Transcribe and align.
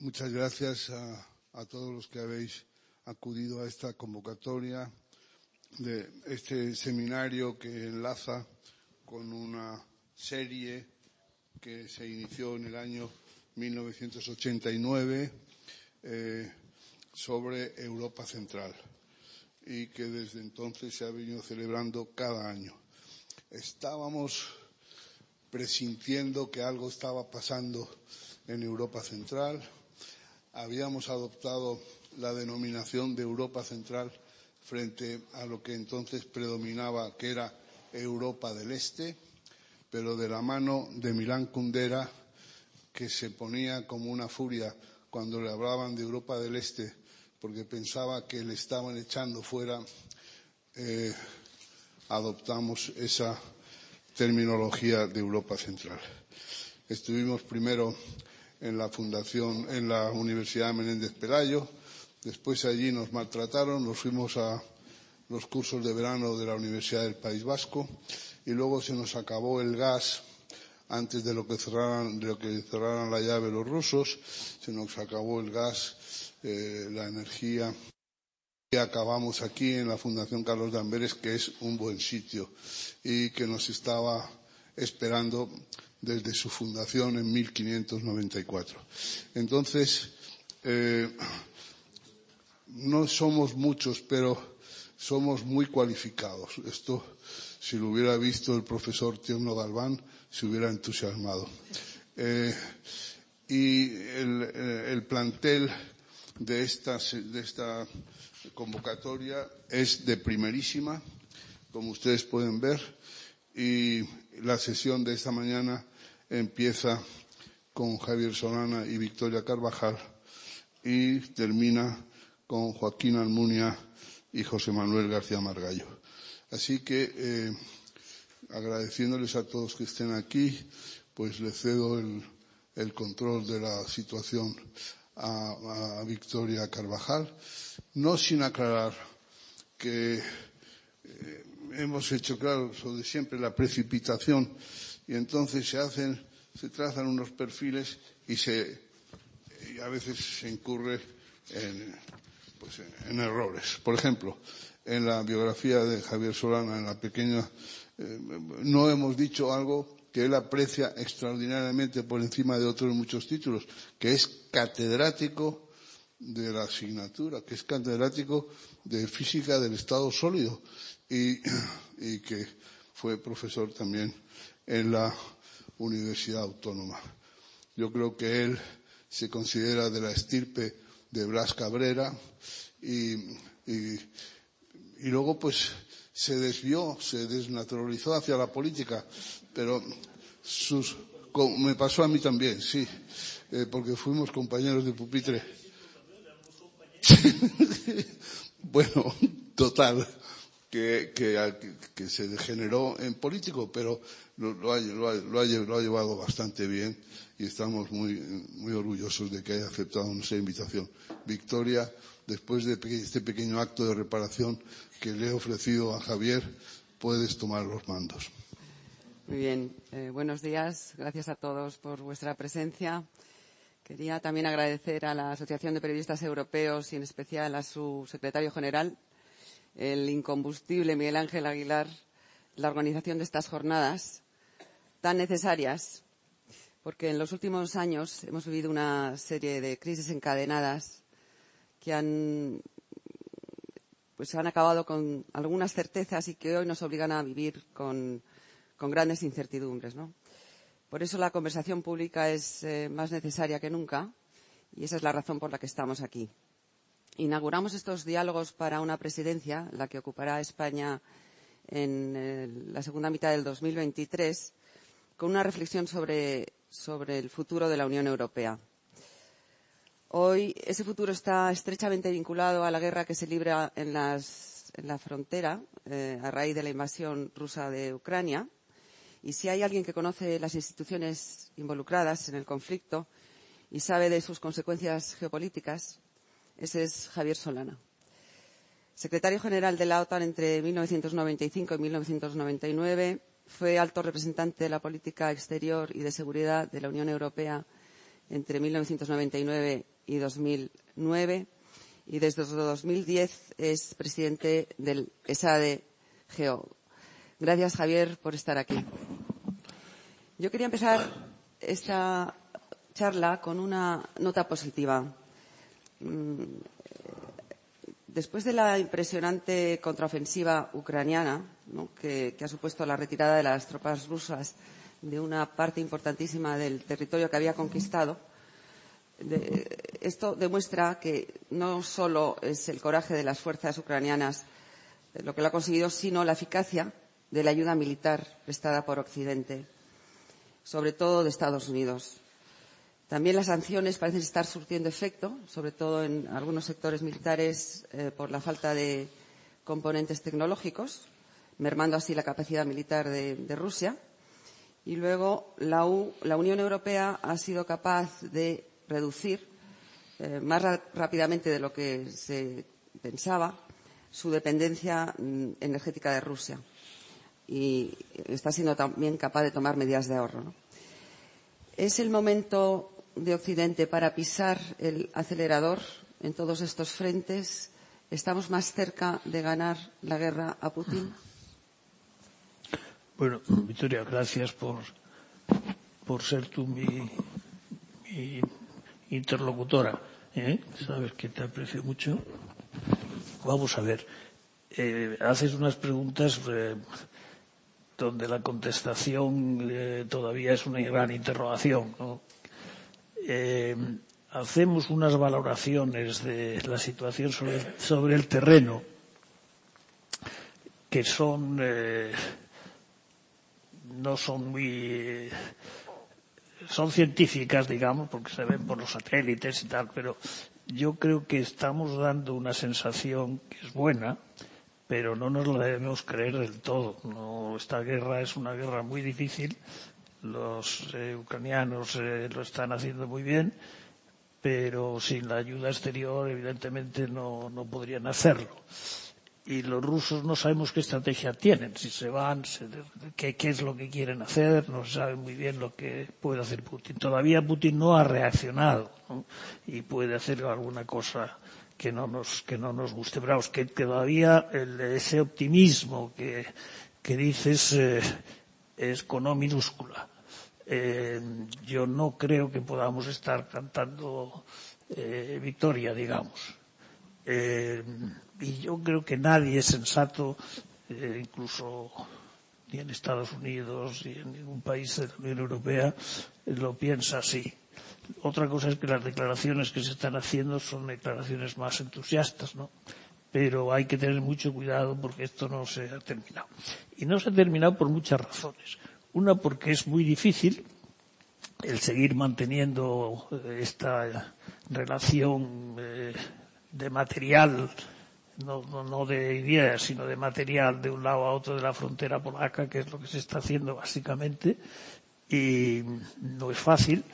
Muchas 0.00 0.32
gracias 0.32 0.90
a, 0.90 1.66
todos 1.68 1.92
los 1.92 2.06
que 2.06 2.20
habéis 2.20 2.64
acudido 3.06 3.62
a 3.62 3.66
esta 3.66 3.94
convocatoria 3.94 4.88
de 5.78 6.08
este 6.26 6.76
seminario 6.76 7.58
que 7.58 7.66
enlaza 7.88 8.46
con 9.04 9.32
una 9.32 9.84
serie 10.14 10.86
que 11.60 11.88
se 11.88 12.06
inició 12.06 12.54
en 12.54 12.66
el 12.66 12.76
año 12.76 13.10
1989 13.56 15.32
eh, 16.04 16.52
sobre 17.12 17.74
Europa 17.82 18.24
Central 18.24 18.72
y 19.66 19.88
que 19.88 20.04
desde 20.04 20.40
entonces 20.40 20.94
se 20.94 21.06
ha 21.06 21.10
venido 21.10 21.42
celebrando 21.42 22.12
cada 22.14 22.48
año. 22.48 22.72
Estábamos 23.50 24.46
presintiendo 25.50 26.52
que 26.52 26.62
algo 26.62 26.88
estaba 26.88 27.28
pasando 27.28 27.98
en 28.46 28.62
Europa 28.62 29.02
Central. 29.02 29.60
Habíamos 30.58 31.08
adoptado 31.08 31.78
la 32.16 32.34
denominación 32.34 33.14
de 33.14 33.22
Europa 33.22 33.62
Central 33.62 34.10
frente 34.60 35.22
a 35.34 35.46
lo 35.46 35.62
que 35.62 35.72
entonces 35.72 36.24
predominaba, 36.24 37.16
que 37.16 37.30
era 37.30 37.54
Europa 37.92 38.52
del 38.52 38.72
Este, 38.72 39.14
pero 39.88 40.16
de 40.16 40.28
la 40.28 40.42
mano 40.42 40.88
de 40.90 41.12
Milán 41.14 41.46
Kundera, 41.46 42.10
que 42.92 43.08
se 43.08 43.30
ponía 43.30 43.86
como 43.86 44.10
una 44.10 44.28
furia 44.28 44.74
cuando 45.10 45.40
le 45.40 45.48
hablaban 45.48 45.94
de 45.94 46.02
Europa 46.02 46.40
del 46.40 46.56
Este, 46.56 46.92
porque 47.40 47.64
pensaba 47.64 48.26
que 48.26 48.42
le 48.44 48.54
estaban 48.54 48.96
echando 48.98 49.44
fuera, 49.44 49.78
eh, 50.74 51.14
adoptamos 52.08 52.88
esa 52.96 53.40
terminología 54.12 55.06
de 55.06 55.20
Europa 55.20 55.56
Central. 55.56 56.00
Estuvimos 56.88 57.42
primero 57.44 57.94
en 58.60 58.78
la 58.78 58.88
fundación, 58.88 59.66
en 59.70 59.88
la 59.88 60.10
Universidad 60.10 60.74
Menéndez 60.74 61.12
Pelayo, 61.12 61.68
después 62.22 62.64
allí 62.64 62.92
nos 62.92 63.12
maltrataron, 63.12 63.84
nos 63.84 63.98
fuimos 63.98 64.36
a 64.36 64.62
los 65.28 65.46
cursos 65.46 65.84
de 65.84 65.92
verano 65.92 66.36
de 66.36 66.46
la 66.46 66.54
Universidad 66.54 67.02
del 67.02 67.16
País 67.16 67.44
Vasco 67.44 67.88
y 68.46 68.52
luego 68.52 68.80
se 68.80 68.94
nos 68.94 69.14
acabó 69.14 69.60
el 69.60 69.76
gas 69.76 70.22
antes 70.88 71.22
de 71.22 71.34
lo 71.34 71.46
que 71.46 71.58
cerraran, 71.58 72.18
de 72.18 72.26
lo 72.28 72.38
que 72.38 72.62
cerraran 72.62 73.10
la 73.10 73.20
llave 73.20 73.50
los 73.50 73.66
rusos, 73.66 74.18
se 74.60 74.72
nos 74.72 74.96
acabó 74.96 75.40
el 75.40 75.50
gas, 75.50 75.96
eh, 76.42 76.88
la 76.90 77.06
energía. 77.06 77.74
Y 78.70 78.76
acabamos 78.76 79.40
aquí 79.42 79.74
en 79.74 79.88
la 79.88 79.96
Fundación 79.96 80.44
Carlos 80.44 80.72
de 80.72 80.78
Amberes, 80.78 81.14
que 81.14 81.34
es 81.34 81.52
un 81.60 81.76
buen 81.78 81.98
sitio 81.98 82.50
y 83.02 83.30
que 83.30 83.46
nos 83.46 83.68
estaba 83.70 84.30
esperando 84.76 85.48
desde 86.00 86.34
su 86.34 86.48
fundación 86.48 87.18
en 87.18 87.32
1594. 87.32 88.80
Entonces, 89.34 90.10
eh, 90.64 91.08
no 92.68 93.06
somos 93.06 93.54
muchos, 93.54 94.00
pero 94.00 94.56
somos 94.96 95.44
muy 95.44 95.66
cualificados. 95.66 96.58
Esto, 96.66 97.16
si 97.60 97.78
lo 97.78 97.88
hubiera 97.90 98.16
visto 98.16 98.54
el 98.54 98.64
profesor 98.64 99.18
Tierno 99.18 99.54
Galván, 99.54 100.00
se 100.30 100.46
hubiera 100.46 100.68
entusiasmado. 100.70 101.48
Eh, 102.16 102.54
y 103.48 103.92
el, 103.92 104.50
eh, 104.54 104.92
el, 104.92 105.04
plantel 105.04 105.70
de 106.38 106.62
esta, 106.62 106.98
de 106.98 107.40
esta 107.40 107.86
convocatoria 108.54 109.48
es 109.70 110.04
de 110.04 110.16
primerísima, 110.16 111.00
como 111.72 111.90
ustedes 111.90 112.24
pueden 112.24 112.60
ver, 112.60 112.80
y 113.54 114.02
la 114.42 114.58
sesión 114.58 115.04
de 115.04 115.14
esta 115.14 115.30
mañana 115.30 115.84
empieza 116.28 117.02
con 117.72 117.98
Javier 117.98 118.34
Solana 118.34 118.86
y 118.86 118.98
Victoria 118.98 119.44
Carvajal 119.44 119.96
y 120.82 121.20
termina 121.20 122.04
con 122.46 122.72
Joaquín 122.72 123.16
Almunia 123.16 123.76
y 124.32 124.42
José 124.42 124.72
Manuel 124.72 125.08
García 125.08 125.40
Margallo. 125.40 126.00
Así 126.50 126.80
que, 126.80 127.12
eh, 127.14 127.52
agradeciéndoles 128.50 129.36
a 129.36 129.46
todos 129.46 129.74
que 129.74 129.84
estén 129.84 130.12
aquí, 130.12 130.58
pues 131.14 131.40
le 131.40 131.50
cedo 131.50 131.98
el, 131.98 132.22
el 132.74 132.94
control 132.94 133.46
de 133.46 133.60
la 133.60 133.84
situación 133.86 134.54
a, 135.16 136.00
a 136.00 136.04
Victoria 136.04 136.68
Carvajal 136.68 137.28
no 137.94 138.16
sin 138.16 138.42
aclarar 138.42 138.94
que 139.76 140.22
hemos 141.78 142.10
hecho 142.12 142.38
claro 142.38 142.72
sobre 142.74 143.04
siempre 143.04 143.38
la 143.38 143.54
precipitación 143.54 144.50
y 145.06 145.14
entonces 145.14 145.68
se 145.68 145.78
hacen, 145.78 146.20
se 146.54 146.68
trazan 146.70 147.06
unos 147.06 147.30
perfiles 147.30 147.98
y 148.26 148.36
se, 148.36 148.80
y 149.74 149.80
a 149.80 149.88
veces 149.88 150.18
se 150.18 150.50
incurre 150.50 151.00
en, 151.50 151.94
pues 152.58 152.80
errores. 153.10 153.78
Por 153.82 153.94
ejemplo, 153.94 154.38
en 154.84 155.06
la 155.06 155.22
biografía 155.22 155.84
de 155.84 156.02
Javier 156.02 156.34
Solana, 156.34 156.78
en 156.78 156.84
la 156.84 157.00
pequeña, 157.00 157.48
eh, 157.96 158.18
no 158.62 158.90
hemos 158.90 159.16
dicho 159.16 159.52
algo 159.52 159.96
que 160.12 160.24
él 160.24 160.34
aprecia 160.34 160.94
extraordinariamente 160.96 162.02
por 162.02 162.20
encima 162.20 162.58
de 162.58 162.66
otros 162.66 162.92
muchos 162.94 163.28
títulos, 163.28 163.66
que 163.98 164.12
es 164.12 164.26
catedrático 164.50 165.68
de 166.18 166.52
la 166.52 166.64
asignatura, 166.64 167.42
que 167.42 167.54
es 167.54 167.62
catedrático 167.62 168.48
de 168.82 169.06
física 169.06 169.60
del 169.60 169.74
estado 169.74 170.10
sólido 170.10 170.60
y, 171.08 171.40
y 171.98 172.20
que 172.20 172.46
fue 172.94 173.18
profesor 173.22 173.72
también 173.72 174.14
en 174.66 174.92
la 174.92 175.14
Universidad 175.78 176.42
Autónoma. 176.42 177.00
Yo 177.76 177.92
creo 177.92 178.16
que 178.16 178.44
él 178.44 178.58
se 179.08 179.30
considera 179.30 179.88
de 179.88 180.00
la 180.00 180.10
estirpe 180.10 180.74
de 181.10 181.24
Blas 181.24 181.54
Cabrera 181.54 182.12
y, 182.82 183.14
y, 183.66 183.98
y 185.00 185.08
luego 185.08 185.38
pues 185.38 185.70
se 186.12 186.36
desvió, 186.36 186.98
se 187.00 187.26
desnaturalizó 187.26 188.14
hacia 188.14 188.36
la 188.36 188.52
política, 188.52 189.04
pero 189.54 189.82
sus, 190.42 190.96
me 191.58 191.76
pasó 191.76 192.02
a 192.02 192.08
mí 192.08 192.18
también, 192.18 192.60
sí, 192.60 192.86
eh, 193.52 193.66
porque 193.70 193.94
fuimos 193.94 194.32
compañeros 194.32 194.84
de 194.84 194.92
pupitre. 194.92 195.42
Bueno, 198.70 199.14
total, 199.54 200.06
que, 200.70 202.08
se 202.08 202.28
degeneró 202.28 202.98
en 203.00 203.14
político, 203.14 203.70
pero 203.72 204.00
lo, 204.36 204.52
lo, 204.54 204.72
ha, 204.72 204.80
lo, 204.80 205.08
ha, 205.08 205.14
lo, 205.14 205.40
ha, 205.40 205.80
llevado 205.80 206.16
bastante 206.16 206.66
bien 206.66 206.96
y 207.38 207.46
estamos 207.46 207.90
muy, 207.90 208.14
muy 208.56 208.72
orgullosos 208.72 209.30
de 209.30 209.42
que 209.42 209.54
haya 209.54 209.66
aceptado 209.66 210.12
nuestra 210.12 210.36
invitación. 210.36 210.88
Victoria, 211.24 211.90
después 212.26 212.64
de 212.64 212.78
este 212.96 213.20
pequeño 213.20 213.60
acto 213.60 213.86
de 213.86 213.94
reparación 213.94 214.62
que 215.00 215.12
le 215.12 215.28
he 215.28 215.32
ofrecido 215.32 215.94
a 215.94 216.00
Javier, 216.00 216.42
puedes 216.98 217.38
tomar 217.38 217.64
los 217.64 217.86
mandos. 217.88 218.30
Muy 219.26 219.38
bien. 219.38 219.76
Eh, 219.92 220.10
buenos 220.10 220.40
días. 220.42 220.94
Gracias 220.96 221.28
a 221.28 221.34
todos 221.34 221.76
por 221.78 222.00
vuestra 222.00 222.34
presencia. 222.34 223.04
Quería 223.84 224.20
también 224.20 224.46
agradecer 224.46 225.06
a 225.06 225.14
la 225.14 225.32
Asociación 225.32 225.74
de 225.74 225.80
Periodistas 225.80 226.22
Europeos 226.22 226.92
y 226.92 226.96
en 226.96 227.02
especial 227.02 227.54
a 227.54 227.62
su 227.62 228.06
secretario 228.10 228.50
general, 228.50 228.98
el 229.78 230.10
incombustible 230.10 230.96
Miguel 230.96 231.16
Ángel 231.16 231.46
Aguilar, 231.46 231.86
la 232.56 232.68
organización 232.68 233.18
de 233.18 233.24
estas 233.24 233.48
jornadas 233.48 234.24
tan 235.00 235.16
necesarias, 235.16 236.02
porque 236.82 237.10
en 237.10 237.18
los 237.18 237.30
últimos 237.30 237.76
años 237.76 238.24
hemos 238.24 238.44
vivido 238.44 238.70
una 238.70 239.16
serie 239.16 239.60
de 239.60 239.78
crisis 239.78 240.10
encadenadas 240.10 241.04
que 241.78 241.94
han, 241.94 242.60
pues 244.16 244.34
han 244.34 244.48
acabado 244.48 244.84
con 244.84 245.24
algunas 245.32 245.72
certezas 245.72 246.26
y 246.26 246.34
que 246.34 246.56
hoy 246.56 246.66
nos 246.66 246.82
obligan 246.82 247.12
a 247.12 247.22
vivir 247.22 247.64
con, 247.72 248.20
grandes 248.80 249.22
incertidumbres, 249.22 249.94
¿no? 249.94 250.12
Por 250.90 251.04
eso 251.04 251.18
la 251.18 251.30
conversación 251.30 251.82
pública 251.82 252.30
es 252.30 252.64
eh, 252.64 252.88
más 252.88 253.12
necesaria 253.12 253.60
que 253.60 253.70
nunca 253.70 254.12
y 254.74 254.84
esa 254.84 254.96
es 254.96 255.02
la 255.02 255.12
razón 255.12 255.38
por 255.38 255.52
la 255.52 255.58
que 255.58 255.66
estamos 255.66 256.00
aquí. 256.00 256.28
Inauguramos 257.18 257.74
estos 257.74 258.04
diálogos 258.04 258.52
para 258.52 258.80
una 258.80 258.96
presidencia, 258.96 259.68
la 259.72 259.88
que 259.88 259.98
ocupará 259.98 260.38
España 260.40 261.02
en 261.66 262.14
eh, 262.16 262.48
la 262.72 262.80
segunda 262.80 263.10
mitad 263.10 263.32
del 263.32 263.42
2023, 263.42 264.52
con 265.16 265.30
una 265.30 265.42
reflexión 265.42 265.88
sobre, 265.88 266.46
sobre 266.70 267.18
el 267.18 267.28
futuro 267.28 267.68
de 267.68 267.76
la 267.76 267.86
Unión 267.86 268.06
Europea. 268.06 268.56
Hoy 270.10 270.54
ese 270.64 270.84
futuro 270.84 271.10
está 271.10 271.50
estrechamente 271.50 272.12
vinculado 272.12 272.62
a 272.62 272.70
la 272.70 272.78
guerra 272.78 273.04
que 273.04 273.16
se 273.16 273.26
libra 273.26 273.72
en, 273.74 273.92
las, 273.92 274.70
en 274.76 274.86
la 274.86 274.96
frontera 274.96 275.60
eh, 275.86 276.20
a 276.22 276.30
raíz 276.30 276.54
de 276.54 276.62
la 276.62 276.70
invasión 276.70 277.32
rusa 277.34 277.68
de 277.68 277.94
Ucrania 277.94 278.46
y 279.24 279.32
si 279.32 279.48
hay 279.48 279.62
alguien 279.62 279.84
que 279.84 279.92
conoce 279.92 280.38
las 280.38 280.54
instituciones 280.54 281.50
involucradas 281.56 282.28
en 282.28 282.36
el 282.36 282.44
conflicto 282.44 283.08
y 283.72 283.80
sabe 283.80 284.08
de 284.08 284.20
sus 284.20 284.38
consecuencias 284.38 285.16
geopolíticas, 285.16 285.98
ese 286.58 286.82
es 286.82 287.08
Javier 287.08 287.36
Solana. 287.36 287.78
Secretario 288.94 289.38
General 289.40 289.78
de 289.78 289.86
la 289.86 290.00
OTAN 290.00 290.22
entre 290.22 290.60
1995 290.60 291.74
y 291.74 291.78
1999, 291.78 293.20
fue 293.46 293.78
alto 293.78 294.02
representante 294.02 294.64
de 294.64 294.70
la 294.70 294.80
política 294.80 295.30
exterior 295.32 295.88
y 295.94 296.00
de 296.00 296.12
seguridad 296.12 296.70
de 296.70 296.80
la 296.80 296.88
Unión 296.88 297.08
Europea 297.08 297.64
entre 298.30 298.60
1999 298.60 299.84
y 300.06 300.16
2009 300.16 301.46
y 302.06 302.18
desde 302.18 302.44
2010 302.44 303.54
es 303.58 303.94
presidente 303.94 304.68
del 304.78 305.12
ESADE. 305.26 305.84
Gracias, 307.38 307.76
Javier, 307.76 308.18
por 308.18 308.34
estar 308.34 308.58
aquí. 308.58 308.84
Yo 310.38 310.50
quería 310.50 310.66
empezar 310.66 311.00
esta 311.60 312.34
charla 312.94 313.40
con 313.40 313.60
una 313.60 314.08
nota 314.20 314.46
positiva. 314.48 315.14
Mm, 316.00 316.42
después 318.06 318.44
de 318.44 318.52
la 318.52 318.78
impresionante 318.78 319.80
contraofensiva 319.80 320.70
ucraniana, 320.72 321.44
que, 322.00 322.36
ha 322.40 322.48
supuesto 322.48 322.84
la 322.86 322.96
retirada 322.96 323.36
de 323.36 323.42
las 323.42 323.66
tropas 323.66 324.08
rusas 324.08 324.54
de 325.02 325.20
una 325.20 325.46
parte 325.54 325.80
importantísima 325.80 326.56
del 326.56 326.82
territorio 326.84 327.30
que 327.30 327.36
había 327.36 327.54
conquistado, 327.54 328.18
esto 330.00 330.34
demuestra 330.36 331.00
que 331.00 331.40
no 331.50 331.82
solo 331.82 332.36
es 332.40 332.68
el 332.68 332.80
coraje 332.80 333.14
de 333.14 333.24
las 333.24 333.40
fuerzas 333.40 333.76
ucranianas 333.78 334.44
lo 335.24 335.34
que 335.34 335.40
lo 335.42 335.48
ha 335.48 335.52
conseguido, 335.52 335.90
sino 335.90 336.24
la 336.24 336.32
eficacia 336.32 336.92
de 337.30 337.42
la 337.42 337.50
ayuda 337.50 337.74
militar 337.74 338.38
prestada 338.44 338.84
por 338.84 338.98
Occidente, 338.98 339.66
sobre 340.62 340.92
todo 340.92 341.24
de 341.24 341.30
Estados 341.30 341.68
Unidos. 341.68 342.20
También 343.08 343.36
las 343.36 343.46
sanciones 343.46 343.96
parecen 343.96 344.20
estar 344.20 344.44
surtiendo 344.44 344.88
efecto, 344.88 345.38
sobre 345.46 345.72
todo 345.72 346.04
en 346.04 346.28
algunos 346.28 346.66
sectores 346.66 347.00
militares, 347.00 347.86
eh, 347.92 348.10
por 348.14 348.30
la 348.30 348.40
falta 348.40 348.74
de 348.74 349.08
componentes 349.64 350.20
tecnológicos, 350.20 351.08
mermando 351.56 351.96
así 351.96 352.14
la 352.14 352.22
capacidad 352.22 352.66
militar 352.66 353.08
de, 353.08 353.56
Rusia. 353.56 353.96
Y 354.84 354.96
luego 354.96 355.54
la, 355.56 355.86
Unión 355.86 356.60
Europea 356.60 357.18
ha 357.22 357.36
sido 357.38 357.64
capaz 357.64 358.20
de 358.20 358.66
reducir 358.88 359.48
eh, 360.18 360.40
más 360.42 360.62
rápidamente 360.94 361.48
de 361.48 361.58
lo 361.60 361.72
que 361.72 362.10
se 362.10 362.64
pensaba 363.00 363.58
su 364.10 364.30
dependencia 364.30 365.14
mm, 365.18 365.52
energética 365.60 366.12
de 366.12 366.20
Rusia 366.20 366.60
y 367.46 367.96
está 368.26 368.52
siendo 368.52 368.76
también 368.76 369.16
capaz 369.16 369.42
de 369.42 369.50
tomar 369.50 369.76
medidas 369.76 370.06
de 370.08 370.16
ahorro. 370.16 370.52
¿Es 371.76 371.98
el 371.98 372.10
momento 372.10 372.97
de 373.24 373.34
Occidente 373.34 373.86
para 373.86 374.14
pisar 374.14 374.58
el 374.78 375.10
acelerador 375.14 375.78
en 376.20 376.34
todos 376.34 376.60
estos 376.60 376.90
frentes? 376.92 377.70
¿Estamos 378.10 378.48
más 378.50 378.72
cerca 378.72 379.20
de 379.24 379.42
ganar 379.42 379.76
la 380.02 380.16
guerra 380.18 380.56
a 380.60 380.70
Putin? 380.72 381.12
Bueno, 383.18 383.40
Victoria, 383.48 384.04
gracias 384.04 384.52
por, 384.52 384.78
por 386.06 386.22
ser 386.22 386.46
tú 386.46 386.66
mi, 386.66 386.86
mi 388.10 388.40
interlocutora. 389.10 389.98
¿eh? 390.34 390.60
Sabes 390.86 391.12
que 391.12 391.28
te 391.28 391.42
aprecio 391.42 391.82
mucho. 391.82 392.18
Vamos 393.44 393.76
a 393.78 393.80
ver. 393.82 394.06
Eh, 394.70 395.16
haces 395.20 395.54
unas 395.54 395.76
preguntas 395.76 396.40
eh, 396.48 396.76
donde 397.96 398.28
la 398.28 398.40
contestación 398.40 400.06
todavía 400.08 400.52
es 400.52 400.66
una 400.66 400.80
gran 400.80 401.10
interrogación. 401.10 401.94
Eh, 403.30 403.76
hacemos 404.30 404.88
unas 404.88 405.14
valoraciones 405.18 406.24
de 406.24 406.62
la 406.66 406.78
situación 406.78 407.30
sobre, 407.76 408.14
el 408.14 408.26
terreno 408.26 408.82
que 410.88 411.04
son 411.04 411.58
eh, 411.60 412.10
no 413.96 414.16
son 414.16 414.48
muy 414.50 415.28
son 416.70 416.90
científicas, 416.90 417.68
digamos, 417.68 418.08
porque 418.08 418.32
se 418.32 418.46
ven 418.46 418.66
por 418.66 418.78
los 418.78 418.92
satélites 418.92 419.62
y 419.62 419.66
tal, 419.66 419.90
pero 419.94 420.16
yo 420.66 420.94
creo 420.94 421.26
que 421.26 421.38
estamos 421.38 421.98
dando 421.98 422.32
una 422.32 422.54
sensación 422.54 423.40
que 423.50 423.58
es 423.66 423.74
buena, 423.74 424.16
pero 424.86 425.16
no 425.16 425.28
nos 425.28 425.46
la 425.48 425.66
debemos 425.66 426.02
creer 426.02 426.38
del 426.38 426.60
todo. 426.60 426.96
No, 427.04 427.56
esta 427.58 427.80
guerra 427.80 428.22
es 428.22 428.36
una 428.36 428.54
guerra 428.54 428.82
muy 428.82 429.02
difícil. 429.02 429.58
Los 430.22 430.92
eh, 430.94 431.14
ucranianos 431.14 431.96
eh, 431.96 432.28
lo 432.34 432.42
están 432.42 432.72
haciendo 432.72 433.06
muy 433.06 433.22
bien, 433.22 433.54
pero 434.40 434.98
sin 435.00 435.28
la 435.28 435.36
ayuda 435.36 435.68
exterior, 435.68 436.28
evidentemente, 436.28 437.06
no, 437.08 437.50
no 437.50 437.64
podrían 437.64 438.06
hacerlo 438.06 438.48
y 439.48 439.62
los 439.62 439.82
rusos 439.82 440.24
no 440.24 440.36
sabemos 440.36 440.72
qué 440.72 440.80
estrategia 440.80 441.32
tienen, 441.32 441.74
si 441.74 441.88
se 441.88 442.10
van, 442.10 442.44
se, 442.44 442.68
qué, 443.16 443.34
qué, 443.34 443.48
es 443.48 443.62
lo 443.62 443.74
que 443.74 443.88
quieren 443.88 444.20
hacer, 444.20 444.68
no 444.68 444.84
se 444.84 444.92
sabe 444.92 445.16
muy 445.16 445.34
bien 445.34 445.58
lo 445.58 445.74
que 445.74 446.06
puede 446.20 446.42
hacer 446.42 446.62
Putin. 446.62 446.96
Todavía 446.96 447.40
Putin 447.40 447.78
no 447.78 447.96
ha 447.96 448.04
reaccionado 448.04 448.90
y 449.66 449.80
puede 449.80 450.14
hacer 450.14 450.44
alguna 450.44 450.84
cosa 450.84 451.38
que 451.78 451.90
no 451.90 452.06
nos, 452.06 452.42
que 452.42 452.58
no 452.58 452.74
nos 452.74 452.92
guste. 452.92 453.20
Pero 453.22 453.32
vamos, 453.32 453.48
que, 453.48 453.66
que 453.66 453.84
todavía 453.86 454.50
ese 454.52 455.22
optimismo 455.22 456.12
que, 456.14 456.44
que 457.00 457.16
dices 457.16 457.72
eh, 457.72 458.00
es 458.78 459.02
con 459.02 459.26
O 459.26 459.34
minúscula. 459.34 460.08
Eh, 460.66 461.20
yo 461.64 461.86
no 461.86 462.16
creo 462.16 462.50
que 462.50 462.60
podamos 462.60 463.06
estar 463.06 463.48
cantando 463.48 464.44
eh, 464.90 465.38
victoria, 465.42 465.92
digamos. 465.94 466.54
Eh, 467.26 467.82
y 468.40 468.58
yo 468.58 468.78
creo 468.82 469.04
que 469.04 469.16
nadie 469.16 469.58
es 469.58 469.66
sensato, 469.66 470.36
eh, 470.88 471.20
incluso 471.20 471.90
ni 472.70 472.80
en 472.80 472.90
Estados 472.90 473.32
Unidos 473.32 474.04
ni 474.04 474.12
en 474.12 474.32
ningún 474.32 474.62
país 474.62 474.96
de 474.96 475.08
la 475.08 475.14
Unión 475.18 475.38
Europea, 475.38 475.94
lo 476.46 476.76
piensa 476.76 477.18
así. 477.18 477.52
Otra 478.22 478.48
cosa 478.48 478.68
es 478.68 478.76
que 478.76 478.86
las 478.86 479.04
declaraciones 479.04 479.70
que 479.70 479.82
se 479.82 479.92
están 479.92 480.16
haciendo 480.16 480.58
son 480.60 480.86
declaraciones 480.86 481.58
más 481.58 481.80
entusiastas, 481.80 482.54
¿no? 482.56 482.70
Pero 483.30 483.72
hay 483.72 483.84
que 483.84 483.98
tener 483.98 484.20
mucho 484.20 484.52
cuidado 484.52 484.96
porque 485.00 485.24
esto 485.24 485.48
no 485.48 485.66
se 485.66 485.90
ha 485.90 485.98
terminado. 485.98 486.46
Y 486.96 487.06
no 487.06 487.20
se 487.20 487.28
ha 487.28 487.32
terminado 487.32 487.76
por 487.76 487.88
muchas 487.88 488.20
razones. 488.20 488.78
Una 489.12 489.34
porque 489.34 489.72
es 489.72 489.86
muy 489.86 490.04
difícil 490.04 490.64
el 491.62 491.78
seguir 491.78 492.14
manteniendo 492.14 493.28
eh, 493.32 493.58
esta 493.60 494.34
relación 494.70 495.76
eh, 495.78 496.14
de 496.70 496.90
material 496.90 497.70
no, 498.44 498.62
no, 498.62 498.84
no 498.84 499.04
de 499.04 499.36
ideas, 499.36 499.82
sino 499.82 500.06
de 500.06 500.16
material 500.16 500.80
de 500.80 500.90
un 500.90 501.02
lado 501.02 501.24
a 501.24 501.32
otro 501.32 501.56
de 501.56 501.62
la 501.62 501.72
frontera 501.72 502.22
polaca, 502.22 502.68
que 502.68 502.80
es 502.80 502.90
lo 502.90 503.00
que 503.00 503.06
se 503.06 503.18
está 503.18 503.38
haciendo 503.38 503.76
básicamente, 503.76 504.56
y 505.28 505.82
no 506.20 506.50
es 506.50 506.58
fácil. 506.58 507.04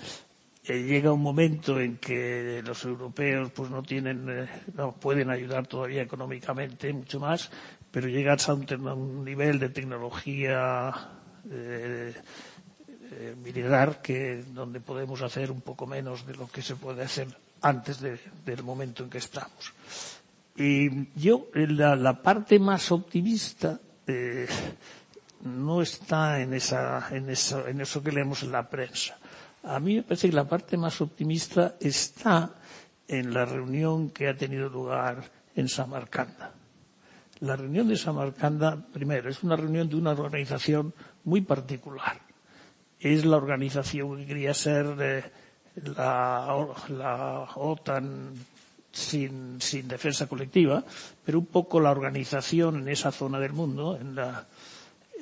Eh, 0.66 0.82
llega 0.82 1.12
un 1.12 1.20
momento 1.20 1.78
en 1.78 1.98
que 1.98 2.62
los 2.64 2.84
europeos 2.84 3.50
pues 3.52 3.70
no 3.70 3.82
tienen, 3.82 4.26
eh, 4.30 4.48
no 4.74 4.92
pueden 4.92 5.28
ayudar 5.28 5.66
todavía 5.66 6.00
económicamente 6.00 6.90
mucho 6.92 7.20
más, 7.20 7.50
pero 7.90 8.08
llegas 8.08 8.48
a 8.48 8.54
un, 8.54 8.66
a 8.88 8.94
un 8.94 9.22
nivel 9.24 9.58
de 9.58 9.68
tecnología 9.68 10.90
eh, 11.50 12.14
eh, 13.12 13.34
militar 13.44 14.00
que 14.00 14.42
donde 14.54 14.80
podemos 14.80 15.20
hacer 15.20 15.50
un 15.50 15.60
poco 15.60 15.86
menos 15.86 16.26
de 16.26 16.34
lo 16.34 16.48
que 16.48 16.62
se 16.62 16.76
puede 16.76 17.02
hacer 17.02 17.28
antes 17.60 18.00
de, 18.00 18.18
del 18.46 18.62
momento 18.62 19.04
en 19.04 19.10
que 19.10 19.18
estamos. 19.18 19.72
Y 20.56 21.08
yo, 21.20 21.48
la, 21.52 21.94
la 21.94 22.22
parte 22.22 22.58
más 22.58 22.90
optimista 22.90 23.78
no 25.42 25.82
está 25.82 26.40
en, 26.40 26.54
esa, 26.54 27.08
en, 27.14 27.28
eso, 27.28 27.66
en 27.66 27.80
eso 27.82 28.02
que 28.02 28.12
leemos 28.12 28.42
en 28.44 28.52
la 28.52 28.68
prensa. 28.68 29.18
A 29.66 29.80
mí 29.80 29.96
me 29.96 30.02
parece 30.02 30.28
que 30.28 30.36
la 30.36 30.46
parte 30.48 30.76
más 30.76 31.00
optimista 31.00 31.76
está 31.80 32.54
en 33.08 33.32
la 33.32 33.44
reunión 33.44 34.10
que 34.10 34.28
ha 34.28 34.36
tenido 34.36 34.68
lugar 34.68 35.24
en 35.56 35.68
Samarcanda. 35.68 36.52
La 37.40 37.56
reunión 37.56 37.88
de 37.88 37.96
Samarcanda, 37.96 38.76
primero, 38.92 39.28
es 39.30 39.42
una 39.42 39.56
reunión 39.56 39.88
de 39.88 39.96
una 39.96 40.10
organización 40.12 40.94
muy 41.24 41.40
particular. 41.40 42.20
Es 43.00 43.24
la 43.24 43.36
organización 43.36 44.18
que 44.18 44.26
quería 44.26 44.54
ser 44.54 45.32
la, 45.76 46.66
la 46.88 47.48
OTAN 47.56 48.34
sin, 48.92 49.60
sin 49.60 49.88
defensa 49.88 50.26
colectiva, 50.26 50.84
pero 51.24 51.38
un 51.38 51.46
poco 51.46 51.80
la 51.80 51.90
organización 51.90 52.82
en 52.82 52.88
esa 52.88 53.10
zona 53.10 53.40
del 53.40 53.52
mundo, 53.52 53.98
en 54.00 54.14
la, 54.14 54.46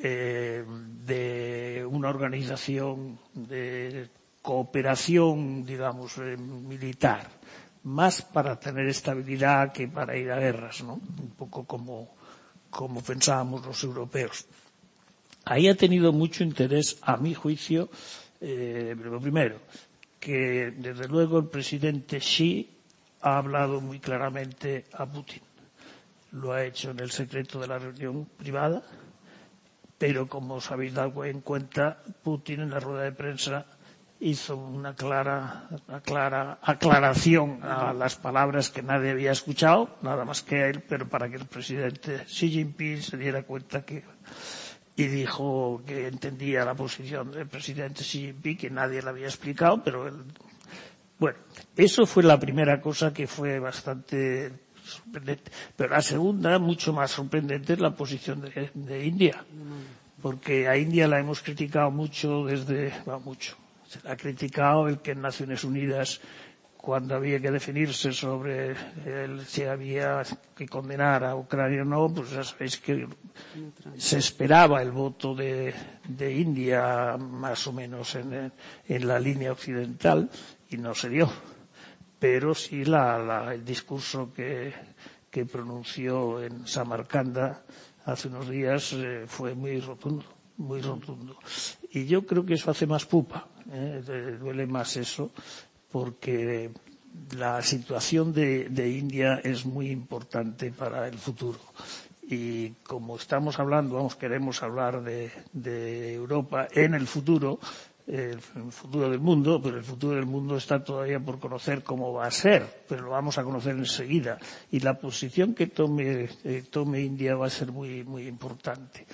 eh, 0.02 0.64
de 1.06 1.86
una 1.88 2.08
organización 2.10 3.18
de 3.34 4.08
cooperación, 4.42 5.64
digamos, 5.64 6.18
eh, 6.18 6.36
militar, 6.36 7.30
más 7.84 8.22
para 8.22 8.58
tener 8.58 8.86
estabilidad 8.88 9.72
que 9.72 9.88
para 9.88 10.16
ir 10.16 10.30
a 10.30 10.38
guerras, 10.38 10.82
¿no? 10.82 10.94
Un 10.94 11.30
poco 11.36 11.64
como, 11.64 12.14
como 12.70 13.00
pensábamos 13.02 13.64
los 13.64 13.82
europeos. 13.84 14.44
Ahí 15.44 15.68
ha 15.68 15.76
tenido 15.76 16.12
mucho 16.12 16.44
interés, 16.44 16.98
a 17.02 17.16
mi 17.16 17.34
juicio, 17.34 17.88
eh, 18.40 18.94
primero, 19.20 19.58
que 20.20 20.72
desde 20.76 21.08
luego 21.08 21.38
el 21.38 21.46
presidente 21.46 22.18
Xi 22.18 22.68
ha 23.22 23.38
hablado 23.38 23.80
muy 23.80 23.98
claramente 23.98 24.84
a 24.92 25.06
Putin. 25.06 25.42
Lo 26.32 26.52
ha 26.52 26.64
hecho 26.64 26.90
en 26.90 27.00
el 27.00 27.10
secreto 27.10 27.60
de 27.60 27.68
la 27.68 27.78
reunión 27.78 28.26
privada, 28.36 28.82
pero 29.98 30.28
como 30.28 30.54
os 30.54 30.70
habéis 30.70 30.94
dado 30.94 31.24
en 31.24 31.40
cuenta, 31.40 32.02
Putin 32.22 32.60
en 32.60 32.70
la 32.70 32.80
rueda 32.80 33.02
de 33.02 33.12
prensa 33.12 33.66
hizo 34.22 34.56
una 34.56 34.94
clara, 34.94 35.68
una 35.88 36.00
clara 36.00 36.58
aclaración 36.62 37.58
a 37.62 37.92
las 37.92 38.14
palabras 38.14 38.70
que 38.70 38.82
nadie 38.82 39.10
había 39.10 39.32
escuchado, 39.32 39.96
nada 40.02 40.24
más 40.24 40.42
que 40.42 40.62
a 40.62 40.68
él, 40.68 40.80
pero 40.88 41.08
para 41.08 41.28
que 41.28 41.36
el 41.36 41.46
presidente 41.46 42.24
Xi 42.26 42.48
Jinping 42.50 43.02
se 43.02 43.16
diera 43.16 43.42
cuenta 43.42 43.84
que 43.84 44.04
y 44.94 45.06
dijo 45.06 45.82
que 45.86 46.06
entendía 46.06 46.64
la 46.64 46.74
posición 46.74 47.32
del 47.32 47.48
presidente 47.48 48.02
Xi 48.04 48.26
Jinping, 48.26 48.56
que 48.56 48.70
nadie 48.70 49.02
le 49.02 49.08
había 49.08 49.26
explicado, 49.26 49.82
pero 49.82 50.06
él, 50.06 50.14
bueno, 51.18 51.38
eso 51.76 52.06
fue 52.06 52.22
la 52.22 52.38
primera 52.38 52.80
cosa 52.80 53.12
que 53.12 53.26
fue 53.26 53.58
bastante 53.58 54.52
sorprendente. 54.84 55.50
Pero 55.76 55.90
la 55.90 56.02
segunda, 56.02 56.58
mucho 56.58 56.92
más 56.92 57.10
sorprendente, 57.10 57.72
es 57.72 57.80
la 57.80 57.96
posición 57.96 58.42
de, 58.42 58.70
de 58.74 59.04
India. 59.04 59.44
Porque 60.20 60.68
a 60.68 60.76
India 60.76 61.08
la 61.08 61.18
hemos 61.18 61.40
criticado 61.40 61.90
mucho 61.90 62.44
desde, 62.44 62.92
va 63.08 63.18
mucho, 63.18 63.56
se 63.92 64.00
le 64.02 64.10
ha 64.10 64.16
criticado 64.16 64.88
el 64.88 65.00
que 65.00 65.10
en 65.12 65.20
Naciones 65.20 65.64
Unidas 65.64 66.20
cuando 66.78 67.14
había 67.14 67.38
que 67.40 67.50
definirse 67.50 68.12
sobre 68.12 68.74
el, 69.04 69.44
si 69.46 69.62
había 69.64 70.22
que 70.56 70.66
condenar 70.66 71.22
a 71.24 71.36
Ucrania 71.36 71.82
o 71.82 71.84
no, 71.84 72.08
pues 72.12 72.30
ya 72.30 72.42
sabéis 72.42 72.78
que 72.78 73.06
se 73.96 74.18
esperaba 74.18 74.82
el 74.82 74.90
voto 74.90 75.34
de, 75.34 75.72
India 76.18 77.16
más 77.18 77.66
o 77.68 77.72
menos 77.72 78.16
en, 78.16 78.50
en, 78.88 79.06
la 79.06 79.20
línea 79.20 79.52
occidental 79.52 80.28
y 80.70 80.76
no 80.78 80.92
se 80.94 81.10
dio. 81.10 81.30
Pero 82.18 82.54
sí 82.54 82.84
la, 82.84 83.18
la, 83.18 83.54
el 83.54 83.64
discurso 83.64 84.32
que, 84.32 84.72
que 85.30 85.44
pronunció 85.44 86.42
en 86.42 86.66
Samarcanda 86.66 87.62
hace 88.06 88.26
unos 88.26 88.48
días 88.48 88.92
eh, 88.94 89.24
fue 89.28 89.54
muy 89.54 89.78
rotundo, 89.78 90.24
muy 90.56 90.80
rotundo. 90.80 91.36
Y 91.92 92.06
yo 92.06 92.26
creo 92.26 92.44
que 92.44 92.54
eso 92.54 92.70
hace 92.72 92.88
más 92.88 93.04
pupa 93.06 93.51
eh, 93.72 94.36
duele 94.38 94.66
más 94.66 94.96
eso 94.96 95.30
porque 95.90 96.70
la 97.36 97.62
situación 97.62 98.32
de, 98.32 98.96
India 98.98 99.40
es 99.44 99.64
muy 99.66 99.90
importante 99.90 100.72
para 100.72 101.06
el 101.08 101.18
futuro. 101.18 101.60
Y 102.22 102.70
como 102.84 103.16
estamos 103.16 103.58
hablando, 103.58 103.96
vamos, 103.96 104.16
queremos 104.16 104.62
hablar 104.62 105.02
de, 105.02 106.14
Europa 106.14 106.68
en 106.72 106.94
el 106.94 107.06
futuro, 107.06 107.58
el 108.06 108.40
futuro 108.40 109.10
del 109.10 109.20
mundo, 109.20 109.60
pero 109.62 109.76
el 109.76 109.84
futuro 109.84 110.16
del 110.16 110.26
mundo 110.26 110.56
está 110.56 110.82
todavía 110.82 111.20
por 111.20 111.38
conocer 111.38 111.82
cómo 111.82 112.12
va 112.12 112.26
a 112.26 112.30
ser, 112.30 112.84
pero 112.88 113.02
lo 113.02 113.10
vamos 113.10 113.36
a 113.38 113.44
conocer 113.44 113.76
enseguida. 113.76 114.38
Y 114.70 114.80
la 114.80 114.98
posición 114.98 115.54
que 115.54 115.66
tome, 115.66 116.28
eh, 116.44 116.64
tome 116.70 117.00
India 117.02 117.36
va 117.36 117.46
a 117.46 117.50
ser 117.50 117.70
muy, 117.70 118.02
muy 118.04 118.26
importante. 118.26 119.06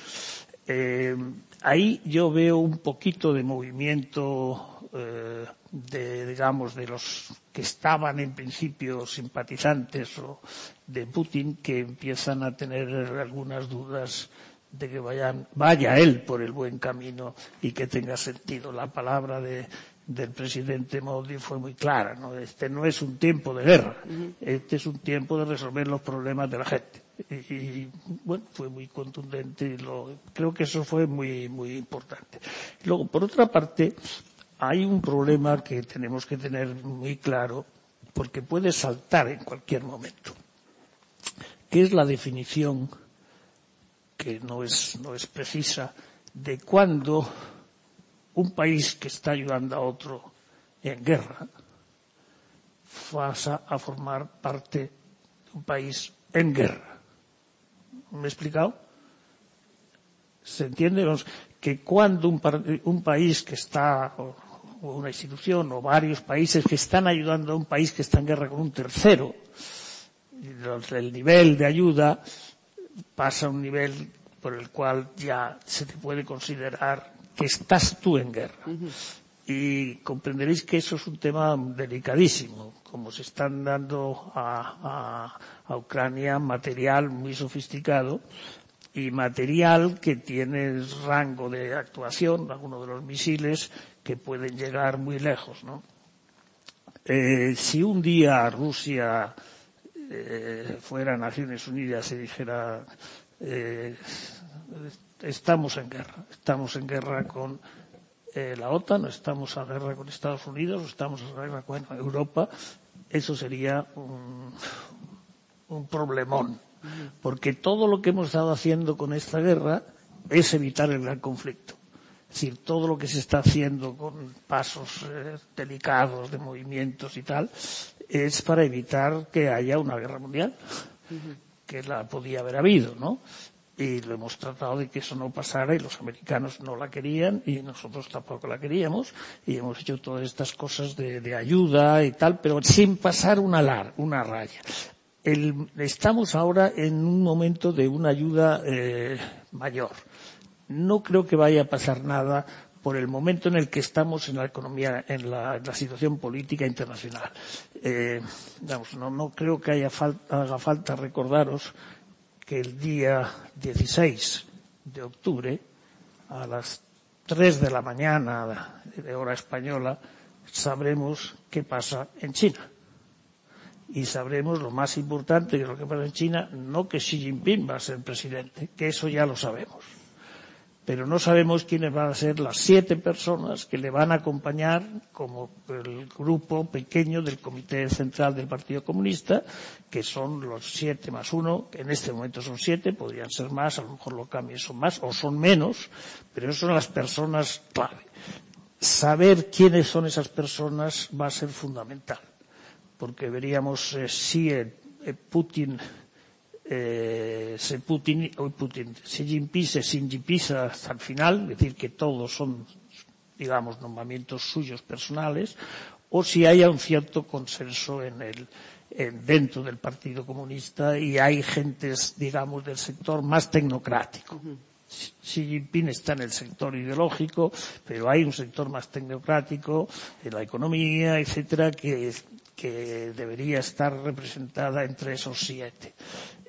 Eh, 0.66 1.16
ahí 1.62 2.00
yo 2.04 2.30
veo 2.30 2.58
un 2.58 2.78
poquito 2.78 3.32
de 3.32 3.42
movimiento 3.42 4.88
eh, 4.92 5.44
de, 5.70 6.26
digamos, 6.26 6.74
de 6.74 6.86
los 6.86 7.28
que 7.52 7.62
estaban 7.62 8.20
en 8.20 8.32
principio 8.32 9.06
simpatizantes 9.06 10.18
o 10.18 10.40
de 10.86 11.06
Putin 11.06 11.56
que 11.56 11.80
empiezan 11.80 12.42
a 12.42 12.56
tener 12.56 12.88
algunas 13.18 13.68
dudas 13.68 14.30
de 14.70 14.88
que 14.88 14.98
vayan, 14.98 15.48
vaya 15.54 15.98
él 15.98 16.22
por 16.22 16.42
el 16.42 16.52
buen 16.52 16.78
camino 16.78 17.34
y 17.62 17.72
que 17.72 17.86
tenga 17.86 18.16
sentido. 18.16 18.72
La 18.72 18.86
palabra 18.86 19.40
de, 19.40 19.66
del 20.06 20.30
presidente 20.30 21.00
Modi 21.00 21.38
fue 21.38 21.58
muy 21.58 21.74
clara, 21.74 22.14
¿no? 22.14 22.34
Este 22.34 22.68
no 22.68 22.84
es 22.84 23.02
un 23.02 23.18
tiempo 23.18 23.54
de 23.54 23.64
guerra, 23.64 23.96
este 24.40 24.76
es 24.76 24.86
un 24.86 24.98
tiempo 24.98 25.38
de 25.38 25.44
resolver 25.44 25.86
los 25.86 26.00
problemas 26.00 26.50
de 26.50 26.58
la 26.58 26.64
gente. 26.64 27.07
Y, 27.30 27.88
bueno, 28.24 28.44
fue 28.52 28.68
muy 28.68 28.86
contundente 28.86 29.66
y 29.66 29.76
lo, 29.78 30.18
creo 30.32 30.54
que 30.54 30.62
eso 30.62 30.84
fue 30.84 31.06
muy, 31.06 31.48
muy 31.48 31.76
importante. 31.76 32.38
Luego, 32.84 33.06
por 33.06 33.24
otra 33.24 33.46
parte, 33.46 33.94
hay 34.58 34.84
un 34.84 35.00
problema 35.00 35.62
que 35.62 35.82
tenemos 35.82 36.26
que 36.26 36.36
tener 36.36 36.68
muy 36.68 37.16
claro 37.16 37.64
porque 38.12 38.42
puede 38.42 38.72
saltar 38.72 39.28
en 39.28 39.44
cualquier 39.44 39.82
momento, 39.82 40.32
que 41.68 41.82
es 41.82 41.92
la 41.92 42.04
definición 42.04 42.88
que 44.16 44.40
no 44.40 44.62
es, 44.62 44.98
no 45.00 45.14
es 45.14 45.26
precisa 45.26 45.94
de 46.34 46.58
cuándo 46.58 47.28
un 48.34 48.50
país 48.52 48.94
que 48.94 49.08
está 49.08 49.32
ayudando 49.32 49.76
a 49.76 49.80
otro 49.80 50.32
en 50.82 51.04
guerra 51.04 51.46
pasa 53.12 53.62
a 53.66 53.78
formar 53.78 54.40
parte 54.40 54.78
de 54.78 55.50
un 55.54 55.62
país 55.62 56.12
en 56.32 56.54
guerra. 56.54 56.97
¿Me 58.10 58.24
he 58.24 58.26
explicado? 58.28 58.74
¿Se 60.42 60.66
entiende? 60.66 61.04
Que 61.60 61.80
cuando 61.80 62.28
un, 62.28 62.40
un 62.84 63.02
país 63.02 63.42
que 63.42 63.54
está 63.54 64.14
o 64.18 64.34
una 64.82 65.08
institución 65.08 65.72
o 65.72 65.82
varios 65.82 66.20
países 66.20 66.64
que 66.64 66.76
están 66.76 67.06
ayudando 67.06 67.52
a 67.52 67.56
un 67.56 67.64
país 67.64 67.92
que 67.92 68.02
está 68.02 68.20
en 68.20 68.26
guerra 68.26 68.48
con 68.48 68.60
un 68.60 68.70
tercero, 68.70 69.34
el 70.90 71.12
nivel 71.12 71.58
de 71.58 71.66
ayuda 71.66 72.22
pasa 73.14 73.46
a 73.46 73.50
un 73.50 73.60
nivel 73.62 74.10
por 74.40 74.54
el 74.54 74.70
cual 74.70 75.10
ya 75.16 75.58
se 75.64 75.84
te 75.86 75.94
puede 75.94 76.24
considerar 76.24 77.12
que 77.34 77.46
estás 77.46 77.98
tú 78.00 78.18
en 78.18 78.32
guerra. 78.32 78.64
Y 79.46 79.96
comprenderéis 79.96 80.62
que 80.62 80.76
eso 80.76 80.96
es 80.96 81.06
un 81.06 81.18
tema 81.18 81.56
delicadísimo, 81.56 82.77
como 82.90 83.10
se 83.10 83.22
están 83.22 83.64
dando 83.64 84.32
a, 84.34 85.38
Ucrania 85.68 86.38
material 86.38 87.10
muy 87.10 87.34
sofisticado 87.34 88.20
y 88.94 89.10
material 89.10 90.00
que 90.00 90.16
tiene 90.16 90.82
rango 91.06 91.50
de 91.50 91.74
actuación, 91.74 92.50
algunos 92.50 92.80
de 92.80 92.94
los 92.94 93.02
misiles 93.02 93.70
que 94.02 94.16
pueden 94.16 94.56
llegar 94.56 94.96
muy 94.96 95.18
lejos. 95.18 95.62
Eh, 97.04 97.54
si 97.54 97.82
un 97.82 98.00
día 98.00 98.48
Rusia 98.50 99.34
eh, 100.10 100.78
fuera 100.80 101.14
a 101.14 101.18
Naciones 101.18 101.68
Unidas 101.68 102.10
y 102.12 102.16
dijera 102.16 102.84
eh, 103.40 103.94
estamos 105.22 105.76
en 105.76 105.90
guerra, 105.90 106.24
estamos 106.30 106.76
en 106.76 106.86
guerra 106.86 107.24
con 107.24 107.60
eh, 108.38 108.56
la 108.56 108.70
OTAN, 108.70 109.06
estamos 109.06 109.56
en 109.56 109.66
guerra 109.66 109.96
con 109.96 110.08
Estados 110.08 110.46
Unidos, 110.46 110.84
estamos 110.86 111.20
en 111.22 111.34
guerra 111.34 111.62
con 111.62 111.84
Europa, 111.90 112.48
eso 113.10 113.34
sería 113.34 113.84
un, 113.96 114.52
un 115.68 115.86
problemón, 115.88 116.60
porque 117.20 117.52
todo 117.54 117.88
lo 117.88 118.00
que 118.00 118.10
hemos 118.10 118.26
estado 118.26 118.52
haciendo 118.52 118.96
con 118.96 119.12
esta 119.12 119.40
guerra 119.40 119.82
es 120.30 120.54
evitar 120.54 120.90
el 120.90 121.02
gran 121.02 121.18
conflicto. 121.18 121.74
Es 122.28 122.34
decir, 122.34 122.58
todo 122.58 122.86
lo 122.86 122.96
que 122.96 123.08
se 123.08 123.18
está 123.18 123.38
haciendo 123.38 123.96
con 123.96 124.34
pasos 124.46 125.04
eh, 125.10 125.36
delicados 125.56 126.30
de 126.30 126.38
movimientos 126.38 127.16
y 127.16 127.22
tal, 127.22 127.50
es 128.08 128.42
para 128.42 128.62
evitar 128.62 129.28
que 129.32 129.48
haya 129.48 129.78
una 129.78 129.96
guerra 129.96 130.18
mundial, 130.18 130.54
que 131.66 131.82
la 131.82 132.06
podía 132.06 132.40
haber 132.40 132.56
habido, 132.56 132.94
¿no? 132.94 133.20
Y 133.78 134.00
lo 134.00 134.14
hemos 134.14 134.36
tratado 134.38 134.76
de 134.76 134.88
que 134.88 134.98
eso 134.98 135.14
no 135.14 135.30
pasara 135.30 135.74
y 135.74 135.78
los 135.78 136.00
americanos 136.00 136.60
no 136.60 136.76
la 136.76 136.90
querían 136.90 137.42
y 137.46 137.62
nosotros 137.62 138.08
tampoco 138.08 138.46
la 138.48 138.58
queríamos 138.58 139.14
y 139.46 139.56
hemos 139.56 139.80
hecho 139.80 139.98
todas 139.98 140.24
estas 140.24 140.52
cosas 140.52 140.96
de, 140.96 141.34
ayuda 141.34 142.02
y 142.04 142.12
tal, 142.12 142.40
pero 142.40 142.60
sin 142.62 142.96
pasar 142.96 143.38
una, 143.38 143.62
lar, 143.62 143.94
una 143.96 144.24
raya. 144.24 144.60
El, 145.22 145.68
estamos 145.76 146.34
ahora 146.34 146.72
en 146.76 147.04
un 147.04 147.22
momento 147.22 147.72
de 147.72 147.86
una 147.86 148.08
ayuda 148.08 148.62
eh, 148.64 149.16
mayor 149.52 149.92
no 150.68 151.02
creo 151.02 151.26
que 151.26 151.36
vaya 151.36 151.62
a 151.62 151.64
pasar 151.64 152.04
nada 152.04 152.46
por 152.82 152.96
el 152.96 153.08
momento 153.08 153.48
en 153.48 153.56
el 153.56 153.68
que 153.68 153.80
estamos 153.80 154.28
en 154.28 154.36
la 154.36 154.44
economía, 154.44 155.04
en 155.08 155.30
la, 155.30 155.60
situación 155.72 156.18
política 156.18 156.66
internacional. 156.66 157.30
Eh, 157.82 158.20
vamos, 158.62 158.94
no, 158.94 159.10
no, 159.10 159.30
creo 159.30 159.60
que 159.60 159.72
haya 159.72 159.90
falta, 159.90 160.42
haga 160.42 160.58
falta 160.58 160.94
recordaros 160.94 161.74
que 162.48 162.60
el 162.60 162.80
día 162.80 163.30
16 163.56 164.46
de 164.86 165.02
octubre, 165.02 165.60
a 166.30 166.46
las 166.46 166.80
3 167.26 167.60
de 167.60 167.70
la 167.70 167.82
mañana 167.82 168.82
de 168.96 169.14
hora 169.14 169.34
española, 169.34 169.98
sabremos 170.50 171.36
qué 171.50 171.62
pasa 171.62 172.08
en 172.20 172.32
China. 172.32 172.70
Y 173.90 174.06
sabremos 174.06 174.62
lo 174.62 174.70
más 174.70 174.96
importante 174.96 175.58
que 175.58 175.66
lo 175.66 175.76
que 175.76 175.84
pasa 175.84 176.06
en 176.06 176.12
China, 176.12 176.48
no 176.50 176.88
que 176.88 177.00
Xi 177.00 177.18
Jinping 177.18 177.68
va 177.68 177.76
a 177.76 177.80
ser 177.80 177.98
presidente, 177.98 178.70
que 178.74 178.88
eso 178.88 179.08
ya 179.08 179.26
lo 179.26 179.36
sabemos 179.36 179.97
pero 180.88 181.06
no 181.06 181.18
sabemos 181.18 181.68
quiénes 181.68 181.92
van 181.92 182.08
a 182.08 182.14
ser 182.14 182.40
las 182.40 182.56
siete 182.56 182.96
personas 182.96 183.66
que 183.66 183.76
le 183.76 183.90
van 183.90 184.10
a 184.10 184.24
acompañar 184.24 184.82
como 185.12 185.50
el 185.68 186.08
grupo 186.08 186.64
pequeño 186.64 187.20
del 187.20 187.40
Comité 187.40 187.90
Central 187.90 188.34
del 188.34 188.48
Partido 188.48 188.82
Comunista, 188.82 189.44
que 189.90 190.02
son 190.02 190.40
los 190.48 190.64
siete 190.64 191.10
más 191.10 191.34
uno, 191.34 191.68
en 191.74 191.90
este 191.90 192.10
momento 192.10 192.40
son 192.40 192.56
siete, 192.56 192.94
podrían 192.94 193.28
ser 193.28 193.50
más, 193.50 193.78
a 193.78 193.82
lo 193.82 193.90
mejor 193.90 194.14
lo 194.14 194.30
cambian, 194.30 194.58
son 194.58 194.78
más 194.78 194.98
o 195.02 195.12
son 195.12 195.38
menos, 195.38 195.90
pero 196.32 196.54
son 196.54 196.72
las 196.72 196.86
personas 196.88 197.60
clave. 197.74 198.08
Saber 198.80 199.50
quiénes 199.50 199.88
son 199.88 200.06
esas 200.06 200.28
personas 200.28 201.10
va 201.12 201.26
a 201.26 201.30
ser 201.30 201.50
fundamental, 201.50 202.20
porque 202.96 203.28
veríamos 203.28 203.92
eh, 203.92 204.08
si 204.08 204.48
eh, 204.48 204.72
Putin 205.28 205.78
eh, 206.70 207.56
se 207.58 207.78
Putin, 207.80 208.30
hoy 208.36 208.50
Putin, 208.50 208.94
Xi 208.94 209.24
Jinping 209.24 209.66
se 209.66 209.80
Xi 209.80 210.06
Jinping 210.08 210.56
hasta 210.56 210.92
el 210.92 211.00
final, 211.00 211.42
es 211.42 211.58
decir, 211.58 211.74
que 211.74 211.88
todos 211.90 212.32
son 212.32 212.66
digamos, 213.38 213.80
nombramientos 213.80 214.42
suyos 214.42 214.82
personales, 214.82 215.56
o 216.10 216.24
si 216.24 216.44
haya 216.44 216.68
un 216.68 216.78
cierto 216.78 217.22
consenso 217.26 218.02
en 218.02 218.20
el, 218.20 218.48
en, 218.90 219.24
dentro 219.24 219.62
del 219.62 219.76
Partido 219.76 220.26
Comunista 220.26 220.98
y 220.98 221.18
hay 221.18 221.42
gentes, 221.42 222.14
digamos, 222.18 222.64
del 222.64 222.76
sector 222.76 223.22
más 223.22 223.50
tecnocrático. 223.50 224.40
Xi 224.88 225.46
Jinping 225.46 225.88
está 225.88 226.14
en 226.14 226.22
el 226.22 226.32
sector 226.32 226.74
ideológico, 226.74 227.52
pero 227.86 228.08
hay 228.08 228.24
un 228.24 228.32
sector 228.32 228.70
más 228.70 228.88
tecnocrático 228.88 229.86
de 230.24 230.30
la 230.30 230.42
economía, 230.42 231.20
etcétera, 231.20 231.70
que, 231.70 232.10
que 232.56 233.12
debería 233.14 233.60
estar 233.60 233.92
representada 234.02 234.82
entre 234.82 235.12
esos 235.12 235.38
siete. 235.38 235.94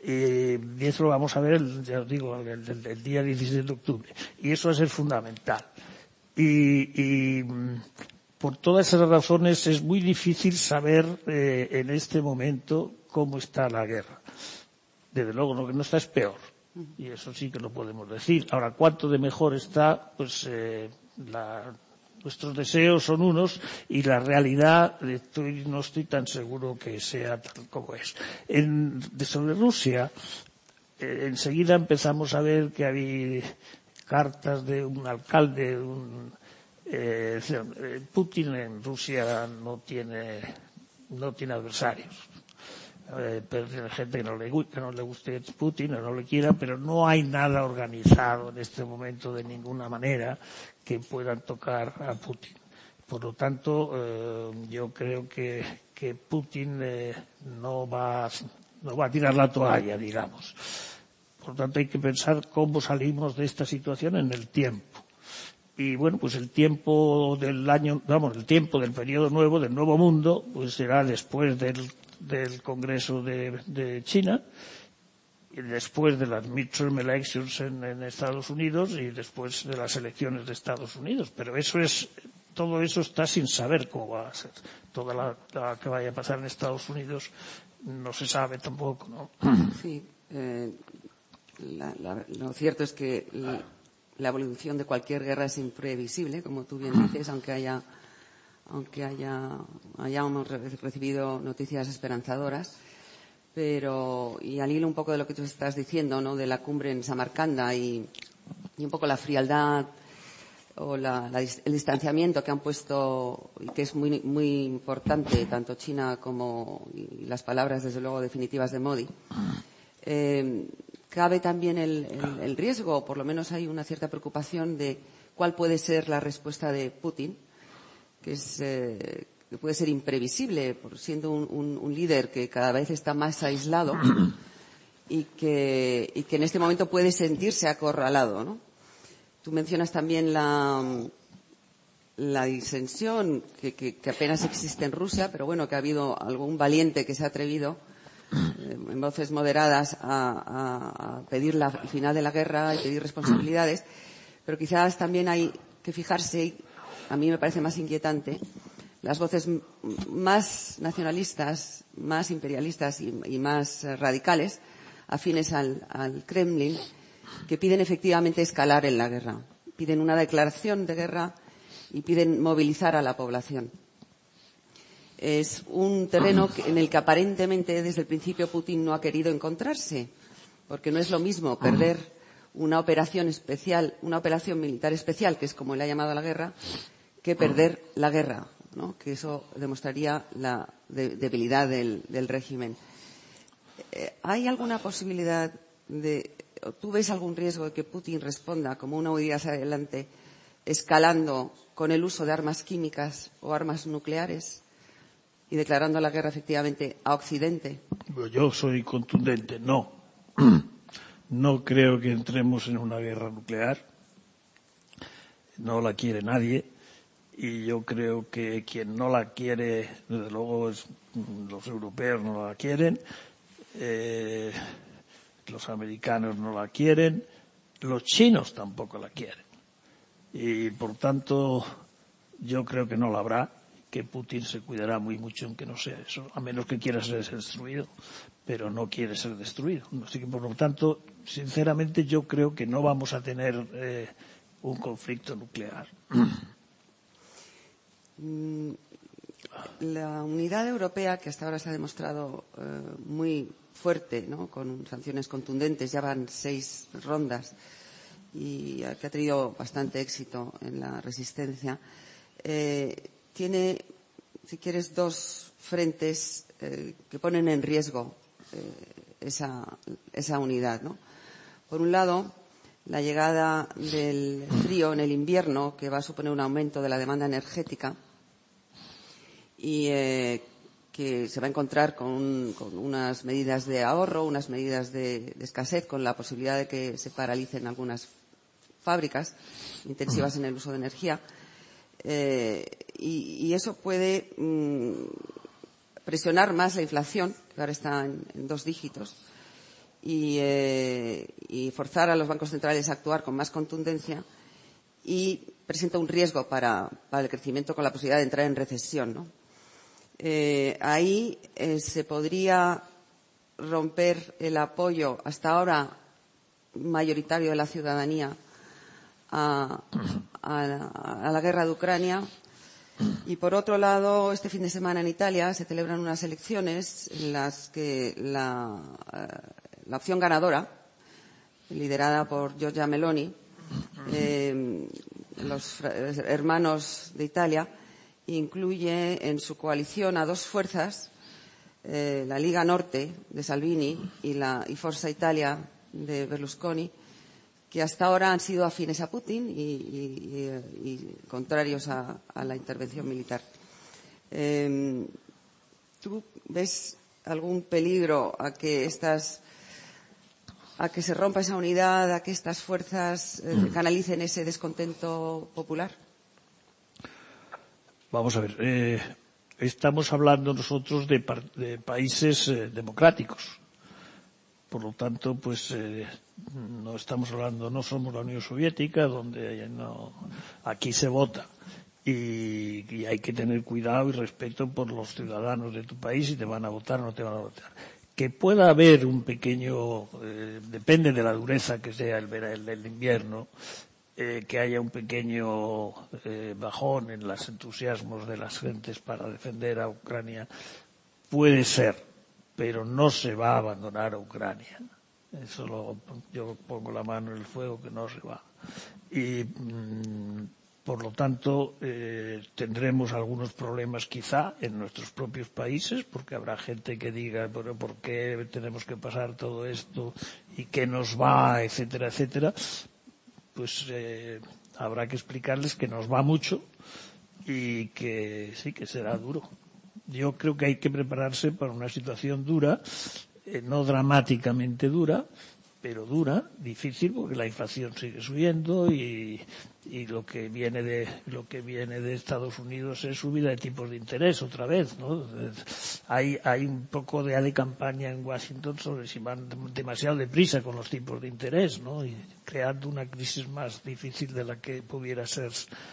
Eh, 0.01 0.59
y 0.79 0.85
eso 0.85 1.03
lo 1.03 1.09
vamos 1.09 1.35
a 1.35 1.41
ver, 1.41 1.61
ya 1.83 2.01
os 2.01 2.07
digo, 2.07 2.35
el, 2.37 2.47
el, 2.47 2.85
el, 2.85 3.03
día 3.03 3.21
16 3.23 3.65
de 3.65 3.73
octubre. 3.73 4.13
Y 4.39 4.51
eso 4.51 4.69
va 4.69 4.73
a 4.73 4.77
ser 4.77 4.89
fundamental. 4.89 5.65
Y, 6.35 7.39
y 7.39 7.43
por 8.37 8.57
todas 8.57 8.87
esas 8.87 9.07
razones 9.09 9.67
es 9.67 9.83
muy 9.83 9.99
difícil 9.99 10.53
saber 10.53 11.05
eh, 11.27 11.67
en 11.71 11.89
este 11.89 12.21
momento 12.21 12.93
cómo 13.07 13.37
está 13.37 13.69
la 13.69 13.85
guerra. 13.85 14.21
Desde 15.11 15.33
luego, 15.33 15.53
lo 15.53 15.67
que 15.67 15.73
no 15.73 15.81
está 15.81 15.97
es 15.97 16.07
peor. 16.07 16.37
Y 16.97 17.07
eso 17.07 17.33
sí 17.33 17.51
que 17.51 17.59
lo 17.59 17.71
podemos 17.71 18.07
decir. 18.09 18.47
Ahora, 18.51 18.71
¿cuánto 18.71 19.09
de 19.09 19.17
mejor 19.17 19.53
está? 19.55 20.13
Pues 20.15 20.47
eh, 20.49 20.89
la, 21.29 21.73
nuestros 22.23 22.55
deseos 22.55 23.03
son 23.03 23.21
unos 23.21 23.59
y 23.87 24.03
la 24.03 24.19
realidad 24.19 24.99
no 25.01 25.79
estoy 25.79 26.03
tan 26.05 26.27
seguro 26.27 26.77
que 26.77 26.99
sea 26.99 27.41
tal 27.41 27.67
como 27.69 27.95
es. 27.95 28.15
En, 28.47 29.01
sobre 29.23 29.53
Rusia, 29.53 30.11
eh, 30.99 31.25
enseguida 31.27 31.75
empezamos 31.75 32.33
a 32.33 32.41
ver 32.41 32.71
que 32.71 32.85
había 32.85 33.41
cartas 34.05 34.65
de 34.65 34.85
un 34.85 35.05
alcalde, 35.07 35.77
un, 35.77 36.33
eh, 36.85 37.39
Putin 38.11 38.55
en 38.55 38.83
Rusia 38.83 39.47
no 39.47 39.77
tiene, 39.85 40.41
no 41.09 41.31
tiene 41.33 41.53
adversarios. 41.53 42.15
Eh, 43.17 43.41
pero 43.47 43.65
hay 43.65 43.89
gente 43.89 44.19
que 44.19 44.23
no, 44.23 44.37
le, 44.37 44.51
que 44.67 44.79
no 44.79 44.91
le 44.91 45.01
guste 45.01 45.41
Putin 45.57 45.95
o 45.95 46.01
no 46.01 46.13
le 46.13 46.25
quiera, 46.25 46.53
pero 46.53 46.77
no 46.77 47.07
hay 47.07 47.23
nada 47.23 47.63
organizado 47.63 48.49
en 48.49 48.59
este 48.59 48.83
momento 48.83 49.33
de 49.33 49.43
ninguna 49.43 49.89
manera 49.89 50.37
que 50.89 50.99
puedan 50.99 51.41
tocar 51.41 51.93
a 52.01 52.15
Putin. 52.15 52.55
Por 53.05 53.23
lo 53.23 53.33
tanto, 53.33 53.91
eh, 53.93 54.51
yo 54.71 54.89
creo 54.91 55.29
que, 55.29 55.63
que 55.93 56.15
Putin 56.15 56.79
eh, 56.81 57.13
no, 57.61 57.87
va, 57.87 58.27
no 58.81 58.97
va 58.97 59.05
a 59.05 59.11
tirar 59.11 59.35
la 59.35 59.51
toalla, 59.51 59.95
digamos. 59.99 60.55
Por 61.37 61.49
lo 61.49 61.53
tanto, 61.53 61.77
hay 61.77 61.85
que 61.85 61.99
pensar 61.99 62.49
cómo 62.49 62.81
salimos 62.81 63.37
de 63.37 63.45
esta 63.45 63.65
situación 63.65 64.15
en 64.15 64.33
el 64.33 64.47
tiempo. 64.47 65.05
Y 65.77 65.95
bueno, 65.95 66.17
pues 66.17 66.33
el 66.33 66.49
tiempo 66.49 67.37
del 67.39 67.69
año, 67.69 68.01
vamos, 68.07 68.35
el 68.35 68.45
tiempo 68.45 68.79
del 68.79 68.91
periodo 68.91 69.29
nuevo, 69.29 69.59
del 69.59 69.75
nuevo 69.75 69.95
mundo, 69.95 70.43
pues 70.51 70.73
será 70.73 71.03
después 71.03 71.59
del, 71.59 71.87
del 72.19 72.63
Congreso 72.63 73.21
de, 73.21 74.01
China, 74.03 74.41
después 75.61 76.17
de 76.19 76.27
las 76.27 76.47
midterm 76.47 76.99
elections 76.99 77.61
en, 77.61 77.83
en, 77.83 78.03
Estados 78.03 78.49
Unidos 78.49 78.91
y 78.91 79.11
después 79.11 79.65
de 79.65 79.77
las 79.77 79.95
elecciones 79.95 80.45
de 80.45 80.53
Estados 80.53 80.95
Unidos. 80.95 81.31
Pero 81.35 81.55
eso 81.55 81.79
es, 81.79 82.09
todo 82.53 82.81
eso 82.81 83.01
está 83.01 83.25
sin 83.27 83.47
saber 83.47 83.89
cómo 83.89 84.09
va 84.09 84.29
a 84.29 84.33
ser. 84.33 84.51
Toda 84.91 85.13
la, 85.13 85.37
la 85.53 85.77
que 85.77 85.89
vaya 85.89 86.09
a 86.09 86.13
pasar 86.13 86.39
en 86.39 86.45
Estados 86.45 86.89
Unidos 86.89 87.31
no 87.85 88.13
se 88.13 88.27
sabe 88.27 88.57
tampoco, 88.57 89.07
¿no? 89.07 89.29
Sí. 89.81 90.03
Eh, 90.31 90.71
la, 91.59 91.93
la, 91.99 92.25
lo 92.37 92.53
cierto 92.53 92.83
es 92.83 92.93
que 92.93 93.27
la, 93.33 93.61
la 94.17 94.29
evolución 94.29 94.77
de 94.77 94.85
cualquier 94.85 95.23
guerra 95.23 95.45
es 95.45 95.57
imprevisible, 95.57 96.43
como 96.43 96.65
tú 96.65 96.77
bien 96.77 96.93
dices, 97.01 97.29
aunque 97.29 97.51
haya, 97.51 97.81
aunque 98.67 99.03
haya, 99.03 99.57
hayamos 99.97 100.47
recibido 100.47 101.39
noticias 101.39 101.87
esperanzadoras. 101.87 102.77
Pero, 103.61 104.37
y 104.39 104.61
al 104.61 104.71
hilo 104.71 104.87
un 104.87 104.93
poco 104.93 105.11
de 105.11 105.17
lo 105.17 105.27
que 105.27 105.33
tú 105.33 105.43
estás 105.43 105.75
diciendo, 105.75 106.21
¿no? 106.21 106.37
De 106.37 106.47
la 106.47 106.59
cumbre 106.59 106.91
en 106.91 107.03
Samarcanda 107.03 107.75
y, 107.75 108.07
y 108.77 108.85
un 108.85 108.89
poco 108.89 109.05
la 109.05 109.17
frialdad 109.17 109.85
o 110.75 110.95
la, 110.95 111.29
el 111.65 111.73
distanciamiento 111.73 112.41
que 112.41 112.51
han 112.51 112.61
puesto 112.61 113.51
y 113.59 113.67
que 113.71 113.81
es 113.81 113.95
muy, 113.95 114.21
muy 114.21 114.63
importante 114.63 115.45
tanto 115.47 115.75
China 115.75 116.19
como 116.21 116.87
las 117.25 117.43
palabras 117.43 117.83
desde 117.83 117.99
luego 117.99 118.21
definitivas 118.21 118.71
de 118.71 118.79
Modi. 118.79 119.07
Eh, 120.03 120.65
cabe 121.09 121.41
también 121.41 121.77
el, 121.77 122.55
riesgo, 122.55 122.95
o 122.95 123.03
por 123.03 123.17
lo 123.17 123.25
menos 123.25 123.51
hay 123.51 123.67
una 123.67 123.83
cierta 123.83 124.07
preocupación 124.07 124.77
de 124.77 124.99
cuál 125.35 125.53
puede 125.53 125.79
ser 125.79 126.07
la 126.07 126.21
respuesta 126.21 126.71
de 126.71 126.91
Putin, 126.91 127.35
que, 128.21 128.31
es, 128.31 128.61
eh, 128.61 129.27
que 129.49 129.57
puede 129.57 129.73
ser 129.73 129.89
imprevisible, 129.89 130.75
por 130.75 130.97
siendo 130.99 131.31
un, 131.31 131.47
un, 131.49 131.77
un, 131.77 131.93
líder 131.95 132.29
que 132.29 132.49
cada 132.49 132.71
vez 132.71 132.91
está 132.91 133.13
más 133.13 133.41
aislado 133.41 133.95
y 135.09 135.23
que, 135.23 136.11
y 136.13 136.23
que 136.23 136.35
en 136.35 136.43
este 136.43 136.59
momento 136.59 136.89
puede 136.89 137.11
sentirse 137.11 137.67
acorralado. 137.67 138.43
¿no? 138.43 138.59
Tú 139.41 139.51
mencionas 139.51 139.91
también 139.91 140.33
la, 140.33 140.83
la 142.17 142.45
disensión 142.45 143.43
que, 143.59 143.73
que, 143.73 143.95
que 143.95 144.09
apenas 144.11 144.43
existe 144.43 144.85
en 144.85 144.91
Rusia, 144.91 145.31
pero 145.31 145.47
bueno, 145.47 145.67
que 145.67 145.75
ha 145.75 145.79
habido 145.79 146.21
algún 146.21 146.57
valiente 146.57 147.05
que 147.05 147.15
se 147.15 147.23
ha 147.23 147.27
atrevido 147.27 147.77
en 148.31 149.01
voces 149.01 149.31
moderadas 149.31 149.97
a, 150.01 150.31
a, 150.31 151.17
a 151.17 151.21
pedir 151.23 151.55
la, 151.55 151.67
el 151.81 151.89
final 151.89 152.13
de 152.13 152.21
la 152.21 152.29
guerra 152.29 152.75
y 152.75 152.79
pedir 152.79 153.01
responsabilidades, 153.01 153.83
pero 154.45 154.57
quizás 154.57 154.97
también 154.97 155.27
hay 155.27 155.51
que 155.81 155.91
fijarse, 155.91 156.53
a 157.09 157.17
mí 157.17 157.31
me 157.31 157.39
parece 157.39 157.61
más 157.61 157.77
inquietante, 157.79 158.39
las 159.01 159.19
voces 159.19 159.47
más 160.09 160.77
nacionalistas, 160.79 161.83
más 161.95 162.31
imperialistas 162.31 163.01
y, 163.01 163.11
más 163.39 163.83
radicales, 163.99 164.59
afines 165.07 165.53
al, 165.53 166.23
Kremlin, 166.25 166.77
que 167.47 167.57
piden 167.57 167.81
efectivamente 167.81 168.41
escalar 168.41 168.85
en 168.85 168.97
la 168.97 169.09
guerra. 169.09 169.41
Piden 169.75 170.01
una 170.01 170.15
declaración 170.15 170.85
de 170.85 170.95
guerra 170.95 171.35
y 171.91 172.01
piden 172.01 172.41
movilizar 172.41 172.95
a 172.95 173.01
la 173.01 173.15
población 173.15 173.71
es 175.19 175.63
un 175.67 176.07
terreno 176.07 176.49
en 176.65 176.77
el 176.77 176.89
que 176.89 176.97
aparentemente 176.97 177.83
desde 177.83 178.01
el 178.01 178.07
principio 178.07 178.47
Putin 178.47 178.85
no 178.85 178.93
ha 178.93 179.01
querido 179.01 179.29
encontrarse, 179.31 180.09
porque 180.67 180.91
no 180.91 180.99
es 180.99 181.09
lo 181.09 181.19
mismo 181.19 181.59
perder 181.59 181.97
una 182.53 182.79
operación 182.79 183.27
especial, 183.27 183.95
una 184.01 184.17
operación 184.17 184.59
militar 184.59 184.93
especial, 184.93 185.37
que 185.37 185.45
es 185.45 185.53
como 185.53 185.73
él 185.73 185.81
ha 185.81 185.87
llamado 185.87 186.13
la 186.13 186.21
guerra, 186.21 186.53
que 187.21 187.35
perder 187.35 187.83
la 187.95 188.09
guerra, 188.09 188.47
¿no? 188.75 188.97
que 188.97 189.13
eso 189.13 189.45
demostraría 189.55 190.25
la 190.35 190.67
de, 190.87 191.15
debilidad 191.15 191.67
del, 191.67 192.03
del 192.07 192.27
régimen. 192.27 192.75
Eh, 193.91 194.13
¿Hay 194.23 194.47
alguna 194.47 194.79
posibilidad 194.79 195.53
de, 195.87 196.31
tú 196.79 196.91
ves 196.91 197.09
algún 197.09 197.35
riesgo 197.35 197.65
de 197.65 197.73
que 197.73 197.83
Putin 197.83 198.21
responda 198.21 198.77
como 198.77 198.97
una 198.97 199.11
huida 199.11 199.35
hacia 199.35 199.51
adelante, 199.51 200.07
escalando 200.65 201.53
con 201.73 201.91
el 201.91 202.03
uso 202.03 202.25
de 202.25 202.31
armas 202.31 202.63
químicas 202.63 203.31
o 203.41 203.53
armas 203.53 203.87
nucleares? 203.87 204.63
y 205.49 205.55
declarando 205.55 205.99
la 205.99 206.09
guerra 206.11 206.29
efectivamente 206.29 206.97
a 207.03 207.13
Occidente? 207.13 207.79
Yo 208.31 208.51
soy 208.51 208.83
contundente, 208.83 209.59
no. 209.59 209.91
No 211.31 211.63
creo 211.63 211.99
que 211.99 212.11
entremos 212.11 212.67
en 212.69 212.77
una 212.79 212.97
guerra 212.97 213.29
nuclear. 213.29 213.77
No 215.59 215.79
la 215.79 215.93
quiere 215.93 216.23
nadie. 216.23 216.65
Y 217.41 217.63
yo 217.63 217.83
creo 217.83 218.29
que 218.29 218.65
quien 218.65 218.97
no 218.97 219.07
la 219.07 219.29
quiere, 219.29 219.89
desde 220.09 220.29
luego, 220.29 220.71
es, 220.71 220.87
los 221.49 221.65
europeos 221.67 222.21
no 222.21 222.45
la 222.45 222.55
quieren, 222.55 222.99
eh, 223.75 224.51
los 225.47 225.69
americanos 225.69 226.35
no 226.35 226.51
la 226.51 226.67
quieren, 226.67 227.23
los 227.79 228.03
chinos 228.03 228.53
tampoco 228.53 228.97
la 228.97 229.07
quieren. 229.07 229.45
Y 230.33 230.69
por 230.71 230.97
tanto, 230.97 231.65
yo 232.39 232.65
creo 232.65 232.89
que 232.89 232.97
no 232.97 233.09
la 233.09 233.19
habrá 233.19 233.49
que 233.89 234.03
Putin 234.03 234.41
se 234.41 234.59
cuidará 234.59 234.99
muy 234.99 235.17
mucho 235.17 235.45
en 235.45 235.55
que 235.55 235.65
no 235.65 235.77
sea 235.77 235.97
eso, 236.05 236.29
a 236.33 236.41
menos 236.41 236.65
que 236.65 236.77
quiera 236.77 237.01
ser 237.01 237.23
destruido, 237.23 237.87
pero 238.45 238.69
no 238.69 238.89
quiere 238.89 239.15
ser 239.15 239.37
destruido. 239.37 239.87
Así 240.05 240.19
que, 240.19 240.27
por 240.27 240.41
lo 240.41 240.53
tanto, 240.55 241.03
sinceramente 241.23 242.03
yo 242.03 242.23
creo 242.23 242.53
que 242.53 242.67
no 242.67 242.81
vamos 242.81 243.13
a 243.13 243.21
tener 243.23 243.65
eh, 243.75 244.09
un 244.61 244.75
conflicto 244.75 245.37
nuclear. 245.37 245.87
Mm, 248.21 248.71
la 249.81 250.23
unidad 250.23 250.67
europea, 250.67 251.17
que 251.17 251.29
hasta 251.29 251.45
ahora 251.45 251.59
se 251.59 251.69
ha 251.69 251.71
demostrado 251.71 252.43
eh, 252.57 252.61
muy 253.05 253.49
fuerte, 253.73 254.27
con 254.49 254.85
sanciones 254.87 255.27
contundentes, 255.27 255.91
ya 255.91 256.01
van 256.01 256.27
seis 256.27 256.87
rondas 257.03 257.53
y 258.33 258.77
que 258.99 259.07
ha 259.07 259.09
tenido 259.09 259.55
bastante 259.57 260.01
éxito 260.01 260.53
en 260.61 260.79
la 260.79 260.99
resistencia. 261.01 261.79
Eh, 262.43 263.09
tiene, 263.33 263.79
si 264.45 264.57
quieres, 264.57 264.93
dos 264.93 265.53
frentes 265.57 266.45
eh, 266.59 266.93
que 267.09 267.19
ponen 267.19 267.47
en 267.47 267.61
riesgo 267.61 268.15
esa, 269.21 269.65
unidad. 270.39 270.81
Por 271.69 271.81
un 271.81 271.91
lado, 271.91 272.31
la 272.85 273.01
llegada 273.01 273.69
del 273.75 274.45
frío 274.63 274.91
en 274.93 274.99
el 274.99 275.11
invierno, 275.11 275.75
que 275.77 275.89
va 275.89 275.97
a 275.99 276.01
suponer 276.01 276.31
un 276.31 276.39
aumento 276.39 276.81
de 276.81 276.89
la 276.89 276.97
demanda 276.97 277.25
energética 277.25 277.95
y 279.59 279.87
eh, 279.87 280.41
que 280.91 281.27
se 281.27 281.39
va 281.39 281.47
a 281.47 281.49
encontrar 281.49 281.95
con, 281.95 282.53
con, 282.57 282.77
unas 282.77 283.25
medidas 283.25 283.65
de 283.65 283.83
ahorro, 283.83 284.25
unas 284.25 284.49
medidas 284.49 284.91
de, 284.91 285.35
escasez, 285.39 285.85
con 285.85 286.03
la 286.03 286.15
posibilidad 286.15 286.57
de 286.57 286.67
que 286.67 286.97
se 286.97 287.09
paralicen 287.09 287.67
algunas 287.67 288.07
fábricas 288.81 289.35
intensivas 289.85 290.35
en 290.37 290.45
el 290.45 290.53
uso 290.53 290.71
de 290.71 290.77
energía. 290.77 291.19
Eh, 292.03 292.65
y, 292.97 293.47
y, 293.47 293.53
eso 293.53 293.75
puede 293.75 294.29
mmm, 294.37 294.93
presionar 296.05 296.53
más 296.53 296.75
la 296.75 296.81
inflación, 296.81 297.35
que 297.53 297.61
ahora 297.61 297.73
está 297.73 298.05
en, 298.05 298.25
en 298.33 298.47
dos 298.47 298.63
dígitos, 298.63 299.15
y, 300.01 300.37
eh, 300.39 301.27
y, 301.49 301.71
forzar 301.71 302.09
a 302.09 302.15
los 302.15 302.27
bancos 302.27 302.49
centrales 302.49 302.89
a 302.89 302.93
actuar 302.93 303.23
con 303.23 303.35
más 303.35 303.51
contundencia 303.51 304.23
y 305.03 305.53
presenta 305.65 305.99
un 305.99 306.07
riesgo 306.07 306.47
para, 306.47 306.89
para 307.09 307.23
el 307.23 307.29
crecimiento 307.29 307.75
con 307.75 307.83
la 307.83 307.91
posibilidad 307.91 308.17
de 308.17 308.23
entrar 308.23 308.45
en 308.45 308.55
recesión. 308.55 309.13
¿no? 309.13 309.38
Eh, 310.21 310.77
ahí 310.81 311.39
eh, 311.55 311.79
se 311.79 312.03
podría 312.03 312.83
romper 313.57 314.35
el 314.39 314.57
apoyo 314.57 315.17
hasta 315.23 315.51
ahora 315.51 315.89
mayoritario 316.73 317.49
de 317.49 317.55
la 317.55 317.65
ciudadanía 317.65 318.35
a, 319.31 319.81
la 320.43 321.41
guerra 321.41 321.65
de 321.65 321.71
Ucrania. 321.71 322.23
Y 323.25 323.37
por 323.37 323.53
otro 323.53 323.77
lado, 323.77 324.33
este 324.33 324.49
fin 324.49 324.61
de 324.61 324.69
semana 324.69 324.99
en 324.99 325.07
Italia 325.07 325.53
se 325.53 325.63
celebran 325.63 326.01
unas 326.01 326.21
elecciones 326.23 327.09
en 327.13 327.31
las 327.31 327.69
que 327.69 328.13
la, 328.17 328.77
la 329.85 329.97
opción 329.97 330.19
ganadora, 330.19 330.69
liderada 331.69 332.27
por 332.27 332.57
Giorgia 332.57 332.87
Meloni, 332.87 333.33
eh, 334.11 334.87
los 335.43 335.81
hermanos 335.81 337.13
de 337.15 337.23
Italia, 337.23 337.67
incluye 338.37 339.27
en 339.29 339.39
su 339.39 339.57
coalición 339.57 340.17
a 340.17 340.25
dos 340.25 340.45
fuerzas, 340.45 341.11
eh, 341.83 342.25
la 342.27 342.39
Liga 342.39 342.63
Norte 342.63 343.11
de 343.29 343.43
Salvini 343.43 343.97
y 344.23 344.33
la 344.33 344.65
y 344.67 344.75
Forza 344.75 345.09
Italia 345.09 345.57
de 345.93 346.25
Berlusconi, 346.25 346.91
que 347.69 347.81
hasta 347.81 348.05
ahora 348.05 348.31
han 348.31 348.39
sido 348.39 348.65
afines 348.65 348.99
a 349.01 349.09
Putin 349.09 349.49
y, 349.49 349.61
y, 349.61 350.49
y 350.83 351.15
contrarios 351.27 351.87
a, 351.87 352.19
a, 352.33 352.43
la 352.43 352.55
intervención 352.55 353.07
militar. 353.07 353.41
Eh, 354.31 355.05
¿Tú 356.01 356.23
ves 356.47 356.97
algún 357.25 357.61
peligro 357.63 358.35
a 358.39 358.53
que 358.53 358.85
estas 358.85 359.41
a 360.79 360.87
que 360.87 361.01
se 361.01 361.13
rompa 361.13 361.41
esa 361.41 361.57
unidad, 361.57 362.13
a 362.13 362.23
que 362.23 362.31
estas 362.31 362.61
fuerzas 362.61 363.41
eh, 363.43 363.69
canalicen 363.73 364.21
ese 364.21 364.45
descontento 364.45 365.51
popular? 365.53 365.91
Vamos 368.11 368.35
a 368.37 368.41
ver, 368.41 368.55
eh, 368.59 368.99
estamos 369.59 370.11
hablando 370.13 370.51
nosotros 370.53 371.07
de, 371.07 371.19
países 371.77 372.47
eh, 372.47 372.69
democráticos. 372.69 373.59
Por 374.67 374.83
lo 374.83 374.93
tanto, 374.93 375.35
pues 375.35 375.71
eh, 375.71 376.07
no 376.83 376.95
estamos 376.95 377.31
hablando, 377.31 377.69
no 377.69 377.83
somos 377.83 378.13
la 378.13 378.21
Unión 378.21 378.41
Soviética, 378.41 379.03
donde 379.03 379.69
no, 379.69 380.13
aquí 380.63 380.91
se 380.91 381.07
vota. 381.07 381.45
Y, 382.03 382.85
y, 382.89 383.05
hay 383.05 383.19
que 383.19 383.33
tener 383.33 383.63
cuidado 383.63 384.09
y 384.09 384.13
respeto 384.13 384.67
por 384.67 384.91
los 384.91 385.13
ciudadanos 385.13 385.75
de 385.75 385.83
tu 385.83 385.95
país 385.95 386.27
si 386.27 386.35
te 386.35 386.45
van 386.45 386.65
a 386.65 386.69
votar 386.69 386.99
o 387.01 387.05
no 387.05 387.13
te 387.13 387.21
van 387.21 387.33
a 387.33 387.41
votar. 387.41 387.71
Que 388.15 388.31
pueda 388.31 388.69
haber 388.69 389.05
un 389.05 389.21
pequeño, 389.21 390.09
eh, 390.23 390.61
depende 390.67 391.11
de 391.11 391.21
la 391.21 391.33
dureza 391.33 391.79
que 391.79 391.93
sea 391.93 392.17
el, 392.17 392.33
el, 392.33 392.67
el 392.67 392.85
invierno, 392.87 393.49
eh, 394.21 394.43
que 394.45 394.59
haya 394.59 394.81
un 394.81 394.89
pequeño 394.89 395.93
eh, 396.25 396.53
bajón 396.57 397.09
en 397.09 397.25
los 397.25 397.47
entusiasmos 397.47 398.27
de 398.27 398.35
las 398.35 398.59
gentes 398.59 398.99
para 398.99 399.29
defender 399.29 399.79
a 399.79 399.87
Ucrania. 399.87 400.45
Puede 401.29 401.63
ser, 401.63 401.95
pero 402.53 402.83
no 402.83 403.11
se 403.11 403.33
va 403.33 403.53
a 403.53 403.59
abandonar 403.59 404.15
a 404.15 404.17
Ucrania. 404.17 404.77
Eso 405.41 405.65
lo, 405.65 405.95
yo 406.33 406.57
pongo 406.67 406.91
la 406.91 407.01
mano 407.01 407.31
en 407.31 407.37
el 407.37 407.45
fuego 407.45 407.81
que 407.81 407.91
no 407.91 408.09
se 408.09 408.19
va. 408.19 408.43
Y 409.09 409.45
mmm, 409.45 410.47
por 410.83 411.01
lo 411.01 411.11
tanto 411.11 411.77
eh, 411.79 412.41
tendremos 412.55 413.13
algunos 413.13 413.53
problemas 413.53 414.05
quizá 414.05 414.55
en 414.59 414.79
nuestros 414.79 415.11
propios 415.11 415.47
países 415.47 416.03
porque 416.03 416.35
habrá 416.35 416.57
gente 416.57 416.97
que 416.97 417.13
diga 417.13 417.47
pero 417.53 417.73
por 417.73 417.95
qué 417.97 418.47
tenemos 418.51 418.83
que 418.83 418.97
pasar 418.97 419.37
todo 419.37 419.65
esto 419.65 420.13
y 420.57 420.65
qué 420.65 420.87
nos 420.87 421.15
va 421.15 421.63
etcétera 421.63 422.07
etcétera 422.07 422.53
pues 423.59 423.87
eh, 423.89 424.39
habrá 424.77 425.05
que 425.09 425.17
explicarles 425.17 425.75
que 425.75 425.89
nos 425.89 426.09
va 426.09 426.21
mucho 426.21 426.63
y 427.45 427.87
que 427.87 428.53
sí 428.55 428.71
que 428.71 428.85
será 428.85 429.17
duro. 429.17 429.41
Yo 430.07 430.37
creo 430.37 430.55
que 430.55 430.65
hay 430.67 430.75
que 430.77 430.89
prepararse 430.89 431.51
para 431.51 431.73
una 431.73 431.89
situación 431.89 432.45
dura, 432.45 432.81
eh, 433.45 433.61
no 433.61 433.83
dramáticamente 433.83 434.87
dura, 434.87 435.25
pero 435.81 436.05
dura, 436.05 436.49
difícil, 436.57 437.11
porque 437.11 437.35
la 437.35 437.47
inflación 437.47 437.91
sigue 437.97 438.21
subiendo 438.21 438.89
y, 438.89 439.41
y 439.85 440.07
lo 440.07 440.25
que 440.25 440.49
viene 440.49 440.83
de 440.83 441.07
lo 441.27 441.47
que 441.47 441.61
viene 441.61 442.01
de 442.01 442.13
Estados 442.13 442.59
Unidos 442.59 443.03
es 443.05 443.19
subida 443.19 443.49
de 443.49 443.57
tipos 443.57 443.89
de 443.89 443.95
interés 443.95 444.41
otra 444.41 444.65
vez, 444.65 444.99
¿no? 444.99 445.25
Hay 446.07 446.37
hay 446.43 446.65
un 446.65 446.87
poco 446.87 447.23
de, 447.23 447.41
de 447.41 447.53
campaña 447.53 448.09
en 448.09 448.25
Washington 448.25 448.77
sobre 448.77 449.07
si 449.07 449.19
van 449.19 449.47
demasiado 449.73 450.17
deprisa 450.17 450.61
con 450.61 450.75
los 450.75 450.89
tipos 450.89 451.21
de 451.21 451.27
interés, 451.27 451.81
¿no? 451.81 452.05
Y 452.05 452.15
creando 452.43 452.89
una 452.89 453.09
crisis 453.09 453.47
más 453.47 453.83
difícil 453.83 454.33
de 454.33 454.43
la 454.43 454.59
que 454.59 454.81
pudiera 454.83 455.25
ser 455.25 455.51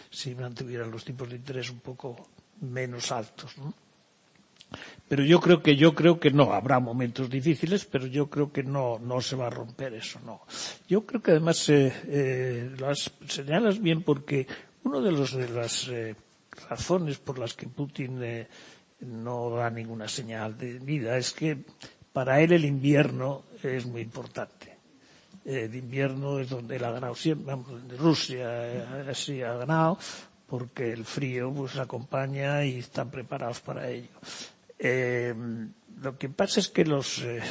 si 0.09 0.35
mantuvieran 0.35 0.91
los 0.91 1.05
tipos 1.05 1.29
de 1.29 1.37
interés 1.37 1.69
un 1.69 1.79
poco 1.79 2.27
menos 2.61 3.11
altos, 3.11 3.57
¿no? 3.57 3.73
Pero 5.07 5.23
yo 5.23 5.39
creo 5.39 5.63
que 5.63 5.77
yo 5.77 5.95
creo 5.95 6.19
que 6.19 6.31
no 6.31 6.51
habrá 6.53 6.79
momentos 6.79 7.29
difíciles, 7.29 7.85
pero 7.85 8.07
yo 8.07 8.29
creo 8.29 8.51
que 8.51 8.63
no 8.63 8.99
no 8.99 9.21
se 9.21 9.37
va 9.37 9.47
a 9.47 9.49
romper 9.49 9.93
eso, 9.93 10.19
no. 10.25 10.41
Yo 10.87 11.05
creo 11.05 11.21
que 11.21 11.31
además 11.31 11.69
eh, 11.69 11.93
eh, 12.07 12.71
las 12.77 13.11
señalas 13.27 13.79
bien 13.81 14.03
porque 14.03 14.47
uno 14.83 15.01
de 15.01 15.11
los 15.11 15.33
de 15.33 15.49
las 15.49 15.87
eh, 15.87 16.15
razones 16.69 17.19
por 17.19 17.39
las 17.39 17.53
que 17.53 17.67
Putin 17.67 18.21
eh, 18.21 18.47
no 19.01 19.51
da 19.51 19.69
ninguna 19.69 20.09
señal 20.09 20.57
de 20.57 20.79
vida 20.79 21.17
es 21.17 21.31
que 21.31 21.57
para 22.11 22.41
él 22.41 22.51
el 22.51 22.65
invierno 22.65 23.43
es 23.63 23.85
muy 23.85 24.01
importante. 24.01 24.75
El 25.45 25.73
invierno 25.75 26.39
es 26.39 26.49
donde 26.49 26.75
él 26.75 26.83
ha 26.83 26.91
ganado 26.91 27.15
siempre, 27.15 27.55
Rusia 27.97 29.01
así 29.09 29.41
ha 29.41 29.53
ganado 29.53 29.97
porque 30.45 30.91
el 30.91 31.05
frío 31.05 31.53
pues 31.53 31.77
acompaña 31.77 32.65
y 32.65 32.79
están 32.79 33.09
preparados 33.09 33.61
para 33.61 33.89
ello 33.89 34.09
Eh, 34.79 35.33
lo 36.01 36.17
que 36.17 36.29
pasa 36.29 36.59
es 36.59 36.69
que 36.69 36.85
los 36.85 37.19
eh, 37.23 37.41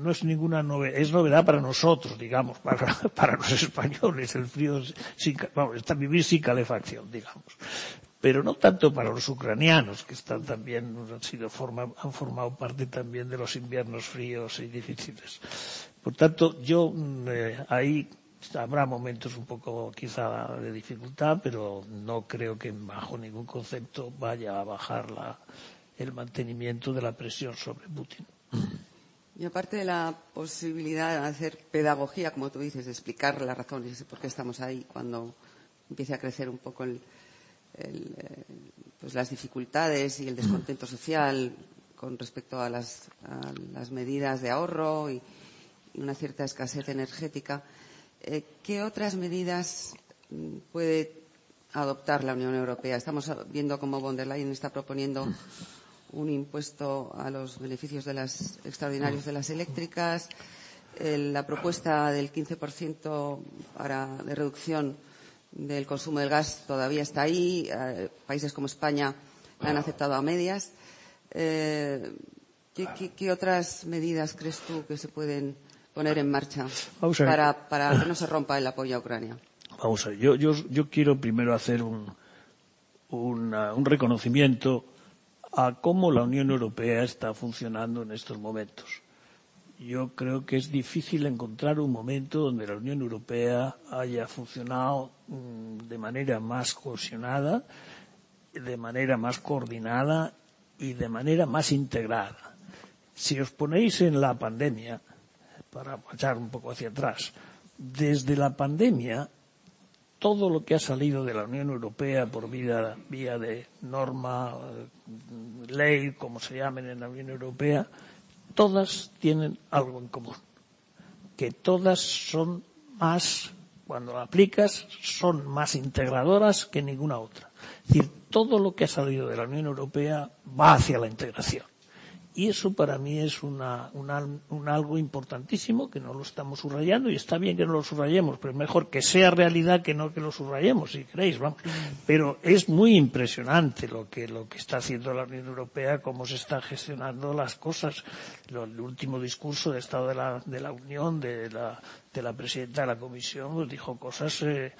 no 0.00 0.10
es 0.10 0.24
ninguna 0.24 0.62
novedad, 0.62 0.96
es 0.98 1.12
novedad 1.12 1.44
para 1.44 1.60
nosotros, 1.60 2.18
digamos, 2.18 2.58
para, 2.66 2.86
para 3.14 3.36
los 3.36 3.52
españoles, 3.52 4.34
el 4.34 4.46
frío 4.46 4.82
sin, 5.16 5.36
vamos, 5.54 5.76
está 5.76 5.94
vivir 5.94 6.24
sin 6.24 6.40
calefacción, 6.40 7.10
digamos. 7.10 7.56
Pero 8.20 8.42
no 8.42 8.54
tanto 8.54 8.92
para 8.92 9.10
los 9.10 9.26
ucranianos, 9.28 10.04
que 10.04 10.12
están 10.12 10.42
también, 10.42 10.94
han 11.10 11.22
sido 11.22 11.48
forma, 11.48 11.90
han 12.02 12.12
formado 12.12 12.54
parte 12.54 12.86
también 12.86 13.30
de 13.30 13.38
los 13.38 13.56
inviernos 13.56 14.04
fríos 14.04 14.58
y 14.60 14.66
difíciles. 14.66 15.40
Por 16.02 16.14
tanto, 16.14 16.60
yo 16.60 16.92
eh, 17.28 17.64
ahí 17.68 18.10
habrá 18.54 18.84
momentos 18.84 19.36
un 19.38 19.46
poco 19.46 19.90
quizá 19.92 20.54
de 20.56 20.70
dificultad, 20.70 21.40
pero 21.42 21.82
no 21.88 22.26
creo 22.26 22.58
que 22.58 22.72
bajo 22.72 23.16
ningún 23.16 23.46
concepto 23.46 24.12
vaya 24.18 24.60
a 24.60 24.64
bajar 24.64 25.10
la, 25.10 25.38
el 26.02 26.12
mantenimiento 26.12 26.92
de 26.92 27.02
la 27.02 27.16
presión 27.16 27.54
sobre 27.56 27.88
Putin. 27.88 28.26
Y 29.38 29.44
aparte 29.44 29.76
de 29.78 29.84
la 29.84 30.14
posibilidad 30.34 31.20
de 31.20 31.26
hacer 31.28 31.58
pedagogía, 31.70 32.30
como 32.32 32.50
tú 32.50 32.58
dices, 32.58 32.84
de 32.86 32.90
explicar 32.92 33.40
las 33.42 33.56
razones 33.56 33.98
de 33.98 34.04
por 34.04 34.18
qué 34.18 34.26
estamos 34.26 34.60
ahí 34.60 34.84
cuando 34.92 35.34
empiece 35.88 36.12
a 36.14 36.18
crecer 36.18 36.48
un 36.48 36.58
poco 36.58 36.84
el, 36.84 37.00
el, 37.74 38.14
pues 39.00 39.14
las 39.14 39.30
dificultades 39.30 40.20
y 40.20 40.28
el 40.28 40.36
descontento 40.36 40.86
social 40.86 41.54
con 41.96 42.18
respecto 42.18 42.60
a 42.60 42.68
las, 42.70 43.08
a 43.24 43.52
las 43.72 43.90
medidas 43.90 44.40
de 44.42 44.50
ahorro 44.50 45.10
y, 45.10 45.20
y 45.94 46.00
una 46.00 46.14
cierta 46.14 46.44
escasez 46.44 46.88
energética, 46.88 47.62
eh, 48.22 48.44
¿qué 48.62 48.82
otras 48.82 49.16
medidas 49.16 49.94
mm, 50.30 50.58
puede 50.72 51.12
adoptar 51.72 52.24
la 52.24 52.34
Unión 52.34 52.54
Europea? 52.54 52.96
Estamos 52.96 53.30
viendo 53.50 53.78
cómo 53.78 54.00
von 54.00 54.16
der 54.16 54.26
Leyen 54.26 54.50
está 54.52 54.70
proponiendo 54.70 55.26
un 56.12 56.30
impuesto 56.30 57.12
a 57.16 57.30
los 57.30 57.58
beneficios 57.58 58.04
de 58.04 58.14
las 58.14 58.58
extraordinarios 58.64 59.24
de 59.24 59.32
las 59.32 59.50
eléctricas, 59.50 60.28
la 60.98 61.46
propuesta 61.46 62.10
del 62.10 62.32
15% 62.32 63.38
para, 63.76 64.16
de 64.24 64.34
reducción 64.34 64.96
del 65.52 65.86
consumo 65.86 66.18
del 66.20 66.28
gas 66.28 66.64
todavía 66.66 67.02
está 67.02 67.22
ahí. 67.22 67.68
Eh, 67.72 68.08
países 68.26 68.52
como 68.52 68.66
España 68.66 69.14
la 69.60 69.70
han 69.70 69.76
aceptado 69.76 70.14
a 70.14 70.22
medias. 70.22 70.72
Eh, 71.30 72.12
¿qué, 72.74 72.88
qué, 72.98 73.10
¿Qué 73.10 73.32
otras 73.32 73.84
medidas 73.84 74.34
crees 74.36 74.58
tú 74.58 74.84
que 74.86 74.96
se 74.96 75.08
pueden 75.08 75.56
poner 75.94 76.18
en 76.18 76.30
marcha 76.30 76.66
para, 77.18 77.68
para 77.68 77.98
que 77.98 78.06
no 78.06 78.14
se 78.14 78.26
rompa 78.26 78.58
el 78.58 78.66
apoyo 78.66 78.96
a 78.96 78.98
Ucrania? 78.98 79.38
Vamos 79.82 80.04
a 80.06 80.10
ver, 80.10 80.18
yo, 80.18 80.34
yo, 80.34 80.52
yo 80.68 80.90
quiero 80.90 81.20
primero 81.20 81.54
hacer 81.54 81.82
un, 81.82 82.12
un 83.10 83.84
reconocimiento 83.84 84.84
a 85.52 85.74
cómo 85.80 86.10
la 86.12 86.22
Unión 86.22 86.50
Europea 86.50 87.02
está 87.02 87.34
funcionando 87.34 88.02
en 88.02 88.12
estos 88.12 88.38
momentos. 88.38 88.86
Yo 89.78 90.14
creo 90.14 90.44
que 90.44 90.56
es 90.56 90.70
difícil 90.70 91.24
encontrar 91.26 91.80
un 91.80 91.90
momento 91.90 92.40
donde 92.40 92.66
la 92.66 92.76
Unión 92.76 93.00
Europea 93.00 93.76
haya 93.90 94.26
funcionado 94.26 95.10
mm, 95.28 95.78
de 95.88 95.98
manera 95.98 96.38
más 96.38 96.74
cohesionada, 96.74 97.64
de 98.52 98.76
manera 98.76 99.16
más 99.16 99.38
coordinada 99.38 100.34
y 100.78 100.92
de 100.92 101.08
manera 101.08 101.46
más 101.46 101.72
integrada. 101.72 102.54
Si 103.14 103.40
os 103.40 103.50
ponéis 103.50 104.00
en 104.02 104.20
la 104.20 104.34
pandemia, 104.38 105.00
para 105.70 105.98
echar 106.12 106.36
un 106.36 106.50
poco 106.50 106.70
hacia 106.72 106.88
atrás, 106.88 107.32
desde 107.78 108.36
la 108.36 108.54
pandemia 108.56 109.28
todo 110.20 110.50
lo 110.50 110.64
que 110.64 110.74
ha 110.74 110.78
salido 110.78 111.24
de 111.24 111.32
la 111.34 111.44
Unión 111.44 111.70
Europea 111.70 112.26
por 112.26 112.48
vía, 112.48 112.94
vía 113.08 113.38
de 113.38 113.66
norma, 113.80 114.54
eh, 114.54 114.86
ley, 115.72 116.12
como 116.12 116.38
se 116.38 116.56
llamen 116.58 116.88
en 116.90 117.00
la 117.00 117.08
Unión 117.08 117.30
Europea, 117.30 117.88
todas 118.54 119.10
tienen 119.18 119.58
algo 119.70 119.98
en 119.98 120.08
común. 120.08 120.36
Que 121.38 121.50
todas 121.50 122.00
son 122.00 122.62
más, 122.98 123.50
cuando 123.86 124.12
la 124.12 124.22
aplicas, 124.22 124.86
son 125.00 125.48
más 125.48 125.74
integradoras 125.74 126.66
que 126.66 126.82
ninguna 126.82 127.18
otra. 127.18 127.50
Es 127.84 127.94
decir, 127.94 128.10
todo 128.28 128.58
lo 128.58 128.74
que 128.74 128.84
ha 128.84 128.88
salido 128.88 129.26
de 129.26 129.38
la 129.38 129.44
Unión 129.44 129.66
Europea 129.66 130.30
va 130.58 130.74
hacia 130.74 130.98
la 130.98 131.06
integración. 131.06 131.64
Y 132.32 132.48
eso 132.48 132.72
para 132.72 132.96
mí 132.98 133.18
es 133.18 133.42
una, 133.42 133.90
un 133.92 134.68
algo 134.68 134.96
importantísimo 134.98 135.90
que 135.90 135.98
no 135.98 136.14
lo 136.14 136.22
estamos 136.22 136.60
subrayando 136.60 137.10
y 137.10 137.16
está 137.16 137.38
bien 137.38 137.56
que 137.56 137.66
no 137.66 137.72
lo 137.72 137.82
subrayemos, 137.82 138.38
pero 138.38 138.52
es 138.52 138.56
mejor 138.56 138.88
que 138.88 139.02
sea 139.02 139.32
realidad 139.32 139.82
que 139.82 139.94
no 139.94 140.12
que 140.14 140.20
lo 140.20 140.30
subrayemos, 140.30 140.92
si 140.92 141.04
queréis, 141.04 141.40
vamos. 141.40 141.58
Pero 142.06 142.38
es 142.42 142.68
muy 142.68 142.94
impresionante 142.96 143.88
lo 143.88 144.08
que, 144.08 144.28
lo 144.28 144.48
que 144.48 144.58
está 144.58 144.76
haciendo 144.76 145.12
la 145.12 145.24
Unión 145.24 145.46
Europea, 145.48 146.00
cómo 146.00 146.24
se 146.24 146.36
están 146.36 146.62
gestionando 146.62 147.34
las 147.34 147.56
cosas. 147.56 148.04
el 148.48 148.80
último 148.80 149.18
discurso 149.18 149.72
de 149.72 149.80
Estado 149.80 150.06
de 150.06 150.14
la, 150.14 150.40
de 150.46 150.60
la 150.60 150.70
Unión, 150.70 151.18
de 151.18 151.50
la, 151.50 151.80
de 152.14 152.22
la 152.22 152.32
presidenta 152.32 152.82
de 152.82 152.86
la 152.86 152.96
Comisión, 152.98 153.54
pues 153.54 153.68
dijo 153.68 153.98
cosas 153.98 154.40
eh, 154.42 154.72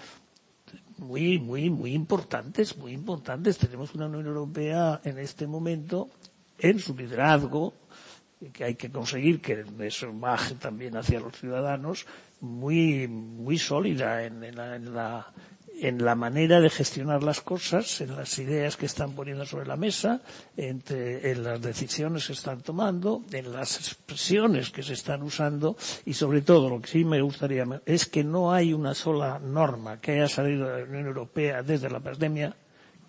muy, 0.99 1.41
muy, 1.41 1.69
muy 1.69 1.95
importantes, 1.95 2.77
muy 2.77 2.93
importantes. 2.93 3.59
Tenemos 3.59 3.93
una 3.95 4.07
Unión 4.07 4.27
Europea 4.27 5.01
en 5.03 5.19
este 5.19 5.49
momento 5.49 6.11
en 6.61 6.79
su 6.79 6.95
liderazgo, 6.97 7.75
que 8.53 8.65
hay 8.65 8.75
que 8.75 8.91
conseguir 8.91 9.41
que 9.41 9.65
eso 9.81 10.11
baje 10.15 10.55
también 10.55 10.97
hacia 10.97 11.21
los 11.21 11.37
ciudadanos, 11.37 12.07
muy, 12.41 13.07
muy 13.07 13.59
sólida 13.59 14.25
en, 14.25 14.43
en, 14.45 14.57
la, 14.57 14.77
en, 14.77 14.95
la, 14.95 15.33
en 15.81 16.05
la 16.05 16.15
manera 16.15 16.61
de 16.61 16.71
gestionar 16.71 17.23
las 17.23 17.41
cosas, 17.43 18.01
en 18.01 18.17
las 18.17 18.39
ideas 18.39 18.77
que 18.79 18.87
están 18.87 19.13
poniendo 19.13 19.45
sobre 19.45 19.67
la 19.67 19.77
mesa, 19.77 20.23
entre, 20.57 21.31
en 21.33 21.43
las 21.43 21.61
decisiones 21.61 22.27
que 22.27 22.33
están 22.33 22.63
tomando, 22.63 23.23
en 23.33 23.53
las 23.53 23.77
expresiones 23.77 24.71
que 24.71 24.83
se 24.83 24.95
están 24.95 25.23
usando 25.23 25.77
y 26.07 26.15
sobre 26.15 26.41
todo 26.41 26.71
lo 26.71 26.81
que 26.81 26.89
sí 26.89 27.05
me 27.05 27.21
gustaría 27.21 27.65
es 27.85 28.07
que 28.07 28.25
no 28.25 28.53
hay 28.53 28.73
una 28.73 28.95
sola 28.95 29.39
norma 29.39 30.01
que 30.01 30.13
haya 30.13 30.29
salido 30.29 30.67
de 30.69 30.81
la 30.83 30.89
Unión 30.89 31.07
Europea 31.07 31.63
desde 31.63 31.91
la 31.91 32.01
pandemia 32.01 32.55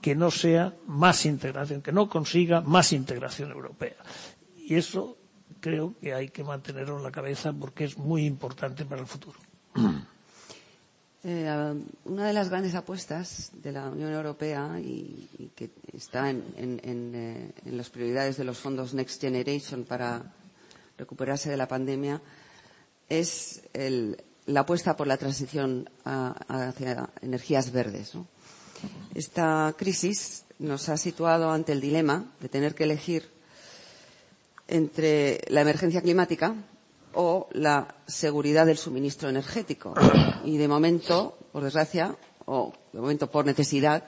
que 0.02 0.16
no 0.16 0.32
sea 0.32 0.74
más 0.88 1.26
integración, 1.26 1.82
que 1.82 1.92
no 1.92 2.10
consiga 2.10 2.62
más 2.62 2.92
integración 2.92 3.52
europea. 3.52 3.96
Y 4.58 4.76
eso 4.76 5.18
creo 5.60 5.96
que 6.02 6.14
hay 6.14 6.30
que 6.30 6.44
mantenerlo 6.44 6.98
en 6.98 7.04
la 7.04 7.12
cabeza 7.12 7.54
porque 7.54 7.86
es 7.86 7.98
muy 7.98 8.26
importante 8.26 8.84
para 8.86 9.02
el 9.02 9.08
futuro. 9.08 9.40
Eh, 11.24 11.46
una 12.06 12.26
de 12.26 12.34
las 12.34 12.50
grandes 12.50 12.74
apuestas 12.74 13.52
de 13.62 13.72
la 13.72 13.88
Unión 13.92 14.12
Europea 14.12 14.80
y, 14.80 15.52
que 15.56 15.70
está 15.94 16.32
en, 16.32 16.44
eh, 16.58 17.52
en, 17.64 17.78
las 17.78 17.92
prioridades 17.92 18.38
de 18.38 18.44
los 18.44 18.58
fondos 18.58 18.96
Next 18.96 19.22
Generation 19.22 19.84
para 19.84 20.34
recuperarse 20.98 21.52
de 21.52 21.58
la 21.58 21.68
pandemia 21.68 22.20
es 23.08 23.62
la 24.48 24.62
apuesta 24.62 24.98
por 24.98 25.06
la 25.06 25.18
transición 25.18 25.88
hacia 26.04 27.10
energías 27.22 27.72
verdes. 27.72 28.16
¿no? 28.16 28.26
Esta 29.13 29.74
crisis 29.78 30.46
nos 30.60 30.89
ha 30.89 30.98
situado 30.98 31.52
ante 31.52 31.72
el 31.72 31.82
dilema 31.82 32.26
de 32.39 32.50
tener 32.50 32.76
que 32.76 32.86
elegir 32.86 33.30
entre 34.67 35.41
la 35.48 35.62
emergencia 35.62 36.02
climática 36.02 36.56
o 37.13 37.50
la 37.52 37.96
seguridad 38.08 38.65
del 38.65 38.78
suministro 38.78 39.30
energético. 39.30 39.94
Y 40.46 40.58
de 40.58 40.67
momento, 40.67 41.38
por 41.52 41.63
desgracia, 41.63 42.15
o 42.46 42.74
de 42.94 43.02
momento 43.02 43.30
por 43.30 43.46
necesidad, 43.46 44.04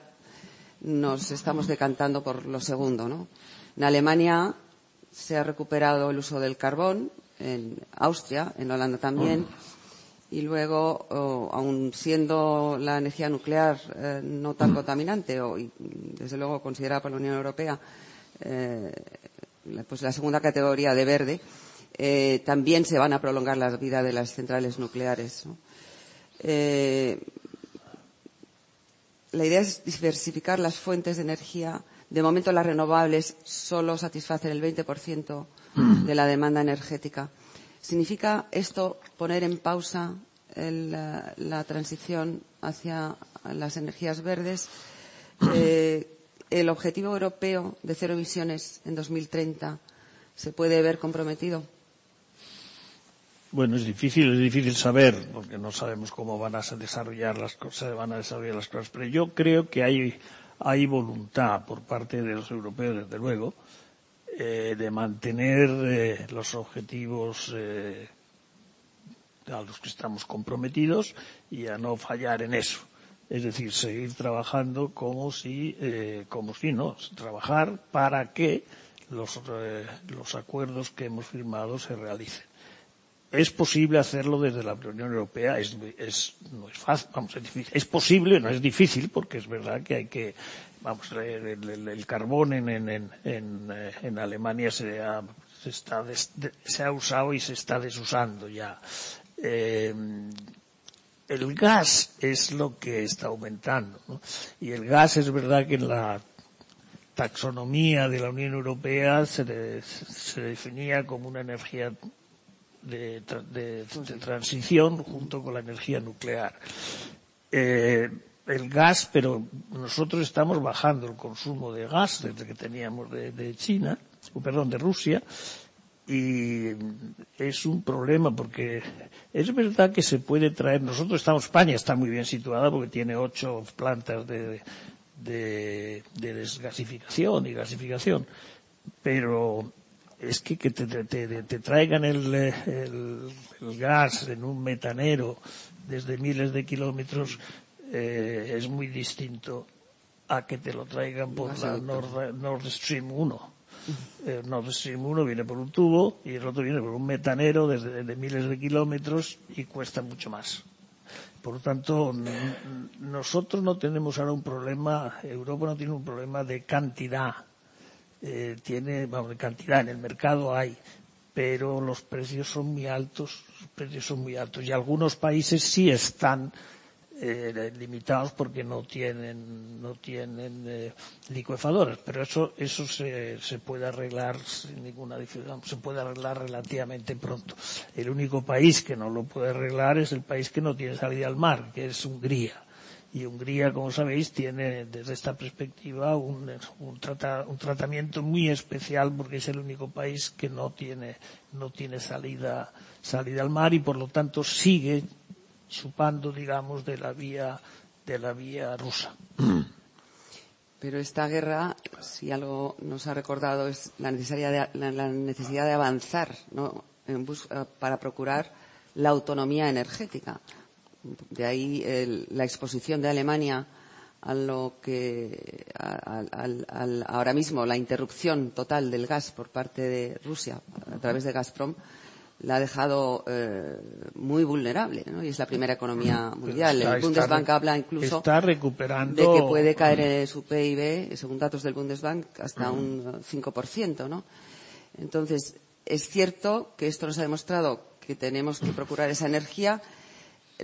nos 0.82 1.32
estamos 1.32 1.68
decantando 1.68 2.24
por 2.24 2.46
lo 2.46 2.60
segundo. 2.60 3.10
¿no? 3.10 3.28
En 3.76 3.84
Alemania 3.84 4.56
se 5.12 5.38
ha 5.38 5.44
recuperado 5.44 6.12
el 6.12 6.18
uso 6.18 6.40
del 6.40 6.58
carbón, 6.58 7.12
en 7.40 7.80
Austria, 7.98 8.54
en 8.58 8.72
Holanda 8.72 8.98
también 9.00 9.48
y 10.34 10.42
luego, 10.42 11.06
aun 11.52 11.92
siendo 11.94 12.76
la 12.80 12.98
energía 12.98 13.30
nuclear 13.30 13.80
eh, 13.96 14.20
no 14.24 14.56
tan 14.56 14.74
contaminante 14.74 15.40
o, 15.40 15.60
y, 15.60 15.70
desde 15.78 16.38
luego, 16.38 16.60
considerada 16.60 17.04
por 17.04 17.12
la 17.12 17.18
Unión 17.18 17.36
Europea 17.36 17.80
eh, 18.42 18.92
pues 19.88 20.02
la 20.02 20.12
segunda 20.12 20.42
categoría 20.42 20.96
de 20.96 21.06
verde, 21.06 21.40
eh, 22.00 22.42
también 22.44 22.84
se 22.84 22.98
van 22.98 23.14
a 23.14 23.22
prolongar 23.22 23.58
la 23.58 23.70
vida 23.78 24.02
de 24.02 24.12
las 24.12 24.34
centrales 24.34 24.80
nucleares. 24.80 25.46
¿no? 25.46 25.56
La 29.32 29.46
idea 29.46 29.60
es 29.62 29.86
diversificar 29.86 30.58
las 30.58 30.76
fuentes 30.80 31.18
de 31.18 31.24
energía. 31.24 31.84
De 32.10 32.24
momento, 32.24 32.52
las 32.52 32.66
renovables 32.66 33.36
solo 33.44 34.00
satisfacen 34.00 34.50
el 34.52 34.62
20% 34.64 35.46
de 36.06 36.16
la 36.16 36.26
demanda 36.26 36.60
energética. 36.62 37.30
¿Significa 37.82 38.48
esto 38.52 38.98
poner 39.24 39.46
en 39.46 39.58
pausa 39.58 40.16
el, 40.54 40.92
la, 40.92 41.64
transición 41.64 42.44
hacia 42.60 43.16
las 43.46 43.78
energías 43.78 44.22
verdes? 44.22 44.68
Eh, 45.56 46.10
¿El 46.50 46.68
objetivo 46.68 47.14
europeo 47.14 47.78
de 47.84 47.96
cero 47.96 48.16
emisiones 48.16 48.82
en 48.84 48.96
2030 48.96 49.80
se 50.36 50.52
puede 50.52 50.82
ver 50.82 51.00
comprometido? 51.00 51.64
Bueno, 53.52 53.78
es 53.78 53.86
difícil, 53.86 54.34
es 54.34 54.40
difícil 54.40 54.76
saber, 54.76 55.16
porque 55.32 55.58
no 55.58 55.72
sabemos 55.72 56.12
cómo 56.12 56.38
van 56.38 56.56
a 56.56 56.62
desarrollar 56.62 57.38
las 57.38 57.56
cosas, 57.56 57.96
van 57.96 58.12
a 58.12 58.18
desarrollar 58.18 58.56
las 58.56 58.68
cosas. 58.68 58.90
Pero 58.90 59.06
yo 59.06 59.34
creo 59.34 59.70
que 59.70 59.84
hay, 59.84 60.20
hay 60.60 60.86
voluntad 60.86 61.66
por 61.66 61.80
parte 61.84 62.22
de 62.22 62.36
los 62.36 62.52
europeos, 62.52 63.06
desde 63.06 63.18
luego, 63.18 63.54
eh, 64.38 64.76
de 64.78 64.92
mantener 64.92 65.70
eh, 65.86 66.28
los 66.30 66.56
objetivos 66.56 67.54
eh, 67.56 68.10
a 69.52 69.62
los 69.62 69.80
que 69.80 69.90
estamos 69.90 70.26
comprometidos 70.26 71.16
y 71.52 71.68
a 71.68 71.78
no 71.78 71.98
fallar 71.98 72.42
en 72.42 72.54
eso. 72.54 72.82
Es 73.30 73.44
decir, 73.44 73.72
seguir 73.72 74.14
trabajando 74.14 74.90
como 74.94 75.32
si, 75.32 75.76
eh, 75.80 76.26
como 76.30 76.54
si 76.54 76.72
no, 76.72 76.96
trabajar 77.16 77.80
para 77.92 78.34
que 78.34 78.66
los, 79.10 79.42
eh, 79.50 79.86
los 80.10 80.36
acuerdos 80.36 80.90
que 80.92 81.06
hemos 81.06 81.28
firmado 81.28 81.80
se 81.80 81.96
realicen. 81.96 82.46
Es 83.32 83.50
posible 83.50 83.98
hacerlo 83.98 84.40
desde 84.40 84.62
la 84.62 84.74
Unión 84.74 85.12
Europea, 85.12 85.58
es, 85.58 85.76
es, 85.98 86.36
no 86.52 86.70
es 86.70 86.78
fácil, 86.78 87.10
vamos, 87.16 87.36
es 87.36 87.42
difícil. 87.42 87.74
Es 87.76 87.86
posible, 87.86 88.40
no 88.40 88.50
es 88.50 88.62
difícil, 88.62 89.10
porque 89.10 89.40
es 89.40 89.48
verdad 89.48 89.82
que 89.82 89.96
hay 89.96 90.06
que, 90.06 90.36
vamos, 90.82 91.12
el, 91.14 91.48
el, 91.48 91.88
el 91.88 92.06
carbón 92.06 92.54
en, 92.54 92.70
en, 92.70 92.90
en, 92.90 93.10
en, 93.24 93.70
eh, 93.74 93.92
en 94.04 94.20
Alemania 94.20 94.70
se 94.70 95.02
ha, 95.02 95.24
se, 95.64 95.70
está 95.70 96.04
des, 96.04 96.32
de, 96.36 96.52
se 96.64 96.84
ha 96.84 96.92
usado 96.92 97.34
y 97.34 97.40
se 97.40 97.54
está 97.54 97.80
desusando 97.80 98.48
ya. 98.48 98.80
Eh, 99.44 99.94
el 101.28 101.54
gas 101.54 102.16
es 102.20 102.52
lo 102.52 102.80
que 102.80 103.04
está 103.04 103.28
aumentando. 103.28 104.00
¿no? 104.08 104.22
Y 104.60 104.72
el 104.72 104.86
gas 104.86 105.18
es 105.18 105.30
verdad 105.32 105.68
que 105.68 105.76
en 105.76 105.88
la 105.88 106.22
taxonomía 107.14 108.08
de 108.08 108.20
la 108.20 108.30
Unión 108.30 108.54
Europea 108.54 109.26
se, 109.26 109.44
de, 109.44 109.82
se 109.82 110.42
definía 110.42 111.06
como 111.06 111.28
una 111.28 111.42
energía 111.42 111.94
de, 112.82 113.22
de, 113.22 113.86
de, 113.86 114.16
transición 114.20 114.98
junto 115.04 115.44
con 115.44 115.54
la 115.54 115.60
energía 115.60 116.00
nuclear. 116.00 116.58
Eh, 117.52 118.10
el 118.48 118.70
gas, 118.70 119.10
pero 119.12 119.44
nosotros 119.72 120.22
estamos 120.22 120.62
bajando 120.62 121.08
el 121.08 121.16
consumo 121.16 121.72
de 121.72 121.88
gas 121.88 122.24
desde 122.24 122.46
que 122.46 122.56
teníamos 122.56 123.10
de, 123.12 123.32
de 123.32 123.56
China, 123.56 123.98
o 124.34 124.42
perdón, 124.42 124.70
de 124.70 124.78
Rusia, 124.78 125.22
y 126.08 126.72
es 127.38 127.66
un 127.66 127.82
problema 127.82 128.36
porque 128.36 128.82
es 129.32 129.56
verdad 129.56 129.92
que 129.92 130.02
se 130.02 130.20
puede 130.20 130.52
traer, 130.52 130.82
nosotros 130.82 131.22
estamos, 131.22 131.46
España 131.46 131.76
está 131.76 131.96
muy 131.96 132.10
bien 132.10 132.26
situada 132.26 132.70
porque 132.70 132.90
tiene 132.90 133.16
ocho 133.16 133.64
plantas 133.76 134.28
de, 134.28 134.62
de, 135.24 136.04
de 136.20 136.34
desgasificación 136.34 137.48
y 137.48 137.54
gasificación, 137.54 138.26
pero 139.02 139.72
es 140.20 140.40
que, 140.40 140.58
que 140.58 140.72
te, 140.72 140.86
te, 140.88 141.60
traigan 141.60 142.06
el, 142.06 142.34
el, 142.34 143.32
gas 143.78 144.28
en 144.28 144.44
un 144.44 144.64
metanero 144.64 145.38
desde 145.88 146.18
miles 146.18 146.54
de 146.54 146.66
kilómetros 146.66 147.40
eh, 147.92 148.56
es 148.58 148.68
muy 148.68 148.88
distinto 148.88 149.68
a 150.28 150.46
que 150.46 150.58
te 150.58 150.74
lo 150.74 150.86
traigan 150.86 151.34
por 151.36 151.58
la 151.60 151.78
Nord, 151.78 152.66
Stream 152.66 153.12
1. 153.12 153.53
El 154.26 154.50
Nord 154.50 154.72
Stream 154.72 155.06
1 155.06 155.26
viene 155.26 155.44
por 155.46 155.58
un 155.58 155.70
tubo 155.72 156.20
y 156.24 156.34
el 156.36 156.48
otro 156.48 156.64
viene 156.64 156.80
por 156.80 156.92
un 156.92 157.06
metanero 157.06 157.68
desde, 157.68 157.90
desde 157.92 158.16
miles 158.16 158.48
de 158.50 158.60
kilómetros 158.60 159.40
y 159.56 159.66
cuesta 159.66 160.02
mucho 160.02 160.30
más. 160.30 160.64
Por 161.42 161.56
lo 161.56 161.60
tanto, 161.60 162.14
nosotros 163.00 163.62
no 163.62 163.78
tenemos 163.78 164.18
ahora 164.18 164.32
un 164.32 164.42
problema, 164.44 165.16
Europa 165.24 165.66
no 165.66 165.76
tiene 165.76 165.92
un 165.92 166.06
problema 166.06 166.44
de 166.44 166.64
cantidad 166.64 167.36
eh, 168.26 168.56
tiene, 168.64 169.06
vamos, 169.06 169.32
de 169.32 169.36
cantidad 169.36 169.82
en 169.82 169.90
el 169.90 169.98
mercado 169.98 170.56
hay, 170.56 170.78
pero 171.34 171.82
los 171.82 172.02
precios 172.02 172.48
son 172.50 172.68
muy 172.68 172.88
altos, 172.88 173.44
los 173.60 173.70
precios 173.72 174.06
son 174.06 174.20
muy 174.22 174.38
altos 174.38 174.64
y 174.64 174.72
algunos 174.72 175.18
países 175.18 175.62
sí 175.62 175.90
están 175.92 176.54
eh, 177.22 177.72
limitados 177.78 178.32
porque 178.32 178.64
no 178.64 178.84
tienen 178.84 179.82
no 179.82 179.96
tienen 179.96 180.64
eh, 180.68 180.94
licuefadores, 181.30 182.00
pero 182.04 182.24
eso 182.24 182.54
eso 182.58 182.88
se, 182.88 183.40
se 183.40 183.60
puede 183.60 183.86
arreglar 183.86 184.40
sin 184.40 184.84
ninguna 184.84 185.18
dificultad, 185.18 185.60
se 185.64 185.78
puede 185.78 186.02
arreglar 186.02 186.40
relativamente 186.40 187.16
pronto. 187.16 187.56
El 187.96 188.10
único 188.10 188.44
país 188.44 188.84
que 188.84 188.96
no 188.96 189.10
lo 189.10 189.24
puede 189.24 189.52
arreglar 189.52 189.98
es 189.98 190.12
el 190.12 190.22
país 190.22 190.50
que 190.50 190.62
no 190.62 190.76
tiene 190.76 190.96
salida 190.96 191.28
al 191.28 191.36
mar, 191.36 191.72
que 191.74 191.86
es 191.86 192.06
Hungría. 192.06 192.64
Y 193.14 193.26
Hungría, 193.26 193.72
como 193.72 193.92
sabéis, 193.92 194.32
tiene 194.32 194.86
desde 194.86 195.14
esta 195.14 195.38
perspectiva 195.38 196.18
un, 196.18 196.52
un, 196.80 197.00
tratamiento 197.60 198.24
muy 198.24 198.50
especial 198.50 199.14
porque 199.16 199.38
es 199.38 199.48
el 199.50 199.60
único 199.60 199.88
país 199.92 200.32
que 200.32 200.50
no 200.50 200.72
tiene, 200.72 201.18
no 201.52 201.70
tiene 201.70 202.00
salida, 202.00 202.74
salida 203.04 203.44
al 203.44 203.52
mar 203.52 203.76
y 203.76 203.80
por 203.80 203.98
lo 203.98 204.08
tanto 204.08 204.44
sigue 204.44 205.04
chupando, 205.74 206.32
digamos, 206.32 206.86
de 206.86 206.98
la 206.98 207.14
vía, 207.14 207.60
de 208.06 208.20
la 208.20 208.34
vía 208.34 208.78
rusa. 208.78 209.16
Pero 210.80 211.00
esta 211.00 211.28
guerra, 211.28 211.76
si 212.02 212.32
algo 212.32 212.76
nos 212.82 213.08
ha 213.08 213.14
recordado, 213.14 213.68
es 213.68 213.92
la 213.98 214.12
necesidad 214.12 214.52
de, 214.52 214.80
la, 214.80 214.92
la 214.92 215.08
necesidad 215.08 215.66
de 215.66 215.74
avanzar 215.74 216.36
¿no? 216.52 216.84
en 217.08 217.26
bus, 217.26 217.48
para 217.80 218.00
procurar 218.00 218.52
la 218.96 219.10
autonomía 219.10 219.70
energética 219.70 220.40
de 221.30 221.46
ahí 221.46 222.26
la 222.30 222.44
exposición 222.44 223.02
de 223.02 223.10
Alemania 223.10 223.68
a 224.22 224.34
lo 224.34 224.76
que 224.82 225.66
ahora 227.08 227.34
mismo 227.34 227.66
la 227.66 227.76
interrupción 227.76 228.52
total 228.52 228.90
del 228.90 229.06
gas 229.06 229.32
por 229.32 229.50
parte 229.50 229.82
de 229.82 230.20
Rusia 230.24 230.62
a 230.92 231.00
través 231.00 231.26
de 231.26 231.34
Gazprom 231.34 231.76
la 232.40 232.56
ha 232.56 232.60
dejado 232.60 233.24
eh, 233.28 233.78
muy 234.16 234.44
vulnerable, 234.44 235.04
¿no? 235.12 235.24
Y 235.24 235.30
es 235.30 235.40
la 235.40 235.46
primera 235.46 235.74
economía 235.74 236.32
mundial. 236.36 236.82
el 236.82 237.02
Bundesbank 237.02 237.50
habla 237.50 237.78
incluso 237.78 238.22
recuperando... 238.42 239.22
de 239.22 239.40
que 239.40 239.46
puede 239.46 239.76
caer 239.76 240.00
eh, 240.02 240.28
su 240.28 240.44
PIB, 240.44 241.16
según 241.16 241.40
datos 241.40 241.64
del 241.64 241.74
Bundesbank, 241.74 242.40
hasta 242.40 242.72
un 242.72 243.22
5%, 243.22 244.10
¿no? 244.10 244.24
Entonces, 244.98 245.56
es 245.86 246.10
cierto 246.10 246.74
que 246.78 246.88
esto 246.88 247.08
nos 247.08 247.18
ha 247.18 247.22
demostrado 247.22 247.94
que 248.00 248.16
tenemos 248.16 248.60
que 248.60 248.74
procurar 248.74 249.10
esa 249.10 249.26
energía 249.26 249.82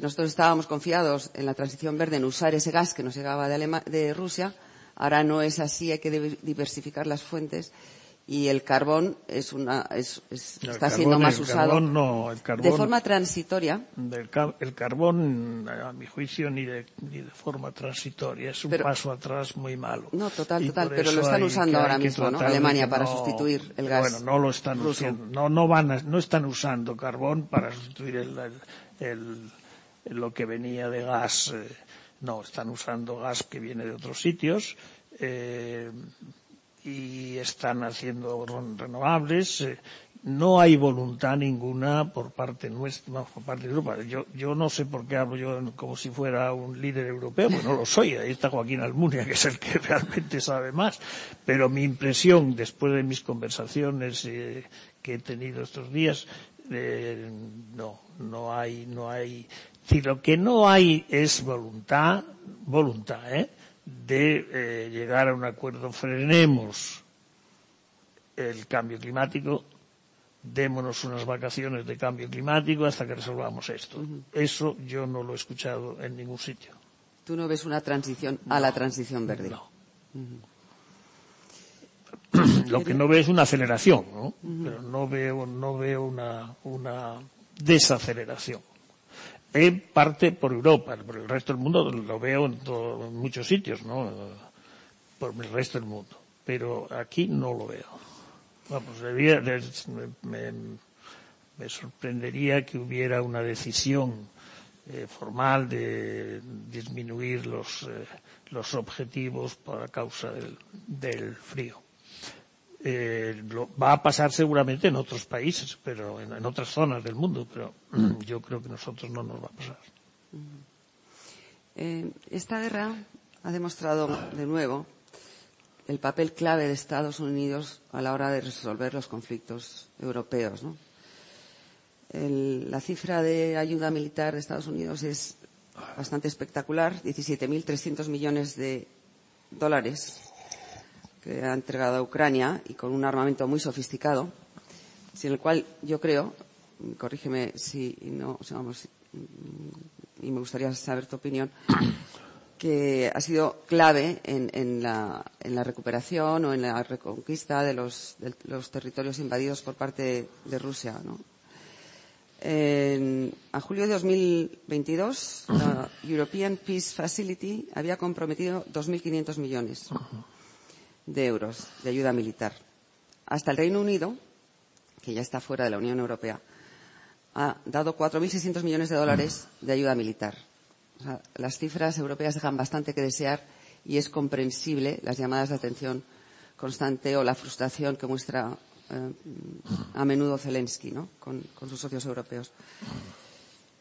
nosotros 0.01 0.29
estábamos 0.29 0.67
confiados 0.67 1.31
en 1.33 1.45
la 1.45 1.53
transición 1.53 1.97
verde, 1.97 2.17
en 2.17 2.25
usar 2.25 2.55
ese 2.55 2.71
gas 2.71 2.93
que 2.93 3.03
nos 3.03 3.15
llegaba 3.15 3.49
de, 3.49 4.13
Rusia. 4.13 4.55
Ahora 4.95 5.23
no 5.23 5.41
es 5.41 5.59
así, 5.59 5.91
hay 5.91 5.99
que 5.99 6.11
diversificar 6.41 7.07
las 7.07 7.23
fuentes 7.23 7.71
y 8.31 8.47
el 8.47 8.61
carbón 8.61 9.17
es 9.27 9.53
una 9.53 9.89
está 9.89 10.91
siendo 10.91 11.17
más 11.17 11.39
usado 11.39 11.79
de 12.61 12.71
forma 12.71 13.01
transitoria. 13.01 13.87
El, 14.59 14.75
carbón, 14.75 15.67
a 15.67 15.91
mi 15.93 16.05
juicio, 16.05 16.51
ni 16.51 16.63
de, 16.63 16.85
forma 17.33 17.71
transitoria. 17.71 18.51
Es 18.51 18.63
un 18.65 18.77
paso 18.77 19.11
atrás 19.11 19.57
muy 19.57 19.75
malo. 19.77 20.09
No, 20.11 20.29
total, 20.29 20.63
total. 20.67 20.89
Pero 20.89 21.11
lo 21.11 21.21
están 21.21 21.41
usando 21.41 21.79
ahora 21.79 21.97
mismo, 21.97 22.29
¿no? 22.29 22.39
Alemania 22.39 22.87
para 22.87 23.07
sustituir 23.07 23.73
el 23.77 23.89
gas. 23.89 24.11
Bueno, 24.11 24.19
no 24.31 24.37
lo 24.37 24.51
están 24.51 24.79
usando. 24.79 25.25
No, 25.25 25.49
no 25.49 25.67
van 25.67 25.87
no 26.05 26.19
están 26.19 26.45
usando 26.45 26.95
carbón 26.95 27.47
para 27.47 27.71
sustituir 27.73 28.17
el 28.99 29.51
lo 30.05 30.33
que 30.33 30.45
venía 30.45 30.87
de 30.89 31.01
gas, 31.03 31.51
eh, 31.53 31.67
no, 32.21 32.41
están 32.41 32.69
usando 32.69 33.17
gas 33.17 33.43
que 33.43 33.59
viene 33.59 33.85
de 33.85 33.91
otros 33.91 34.21
sitios 34.21 34.75
eh, 35.19 35.91
y 36.83 37.37
están 37.37 37.83
haciendo 37.83 38.45
renovables. 38.77 39.61
Eh, 39.61 39.77
no 40.23 40.59
hay 40.59 40.75
voluntad 40.75 41.37
ninguna 41.37 42.11
por 42.11 42.31
parte 42.31 42.69
nuestra, 42.69 43.23
por 43.23 43.43
parte 43.43 43.63
de 43.63 43.69
Europa. 43.69 43.97
Yo, 44.03 44.25
yo 44.35 44.53
no 44.53 44.69
sé 44.69 44.85
por 44.85 45.07
qué 45.07 45.15
hablo 45.15 45.37
yo 45.37 45.71
como 45.77 45.95
si 45.95 46.09
fuera 46.09 46.51
un 46.53 46.81
líder 46.81 47.07
europeo, 47.07 47.49
pues 47.49 47.63
no 47.63 47.73
lo 47.73 47.85
soy. 47.85 48.15
Ahí 48.15 48.31
está 48.31 48.49
Joaquín 48.49 48.81
Almunia, 48.81 49.25
que 49.27 49.31
es 49.31 49.45
el 49.45 49.57
que 49.59 49.79
realmente 49.79 50.41
sabe 50.41 50.71
más. 50.73 50.99
Pero 51.45 51.69
mi 51.69 51.83
impresión, 51.83 52.55
después 52.55 52.93
de 52.93 53.03
mis 53.03 53.21
conversaciones 53.21 54.23
que 54.23 55.13
he 55.13 55.19
tenido 55.19 55.63
estos 55.63 55.91
días, 55.93 56.27
no, 57.75 57.99
no 58.19 58.53
hay, 58.53 58.85
no 58.87 59.09
hay 59.09 59.47
si 59.89 60.01
lo 60.01 60.21
que 60.21 60.37
no 60.37 60.69
hay 60.69 61.03
es 61.09 61.43
voluntad, 61.43 62.23
voluntad, 62.67 63.33
¿eh? 63.33 63.49
De 64.05 64.47
eh, 64.51 64.89
llegar 64.91 65.27
a 65.29 65.33
un 65.33 65.43
acuerdo, 65.45 65.91
frenemos 65.91 67.03
el 68.35 68.67
cambio 68.67 68.97
climático, 68.99 69.63
démonos 70.41 71.03
unas 71.03 71.25
vacaciones 71.25 71.85
de 71.85 71.97
cambio 71.97 72.29
climático 72.29 72.85
hasta 72.85 73.05
que 73.05 73.15
resolvamos 73.15 73.69
esto. 73.69 74.01
Eso 74.33 74.77
yo 74.85 75.05
no 75.05 75.23
lo 75.23 75.33
he 75.33 75.35
escuchado 75.35 76.01
en 76.01 76.15
ningún 76.15 76.37
sitio. 76.37 76.73
¿Tú 77.25 77.35
no 77.35 77.47
ves 77.47 77.65
una 77.65 77.81
transición 77.81 78.39
a 78.49 78.59
la 78.59 78.71
transición 78.71 79.27
verde? 79.27 79.49
No. 79.49 79.69
Lo 82.67 82.83
que 82.83 82.93
no 82.93 83.07
veo 83.07 83.19
es 83.21 83.27
una 83.27 83.41
aceleración, 83.43 84.05
¿no? 84.13 84.33
Pero 84.63 84.81
no 84.81 85.07
veo, 85.07 85.45
no 85.45 85.77
veo 85.77 86.03
una, 86.03 86.55
una 86.63 87.15
desaceleración 87.61 88.61
en 89.53 89.81
parte 89.81 90.31
por 90.31 90.53
Europa, 90.53 90.95
por 90.97 91.17
el 91.17 91.27
resto 91.27 91.53
del 91.53 91.61
mundo 91.61 91.89
lo 91.91 92.19
veo 92.19 92.45
en, 92.45 92.59
muchos 93.15 93.47
sitios, 93.47 93.83
¿no? 93.83 94.11
Por 95.17 95.33
el 95.33 95.51
resto 95.51 95.79
del 95.79 95.87
mundo. 95.87 96.17
Pero 96.45 96.87
aquí 96.93 97.27
no 97.27 97.53
lo 97.53 97.67
veo. 97.67 97.99
Vamos, 98.69 99.01
me, 100.23 101.69
sorprendería 101.69 102.65
que 102.65 102.77
hubiera 102.77 103.21
una 103.21 103.41
decisión 103.41 104.29
eh, 104.87 105.07
formal 105.07 105.67
de 105.67 106.41
disminuir 106.71 107.45
los, 107.45 107.83
eh, 107.83 108.05
los 108.51 108.73
objetivos 108.75 109.55
por 109.55 109.89
causa 109.91 110.31
del 110.87 111.35
frío 111.35 111.81
eh, 112.81 113.41
va 113.81 113.93
a 113.93 114.01
pasar 114.01 114.31
seguramente 114.31 114.87
en 114.87 114.95
otros 114.95 115.25
países, 115.25 115.77
pero 115.83 116.21
en, 116.21 116.45
otras 116.45 116.69
zonas 116.69 117.03
del 117.03 117.15
mundo, 117.15 117.47
pero 117.51 117.73
yo 118.25 118.41
creo 118.41 118.61
que 118.61 118.69
nosotros 118.69 119.11
no 119.11 119.23
nos 119.23 119.41
va 119.41 119.47
a 119.47 119.57
pasar. 119.57 119.79
Eh, 121.75 122.11
esta 122.29 122.59
guerra 122.59 122.95
ha 123.43 123.51
demostrado 123.51 124.07
de 124.35 124.45
nuevo 124.45 124.85
el 125.87 125.99
papel 125.99 126.33
clave 126.33 126.67
de 126.67 126.73
Estados 126.73 127.19
Unidos 127.19 127.81
a 127.91 128.01
la 128.01 128.13
hora 128.13 128.29
de 128.29 128.41
resolver 128.41 128.93
los 128.93 129.07
conflictos 129.07 129.89
europeos. 129.99 130.63
¿no? 130.63 130.77
la 132.11 132.81
cifra 132.81 133.21
de 133.21 133.55
ayuda 133.57 133.91
militar 133.91 134.33
de 134.33 134.39
Estados 134.39 134.67
Unidos 134.67 135.03
es 135.03 135.35
bastante 135.95 136.27
espectacular, 136.27 136.93
17.300 137.03 138.07
millones 138.07 138.55
de 138.55 138.87
dólares 139.51 140.28
que 141.21 141.43
ha 141.43 141.53
entregado 141.53 141.97
a 141.97 142.01
Ucrania 142.01 142.61
y 142.67 142.73
con 142.73 142.91
un 142.91 143.03
armamento 143.05 143.47
muy 143.47 143.59
sofisticado, 143.59 144.29
sin 145.13 145.31
el 145.33 145.39
cual 145.39 145.65
yo 145.81 145.99
creo, 145.99 146.33
corrígeme 146.97 147.53
si 147.55 147.97
no, 148.01 148.39
vamos, 148.51 148.87
y 150.21 150.31
me 150.31 150.39
gustaría 150.39 150.73
saber 150.73 151.05
tu 151.05 151.17
opinión, 151.17 151.49
que 152.57 153.11
ha 153.13 153.21
sido 153.21 153.63
clave 153.67 154.19
en, 154.23 154.83
la, 154.83 155.23
recuperación 155.63 156.45
o 156.45 156.53
en 156.53 156.61
la 156.61 156.83
reconquista 156.83 157.63
de 157.63 157.73
los, 157.73 158.17
territorios 158.71 159.19
invadidos 159.19 159.61
por 159.61 159.75
parte 159.75 160.27
de, 160.45 160.59
Rusia. 160.59 160.99
a 163.51 163.61
julio 163.61 163.83
de 163.83 163.93
2022, 163.93 165.45
la 165.49 165.89
European 166.03 166.57
Peace 166.57 166.93
Facility 166.93 167.69
había 167.75 167.97
comprometido 167.97 168.65
2.500 168.65 169.37
millones 169.37 169.89
de 171.13 171.25
euros 171.25 171.67
de 171.83 171.89
ayuda 171.89 172.13
militar. 172.13 172.53
Hasta 173.25 173.51
el 173.51 173.57
Reino 173.57 173.81
Unido, 173.81 174.15
que 175.01 175.13
ya 175.13 175.21
está 175.21 175.39
fuera 175.41 175.63
de 175.65 175.69
la 175.71 175.77
Unión 175.77 175.99
Europea, 175.99 176.39
ha 177.35 177.57
dado 177.65 177.97
4.600 177.97 178.63
millones 178.63 178.89
de 178.89 178.95
dólares 178.95 179.47
de 179.61 179.73
ayuda 179.73 179.95
militar. 179.95 180.35
las 181.35 181.57
cifras 181.57 181.97
europeas 181.97 182.33
dejan 182.35 182.57
bastante 182.57 182.93
que 182.93 183.01
desear 183.01 183.41
y 183.85 183.97
es 183.97 184.09
comprensible 184.09 184.99
las 185.03 185.17
llamadas 185.17 185.49
de 185.49 185.55
atención 185.55 186.03
constante 186.57 187.15
o 187.15 187.23
la 187.23 187.35
frustración 187.35 187.95
que 187.95 188.05
muestra 188.07 188.57
eh, 188.89 189.11
a 189.93 190.03
menudo 190.03 190.37
Zelensky 190.37 190.91
¿no? 190.91 191.07
con, 191.19 191.41
sus 191.69 191.79
socios 191.79 192.05
europeos. 192.05 192.51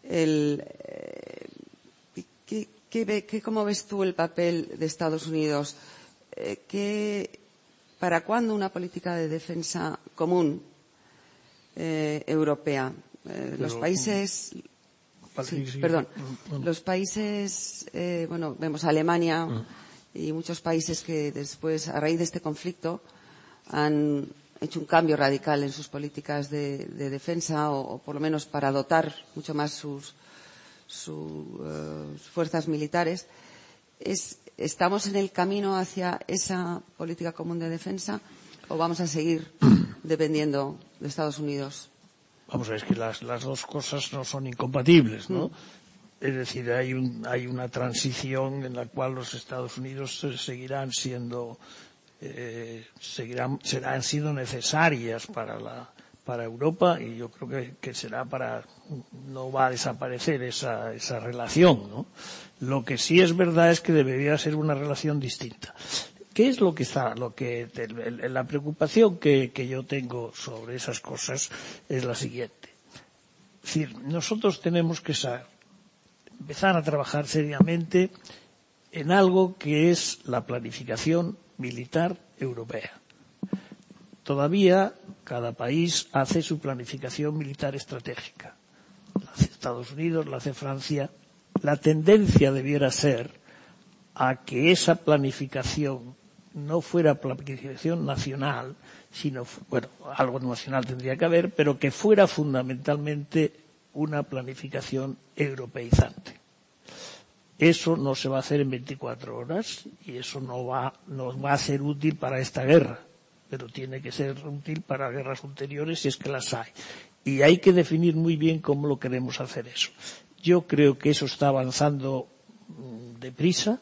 El, 0.05 0.63
eh, 0.85 1.49
¿qué, 2.47 3.43
cómo 3.43 3.65
ves 3.65 3.85
tú 3.87 4.03
el 4.05 4.15
papel 4.15 4.71
de 4.79 4.87
Estados 4.87 5.27
Unidos? 5.27 5.75
¿Qué, 6.69 7.31
¿Para 7.99 8.23
cuándo 8.25 8.55
una 8.55 8.69
política 8.73 9.15
de 9.17 9.29
defensa 9.29 9.99
común 10.15 10.63
europea? 11.77 12.93
los 13.59 13.75
países 13.75 14.53
perdón. 15.81 16.09
Los 16.65 16.81
países, 16.81 17.87
eh, 17.93 18.27
bueno, 18.29 18.57
vemos 18.59 18.85
Alemania 18.85 19.47
mm. 19.47 19.67
y 20.15 20.33
muchos 20.33 20.61
países 20.61 21.03
que 21.03 21.31
después, 21.33 21.89
a 21.89 22.01
raíz 22.01 22.19
de 22.19 22.25
este 22.25 22.41
conflicto, 22.41 23.01
han 23.71 24.27
hecho 24.61 24.81
un 24.81 24.87
cambio 24.87 25.17
radical 25.17 25.63
en 25.63 25.71
sus 25.73 25.89
políticas 25.89 26.51
de, 26.51 26.87
defensa 27.11 27.71
o, 27.71 27.99
por 27.99 28.15
lo 28.17 28.21
menos 28.21 28.47
para 28.47 28.73
dotar 28.73 29.15
mucho 29.37 29.55
más 29.55 29.73
sus, 29.73 30.15
eh, 31.09 32.17
fuerzas 32.33 32.67
militares. 32.67 33.27
¿Estamos 34.59 35.07
en 35.07 35.15
el 35.15 35.31
camino 35.31 35.77
hacia 35.77 36.19
esa 36.27 36.83
política 36.97 37.31
común 37.31 37.61
de 37.61 37.71
defensa 37.71 38.21
o 38.67 38.77
vamos 38.77 38.99
a 38.99 39.07
seguir 39.07 39.47
dependiendo 40.03 40.77
de 40.99 41.07
Estados 41.07 41.39
Unidos? 41.39 41.91
Vamos 42.49 42.67
a 42.67 42.73
ver, 42.73 42.83
es 42.83 42.85
que 42.85 42.97
las, 42.97 43.23
las 43.23 43.45
dos 43.45 43.65
cosas 43.65 44.13
no 44.13 44.25
son 44.25 44.49
incompatibles, 44.49 45.31
¿no? 45.31 45.47
Mm. 45.49 45.53
Es 46.21 46.35
decir, 46.35 46.73
hay, 46.73 46.93
un, 46.93 47.25
hay 47.25 47.47
una 47.47 47.69
transición 47.69 48.65
en 48.65 48.75
la 48.75 48.87
cual 48.87 49.15
los 49.15 49.33
Estados 49.35 49.79
Unidos 49.79 50.27
seguirán 50.37 50.91
siendo, 50.91 51.57
eh, 52.21 52.85
seguirán, 52.99 53.61
serán 53.63 54.03
siendo 54.03 54.33
necesarias 54.33 55.29
para 55.29 55.61
la, 55.61 55.89
para 56.25 56.43
Europa 56.43 57.01
y 57.01 57.17
yo 57.17 57.31
creo 57.31 57.49
que, 57.49 57.75
que, 57.81 57.95
será 57.95 58.25
para, 58.25 58.65
no 59.29 59.53
va 59.53 59.67
a 59.67 59.71
desaparecer 59.71 60.43
esa, 60.43 60.93
esa 60.93 61.21
relación, 61.21 61.89
¿no? 61.89 62.07
Lo 62.61 62.85
que 62.85 62.99
sí 62.99 63.21
es 63.21 63.37
verdad 63.37 63.71
es 63.71 63.81
que 63.81 63.93
debería 63.93 64.37
ser 64.39 64.57
una 64.57 64.75
relación 64.75 65.21
distinta. 65.21 65.75
¿Qué 66.39 66.49
es 66.49 66.61
lo 66.61 66.73
que 66.73 66.85
está, 66.85 67.15
lo 67.17 67.35
que, 67.35 67.69
la 68.31 68.45
preocupación 68.45 69.19
que, 69.19 69.51
yo 69.69 69.83
tengo 69.85 70.33
sobre 70.35 70.77
esas 70.77 71.01
cosas 71.01 71.51
es 71.89 72.05
la 72.05 72.15
siguiente. 72.15 72.69
Es 73.65 73.75
decir, 73.75 73.99
nosotros 74.05 74.61
tenemos 74.61 75.01
que 75.01 75.15
empezar 76.39 76.77
a 76.77 76.83
trabajar 76.83 77.27
seriamente 77.27 78.11
en 78.93 79.11
algo 79.11 79.57
que 79.59 79.91
es 79.91 80.21
la 80.27 80.47
planificación 80.47 81.37
militar 81.57 82.17
europea. 82.39 82.93
Todavía 84.23 84.95
cada 85.25 85.53
país 85.53 86.09
hace 86.13 86.43
su 86.43 86.61
planificación 86.61 87.37
militar 87.37 87.75
estratégica. 87.75 88.55
La 89.25 89.31
hace 89.33 89.47
Estados 89.47 89.91
Unidos, 89.91 90.27
la 90.29 90.37
hace 90.37 90.55
Francia. 90.55 91.11
La 91.63 91.77
tendencia 91.77 92.53
debiera 92.53 92.91
ser 92.91 93.31
a 94.15 94.45
que 94.45 94.73
esa 94.73 94.97
planificación 94.97 96.17
no 96.55 96.81
fuera 96.81 97.15
planificación 97.21 98.05
nacional, 98.05 98.75
sino, 99.13 99.47
bueno, 99.71 99.89
algo 100.17 100.41
nacional 100.41 100.87
tendría 100.87 101.17
que 101.17 101.25
haber, 101.25 101.51
pero 101.51 101.79
que 101.79 101.91
fuera 101.91 102.27
fundamentalmente 102.27 103.53
una 103.95 104.23
planificación 104.23 105.17
europeizante. 105.37 106.35
Eso 107.59 107.97
no 107.97 108.15
se 108.15 108.29
va 108.29 108.37
a 108.37 108.41
hacer 108.41 108.61
en 108.61 108.71
24 108.71 109.37
horas 109.37 109.85
y 110.05 110.17
eso 110.17 110.41
no 110.41 110.67
va, 110.67 110.95
va 111.09 111.53
a 111.53 111.59
ser 111.59 111.83
útil 111.83 112.17
para 112.17 112.39
esta 112.39 112.65
guerra, 112.65 113.01
pero 113.51 113.67
tiene 113.67 114.01
que 114.01 114.13
ser 114.13 114.37
útil 114.47 114.83
para 114.83 115.11
guerras 115.11 115.43
ulteriores 115.43 116.01
si 116.01 116.09
es 116.09 116.17
que 116.17 116.29
las 116.29 116.55
hay. 116.55 116.71
Y 117.25 117.43
hay 117.43 117.59
que 117.59 117.73
definir 117.73 118.15
muy 118.15 118.37
bien 118.37 118.61
cómo 118.61 118.87
lo 118.87 119.01
queremos 119.01 119.41
hacer 119.41 119.67
eso. 119.67 119.91
Yo 120.43 120.67
creo 120.67 120.99
que 120.99 121.11
eso 121.11 121.27
está 121.27 121.49
avanzando 121.49 122.29
mm, 122.69 123.21
deprisa, 123.21 123.81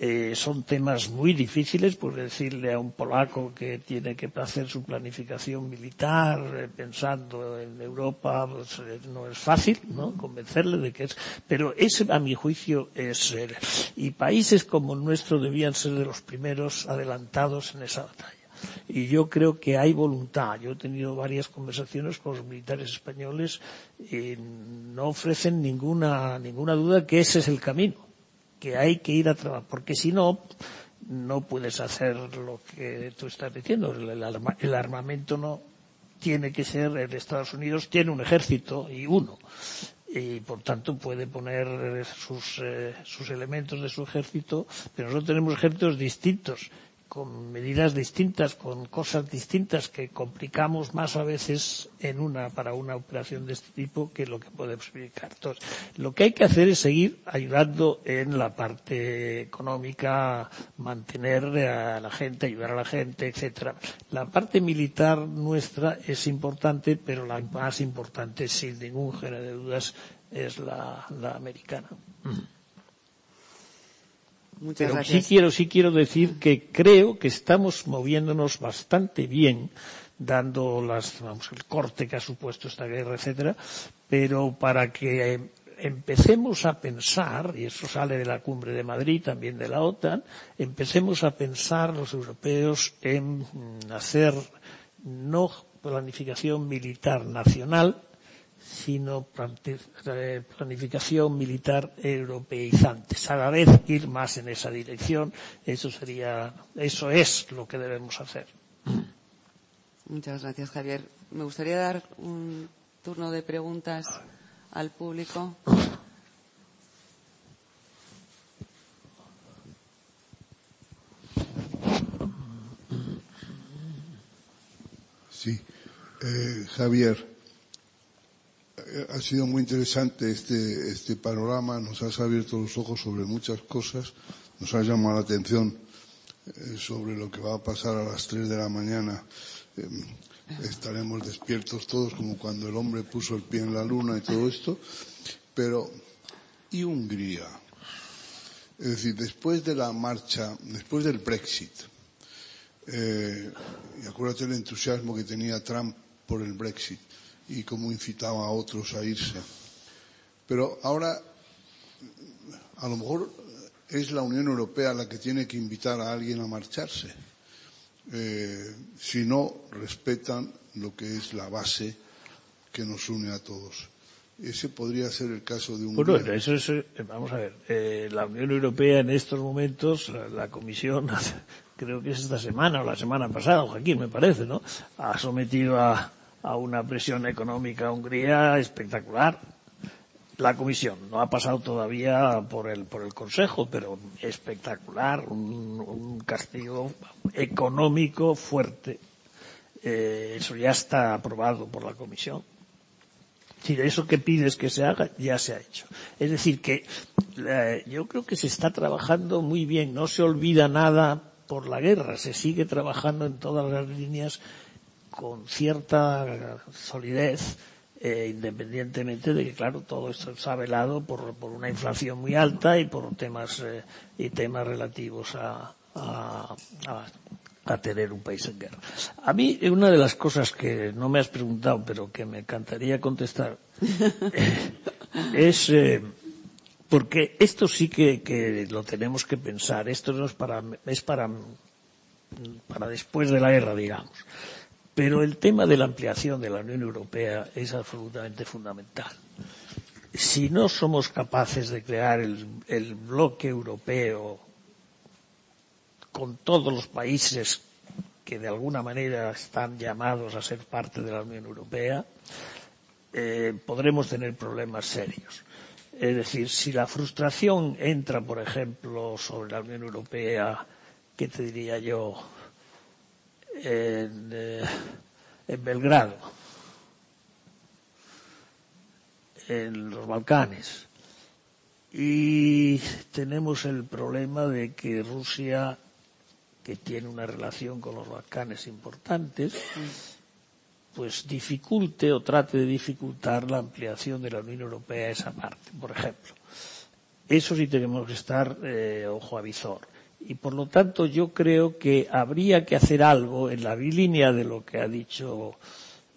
eh, 0.00 0.36
son 0.36 0.62
temas 0.62 1.10
muy 1.10 1.32
difíciles, 1.34 1.96
por 1.96 2.14
decirle 2.14 2.72
a 2.72 2.78
un 2.78 2.92
polaco 2.92 3.52
que 3.52 3.78
tiene 3.78 4.14
que 4.14 4.30
hacer 4.36 4.68
su 4.68 4.84
planificación 4.84 5.68
militar 5.68 6.38
eh, 6.54 6.68
pensando 6.68 7.58
en 7.58 7.80
Europa, 7.82 8.46
pues, 8.46 8.78
eh, 8.78 9.00
no 9.12 9.26
es 9.26 9.36
fácil, 9.36 9.80
¿no? 9.88 10.16
Convencerle 10.16 10.78
de 10.78 10.92
que 10.92 11.04
es, 11.04 11.16
pero 11.48 11.74
ese 11.76 12.06
a 12.12 12.20
mi 12.20 12.34
juicio 12.36 12.90
es, 12.94 13.34
y 13.96 14.12
países 14.12 14.64
como 14.64 14.94
el 14.94 15.02
nuestro 15.02 15.40
debían 15.40 15.74
ser 15.74 15.94
de 15.94 16.04
los 16.04 16.22
primeros 16.22 16.86
adelantados 16.88 17.74
en 17.74 17.82
esa 17.82 18.02
batalla. 18.02 18.37
Y 18.88 19.06
yo 19.06 19.28
creo 19.28 19.58
que 19.60 19.78
hay 19.78 19.92
voluntad. 19.92 20.60
Yo 20.60 20.72
he 20.72 20.76
tenido 20.76 21.16
varias 21.16 21.48
conversaciones 21.48 22.18
con 22.18 22.36
los 22.36 22.44
militares 22.44 22.90
españoles 22.90 23.60
y 23.98 24.36
no 24.36 25.08
ofrecen 25.08 25.62
ninguna, 25.62 26.38
ninguna 26.38 26.74
duda 26.74 27.06
que 27.06 27.20
ese 27.20 27.40
es 27.40 27.48
el 27.48 27.60
camino 27.60 28.08
que 28.58 28.76
hay 28.76 28.98
que 28.98 29.12
ir 29.12 29.28
a 29.28 29.34
trabajar, 29.34 29.64
porque 29.68 29.94
si 29.94 30.12
no, 30.12 30.40
no 31.08 31.40
puedes 31.42 31.80
hacer 31.80 32.16
lo 32.16 32.60
que 32.74 33.12
tú 33.16 33.26
estás 33.26 33.52
diciendo. 33.52 33.92
El, 33.92 34.74
armamento 34.74 35.36
no 35.36 35.60
tiene 36.20 36.52
que 36.52 36.64
ser, 36.64 36.96
el 36.96 37.12
Estados 37.14 37.54
Unidos 37.54 37.88
tiene 37.88 38.10
un 38.10 38.20
ejército 38.20 38.90
y 38.90 39.06
uno. 39.06 39.38
Y 40.08 40.40
por 40.40 40.62
tanto 40.62 40.96
puede 40.96 41.26
poner 41.26 42.04
sus, 42.04 42.60
eh, 42.64 42.94
sus 43.04 43.28
elementos 43.30 43.80
de 43.80 43.88
su 43.88 44.02
ejército, 44.02 44.66
pero 44.96 45.08
nosotros 45.08 45.26
tenemos 45.26 45.54
ejércitos 45.54 45.98
distintos 45.98 46.70
con 47.08 47.50
medidas 47.52 47.94
distintas, 47.94 48.54
con 48.54 48.86
cosas 48.86 49.30
distintas 49.30 49.88
que 49.88 50.10
complicamos 50.10 50.94
más 50.94 51.16
a 51.16 51.24
veces 51.24 51.88
en 52.00 52.20
una, 52.20 52.50
para 52.50 52.74
una 52.74 52.96
operación 52.96 53.46
de 53.46 53.54
este 53.54 53.70
tipo 53.72 54.12
que 54.12 54.26
lo 54.26 54.38
que 54.38 54.50
podemos 54.50 54.84
explicar. 54.84 55.30
Entonces, 55.32 55.64
lo 55.96 56.12
que 56.12 56.24
hay 56.24 56.32
que 56.32 56.44
hacer 56.44 56.68
es 56.68 56.80
seguir 56.80 57.20
ayudando 57.24 58.02
en 58.04 58.38
la 58.38 58.54
parte 58.54 59.40
económica, 59.40 60.50
mantener 60.76 61.44
a 61.66 62.00
la 62.00 62.10
gente, 62.10 62.46
ayudar 62.46 62.72
a 62.72 62.76
la 62.76 62.84
gente, 62.84 63.26
etcétera. 63.26 63.74
La 64.10 64.26
parte 64.26 64.60
militar 64.60 65.18
nuestra 65.18 65.98
es 66.06 66.26
importante, 66.26 66.96
pero 66.96 67.24
la 67.24 67.40
más 67.40 67.80
importante, 67.80 68.48
sin 68.48 68.78
ningún 68.78 69.12
género 69.12 69.42
de 69.42 69.52
dudas, 69.52 69.94
es 70.30 70.58
la, 70.58 71.06
americana. 71.34 71.88
Pero 74.76 75.04
sí 75.04 75.22
quiero, 75.22 75.50
sí 75.50 75.68
quiero 75.68 75.90
decir 75.90 76.38
que 76.38 76.68
creo 76.72 77.18
que 77.18 77.28
estamos 77.28 77.86
moviéndonos 77.86 78.58
bastante 78.58 79.26
bien, 79.26 79.70
dando 80.18 80.82
las, 80.82 81.20
vamos, 81.20 81.50
el 81.52 81.64
corte 81.64 82.08
que 82.08 82.16
ha 82.16 82.20
supuesto 82.20 82.68
esta 82.68 82.86
guerra, 82.86 83.14
etcétera, 83.14 83.56
pero 84.08 84.56
para 84.58 84.92
que 84.92 85.50
empecemos 85.78 86.66
a 86.66 86.80
pensar, 86.80 87.54
y 87.56 87.66
eso 87.66 87.86
sale 87.86 88.18
de 88.18 88.26
la 88.26 88.40
cumbre 88.40 88.72
de 88.72 88.82
Madrid, 88.82 89.22
también 89.22 89.58
de 89.58 89.68
la 89.68 89.80
OTAN, 89.82 90.24
empecemos 90.58 91.22
a 91.22 91.36
pensar 91.36 91.96
los 91.96 92.12
europeos 92.14 92.94
en 93.02 93.44
hacer 93.90 94.34
no 95.04 95.50
planificación 95.80 96.66
militar 96.68 97.24
nacional, 97.24 98.02
sino 98.68 99.26
planificación 100.56 101.36
militar 101.38 101.92
europeizante. 102.02 103.16
A 103.28 103.50
vez 103.50 103.68
ir 103.88 104.06
más 104.08 104.36
en 104.36 104.48
esa 104.48 104.70
dirección, 104.70 105.32
eso 105.64 105.90
sería, 105.90 106.52
eso 106.76 107.10
es 107.10 107.50
lo 107.52 107.66
que 107.66 107.78
debemos 107.78 108.20
hacer. 108.20 108.46
Muchas 110.06 110.42
gracias, 110.42 110.70
Javier. 110.70 111.02
Me 111.30 111.44
gustaría 111.44 111.78
dar 111.78 112.02
un 112.18 112.68
turno 113.02 113.30
de 113.30 113.42
preguntas 113.42 114.06
al 114.72 114.90
público. 114.90 115.56
Sí. 125.30 125.58
Eh, 126.20 126.66
Javier, 126.76 127.16
eh, 127.16 127.37
ha 129.08 129.20
sido 129.20 129.46
muy 129.46 129.62
interesante 129.62 130.30
este, 130.30 130.90
este 130.90 131.16
panorama, 131.16 131.80
nos 131.80 132.02
has 132.02 132.18
abierto 132.20 132.60
los 132.60 132.76
ojos 132.78 133.00
sobre 133.00 133.24
muchas 133.24 133.60
cosas, 133.62 134.12
nos 134.60 134.74
ha 134.74 134.82
llamado 134.82 135.16
la 135.16 135.22
atención 135.22 135.76
eh, 136.46 136.76
sobre 136.78 137.16
lo 137.16 137.30
que 137.30 137.40
va 137.40 137.56
a 137.56 137.62
pasar 137.62 137.96
a 137.96 138.04
las 138.04 138.26
3 138.26 138.48
de 138.48 138.56
la 138.56 138.68
mañana. 138.68 139.22
Em, 139.76 140.04
estaremos 140.62 141.26
despiertos 141.26 141.86
todos 141.86 142.14
como 142.14 142.38
cuando 142.38 142.68
el 142.68 142.76
hombre 142.76 143.02
puso 143.02 143.36
el 143.36 143.42
pie 143.42 143.60
en 143.60 143.74
la 143.74 143.84
luna 143.84 144.16
y 144.16 144.22
todo 144.22 144.48
esto. 144.48 144.78
Pero, 145.54 145.90
¿y 146.70 146.84
Hungría? 146.84 147.46
Es 148.78 148.88
decir, 148.88 149.14
después 149.14 149.64
de 149.64 149.74
la 149.74 149.92
marcha, 149.92 150.56
después 150.62 151.04
del 151.04 151.18
Brexit, 151.18 151.72
eh, 152.86 153.52
y 154.02 154.06
acuérdate 154.06 154.44
el 154.44 154.52
entusiasmo 154.52 155.14
que 155.14 155.24
tenía 155.24 155.62
Trump 155.62 155.94
por 156.26 156.42
el 156.42 156.52
Brexit, 156.54 157.00
y 157.48 157.62
cómo 157.62 157.90
incitaba 157.90 158.46
a 158.46 158.50
otros 158.50 158.94
a 158.94 159.04
irse. 159.04 159.40
Pero 160.46 160.78
ahora, 160.82 161.20
a 162.76 162.88
lo 162.88 162.96
mejor 162.96 163.32
es 163.88 164.10
la 164.12 164.22
Unión 164.22 164.48
Europea 164.48 164.94
la 164.94 165.08
que 165.08 165.18
tiene 165.18 165.46
que 165.46 165.56
invitar 165.56 166.00
a 166.00 166.12
alguien 166.12 166.40
a 166.40 166.46
marcharse. 166.46 167.14
eh, 168.12 168.74
si 168.98 169.24
no 169.24 169.52
respetan 169.72 170.52
lo 170.76 170.94
que 170.94 171.16
es 171.16 171.34
la 171.34 171.48
base 171.48 171.96
que 172.72 172.84
nos 172.84 173.08
une 173.08 173.30
a 173.32 173.38
todos. 173.38 173.88
Ese 174.40 174.68
podría 174.68 175.10
ser 175.10 175.32
el 175.32 175.42
caso 175.42 175.76
de 175.76 175.84
un. 175.84 175.96
Bueno, 175.96 176.14
eso 176.32 176.54
es, 176.54 176.68
eh, 176.68 176.84
vamos 177.06 177.32
a 177.32 177.38
ver, 177.38 177.54
eh, 177.68 178.08
la 178.12 178.26
Unión 178.26 178.50
Europea 178.52 179.00
en 179.00 179.10
estos 179.10 179.40
momentos, 179.40 180.08
la, 180.10 180.28
la, 180.28 180.48
Comisión, 180.48 181.08
creo 181.76 182.00
que 182.00 182.12
es 182.12 182.20
esta 182.20 182.38
semana 182.38 182.82
o 182.82 182.84
la 182.84 182.94
semana 182.94 183.28
pasada, 183.28 183.62
Joaquín, 183.62 183.98
me 183.98 184.08
parece, 184.08 184.46
¿no? 184.46 184.62
Ha 184.96 185.18
sometido 185.18 185.80
a, 185.80 186.12
a 186.42 186.56
una 186.56 186.82
presión 186.82 187.26
económica 187.26 187.86
a 187.86 187.92
Hungría 187.92 188.58
espectacular. 188.58 189.38
La 190.36 190.54
Comisión 190.54 191.10
no 191.10 191.20
ha 191.20 191.28
pasado 191.28 191.58
todavía 191.58 192.40
por 192.48 192.70
el, 192.70 192.84
por 192.84 193.02
el 193.02 193.12
Consejo, 193.12 193.66
pero 193.70 193.98
espectacular, 194.22 195.24
un, 195.28 195.80
un 195.80 196.20
castigo 196.20 196.92
económico 197.32 198.36
fuerte. 198.36 199.00
Eh, 199.82 200.36
eso 200.38 200.54
ya 200.54 200.70
está 200.70 201.14
aprobado 201.14 201.66
por 201.66 201.84
la 201.84 201.94
Comisión 201.94 202.42
si 203.62 203.74
eso 203.74 204.06
que 204.06 204.18
pides 204.18 204.56
que 204.56 204.70
se 204.70 204.84
haga 204.84 205.10
ya 205.18 205.38
se 205.38 205.54
ha 205.54 205.60
hecho. 205.60 205.86
Es 206.18 206.30
decir, 206.30 206.60
que 206.60 206.84
yo 207.86 208.06
creo 208.06 208.24
que 208.24 208.36
se 208.36 208.46
está 208.46 208.72
trabajando 208.72 209.42
muy 209.42 209.66
bien, 209.66 209.94
no 209.94 210.06
se 210.06 210.22
olvida 210.22 210.68
nada 210.68 211.22
por 211.46 211.68
la 211.68 211.80
guerra, 211.80 212.16
se 212.16 212.34
sigue 212.34 212.64
trabajando 212.64 213.26
en 213.26 213.38
todas 213.38 213.70
las 213.70 213.88
líneas 213.88 214.40
con 215.18 215.48
cierta 215.48 216.58
solidez, 216.72 217.56
eh, 218.00 218.28
independientemente 218.30 219.34
de 219.34 219.46
que, 219.46 219.52
claro, 219.52 219.80
todo 219.80 220.10
esto 220.10 220.30
está 220.30 220.54
velado 220.54 221.00
por, 221.00 221.34
por 221.34 221.50
una 221.50 221.68
inflación 221.68 222.20
muy 222.20 222.36
alta 222.36 222.78
y 222.78 222.84
por 222.84 223.12
temas 223.16 223.58
eh, 223.66 223.82
y 224.16 224.30
temas 224.30 224.64
relativos 224.64 225.34
a, 225.34 225.74
a, 225.96 226.54
a, 226.86 227.06
a 227.64 227.78
tener 227.78 228.12
un 228.12 228.20
país 228.20 228.46
en 228.46 228.60
guerra. 228.60 228.78
A 229.24 229.32
mí, 229.32 229.58
una 229.68 229.90
de 229.90 229.98
las 229.98 230.14
cosas 230.14 230.52
que 230.52 230.92
no 230.92 231.08
me 231.08 231.18
has 231.18 231.26
preguntado, 231.26 231.82
pero 231.84 232.12
que 232.12 232.24
me 232.24 232.38
encantaría 232.38 233.00
contestar, 233.00 233.58
eh, 234.32 234.70
es 235.34 235.68
eh, 235.70 236.00
porque 236.88 237.36
esto 237.40 237.66
sí 237.66 237.88
que, 237.88 238.22
que, 238.22 238.68
lo 238.70 238.84
tenemos 238.84 239.26
que 239.26 239.36
pensar. 239.36 239.88
Esto 239.88 240.12
no 240.12 240.26
es 240.26 240.34
para, 240.34 240.62
es 240.86 241.02
para, 241.02 241.28
para 242.68 242.86
después 242.86 243.30
de 243.30 243.40
la 243.40 243.50
guerra, 243.50 243.74
digamos. 243.74 244.12
Pero 244.98 245.22
el 245.22 245.36
tema 245.36 245.64
de 245.64 245.76
la 245.76 245.84
ampliación 245.84 246.40
de 246.40 246.50
la 246.50 246.58
Unión 246.58 246.82
Europea 246.82 247.48
es 247.54 247.72
absolutamente 247.72 248.44
fundamental. 248.44 249.06
Si 250.12 250.50
no 250.50 250.68
somos 250.68 251.08
capaces 251.08 251.68
de 251.68 251.84
crear 251.84 252.18
el, 252.18 252.94
bloque 252.96 253.46
europeo 253.46 254.40
con 256.10 256.36
todos 256.38 256.72
los 256.74 256.88
países 256.88 257.60
que 258.24 258.40
de 258.40 258.48
alguna 258.48 258.82
manera 258.82 259.30
están 259.30 259.78
llamados 259.78 260.34
a 260.34 260.42
ser 260.42 260.58
parte 260.66 261.00
de 261.00 261.12
la 261.12 261.22
Unión 261.22 261.44
Europea, 261.46 262.04
eh, 263.12 263.54
podremos 263.64 264.08
tener 264.08 264.34
problemas 264.34 264.84
serios. 264.84 265.44
Es 265.96 266.16
decir, 266.16 266.48
si 266.48 266.72
la 266.72 266.88
frustración 266.88 267.76
entra, 267.78 268.20
por 268.20 268.40
ejemplo, 268.40 269.16
sobre 269.16 269.52
la 269.52 269.60
Unión 269.60 269.84
Europea, 269.84 270.66
¿qué 271.16 271.28
te 271.28 271.44
diría 271.44 271.78
yo? 271.78 272.20
En, 273.56 274.30
eh, 274.32 274.64
en 275.48 275.64
Belgrado, 275.64 276.16
en 279.48 279.90
los 279.90 280.06
Balcanes, 280.06 280.86
y 281.92 282.78
tenemos 283.12 283.64
el 283.64 283.84
problema 283.84 284.46
de 284.46 284.74
que 284.74 285.02
Rusia 285.02 285.78
que 286.62 286.76
tiene 286.76 287.08
una 287.08 287.24
relación 287.24 287.80
con 287.80 287.94
los 287.94 288.06
Balcanes 288.06 288.66
importantes, 288.66 289.54
pues 290.94 291.26
dificulte 291.26 292.12
o 292.12 292.20
trate 292.20 292.58
de 292.58 292.66
dificultar 292.66 293.50
la 293.50 293.56
ampliación 293.56 294.20
de 294.20 294.30
la 294.30 294.40
Unión 294.40 294.60
Europea 294.60 295.08
a 295.08 295.10
esa 295.12 295.30
parte, 295.32 295.70
por 295.80 295.92
ejemplo. 295.92 296.34
Eso 297.26 297.56
sí 297.56 297.68
tenemos 297.68 298.06
que 298.06 298.12
estar 298.12 298.58
eh, 298.62 299.06
ojo 299.08 299.38
a 299.38 299.40
visor. 299.40 299.80
Y 300.20 300.34
por 300.34 300.52
lo 300.54 300.66
tanto 300.66 301.06
yo 301.06 301.32
creo 301.32 301.78
que 301.78 302.08
habría 302.10 302.64
que 302.66 302.76
hacer 302.76 303.02
algo 303.02 303.50
en 303.50 303.62
la 303.62 303.76
línea 303.76 304.32
de 304.32 304.44
lo 304.44 304.64
que 304.64 304.78
ha 304.78 304.88
dicho 304.88 305.52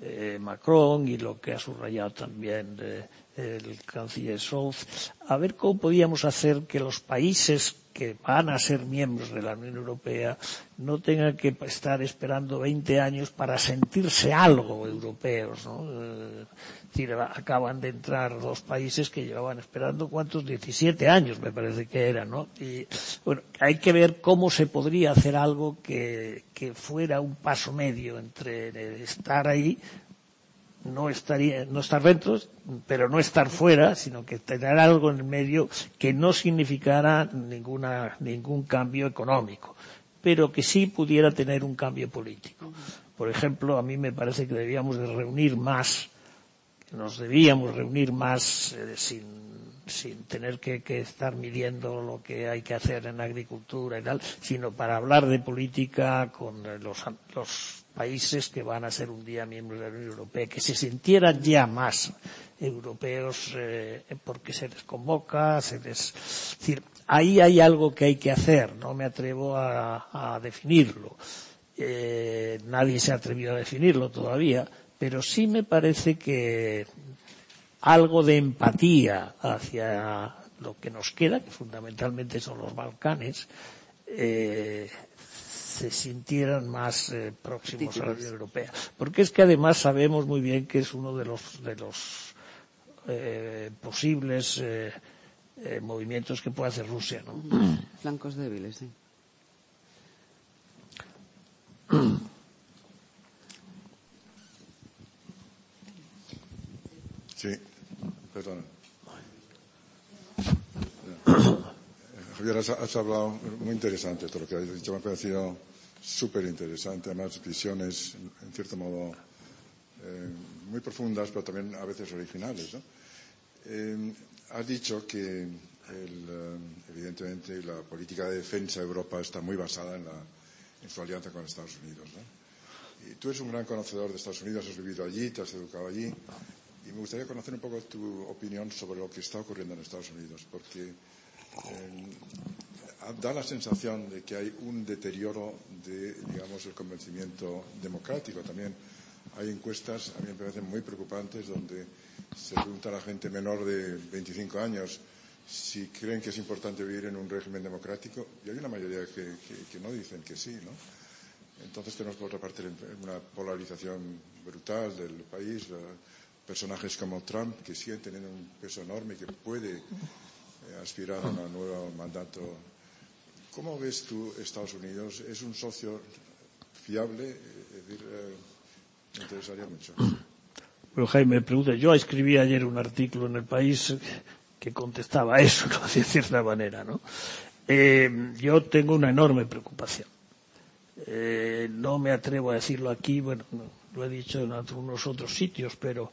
eh, 0.02 0.38
Macron 0.42 1.08
y 1.08 1.18
lo 1.18 1.40
que 1.40 1.54
ha 1.54 1.60
subrayado 1.60 2.12
también 2.12 2.76
eh, 2.82 3.08
el 3.38 3.80
canciller 3.86 4.40
Scholz, 4.40 5.12
a 5.28 5.38
ver 5.38 5.56
cómo 5.56 5.80
podíamos 5.80 6.26
hacer 6.26 6.64
que 6.64 6.80
los 6.80 7.00
países 7.00 7.76
que 7.94 8.16
van 8.26 8.50
a 8.50 8.58
ser 8.60 8.82
miembros 8.86 9.32
de 9.32 9.42
la 9.42 9.54
Unión 9.54 9.76
Europea 9.78 10.38
no 10.78 11.00
tengan 11.00 11.36
que 11.38 11.56
estar 11.62 12.02
esperando 12.02 12.60
20 12.60 13.00
años 13.00 13.32
para 13.32 13.58
sentirse 13.58 14.34
algo 14.34 14.88
europeos, 14.88 15.66
¿no? 15.66 15.86
Eh, 15.92 16.46
decir, 16.92 17.14
acaban 17.14 17.80
de 17.80 17.90
entrar 17.90 18.40
dos 18.40 18.62
países 18.62 19.10
que 19.10 19.26
llevaban 19.26 19.60
esperando 19.60 20.10
cuántos 20.10 20.46
17 20.46 21.08
años 21.08 21.40
me 21.40 21.52
parece 21.52 21.86
que 21.86 22.10
eran, 22.10 22.30
¿no? 22.30 22.48
Y 22.60 22.86
bueno, 23.24 23.42
hay 23.60 23.80
que 23.80 23.94
ver 23.94 24.22
cómo 24.22 24.50
se 24.50 24.68
podría 24.68 25.12
hacer 25.12 25.36
algo 25.36 25.78
que, 25.82 26.44
que 26.54 26.74
fuera 26.74 27.22
un 27.22 27.36
paso 27.36 27.72
medio 27.72 28.20
entre 28.20 29.02
estar 29.04 29.48
ahí 29.48 29.78
no 30.84 31.10
estaría, 31.10 31.66
no 31.66 31.80
estar 31.80 32.02
dentro, 32.02 32.40
pero 32.88 33.10
no 33.10 33.20
estar 33.20 33.50
fuera, 33.50 33.96
sino 33.96 34.26
que 34.26 34.40
tener 34.40 34.80
algo 34.80 35.12
en 35.12 35.18
el 35.18 35.24
medio 35.24 35.70
que 35.98 36.14
no 36.14 36.34
significara 36.34 37.26
ninguna, 37.26 38.16
ningún 38.20 38.64
cambio 38.64 39.08
económico, 39.08 39.76
pero 40.22 40.52
que 40.52 40.64
sí 40.64 40.88
pudiera 40.88 41.32
tener 41.32 41.64
un 41.64 41.76
cambio 41.76 42.10
político. 42.10 42.72
Por 43.18 43.30
ejemplo, 43.30 43.78
a 43.78 43.84
mí 43.84 43.98
me 43.98 44.12
parece 44.12 44.48
que 44.48 44.56
debíamos 44.56 44.98
de 44.98 45.06
reunir 45.06 45.56
más, 45.56 46.10
nos 46.92 47.18
debíamos 47.18 47.76
reunir 47.76 48.12
más 48.12 48.74
eh, 48.74 48.94
sin, 48.96 49.24
sin 49.88 50.24
tener 50.24 50.60
que, 50.60 50.82
que 50.82 51.02
estar 51.02 51.36
midiendo 51.36 52.02
lo 52.02 52.22
que 52.22 52.50
hay 52.50 52.62
que 52.62 52.74
hacer 52.74 53.08
en 53.08 53.22
agricultura 53.22 54.00
y 54.00 54.04
tal, 54.04 54.22
sino 54.42 54.72
para 54.72 54.98
hablar 54.98 55.26
de 55.28 55.40
política 55.40 56.32
con 56.32 56.64
los, 56.84 57.04
los 57.36 57.86
países 57.94 58.50
que 58.50 58.64
van 58.64 58.84
a 58.86 58.92
ser 58.92 59.10
un 59.10 59.24
día 59.26 59.46
miembros 59.46 59.80
de 59.80 59.90
la 59.90 59.96
Unión 59.96 60.12
Europea, 60.12 60.48
que 60.48 60.62
se 60.62 60.76
sintieran 60.76 61.42
ya 61.42 61.68
más 61.68 62.14
europeos 62.60 63.54
eh, 63.58 64.04
porque 64.24 64.54
se 64.54 64.70
les 64.70 64.84
convoca, 64.84 65.60
se 65.62 65.80
les... 65.80 66.14
Es 66.14 66.58
decir, 66.60 66.84
ahí 67.08 67.40
hay 67.42 67.60
algo 67.60 67.94
que 67.94 68.06
hay 68.06 68.16
que 68.18 68.32
hacer, 68.32 68.76
no 68.76 68.94
me 68.94 69.06
atrevo 69.06 69.58
a, 69.58 70.36
a 70.36 70.40
definirlo. 70.40 71.18
Eh, 71.78 72.60
nadie 72.68 73.00
se 73.00 73.12
ha 73.12 73.16
a 73.16 73.56
definirlo 73.56 74.12
todavía, 74.12 74.68
pero 75.02 75.24
sí 75.24 75.48
me 75.48 75.64
parece 75.64 76.16
que 76.20 76.86
algo 77.82 78.22
de 78.22 78.38
empatía 78.38 79.34
hacia 79.42 80.36
lo 80.60 80.80
que 80.80 80.92
nos 80.92 81.10
queda, 81.10 81.40
que 81.44 81.50
fundamentalmente 81.50 82.40
son 82.40 82.60
los 82.60 82.76
Balcanes, 82.76 83.48
eh, 84.06 84.88
se 85.44 85.90
sintieran 85.90 86.70
más 86.70 87.10
eh, 87.14 87.34
próximos 87.34 87.98
a 88.00 88.06
la 88.06 88.12
Unión 88.12 88.28
Europea. 88.32 88.72
Porque 88.96 89.24
es 89.24 89.32
que 89.32 89.42
además 89.42 89.80
sabemos 89.80 90.28
muy 90.28 90.40
bien 90.40 90.68
que 90.68 90.78
es 90.78 90.94
uno 90.94 91.18
de 91.18 91.26
los, 91.26 91.64
de 91.64 91.76
los 91.78 92.36
eh, 93.08 93.72
posibles 93.82 94.62
movimientos 95.82 96.44
que 96.44 96.52
puede 96.52 96.70
hacer 96.70 96.86
Rusia. 96.88 97.24
¿no? 97.26 97.42
Flancos 98.04 98.36
débiles. 98.36 98.76
Sí, 98.78 98.90
perdón. 108.34 108.64
Javier, 112.38 112.58
has, 112.58 112.70
has, 112.70 112.96
hablado 112.96 113.30
muy 113.60 113.72
interesante 113.76 114.28
todo 114.28 114.40
lo 114.42 114.48
que 114.48 114.56
has 114.56 114.74
dicho. 114.74 114.92
Me 114.94 114.98
ha 114.98 115.02
parecido 115.02 115.58
súper 116.02 116.46
interesante, 116.46 117.10
además 117.12 117.42
visiones, 117.44 118.16
en 118.42 118.52
cierto 118.54 118.76
modo, 118.78 119.12
eh, 120.04 120.28
muy 120.70 120.80
profundas, 120.80 121.30
pero 121.30 121.44
también 121.44 121.76
a 121.76 121.86
veces 121.86 122.12
originales. 122.14 122.74
¿no? 122.74 122.82
Eh, 123.66 124.14
has 124.50 124.66
dicho 124.68 125.06
que, 125.06 125.42
el, 125.44 126.26
eh, 126.30 126.58
evidentemente, 126.90 127.62
la 127.62 127.82
política 127.82 128.28
de 128.30 128.38
defensa 128.38 128.80
de 128.80 128.88
Europa 128.88 129.20
está 129.22 129.42
muy 129.42 129.56
basada 129.56 129.96
en, 129.98 130.06
la, 130.06 130.14
en 130.82 130.90
su 130.90 131.02
alianza 131.02 131.30
con 131.32 131.46
Estados 131.46 131.78
Unidos. 131.84 132.08
¿no? 132.16 133.12
Y 133.12 133.16
tú 133.16 133.30
eres 133.30 133.42
un 133.42 133.52
gran 133.52 133.66
conocedor 133.66 134.10
de 134.10 134.16
Estados 134.18 134.42
Unidos, 134.42 134.66
has 134.68 134.78
vivido 134.78 135.04
allí, 135.06 135.30
te 135.30 135.42
has 135.42 135.54
educado 135.54 135.88
allí. 135.88 136.12
Me 136.94 137.00
gustaría 137.00 137.26
conocer 137.26 137.54
un 137.54 137.60
poco 137.60 137.80
tu 137.82 138.24
opinión 138.28 138.72
sobre 138.72 139.00
lo 139.00 139.10
que 139.10 139.22
está 139.22 139.40
ocurriendo 139.40 139.74
en 139.74 139.82
Estados 139.82 140.12
Unidos, 140.12 140.46
porque 140.52 140.82
eh, 140.90 140.94
da 143.22 143.34
la 143.34 143.44
sensación 143.44 144.10
de 144.10 144.24
que 144.24 144.36
hay 144.36 144.54
un 144.62 144.86
deterioro 144.86 145.60
de, 145.86 146.14
digamos, 146.14 146.66
el 146.66 146.74
convencimiento 146.74 147.66
democrático. 147.82 148.42
También 148.42 148.76
hay 149.38 149.50
encuestas, 149.50 150.12
a 150.18 150.22
mí 150.22 150.28
me 150.30 150.34
parecen 150.36 150.70
muy 150.70 150.82
preocupantes, 150.82 151.48
donde 151.48 151.86
se 152.36 152.56
pregunta 152.56 152.90
a 152.90 152.94
la 152.94 153.02
gente 153.02 153.30
menor 153.30 153.66
de 153.66 153.98
25 154.12 154.60
años 154.60 155.00
si 155.48 155.88
creen 155.88 156.22
que 156.22 156.30
es 156.30 156.38
importante 156.38 156.84
vivir 156.84 157.06
en 157.06 157.16
un 157.16 157.30
régimen 157.30 157.64
democrático, 157.64 158.26
y 158.46 158.50
hay 158.52 158.58
una 158.58 158.70
mayoría 158.70 159.06
que, 159.06 159.36
que, 159.72 159.80
no 159.80 159.92
dicen 159.92 160.22
que 160.22 160.36
sí, 160.38 160.52
¿no? 160.64 160.72
entonces 161.66 161.96
tenemos 161.96 162.18
que 162.18 162.28
repartir 162.28 162.66
en 162.66 163.04
una 163.04 163.20
polarización 163.20 164.00
brutal 164.46 164.96
del 164.96 165.12
país. 165.30 165.68
Personajes 166.52 166.98
como 166.98 167.22
Trump, 167.22 167.64
que 167.64 167.74
siguen 167.74 168.02
teniendo 168.02 168.28
un 168.28 168.46
peso 168.60 168.82
enorme, 168.82 169.16
que 169.16 169.26
puede 169.26 169.72
eh, 169.72 170.82
aspirar 170.84 171.24
a 171.24 171.30
un 171.30 171.54
nuevo 171.54 171.94
mandato. 171.98 172.42
¿Cómo 173.56 173.80
ves 173.80 174.04
tú 174.04 174.34
Estados 174.38 174.74
Unidos? 174.74 175.22
¿Es 175.22 175.44
un 175.44 175.54
socio 175.54 176.02
fiable? 176.74 177.30
Eh, 177.30 178.36
me 179.16 179.24
interesaría 179.24 179.66
mucho. 179.66 179.94
Bueno, 180.94 181.08
Jaime, 181.08 181.40
pregunta. 181.40 181.74
Yo 181.74 181.94
escribí 181.94 182.38
ayer 182.38 182.66
un 182.66 182.78
artículo 182.78 183.28
en 183.28 183.38
El 183.38 183.46
País 183.46 183.96
que 184.60 184.74
contestaba 184.74 185.40
eso, 185.40 185.68
de 185.96 186.04
cierta 186.04 186.44
manera, 186.44 186.84
¿no? 186.84 187.00
Eh, 187.66 188.34
yo 188.40 188.62
tengo 188.64 188.96
una 188.96 189.10
enorme 189.10 189.46
preocupación. 189.46 190.10
No 191.70 191.98
me 191.98 192.12
atrevo 192.12 192.52
a 192.52 192.56
decirlo 192.56 192.90
aquí, 192.90 193.22
bueno, 193.22 193.46
no, 193.52 193.81
lo 193.94 194.04
he 194.06 194.10
dicho 194.10 194.40
en 194.40 194.52
algunos 194.52 195.06
otros 195.08 195.34
sitios, 195.34 195.76
pero 195.76 196.12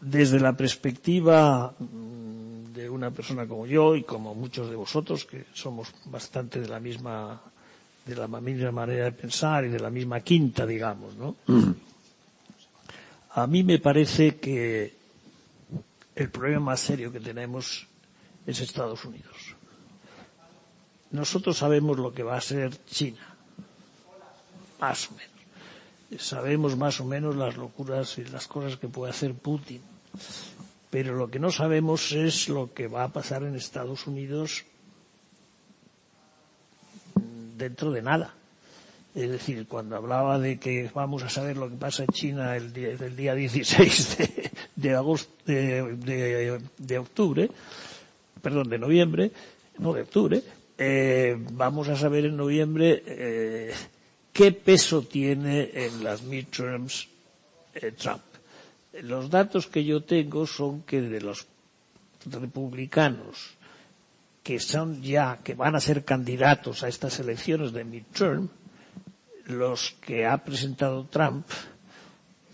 desde 0.00 0.40
la 0.40 0.56
perspectiva 0.56 1.74
mm, 1.78 2.72
de 2.72 2.88
una 2.88 3.10
persona 3.10 3.46
como 3.46 3.66
yo 3.66 3.94
y 3.96 4.02
como 4.04 4.34
muchos 4.34 4.70
de 4.70 4.76
vosotros, 4.76 5.24
que 5.24 5.46
somos 5.52 5.92
bastante 6.06 6.60
de 6.60 6.68
la 6.68 6.80
misma, 6.80 7.40
de 8.06 8.14
la 8.16 8.26
misma 8.28 8.70
manera 8.72 9.04
de 9.04 9.12
pensar 9.12 9.64
y 9.64 9.68
de 9.68 9.80
la 9.80 9.90
misma 9.90 10.20
quinta, 10.20 10.66
digamos, 10.66 11.16
¿no? 11.16 11.36
A 13.32 13.46
mí 13.46 13.62
me 13.62 13.78
parece 13.78 14.36
que 14.40 14.92
el 16.16 16.30
problema 16.30 16.60
más 16.60 16.80
serio 16.80 17.12
que 17.12 17.20
tenemos 17.20 17.86
es 18.46 18.60
Estados 18.60 19.04
Unidos. 19.04 19.36
Nosotros 21.12 21.56
sabemos 21.58 21.98
lo 21.98 22.12
que 22.12 22.22
va 22.22 22.36
a 22.36 22.40
ser 22.40 22.84
China, 22.86 23.34
más 24.80 25.08
o 25.10 25.14
menos. 25.14 25.29
Sabemos 26.18 26.76
más 26.76 27.00
o 27.00 27.04
menos 27.04 27.36
las 27.36 27.56
locuras 27.56 28.18
y 28.18 28.24
las 28.24 28.46
cosas 28.46 28.78
que 28.78 28.88
puede 28.88 29.10
hacer 29.10 29.34
Putin. 29.34 29.80
Pero 30.90 31.14
lo 31.14 31.30
que 31.30 31.38
no 31.38 31.50
sabemos 31.52 32.12
es 32.12 32.48
lo 32.48 32.74
que 32.74 32.88
va 32.88 33.04
a 33.04 33.12
pasar 33.12 33.44
en 33.44 33.54
Estados 33.54 34.06
Unidos 34.06 34.64
dentro 37.56 37.92
de 37.92 38.02
nada. 38.02 38.34
Es 39.14 39.30
decir, 39.30 39.66
cuando 39.66 39.96
hablaba 39.96 40.38
de 40.38 40.58
que 40.58 40.90
vamos 40.94 41.22
a 41.22 41.28
saber 41.28 41.56
lo 41.56 41.68
que 41.68 41.76
pasa 41.76 42.04
en 42.04 42.08
China 42.08 42.56
el 42.56 42.72
día, 42.72 42.90
el 42.90 43.16
día 43.16 43.34
16 43.34 44.18
de, 44.18 44.50
de 44.76 44.94
agosto, 44.94 45.32
de, 45.46 46.98
octubre, 46.98 47.50
perdón, 48.40 48.68
de 48.68 48.78
noviembre, 48.78 49.32
no 49.78 49.92
de 49.92 50.02
octubre, 50.02 50.42
eh, 50.78 51.36
vamos 51.52 51.88
a 51.88 51.96
saber 51.96 52.24
en 52.26 52.36
noviembre 52.36 53.02
eh, 53.04 53.74
qué 54.32 54.52
peso 54.52 55.02
tiene 55.02 55.70
en 55.74 56.04
las 56.04 56.22
midterms 56.22 57.08
eh, 57.74 57.92
Trump. 57.92 58.22
Los 59.02 59.30
datos 59.30 59.66
que 59.66 59.84
yo 59.84 60.02
tengo 60.02 60.46
son 60.46 60.82
que 60.82 61.00
de 61.00 61.20
los 61.20 61.46
republicanos 62.26 63.56
que 64.42 64.58
son 64.58 65.02
ya, 65.02 65.38
que 65.44 65.54
van 65.54 65.76
a 65.76 65.80
ser 65.80 66.04
candidatos 66.04 66.82
a 66.82 66.88
estas 66.88 67.20
elecciones 67.20 67.72
de 67.72 67.84
midterm, 67.84 68.48
los 69.46 69.92
que 70.00 70.26
ha 70.26 70.38
presentado 70.42 71.04
Trump, 71.06 71.46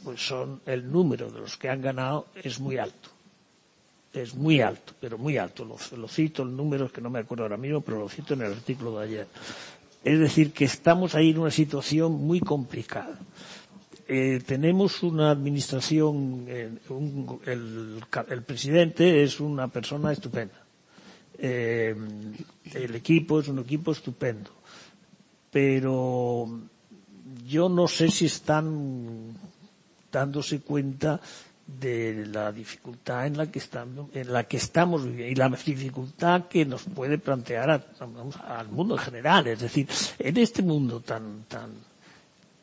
pues 0.03 0.20
son 0.27 0.61
el 0.66 0.91
número 0.91 1.31
de 1.31 1.41
los 1.41 1.57
que 1.57 1.68
han 1.68 1.81
ganado 1.83 2.27
es 2.35 2.59
muy 2.61 2.79
alto. 2.79 3.11
Es 4.12 4.35
muy 4.35 4.61
alto, 4.61 4.95
pero 5.01 5.18
muy 5.18 5.37
alto. 5.37 5.64
Lo, 5.64 5.77
lo 5.97 6.09
cito 6.09 6.43
el 6.43 6.57
número 6.57 6.91
que 6.91 7.01
no 7.03 7.11
me 7.11 7.18
acuerdo 7.20 7.45
ahora 7.45 7.57
mismo, 7.59 7.83
pero 7.83 7.99
lo 7.99 8.09
cito 8.09 8.35
en 8.35 8.43
el 8.43 8.53
artículo 8.53 8.99
de 8.99 9.05
ayer. 9.05 9.27
Es 10.07 10.21
decir, 10.21 10.53
que 10.53 10.65
estamos 10.67 11.17
ahí 11.17 11.31
en 11.31 11.39
una 11.39 11.51
situación 11.51 12.13
muy 12.13 12.39
complicada. 12.39 13.19
Eh, 14.07 14.41
tenemos 14.47 15.03
una 15.03 15.33
administración, 15.33 16.45
eh, 16.47 16.71
el, 17.47 18.43
presidente 18.47 19.25
es 19.25 19.41
una 19.41 19.67
persona 19.67 20.13
estupenda. 20.13 20.63
Eh, 21.37 21.97
el 22.75 22.95
equipo 22.95 23.41
es 23.41 23.49
un 23.49 23.59
equipo 23.59 23.91
estupendo. 23.91 24.53
Pero 25.51 26.47
yo 27.45 27.69
no 27.69 27.89
sé 27.89 28.09
si 28.09 28.27
están 28.27 29.33
dándose 30.13 30.61
cuenta 30.61 31.21
de 31.67 32.27
la 32.27 32.53
dificultad 32.53 33.27
en 33.27 33.37
la 33.37 33.51
que 33.51 33.59
estamos, 33.59 34.09
en 34.14 34.33
la 34.33 34.45
que 34.45 34.57
estamos 34.57 35.05
viviendo 35.05 35.33
y 35.33 35.35
la 35.35 35.49
dificultad 35.49 36.45
que 36.49 36.64
nos 36.64 36.85
puede 36.85 37.19
plantear 37.19 37.71
a, 37.71 37.85
al 38.59 38.69
mundo 38.69 38.95
en 38.95 39.01
general. 39.01 39.47
Es 39.49 39.61
decir, 39.61 39.89
en 40.19 40.37
este 40.37 40.62
mundo 40.62 41.01
tan, 41.01 41.45
tan, 41.49 41.73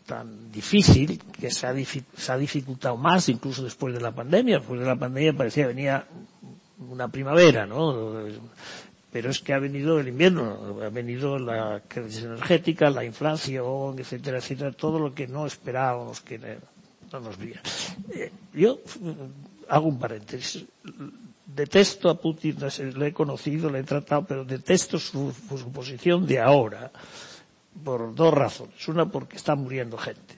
tan 0.06 0.52
difícil, 0.52 1.20
que 1.20 1.52
se 1.52 1.68
ha, 1.68 1.76
se 1.76 2.32
ha 2.32 2.38
dificultado 2.38 2.96
más 2.96 3.28
incluso 3.28 3.64
después 3.64 3.94
de 3.94 4.00
la 4.00 4.12
pandemia. 4.12 4.60
Después 4.60 4.80
de 4.80 4.86
la 4.86 4.96
pandemia 4.96 5.34
parecía 5.34 5.68
venía 5.68 6.06
una 6.90 7.10
primavera, 7.10 7.66
¿no? 7.66 8.14
pero 9.12 9.30
es 9.30 9.40
que 9.42 9.54
ha 9.54 9.60
venido 9.60 10.00
el 10.00 10.08
invierno, 10.08 10.80
ha 10.84 10.90
venido 10.90 11.38
la 11.38 11.84
crisis 11.88 12.24
energética, 12.24 12.90
la 12.90 13.06
inflación, 13.06 14.00
etcétera, 14.00 14.40
etcétera, 14.40 14.72
todo 14.72 14.98
lo 14.98 15.14
que 15.14 15.28
no 15.28 15.46
esperábamos 15.46 16.20
que 16.22 16.40
no 17.14 17.20
nos 17.20 17.38
viera. 17.38 17.62
Eh, 18.12 18.32
yo 18.54 18.80
hago 19.70 19.88
un 19.88 20.00
paréntesis. 20.00 20.66
Detesto 21.46 22.10
a 22.10 22.20
Putin, 22.20 22.58
le 22.98 23.08
he 23.08 23.14
conocido, 23.14 23.70
le 23.70 23.80
he 23.80 23.84
tratado, 23.84 24.26
pero 24.26 24.44
detesto 24.44 24.98
su, 24.98 25.32
posición 25.72 26.26
de 26.26 26.40
ahora 26.40 26.92
por 27.84 28.16
dos 28.16 28.34
razones. 28.34 28.88
Una 28.88 29.06
porque 29.06 29.38
está 29.38 29.56
muriendo 29.56 29.98
gente, 29.98 30.36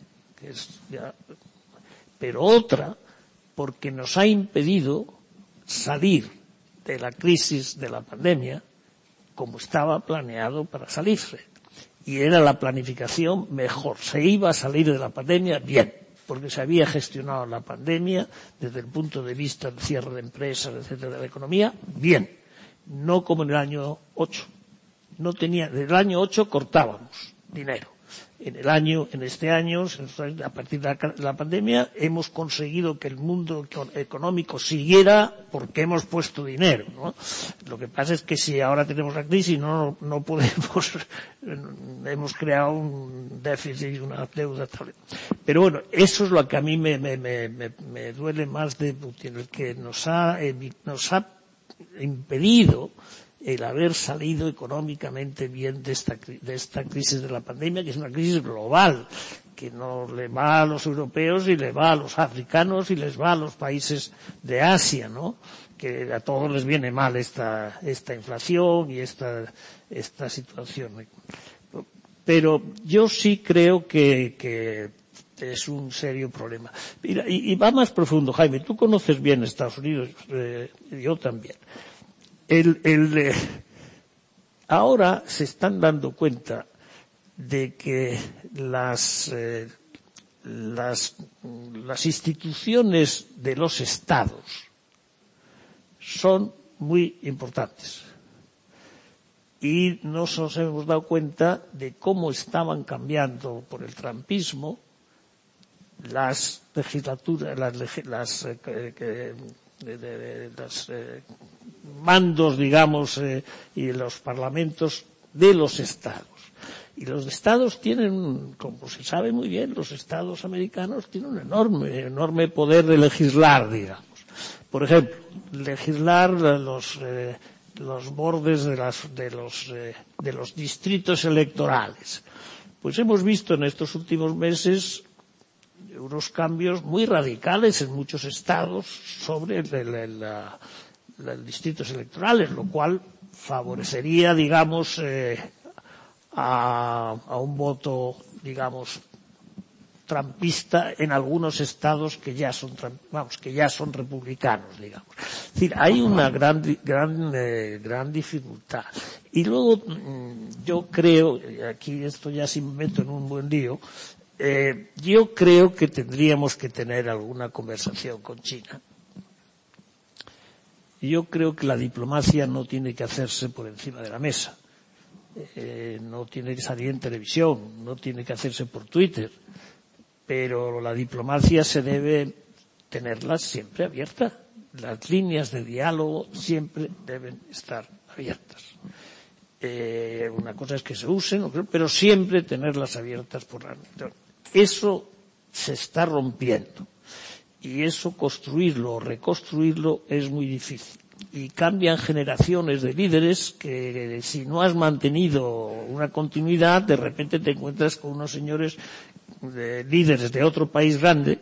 pero 2.20 2.44
otra 2.44 2.98
porque 3.56 3.92
nos 3.92 4.18
ha 4.18 4.28
impedido 4.28 5.08
salir 5.66 6.30
de 6.84 7.00
la 7.00 7.12
crisis 7.12 7.80
de 7.80 7.90
la 7.90 8.02
pandemia 8.02 8.62
como 9.34 9.58
estaba 9.58 10.02
planeado 10.02 10.66
para 10.66 10.90
salirse. 10.90 11.40
Y 12.06 12.20
era 12.20 12.40
la 12.40 12.60
planificación 12.60 13.48
mejor. 13.56 13.98
Se 13.98 14.24
iba 14.24 14.50
a 14.50 14.54
salir 14.54 14.92
de 14.92 15.00
la 15.00 15.10
pandemia 15.10 15.60
bien, 15.60 16.05
porque 16.26 16.50
se 16.50 16.62
había 16.62 16.86
gestionado 16.86 17.46
la 17.46 17.62
pandemia 17.62 18.28
desde 18.60 18.80
el 18.80 18.88
punto 18.88 19.24
de 19.24 19.34
vista 19.34 19.72
del 19.72 19.80
cierre 19.80 20.14
de 20.14 20.22
empresas, 20.22 20.74
etcétera, 20.74 21.14
de 21.14 21.20
la 21.20 21.26
economía, 21.26 21.74
bien. 21.96 22.40
No 22.88 23.24
como 23.24 23.44
en 23.44 23.50
el 23.52 23.56
año 23.56 24.00
8. 24.16 24.46
No 25.18 25.34
tenía, 25.34 25.70
desde 25.70 25.86
el 25.86 25.96
año 25.96 26.20
8 26.20 26.50
cortábamos 26.50 27.34
dinero 27.48 27.95
en 28.40 28.58
el 28.58 28.70
año, 28.70 29.08
en 29.12 29.24
este 29.24 29.50
año, 29.50 29.86
a 30.44 30.50
partir 30.50 30.82
de 30.82 30.98
la, 31.18 31.34
pandemia, 31.36 31.92
hemos 31.96 32.30
conseguido 32.30 33.00
que 33.00 33.08
el 33.08 33.18
mundo 33.18 33.68
económico 33.96 34.60
siguiera 34.60 35.34
porque 35.52 35.82
hemos 35.82 36.06
puesto 36.06 36.44
dinero, 36.44 36.86
¿no? 36.96 37.16
Lo 37.70 37.78
que 37.78 37.88
pasa 37.88 38.14
es 38.14 38.24
que 38.24 38.36
si 38.36 38.60
ahora 38.60 38.86
tenemos 38.86 39.16
la 39.16 39.24
crisis 39.24 39.58
no, 39.58 39.98
no 40.02 40.22
podemos, 40.22 40.92
hemos 42.06 42.34
creado 42.34 42.72
un 42.72 43.42
déficit 43.42 43.96
y 43.96 44.00
una 44.00 44.28
deuda. 44.34 44.68
Pero 45.46 45.62
bueno, 45.62 45.82
eso 45.92 46.26
es 46.26 46.32
lo 46.32 46.48
que 46.48 46.58
a 46.58 46.62
mí 46.62 46.78
me, 46.78 46.98
me, 46.98 47.18
me, 47.18 47.50
me 47.50 48.14
duele 48.14 48.46
más 48.46 48.78
de 48.78 48.94
Putin, 48.94 49.38
el 49.38 49.48
que 49.48 49.76
nos 49.76 50.08
ha, 50.08 50.40
nos 50.84 51.14
ha 51.14 51.30
impedido 52.00 52.92
el 53.46 53.64
haber 53.64 53.94
salido 53.94 54.48
económicamente 54.48 55.48
bien 55.48 55.84
de 55.84 55.92
esta, 55.92 56.16
de 56.16 56.86
crisis 56.90 57.22
de 57.22 57.30
la 57.30 57.42
pandemia, 57.42 57.84
que 57.84 57.92
es 57.92 57.98
una 57.98 58.10
crisis 58.10 58.42
global, 58.42 59.08
que 59.56 59.70
no 59.70 60.08
le 60.12 60.28
va 60.30 60.64
a 60.64 60.66
los 60.66 60.88
europeos 60.88 61.48
y 61.48 61.56
le 61.56 61.72
va 61.72 61.92
a 61.92 61.96
los 61.96 62.18
africanos 62.18 62.90
y 62.90 62.96
les 62.96 63.22
va 63.22 63.34
a 63.34 63.36
los 63.36 63.54
países 63.56 64.12
de 64.42 64.62
Asia, 64.62 65.10
¿no? 65.10 65.36
Que 65.78 66.12
a 66.12 66.22
todos 66.22 66.52
les 66.52 66.66
viene 66.66 66.90
mal 66.90 67.16
esta, 67.18 67.80
esta 67.84 68.16
inflación 68.16 68.90
y 68.90 68.98
esta, 68.98 69.54
esta 69.92 70.28
situación. 70.28 71.06
Pero 72.26 72.64
yo 72.84 73.08
sí 73.08 73.44
creo 73.46 73.86
que, 73.86 74.36
que 74.40 74.90
es 75.40 75.68
un 75.68 75.92
serio 75.92 76.32
problema. 76.32 76.72
Y, 77.04 77.52
y, 77.52 77.56
va 77.56 77.70
más 77.70 77.92
profundo, 77.92 78.34
Jaime. 78.34 78.62
Tú 78.62 78.76
conoces 78.76 79.22
bien 79.22 79.44
Estados 79.44 79.78
Unidos, 79.78 80.10
eh, 80.30 80.72
yo 80.90 81.16
también 81.18 81.56
el, 82.48 82.82
el, 82.84 83.18
eh, 83.18 83.34
ahora 84.68 85.24
se 85.26 85.44
están 85.44 85.80
dando 85.80 86.12
cuenta 86.12 86.66
de 87.38 87.76
que 87.76 88.20
las, 88.54 89.30
eh, 89.30 89.70
las, 90.44 91.16
las 91.74 92.06
instituciones 92.06 93.28
de 93.38 93.56
los 93.56 93.82
estados 93.82 94.66
son 96.00 96.54
muy 96.80 97.20
importantes. 97.24 98.04
Y 99.60 100.00
nos 100.04 100.38
hemos 100.58 100.86
dado 100.86 101.08
cuenta 101.08 101.64
de 101.74 101.96
cómo 101.96 102.30
estaban 102.30 102.84
cambiando 102.84 103.64
por 103.68 103.84
el 103.84 103.96
trampismo 103.96 104.80
las 106.12 106.62
legislaturas, 106.76 107.58
las, 107.58 108.06
las 108.06 108.46
eh, 108.46 109.34
de, 109.86 109.98
de, 109.98 110.18
de 110.50 110.50
los 110.62 110.90
eh, 110.90 111.22
mandos, 112.04 112.58
digamos, 112.58 113.18
eh, 113.20 113.44
y 113.76 113.92
los 113.92 114.20
parlamentos 114.20 115.06
de 115.34 115.54
los 115.54 115.80
estados. 115.80 116.26
Y 116.98 117.06
los 117.06 117.28
estados 117.28 117.82
tienen, 117.82 118.54
como 118.58 118.88
se 118.90 119.04
sabe 119.04 119.32
muy 119.32 119.50
bien, 119.50 119.74
los 119.76 119.92
estados 119.92 120.46
americanos 120.46 121.10
tienen 121.10 121.32
un 121.32 121.40
enorme, 121.40 122.00
enorme 122.00 122.48
poder 122.48 122.86
de 122.86 122.98
legislar, 122.98 123.70
digamos. 123.70 124.06
Por 124.72 124.84
ejemplo, 124.84 125.16
legislar 125.52 126.32
los, 126.32 126.98
eh, 127.02 127.36
los 127.80 128.10
bordes 128.16 128.64
de, 128.64 128.78
las, 128.78 129.14
de, 129.14 129.30
los, 129.32 129.70
eh, 129.74 129.94
de 130.22 130.34
los 130.34 130.56
distritos 130.56 131.26
electorales. 131.26 132.24
Pues 132.82 132.98
hemos 133.00 133.24
visto 133.24 133.56
en 133.56 133.64
estos 133.64 133.94
últimos 133.96 134.36
meses 134.36 135.04
unos 136.00 136.30
cambios 136.30 136.84
muy 136.84 137.06
radicales 137.06 137.82
en 137.82 137.92
muchos 137.92 138.24
estados 138.26 138.86
sobre 138.86 139.64
los 139.64 141.46
distritos 141.46 141.90
electorales, 141.92 142.52
lo 142.52 142.64
cual 142.66 143.02
favorecería, 143.32 144.34
digamos, 144.34 145.00
eh, 145.04 145.38
a, 146.34 147.16
a 147.28 147.38
un 147.38 147.58
voto, 147.58 148.16
digamos, 148.44 149.00
trampista 150.06 150.94
en 150.98 151.12
algunos 151.12 151.60
estados 151.60 152.18
que 152.18 152.34
ya 152.36 152.54
son 152.54 152.72
vamos 153.12 153.38
que 153.38 153.52
ya 153.54 153.70
son 153.70 153.92
republicanos 153.92 154.78
digamos. 154.80 155.08
Es 155.18 155.54
decir 155.54 155.74
hay 155.78 156.00
una 156.02 156.30
gran 156.30 156.62
gran 156.84 157.32
eh, 157.34 157.80
gran 157.84 158.12
dificultad. 158.14 158.86
Y 159.32 159.44
luego 159.44 159.78
mm, 159.78 160.64
yo 160.66 160.88
creo 160.92 161.40
aquí 161.70 162.04
esto 162.04 162.30
ya 162.30 162.48
sí 162.48 162.62
me 162.62 162.86
meto 162.86 163.02
en 163.02 163.10
un 163.10 163.28
buen 163.28 163.50
lío 163.50 163.80
eh, 164.38 164.92
yo 165.02 165.34
creo 165.34 165.74
que 165.74 165.88
tendríamos 165.88 166.56
que 166.56 166.70
tener 166.70 167.10
alguna 167.10 167.50
conversación 167.50 168.22
con 168.22 168.40
China 168.40 168.82
yo 171.02 171.26
creo 171.26 171.56
que 171.56 171.68
la 171.68 171.78
diplomacia 171.78 172.48
no 172.48 172.66
tiene 172.66 172.96
que 172.96 173.04
hacerse 173.04 173.50
por 173.50 173.68
encima 173.68 174.02
de 174.02 174.10
la 174.10 174.20
mesa 174.20 174.58
eh, 175.36 176.00
no 176.02 176.26
tiene 176.26 176.56
que 176.56 176.62
salir 176.62 176.88
en 176.90 177.00
televisión, 177.00 177.84
no 177.84 177.98
tiene 177.98 178.24
que 178.24 178.32
hacerse 178.32 178.66
por 178.68 178.86
Twitter, 178.86 179.30
pero 180.26 180.80
la 180.80 180.94
diplomacia 180.94 181.64
se 181.66 181.82
debe 181.82 182.34
tenerla 182.90 183.38
siempre 183.38 183.84
abierta. 183.84 184.32
Las 184.80 185.10
líneas 185.10 185.52
de 185.52 185.66
diálogo 185.66 186.28
siempre 186.34 186.90
deben 187.06 187.42
estar 187.50 187.86
abiertas. 188.14 188.64
Eh, 189.60 190.30
una 190.34 190.54
cosa 190.54 190.76
es 190.76 190.84
que 190.84 190.96
se 190.96 191.08
usen, 191.08 191.52
pero 191.70 191.90
siempre 191.90 192.44
tenerlas 192.44 192.96
abiertas 192.96 193.44
por 193.44 193.64
la. 193.64 193.76
Eso 194.56 195.12
se 195.52 195.74
está 195.74 196.06
rompiendo. 196.06 196.88
Y 197.62 197.84
eso 197.84 198.16
construirlo 198.16 198.94
o 198.94 199.00
reconstruirlo 199.00 200.04
es 200.08 200.30
muy 200.30 200.46
difícil 200.46 201.00
y 201.32 201.50
cambian 201.50 201.98
generaciones 201.98 202.82
de 202.82 202.94
líderes 202.94 203.52
que 203.58 204.20
si 204.22 204.46
no 204.46 204.62
has 204.62 204.76
mantenido 204.76 205.68
una 205.68 206.10
continuidad, 206.10 206.82
de 206.82 206.96
repente 206.96 207.40
te 207.40 207.52
encuentras 207.52 207.98
con 207.98 208.12
unos 208.12 208.32
señores 208.32 208.78
de 209.42 209.84
líderes 209.84 210.32
de 210.32 210.44
otro 210.44 210.68
país 210.68 211.00
grande 211.00 211.40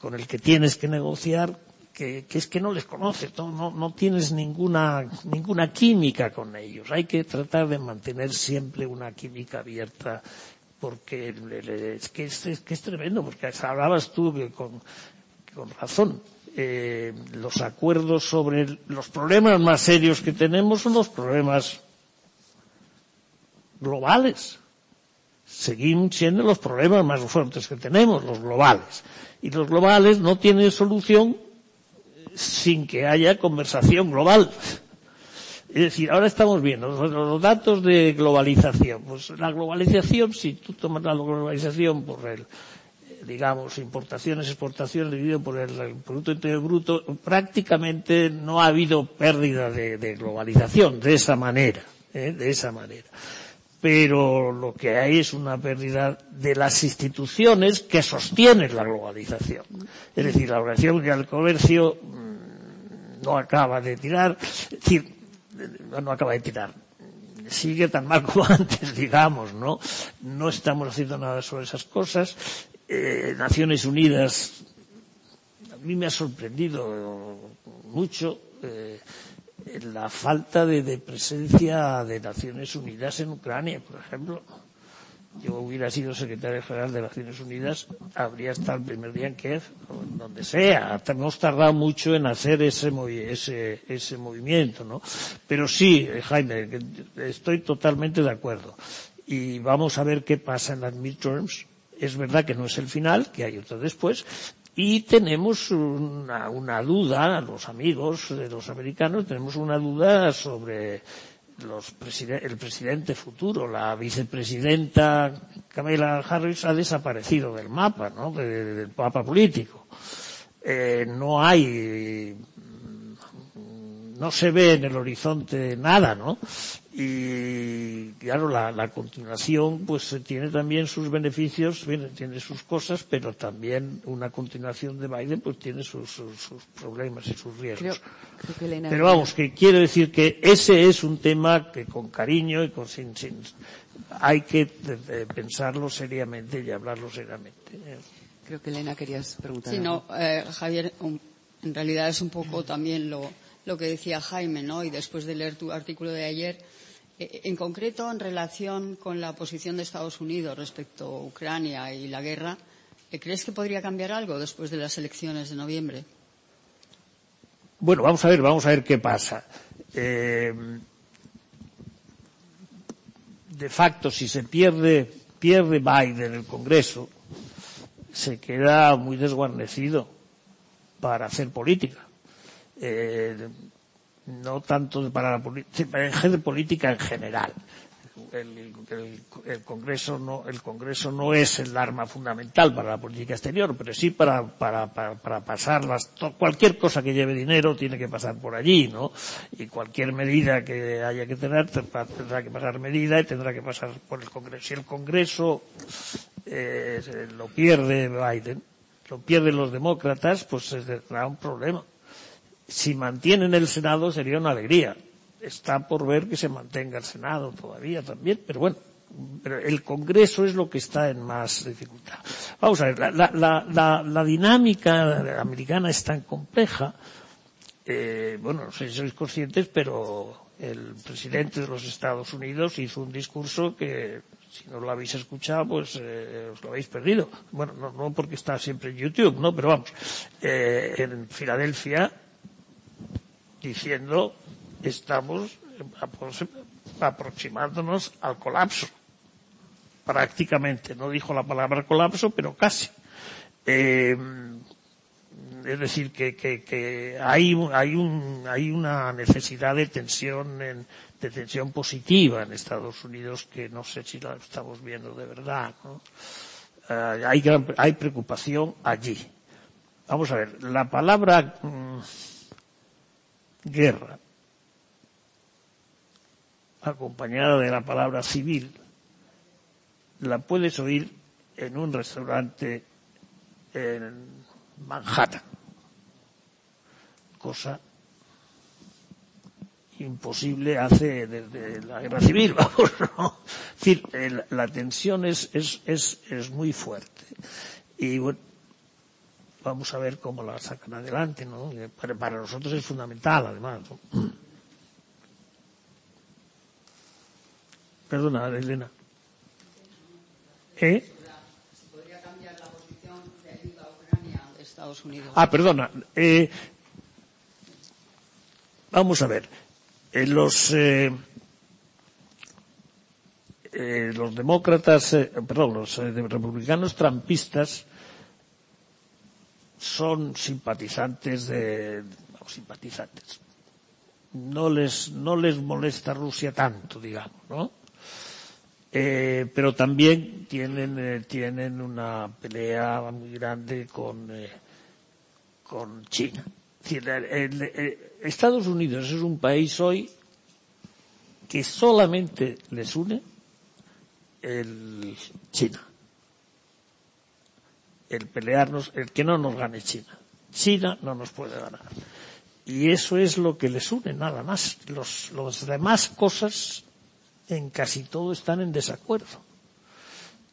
con 0.00 0.14
el 0.14 0.26
que 0.26 0.38
tienes 0.38 0.76
que 0.76 0.88
negociar 0.88 1.58
que, 1.92 2.26
que 2.28 2.36
es 2.36 2.46
que 2.46 2.60
no 2.60 2.74
les 2.74 2.84
conoces, 2.84 3.32
no, 3.38 3.50
no, 3.50 3.70
no, 3.70 3.94
tienes 3.94 4.30
ninguna, 4.30 5.08
ninguna 5.24 5.72
química 5.72 6.30
con 6.30 6.54
ellos. 6.54 6.90
Hay 6.90 7.04
que 7.04 7.24
tratar 7.24 7.68
de 7.68 7.78
mantener 7.78 8.34
siempre 8.34 8.86
una 8.86 9.12
química 9.12 9.60
abierta 9.60 10.22
porque 10.80 11.34
es 11.96 12.08
que 12.10 12.24
es, 12.26 12.60
que 12.60 12.74
es 12.74 12.80
tremendo, 12.82 13.24
porque 13.24 13.50
hablabas 13.62 14.12
tú 14.12 14.32
con, 14.54 14.80
con 15.54 15.70
razón 15.80 16.20
eh, 16.58 17.12
los 17.34 17.60
acuerdos 17.60 18.24
sobre 18.24 18.78
los 18.88 19.10
problemas 19.10 19.60
más 19.60 19.82
serios 19.82 20.22
que 20.22 20.32
tenemos 20.32 20.80
son 20.80 20.94
los 20.94 21.10
problemas 21.10 21.80
globales. 23.78 24.58
Seguimos 25.44 26.16
siendo 26.16 26.42
los 26.42 26.58
problemas 26.58 27.04
más 27.04 27.20
fuertes 27.20 27.68
que 27.68 27.76
tenemos, 27.76 28.24
los 28.24 28.40
globales. 28.40 29.04
Y 29.42 29.50
los 29.50 29.68
globales 29.68 30.18
no 30.18 30.38
tienen 30.38 30.70
solución 30.70 31.36
sin 32.34 32.86
que 32.86 33.06
haya 33.06 33.38
conversación 33.38 34.10
global. 34.10 34.50
Es 35.76 35.82
decir, 35.82 36.10
ahora 36.10 36.26
estamos 36.26 36.62
viendo 36.62 36.88
los, 36.88 37.42
datos 37.42 37.82
de 37.82 38.14
globalización. 38.14 39.02
Pues 39.02 39.28
la 39.38 39.52
globalización, 39.52 40.32
si 40.32 40.54
tú 40.54 40.72
tomas 40.72 41.02
la 41.02 41.12
globalización 41.12 42.02
por 42.04 42.26
el, 42.26 42.46
digamos, 43.26 43.76
importaciones, 43.76 44.46
exportaciones 44.46 45.12
dividido 45.12 45.38
por 45.40 45.58
el, 45.58 45.78
el 45.78 45.96
Producto 45.96 46.32
Interior 46.32 46.62
Bruto, 46.62 47.04
prácticamente 47.22 48.30
no 48.30 48.62
ha 48.62 48.68
habido 48.68 49.04
pérdida 49.04 49.70
de, 49.70 50.14
globalización 50.18 50.98
de 50.98 51.12
esa 51.12 51.36
manera, 51.36 51.82
¿eh? 52.14 52.32
de 52.32 52.48
esa 52.48 52.72
manera. 52.72 53.08
Pero 53.78 54.52
lo 54.52 54.72
que 54.72 54.96
hay 54.96 55.18
es 55.18 55.34
una 55.34 55.58
pérdida 55.58 56.16
de 56.30 56.54
las 56.54 56.84
instituciones 56.84 57.82
que 57.82 58.02
sostienen 58.02 58.74
la 58.74 58.82
globalización. 58.82 59.66
Es 60.16 60.24
decir, 60.24 60.48
la 60.48 60.58
Organización 60.58 60.94
Mundial 60.94 61.18
del 61.18 61.28
Comercio 61.28 61.98
mmm, 62.02 63.22
no 63.22 63.36
acaba 63.36 63.82
de 63.82 63.98
tirar, 63.98 64.38
es 64.40 64.70
decir, 64.70 65.15
no 66.02 66.12
acaba 66.12 66.32
de 66.32 66.40
tirar, 66.40 66.74
sigue 67.48 67.88
tan 67.88 68.06
mal 68.06 68.22
como 68.26 68.44
antes, 68.44 68.94
digamos, 68.94 69.52
¿no? 69.54 69.78
No 70.22 70.48
estamos 70.48 70.88
haciendo 70.88 71.18
nada 71.18 71.42
sobre 71.42 71.64
esas 71.64 71.84
cosas 71.84 72.36
eh, 72.88 73.34
Naciones 73.36 73.84
Unidas, 73.84 74.64
a 75.72 75.76
mí 75.78 75.96
me 75.96 76.06
ha 76.06 76.10
sorprendido 76.10 77.38
mucho 77.84 78.38
eh, 78.62 79.00
la 79.92 80.08
falta 80.08 80.64
de, 80.64 80.82
de, 80.82 80.98
presencia 80.98 82.04
de 82.04 82.20
Naciones 82.20 82.76
Unidas 82.76 83.18
en 83.20 83.30
Ucrania, 83.30 83.80
por 83.80 83.98
ejemplo. 83.98 84.42
Yo 85.42 85.54
hubiera 85.60 85.90
sido 85.90 86.14
secretario 86.14 86.62
general 86.62 86.92
de 86.92 87.02
Naciones 87.02 87.40
Unidas, 87.40 87.86
habría 88.14 88.52
estado 88.52 88.78
el 88.78 88.84
primer 88.84 89.12
día 89.12 89.26
en 89.26 89.34
Kiev, 89.34 89.62
donde 90.16 90.44
sea. 90.44 91.00
Hemos 91.06 91.38
tardado 91.38 91.72
mucho 91.72 92.14
en 92.14 92.26
hacer 92.26 92.62
ese, 92.62 92.90
ese, 93.30 93.82
ese 93.88 94.16
movimiento, 94.16 94.84
¿no? 94.84 95.00
Pero 95.46 95.68
sí, 95.68 96.08
Jaime, 96.22 96.68
estoy 97.16 97.60
totalmente 97.60 98.22
de 98.22 98.30
acuerdo. 98.30 98.76
Y 99.26 99.58
vamos 99.58 99.98
a 99.98 100.04
ver 100.04 100.24
qué 100.24 100.36
pasa 100.38 100.72
en 100.72 100.80
las 100.82 100.94
midterms 100.94 101.66
es 101.98 102.16
verdad 102.16 102.44
que 102.44 102.54
no 102.54 102.66
es 102.66 102.78
el 102.78 102.88
final, 102.88 103.30
que 103.32 103.44
hay 103.44 103.58
otro 103.58 103.78
después, 103.78 104.24
y 104.74 105.00
tenemos 105.02 105.70
una, 105.70 106.50
una 106.50 106.82
duda, 106.82 107.40
los 107.40 107.68
amigos 107.68 108.28
de 108.28 108.48
los 108.48 108.68
americanos, 108.68 109.26
tenemos 109.26 109.56
una 109.56 109.78
duda 109.78 110.32
sobre 110.32 111.02
los 111.64 111.90
preside 111.92 112.44
el 112.44 112.56
presidente 112.56 113.14
futuro. 113.14 113.66
La 113.68 113.94
vicepresidenta 113.94 115.32
Kamala 115.68 116.18
Harris 116.20 116.64
ha 116.64 116.74
desaparecido 116.74 117.54
del 117.54 117.68
mapa, 117.68 118.10
¿no? 118.10 118.30
De, 118.32 118.46
de, 118.46 118.74
del 118.74 118.90
mapa 118.96 119.24
político. 119.24 119.86
Eh, 120.62 121.06
no 121.06 121.42
hay, 121.44 122.36
no 124.18 124.30
se 124.30 124.50
ve 124.50 124.74
en 124.74 124.84
el 124.84 124.96
horizonte 124.96 125.76
nada, 125.76 126.14
¿no? 126.14 126.38
y 126.98 128.12
claro 128.12 128.48
la, 128.48 128.72
la 128.72 128.88
continuación 128.88 129.84
pues 129.84 130.16
tiene 130.24 130.48
también 130.48 130.86
sus 130.86 131.10
beneficios 131.10 131.84
bien, 131.86 132.08
tiene 132.14 132.40
sus 132.40 132.62
cosas 132.62 133.02
pero 133.02 133.34
también 133.34 134.00
una 134.06 134.30
continuación 134.30 134.98
de 134.98 135.06
Biden 135.06 135.42
pues 135.42 135.58
tiene 135.58 135.84
sus, 135.84 136.10
sus, 136.10 136.40
sus 136.40 136.64
problemas 136.64 137.26
y 137.26 137.34
sus 137.34 137.54
riesgos. 137.58 138.00
Creo, 138.00 138.56
creo 138.56 138.80
que 138.80 138.88
pero 138.88 139.04
vamos 139.04 139.34
que 139.34 139.52
quiero 139.52 139.78
decir 139.78 140.10
que 140.10 140.40
ese 140.42 140.88
es 140.88 141.04
un 141.04 141.18
tema 141.18 141.70
que 141.70 141.84
con 141.84 142.08
cariño 142.08 142.64
y 142.64 142.70
con 142.70 142.88
sin, 142.88 143.14
sin 143.14 143.42
hay 144.20 144.40
que 144.40 144.64
de, 144.64 144.96
de 144.96 145.26
pensarlo 145.26 145.90
seriamente 145.90 146.64
y 146.64 146.70
hablarlo 146.70 147.10
seriamente 147.10 147.78
creo 148.46 148.62
que 148.62 148.70
Elena 148.70 148.94
querías 148.94 149.36
preguntar 149.42 149.74
sí 149.74 149.80
no 149.80 150.04
eh, 150.18 150.44
Javier 150.50 150.94
un, 151.00 151.20
en 151.62 151.74
realidad 151.74 152.08
es 152.08 152.22
un 152.22 152.30
poco 152.30 152.64
también 152.64 153.10
lo 153.10 153.30
lo 153.66 153.76
que 153.76 153.84
decía 153.86 154.20
Jaime, 154.22 154.62
¿no? 154.62 154.82
Y 154.84 154.90
después 154.90 155.26
de 155.26 155.34
leer 155.34 155.56
tu 155.56 155.70
artículo 155.72 156.10
de 156.12 156.24
ayer, 156.24 156.58
Eh, 157.18 157.40
en 157.44 157.56
concreto, 157.56 158.10
en 158.10 158.20
relación 158.20 158.96
con 158.96 159.20
la 159.20 159.32
posición 159.34 159.76
de 159.76 159.82
Estados 159.82 160.20
Unidos 160.20 160.56
respecto 160.56 161.06
a 161.06 161.22
Ucrania 161.24 161.92
y 161.94 162.08
la 162.08 162.20
guerra, 162.20 162.58
eh, 163.10 163.18
¿crees 163.18 163.44
que 163.44 163.52
podría 163.52 163.80
cambiar 163.80 164.12
algo 164.12 164.38
después 164.38 164.70
de 164.70 164.76
las 164.76 164.98
elecciones 164.98 165.48
de 165.48 165.56
noviembre? 165.56 166.04
Bueno, 167.80 168.02
vamos 168.02 168.22
a 168.24 168.28
ver, 168.28 168.42
vamos 168.42 168.66
a 168.66 168.70
ver 168.70 168.84
qué 168.84 168.98
pasa. 168.98 169.44
Eh, 169.94 170.52
de 173.48 173.68
facto, 173.70 174.10
si 174.10 174.28
se 174.28 174.42
pierde, 174.44 175.10
pierde 175.38 175.78
Biden 175.78 176.34
el 176.34 176.44
Congreso, 176.44 177.08
se 178.12 178.38
queda 178.38 178.94
muy 178.96 179.16
desguarnecido 179.16 180.06
para 181.00 181.26
hacer 181.26 181.48
política. 181.48 182.05
Eh, 182.80 183.48
no 184.26 184.60
tanto 184.60 185.10
para 185.12 185.30
la, 185.38 185.42
política 186.42 186.90
en 186.92 186.98
general. 186.98 187.52
el, 188.32 188.74
el, 188.90 189.20
el, 189.44 189.62
Congreso 189.62 190.18
no, 190.18 190.44
el 190.48 190.60
Congreso 190.62 191.12
no 191.12 191.32
es 191.32 191.60
el 191.60 191.76
arma 191.76 192.06
fundamental 192.06 192.74
para 192.74 192.90
la 192.90 192.98
política 192.98 193.34
exterior, 193.34 193.74
pero 193.76 193.94
sí 193.94 194.10
para, 194.10 194.42
para, 194.46 194.88
para, 194.92 195.14
para 195.14 195.44
pasar 195.44 195.84
las, 195.84 196.10
cualquier 196.38 196.76
cosa 196.76 197.02
que 197.02 197.14
lleve 197.14 197.34
dinero 197.34 197.76
tiene 197.76 197.96
que 197.98 198.08
pasar 198.08 198.36
por 198.36 198.54
allí, 198.56 198.88
¿no? 198.88 199.12
Y 199.52 199.66
cualquier 199.66 200.12
medida 200.12 200.64
que 200.64 201.02
haya 201.04 201.26
que 201.26 201.36
tener 201.36 201.70
tendrá 201.70 202.42
que 202.42 202.50
pasar 202.50 202.78
medida 202.80 203.20
y 203.20 203.24
tendrá 203.24 203.52
que 203.54 203.62
pasar 203.62 203.90
por 204.08 204.20
el 204.22 204.28
Congreso. 204.30 204.66
Si 204.66 204.74
el 204.74 204.84
Congreso 204.84 205.62
eh, 206.46 207.00
lo 207.36 207.46
pierde 207.46 208.08
Biden, 208.08 208.60
lo 209.08 209.18
pierden 209.18 209.56
los 209.56 209.70
demócratas, 209.70 210.44
pues 210.44 210.64
será 210.64 211.26
un 211.28 211.36
problema. 211.36 211.84
Si 212.68 212.94
mantienen 212.94 213.54
el 213.54 213.68
Senado 213.68 214.10
sería 214.10 214.38
una 214.38 214.50
alegría 214.50 214.96
está 215.46 215.86
por 215.86 216.06
ver 216.06 216.28
que 216.28 216.36
se 216.36 216.48
mantenga 216.48 216.98
el 216.98 217.04
Senado 217.04 217.52
todavía 217.52 218.02
también, 218.02 218.40
pero 218.46 218.60
bueno, 218.60 218.76
pero 219.42 219.58
el 219.60 219.82
Congreso 219.82 220.44
es 220.44 220.54
lo 220.54 220.68
que 220.68 220.78
está 220.78 221.08
en 221.08 221.20
más 221.22 221.64
dificultad. 221.64 222.18
Vamos 222.60 222.80
a 222.80 222.86
ver, 222.86 222.98
la, 222.98 223.10
la, 223.32 223.64
la, 223.70 224.02
la 224.02 224.24
dinámica 224.24 225.40
americana 225.40 225.90
es 225.90 226.02
tan 226.02 226.22
compleja, 226.22 226.94
eh, 227.84 228.38
bueno, 228.40 228.64
no 228.64 228.72
sé 228.72 228.88
si 228.88 228.96
sois 228.96 229.14
conscientes, 229.14 229.68
pero 229.68 230.50
el 230.58 230.94
presidente 231.04 231.60
de 231.60 231.68
los 231.68 231.84
Estados 231.84 232.32
Unidos 232.32 232.78
hizo 232.80 233.02
un 233.02 233.12
discurso 233.12 233.76
que, 233.76 234.22
si 234.50 234.68
no 234.68 234.80
lo 234.80 234.90
habéis 234.90 235.14
escuchado, 235.14 235.68
pues 235.68 236.00
eh, 236.02 236.50
os 236.52 236.60
lo 236.64 236.70
habéis 236.70 236.88
perdido. 236.88 237.30
Bueno, 237.52 237.74
no, 237.74 237.92
no 237.92 238.12
porque 238.12 238.34
está 238.34 238.58
siempre 238.58 238.90
en 238.90 238.96
YouTube, 238.96 239.38
¿no? 239.38 239.54
Pero 239.54 239.68
vamos, 239.68 239.92
eh, 240.42 240.94
en 240.98 241.28
Filadelfia, 241.28 242.10
diciendo 243.66 244.34
estamos 244.82 245.58
aproximándonos 247.00 248.12
al 248.20 248.38
colapso. 248.38 248.86
Prácticamente, 250.04 250.94
no 250.94 251.10
dijo 251.10 251.34
la 251.34 251.42
palabra 251.42 251.84
colapso, 251.84 252.30
pero 252.30 252.54
casi. 252.54 252.88
Eh, 253.66 254.16
es 255.66 255.78
decir, 255.80 256.12
que, 256.12 256.36
que, 256.36 257.18
hay, 257.20 257.54
hay, 257.72 257.94
un, 257.96 258.44
hay 258.48 258.70
una 258.70 259.12
necesidad 259.12 259.74
de 259.74 259.86
tensión, 259.86 260.62
en, 260.62 260.86
de 261.20 261.30
tensión 261.30 261.72
positiva 261.72 262.44
en 262.44 262.52
Estados 262.52 263.04
Unidos 263.04 263.48
que 263.52 263.68
no 263.68 263.82
sé 263.82 264.04
si 264.04 264.20
la 264.20 264.36
estamos 264.36 264.82
viendo 264.82 265.12
de 265.14 265.26
verdad. 265.26 265.74
Uh, 265.84 267.26
hay, 267.26 267.40
gran, 267.40 267.66
hay 267.76 267.92
preocupación 267.94 268.76
allí. 268.84 269.18
Vamos 270.06 270.30
a 270.30 270.36
ver, 270.36 270.62
la 270.62 270.88
palabra 270.88 271.56
mmm, 271.62 271.98
guerra 273.66 274.18
acompañada 276.82 277.58
de 277.58 277.70
la 277.70 277.80
palabra 277.80 278.22
civil, 278.22 278.72
la 280.20 280.38
puedes 280.38 280.78
oír 280.78 281.12
en 281.56 281.76
un 281.76 281.92
restaurante 281.92 282.84
en 283.74 284.44
Manhattan. 284.86 285.42
Cosa 287.38 287.80
imposible 289.98 290.78
hace 290.78 291.26
desde 291.26 291.82
la 291.82 292.00
guerra 292.00 292.20
civil, 292.20 292.54
vamos, 292.58 292.92
¿no? 293.18 293.40
Es 293.46 293.80
decir, 293.80 294.44
la 294.50 294.68
tensión 294.68 295.24
es, 295.24 295.50
es, 295.54 295.80
es, 295.86 296.20
es 296.30 296.50
muy 296.50 296.72
fuerte. 296.72 297.24
Y 297.98 298.18
bueno, 298.18 298.38
vamos 299.66 299.92
a 299.94 299.98
ver 299.98 300.18
cómo 300.18 300.44
la 300.44 300.58
sacan 300.58 300.94
adelante, 300.94 301.44
¿no? 301.44 301.72
Para, 302.18 302.36
nosotros 302.36 302.72
es 302.72 302.86
fundamental, 302.86 303.48
además. 303.48 303.80
¿no? 303.90 304.32
Perdona, 308.08 308.46
Elena. 308.46 308.88
¿Eh? 310.80 311.12
Estados 314.60 315.04
Unidos. 315.04 315.32
Ah, 315.34 315.50
perdona. 315.50 315.90
Eh, 316.14 316.48
vamos 318.92 319.20
a 319.22 319.26
ver. 319.26 319.48
Eh, 320.12 320.26
los, 320.26 320.72
eh, 320.74 321.10
eh, 323.72 324.12
los 324.14 324.34
demócratas, 324.34 325.12
eh, 325.14 325.32
perdón, 325.46 325.74
los 325.74 325.96
republicanos 325.96 326.94
trampistas 326.94 327.86
son 329.78 330.34
simpatizantes 330.36 331.48
de, 331.48 332.02
no, 332.02 332.48
simpatizantes. 332.48 333.40
No 334.32 334.68
les, 334.68 335.10
no 335.10 335.36
les 335.36 335.56
molesta 335.56 336.12
Rusia 336.14 336.52
tanto, 336.52 337.00
digamos, 337.00 337.42
¿no? 337.48 337.70
Eh, 338.92 339.50
pero 339.54 339.74
también 339.74 340.46
tienen, 340.46 340.98
eh, 340.98 341.20
tienen 341.26 341.80
una 341.80 342.30
pelea 342.40 343.02
muy 343.12 343.30
grande 343.32 343.86
con, 343.86 344.30
eh, 344.30 344.50
con 345.62 346.04
China. 346.06 346.44
Estados 348.22 348.66
Unidos 348.66 349.06
es 349.10 349.20
un 349.20 349.38
país 349.38 349.78
hoy 349.80 350.08
que 351.48 351.64
solamente 351.64 352.56
les 352.70 352.94
une 352.94 353.22
el 354.40 355.16
China. 355.50 355.80
El 358.08 358.26
pelearnos, 358.26 358.92
el 358.94 359.10
que 359.12 359.24
no 359.24 359.36
nos 359.38 359.56
gane 359.56 359.82
China. 359.82 360.18
China 360.52 360.98
no 361.02 361.14
nos 361.14 361.30
puede 361.30 361.58
ganar. 361.58 361.82
Y 362.64 362.90
eso 362.90 363.16
es 363.16 363.38
lo 363.38 363.58
que 363.58 363.68
les 363.68 363.90
une, 363.92 364.12
nada 364.12 364.42
más. 364.42 364.78
Los, 364.88 365.30
los 365.32 365.66
demás 365.66 366.08
cosas 366.08 366.84
en 367.48 367.70
casi 367.70 368.04
todo 368.04 368.32
están 368.32 368.60
en 368.60 368.72
desacuerdo. 368.72 369.44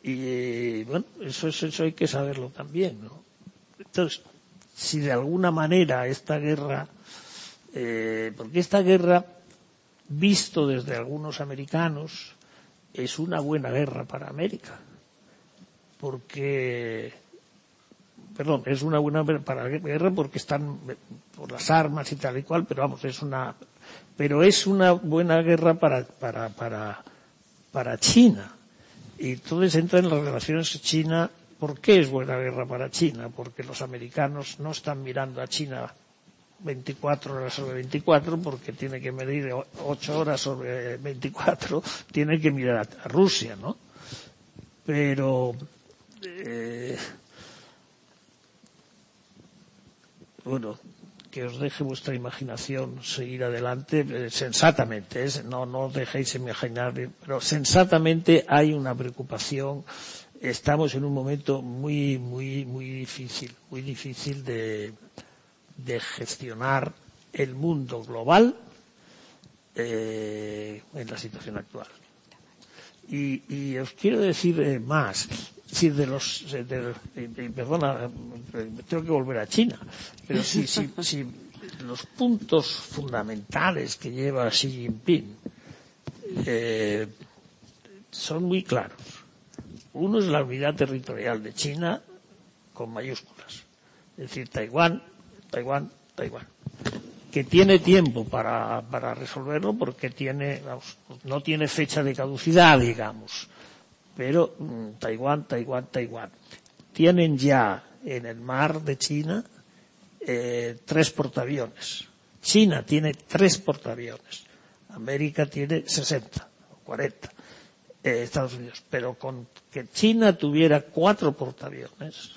Y 0.03 0.83
bueno, 0.83 1.05
eso, 1.21 1.47
eso 1.47 1.83
hay 1.83 1.93
que 1.93 2.07
saberlo 2.07 2.49
también, 2.49 3.01
¿no? 3.01 3.23
Entonces, 3.79 4.21
si 4.75 4.99
de 4.99 5.11
alguna 5.11 5.49
manera 5.49 6.07
esta 6.07 6.37
guerra, 6.39 6.87
eh, 7.73 8.33
porque 8.35 8.59
esta 8.59 8.81
guerra, 8.81 9.25
visto 10.09 10.67
desde 10.67 10.95
algunos 10.95 11.41
americanos, 11.41 12.33
es 12.93 13.17
una 13.17 13.39
buena 13.39 13.69
guerra 13.69 14.05
para 14.05 14.27
América. 14.29 14.79
Porque, 15.99 17.13
perdón, 18.35 18.63
es 18.65 18.81
una 18.81 18.99
buena 18.99 19.23
para 19.23 19.67
guerra 19.67 20.11
porque 20.11 20.37
están 20.37 20.77
por 21.35 21.51
las 21.51 21.69
armas 21.69 22.11
y 22.11 22.15
tal 22.15 22.37
y 22.37 22.43
cual, 22.43 22.65
pero 22.65 22.81
vamos, 22.81 23.03
es 23.05 23.21
una 23.21 23.55
pero 24.15 24.43
es 24.43 24.67
una 24.67 24.91
buena 24.91 25.41
guerra 25.41 25.73
para, 25.73 26.03
para, 26.03 26.49
para, 26.49 27.03
para 27.71 27.97
China. 27.97 28.53
Y 29.17 29.33
entonces 29.33 29.75
entra 29.75 29.99
en 29.99 30.09
las 30.09 30.19
relaciones 30.19 30.81
China. 30.81 31.29
¿Por 31.59 31.79
qué 31.79 31.99
es 31.99 32.09
buena 32.09 32.37
guerra 32.37 32.65
para 32.65 32.89
China? 32.89 33.29
Porque 33.33 33.63
los 33.63 33.81
americanos 33.81 34.59
no 34.59 34.71
están 34.71 35.01
mirando 35.01 35.41
a 35.41 35.47
China 35.47 35.91
24 36.59 37.35
horas 37.35 37.53
sobre 37.53 37.75
24 37.75 38.37
porque 38.39 38.73
tiene 38.73 38.99
que 38.99 39.11
medir 39.11 39.53
8 39.53 40.19
horas 40.19 40.41
sobre 40.41 40.97
24, 40.97 41.81
tiene 42.11 42.39
que 42.39 42.51
mirar 42.51 42.87
a, 43.03 43.07
Rusia, 43.07 43.55
¿no? 43.55 43.77
Pero, 44.85 45.55
eh, 46.21 46.97
bueno, 50.45 50.77
que 51.33 51.43
os 51.43 51.57
deje 51.57 51.81
vuestra 51.83 52.13
imaginación 52.13 53.01
seguir 53.01 53.43
adelante 53.43 54.05
eh, 54.05 54.29
sensatamente, 54.29 55.25
¿eh? 55.25 55.41
no, 55.49 55.65
no 55.65 55.89
os 55.89 55.93
dejéis 55.93 56.35
imaginar, 56.35 56.93
pero 56.93 57.41
sensatamente 57.41 58.45
hay 58.47 58.73
una 58.73 58.93
preocupación. 58.93 59.83
Estamos 60.39 60.93
en 60.93 61.05
un 61.05 61.13
momento 61.13 61.63
muy, 61.63 62.19
muy, 62.19 62.65
muy 62.65 62.85
difícil, 62.85 63.49
muy 63.71 63.81
difícil 63.81 64.43
de, 64.45 64.93
gestionar 65.99 66.93
el 67.33 67.55
mundo 67.55 68.03
global 68.03 68.55
eh, 69.73 70.83
en 70.93 71.07
la 71.09 71.17
situación 71.17 71.57
actual. 71.57 71.87
Y, 73.09 73.41
y 73.49 73.77
os 73.79 73.91
quiero 73.93 74.19
decir 74.19 74.79
más 74.81 75.27
decir, 75.73 75.93
de 75.95 76.05
los, 76.05 76.45
de, 76.51 76.93
perdona, 77.55 78.09
tengo 78.87 79.03
que 79.03 79.11
volver 79.11 79.39
a 79.39 79.47
China, 79.47 79.77
pero 80.27 80.43
si, 80.43 80.67
si, 80.67 80.89
si 81.01 81.25
los 81.85 82.05
puntos 82.05 82.67
fundamentales 82.71 83.95
que 83.97 84.11
lleva 84.11 84.49
Xi 84.49 84.69
Jinping 84.69 85.35
eh, 86.45 87.07
son 88.11 88.43
muy 88.43 88.63
claros. 88.63 89.01
Uno 89.93 90.19
es 90.19 90.25
la 90.25 90.43
unidad 90.43 90.75
territorial 90.75 91.41
de 91.41 91.53
China 91.53 92.01
con 92.73 92.91
mayúsculas. 92.91 93.63
Es 94.17 94.29
decir, 94.29 94.49
Taiwán, 94.49 95.01
Taiwán, 95.49 95.89
Taiwán. 96.15 96.47
Que 97.31 97.43
tiene 97.43 97.79
tiempo 97.79 98.25
para, 98.25 98.81
para 98.91 99.15
resolverlo 99.15 99.73
porque 99.73 100.11
tiene, 100.11 100.61
no 101.23 101.41
tiene 101.41 101.67
fecha 101.67 102.03
de 102.03 102.13
caducidad, 102.13 102.79
digamos 102.79 103.49
pero 104.15 104.55
mmm, 104.59 104.91
Taiwán, 104.99 105.47
Taiwán, 105.47 105.87
Taiwán. 105.87 106.31
Tienen 106.91 107.37
ya 107.37 107.83
en 108.05 108.25
el 108.25 108.39
mar 108.39 108.81
de 108.81 108.97
China 108.97 109.43
eh, 110.19 110.77
tres 110.85 111.09
portaaviones. 111.11 112.05
China 112.41 112.83
tiene 112.85 113.13
tres 113.13 113.57
portaaviones. 113.57 114.45
América 114.89 115.45
tiene 115.45 115.83
60 115.87 116.47
o 116.73 116.75
40. 116.83 117.29
eh, 118.03 118.23
Estados 118.23 118.53
Unidos, 118.55 118.83
pero 118.89 119.15
con 119.15 119.47
que 119.71 119.87
China 119.87 120.37
tuviera 120.37 120.81
cuatro 120.81 121.31
portaaviones, 121.31 122.31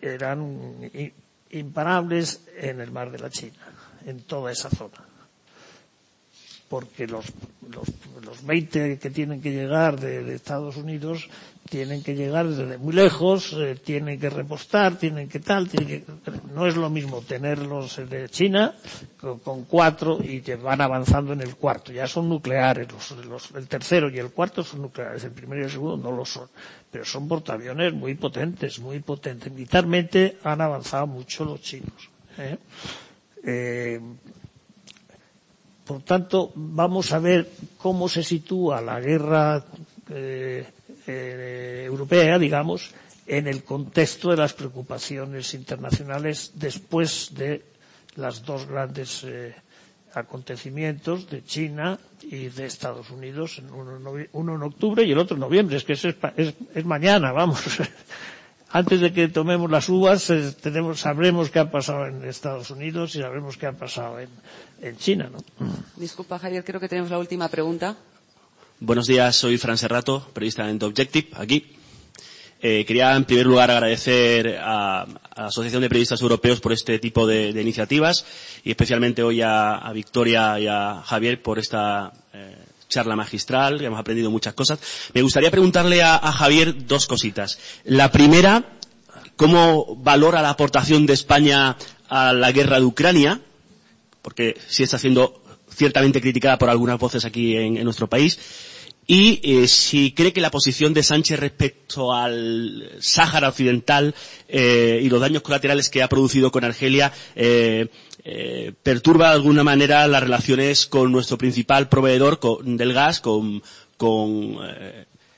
eran 0.00 0.90
imparables 1.50 2.40
en 2.56 2.80
el 2.80 2.90
mar 2.90 3.10
de 3.10 3.18
la 3.18 3.30
China, 3.30 3.58
en 4.06 4.22
toda 4.22 4.50
esa 4.52 4.70
zona. 4.70 5.07
Porque 6.68 7.06
los, 7.06 7.26
los, 7.70 7.88
los 8.24 8.44
20 8.44 8.98
que 8.98 9.10
tienen 9.10 9.40
que 9.40 9.52
llegar 9.52 9.98
de, 9.98 10.34
Estados 10.34 10.76
Unidos 10.76 11.28
tienen 11.68 12.02
que 12.02 12.14
llegar 12.14 12.46
desde 12.46 12.78
muy 12.78 12.94
lejos, 12.94 13.54
eh, 13.58 13.76
tienen 13.82 14.18
que 14.18 14.30
repostar, 14.30 14.96
tienen 14.96 15.28
que 15.28 15.40
tal, 15.40 15.68
tienen 15.68 15.88
que, 15.88 16.04
no 16.54 16.66
es 16.66 16.76
lo 16.76 16.88
mismo 16.88 17.20
tenerlos 17.20 17.96
de 18.08 18.28
China 18.28 18.74
con, 19.20 19.38
con, 19.40 19.64
cuatro 19.64 20.18
y 20.22 20.40
que 20.40 20.56
van 20.56 20.80
avanzando 20.80 21.32
en 21.32 21.40
el 21.42 21.56
cuarto. 21.56 21.92
Ya 21.92 22.06
son 22.06 22.28
nucleares, 22.28 22.88
los, 22.90 23.26
los, 23.26 23.50
el 23.52 23.66
tercero 23.68 24.08
y 24.10 24.18
el 24.18 24.30
cuarto 24.30 24.62
son 24.62 24.82
nucleares, 24.82 25.24
el 25.24 25.32
primero 25.32 25.62
y 25.62 25.64
el 25.64 25.70
segundo 25.70 26.10
no 26.10 26.16
lo 26.16 26.24
son. 26.24 26.48
Pero 26.90 27.04
son 27.04 27.28
portaaviones 27.28 27.92
muy 27.92 28.14
potentes, 28.14 28.78
muy 28.78 29.00
potentes. 29.00 29.52
Militarmente 29.52 30.38
han 30.42 30.60
avanzado 30.60 31.06
mucho 31.06 31.44
los 31.44 31.60
chinos. 31.60 32.10
¿eh? 32.38 32.56
Eh, 33.44 34.00
por 35.88 36.02
tanto, 36.04 36.52
vamos 36.54 37.12
a 37.12 37.18
ver 37.18 37.48
cómo 37.78 38.10
se 38.12 38.22
sitúa 38.22 38.82
la 38.84 39.00
guerra 39.00 39.64
eh, 40.10 40.66
eh, 41.06 41.82
europea, 41.86 42.38
digamos, 42.38 42.92
en 43.26 43.46
el 43.48 43.64
contexto 43.64 44.28
de 44.30 44.36
las 44.36 44.52
preocupaciones 44.52 45.54
internacionales 45.54 46.52
después 46.56 47.32
de 47.32 47.64
las 48.16 48.44
dos 48.44 48.66
grandes 48.68 49.24
eh, 49.24 49.54
acontecimientos 50.12 51.30
de 51.30 51.42
China 51.42 51.98
y 52.20 52.48
de 52.48 52.66
Estados 52.66 53.08
Unidos, 53.08 53.62
uno, 53.72 54.54
en 54.54 54.62
octubre 54.62 55.02
y 55.04 55.12
el 55.12 55.18
otro 55.18 55.36
en 55.36 55.40
noviembre. 55.40 55.78
Es 55.78 55.84
que 55.84 55.94
es, 55.94 56.04
es, 56.04 56.54
es 56.74 56.84
mañana, 56.84 57.32
vamos. 57.32 57.64
Antes 58.70 59.00
de 59.00 59.12
que 59.12 59.28
tomemos 59.28 59.70
las 59.70 59.88
uvas, 59.88 60.28
eh, 60.28 60.52
tenemos, 60.60 61.00
sabremos 61.00 61.48
qué 61.50 61.58
ha 61.58 61.70
pasado 61.70 62.06
en 62.06 62.22
Estados 62.24 62.70
Unidos 62.70 63.14
y 63.16 63.20
sabremos 63.20 63.56
qué 63.56 63.66
ha 63.66 63.72
pasado 63.72 64.20
en, 64.20 64.28
en 64.82 64.96
China, 64.98 65.30
¿no? 65.32 65.38
Disculpa, 65.96 66.38
Javier, 66.38 66.62
creo 66.64 66.78
que 66.78 66.88
tenemos 66.88 67.10
la 67.10 67.18
última 67.18 67.48
pregunta. 67.48 67.96
Buenos 68.80 69.06
días, 69.06 69.34
soy 69.36 69.56
Fran 69.56 69.78
Serrato, 69.78 70.28
periodista 70.34 70.66
de 70.66 70.84
Objective, 70.84 71.28
aquí. 71.36 71.78
Eh, 72.60 72.84
quería, 72.84 73.14
en 73.14 73.24
primer 73.24 73.46
lugar, 73.46 73.70
agradecer 73.70 74.58
a, 74.58 75.02
a, 75.02 75.06
la 75.36 75.46
Asociación 75.46 75.80
de 75.80 75.88
Periodistas 75.88 76.20
Europeos 76.20 76.60
por 76.60 76.72
este 76.72 76.98
tipo 76.98 77.24
de, 77.26 77.52
de 77.52 77.62
iniciativas 77.62 78.26
y 78.64 78.70
especialmente 78.70 79.22
hoy 79.22 79.42
a, 79.42 79.76
a, 79.76 79.92
Victoria 79.92 80.58
y 80.58 80.66
a 80.66 81.00
Javier 81.04 81.40
por 81.40 81.60
esta 81.60 82.12
charla 82.88 83.16
magistral, 83.16 83.80
hemos 83.84 83.98
aprendido 83.98 84.30
muchas 84.30 84.54
cosas. 84.54 84.78
Me 85.14 85.22
gustaría 85.22 85.50
preguntarle 85.50 86.02
a, 86.02 86.18
Javier 86.32 86.86
dos 86.86 87.06
cositas. 87.06 87.58
La 87.84 88.10
primera, 88.10 88.64
¿cómo 89.36 89.96
valora 89.96 90.42
la 90.42 90.50
aportación 90.50 91.06
de 91.06 91.14
España 91.14 91.76
a 92.08 92.32
la 92.32 92.52
guerra 92.52 92.78
de 92.78 92.84
Ucrania? 92.84 93.40
Porque 94.22 94.56
sí 94.68 94.82
está 94.82 94.98
siendo 94.98 95.42
ciertamente 95.70 96.20
criticada 96.20 96.58
por 96.58 96.70
algunas 96.70 96.98
voces 96.98 97.24
aquí 97.24 97.56
en, 97.56 97.76
en 97.76 97.84
nuestro 97.84 98.08
país. 98.08 98.38
Y 99.10 99.40
eh, 99.42 99.68
si 99.68 100.12
cree 100.12 100.34
que 100.34 100.42
la 100.42 100.50
posición 100.50 100.92
de 100.92 101.02
Sánchez 101.02 101.40
respecto 101.40 102.12
al 102.12 102.90
Sáhara 103.00 103.48
Occidental 103.48 104.14
eh, 104.48 105.00
y 105.02 105.08
los 105.08 105.18
daños 105.18 105.40
colaterales 105.40 105.88
que 105.88 106.02
ha 106.02 106.10
producido 106.10 106.52
con 106.52 106.62
Argelia 106.62 107.10
eh, 107.34 107.88
eh, 108.30 108.72
perturba 108.82 109.28
de 109.28 109.34
alguna 109.36 109.64
manera 109.64 110.06
las 110.06 110.22
relaciones 110.22 110.86
con 110.86 111.10
nuestro 111.10 111.38
principal 111.38 111.88
proveedor 111.88 112.38
con, 112.38 112.76
del 112.76 112.92
gas, 112.92 113.20
con, 113.20 113.62
con 113.96 114.58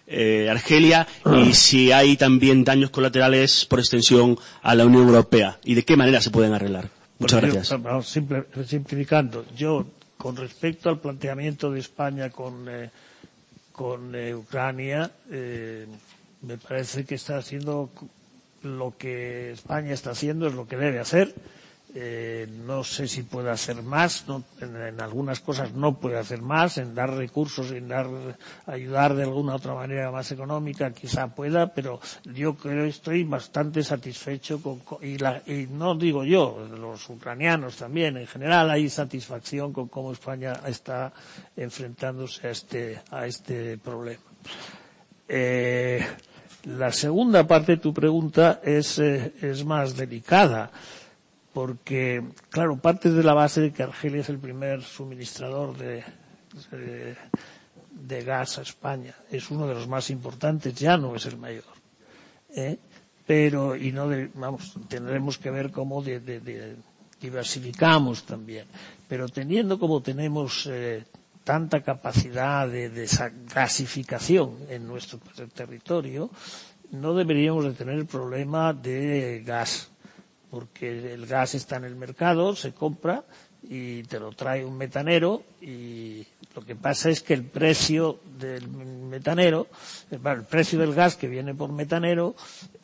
eh, 0.06 0.48
Argelia, 0.50 1.06
y 1.46 1.54
si 1.54 1.92
hay 1.92 2.16
también 2.16 2.64
daños 2.64 2.90
colaterales 2.90 3.64
por 3.66 3.78
extensión 3.78 4.36
a 4.62 4.74
la 4.74 4.86
Unión 4.86 5.06
Europea 5.06 5.58
y 5.64 5.74
de 5.74 5.84
qué 5.84 5.96
manera 5.96 6.20
se 6.20 6.30
pueden 6.30 6.52
arreglar. 6.52 6.88
Muchas 7.20 7.38
Porque 7.40 7.52
gracias. 7.54 7.68
Yo, 7.78 7.84
vamos, 7.84 8.08
simple, 8.08 8.44
simplificando, 8.66 9.44
yo 9.56 9.86
con 10.16 10.36
respecto 10.36 10.88
al 10.88 10.98
planteamiento 10.98 11.70
de 11.70 11.78
España 11.80 12.30
con 12.30 12.66
eh, 12.68 12.90
con 13.72 14.14
eh, 14.14 14.34
Ucrania, 14.34 15.10
eh, 15.30 15.86
me 16.42 16.58
parece 16.58 17.06
que 17.06 17.14
está 17.14 17.38
haciendo 17.38 17.88
lo 18.62 18.94
que 18.98 19.52
España 19.52 19.94
está 19.94 20.10
haciendo, 20.10 20.46
es 20.48 20.54
lo 20.54 20.68
que 20.68 20.76
debe 20.76 20.98
hacer. 20.98 21.34
Eh, 21.92 22.46
no 22.66 22.84
sé 22.84 23.08
si 23.08 23.24
puede 23.24 23.50
hacer 23.50 23.82
más, 23.82 24.24
no, 24.28 24.44
en, 24.60 25.00
algunas 25.00 25.40
cosas 25.40 25.72
no 25.72 25.98
puede 25.98 26.18
hacer 26.18 26.40
más, 26.40 26.78
en 26.78 26.94
dar 26.94 27.12
recursos, 27.12 27.72
en 27.72 27.88
dar, 27.88 28.06
ayudar 28.66 29.16
de 29.16 29.24
alguna 29.24 29.56
otra 29.56 29.74
manera 29.74 30.12
más 30.12 30.30
económica, 30.30 30.92
quizá 30.92 31.34
pueda, 31.34 31.74
pero 31.74 32.00
yo 32.32 32.54
creo 32.54 32.84
estoy 32.84 33.24
bastante 33.24 33.82
satisfecho 33.82 34.62
con, 34.62 34.78
con 34.80 35.02
y, 35.02 35.18
la, 35.18 35.42
y, 35.44 35.66
no 35.66 35.96
digo 35.96 36.22
yo, 36.22 36.64
los 36.78 37.10
ucranianos 37.10 37.76
también, 37.76 38.16
en 38.18 38.26
general 38.28 38.70
hay 38.70 38.88
satisfacción 38.88 39.72
con 39.72 39.88
cómo 39.88 40.12
España 40.12 40.60
está 40.66 41.12
enfrentándose 41.56 42.46
a 42.46 42.50
este, 42.50 43.02
a 43.10 43.26
este 43.26 43.78
problema. 43.78 44.22
Eh, 45.26 46.06
la 46.64 46.92
segunda 46.92 47.46
parte 47.48 47.72
de 47.72 47.78
tu 47.78 47.92
pregunta 47.92 48.60
es, 48.62 49.00
eh, 49.00 49.32
es 49.42 49.64
más 49.64 49.96
delicada 49.96 50.70
porque, 51.52 52.22
claro, 52.48 52.76
parte 52.76 53.10
de 53.10 53.22
la 53.24 53.34
base 53.34 53.60
de 53.60 53.72
que 53.72 53.82
Argelia 53.82 54.20
es 54.20 54.28
el 54.28 54.38
primer 54.38 54.82
suministrador 54.82 55.76
de, 55.76 56.04
gas 58.24 58.58
a 58.58 58.62
España. 58.62 59.14
Es 59.30 59.50
uno 59.50 59.66
de 59.66 59.74
los 59.74 59.88
más 59.88 60.10
importantes, 60.10 60.74
ya 60.74 60.96
no 60.96 61.14
es 61.16 61.26
el 61.26 61.36
mayor. 61.38 61.64
¿eh? 62.54 62.78
Pero, 63.26 63.76
y 63.76 63.92
no, 63.92 64.08
de, 64.08 64.30
vamos, 64.34 64.74
tendremos 64.88 65.38
que 65.38 65.50
ver 65.50 65.70
cómo 65.70 66.04
diversificamos 67.20 68.24
también. 68.24 68.66
Pero 69.08 69.28
teniendo 69.28 69.78
como 69.78 70.02
tenemos 70.02 70.68
eh, 70.70 71.04
tanta 71.42 71.82
capacidad 71.82 72.68
de, 72.68 72.90
de 72.90 73.08
gasificación 73.52 74.56
en 74.68 74.86
nuestro 74.86 75.18
territorio, 75.52 76.30
no 76.92 77.14
deberíamos 77.14 77.64
de 77.64 77.72
tener 77.72 78.06
problema 78.06 78.72
de 78.72 79.42
gas 79.44 79.90
porque 80.50 81.14
el 81.14 81.26
gas 81.26 81.54
está 81.54 81.76
en 81.76 81.84
el 81.84 81.96
mercado, 81.96 82.56
se 82.56 82.72
compra 82.72 83.24
y 83.62 84.02
te 84.04 84.18
lo 84.18 84.32
trae 84.32 84.64
un 84.64 84.76
metanero 84.76 85.42
y 85.60 86.26
lo 86.54 86.64
que 86.64 86.76
pasa 86.76 87.10
es 87.10 87.20
que 87.20 87.34
el 87.34 87.44
precio 87.44 88.20
del 88.38 88.68
metanero, 88.68 89.68
el 90.10 90.44
precio 90.44 90.78
del 90.78 90.94
gas 90.94 91.16
que 91.16 91.28
viene 91.28 91.54
por 91.54 91.70
metanero 91.72 92.34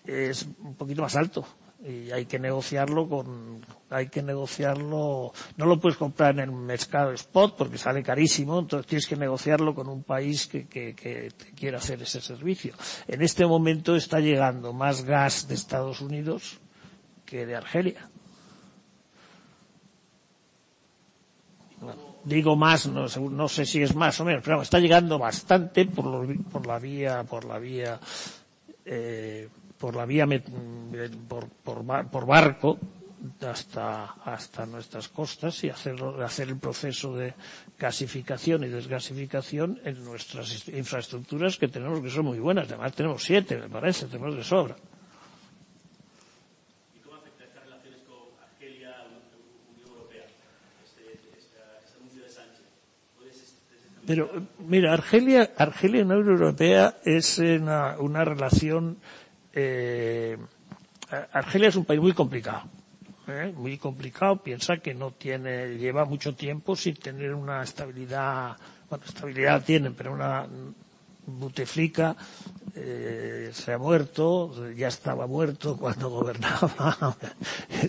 es 0.05 0.47
un 0.63 0.75
poquito 0.75 1.03
más 1.03 1.17
alto 1.17 1.47
y 1.85 2.11
hay 2.11 2.27
que 2.27 2.39
negociarlo 2.39 3.09
con, 3.09 3.61
hay 3.91 4.09
que 4.09 4.23
negociarlo, 4.23 5.33
no 5.57 5.67
lo 5.67 5.79
puedes 5.79 5.97
comprar 5.97 6.35
en 6.35 6.41
el 6.41 6.53
mercado 6.53 7.13
spot 7.13 7.57
porque 7.57 7.79
sale 7.79 8.03
carísimo, 8.03 8.59
entonces 8.59 8.87
tienes 8.87 9.07
que 9.07 9.17
negociarlo 9.17 9.75
con 9.75 9.89
un 9.89 10.03
país 10.03 10.47
que, 10.47 10.67
que, 10.67 10.95
que 10.95 11.31
te 11.31 11.53
quiera 11.53 11.79
hacer 11.79 12.03
ese 12.03 12.21
servicio. 12.21 12.75
En 13.07 13.23
este 13.23 13.47
momento 13.47 13.95
está 13.95 14.21
llegando 14.21 14.73
más 14.73 15.05
gas 15.05 15.47
de 15.49 15.55
Estados 15.55 16.01
Unidos 16.01 16.59
que 17.27 17.45
de 17.45 17.57
Argelia. 17.57 18.09
Bueno, 21.81 22.17
digo 22.25 22.57
más, 22.57 22.87
no, 22.87 23.07
no, 23.07 23.49
sé 23.49 23.67
si 23.67 23.83
es 23.83 23.95
más 23.95 24.19
o 24.21 24.25
menos, 24.25 24.43
pero 24.43 24.63
está 24.63 24.79
llegando 24.79 25.19
bastante 25.19 25.85
por, 25.85 26.07
lo, 26.07 26.43
por 26.45 26.67
la 26.67 26.79
vía, 26.79 27.25
por 27.25 27.45
la 27.45 27.59
vía, 27.59 28.01
eh, 28.85 29.49
por 29.77 29.95
la 29.95 30.07
vía, 30.07 30.27
por, 31.29 31.49
por, 31.49 32.07
por 32.09 32.27
barco 32.27 32.79
hasta, 33.47 34.05
hasta 34.25 34.67
nuestras 34.67 35.09
costas 35.09 35.63
y 35.65 35.71
hacer, 35.71 35.97
hacer 36.25 36.49
el 36.49 36.57
proceso 36.59 37.15
de 37.15 37.35
gasificación 37.79 38.65
y 38.65 38.69
desgasificación 38.69 39.81
en 39.85 40.05
nuestras 40.05 40.69
infraestructuras 40.69 41.59
que 41.59 41.69
tenemos 41.69 42.01
que 42.01 42.11
son 42.11 42.27
muy 42.27 42.39
buenas. 42.39 42.69
Además 42.69 42.93
tenemos 42.95 43.23
siete, 43.23 43.57
me 43.59 43.69
parece, 43.69 44.07
tenemos 44.07 44.37
de 44.37 44.45
sobra. 44.45 44.77
Pero, 54.07 54.31
mira, 54.61 54.93
Argelia, 54.93 55.51
Argelia 55.57 56.03
y 56.03 56.05
la 56.05 56.17
Unión 56.17 56.35
Europea 56.35 56.97
es 57.05 57.39
una, 57.39 57.97
una 57.99 58.25
relación, 58.25 58.99
eh, 59.53 60.37
Argelia 61.33 61.69
es 61.69 61.77
un 61.77 61.85
país 61.85 62.01
muy 62.01 62.13
complicado. 62.13 62.63
¿eh? 63.27 63.53
Muy 63.57 63.79
complicado, 63.79 64.43
piensa 64.43 64.77
que 64.79 64.95
no 64.95 65.11
tiene, 65.13 65.77
lleva 65.77 66.05
mucho 66.05 66.35
tiempo 66.35 66.77
sin 66.77 66.95
tener 66.97 67.35
una 67.35 67.63
estabilidad, 67.63 68.57
bueno, 68.89 69.05
estabilidad 69.05 69.65
tienen, 69.65 69.95
pero 69.95 70.13
una, 70.13 70.47
Buteflika 71.27 72.17
eh, 72.75 73.51
se 73.53 73.73
ha 73.73 73.79
muerto, 73.79 74.73
ya 74.75 74.89
estaba 74.89 75.27
muerto 75.27 75.77
cuando 75.77 76.09
gobernaba, 76.19 77.17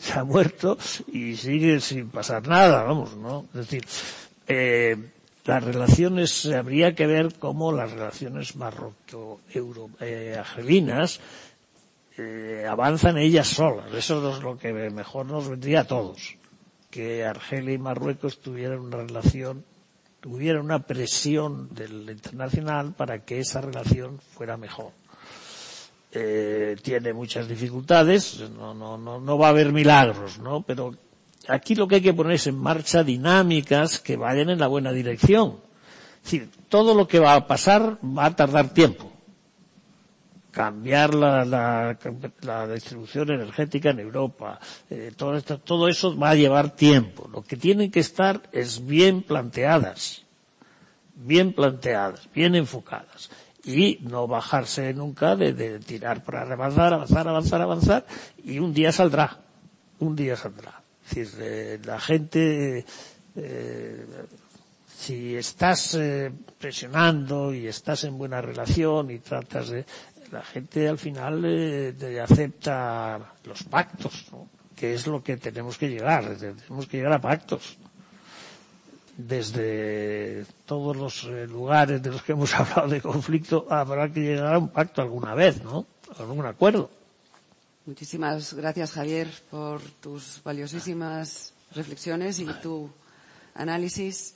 se 0.01 0.13
ha 0.19 0.23
muerto 0.23 0.77
y 1.11 1.35
sigue 1.35 1.79
sin 1.79 2.09
pasar 2.09 2.47
nada, 2.47 2.83
vamos, 2.83 3.15
¿no? 3.15 3.45
Es 3.53 3.69
decir, 3.69 3.85
eh, 4.47 4.97
las 5.47 5.63
relaciones, 5.63 6.45
habría 6.45 6.93
que 6.93 7.07
ver 7.07 7.33
cómo 7.39 7.71
las 7.71 7.91
relaciones 7.91 8.55
marroquí-argelinas 8.57 11.21
eh, 12.17 12.65
avanzan 12.69 13.17
ellas 13.17 13.47
solas. 13.47 13.93
Eso 13.93 14.35
es 14.35 14.43
lo 14.43 14.57
que 14.57 14.73
mejor 14.73 15.25
nos 15.25 15.47
vendría 15.47 15.79
a 15.81 15.87
todos. 15.87 16.35
Que 16.91 17.25
Argelia 17.25 17.75
y 17.75 17.77
Marruecos 17.77 18.41
tuvieran 18.41 18.79
una 18.79 18.97
relación, 18.97 19.63
tuvieran 20.19 20.65
una 20.65 20.85
presión 20.85 21.73
del 21.73 22.09
internacional 22.09 22.91
para 22.91 23.23
que 23.23 23.39
esa 23.39 23.61
relación 23.61 24.19
fuera 24.19 24.57
mejor. 24.57 24.91
Eh, 26.11 26.75
tiene 26.81 27.13
muchas 27.13 27.47
dificultades, 27.47 28.49
no, 28.49 28.73
no, 28.73 28.97
no, 28.97 29.21
no 29.21 29.37
va 29.37 29.47
a 29.47 29.51
haber 29.51 29.71
milagros, 29.71 30.39
¿no? 30.39 30.61
Pero 30.61 30.93
aquí 31.47 31.75
lo 31.75 31.87
que 31.87 31.95
hay 31.95 32.01
que 32.01 32.13
poner 32.13 32.33
es 32.33 32.47
en 32.47 32.57
marcha 32.57 33.03
dinámicas 33.03 33.99
que 33.99 34.17
vayan 34.17 34.49
en 34.49 34.59
la 34.59 34.67
buena 34.67 34.91
dirección. 34.91 35.57
Es 36.17 36.31
decir, 36.31 36.49
todo 36.69 36.93
lo 36.93 37.07
que 37.07 37.19
va 37.19 37.35
a 37.35 37.47
pasar 37.47 37.97
va 38.03 38.25
a 38.25 38.35
tardar 38.35 38.69
tiempo. 38.73 39.11
Cambiar 40.51 41.13
la, 41.13 41.45
la, 41.45 41.97
la 42.41 42.67
distribución 42.67 43.29
energética 43.31 43.91
en 43.91 43.99
Europa, 43.99 44.59
eh, 44.89 45.11
todo, 45.15 45.37
esto, 45.37 45.59
todo 45.59 45.87
eso 45.87 46.17
va 46.17 46.31
a 46.31 46.35
llevar 46.35 46.75
tiempo. 46.75 47.29
Lo 47.31 47.43
que 47.43 47.57
tienen 47.57 47.91
que 47.91 47.99
estar 47.99 48.41
es 48.51 48.85
bien 48.85 49.21
planteadas, 49.21 50.25
bien 51.15 51.53
planteadas, 51.53 52.27
bien 52.33 52.55
enfocadas 52.55 53.29
y 53.63 53.99
no 54.01 54.27
bajarse 54.27 54.93
nunca 54.93 55.35
de, 55.35 55.53
de 55.53 55.79
tirar 55.79 56.23
para 56.23 56.41
avanzar, 56.41 56.93
avanzar, 56.93 57.27
avanzar, 57.27 57.61
avanzar 57.61 58.05
y 58.43 58.59
un 58.59 58.73
día 58.73 58.91
saldrá, 58.91 59.37
un 59.99 60.15
día 60.15 60.35
saldrá. 60.37 60.76
Es 61.07 61.15
decir, 61.15 61.41
eh, 61.41 61.79
la 61.85 61.99
gente, 61.99 62.85
eh, 63.35 64.05
si 64.97 65.35
estás 65.35 65.95
eh, 65.95 66.31
presionando 66.57 67.53
y 67.53 67.67
estás 67.67 68.03
en 68.03 68.17
buena 68.17 68.41
relación 68.41 69.09
y 69.11 69.19
tratas 69.19 69.69
de, 69.69 69.85
la 70.31 70.43
gente 70.43 70.89
al 70.89 70.97
final 70.97 71.41
eh, 71.45 72.19
acepta 72.21 73.33
los 73.45 73.63
pactos, 73.63 74.27
¿no? 74.31 74.49
que 74.75 74.93
es 74.93 75.07
lo 75.07 75.23
que 75.23 75.37
tenemos 75.37 75.77
que 75.77 75.89
llegar, 75.89 76.35
tenemos 76.37 76.87
que 76.87 76.97
llegar 76.97 77.13
a 77.13 77.21
pactos 77.21 77.77
desde 79.15 80.45
todos 80.65 80.95
los 80.95 81.23
lugares 81.49 82.03
de 82.03 82.11
los 82.11 82.21
que 82.21 82.33
hemos 82.33 82.53
hablado 82.59 82.89
de 82.89 83.01
conflicto, 83.01 83.65
habrá 83.69 84.11
que 84.11 84.19
llegar 84.19 84.53
a 84.53 84.59
un 84.59 84.69
pacto 84.69 85.01
alguna 85.01 85.33
vez, 85.33 85.63
¿no? 85.63 85.87
A 86.17 86.21
algún 86.21 86.45
acuerdo. 86.45 86.91
Muchísimas 87.87 88.53
gracias, 88.53 88.91
Javier, 88.91 89.29
por 89.49 89.81
tus 89.81 90.41
valiosísimas 90.43 91.53
reflexiones 91.73 92.37
y 92.39 92.45
tu 92.61 92.89
análisis. 93.55 94.33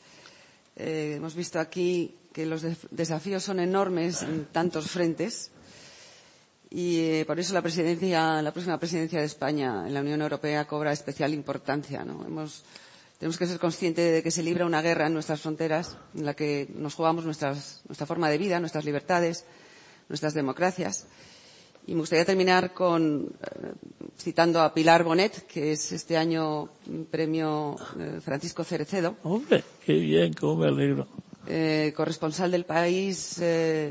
Eh, 0.78 1.16
hemos 1.18 1.36
visto 1.36 1.60
aquí 1.60 2.16
que 2.32 2.45
los 2.45 2.62
de 2.62 2.78
desafíos 2.91 3.43
son 3.43 3.60
enormes 3.60 4.22
en 4.22 4.45
tantos 4.45 4.89
frentes 4.89 5.52
y 6.70 6.99
eh, 7.02 7.26
por 7.28 7.41
eso 7.41 7.54
la 7.54 7.62
presidencia, 7.62 8.41
la 8.41 8.54
próxima 8.54 8.80
presidencia 8.80 9.20
de 9.20 9.26
España 9.26 9.84
en 9.86 9.93
la 9.95 9.99
Unión 9.99 10.22
Europea 10.22 10.66
cobra 10.66 10.93
especial 10.93 11.34
importancia. 11.34 12.06
tenemos 13.20 13.38
que 13.38 13.47
ser 13.47 13.60
conscientes 13.60 14.14
de 14.14 14.24
que 14.24 14.32
se 14.32 14.43
libra 14.43 14.66
una 14.66 14.82
guerra 14.82 15.08
en 15.08 15.14
nuestras 15.14 15.41
fronteras 15.41 15.97
en 16.16 16.26
la 16.26 16.36
que 16.36 16.70
nos 16.74 16.95
jugamos 16.95 17.26
nuestras, 17.26 17.82
nuestra 17.89 18.08
forma 18.08 18.30
de 18.30 18.38
vida, 18.38 18.62
nuestras 18.62 18.86
libertades, 18.86 19.43
nuestras 20.08 20.34
democracias. 20.34 21.06
Y 21.88 21.93
me 21.93 22.01
gustaría 22.01 22.25
terminar 22.25 22.73
con, 22.73 23.34
eh, 23.41 23.71
citando 24.17 24.61
a 24.61 24.73
Pilar 24.73 25.03
Bonet, 25.03 25.45
que 25.47 25.71
es 25.71 25.91
este 25.91 26.15
año 26.15 26.69
premio 27.09 27.75
eh, 27.99 28.19
Francisco 28.23 28.63
Cerecedo. 28.63 29.17
Hombre, 29.23 29.63
qué 29.86 29.93
bien, 29.93 30.34
cómo 30.34 30.57
me 30.57 30.67
alegro. 30.67 31.07
Eh, 31.47 31.91
corresponsal 31.95 32.51
del 32.51 32.65
país 32.65 33.38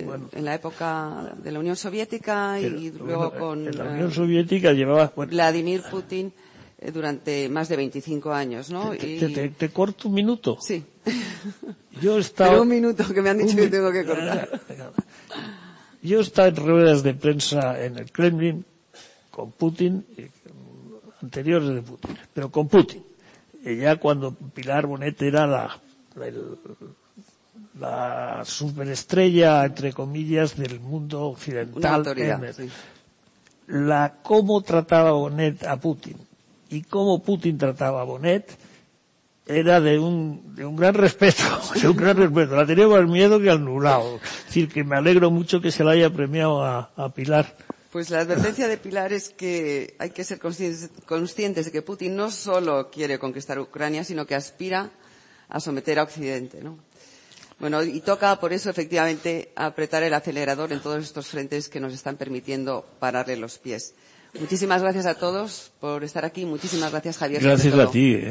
bueno, 0.05 0.31
en 0.33 0.45
la 0.45 0.55
época 0.55 1.35
de 1.43 1.51
la 1.51 1.59
Unión 1.59 1.75
Soviética 1.75 2.57
pero, 2.61 2.79
y 2.79 2.93
luego 2.93 3.31
bueno, 3.31 3.39
con 3.39 3.67
en 3.67 3.77
la 3.77 3.85
Unión 3.91 4.13
Soviética 4.13 4.73
llevaba 4.73 5.13
bueno, 5.17 5.33
Vladimir 5.33 5.83
Putin 5.91 6.33
durante 6.95 7.49
más 7.49 7.69
de 7.69 7.77
25 7.77 8.33
años, 8.33 8.71
¿no? 8.71 8.93
Te, 8.93 9.15
y... 9.15 9.19
te, 9.19 9.29
te, 9.31 9.49
te 9.49 9.69
corto 9.71 10.09
un 10.09 10.15
minuto. 10.15 10.59
Sí. 10.61 10.85
Yo 12.01 12.19
estaba... 12.19 12.51
Pero 12.53 12.63
un 12.63 12.69
minuto 12.69 13.13
que 13.13 13.21
me 13.21 13.31
han 13.31 13.39
dicho 13.39 13.57
que 13.57 13.69
tengo 13.69 13.91
que 13.91 14.05
cortar. 14.05 14.61
Yo 16.03 16.21
estaba 16.21 16.49
en 16.49 16.57
ruedas 16.57 17.03
de 17.03 17.15
prensa 17.15 17.83
en 17.83 17.99
el 17.99 18.11
Kremlin 18.11 18.65
con 19.31 19.53
Putin, 19.53 20.05
anteriores 21.23 21.69
de 21.69 21.83
Putin, 21.83 22.19
pero 22.33 22.51
con 22.51 22.69
Putin. 22.69 23.05
Y 23.65 23.77
ya 23.77 23.97
cuando 23.97 24.33
Pilar 24.33 24.87
Bonet 24.87 25.21
era 25.21 25.47
la, 25.47 25.79
la, 26.17 26.33
la 27.79 28.45
superestrella, 28.45 29.65
entre 29.67 29.93
comillas, 29.93 30.57
del 30.57 30.81
mundo 30.81 31.27
occidental. 31.27 32.05
Sí. 32.55 32.69
La 33.67 34.15
cómo 34.23 34.63
trataba 34.63 35.13
Bonet 35.13 35.65
a 35.65 35.77
Putin 35.79 36.17
y 36.71 36.83
cómo 36.83 37.23
Putin 37.23 37.59
trataba 37.59 38.01
a 38.01 38.05
Bonet 38.05 38.57
era 39.51 39.81
de 39.81 39.99
un, 39.99 40.55
de 40.55 40.65
un 40.65 40.77
gran 40.77 40.95
respeto, 40.95 41.43
de 41.81 41.89
un 41.89 41.97
gran 41.97 42.17
respeto. 42.17 42.57
La 42.57 42.67
tenía 42.67 42.87
más 42.89 43.07
miedo 43.07 43.41
que 43.41 43.51
al 43.51 43.65
nublado. 43.65 44.17
Es 44.17 44.47
decir, 44.47 44.69
que 44.69 44.85
me 44.85 44.97
alegro 44.97 45.31
mucho 45.31 45.61
que 45.61 45.71
se 45.71 45.85
la 45.85 45.93
haya 45.93 46.11
premiado 46.11 46.63
a, 46.63 46.91
a 46.97 47.13
Pilar. 47.13 47.57
Pues 47.91 48.11
la 48.11 48.21
advertencia 48.21 48.69
de 48.69 48.77
Pilar 48.77 49.13
es 49.13 49.31
que 49.31 49.97
hay 49.99 50.11
que 50.11 50.23
ser 50.23 50.39
conscientes, 50.39 50.91
conscientes, 51.07 51.67
de 51.67 51.73
que 51.73 51.83
Putin 51.83 52.15
no 52.15 52.31
solo 52.31 52.89
quiere 52.91 53.19
conquistar 53.19 53.59
Ucrania, 53.59 54.05
sino 54.05 54.27
que 54.27 54.37
aspira 54.37 54.91
a 55.49 55.59
someter 55.59 55.99
a 55.99 56.05
Occidente, 56.05 56.63
¿no? 56.63 56.79
Bueno, 57.59 57.83
y 57.83 58.01
toca 58.01 58.39
por 58.41 58.53
eso 58.53 58.71
efectivamente 58.71 59.53
apretar 59.55 60.03
el 60.03 60.15
acelerador 60.15 60.73
en 60.73 60.81
todos 60.81 61.05
estos 61.05 61.27
frentes 61.27 61.69
que 61.69 61.79
nos 61.81 61.93
están 61.93 62.17
permitiendo 62.17 62.87
pararle 62.99 63.37
los 63.37 63.59
pies. 63.59 63.95
Muchísimas 64.39 64.81
gracias 64.81 65.07
a 65.07 65.15
todos 65.15 65.73
por 65.81 66.05
estar 66.05 66.25
aquí. 66.25 66.47
Muchísimas 66.47 66.91
gracias, 66.93 67.19
Javier. 67.19 67.43
Gracias 67.43 67.75
a 67.75 67.91
ti. 67.91 68.23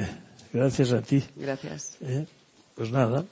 Gracias 0.51 0.91
a 0.91 1.01
ti. 1.01 1.23
Gracias. 1.35 1.97
Eh, 2.01 2.25
pues 2.75 2.91
nada. 2.91 3.25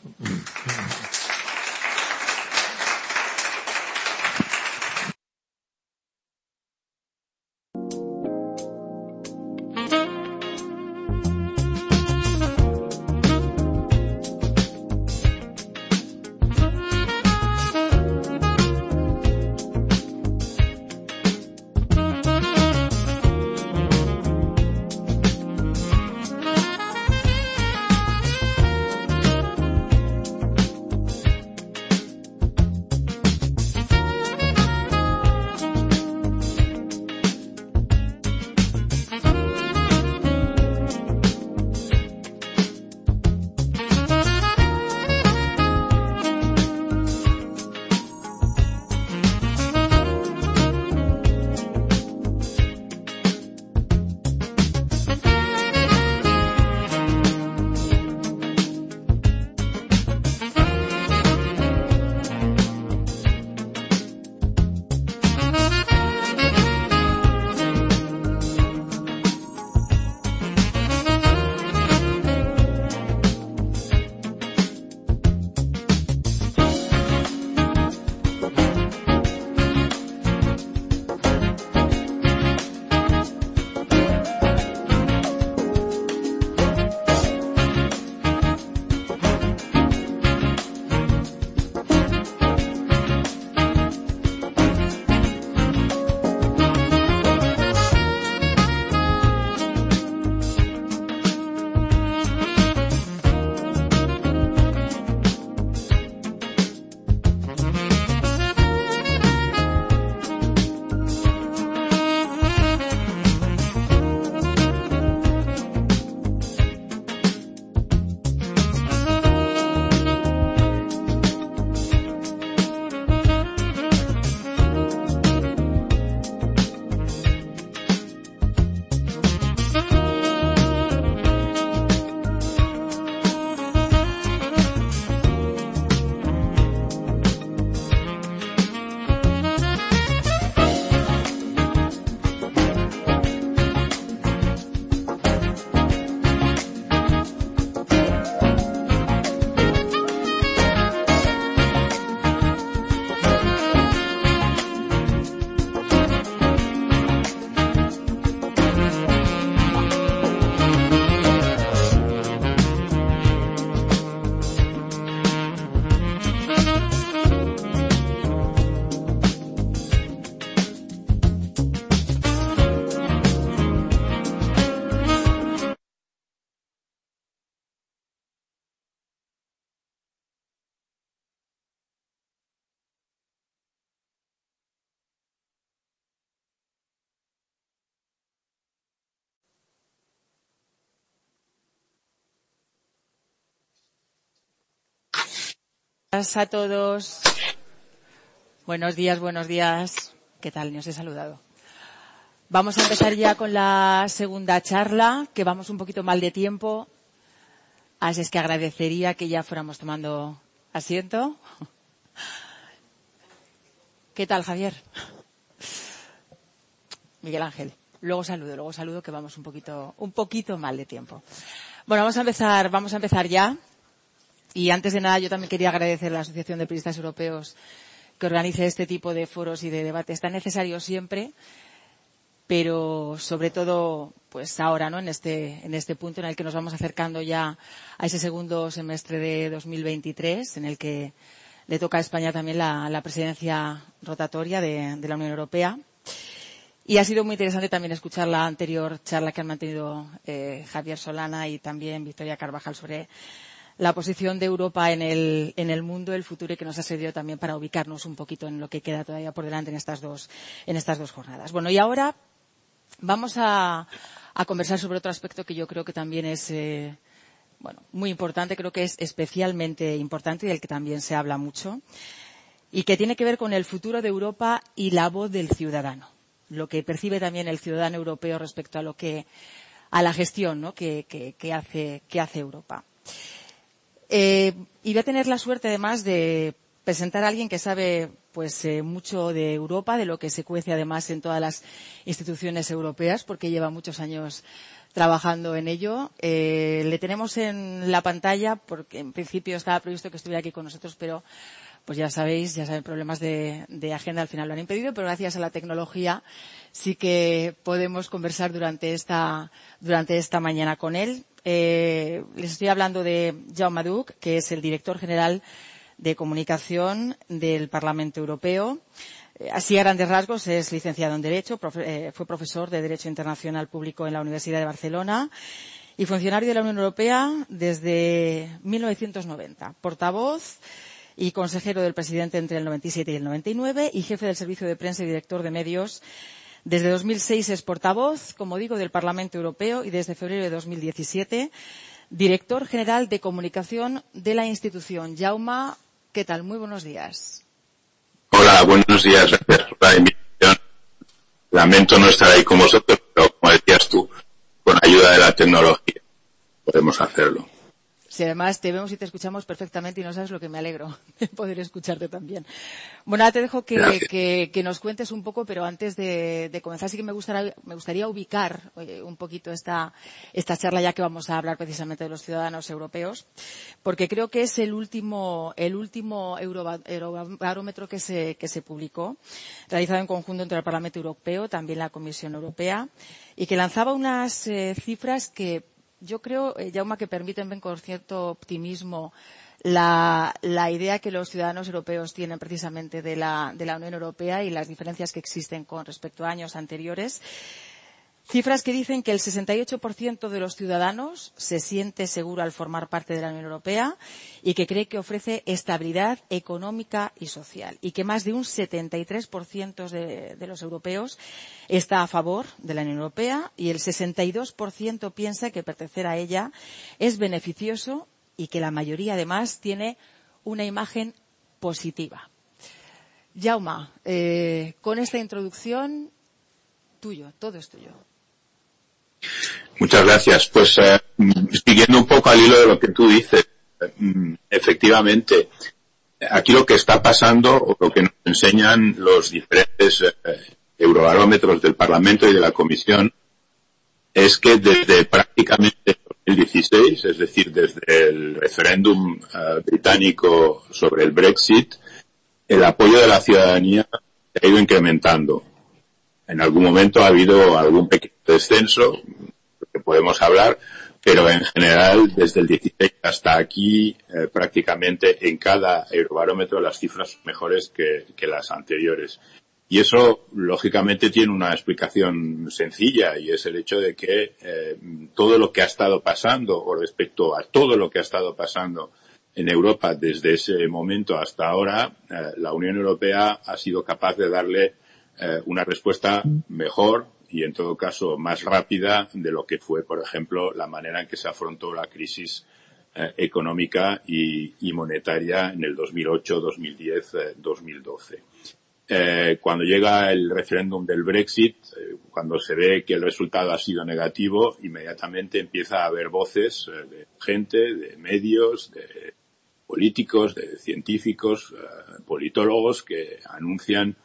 A 196.18 196.48
todos. 196.48 197.22
Buenos 198.66 198.96
días, 198.96 199.20
buenos 199.20 199.48
días. 199.48 200.16
¿Qué 200.42 200.50
tal? 200.50 200.72
Ni 200.74 200.80
os 200.80 200.88
he 200.88 200.92
saludado. 200.92 201.40
Vamos 202.50 202.76
a 202.80 202.82
empezar 202.82 203.14
ya 203.14 203.36
con 203.36 203.54
la 203.54 204.04
segunda 204.10 204.60
charla, 204.60 205.28
que 205.36 205.44
vamos 205.44 205.70
un 205.70 205.78
poquito 205.78 206.02
mal 206.02 206.20
de 206.20 206.32
tiempo. 206.32 206.88
Así 208.00 208.22
es 208.22 208.32
que 208.32 208.40
agradecería 208.40 209.14
que 209.14 209.28
ya 209.28 209.44
fuéramos 209.44 209.78
tomando 209.78 210.42
asiento. 210.74 211.38
¿Qué 214.16 214.26
tal, 214.26 214.42
Javier? 214.42 214.74
Miguel 217.22 217.44
Ángel. 217.44 217.74
Luego 218.02 218.24
saludo, 218.24 218.56
luego 218.56 218.74
saludo 218.74 219.04
que 219.04 219.12
vamos 219.12 219.38
un 219.38 219.44
poquito, 219.44 219.94
un 220.00 220.14
poquito 220.14 220.58
mal 220.58 220.78
de 220.78 220.88
tiempo. 220.88 221.22
Bueno, 221.86 222.06
vamos 222.06 222.18
a 222.18 222.22
empezar, 222.22 222.72
vamos 222.72 222.94
a 222.94 222.96
empezar 222.96 223.28
ya. 223.28 223.56
Y 224.58 224.72
antes 224.72 224.94
de 224.94 225.02
nada, 225.02 225.20
yo 225.20 225.30
también 225.30 225.50
quería 225.50 225.70
agradecer 225.70 226.10
a 226.12 226.16
la 226.16 226.20
Asociación 226.22 226.58
de 226.58 226.66
Periodistas 226.66 226.98
Europeos 226.98 227.56
que 228.18 228.26
organice 228.26 228.66
este 228.66 228.88
tipo 228.88 229.14
de 229.14 229.28
foros 229.28 229.62
y 229.62 229.70
de 229.70 229.84
debates 229.84 230.20
tan 230.20 230.32
necesarios 230.34 230.84
siempre, 230.84 231.32
pero 232.48 233.18
sobre 233.20 233.52
todo, 233.52 234.16
pues 234.30 234.60
ahora, 234.60 234.90
¿no? 234.90 234.98
En 234.98 235.10
este, 235.10 235.64
en 235.64 235.76
este 235.76 235.96
punto 235.96 236.22
en 236.22 236.26
el 236.28 236.36
que 236.36 236.44
nos 236.44 236.56
vamos 236.56 236.74
acercando 236.74 237.22
ya 237.22 237.56
a 238.00 238.06
ese 238.08 238.18
segundo 238.18 238.72
semestre 238.72 239.20
de 239.20 239.52
2023, 239.52 240.58
en 240.58 240.66
el 240.66 240.80
que 240.80 241.14
le 241.68 241.78
toca 241.78 242.00
a 242.00 242.02
España 242.02 242.34
también 242.34 242.58
la, 242.58 242.90
la 242.90 243.04
presidencia 243.04 243.84
rotatoria 244.02 244.60
de, 244.60 244.96
de 244.96 245.08
la 245.08 245.18
Unión 245.18 245.30
Europea. 245.30 245.78
Y 246.84 246.98
ha 246.98 247.04
sido 247.06 247.24
muy 247.24 247.34
interesante 247.36 247.70
también 247.70 247.92
escuchar 247.92 248.28
la 248.28 248.48
anterior 248.48 249.04
charla 249.04 249.32
que 249.32 249.42
han 249.42 249.48
mantenido 249.48 250.08
eh, 250.26 250.66
Javier 250.72 250.98
Solana 250.98 251.48
y 251.48 251.60
también 251.60 252.04
Victoria 252.04 252.38
Carvajal 252.38 252.74
sobre 252.74 253.08
la 253.78 253.94
posición 253.94 254.40
de 254.40 254.46
Europa 254.48 254.92
en 254.92 255.02
el, 255.02 255.54
en 255.56 255.70
el 255.70 255.84
mundo, 255.84 256.14
el 256.14 256.24
futuro 256.24 256.54
y 256.54 256.58
que 256.58 256.66
nos 256.66 256.78
ha 256.80 256.84
servido 256.84 257.14
también 257.14 257.38
para 257.40 257.56
ubicarnos 257.56 258.06
un 258.06 258.16
poquito 258.16 258.48
en 258.48 258.60
lo 258.60 258.70
que 258.70 258.82
queda 258.82 259.04
todavía 259.04 259.32
por 259.32 259.46
delante 259.46 259.70
en 259.72 259.78
estas 259.78 260.02
dos, 260.02 260.30
en 260.66 260.78
estas 260.78 260.98
dos 260.98 261.12
jornadas. 261.12 261.52
Bueno, 261.52 261.70
y 261.70 261.78
ahora 261.78 262.16
vamos 263.00 263.36
a, 263.38 263.88
a 264.34 264.46
conversar 264.46 264.80
sobre 264.80 264.98
otro 264.98 265.12
aspecto 265.12 265.44
que 265.44 265.56
yo 265.56 265.68
creo 265.68 265.86
que 265.86 265.94
también 265.94 266.26
es, 266.26 266.50
eh, 266.50 266.98
bueno, 267.60 267.82
muy 267.92 268.10
importante, 268.10 268.56
creo 268.56 268.72
que 268.72 268.84
es 268.84 268.96
especialmente 269.00 269.96
importante 269.98 270.46
y 270.46 270.50
del 270.50 270.62
que 270.62 270.68
también 270.68 271.02
se 271.02 271.16
habla 271.16 271.38
mucho 271.38 271.82
y 272.72 272.84
que 272.84 272.98
tiene 272.98 273.16
que 273.16 273.26
ver 273.26 273.38
con 273.38 273.54
el 273.54 273.66
futuro 273.66 274.02
de 274.02 274.10
Europa 274.10 274.62
y 274.76 274.92
la 274.92 275.10
voz 275.10 275.32
del 275.32 275.50
ciudadano, 275.50 276.10
lo 276.50 276.68
que 276.68 276.84
percibe 276.84 277.20
también 277.20 277.48
el 277.48 277.60
ciudadano 277.60 277.98
europeo 277.98 278.40
respecto 278.40 278.80
a 278.80 278.82
lo 278.82 278.96
que 278.96 279.26
a 279.90 280.02
la 280.02 280.14
gestión 280.14 280.60
¿no? 280.62 280.74
que, 280.74 281.06
que, 281.08 281.34
que, 281.34 281.54
hace, 281.54 282.02
que 282.10 282.20
hace 282.20 282.40
Europa. 282.40 282.84
Eh, 284.10 284.54
y 284.84 284.94
voy 284.94 285.00
a 285.00 285.04
tener 285.04 285.28
la 285.28 285.38
suerte 285.38 285.68
además 285.68 286.04
de 286.04 286.56
presentar 286.84 287.24
a 287.24 287.28
alguien 287.28 287.50
que 287.50 287.60
sabe 287.60 288.10
pues 288.32 288.64
eh, 288.66 288.82
mucho 288.84 289.34
de 289.34 289.54
Europa, 289.54 289.98
de 289.98 290.06
lo 290.06 290.20
que 290.20 290.30
se 290.30 290.44
cuece 290.44 290.72
además 290.72 291.10
en 291.10 291.22
todas 291.22 291.42
las 291.42 291.64
instituciones 292.06 292.70
europeas, 292.72 293.24
porque 293.24 293.50
lleva 293.50 293.70
muchos 293.70 294.00
años 294.00 294.44
trabajando 294.94 295.56
en 295.56 295.68
ello. 295.68 296.12
Eh, 296.20 296.84
le 296.86 296.98
tenemos 297.00 297.36
en 297.38 297.92
la 297.92 298.02
pantalla 298.02 298.56
porque 298.56 299.00
en 299.00 299.12
principio 299.12 299.58
estaba 299.58 299.80
previsto 299.80 300.10
que 300.10 300.18
estuviera 300.18 300.40
aquí 300.40 300.52
con 300.52 300.64
nosotros, 300.66 300.96
pero 300.98 301.24
pues 301.88 301.98
ya 301.98 302.10
sabéis, 302.10 302.54
ya 302.54 302.66
saben, 302.66 302.84
problemas 302.84 303.22
de, 303.22 303.66
agenda 303.96 304.22
al 304.22 304.28
final 304.28 304.50
lo 304.50 304.54
han 304.54 304.60
impedido, 304.60 304.94
pero 304.94 305.08
gracias 305.08 305.38
a 305.38 305.40
la 305.40 305.52
tecnología 305.52 306.22
sí 306.74 306.96
que 306.96 307.56
podemos 307.64 308.10
conversar 308.10 308.52
durante 308.52 308.94
esta, 308.94 309.54
durante 309.80 310.18
esta 310.18 310.42
mañana 310.42 310.76
con 310.76 310.98
él. 310.98 311.24
Eh, 311.46 312.26
les 312.36 312.52
estoy 312.52 312.68
hablando 312.68 313.04
de 313.06 313.36
Jaume 313.56 313.84
Duc, 313.84 314.12
que 314.20 314.36
es 314.36 314.52
el 314.52 314.62
director 314.62 315.00
general 315.00 315.42
de 315.98 316.18
comunicación 316.18 317.16
del 317.30 317.70
Parlamento 317.70 318.20
Europeo. 318.20 318.80
Eh, 319.40 319.50
así 319.54 319.78
a 319.78 319.84
grandes 319.84 320.10
rasgos 320.10 320.46
es 320.48 320.74
licenciado 320.74 321.16
en 321.16 321.22
Derecho, 321.22 321.56
profe 321.56 322.08
eh, 322.08 322.12
fue 322.12 322.26
profesor 322.26 322.70
de 322.70 322.82
Derecho 322.82 323.08
Internacional 323.08 323.70
Público 323.70 324.06
en 324.06 324.12
la 324.12 324.20
Universidad 324.20 324.60
de 324.60 324.66
Barcelona 324.66 325.30
y 325.96 326.06
funcionario 326.06 326.50
de 326.50 326.54
la 326.54 326.62
Unión 326.64 326.80
Europea 326.80 327.46
desde 327.48 328.60
1990. 328.64 329.74
Portavoz 329.80 330.60
y 331.18 331.32
consejero 331.32 331.82
del 331.82 331.94
presidente 331.96 332.38
entre 332.38 332.60
el 332.60 332.64
97 332.66 333.12
y 333.12 333.16
el 333.16 333.24
99 333.26 333.90
y 333.94 334.04
jefe 334.04 334.28
del 334.28 334.36
servicio 334.36 334.68
de 334.68 334.76
prensa 334.78 335.04
y 335.04 335.08
director 335.08 335.44
de 335.44 335.52
medios 335.52 336.02
desde 336.64 336.90
2006 336.90 337.50
es 337.50 337.62
portavoz, 337.62 338.34
como 338.34 338.58
digo, 338.58 338.78
del 338.78 338.92
Parlamento 338.92 339.38
Europeo 339.38 339.84
y 339.84 339.90
desde 339.90 340.16
febrero 340.16 340.44
de 340.44 340.50
2017 340.52 341.52
director 342.10 342.66
general 342.68 343.10
de 343.10 343.20
comunicación 343.20 344.04
de 344.14 344.34
la 344.36 344.46
institución. 344.46 345.16
Jauma, 345.18 345.78
¿qué 346.12 346.24
tal? 346.26 346.44
Muy 346.44 346.58
buenos 346.58 346.84
días. 346.84 347.44
Hola, 348.32 348.64
buenos 348.64 349.04
días. 349.04 349.30
Gracias 349.48 349.68
por 349.70 349.78
la 349.82 349.96
invitación. 349.96 350.58
Lamento 351.52 351.98
no 352.00 352.08
estar 352.10 352.30
ahí 352.32 352.44
con 352.44 352.60
vosotros, 352.60 353.00
pero 353.14 353.30
como 353.40 353.52
decías 353.52 353.88
tú, 353.90 354.10
con 354.64 354.78
ayuda 354.84 355.12
de 355.14 355.18
la 355.20 355.32
tecnología 355.34 356.02
podemos 356.64 357.00
hacerlo. 357.02 357.48
Si 358.18 358.24
además 358.24 358.60
te 358.60 358.72
vemos 358.72 358.92
y 358.92 358.98
te 358.98 359.06
escuchamos 359.06 359.46
perfectamente 359.46 360.02
y 360.02 360.04
no 360.04 360.12
sabes 360.12 360.32
lo 360.32 360.40
que 360.40 360.50
me 360.50 360.58
alegro 360.58 360.98
de 361.20 361.28
poder 361.28 361.60
escucharte 361.60 362.10
también. 362.10 362.48
Bueno, 363.06 363.24
ahora 363.24 363.32
te 363.32 363.42
dejo 363.42 363.64
que, 363.64 364.00
que, 364.10 364.50
que 364.52 364.64
nos 364.64 364.80
cuentes 364.80 365.12
un 365.12 365.22
poco, 365.22 365.46
pero 365.46 365.64
antes 365.64 365.96
de, 365.96 366.50
de 366.52 366.62
comenzar 366.64 366.90
sí 366.90 366.98
que 366.98 367.04
me 367.04 367.12
gustaría, 367.12 367.54
me 367.64 367.76
gustaría 367.76 368.08
ubicar 368.08 368.72
eh, 368.78 369.04
un 369.04 369.18
poquito 369.18 369.52
esta, 369.52 369.94
esta 370.34 370.58
charla 370.58 370.82
ya 370.82 370.94
que 370.94 371.04
vamos 371.04 371.30
a 371.30 371.38
hablar 371.38 371.58
precisamente 371.58 372.06
de 372.06 372.10
los 372.10 372.24
ciudadanos 372.24 372.68
europeos, 372.72 373.28
porque 373.84 374.08
creo 374.08 374.30
que 374.30 374.42
es 374.42 374.58
el 374.58 374.74
último, 374.74 375.54
el 375.56 375.76
último 375.76 376.40
eurobarómetro 376.40 377.88
que 377.88 378.00
se, 378.00 378.34
que 378.34 378.48
se 378.48 378.64
publicó, 378.64 379.18
realizado 379.70 380.00
en 380.00 380.08
conjunto 380.08 380.42
entre 380.42 380.58
el 380.58 380.64
Parlamento 380.64 380.98
Europeo, 380.98 381.50
también 381.50 381.78
la 381.78 381.92
Comisión 381.92 382.34
Europea, 382.34 382.90
y 383.36 383.46
que 383.46 383.56
lanzaba 383.56 383.94
unas 383.94 384.48
eh, 384.48 384.74
cifras 384.74 385.28
que 385.30 385.77
yo 386.00 386.22
creo, 386.22 386.58
eh, 386.58 386.72
Jauma, 386.74 386.98
que 386.98 387.08
permiten 387.08 387.60
con 387.60 387.78
cierto 387.78 388.30
optimismo 388.30 389.14
la, 389.64 390.34
la, 390.42 390.70
idea 390.72 391.00
que 391.00 391.12
los 391.12 391.30
ciudadanos 391.30 391.68
europeos 391.68 392.14
tienen 392.14 392.38
precisamente 392.40 393.02
de 393.02 393.16
la, 393.16 393.54
de 393.56 393.66
la 393.66 393.78
Unión 393.78 393.94
Europea 393.96 394.44
y 394.44 394.50
las 394.52 394.68
diferencias 394.68 395.12
que 395.12 395.20
existen 395.20 395.66
con 395.66 395.86
respecto 395.86 396.26
a 396.26 396.30
años 396.30 396.56
anteriores. 396.56 397.22
Cifras 398.30 398.62
que 398.62 398.74
dicen 398.74 399.04
que 399.04 399.14
el 399.14 399.20
68% 399.20 400.28
de 400.28 400.40
los 400.42 400.58
ciudadanos 400.58 401.32
se 401.38 401.62
siente 401.62 402.08
seguro 402.08 402.44
al 402.44 402.52
formar 402.52 402.90
parte 402.90 403.14
de 403.16 403.22
la 403.22 403.30
Unión 403.30 403.46
Europea 403.46 403.96
y 404.44 404.54
que 404.54 404.68
cree 404.68 404.90
que 404.90 404.98
ofrece 405.00 405.44
estabilidad 405.46 406.20
económica 406.30 407.14
y 407.18 407.28
social 407.28 407.78
y 407.80 407.92
que 407.92 408.04
más 408.04 408.26
de 408.26 408.34
un 408.34 408.44
73% 408.44 409.88
de, 409.90 410.36
de 410.36 410.48
los 410.48 410.62
europeos 410.62 411.18
está 411.70 412.02
a 412.04 412.08
favor 412.08 412.46
de 412.58 412.74
la 412.74 412.82
Unión 412.82 412.98
Europea 412.98 413.54
y 413.56 413.70
el 413.70 413.80
62% 413.80 415.14
piensa 415.14 415.50
que 415.52 415.64
pertenecer 415.64 416.06
a 416.06 416.18
ella 416.18 416.52
es 417.00 417.20
beneficioso 417.20 418.10
y 418.36 418.48
que 418.48 418.60
la 418.60 418.72
mayoría 418.72 419.14
además 419.14 419.62
tiene 419.62 419.98
una 420.44 420.66
imagen 420.66 421.14
positiva. 421.62 422.30
Jauma, 423.40 423.94
eh, 424.04 424.74
con 424.82 425.00
esta 425.00 425.18
introducción, 425.18 426.12
tuyo, 427.00 427.32
todo 427.40 427.58
es 427.58 427.70
tuyo. 427.70 427.92
Muchas 429.80 430.06
gracias. 430.06 430.48
Pues 430.48 430.78
eh, 430.80 431.00
siguiendo 431.66 432.00
un 432.00 432.08
poco 432.08 432.30
al 432.30 432.40
hilo 432.40 432.60
de 432.60 432.68
lo 432.68 432.80
que 432.80 432.90
tú 432.90 433.08
dices, 433.08 433.48
eh, 433.82 434.36
efectivamente, 434.50 435.50
aquí 436.30 436.54
lo 436.54 436.66
que 436.66 436.76
está 436.76 437.02
pasando 437.02 437.56
o 437.56 437.78
lo 437.80 437.92
que 437.92 438.04
nos 438.04 438.14
enseñan 438.26 438.96
los 438.98 439.32
diferentes 439.32 440.02
eh, 440.02 440.58
eurobarómetros 440.78 441.62
del 441.62 441.76
Parlamento 441.76 442.28
y 442.28 442.34
de 442.34 442.40
la 442.40 442.52
Comisión 442.52 443.14
es 444.14 444.38
que 444.38 444.58
desde 444.58 445.06
prácticamente 445.06 446.00
2016, 446.26 447.06
es 447.06 447.18
decir, 447.18 447.52
desde 447.52 448.10
el 448.10 448.36
referéndum 448.36 449.14
uh, 449.14 449.62
británico 449.64 450.66
sobre 450.72 451.04
el 451.04 451.12
Brexit, 451.12 451.76
el 452.48 452.64
apoyo 452.64 453.00
de 453.00 453.08
la 453.08 453.22
ciudadanía 453.22 453.88
ha 453.92 454.48
ido 454.48 454.60
incrementando. 454.60 455.44
En 456.28 456.42
algún 456.42 456.64
momento 456.64 457.02
ha 457.02 457.08
habido 457.08 457.58
algún 457.58 457.88
pequeño 457.88 458.14
descenso, 458.28 459.02
que 459.74 459.80
podemos 459.80 460.22
hablar, 460.22 460.60
pero 461.04 461.30
en 461.30 461.42
general, 461.46 462.14
desde 462.16 462.42
el 462.42 462.48
16 462.48 462.96
hasta 463.02 463.38
aquí, 463.38 463.96
eh, 464.10 464.28
prácticamente 464.28 465.28
en 465.28 465.38
cada 465.38 465.88
eurobarómetro 465.90 466.60
las 466.60 466.78
cifras 466.80 467.12
son 467.12 467.22
mejores 467.26 467.70
que, 467.70 468.06
que 468.16 468.28
las 468.28 468.52
anteriores. 468.52 469.20
Y 469.70 469.80
eso, 469.80 470.26
lógicamente, 470.34 471.10
tiene 471.10 471.34
una 471.34 471.52
explicación 471.52 472.50
sencilla 472.50 473.18
y 473.20 473.32
es 473.32 473.46
el 473.46 473.58
hecho 473.58 473.80
de 473.80 473.96
que 473.96 474.36
eh, 474.42 474.78
todo 475.14 475.38
lo 475.38 475.52
que 475.52 475.62
ha 475.62 475.66
estado 475.66 476.02
pasando 476.02 476.64
o 476.64 476.76
respecto 476.76 477.38
a 477.38 477.44
todo 477.44 477.76
lo 477.76 477.90
que 477.90 478.00
ha 478.00 478.02
estado 478.02 478.36
pasando 478.36 478.92
en 479.36 479.50
Europa 479.50 479.94
desde 479.94 480.34
ese 480.34 480.68
momento 480.68 481.18
hasta 481.18 481.50
ahora, 481.50 481.98
eh, 482.10 482.32
la 482.38 482.54
Unión 482.54 482.78
Europea 482.78 483.40
ha 483.46 483.58
sido 483.58 483.84
capaz 483.84 484.16
de 484.16 484.30
darle 484.30 484.76
eh, 485.20 485.42
una 485.46 485.66
respuesta 485.66 486.24
mejor 486.48 487.08
y 487.30 487.44
en 487.44 487.54
todo 487.54 487.76
caso 487.76 488.18
más 488.18 488.44
rápida 488.44 489.10
de 489.14 489.32
lo 489.32 489.46
que 489.46 489.58
fue, 489.58 489.84
por 489.84 490.02
ejemplo, 490.02 490.54
la 490.54 490.68
manera 490.68 491.02
en 491.02 491.08
que 491.08 491.18
se 491.18 491.28
afrontó 491.28 491.74
la 491.74 491.88
crisis 491.88 492.46
económica 493.16 494.02
y, 494.08 494.74
monetaria 494.74 495.52
en 495.52 495.64
el 495.64 495.76
2008, 495.76 496.40
2010, 496.40 497.12
2012. 497.38 498.24
Eh, 498.90 499.38
cuando 499.42 499.66
llega 499.66 500.12
el 500.14 500.30
referéndum 500.30 500.86
del 500.86 501.04
Brexit, 501.04 501.58
eh, 501.76 501.98
cuando 502.10 502.40
se 502.40 502.56
ve 502.56 502.86
que 502.86 502.94
el 502.94 503.02
resultado 503.02 503.52
ha 503.52 503.58
sido 503.58 503.84
negativo, 503.84 504.58
inmediatamente 504.64 505.40
empieza 505.40 505.84
a 505.84 505.88
haber 505.88 506.08
voces 506.08 506.70
eh, 506.70 506.86
de 506.90 507.08
gente, 507.20 507.76
de 507.76 507.98
medios, 507.98 508.72
de 508.72 509.14
políticos, 509.66 510.36
de 510.36 510.58
científicos, 510.58 511.54
politólogos 512.06 512.84
que 512.84 513.20
anuncian 513.26 513.98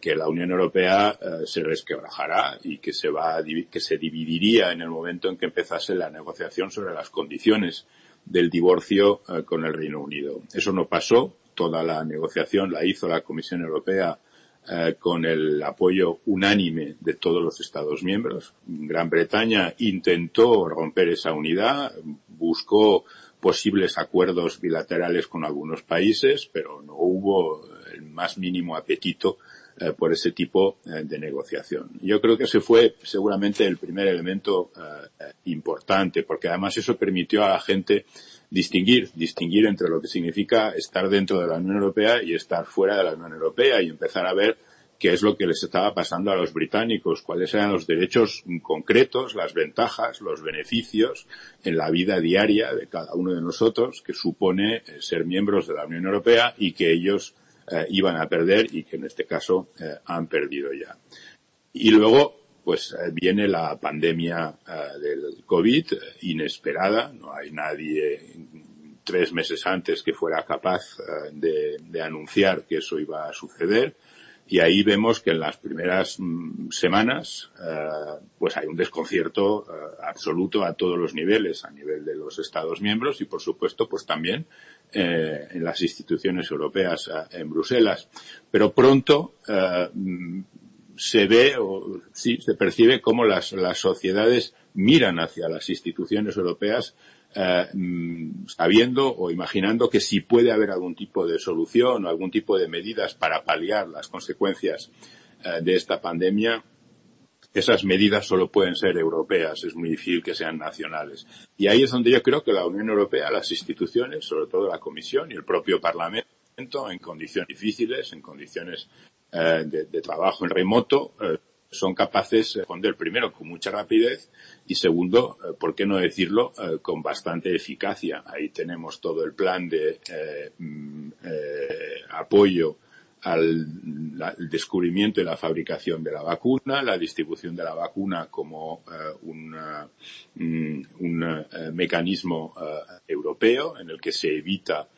que 0.00 0.14
la 0.14 0.28
Unión 0.28 0.50
Europea 0.50 1.18
se 1.44 1.62
resquebrajará 1.62 2.58
y 2.64 2.78
que 2.78 2.92
se 2.92 3.10
va 3.10 3.42
que 3.70 3.80
se 3.80 3.98
dividiría 3.98 4.72
en 4.72 4.80
el 4.80 4.88
momento 4.88 5.28
en 5.28 5.36
que 5.36 5.44
empezase 5.46 5.94
la 5.94 6.08
negociación 6.08 6.70
sobre 6.70 6.94
las 6.94 7.10
condiciones 7.10 7.86
del 8.24 8.48
divorcio 8.48 9.20
con 9.44 9.66
el 9.66 9.74
Reino 9.74 10.00
Unido. 10.00 10.40
Eso 10.54 10.72
no 10.72 10.86
pasó 10.86 11.34
toda 11.58 11.82
la 11.82 12.04
negociación 12.04 12.70
la 12.70 12.84
hizo 12.84 13.08
la 13.08 13.22
Comisión 13.22 13.62
Europea 13.62 14.16
eh, 14.70 14.94
con 14.96 15.24
el 15.24 15.60
apoyo 15.60 16.20
unánime 16.26 16.94
de 17.00 17.14
todos 17.14 17.42
los 17.42 17.60
Estados 17.60 18.04
miembros. 18.04 18.54
Gran 18.64 19.10
Bretaña 19.10 19.74
intentó 19.78 20.68
romper 20.68 21.08
esa 21.08 21.32
unidad, 21.32 21.92
buscó 22.28 23.04
posibles 23.40 23.98
acuerdos 23.98 24.60
bilaterales 24.60 25.26
con 25.26 25.44
algunos 25.44 25.82
países, 25.82 26.48
pero 26.52 26.80
no 26.80 26.94
hubo 26.94 27.66
el 27.92 28.02
más 28.02 28.38
mínimo 28.38 28.76
apetito 28.76 29.38
eh, 29.80 29.92
por 29.92 30.12
ese 30.12 30.32
tipo 30.32 30.78
eh, 30.86 31.02
de 31.04 31.18
negociación. 31.18 31.90
Yo 32.00 32.20
creo 32.20 32.36
que 32.36 32.44
ese 32.44 32.60
fue 32.60 32.96
seguramente 33.02 33.66
el 33.66 33.76
primer 33.76 34.08
elemento 34.08 34.70
importante, 35.44 36.22
porque 36.22 36.48
además 36.48 36.76
eso 36.76 36.96
permitió 36.96 37.44
a 37.44 37.50
la 37.50 37.60
gente 37.60 38.06
distinguir, 38.50 39.10
distinguir 39.14 39.66
entre 39.66 39.88
lo 39.88 40.00
que 40.00 40.08
significa 40.08 40.70
estar 40.70 41.08
dentro 41.08 41.40
de 41.40 41.46
la 41.46 41.56
Unión 41.56 41.76
Europea 41.76 42.22
y 42.22 42.34
estar 42.34 42.64
fuera 42.66 42.96
de 42.96 43.04
la 43.04 43.14
Unión 43.14 43.32
Europea 43.32 43.82
y 43.82 43.88
empezar 43.88 44.26
a 44.26 44.34
ver 44.34 44.58
qué 44.98 45.12
es 45.12 45.22
lo 45.22 45.36
que 45.36 45.46
les 45.46 45.62
estaba 45.62 45.94
pasando 45.94 46.32
a 46.32 46.36
los 46.36 46.52
británicos, 46.52 47.22
cuáles 47.22 47.54
eran 47.54 47.72
los 47.72 47.86
derechos 47.86 48.42
concretos, 48.62 49.34
las 49.34 49.54
ventajas, 49.54 50.20
los 50.20 50.42
beneficios 50.42 51.26
en 51.62 51.76
la 51.76 51.90
vida 51.90 52.20
diaria 52.20 52.74
de 52.74 52.88
cada 52.88 53.14
uno 53.14 53.32
de 53.32 53.40
nosotros 53.40 54.02
que 54.04 54.12
supone 54.12 54.78
eh, 54.78 54.82
ser 55.00 55.24
miembros 55.24 55.68
de 55.68 55.74
la 55.74 55.86
Unión 55.86 56.06
Europea 56.06 56.54
y 56.58 56.72
que 56.72 56.92
ellos 56.92 57.34
eh, 57.70 57.86
iban 57.90 58.16
a 58.16 58.28
perder 58.28 58.66
y 58.74 58.84
que 58.84 58.96
en 58.96 59.04
este 59.04 59.24
caso 59.24 59.68
eh, 59.80 59.96
han 60.04 60.26
perdido 60.26 60.72
ya. 60.72 60.96
Y 61.72 61.90
luego, 61.90 62.40
pues 62.64 62.94
viene 63.12 63.48
la 63.48 63.78
pandemia 63.78 64.58
del 65.00 65.42
COVID 65.46 65.86
inesperada, 66.22 67.12
no 67.12 67.32
hay 67.32 67.50
nadie 67.50 68.20
tres 69.04 69.32
meses 69.32 69.66
antes 69.66 70.02
que 70.02 70.12
fuera 70.12 70.44
capaz 70.44 70.98
de, 71.32 71.78
de 71.80 72.02
anunciar 72.02 72.64
que 72.64 72.78
eso 72.78 72.98
iba 72.98 73.26
a 73.26 73.32
suceder 73.32 73.94
y 74.50 74.60
ahí 74.60 74.82
vemos 74.82 75.20
que 75.20 75.30
en 75.30 75.40
las 75.40 75.58
primeras 75.58 76.18
mm, 76.18 76.70
semanas 76.70 77.50
eh, 77.62 78.24
pues 78.38 78.56
hay 78.56 78.66
un 78.66 78.76
desconcierto 78.76 79.66
eh, 79.68 79.96
absoluto 80.02 80.64
a 80.64 80.72
todos 80.72 80.98
los 80.98 81.14
niveles, 81.14 81.64
a 81.64 81.70
nivel 81.70 82.04
de 82.04 82.16
los 82.16 82.38
Estados 82.38 82.80
miembros 82.80 83.20
y 83.20 83.26
por 83.26 83.42
supuesto 83.42 83.88
pues 83.88 84.06
también 84.06 84.46
eh, 84.92 85.48
en 85.50 85.64
las 85.64 85.80
instituciones 85.82 86.50
europeas 86.50 87.10
en 87.30 87.50
Bruselas. 87.50 88.08
Pero 88.50 88.72
pronto 88.72 89.34
mm, 89.94 90.40
se 90.96 91.26
ve 91.26 91.54
o 91.58 92.00
sí 92.12 92.38
se 92.38 92.54
percibe 92.54 93.00
cómo 93.00 93.24
las, 93.24 93.52
las 93.52 93.78
sociedades 93.78 94.54
miran 94.74 95.18
hacia 95.20 95.48
las 95.48 95.68
instituciones 95.70 96.36
europeas 96.36 96.94
eh, 97.34 97.66
mm, 97.72 98.46
sabiendo 98.46 99.14
o 99.14 99.30
imaginando 99.30 99.90
que 99.90 100.00
si 100.00 100.20
puede 100.20 100.50
haber 100.50 100.70
algún 100.70 100.94
tipo 100.94 101.26
de 101.26 101.38
solución 101.38 102.04
o 102.04 102.08
algún 102.08 102.30
tipo 102.30 102.58
de 102.58 102.68
medidas 102.68 103.14
para 103.14 103.44
paliar 103.44 103.88
las 103.88 104.08
consecuencias 104.08 104.90
eh, 105.44 105.60
de 105.62 105.74
esta 105.74 106.00
pandemia, 106.00 106.64
esas 107.58 107.84
medidas 107.84 108.26
solo 108.26 108.50
pueden 108.50 108.74
ser 108.74 108.96
europeas, 108.96 109.64
es 109.64 109.74
muy 109.74 109.90
difícil 109.90 110.22
que 110.22 110.34
sean 110.34 110.58
nacionales. 110.58 111.26
Y 111.56 111.68
ahí 111.68 111.82
es 111.82 111.90
donde 111.90 112.10
yo 112.10 112.22
creo 112.22 112.42
que 112.42 112.52
la 112.52 112.66
Unión 112.66 112.88
Europea, 112.88 113.30
las 113.30 113.50
instituciones, 113.50 114.24
sobre 114.24 114.46
todo 114.46 114.68
la 114.68 114.78
Comisión 114.78 115.30
y 115.30 115.34
el 115.34 115.44
propio 115.44 115.80
Parlamento, 115.80 116.90
en 116.90 116.98
condiciones 116.98 117.48
difíciles, 117.48 118.12
en 118.12 118.20
condiciones 118.20 118.88
eh, 119.32 119.64
de, 119.66 120.00
trabajo 120.00 120.44
en 120.44 120.50
remoto, 120.50 121.12
son 121.70 121.94
capaces 121.94 122.54
de 122.54 122.60
responder 122.60 122.96
primero 122.96 123.32
con 123.32 123.48
mucha 123.48 123.70
rapidez 123.70 124.30
y 124.66 124.74
segundo, 124.74 125.38
eh, 125.42 125.52
¿por 125.58 125.74
qué 125.74 125.86
no 125.86 125.96
decirlo?, 125.98 126.52
eh, 126.58 126.78
con 126.80 127.02
bastante 127.02 127.54
eficacia. 127.54 128.22
Ahí 128.26 128.48
tenemos 128.50 129.00
todo 129.00 129.24
el 129.24 129.34
plan 129.34 129.68
de 129.68 130.00
eh, 130.10 130.52
al 133.22 133.66
descubrimiento 134.50 135.20
y 135.20 135.24
la 135.24 135.36
fabricación 135.36 136.02
de 136.02 136.12
la 136.12 136.22
vacuna, 136.22 136.82
la 136.82 136.98
distribución 136.98 137.56
de 137.56 137.64
la 137.64 137.74
vacuna 137.74 138.26
como 138.30 138.82
un, 139.22 139.56
mm, 140.34 140.82
un 141.00 141.46
mecanismo 141.72 142.54
europeo 143.06 143.78
en 143.78 143.90
el 143.90 144.00
que 144.00 144.12
se 144.12 144.36
evita 144.36 144.88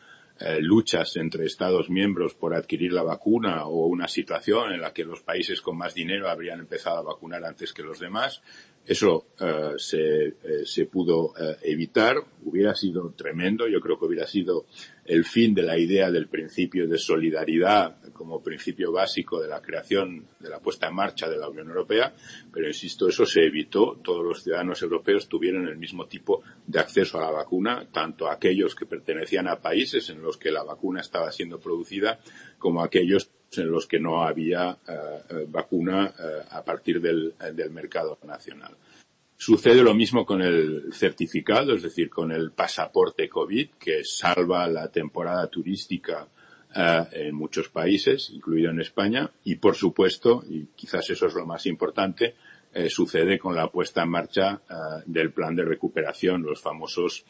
eh, 0.43 0.59
luchas 0.63 1.17
entre 1.17 1.45
Estados 1.45 1.91
miembros 1.91 2.33
por 2.33 2.55
adquirir 2.55 2.95
la 2.95 3.03
vacuna 3.03 3.67
o 3.67 3.85
una 3.89 4.09
situación 4.09 4.73
en 4.73 4.81
la 4.81 4.91
que 4.91 5.05
los 5.05 5.21
países 5.21 5.61
con 5.61 5.77
más 5.77 5.93
dinero 5.93 6.31
habrían 6.31 6.61
empezado 6.61 6.97
a 6.97 7.03
vacunar 7.03 7.45
antes 7.45 7.75
que 7.75 7.83
los 7.83 8.01
demás. 8.01 8.41
Eso 8.87 9.27
eh, 9.39 9.75
se, 9.77 10.27
eh, 10.27 10.35
se, 10.65 10.87
pudo 10.87 11.33
evitar. 11.63 12.17
Hubiera 12.45 12.75
sido 12.75 13.13
tremendo. 13.13 13.69
Yo 13.69 13.81
creo 13.81 13.99
que 13.99 14.07
hubiera 14.07 14.27
sido 14.27 14.67
el 15.05 15.25
fin 15.25 15.55
de 15.55 15.63
la 15.63 15.79
idea 15.79 16.11
del 16.11 16.29
principio 16.29 16.89
de 16.89 16.99
solidaridad 16.99 17.97
como 18.13 18.43
principio 18.43 18.93
básico 18.93 19.41
de 19.41 19.49
la 19.49 19.61
creación, 19.61 20.27
de 20.39 20.49
la 20.49 20.61
puesta 20.61 20.89
en 20.89 20.95
marcha 20.95 21.29
de 21.29 21.39
la 21.39 21.49
Unión 21.49 21.69
Europea, 21.69 22.15
pero 22.53 22.69
insisto, 22.69 23.09
eso 23.09 23.25
se 23.27 23.45
evitó. 23.45 23.99
Todos 24.05 24.25
los 24.25 24.43
ciudadanos 24.43 24.83
europeos 24.83 25.29
tuvieron 25.29 25.67
el 25.67 25.79
mismo 25.79 26.07
tipo 26.07 26.43
de 26.67 26.79
acceso 26.79 27.19
a 27.19 27.23
la 27.23 27.31
vacuna, 27.31 27.89
tanto 27.91 28.29
aquellos 28.29 28.75
que 28.75 28.87
pertenecían 28.87 29.49
a 29.49 29.61
países 29.61 30.11
en 30.11 30.23
los 30.23 30.37
que 30.37 30.51
la 30.51 30.63
vacuna 30.63 31.01
estaba 31.01 31.33
siendo 31.33 31.59
producida, 31.59 32.21
como 32.59 32.83
aquellos 32.83 33.31
en 33.59 33.71
los 33.71 33.87
que 33.87 33.99
no 33.99 34.23
había 34.23 34.71
uh, 34.71 35.47
vacuna 35.49 36.13
uh, 36.19 36.55
a 36.55 36.65
partir 36.65 37.01
del, 37.01 37.35
del 37.55 37.71
mercado 37.71 38.19
nacional. 38.25 38.77
Sucede 39.37 39.83
lo 39.83 39.95
mismo 39.95 40.27
con 40.27 40.43
el 40.43 40.93
certificado, 40.93 41.75
es 41.75 41.83
decir, 41.83 42.11
con 42.11 42.31
el 42.31 42.53
pasaporte 42.53 43.29
COVID, 43.29 43.71
que 43.79 44.05
salva 44.05 44.69
la 44.69 44.89
temporada 44.89 45.47
turística 45.49 46.29
uh, 46.77 47.07
en 47.13 47.35
muchos 47.35 47.71
países, 47.71 48.31
incluido 48.31 48.71
en 48.71 48.81
España, 48.81 49.31
y 49.45 49.57
por 49.57 49.75
supuesto, 49.75 50.45
y 50.49 50.67
quizás 50.77 51.09
eso 51.11 51.27
es 51.27 51.35
lo 51.35 51.47
más 51.47 51.67
importante, 51.67 52.35
eh, 52.73 52.89
sucede 52.89 53.37
con 53.37 53.57
la 53.57 53.69
puesta 53.69 54.05
en 54.05 54.11
marcha 54.11 54.61
del 55.05 55.33
plan 55.33 55.57
de 55.57 55.65
recuperación, 55.65 56.43
los 56.43 56.61
famosos 56.61 57.25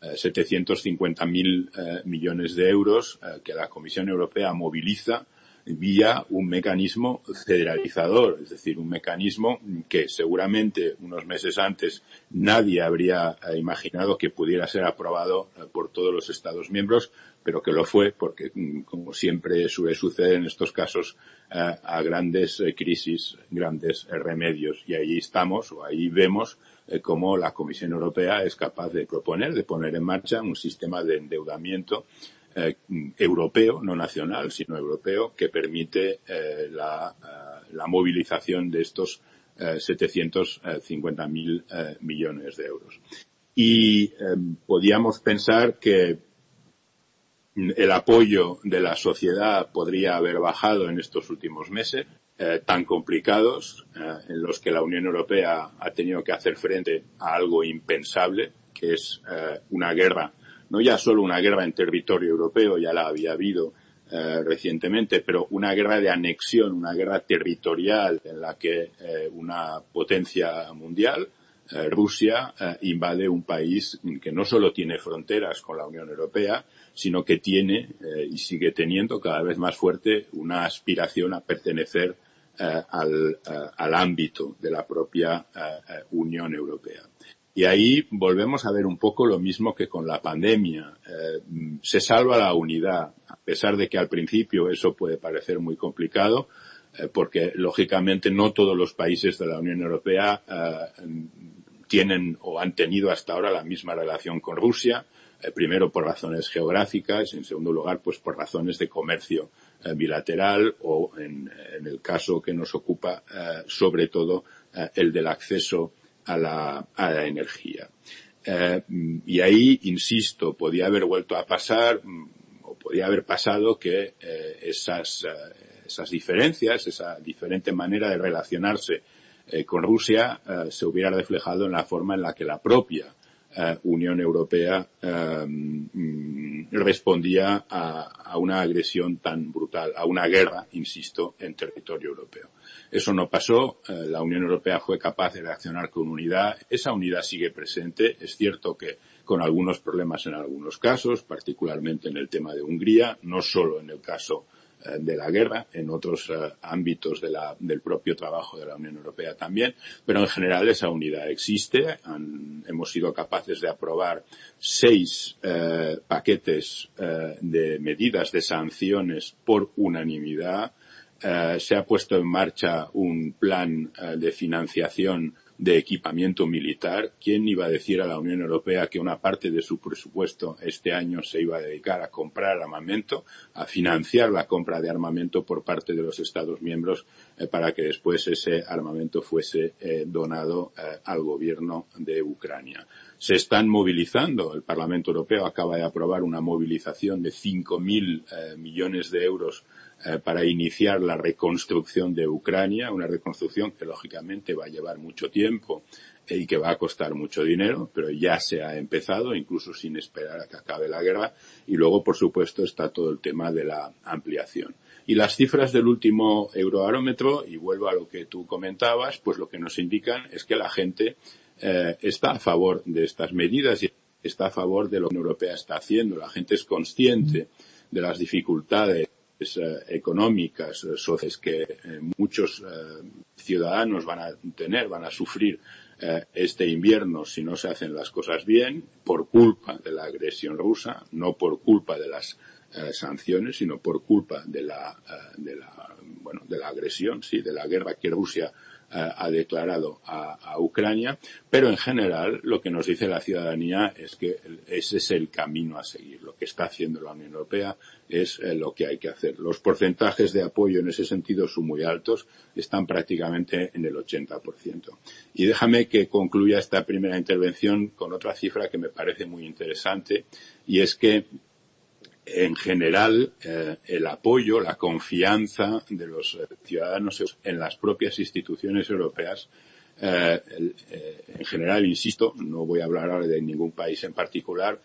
uh, 0.00 0.06
750.000 0.06 2.04
millones 2.06 2.54
de 2.54 2.70
euros 2.70 3.20
que 3.44 3.52
la 3.52 3.68
Comisión 3.68 4.08
Europea 4.08 4.54
moviliza 4.54 5.26
vía 5.66 6.24
un 6.30 6.46
mecanismo 6.46 7.22
federalizador, 7.44 8.38
es 8.42 8.50
decir, 8.50 8.78
un 8.78 8.88
mecanismo 8.88 9.58
que 9.88 10.08
seguramente 10.08 10.94
unos 11.00 11.26
meses 11.26 11.58
antes 11.58 12.04
nadie 12.30 12.80
habría 12.82 13.36
eh, 13.48 13.58
imaginado 13.58 14.16
que 14.16 14.30
pudiera 14.30 14.68
ser 14.68 14.84
aprobado 14.84 15.50
eh, 15.56 15.64
por 15.70 15.90
todos 15.90 16.14
los 16.14 16.30
Estados 16.30 16.70
miembros, 16.70 17.10
pero 17.42 17.62
que 17.62 17.72
lo 17.72 17.84
fue 17.84 18.12
porque, 18.12 18.52
mm, 18.54 18.82
como 18.82 19.12
siempre 19.12 19.68
suele 19.68 19.96
suceder 19.96 20.34
en 20.34 20.46
estos 20.46 20.70
casos, 20.70 21.16
eh, 21.50 21.74
a 21.82 22.02
grandes 22.02 22.62
crisis, 22.76 23.36
grandes 23.50 24.06
remedios. 24.08 24.84
Y 24.86 24.94
ahí 24.94 25.18
estamos, 25.18 25.72
o 25.72 25.84
ahí 25.84 26.08
vemos 26.08 26.58
cómo 27.02 27.36
la 27.36 27.52
Comisión 27.52 27.90
Europea 27.90 28.44
es 28.44 28.54
capaz 28.54 28.90
de 28.90 29.06
proponer, 29.06 29.52
de 29.54 29.64
poner 29.64 29.96
en 29.96 30.04
marcha 30.04 30.40
un 30.40 30.54
sistema 30.54 31.02
de 31.02 31.16
endeudamiento 31.16 32.06
eh, 32.56 32.76
europeo, 33.18 33.80
no 33.82 33.94
nacional, 33.94 34.50
sino 34.50 34.76
europeo, 34.76 35.34
que 35.36 35.48
permite 35.48 36.20
eh, 36.26 36.68
la, 36.70 37.14
uh, 37.16 37.74
la, 37.76 37.86
movilización 37.86 38.70
de 38.70 38.80
estos 38.80 39.20
uh, 39.60 39.76
750.000 39.76 41.62
uh, 41.62 42.04
millones 42.04 42.56
de 42.56 42.64
euros. 42.64 43.00
Y 43.54 44.12
podíamos 44.66 45.20
pensar 45.20 45.78
que 45.78 46.18
el 47.56 47.90
apoyo 47.90 48.58
de 48.64 48.80
la 48.80 48.96
sociedad 48.96 49.70
podría 49.72 50.16
haber 50.16 50.38
bajado 50.38 50.90
en 50.90 51.00
estos 51.00 51.30
últimos 51.30 51.70
meses, 51.70 52.06
eh, 52.38 52.60
tan 52.64 52.84
complicados, 52.84 53.86
eh, 53.96 54.18
en 54.28 54.42
los 54.42 54.60
que 54.60 54.70
la 54.70 54.82
Unión 54.82 55.06
Europea 55.06 55.70
ha 55.78 55.90
tenido 55.92 56.22
que 56.22 56.32
hacer 56.32 56.56
frente 56.56 57.02
a 57.18 57.34
algo 57.34 57.64
impensable, 57.64 58.52
que 58.74 58.92
es 58.92 59.22
eh, 59.30 59.60
una 59.70 59.94
guerra 59.94 60.34
no 60.70 60.80
ya 60.80 60.98
solo 60.98 61.22
una 61.22 61.40
guerra 61.40 61.64
en 61.64 61.72
territorio 61.72 62.30
europeo, 62.30 62.78
ya 62.78 62.92
la 62.92 63.06
había 63.06 63.32
habido 63.32 63.72
eh, 64.10 64.42
recientemente, 64.44 65.20
pero 65.20 65.46
una 65.50 65.72
guerra 65.74 66.00
de 66.00 66.10
anexión, 66.10 66.72
una 66.72 66.92
guerra 66.92 67.20
territorial 67.20 68.20
en 68.24 68.40
la 68.40 68.56
que 68.56 68.92
eh, 69.00 69.28
una 69.32 69.80
potencia 69.92 70.72
mundial 70.72 71.28
Rusia 71.90 72.54
invade 72.82 73.28
un 73.28 73.42
país 73.42 73.98
que 74.22 74.30
no 74.30 74.44
solo 74.44 74.72
tiene 74.72 75.00
fronteras 75.00 75.60
con 75.60 75.76
la 75.76 75.84
Unión 75.84 76.08
Europea, 76.08 76.64
sino 76.94 77.24
que 77.24 77.38
tiene 77.38 77.88
y 78.30 78.38
sigue 78.38 78.70
teniendo 78.70 79.18
cada 79.18 79.42
vez 79.42 79.58
más 79.58 79.74
fuerte 79.74 80.28
una 80.34 80.64
aspiración 80.64 81.34
a 81.34 81.40
pertenecer 81.40 82.14
al, 82.56 83.40
al, 83.76 83.94
ámbito 83.94 84.54
de 84.60 84.70
la 84.70 84.86
propia 84.86 85.44
Unión 86.12 86.54
Europea. 86.54 87.02
Y 87.56 87.64
ahí 87.64 88.06
volvemos 88.10 88.66
a 88.66 88.70
ver 88.70 88.84
un 88.84 88.98
poco 88.98 89.24
lo 89.24 89.38
mismo 89.38 89.74
que 89.74 89.88
con 89.88 90.06
la 90.06 90.20
pandemia. 90.20 90.92
Eh, 91.08 91.40
se 91.80 92.00
salva 92.00 92.36
la 92.36 92.52
unidad, 92.52 93.14
a 93.28 93.36
pesar 93.36 93.78
de 93.78 93.88
que 93.88 93.96
al 93.96 94.10
principio 94.10 94.68
eso 94.68 94.92
puede 94.92 95.16
parecer 95.16 95.58
muy 95.58 95.74
complicado, 95.74 96.48
eh, 96.98 97.08
porque 97.10 97.52
lógicamente 97.54 98.30
no 98.30 98.52
todos 98.52 98.76
los 98.76 98.92
países 98.92 99.38
de 99.38 99.46
la 99.46 99.58
Unión 99.58 99.80
Europea 99.80 100.42
eh, 100.46 101.02
tienen 101.88 102.36
o 102.42 102.60
han 102.60 102.74
tenido 102.74 103.10
hasta 103.10 103.32
ahora 103.32 103.50
la 103.50 103.64
misma 103.64 103.94
relación 103.94 104.38
con 104.40 104.58
Rusia, 104.58 105.06
primero 105.54 105.90
por 105.90 106.04
razones 106.04 106.50
geográficas, 106.50 107.32
en 107.32 107.44
segundo 107.44 107.72
lugar 107.72 108.02
pues 108.02 108.18
por 108.18 108.36
razones 108.36 108.78
de 108.78 108.88
comercio 108.88 109.50
bilateral 109.94 110.74
o 110.82 111.12
en, 111.18 111.50
el 111.84 112.00
caso 112.00 112.42
que 112.42 112.52
nos 112.52 112.74
ocupa 112.74 113.22
sobre 113.66 114.08
todo 114.08 114.44
el 114.94 115.12
del 115.12 115.26
acceso 115.28 115.92
a 116.26 116.36
la, 116.36 117.26
energía. 117.26 117.88
Eh, 118.44 118.82
y 119.26 119.40
ahí, 119.40 119.80
insisto, 119.84 120.54
podía 120.54 120.86
haber 120.86 121.04
vuelto 121.04 121.36
a 121.36 121.46
pasar, 121.46 122.00
o 122.62 122.74
podía 122.74 123.06
haber 123.06 123.24
pasado 123.24 123.78
que 123.78 124.14
eh, 124.20 124.58
esas, 124.62 125.24
eh, 125.24 125.82
esas 125.86 126.10
diferencias, 126.10 126.86
esa 126.86 127.18
diferente 127.20 127.72
manera 127.72 128.10
de 128.10 128.18
relacionarse 128.18 129.02
con 129.64 129.84
Rusia, 129.84 130.40
se 130.70 130.86
hubiera 130.86 131.08
reflejado 131.08 131.66
en 131.66 131.70
la 131.70 131.84
forma 131.84 132.16
en 132.16 132.22
la 132.22 132.34
que 132.34 132.44
la 132.44 132.60
propia 132.60 133.14
Unión 133.84 134.20
Europea 134.20 134.88
mm, 135.00 136.66
respondía 136.72 137.64
a, 137.68 138.36
una 138.38 138.60
agresión 138.60 139.18
tan 139.18 139.52
brutal, 139.52 139.92
a 139.96 140.04
una 140.04 140.26
guerra, 140.26 140.66
insisto, 140.72 141.36
en 141.38 141.54
territorio 141.54 142.10
europeo. 142.10 142.48
Eso 142.90 143.12
no 143.12 143.28
pasó. 143.28 143.80
Eh, 143.88 144.06
la 144.06 144.22
Unión 144.22 144.42
Europea 144.42 144.80
fue 144.80 144.98
capaz 144.98 145.34
de 145.34 145.42
reaccionar 145.42 145.90
con 145.90 146.08
unidad. 146.08 146.56
Esa 146.70 146.92
unidad 146.92 147.22
sigue 147.22 147.50
presente. 147.50 148.16
Es 148.20 148.36
cierto 148.36 148.76
que 148.76 148.98
con 149.24 149.42
algunos 149.42 149.80
problemas 149.80 150.26
en 150.26 150.34
algunos 150.34 150.78
casos, 150.78 151.22
particularmente 151.22 152.08
en 152.08 152.16
el 152.16 152.28
tema 152.28 152.54
de 152.54 152.62
Hungría, 152.62 153.18
no 153.22 153.42
solo 153.42 153.80
en 153.80 153.90
el 153.90 154.00
caso 154.00 154.46
eh, 154.84 154.98
de 155.00 155.16
la 155.16 155.30
guerra, 155.30 155.66
en 155.72 155.90
otros 155.90 156.30
uh, 156.30 156.52
ámbitos 156.62 157.20
del 157.58 157.80
propio 157.80 158.14
trabajo 158.14 158.56
de 158.58 158.66
la 158.66 158.76
Unión 158.76 158.96
Europea 158.96 159.34
también, 159.34 159.74
pero 160.04 160.20
en 160.20 160.28
general 160.28 160.68
esa 160.68 160.88
unidad 160.88 161.28
existe. 161.28 161.98
Hemos 162.68 162.92
sido 162.92 163.12
capaces 163.12 163.60
de 163.60 163.68
aprobar 163.68 164.24
seis 164.58 165.36
paquetes 166.06 166.88
de 167.40 167.78
medidas 167.80 168.32
de 168.32 168.42
sanciones 168.42 169.34
por 169.44 169.70
unanimidad 169.76 170.72
eh, 171.22 171.56
se 171.58 171.74
ha 171.74 171.84
puesto 171.86 172.16
en 172.16 172.26
marcha 172.26 172.88
un 172.92 173.32
plan 173.38 173.90
eh, 174.00 174.16
de 174.18 174.32
financiación 174.32 175.34
de 175.56 175.78
equipamiento 175.78 176.46
militar. 176.46 177.12
¿Quién 177.18 177.48
iba 177.48 177.64
a 177.64 177.70
decir 177.70 178.02
a 178.02 178.06
la 178.06 178.18
Unión 178.18 178.42
Europea 178.42 178.88
que 178.88 179.00
una 179.00 179.18
parte 179.18 179.50
de 179.50 179.62
su 179.62 179.78
presupuesto 179.78 180.58
este 180.60 180.92
año 180.92 181.22
se 181.22 181.40
iba 181.40 181.56
a 181.56 181.62
dedicar 181.62 182.02
a 182.02 182.10
comprar 182.10 182.60
armamento, 182.60 183.24
a 183.54 183.64
financiar 183.64 184.30
la 184.30 184.46
compra 184.46 184.82
de 184.82 184.90
armamento 184.90 185.46
por 185.46 185.64
parte 185.64 185.94
de 185.94 186.02
los 186.02 186.18
Estados 186.18 186.60
miembros 186.60 187.06
eh, 187.38 187.46
para 187.46 187.72
que 187.72 187.84
después 187.84 188.28
ese 188.28 188.62
armamento 188.68 189.22
fuese 189.22 189.74
donado 190.06 190.72
al 191.04 191.22
gobierno 191.22 191.86
de 191.96 192.22
Ucrania? 192.22 192.86
Se 193.16 193.36
están 193.36 193.66
movilizando. 193.66 194.52
El 194.52 194.62
Parlamento 194.62 195.12
Europeo 195.12 195.46
acaba 195.46 195.78
de 195.78 195.84
aprobar 195.84 196.22
una 196.22 196.42
movilización 196.42 197.22
de 197.22 197.30
5.000 197.30 198.58
millones 198.58 199.10
de 199.10 199.24
euros 199.24 199.64
eh, 200.06 200.20
para 200.22 200.44
iniciar 200.44 201.02
la 201.02 201.16
reconstrucción 201.16 202.14
de 202.14 202.28
Ucrania, 202.28 202.92
una 202.92 203.08
reconstrucción 203.08 203.72
que 203.72 203.84
lógicamente 203.84 204.54
va 204.54 204.66
a 204.66 204.68
llevar 204.68 204.98
mucho 204.98 205.30
tiempo 205.30 205.82
y 206.28 206.46
que 206.46 206.58
va 206.58 206.70
a 206.70 206.78
costar 206.78 207.14
mucho 207.14 207.42
dinero, 207.42 207.90
pero 207.92 208.10
ya 208.10 208.38
se 208.38 208.62
ha 208.62 208.76
empezado, 208.76 209.34
incluso 209.34 209.74
sin 209.74 209.96
esperar 209.96 210.40
a 210.40 210.46
que 210.46 210.56
acabe 210.56 210.88
la 210.88 211.02
guerra. 211.02 211.34
Y 211.66 211.74
luego, 211.74 212.04
por 212.04 212.14
supuesto, 212.14 212.62
está 212.62 212.90
todo 212.90 213.10
el 213.10 213.18
tema 213.18 213.50
de 213.50 213.64
la 213.64 213.92
ampliación. 214.04 214.76
Y 215.06 215.16
las 215.16 215.34
cifras 215.34 215.72
del 215.72 215.88
último 215.88 216.50
eurobarómetro, 216.54 217.44
y 217.44 217.56
vuelvo 217.56 217.88
a 217.88 217.94
lo 217.94 218.08
que 218.08 218.26
tú 218.26 218.46
comentabas, 218.46 219.18
pues 219.18 219.38
lo 219.38 219.48
que 219.48 219.58
nos 219.58 219.76
indican 219.78 220.26
es 220.30 220.44
que 220.44 220.54
la 220.54 220.70
gente 220.70 221.16
eh, 221.60 221.96
está 222.00 222.30
a 222.30 222.38
favor 222.38 222.82
de 222.84 223.02
estas 223.02 223.32
medidas 223.32 223.82
y 223.82 223.90
está 224.22 224.46
a 224.46 224.50
favor 224.50 224.88
de 224.88 225.00
lo 225.00 225.08
que 225.08 225.14
la 225.14 225.20
Unión 225.20 225.26
Europea 225.26 225.54
está 225.54 225.76
haciendo. 225.76 226.16
La 226.16 226.28
gente 226.28 226.54
es 226.54 226.64
consciente 226.64 227.48
de 227.90 228.00
las 228.00 228.18
dificultades 228.18 229.06
eh, 229.06 229.15
económicas, 229.88 230.84
eh, 230.84 230.96
sociales 230.96 231.38
que 231.38 231.62
eh, 231.62 232.00
muchos 232.16 232.62
ciudadanos 233.36 234.04
van 234.04 234.18
a 234.20 234.30
tener, 234.54 234.88
van 234.88 235.04
a 235.04 235.10
sufrir 235.10 235.60
este 236.34 236.68
invierno 236.68 237.24
si 237.24 237.42
no 237.42 237.56
se 237.56 237.68
hacen 237.68 237.94
las 237.94 238.10
cosas 238.10 238.44
bien 238.44 238.84
por 239.02 239.30
culpa 239.30 239.78
de 239.78 239.92
la 239.92 240.04
agresión 240.04 240.58
rusa, 240.58 241.06
no 241.12 241.38
por 241.38 241.60
culpa 241.62 241.98
de 241.98 242.08
las 242.08 242.38
sanciones, 242.92 243.56
sino 243.56 243.78
por 243.78 244.02
culpa 244.02 244.42
de 244.44 244.60
la, 244.60 244.94
de 245.38 245.56
la, 245.56 245.96
bueno, 246.20 246.42
de 246.46 246.58
la 246.58 246.68
agresión, 246.68 247.22
sí, 247.22 247.40
de 247.40 247.52
la 247.52 247.66
guerra 247.66 247.94
que 247.94 248.10
Rusia 248.10 248.52
ha 248.90 249.30
declarado 249.30 250.00
a, 250.04 250.58
Ucrania, 250.58 251.18
pero 251.50 251.68
en 251.68 251.76
general 251.76 252.40
lo 252.42 252.60
que 252.60 252.70
nos 252.70 252.86
dice 252.86 253.08
la 253.08 253.20
ciudadanía 253.20 253.92
es 253.96 254.16
que 254.16 254.36
ese 254.66 254.98
es 254.98 255.10
el 255.10 255.28
camino 255.28 255.78
a 255.78 255.84
seguir. 255.84 256.22
Lo 256.22 256.34
que 256.34 256.46
está 256.46 256.64
haciendo 256.64 257.00
la 257.00 257.12
Unión 257.12 257.32
Europea 257.32 257.76
es 258.08 258.38
eh, 258.38 258.54
lo 258.54 258.72
que 258.72 258.86
hay 258.86 258.98
que 258.98 259.08
hacer. 259.08 259.38
Los 259.38 259.58
porcentajes 259.58 260.32
de 260.32 260.42
apoyo 260.42 260.80
en 260.80 260.88
ese 260.88 261.04
sentido 261.04 261.46
son 261.48 261.66
muy 261.66 261.82
altos, 261.82 262.26
están 262.54 262.86
prácticamente 262.86 263.70
en 263.74 263.84
el 263.84 263.94
80%. 263.94 264.96
Y 265.34 265.46
déjame 265.46 265.88
que 265.88 266.08
concluya 266.08 266.58
esta 266.58 266.86
primera 266.86 267.18
intervención 267.18 267.88
con 267.88 268.12
otra 268.12 268.34
cifra 268.34 268.70
que 268.70 268.78
me 268.78 268.88
parece 268.88 269.26
muy 269.26 269.44
interesante 269.44 270.24
y 270.66 270.80
es 270.80 270.94
que 270.94 271.26
en 272.26 272.56
general 272.56 273.32
eh, 273.42 273.76
el 273.86 274.06
apoyo, 274.06 274.60
la 274.60 274.74
confianza 274.74 275.82
de 275.88 276.06
los 276.08 276.34
eh, 276.34 276.46
ciudadanos 276.64 277.38
en 277.44 277.58
las 277.58 277.76
propias 277.76 278.18
instituciones 278.18 278.90
europeas 278.90 279.48
eh, 279.98 280.42
en 281.38 281.44
general, 281.46 281.86
insisto, 281.86 282.34
no 282.36 282.66
voy 282.66 282.80
a 282.80 282.84
hablar 282.84 283.10
ahora 283.10 283.26
de 283.26 283.40
ningún 283.40 283.72
país 283.72 284.04
en 284.04 284.12
particular, 284.12 284.82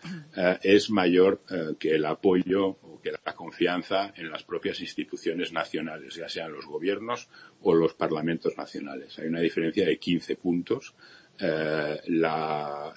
es 0.63 0.89
mayor 0.89 1.41
que 1.77 1.95
el 1.95 2.05
apoyo 2.05 2.65
o 2.65 3.01
que 3.03 3.11
la 3.11 3.35
confianza 3.35 4.13
en 4.15 4.29
las 4.29 4.43
propias 4.43 4.79
instituciones 4.79 5.51
nacionales, 5.51 6.15
ya 6.15 6.29
sean 6.29 6.53
los 6.53 6.65
gobiernos 6.65 7.27
o 7.61 7.73
los 7.73 7.93
parlamentos 7.93 8.55
nacionales. 8.57 9.19
Hay 9.19 9.27
una 9.27 9.41
diferencia 9.41 9.85
de 9.85 9.99
15 9.99 10.37
puntos. 10.37 10.93
La 12.07 12.93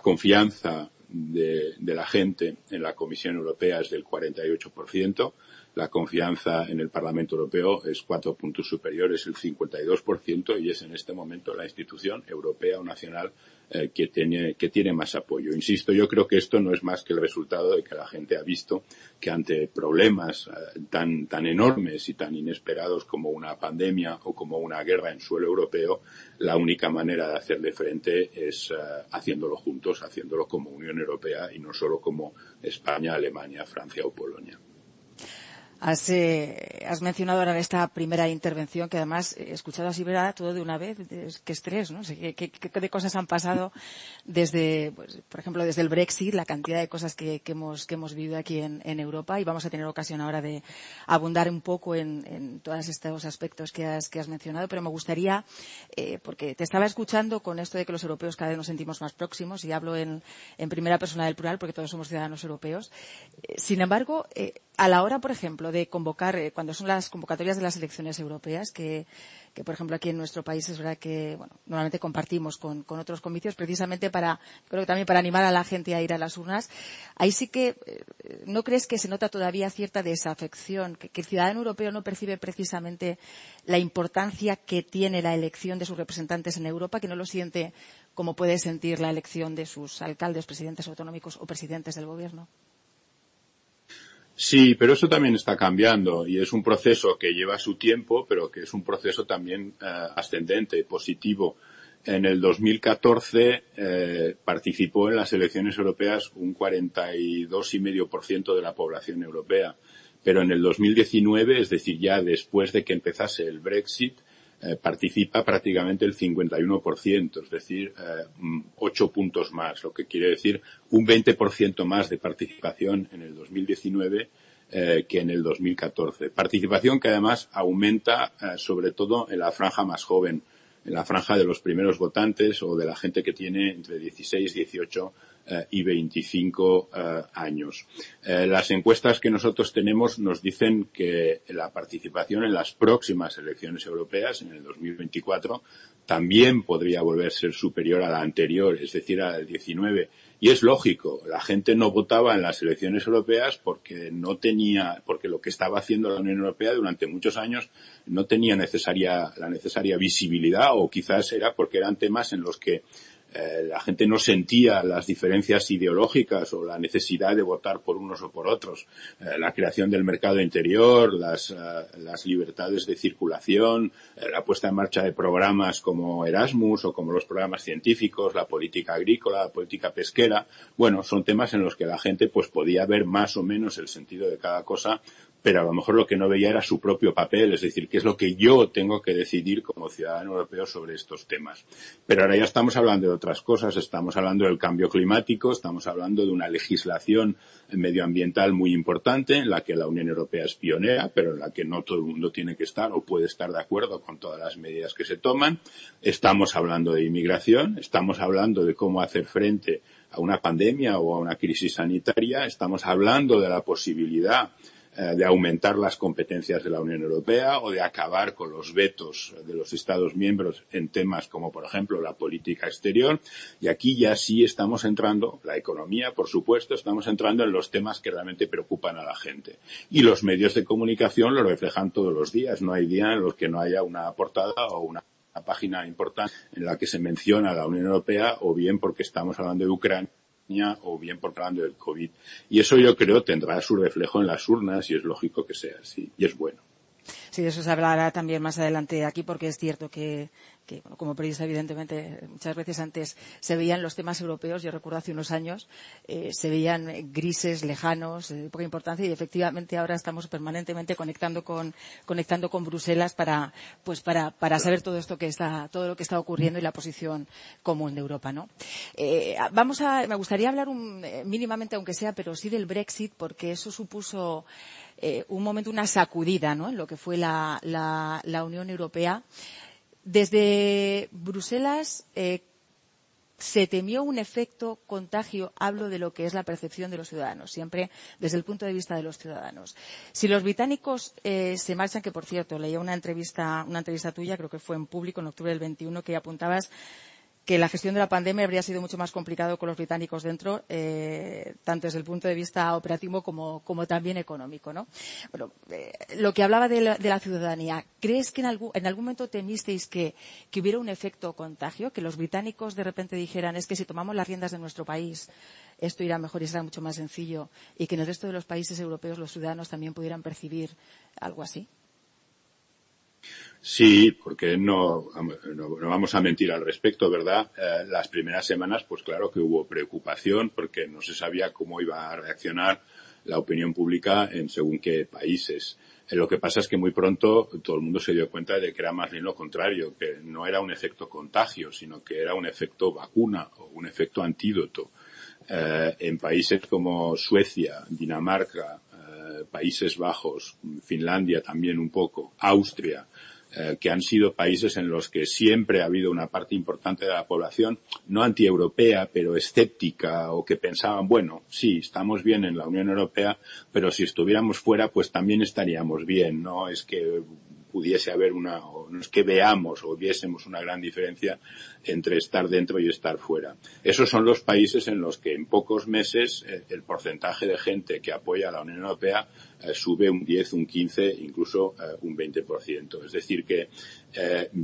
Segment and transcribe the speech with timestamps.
[0.00, 5.32] confianza de, de, la gente en la Comisión Europea es del 48%,
[5.80, 10.92] la confianza en el Parlamento Europeo es cuatro puntos superiores, el 52%, y es en
[10.92, 13.32] este momento la institución europea o nacional
[13.70, 15.54] eh, que, tiene, que tiene más apoyo.
[15.54, 18.36] Insisto, yo creo que esto no es más que el resultado de que la gente
[18.36, 18.82] ha visto
[19.18, 24.58] que ante problemas eh, tan, tan enormes y tan inesperados como una pandemia o como
[24.58, 26.02] una guerra en suelo europeo,
[26.40, 28.74] la única manera de hacerle frente es uh,
[29.12, 34.60] haciéndolo juntos, haciéndolo como Unión Europea y no solo como España, Alemania, Francia o Polonia.
[35.80, 40.34] Has, eh, has, mencionado ahora en esta primera intervención que además he escuchado así ¿verdad?
[40.34, 40.98] todo de una vez,
[41.42, 42.02] qué estrés, ¿no?
[42.02, 43.72] ¿Qué, qué, qué, cosas han pasado
[44.26, 47.94] desde, pues, por ejemplo, desde el Brexit, la cantidad de cosas que, que hemos, que
[47.94, 50.62] hemos vivido aquí en, en, Europa y vamos a tener ocasión ahora de
[51.06, 54.90] abundar un poco en, en todos estos aspectos que has, que has mencionado, pero me
[54.90, 55.44] gustaría,
[55.96, 59.00] eh, porque te estaba escuchando con esto de que los europeos cada vez nos sentimos
[59.00, 60.22] más próximos y hablo en,
[60.58, 62.92] en primera persona del plural porque todos somos ciudadanos europeos.
[63.42, 67.10] Eh, sin embargo, eh, a la hora, por ejemplo, de convocar, eh, cuando son las
[67.10, 69.06] convocatorias de las elecciones europeas, que,
[69.52, 73.20] que, por ejemplo, aquí en nuestro país es verdad que, bueno, normalmente compartimos con, otros
[73.20, 76.38] comicios precisamente para, creo que también para animar a la gente a ir a las
[76.38, 76.70] urnas.
[77.16, 80.96] Ahí sí que, eh, ¿no crees que se nota todavía cierta desafección?
[80.96, 83.18] Que el ciudadano europeo no percibe precisamente
[83.66, 87.74] la importancia que tiene la elección de sus representantes en Europa, que no lo siente
[88.14, 92.48] como puede sentir la elección de sus alcaldes, presidentes autonómicos o presidentes del gobierno?
[94.42, 98.50] Sí, pero eso también está cambiando y es un proceso que lleva su tiempo, pero
[98.50, 101.58] que es un proceso también eh, ascendente, positivo.
[102.06, 109.76] En el 2014 eh, participó en las elecciones europeas un 42,5% de la población europea,
[110.24, 114.20] pero en el 2019, es decir, ya después de que empezase el Brexit,
[114.62, 118.24] eh, participa prácticamente el 51%, es decir, eh,
[118.76, 120.60] ocho puntos más, lo que quiere decir
[120.90, 124.28] un 20% más de participación en el 2019
[124.72, 126.30] eh, que en el 2014.
[126.30, 130.44] Participación que además aumenta eh, sobre todo en la franja más joven,
[130.84, 134.54] en la franja de los primeros votantes o de la gente que tiene entre 16
[134.54, 135.29] y 18 eh,
[135.70, 137.86] y 25 eh, años.
[138.24, 143.86] Eh, las encuestas que nosotros tenemos nos dicen que la participación en las próximas elecciones
[143.86, 145.62] europeas, en el 2024,
[146.06, 150.08] también podría volver a ser superior a la anterior, es decir, a la del 19.
[150.40, 155.28] Y es lógico, la gente no votaba en las elecciones europeas porque no tenía, porque
[155.28, 157.70] lo que estaba haciendo la Unión Europea durante muchos años
[158.06, 162.82] no tenía necesaria, la necesaria visibilidad o quizás era porque eran temas en los que
[163.32, 168.22] eh, la gente no sentía las diferencias ideológicas o la necesidad de votar por unos
[168.22, 168.86] o por otros.
[169.20, 173.92] Eh, la creación del mercado interior, las, uh, las libertades de circulación,
[174.32, 178.94] la puesta en marcha de programas como Erasmus o como los programas científicos, la política
[178.94, 180.46] agrícola, la política pesquera.
[180.76, 183.88] Bueno, son temas en los que la gente pues podía ver más o menos el
[183.88, 185.00] sentido de cada cosa
[185.42, 187.98] pero a lo mejor lo que no veía era su propio papel, es decir, qué
[187.98, 191.64] es lo que yo tengo que decidir como ciudadano europeo sobre estos temas.
[192.06, 196.24] Pero ahora ya estamos hablando de otras cosas, estamos hablando del cambio climático, estamos hablando
[196.24, 197.36] de una legislación
[197.70, 201.64] medioambiental muy importante en la que la Unión Europea es pionera, pero en la que
[201.64, 204.56] no todo el mundo tiene que estar o puede estar de acuerdo con todas las
[204.56, 205.60] medidas que se toman.
[206.02, 211.18] Estamos hablando de inmigración, estamos hablando de cómo hacer frente a una pandemia o a
[211.18, 214.50] una crisis sanitaria, estamos hablando de la posibilidad
[214.96, 219.54] de aumentar las competencias de la Unión Europea o de acabar con los vetos de
[219.54, 223.20] los Estados miembros en temas como, por ejemplo, la política exterior.
[223.60, 228.00] Y aquí ya sí estamos entrando, la economía, por supuesto, estamos entrando en los temas
[228.00, 229.58] que realmente preocupan a la gente.
[229.90, 232.60] Y los medios de comunicación lo reflejan todos los días.
[232.60, 235.02] No hay día en los que no haya una portada o una
[235.46, 239.38] página importante en la que se menciona a la Unión Europea o bien porque estamos
[239.38, 240.10] hablando de Ucrania
[240.82, 242.10] o bien por hablando del COVID.
[242.48, 245.76] Y eso yo creo tendrá su reflejo en las urnas y es lógico que sea
[245.80, 246.10] así.
[246.16, 246.60] Y es bueno.
[247.30, 250.28] Sí, de eso se hablará también más adelante aquí porque es cierto que,
[250.66, 254.98] que bueno, como periodista evidentemente muchas veces antes se veían los temas europeos, yo recuerdo
[254.98, 255.68] hace unos años,
[256.06, 261.74] eh, se veían grises, lejanos, de poca importancia y efectivamente ahora estamos permanentemente conectando con,
[262.06, 263.52] conectando con Bruselas para,
[263.84, 266.72] pues para, para saber todo esto que está, todo lo que está ocurriendo y la
[266.72, 267.26] posición
[267.62, 268.48] común de Europa, ¿no?
[268.94, 273.12] Eh, vamos a, me gustaría hablar un, eh, mínimamente aunque sea, pero sí del Brexit
[273.16, 274.44] porque eso supuso
[274.98, 276.68] eh, un momento, una sacudida, ¿no?
[276.68, 279.22] En lo que fue la, la, la Unión Europea.
[280.10, 282.42] Desde Bruselas eh,
[283.38, 287.52] se temió un efecto contagio, hablo de lo que es la percepción de los ciudadanos,
[287.52, 289.76] siempre desde el punto de vista de los ciudadanos.
[290.10, 294.36] Si los británicos eh, se marchan, que por cierto, leía una entrevista, una entrevista tuya,
[294.36, 296.72] creo que fue en público en octubre del 21, que apuntabas
[297.50, 300.62] que la gestión de la pandemia habría sido mucho más complicado con los británicos dentro,
[300.68, 304.72] eh, tanto desde el punto de vista operativo como, también económico.
[304.72, 304.86] ¿no?
[305.32, 308.86] Bueno, eh, lo que hablaba de la, de la, ciudadanía, ¿crees que en algún, en
[308.86, 310.14] algún momento temisteis que,
[310.52, 311.92] que, hubiera un efecto contagio?
[311.92, 315.28] Que los británicos de repente dijeran, es que si tomamos las riendas de nuestro país,
[315.78, 318.44] esto irá mejor y será mucho más sencillo, y que en el resto de los
[318.44, 320.76] países europeos los ciudadanos también pudieran percibir
[321.20, 321.66] algo así?
[323.62, 325.08] Sí, porque no,
[325.54, 327.50] no, vamos a mentir al respecto, ¿verdad?
[327.58, 332.10] Eh, las primeras semanas, pues claro que hubo preocupación porque no se sabía cómo iba
[332.10, 332.82] a reaccionar
[333.24, 335.78] la opinión pública en según qué países.
[336.08, 338.72] Eh, lo que pasa es que muy pronto todo el mundo se dio cuenta de
[338.72, 342.32] que era más bien lo contrario, que no era un efecto contagio, sino que era
[342.32, 344.90] un efecto vacuna o un efecto antídoto.
[345.46, 348.80] Eh, en países como Suecia, Dinamarca,
[349.50, 353.06] Países Bajos, Finlandia también un poco, Austria,
[353.56, 357.12] eh, que han sido países en los que siempre ha habido una parte importante de
[357.12, 362.66] la población, no antieuropea, pero escéptica o que pensaban, bueno, sí, estamos bien en la
[362.66, 363.38] Unión Europea,
[363.72, 366.68] pero si estuviéramos fuera, pues también estaríamos bien, ¿no?
[366.68, 367.22] Es que
[367.70, 371.38] pudiese haber una, o no es que veamos o viésemos una gran diferencia
[371.84, 373.56] entre estar dentro y estar fuera.
[373.82, 378.00] Esos son los países en los que en pocos meses eh, el porcentaje de gente
[378.00, 379.28] que apoya a la Unión Europea
[379.62, 383.04] eh, sube un 10, un 15, incluso eh, un 20%.
[383.04, 383.68] Es decir, que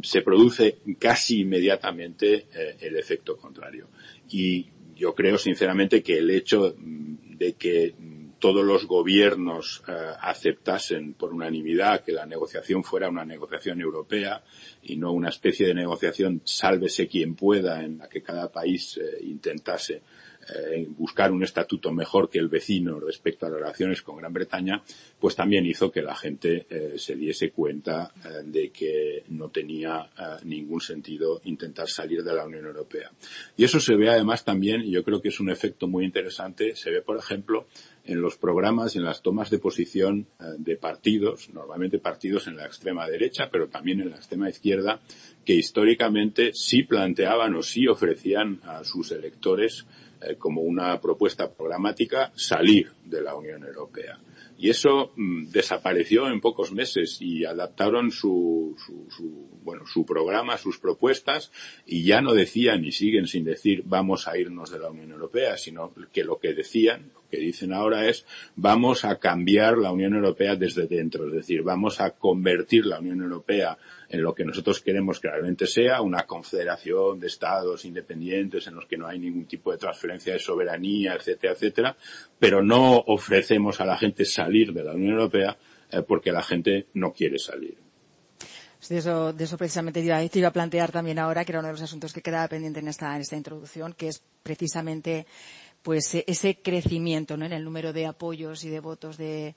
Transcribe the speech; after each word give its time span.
se 0.03 0.23
produce 0.23 0.79
casi 0.99 1.41
inmediatamente 1.41 2.47
el 2.81 2.97
efecto 2.97 3.37
contrario. 3.37 3.89
Y 4.29 4.67
yo 4.97 5.15
creo 5.15 5.39
sinceramente 5.39 6.03
que 6.03 6.19
el 6.19 6.31
hecho 6.31 6.75
mm, 6.77 7.37
de 7.37 7.53
que 7.53 7.95
todos 8.39 8.65
los 8.65 8.87
gobiernos 8.87 9.83
eh, 9.89 9.93
aceptasen 10.21 11.15
por 11.15 11.33
unanimidad 11.33 12.05
que 12.05 12.13
la 12.13 12.27
negociación 12.27 12.85
fuera 12.85 13.09
una 13.09 13.25
negociación 13.25 13.81
europea 13.81 14.43
y 14.83 14.97
no 14.97 15.13
una 15.13 15.31
especie 15.31 15.67
de 15.67 15.75
negociación 15.75 16.43
sálvese 16.45 17.09
quien 17.09 17.35
pueda 17.35 17.83
en 17.83 17.99
la 17.99 18.09
que 18.09 18.23
cada 18.23 18.51
país 18.53 18.99
eh, 18.99 19.19
intentase 19.23 20.03
eh, 20.55 20.87
buscar 20.89 21.33
un 21.33 21.43
estatuto 21.43 21.93
mejor 21.93 22.31
que 22.31 22.39
el 22.39 22.49
vecino 22.49 23.01
respecto 23.01 23.47
a 23.47 23.51
las 23.51 23.59
relaciones 23.59 24.03
con 24.03 24.17
Gran 24.17 24.33
Bretaña, 24.33 24.83
pues 25.19 25.35
también 25.35 25.67
hizo 25.67 25.91
que 25.91 26.03
la 26.03 26.15
gente 26.15 26.67
eh, 26.71 26.95
se 26.99 27.17
diese 27.17 27.51
cuenta 27.51 28.13
eh, 28.25 28.43
de 28.45 28.71
que 28.71 29.25
no 29.29 29.49
tenía 29.49 30.09
ningún 30.45 30.81
sentido 30.81 31.41
intentar 31.45 31.89
salir 31.89 32.23
de 32.23 32.35
la 32.35 32.45
Unión 32.45 32.67
Europea. 32.67 33.11
Y 33.57 33.65
eso 33.65 33.81
se 33.81 33.97
ve 33.97 34.09
además 34.09 34.45
también, 34.45 34.83
y 34.83 34.93
yo 34.93 35.03
creo 35.03 35.21
que 35.21 35.29
es 35.29 35.41
un 35.41 35.51
efecto 35.51 35.89
muy 35.89 36.05
interesante, 36.05 36.77
se 36.77 36.91
ve 36.91 37.03
por 37.03 37.19
ejemplo 37.19 37.67
en 38.05 38.21
los 38.21 38.37
programas 38.37 38.95
y 38.95 38.99
en 38.99 39.05
las 39.05 39.23
tomas 39.23 39.51
de 39.51 39.59
posición 39.59 40.27
de 40.59 40.77
partidos, 40.77 41.51
normalmente 41.53 41.99
partidos 41.99 42.47
en 42.47 42.57
la 42.57 42.67
extrema 42.67 43.09
derecha, 43.09 43.49
pero 43.51 43.69
también 43.69 44.01
en 44.01 44.11
la 44.11 44.17
extrema 44.17 44.49
izquierda, 44.49 45.01
que 45.45 45.55
históricamente 45.55 46.53
sí 46.55 46.85
planteaban 46.85 47.55
o 47.57 47.63
sí 47.63 47.89
ofrecían 47.89 48.61
a 48.65 48.85
sus 48.85 49.11
electores 49.11 49.87
eh, 50.21 50.37
como 50.37 50.63
una 50.63 51.01
propuesta 51.01 51.51
programática 51.51 52.33
salir 52.35 52.91
de 53.05 53.23
la 53.23 53.35
Unión 53.35 53.65
Europea. 53.65 54.19
Y 54.59 54.71
eso 54.71 55.13
mm, 55.17 55.51
desapareció 55.51 56.29
en 56.29 56.41
pocos 56.41 56.73
meses 56.73 57.19
y 57.21 57.45
adaptaron 57.45 58.11
su, 58.11 58.75
su, 58.79 59.11
su, 59.11 59.49
bueno, 59.63 59.87
su 59.87 60.07
programa, 60.07 60.57
sus 60.57 60.79
propuestas 60.79 61.53
y 61.85 62.05
ya 62.05 62.23
no 62.23 62.33
decían 62.33 62.85
y 62.85 62.93
siguen 62.93 63.27
sin 63.27 63.45
decir 63.45 63.83
vamos 63.85 64.29
a 64.29 64.39
irnos 64.39 64.71
de 64.71 64.79
la 64.79 64.91
Unión 64.91 65.11
Europea, 65.11 65.59
sino 65.59 65.93
que 66.13 66.25
lo 66.25 66.39
que 66.39 66.55
decían, 66.55 67.11
lo 67.15 67.29
que 67.29 67.39
dicen 67.39 67.75
ahora 67.75 68.09
es 68.09 68.25
vamos 68.55 69.05
a 69.05 69.19
cambiar 69.19 69.77
la 69.77 69.93
Unión 69.93 70.15
Europea 70.15 70.57
desde 70.57 70.87
dentro, 70.87 71.27
es 71.27 71.35
decir, 71.35 71.63
vamos 71.63 72.01
a 72.01 72.13
convertir 72.13 72.87
la 72.87 73.01
Unión 73.01 73.21
Europea 73.21 73.77
en 74.09 74.23
lo 74.23 74.35
que 74.35 74.45
nosotros 74.45 74.81
queremos 74.81 75.21
que 75.21 75.29
realmente 75.29 75.67
sea 75.67 76.01
una 76.01 76.25
confederación 76.25 77.19
de 77.19 77.27
estados 77.27 77.85
independientes 77.85 78.67
en 78.67 78.75
los 78.75 78.87
que 78.87 78.97
no 78.97 79.07
hay 79.07 79.19
ningún 79.19 79.47
tipo 79.47 79.73
de 79.73 79.79
transferencia 79.79 80.33
de 80.33 80.39
soberanía, 80.39 81.15
etcétera, 81.15 81.53
etcétera, 81.53 81.97
pero 82.39 82.63
no 82.63 82.99
ofrecemos 83.07 83.81
a 83.81 83.87
la 83.87 83.97
gente 83.97 84.25
salir 84.25 84.73
de 84.73 84.85
la 84.85 84.93
Unión 84.93 85.15
Europea 85.15 85.57
eh, 85.91 86.03
porque 86.03 86.33
la 86.33 86.43
gente 86.43 86.87
no 86.95 87.13
quiere 87.13 87.39
salir. 87.39 87.77
De 88.89 88.99
eso, 88.99 89.35
eso 89.37 89.59
precisamente 89.59 90.01
te 90.01 90.07
iba, 90.07 90.29
te 90.29 90.39
iba, 90.39 90.49
a 90.49 90.53
plantear 90.53 90.93
también 90.93 91.19
ahora, 91.19 91.45
que 91.45 91.51
era 91.51 91.59
uno 91.59 91.69
de 91.69 91.73
los 91.73 91.83
asuntos 91.83 92.13
que 92.13 92.23
quedaba 92.23 92.47
pendiente 92.47 92.79
en 92.79 92.87
esta, 92.87 93.17
en 93.17 93.23
esta 93.23 93.37
introducción, 93.37 93.95
que 93.95 94.09
es 94.09 94.23
precisamente 94.45 95.27
pues 95.83 96.15
ese 96.15 96.61
crecimiento 96.63 97.37
¿no? 97.37 97.47
en 97.47 97.53
el 97.53 97.65
número 97.65 97.93
de 97.93 98.07
apoyos 98.07 98.63
y 98.65 98.69
de 98.69 98.79
votos 98.79 99.17
de 99.17 99.57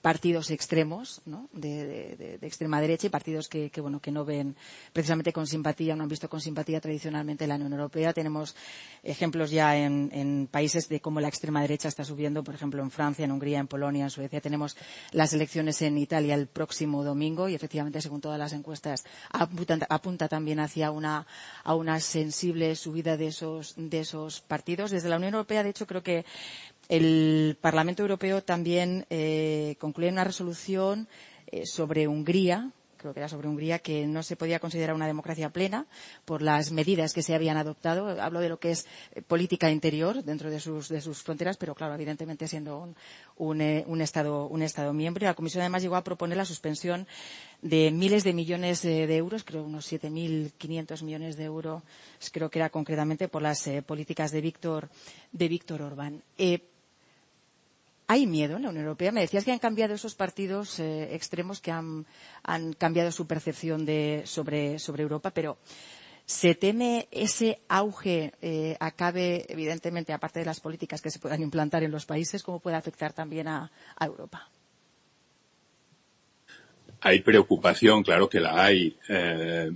partidos 0.00 0.50
extremos 0.50 1.20
¿no? 1.26 1.48
de, 1.52 2.16
de, 2.16 2.38
de, 2.38 2.46
extrema 2.46 2.80
derecha 2.80 3.06
y 3.06 3.10
partidos 3.10 3.48
que, 3.48 3.70
que, 3.70 3.80
bueno 3.80 4.00
que 4.00 4.10
no 4.10 4.24
ven 4.24 4.56
precisamente 4.92 5.32
con 5.32 5.46
simpatía 5.46 5.94
no 5.94 6.02
han 6.04 6.08
visto 6.08 6.28
con 6.28 6.40
simpatía 6.40 6.80
tradicionalmente 6.80 7.46
la 7.46 7.56
Unión 7.56 7.72
Europea. 7.74 8.12
Tenemos 8.12 8.56
ejemplos 9.02 9.50
ya 9.50 9.76
en, 9.76 10.10
en, 10.12 10.46
países 10.50 10.88
de 10.88 11.00
cómo 11.00 11.20
la 11.20 11.28
extrema 11.28 11.60
derecha 11.60 11.88
está 11.88 12.04
subiendo 12.04 12.42
por 12.42 12.54
ejemplo 12.54 12.82
en 12.82 12.90
Francia 12.90 13.24
en 13.24 13.32
Hungría 13.32 13.58
en 13.58 13.66
Polonia 13.68 14.04
en 14.04 14.10
Suecia. 14.10 14.40
Tenemos 14.40 14.76
las 15.12 15.32
elecciones 15.34 15.82
en 15.82 15.98
Italia 15.98 16.34
el 16.34 16.46
próximo 16.46 17.04
domingo 17.04 17.48
y 17.48 17.54
efectivamente 17.54 18.00
según 18.00 18.20
todas 18.22 18.38
las 18.38 18.52
encuestas 18.54 19.04
apunta, 19.30 19.86
apunta 19.88 20.28
también 20.28 20.60
hacia 20.60 20.90
una 20.90 21.26
a 21.62 21.74
una 21.74 22.00
sensible 22.00 22.74
subida 22.74 23.16
de 23.18 23.26
esos 23.26 23.74
de 23.76 24.00
esos 24.00 24.40
partidos. 24.40 24.90
Desde 24.90 25.10
la 25.10 25.16
Unión 25.16 25.34
Europea 25.34 25.62
de 25.62 25.70
hecho 25.70 25.86
creo 25.86 26.02
que 26.02 26.24
el 26.90 27.56
Parlamento 27.60 28.02
Europeo 28.02 28.42
también 28.42 29.06
eh, 29.10 29.76
concluye 29.78 30.10
una 30.10 30.24
resolución 30.24 31.06
eh, 31.46 31.64
sobre 31.64 32.08
Hungría, 32.08 32.72
creo 33.00 33.14
que 33.14 33.20
era 33.20 33.28
sobre 33.28 33.48
Hungría, 33.48 33.78
que 33.78 34.06
no 34.06 34.22
se 34.22 34.36
podía 34.36 34.58
considerar 34.60 34.94
una 34.94 35.06
democracia 35.06 35.50
plena 35.50 35.86
por 36.24 36.42
las 36.42 36.70
medidas 36.70 37.12
que 37.14 37.22
se 37.22 37.34
habían 37.34 37.56
adoptado. 37.56 38.20
Hablo 38.20 38.40
de 38.40 38.48
lo 38.48 38.58
que 38.58 38.72
es 38.72 38.86
eh, 39.14 39.22
política 39.22 39.70
interior 39.70 40.22
dentro 40.22 40.50
de 40.50 40.60
sus, 40.60 40.88
fronteras, 41.22 41.56
pero 41.56 41.74
claro, 41.74 41.94
evidentemente 41.94 42.46
siendo 42.46 42.88
eh, 43.60 43.84
un, 43.86 44.00
Estado, 44.02 44.92
miembro. 44.92 45.24
Y 45.24 45.26
la 45.28 45.34
Comisión 45.34 45.62
además 45.62 45.82
llegó 45.82 45.96
a 45.96 46.04
proponer 46.04 46.36
la 46.36 46.44
suspensión 46.44 47.06
de 47.62 47.90
miles 47.90 48.24
de 48.24 48.32
millones 48.32 48.82
de, 48.82 49.16
euros, 49.16 49.44
creo 49.44 49.62
unos 49.62 49.90
7.500 49.90 51.02
millones 51.02 51.36
de 51.36 51.44
euros, 51.44 51.82
creo 52.32 52.50
que 52.50 52.58
era 52.58 52.70
concretamente 52.70 53.28
por 53.28 53.42
las 53.42 53.68
políticas 53.86 54.30
de 54.32 54.40
Víctor, 54.40 54.88
de 55.32 55.48
Víctor 55.48 55.82
Orbán. 55.82 56.22
¿Hay 58.12 58.26
miedo 58.26 58.56
en 58.56 58.62
la 58.64 58.70
Unión 58.70 58.82
Europea? 58.86 59.12
Me 59.12 59.20
decías 59.20 59.44
que 59.44 59.52
han 59.52 59.60
cambiado 59.60 59.94
esos 59.94 60.16
partidos 60.16 60.80
eh, 60.80 61.14
extremos 61.14 61.60
que 61.60 61.70
han, 61.70 62.04
cambiado 62.76 63.12
su 63.12 63.28
percepción 63.28 63.86
de, 63.86 64.22
sobre, 64.26 64.78
Europa, 64.98 65.30
pero 65.30 65.58
¿se 66.26 66.56
teme 66.56 67.06
ese 67.12 67.60
auge 67.68 68.32
eh, 68.42 68.76
acabe, 68.80 69.46
evidentemente, 69.48 70.12
aparte 70.12 70.40
de 70.40 70.46
las 70.46 70.58
políticas 70.58 71.00
que 71.00 71.12
se 71.12 71.20
puedan 71.20 71.40
implantar 71.40 71.84
en 71.84 71.92
los 71.92 72.04
países, 72.04 72.42
cómo 72.42 72.58
puede 72.58 72.74
afectar 72.74 73.12
también 73.12 73.46
a 73.46 73.70
Europa? 74.00 74.50
Hay 77.02 77.20
preocupación, 77.20 78.02
claro 78.02 78.28
que 78.28 78.40
la 78.40 78.62
hay, 78.62 78.94
eh, 79.08 79.70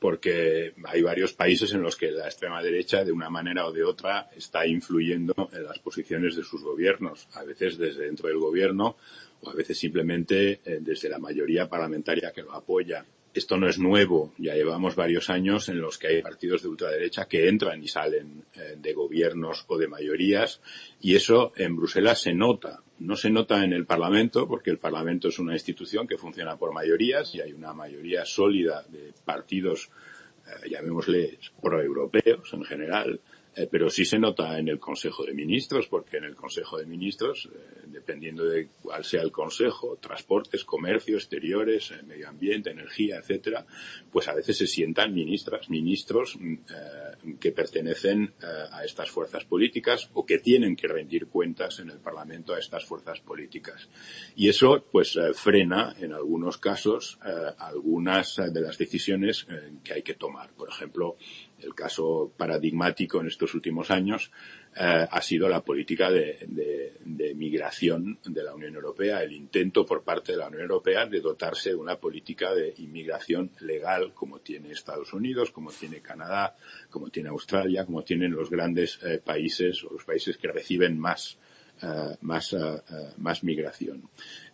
porque 0.00 0.74
hay 0.84 1.00
varios 1.00 1.32
países 1.32 1.72
en 1.72 1.82
los 1.82 1.94
que 1.94 2.10
la 2.10 2.24
extrema 2.24 2.60
derecha, 2.60 3.04
de 3.04 3.12
una 3.12 3.30
manera 3.30 3.66
o 3.66 3.72
de 3.72 3.84
otra, 3.84 4.28
está 4.34 4.66
influyendo 4.66 5.48
en 5.52 5.62
las 5.62 5.78
posiciones 5.78 6.34
de 6.34 6.42
sus 6.42 6.64
gobiernos, 6.64 7.28
a 7.34 7.44
veces 7.44 7.78
desde 7.78 8.06
dentro 8.06 8.28
del 8.28 8.38
gobierno 8.38 8.96
o 9.42 9.50
a 9.50 9.54
veces 9.54 9.78
simplemente 9.78 10.60
eh, 10.64 10.78
desde 10.80 11.08
la 11.08 11.18
mayoría 11.18 11.68
parlamentaria 11.68 12.32
que 12.32 12.42
lo 12.42 12.52
apoya. 12.52 13.04
Esto 13.36 13.58
no 13.58 13.68
es 13.68 13.78
nuevo, 13.78 14.32
ya 14.38 14.54
llevamos 14.54 14.96
varios 14.96 15.28
años 15.28 15.68
en 15.68 15.78
los 15.78 15.98
que 15.98 16.06
hay 16.06 16.22
partidos 16.22 16.62
de 16.62 16.68
ultraderecha 16.68 17.26
que 17.26 17.50
entran 17.50 17.84
y 17.84 17.86
salen 17.86 18.46
eh, 18.54 18.76
de 18.78 18.94
gobiernos 18.94 19.66
o 19.68 19.76
de 19.76 19.88
mayorías 19.88 20.62
y 21.02 21.16
eso 21.16 21.52
en 21.54 21.76
Bruselas 21.76 22.22
se 22.22 22.32
nota. 22.32 22.80
No 22.98 23.14
se 23.14 23.28
nota 23.28 23.62
en 23.62 23.74
el 23.74 23.84
Parlamento, 23.84 24.48
porque 24.48 24.70
el 24.70 24.78
Parlamento 24.78 25.28
es 25.28 25.38
una 25.38 25.52
institución 25.52 26.08
que 26.08 26.16
funciona 26.16 26.56
por 26.56 26.72
mayorías 26.72 27.34
y 27.34 27.42
hay 27.42 27.52
una 27.52 27.74
mayoría 27.74 28.24
sólida 28.24 28.86
de 28.88 29.12
partidos, 29.22 29.90
eh, 30.46 30.70
llamémosle 30.70 31.38
proeuropeos 31.60 32.54
en 32.54 32.64
general, 32.64 33.20
eh, 33.58 33.66
pero 33.70 33.88
sí 33.88 34.04
se 34.04 34.18
nota 34.18 34.58
en 34.58 34.68
el 34.68 34.78
Consejo 34.78 35.24
de 35.24 35.32
Ministros, 35.32 35.88
porque 35.88 36.18
en 36.18 36.24
el 36.24 36.36
Consejo 36.36 36.76
de 36.76 36.84
Ministros, 36.84 37.48
eh, 37.50 37.84
dependiendo 37.86 38.44
de 38.44 38.68
cuál 38.82 39.02
sea 39.02 39.22
el 39.22 39.32
Consejo, 39.32 39.96
transportes, 39.96 40.62
comercio, 40.62 41.16
exteriores, 41.16 41.90
eh, 41.90 42.02
medio 42.02 42.28
ambiente, 42.28 42.68
energía, 42.68 43.16
etcétera, 43.16 43.64
pues 44.12 44.28
a 44.28 44.34
veces 44.34 44.58
se 44.58 44.66
sientan 44.66 45.14
ministras, 45.14 45.70
ministros 45.70 46.36
mm, 46.38 47.36
que 47.40 47.52
pertenecen 47.52 48.34
a 48.70 48.84
estas 48.84 49.10
fuerzas 49.10 49.44
políticas 49.44 50.10
o 50.14 50.26
que 50.26 50.38
tienen 50.38 50.76
que 50.76 50.86
rendir 50.86 51.26
cuentas 51.26 51.78
en 51.80 51.90
el 51.90 51.98
Parlamento 51.98 52.54
a 52.54 52.58
estas 52.58 52.84
fuerzas 52.84 53.20
políticas. 53.20 53.88
Y 54.36 54.48
eso, 54.48 54.84
pues, 54.92 55.18
frena, 55.34 55.94
en 55.98 56.12
algunos 56.12 56.58
casos, 56.58 57.18
algunas 57.58 58.36
de 58.36 58.60
las 58.60 58.78
decisiones 58.78 59.46
que 59.82 59.94
hay 59.94 60.02
que 60.02 60.14
tomar. 60.14 60.50
Por 60.52 60.68
ejemplo, 60.68 61.16
el 61.66 61.74
caso 61.74 62.32
paradigmático 62.36 63.20
en 63.20 63.26
estos 63.26 63.54
últimos 63.54 63.90
años 63.90 64.30
eh, 64.74 65.06
ha 65.10 65.20
sido 65.20 65.48
la 65.48 65.62
política 65.62 66.10
de, 66.10 66.38
de, 66.48 66.94
de, 67.04 67.34
migración 67.34 68.18
de 68.24 68.42
la 68.42 68.54
Unión 68.54 68.74
Europea, 68.74 69.22
el 69.22 69.32
intento 69.32 69.84
por 69.84 70.02
parte 70.02 70.32
de 70.32 70.38
la 70.38 70.48
Unión 70.48 70.62
Europea 70.62 71.06
de 71.06 71.20
dotarse 71.20 71.70
de 71.70 71.76
una 71.76 71.96
política 71.96 72.54
de 72.54 72.74
inmigración 72.78 73.50
legal 73.60 74.12
como 74.14 74.40
tiene 74.40 74.70
Estados 74.70 75.12
Unidos, 75.12 75.50
como 75.50 75.70
tiene 75.70 76.00
Canadá, 76.00 76.56
como 76.90 77.10
tiene 77.10 77.30
Australia, 77.30 77.84
como 77.84 78.02
tienen 78.04 78.32
los 78.32 78.50
grandes 78.50 78.98
eh, 79.02 79.20
países 79.24 79.82
o 79.84 79.92
los 79.92 80.04
países 80.04 80.36
que 80.36 80.48
reciben 80.48 80.98
más, 80.98 81.38
uh, 81.82 82.14
más, 82.20 82.54
más 83.18 83.44
migración. 83.44 84.08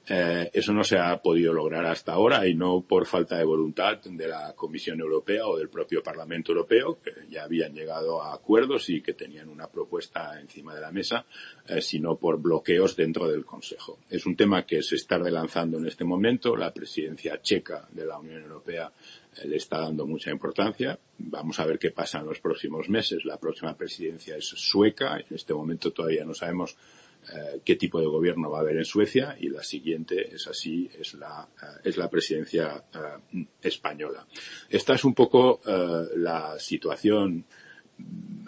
Eh, 0.09 0.51
eso 0.53 0.73
no 0.73 0.83
se 0.83 0.99
ha 0.99 1.17
podido 1.23 1.53
lograr 1.53 1.87
hasta 1.87 2.13
ahora 2.13 2.47
y 2.49 2.55
no 2.55 2.81
por 2.81 3.07
falta 3.07 3.39
de 3.39 3.45
voluntad 3.45 4.01
de 4.05 4.27
la 4.27 4.53
Comisión 4.55 4.99
Europea 5.01 5.47
o 5.47 5.57
del 5.57 5.69
propio 5.69 6.03
Parlamento 6.03 6.51
Europeo, 6.51 6.99
que 7.01 7.13
ya 7.31 7.45
habían 7.45 7.73
llegado 7.73 8.21
a 8.21 8.35
acuerdos 8.35 8.91
y 8.91 9.01
que 9.01 9.15
tenían 9.15 9.49
una 9.49 9.69
propuesta 9.69 10.41
encima 10.41 10.75
de 10.75 10.81
la 10.81 10.91
mesa, 10.91 11.25
eh, 11.69 11.81
sino 11.81 12.17
por 12.17 12.41
bloqueos 12.41 12.97
dentro 12.97 13.29
del 13.29 13.45
Consejo. 13.45 13.99
Es 14.11 14.27
un 14.27 14.35
tema 14.35 14.67
que 14.67 14.83
se 14.83 14.97
está 14.97 15.19
relanzando 15.19 15.79
en 15.79 15.87
este 15.87 16.05
momento. 16.05 16.57
La 16.57 16.75
presidencia 16.75 17.41
checa 17.41 17.87
de 17.93 18.05
la 18.05 18.19
Unión 18.19 18.43
Europea 18.43 18.93
eh, 19.37 19.47
le 19.47 19.57
está 19.57 19.79
dando 19.79 20.05
mucha 20.05 20.33
importancia. 20.33 20.99
Vamos 21.19 21.61
a 21.61 21.67
ver 21.67 21.79
qué 21.79 21.93
pasa 21.93 22.19
en 22.19 22.27
los 22.27 22.41
próximos 22.41 22.89
meses. 22.89 23.25
La 23.25 23.39
próxima 23.39 23.77
presidencia 23.77 24.37
es 24.37 24.47
sueca. 24.47 25.19
En 25.19 25.37
este 25.37 25.55
momento 25.55 25.93
todavía 25.93 26.25
no 26.25 26.35
sabemos 26.35 26.77
eh, 27.31 27.61
qué 27.65 27.77
tipo 27.77 28.01
de 28.01 28.07
gobierno 28.07 28.51
va 28.51 28.59
a 28.59 28.61
haber 28.63 28.79
en 28.79 28.85
Suecia 28.85 29.37
y 29.39 29.49
la 29.49 29.63
siguiente 29.63 30.35
es 30.35 30.49
así, 30.49 30.91
es 30.99 31.15
la, 31.15 31.49
eh, 31.63 31.81
es 31.85 31.97
la 31.97 32.11
presidencia 32.11 32.85
eh, 32.93 33.47
española. 33.63 34.27
Esta 34.69 34.95
es 34.95 35.05
un 35.05 35.15
poco 35.15 35.61
la 36.17 36.59
situación. 36.59 37.45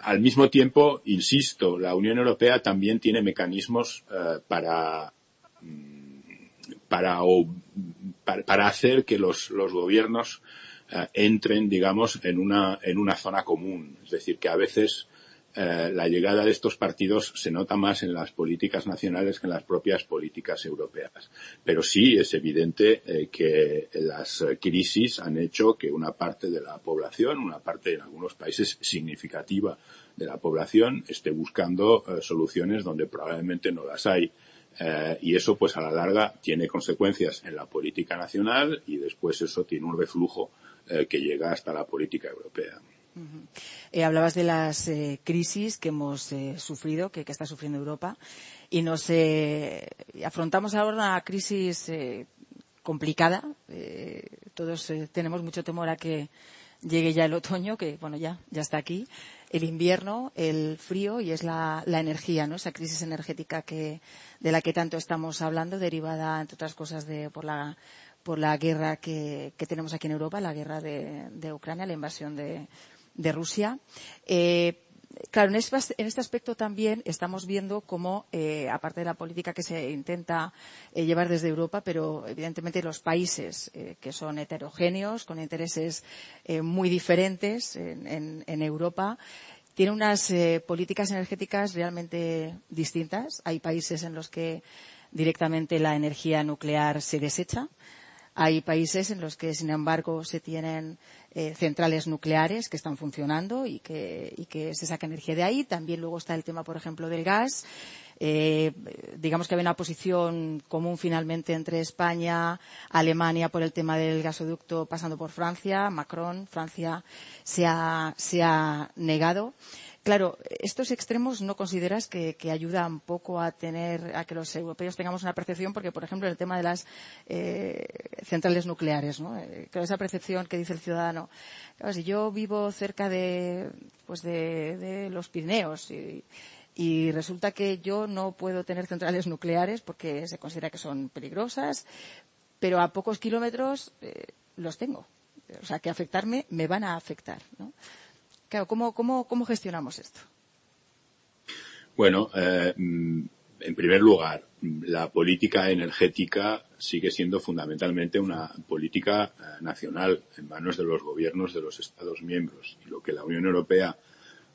Al 0.01 0.19
mismo 0.19 0.49
tiempo, 0.49 1.01
insisto, 1.05 1.79
la 1.79 1.95
Unión 1.95 2.17
Europea 2.17 2.61
también 2.61 2.99
tiene 2.99 3.21
mecanismos 3.21 4.03
para, 4.47 5.13
mm, 5.61 6.19
para, 6.89 7.19
para, 8.45 8.67
hacer 8.67 9.05
que 9.05 9.17
los, 9.17 9.51
los 9.51 9.71
gobiernos 9.71 10.41
entren, 11.13 11.69
digamos, 11.69 12.19
en 12.23 12.39
una, 12.39 12.77
en 12.81 12.97
una 12.97 13.15
zona 13.15 13.43
común. 13.43 13.97
Es 14.03 14.11
decir, 14.11 14.37
que 14.37 14.49
a 14.49 14.57
veces 14.57 15.07
eh, 15.57 15.89
la 15.93 16.09
llegada 16.09 16.43
de 16.43 16.51
estos 16.51 16.75
partidos 16.75 17.31
se 17.33 17.49
nota 17.49 17.77
más 17.77 18.03
en 18.03 18.13
las 18.13 18.31
políticas 18.31 18.87
nacionales 18.87 19.39
que 19.39 19.47
en 19.47 19.53
las 19.53 19.63
propias 19.63 20.03
políticas 20.03 20.65
europeas. 20.65 21.31
Pero 21.63 21.81
sí 21.81 22.17
es 22.17 22.33
evidente 22.33 23.01
eh, 23.05 23.29
que 23.31 23.87
las 23.93 24.45
crisis 24.59 25.19
han 25.19 25.37
hecho 25.37 25.77
que 25.77 25.89
una 25.89 26.11
parte 26.11 26.49
de 26.49 26.59
la 26.59 26.77
población, 26.77 27.39
una 27.39 27.59
parte 27.59 27.93
en 27.93 28.01
algunos 28.01 28.33
países 28.33 28.77
significativa 28.81 29.77
de 30.17 30.25
la 30.25 30.37
población, 30.37 31.05
esté 31.07 31.31
buscando 31.31 32.03
eh, 32.05 32.21
soluciones 32.21 32.83
donde 32.83 33.05
probablemente 33.07 33.71
no 33.71 33.85
las 33.85 34.05
hay. 34.05 34.31
y 35.21 35.33
eso, 35.33 35.55
pues, 35.55 35.77
a 35.77 35.81
la 35.81 35.89
larga 35.89 36.33
tiene 36.41 36.67
consecuencias 36.67 37.41
en 37.45 37.55
la 37.55 37.65
política 37.65 38.17
nacional 38.17 38.83
y 38.85 38.97
después 38.97 39.41
eso 39.41 39.63
tiene 39.63 39.85
un 39.85 39.97
reflujo 39.97 40.51
que 41.07 41.21
llega 41.21 41.53
hasta 41.53 41.71
la 41.71 41.85
política 41.85 42.27
europea. 42.27 42.81
Eh, 43.91 44.03
hablabas 44.03 44.33
de 44.33 44.43
las 44.43 44.87
eh, 44.87 45.21
crisis 45.23 45.77
que 45.77 45.89
hemos 45.89 46.31
eh, 46.33 46.59
sufrido, 46.59 47.11
que, 47.11 47.23
está 47.27 47.45
sufriendo 47.45 47.77
Europa, 47.77 48.17
y 48.69 48.81
nos 48.81 49.09
afrontamos 50.23 50.75
ahora 50.75 50.97
una 50.97 51.21
crisis 51.21 51.91
complicada. 52.83 53.43
todos 54.53 54.91
tenemos 55.11 55.43
mucho 55.43 55.63
temor 55.63 55.87
a 55.89 55.95
que 55.95 56.29
llegue 56.81 57.13
ya 57.13 57.25
el 57.25 57.33
otoño, 57.33 57.77
que 57.77 57.97
bueno 58.01 58.17
ya 58.17 58.39
ya 58.51 58.61
está 58.61 58.77
aquí, 58.77 59.07
el 59.49 59.63
invierno, 59.63 60.31
el 60.35 60.77
frío 60.77 61.21
y 61.21 61.31
es 61.31 61.43
la, 61.43 61.83
energía, 61.87 62.47
¿no? 62.47 62.55
Esa 62.55 62.73
crisis 62.73 63.01
energética 63.01 63.61
que 63.61 64.01
de 64.39 64.51
la 64.51 64.61
que 64.61 64.73
tanto 64.73 64.97
estamos 64.97 65.41
hablando, 65.41 65.79
derivada 65.79 66.41
entre 66.41 66.55
otras 66.55 66.73
cosas 66.73 67.07
de 67.07 67.29
por 67.29 67.45
la 67.45 67.77
por 68.23 68.39
la 68.39 68.57
guerra 68.57 68.97
que, 68.97 69.53
tenemos 69.67 69.93
aquí 69.93 70.07
en 70.07 70.13
Europa, 70.13 70.41
la 70.41 70.53
guerra 70.53 70.81
de 70.81 71.53
Ucrania, 71.53 71.85
la 71.85 71.93
invasión 71.93 72.35
de, 72.35 72.67
de 73.15 73.31
Rusia. 73.31 73.79
Eh, 74.25 74.83
claro, 75.31 75.49
en 75.49 75.55
este, 75.55 76.21
aspecto 76.21 76.55
también 76.55 77.01
estamos 77.05 77.45
viendo 77.45 77.81
cómo, 77.81 78.27
eh, 78.31 78.69
aparte 78.69 79.01
de 79.01 79.05
la 79.05 79.13
política 79.13 79.53
que 79.53 79.63
se 79.63 79.89
intenta 79.91 80.53
eh, 80.93 81.05
llevar 81.05 81.29
desde 81.29 81.47
Europa, 81.47 81.81
pero 81.81 82.27
evidentemente 82.27 82.83
los 82.83 82.99
países 82.99 83.71
que 83.99 84.11
son 84.11 84.39
heterogéneos, 84.39 85.25
con 85.25 85.39
intereses 85.39 86.03
muy 86.61 86.89
diferentes 86.89 87.75
en, 87.75 88.43
en 88.45 88.61
Europa, 88.61 89.17
tienen 89.73 89.95
unas 89.95 90.31
políticas 90.65 91.11
energéticas 91.11 91.73
realmente 91.73 92.55
distintas. 92.69 93.41
Hay 93.43 93.59
países 93.59 94.03
en 94.03 94.15
los 94.15 94.29
que 94.29 94.63
directamente 95.11 95.79
la 95.79 95.95
energía 95.95 96.43
nuclear 96.43 97.01
se 97.01 97.19
desecha. 97.19 97.67
Hay 98.35 98.61
países 98.61 99.11
en 99.11 99.21
los 99.21 99.37
que, 99.37 99.53
sin 99.55 99.69
embargo, 99.69 100.25
se 100.25 100.41
tienen 100.41 100.97
eh, 101.35 101.53
centrales 101.53 102.07
nucleares 102.07 102.69
que 102.69 102.77
están 102.77 102.95
funcionando 102.95 103.65
y 103.65 103.79
que, 103.79 104.33
y 104.37 104.45
que 104.45 104.73
se 104.73 104.85
saca 104.85 105.05
energía 105.05 105.35
de 105.35 105.43
ahí. 105.43 105.63
También 105.65 105.99
luego 105.99 106.17
está 106.17 106.33
el 106.33 106.45
tema, 106.45 106.63
por 106.63 106.77
ejemplo, 106.77 107.09
del 107.09 107.25
gas. 107.25 107.65
Eh, 108.19 108.71
digamos 109.17 109.47
que 109.47 109.55
había 109.55 109.63
una 109.63 109.75
posición 109.75 110.63
común 110.69 110.97
finalmente 110.97 111.51
entre 111.51 111.81
España, 111.81 112.59
Alemania 112.89 113.49
por 113.49 113.61
el 113.61 113.73
tema 113.73 113.97
del 113.97 114.23
gasoducto 114.23 114.85
pasando 114.85 115.17
por 115.17 115.31
Francia. 115.31 115.89
Macron, 115.89 116.47
Francia 116.47 117.03
se 117.43 117.65
ha, 117.65 118.13
se 118.17 118.41
ha 118.41 118.91
negado. 118.95 119.53
Claro, 120.05 120.37
estos 120.59 120.91
extremos 120.91 121.41
no 121.41 121.55
consideras 121.55 122.05
que, 122.05 122.37
ayudan 122.51 122.99
poco 122.99 123.41
a 123.41 123.51
tener, 123.51 124.15
a 124.15 124.23
que 124.23 124.35
los 124.35 124.55
europeos 124.55 124.95
tengamos 124.95 125.23
una 125.23 125.33
percepción, 125.33 125.73
porque, 125.73 125.91
por 125.91 126.03
ejemplo, 126.03 126.27
el 126.27 126.37
tema 126.37 126.57
de 126.57 126.61
las 126.61 126.85
eh, 127.25 127.87
centrales 128.21 128.67
nucleares, 128.67 129.19
¿no? 129.19 129.35
Eh, 129.35 129.67
esa 129.73 129.97
percepción 129.97 130.45
que 130.45 130.59
dice 130.59 130.73
el 130.73 130.79
ciudadano. 130.79 131.27
si 131.91 132.03
yo 132.03 132.31
vivo 132.31 132.71
cerca 132.71 133.09
de, 133.09 133.71
pues 134.05 134.21
de, 134.21 135.09
los 135.09 135.27
Pirineos 135.29 135.89
y, 135.89 137.11
resulta 137.11 137.49
que 137.49 137.79
yo 137.79 138.05
no 138.05 138.33
puedo 138.33 138.63
tener 138.63 138.85
centrales 138.85 139.25
nucleares 139.25 139.81
porque 139.81 140.27
se 140.27 140.37
considera 140.37 140.69
que 140.69 140.77
son 140.77 141.09
peligrosas, 141.09 141.87
pero 142.59 142.79
a 142.79 142.93
pocos 142.93 143.17
kilómetros 143.17 143.91
eh, 144.01 144.27
los 144.55 144.77
tengo. 144.77 145.07
O 145.63 145.65
sea, 145.65 145.79
que 145.79 145.89
afectarme 145.89 146.45
me 146.51 146.67
van 146.67 146.83
a 146.83 146.95
afectar, 146.95 147.41
¿no? 147.57 147.73
¿Cómo, 148.67 149.45
gestionamos 149.45 149.99
esto? 149.99 150.19
Bueno, 151.95 152.29
eh, 152.35 152.73
mm, 152.75 153.23
en 153.61 153.75
primer 153.75 154.01
lugar, 154.01 154.43
la 154.61 155.09
política 155.11 155.69
energética 155.69 156.65
sigue 156.77 157.11
siendo 157.11 157.39
fundamentalmente 157.39 158.19
una 158.19 158.51
política 158.67 159.33
eh, 159.39 159.43
nacional 159.61 160.23
en 160.37 160.47
manos 160.47 160.77
de 160.77 160.83
los 160.83 161.01
gobiernos 161.01 161.53
de 161.53 161.61
los 161.61 161.79
Estados 161.79 162.21
miembros. 162.21 162.77
Y 162.85 162.89
lo 162.89 163.01
que 163.01 163.13
la 163.13 163.23
Unión 163.23 163.45
Europea 163.45 163.97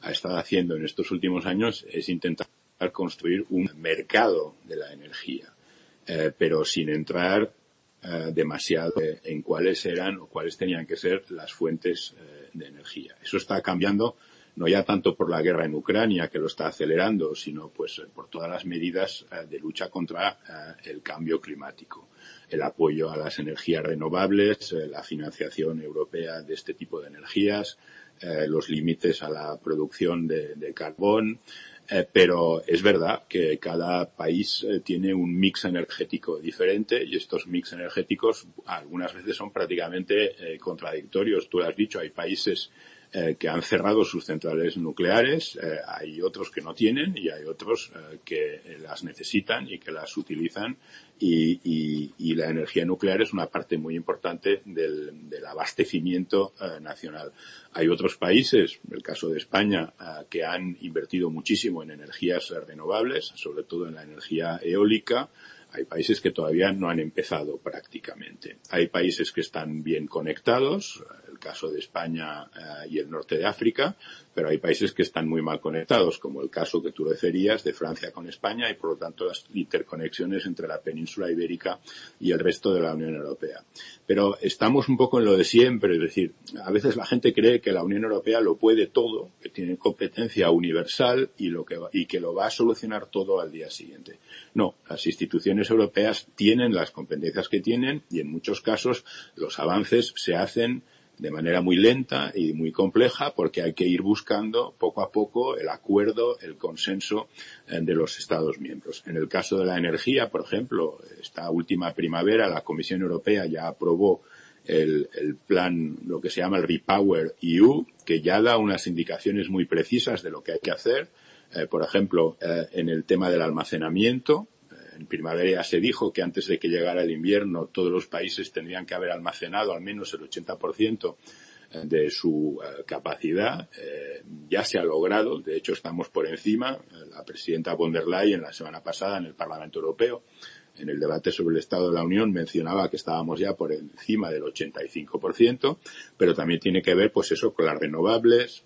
ha 0.02 0.10
estado 0.10 0.36
haciendo 0.36 0.76
en 0.76 0.84
estos 0.84 1.10
últimos 1.10 1.46
años 1.46 1.86
es 1.90 2.08
intentar 2.08 2.46
construir 2.92 3.44
un 3.50 3.70
mercado 3.76 4.54
de 4.64 4.76
la 4.76 4.92
energía, 4.92 5.52
eh, 6.06 6.32
pero 6.36 6.64
sin 6.64 6.88
entrar 6.88 7.52
demasiado 8.32 8.94
en 8.96 9.42
cuáles 9.42 9.84
eran 9.84 10.20
o 10.20 10.26
cuáles 10.26 10.56
tenían 10.56 10.86
que 10.86 10.96
ser 10.96 11.22
las 11.30 11.52
fuentes 11.52 12.14
de 12.52 12.66
energía. 12.66 13.16
Eso 13.22 13.36
está 13.36 13.60
cambiando 13.62 14.16
no 14.56 14.68
ya 14.68 14.82
tanto 14.84 15.16
por 15.16 15.30
la 15.30 15.42
guerra 15.42 15.64
en 15.64 15.74
Ucrania, 15.74 16.28
que 16.28 16.38
lo 16.38 16.46
está 16.46 16.66
acelerando, 16.66 17.34
sino 17.34 17.68
pues 17.68 18.02
por 18.14 18.28
todas 18.28 18.50
las 18.50 18.66
medidas 18.66 19.26
eh, 19.30 19.46
de 19.48 19.58
lucha 19.58 19.88
contra 19.88 20.30
eh, 20.30 20.90
el 20.90 21.02
cambio 21.02 21.40
climático. 21.40 22.08
El 22.48 22.62
apoyo 22.62 23.10
a 23.10 23.16
las 23.16 23.38
energías 23.38 23.84
renovables, 23.84 24.72
eh, 24.72 24.86
la 24.86 25.02
financiación 25.02 25.80
europea 25.80 26.42
de 26.42 26.54
este 26.54 26.74
tipo 26.74 27.00
de 27.00 27.08
energías, 27.08 27.78
los 28.48 28.68
límites 28.68 29.22
a 29.22 29.30
la 29.30 29.58
producción 29.58 30.26
de, 30.26 30.54
de 30.54 30.74
carbón, 30.74 31.40
pero 32.12 32.62
es 32.66 32.82
verdad 32.82 33.24
que 33.28 33.58
cada 33.58 34.08
país 34.08 34.64
tiene 34.84 35.12
un 35.12 35.36
mix 35.36 35.64
energético 35.64 36.38
diferente 36.38 37.02
y 37.04 37.16
estos 37.16 37.46
mix 37.48 37.72
energéticos 37.72 38.46
algunas 38.66 39.12
veces 39.12 39.36
son 39.36 39.52
prácticamente 39.52 40.58
contradictorios. 40.58 41.48
Tú 41.48 41.58
lo 41.58 41.66
has 41.66 41.74
dicho, 41.74 41.98
hay 41.98 42.10
países 42.10 42.70
eh, 43.12 43.34
que 43.36 43.48
han 43.48 43.60
cerrado 43.62 44.04
sus 44.04 44.24
centrales 44.24 44.76
nucleares, 44.76 45.58
eh, 45.60 45.78
hay 45.84 46.22
otros 46.22 46.48
que 46.48 46.60
no 46.60 46.74
tienen 46.74 47.12
y 47.16 47.28
hay 47.28 47.42
otros 47.42 47.90
eh, 47.92 48.20
que 48.24 48.78
las 48.78 49.02
necesitan 49.02 49.66
y 49.68 49.80
que 49.80 49.90
las 49.90 50.16
utilizan 50.16 50.76
y, 51.20 51.60
y, 51.62 52.14
y, 52.18 52.34
la 52.34 52.48
energía 52.48 52.84
nuclear 52.84 53.20
es 53.20 53.32
una 53.32 53.46
parte 53.46 53.78
muy 53.78 53.94
importante 53.94 54.62
del, 54.64 55.28
del 55.28 55.46
abastecimiento 55.46 56.54
nacional. 56.80 57.32
Hay 57.74 57.88
otros 57.88 58.16
países, 58.16 58.80
el 58.90 59.02
caso 59.02 59.28
de 59.28 59.38
España, 59.38 59.92
que 60.28 60.44
han 60.44 60.78
invertido 60.80 61.30
muchísimo 61.30 61.82
en 61.82 61.90
energías 61.90 62.50
renovables, 62.66 63.32
sobre 63.34 63.64
todo 63.64 63.86
en 63.86 63.94
la 63.94 64.02
energía 64.02 64.58
eólica, 64.62 65.28
hay 65.72 65.84
países 65.84 66.20
que 66.20 66.32
todavía 66.32 66.72
no 66.72 66.88
han 66.88 66.98
empezado 66.98 67.58
prácticamente. 67.58 68.58
Hay 68.70 68.88
países 68.88 69.30
que 69.30 69.40
están 69.40 69.82
bien 69.82 70.06
conectados 70.06 71.04
caso 71.40 71.68
de 71.68 71.80
España 71.80 72.44
eh, 72.44 72.88
y 72.90 72.98
el 72.98 73.10
norte 73.10 73.36
de 73.36 73.46
África, 73.46 73.96
pero 74.32 74.48
hay 74.48 74.58
países 74.58 74.92
que 74.92 75.02
están 75.02 75.28
muy 75.28 75.42
mal 75.42 75.60
conectados, 75.60 76.18
como 76.18 76.40
el 76.40 76.50
caso 76.50 76.80
que 76.80 76.92
tú 76.92 77.04
referías 77.04 77.64
de 77.64 77.72
Francia 77.72 78.12
con 78.12 78.28
España 78.28 78.70
y 78.70 78.74
por 78.74 78.90
lo 78.90 78.96
tanto 78.96 79.26
las 79.26 79.44
interconexiones 79.54 80.46
entre 80.46 80.68
la 80.68 80.80
península 80.80 81.30
ibérica 81.30 81.80
y 82.20 82.30
el 82.30 82.38
resto 82.38 82.72
de 82.72 82.80
la 82.80 82.94
Unión 82.94 83.16
Europea. 83.16 83.64
Pero 84.06 84.38
estamos 84.40 84.88
un 84.88 84.96
poco 84.96 85.18
en 85.18 85.24
lo 85.24 85.36
de 85.36 85.44
siempre, 85.44 85.94
es 85.94 86.00
decir, 86.00 86.34
a 86.62 86.70
veces 86.70 86.96
la 86.96 87.06
gente 87.06 87.32
cree 87.32 87.60
que 87.60 87.72
la 87.72 87.82
Unión 87.82 88.04
Europea 88.04 88.40
lo 88.40 88.56
puede 88.56 88.86
todo, 88.86 89.30
que 89.40 89.48
tiene 89.48 89.76
competencia 89.76 90.50
universal 90.50 91.30
y, 91.36 91.48
lo 91.48 91.64
que, 91.64 91.78
y 91.92 92.06
que 92.06 92.20
lo 92.20 92.34
va 92.34 92.46
a 92.46 92.50
solucionar 92.50 93.06
todo 93.06 93.40
al 93.40 93.50
día 93.50 93.70
siguiente. 93.70 94.18
No, 94.54 94.76
las 94.88 95.06
instituciones 95.06 95.70
europeas 95.70 96.28
tienen 96.36 96.74
las 96.74 96.90
competencias 96.90 97.48
que 97.48 97.60
tienen 97.60 98.04
y 98.10 98.20
en 98.20 98.30
muchos 98.30 98.60
casos 98.60 99.04
los 99.34 99.58
avances 99.58 100.12
se 100.16 100.34
hacen 100.34 100.82
de 101.20 101.30
manera 101.30 101.60
muy 101.60 101.76
lenta 101.76 102.32
y 102.34 102.52
muy 102.52 102.72
compleja 102.72 103.34
porque 103.34 103.62
hay 103.62 103.74
que 103.74 103.84
ir 103.86 104.02
buscando 104.02 104.74
poco 104.78 105.02
a 105.02 105.12
poco 105.12 105.56
el 105.56 105.68
acuerdo, 105.68 106.38
el 106.40 106.56
consenso 106.56 107.28
eh, 107.68 107.78
de 107.82 107.94
los 107.94 108.18
Estados 108.18 108.58
miembros. 108.58 109.02
En 109.06 109.16
el 109.16 109.28
caso 109.28 109.58
de 109.58 109.66
la 109.66 109.76
energía, 109.76 110.30
por 110.30 110.42
ejemplo, 110.42 110.98
esta 111.20 111.50
última 111.50 111.92
primavera 111.92 112.48
la 112.48 112.62
Comisión 112.62 113.02
Europea 113.02 113.46
ya 113.46 113.68
aprobó 113.68 114.22
el, 114.64 115.08
el, 115.14 115.36
plan, 115.36 115.98
lo 116.06 116.20
que 116.20 116.30
se 116.30 116.40
llama 116.40 116.58
el 116.58 116.66
Repower 116.66 117.34
EU, 117.42 117.86
que 118.04 118.20
ya 118.20 118.40
da 118.40 118.56
unas 118.56 118.86
indicaciones 118.86 119.48
muy 119.48 119.66
precisas 119.66 120.22
de 120.22 120.30
lo 120.30 120.42
que 120.42 120.52
hay 120.52 120.60
que 120.62 120.70
hacer. 120.70 121.08
Eh, 121.54 121.66
por 121.66 121.82
ejemplo, 121.82 122.36
eh, 122.40 122.66
en 122.72 122.88
el 122.88 123.04
tema 123.04 123.30
del 123.30 123.42
almacenamiento, 123.42 124.46
en 125.00 125.06
primavera 125.06 125.64
se 125.64 125.80
dijo 125.80 126.12
que 126.12 126.22
antes 126.22 126.46
de 126.46 126.58
que 126.58 126.68
llegara 126.68 127.02
el 127.02 127.10
invierno 127.10 127.66
todos 127.66 127.90
los 127.90 128.06
países 128.06 128.52
tendrían 128.52 128.84
que 128.84 128.94
haber 128.94 129.10
almacenado 129.10 129.72
al 129.72 129.80
menos 129.80 130.12
el 130.12 130.20
80% 130.20 131.16
eh, 131.72 131.80
de 131.84 132.10
su 132.10 132.58
uh, 132.58 132.84
capacidad. 132.84 133.70
Eh, 133.80 134.22
ya 134.48 134.62
se 134.62 134.78
ha 134.78 134.84
logrado, 134.84 135.38
de 135.38 135.56
hecho 135.56 135.72
estamos 135.72 136.10
por 136.10 136.26
encima. 136.26 136.78
La 137.10 137.24
presidenta 137.24 137.74
von 137.74 137.92
der 137.92 138.06
Leyen 138.06 138.42
la 138.42 138.52
semana 138.52 138.82
pasada 138.82 139.16
en 139.18 139.26
el 139.26 139.34
Parlamento 139.34 139.78
Europeo, 139.78 140.24
en 140.76 140.90
el 140.90 141.00
debate 141.00 141.32
sobre 141.32 141.54
el 141.54 141.60
Estado 141.60 141.88
de 141.88 141.94
la 141.94 142.04
Unión, 142.04 142.30
mencionaba 142.30 142.90
que 142.90 142.96
estábamos 142.96 143.40
ya 143.40 143.54
por 143.54 143.72
encima 143.72 144.30
del 144.30 144.42
85%, 144.42 145.78
pero 146.18 146.34
también 146.34 146.60
tiene 146.60 146.82
que 146.82 146.94
ver, 146.94 147.10
pues 147.10 147.32
eso, 147.32 147.54
con 147.54 147.64
las 147.64 147.78
renovables, 147.78 148.64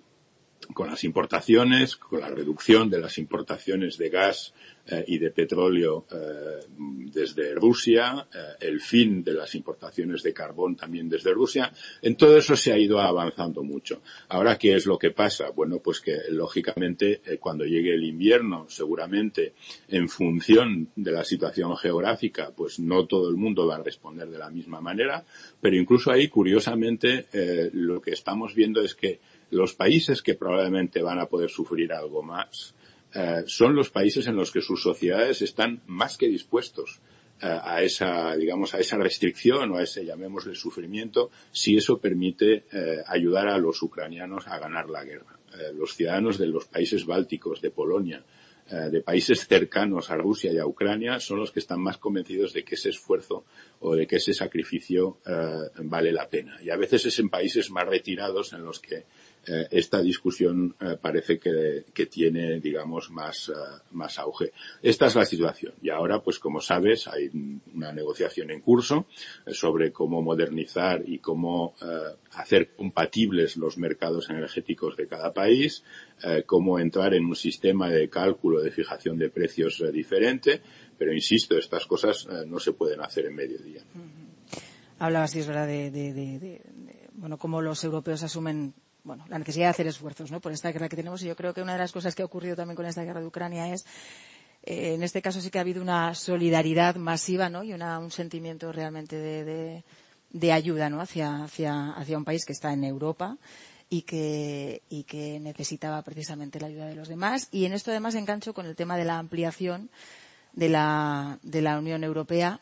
con 0.73 0.89
las 0.89 1.05
importaciones, 1.05 1.97
con 1.97 2.21
la 2.21 2.29
reducción 2.29 2.89
de 2.91 3.01
las 3.01 3.19
importaciones 3.19 3.99
de 3.99 4.09
gas 4.09 4.55
eh, 4.87 5.05
y 5.07 5.19
de 5.19 5.31
petróleo 5.31 6.07
eh, 6.13 6.67
desde 7.15 7.55
Rusia, 7.55 8.27
eh, 8.35 8.67
el 8.67 8.81
fin 8.81 9.23
de 9.23 9.33
las 9.33 9.55
importaciones 9.55 10.23
de 10.23 10.35
carbón 10.35 10.77
también 10.77 11.09
desde 11.09 11.33
Rusia. 11.33 11.73
En 12.03 12.17
todo 12.17 12.37
eso 12.37 12.57
se 12.57 12.73
ha 12.73 12.79
ido 12.79 13.01
avanzando 13.01 13.63
mucho. 13.63 14.03
Ahora, 14.29 14.59
¿qué 14.59 14.75
es 14.75 14.87
lo 14.87 14.99
que 14.99 15.11
pasa? 15.11 15.51
Bueno, 15.51 15.79
pues 15.79 16.01
que 16.01 16.19
lógicamente 16.31 17.21
eh, 17.25 17.39
cuando 17.39 17.65
llegue 17.65 17.95
el 17.95 18.05
invierno, 18.05 18.67
seguramente 18.69 19.55
en 19.89 20.09
función 20.09 20.89
de 20.97 21.13
la 21.13 21.25
situación 21.25 21.77
geográfica, 21.77 22.53
pues 22.55 22.79
no 22.79 23.07
todo 23.07 23.29
el 23.29 23.37
mundo 23.37 23.67
va 23.67 23.77
a 23.77 23.83
responder 23.83 24.29
de 24.29 24.39
la 24.39 24.51
misma 24.51 24.81
manera, 24.81 25.25
pero 25.61 25.77
incluso 25.77 26.11
ahí, 26.11 26.29
curiosamente, 26.29 27.27
eh, 27.33 27.71
lo 27.73 28.01
que 28.01 28.11
estamos 28.11 28.55
viendo 28.55 28.83
es 28.83 28.95
que 28.95 29.21
los 29.55 29.75
países 29.75 30.23
que 30.23 30.35
probablemente 30.35 31.03
van 31.03 31.19
a 31.19 31.27
poder 31.27 31.49
sufrir 31.49 31.93
algo 31.93 32.23
más 32.23 32.75
eh, 33.15 33.45
son 33.47 33.77
los 33.77 33.91
países 33.91 34.27
en 34.27 34.35
los 34.35 34.51
que 34.51 34.61
sus 34.61 34.83
sociedades 34.83 35.41
están 35.41 35.83
más 35.87 36.19
que 36.19 36.27
dispuestos 36.27 37.01
eh, 37.41 37.47
a 37.47 37.81
esa, 37.81 38.35
digamos, 38.35 38.75
a 38.75 38.81
esa 38.81 38.97
restricción 38.97 39.71
o 39.71 39.77
a 39.77 39.85
ese, 39.85 40.05
llamémosle, 40.05 40.57
sufrimiento, 40.57 41.31
si 41.53 41.77
eso 41.77 41.99
permite 41.99 42.65
eh, 42.73 43.05
ayudar 43.07 43.47
a 43.47 43.59
los 43.59 43.81
ucranianos 43.83 44.49
a 44.49 44.59
ganar 44.59 44.91
la 44.91 45.05
guerra. 45.05 45.39
Los 45.75 45.95
ciudadanos 45.95 46.37
de 46.37 46.49
los 46.49 46.65
países 46.65 47.07
bálticos, 47.07 47.61
de 47.61 47.71
Polonia, 47.71 48.25
de 48.91 49.01
países 49.03 49.47
cercanos 49.47 50.11
a 50.11 50.17
Rusia 50.17 50.53
y 50.53 50.59
a 50.59 50.67
Ucrania 50.67 51.21
son 51.21 51.39
los 51.39 51.53
que 51.53 51.61
están 51.61 51.81
más 51.81 51.99
convencidos 51.99 52.53
de 52.53 52.65
que 52.65 52.75
ese 52.75 52.89
esfuerzo 52.89 53.45
o 53.79 53.95
de 53.95 54.09
que 54.09 54.17
ese 54.17 54.35
sacrificio 54.35 55.19
vale 55.85 56.11
la 56.11 56.29
pena. 56.29 56.57
Y 56.61 56.71
a 56.71 56.77
veces 56.77 57.07
es 57.07 57.21
en 57.21 57.29
países 57.29 57.71
más 57.71 57.87
retirados 57.87 58.53
en 58.53 58.65
los 58.65 58.81
que 58.81 59.05
eh, 59.47 59.69
esta 59.71 60.01
discusión 60.01 60.75
eh, 60.81 60.97
parece 61.01 61.39
que, 61.39 61.85
que, 61.93 62.07
tiene, 62.07 62.61
digamos, 62.61 63.11
más, 63.11 63.51
uh, 63.51 63.53
más 63.93 64.19
auge. 64.19 64.53
Esta 64.81 65.07
es 65.07 65.15
la 65.15 65.25
situación. 65.27 65.75
Y 65.83 65.91
ahora, 65.91 66.23
pues 66.23 66.39
como 66.39 66.61
sabes, 66.61 67.07
hay 67.09 67.31
una 67.75 67.93
negociación 67.93 68.51
en 68.51 68.61
curso 68.61 69.07
eh, 69.47 69.53
sobre 69.53 69.93
cómo 69.93 70.23
modernizar 70.23 71.03
y 71.07 71.19
cómo 71.19 71.75
hacer 72.33 72.75
compatibles 72.75 73.57
los 73.57 73.79
mercados 73.79 74.31
energéticos 74.31 74.97
de 74.97 75.07
cada 75.07 75.33
país, 75.33 75.85
cómo 76.47 76.79
entrar 76.79 77.15
en 77.15 77.25
un 77.25 77.37
sistema 77.37 77.89
de 77.89 78.09
cálculo 78.09 78.63
de 78.63 78.71
fijación 78.71 79.19
de 79.19 79.31
precios 79.31 79.83
diferente. 79.93 80.61
Pero 80.99 81.13
insisto, 81.13 81.57
estas 81.57 81.87
cosas 81.87 82.27
no 82.47 82.59
se 82.59 82.73
pueden 82.73 83.01
hacer 83.01 83.27
en 83.27 83.35
medio 83.35 83.59
día. 83.59 83.83
Hablabas, 84.99 85.33
sí, 85.33 85.41
es 85.41 85.47
verdad, 85.47 85.67
de, 85.67 85.91
de, 85.91 86.13
de, 86.13 86.39
de 86.39 86.61
bueno, 87.15 87.39
cómo 87.39 87.61
los 87.63 87.83
europeos 87.85 88.23
asumen 88.23 88.75
bueno, 89.05 89.25
la 89.29 89.39
necesidad 89.39 89.67
de 89.67 89.71
hacer 89.71 89.87
esfuerzos 89.87 90.31
¿no? 90.31 90.41
por 90.41 90.53
esta 90.53 90.73
guerra 90.73 90.89
que 90.89 90.97
tenemos. 90.97 91.23
Y 91.23 91.27
yo 91.27 91.37
creo 91.37 91.55
que 91.55 91.63
una 91.63 91.75
de 91.75 91.79
las 91.79 91.93
cosas 91.93 92.15
que 92.15 92.23
ha 92.23 92.25
ocurrido 92.25 92.57
también 92.57 92.75
con 92.75 92.87
esta 92.87 93.05
guerra 93.05 93.21
de 93.21 93.27
Ucrania 93.27 93.73
es, 93.73 93.85
eh, 94.63 94.95
en 94.95 95.03
este 95.03 95.21
caso 95.23 95.41
sí 95.41 95.51
que 95.51 95.59
ha 95.59 95.61
habido 95.61 95.83
una 95.83 96.15
solidaridad 96.15 96.97
masiva 96.97 97.51
¿no? 97.51 97.63
y 97.63 97.75
una, 97.75 97.99
un 97.99 98.11
sentimiento 98.11 98.73
realmente 98.73 99.17
de, 99.17 99.45
de, 99.45 99.85
de 100.31 100.53
ayuda 100.53 100.89
¿no? 100.89 101.01
hacia, 101.01 101.45
hacia, 101.45 101.91
hacia 101.93 102.17
un 102.17 102.25
país 102.25 102.47
que 102.47 102.55
está 102.55 102.73
en 102.73 102.85
Europa 102.85 103.37
y 103.91 104.03
que, 104.03 104.83
y 104.89 105.05
que 105.05 105.39
necesitaba 105.39 106.01
precisamente 106.03 106.59
la 106.59 106.69
ayuda 106.69 106.87
de 106.87 106.95
los 106.95 107.09
demás. 107.09 107.49
Y 107.53 107.67
en 107.67 107.75
esto 107.75 107.91
además 107.91 108.15
engancho 108.15 108.55
con 108.55 108.65
el 108.65 108.75
tema 108.75 108.97
de 108.97 109.05
la 109.05 109.19
ampliación 109.19 109.91
de 110.55 110.71
la, 110.71 111.39
de 111.43 111.61
la 111.61 111.79
Unión 111.79 112.05
Europea, 112.05 112.59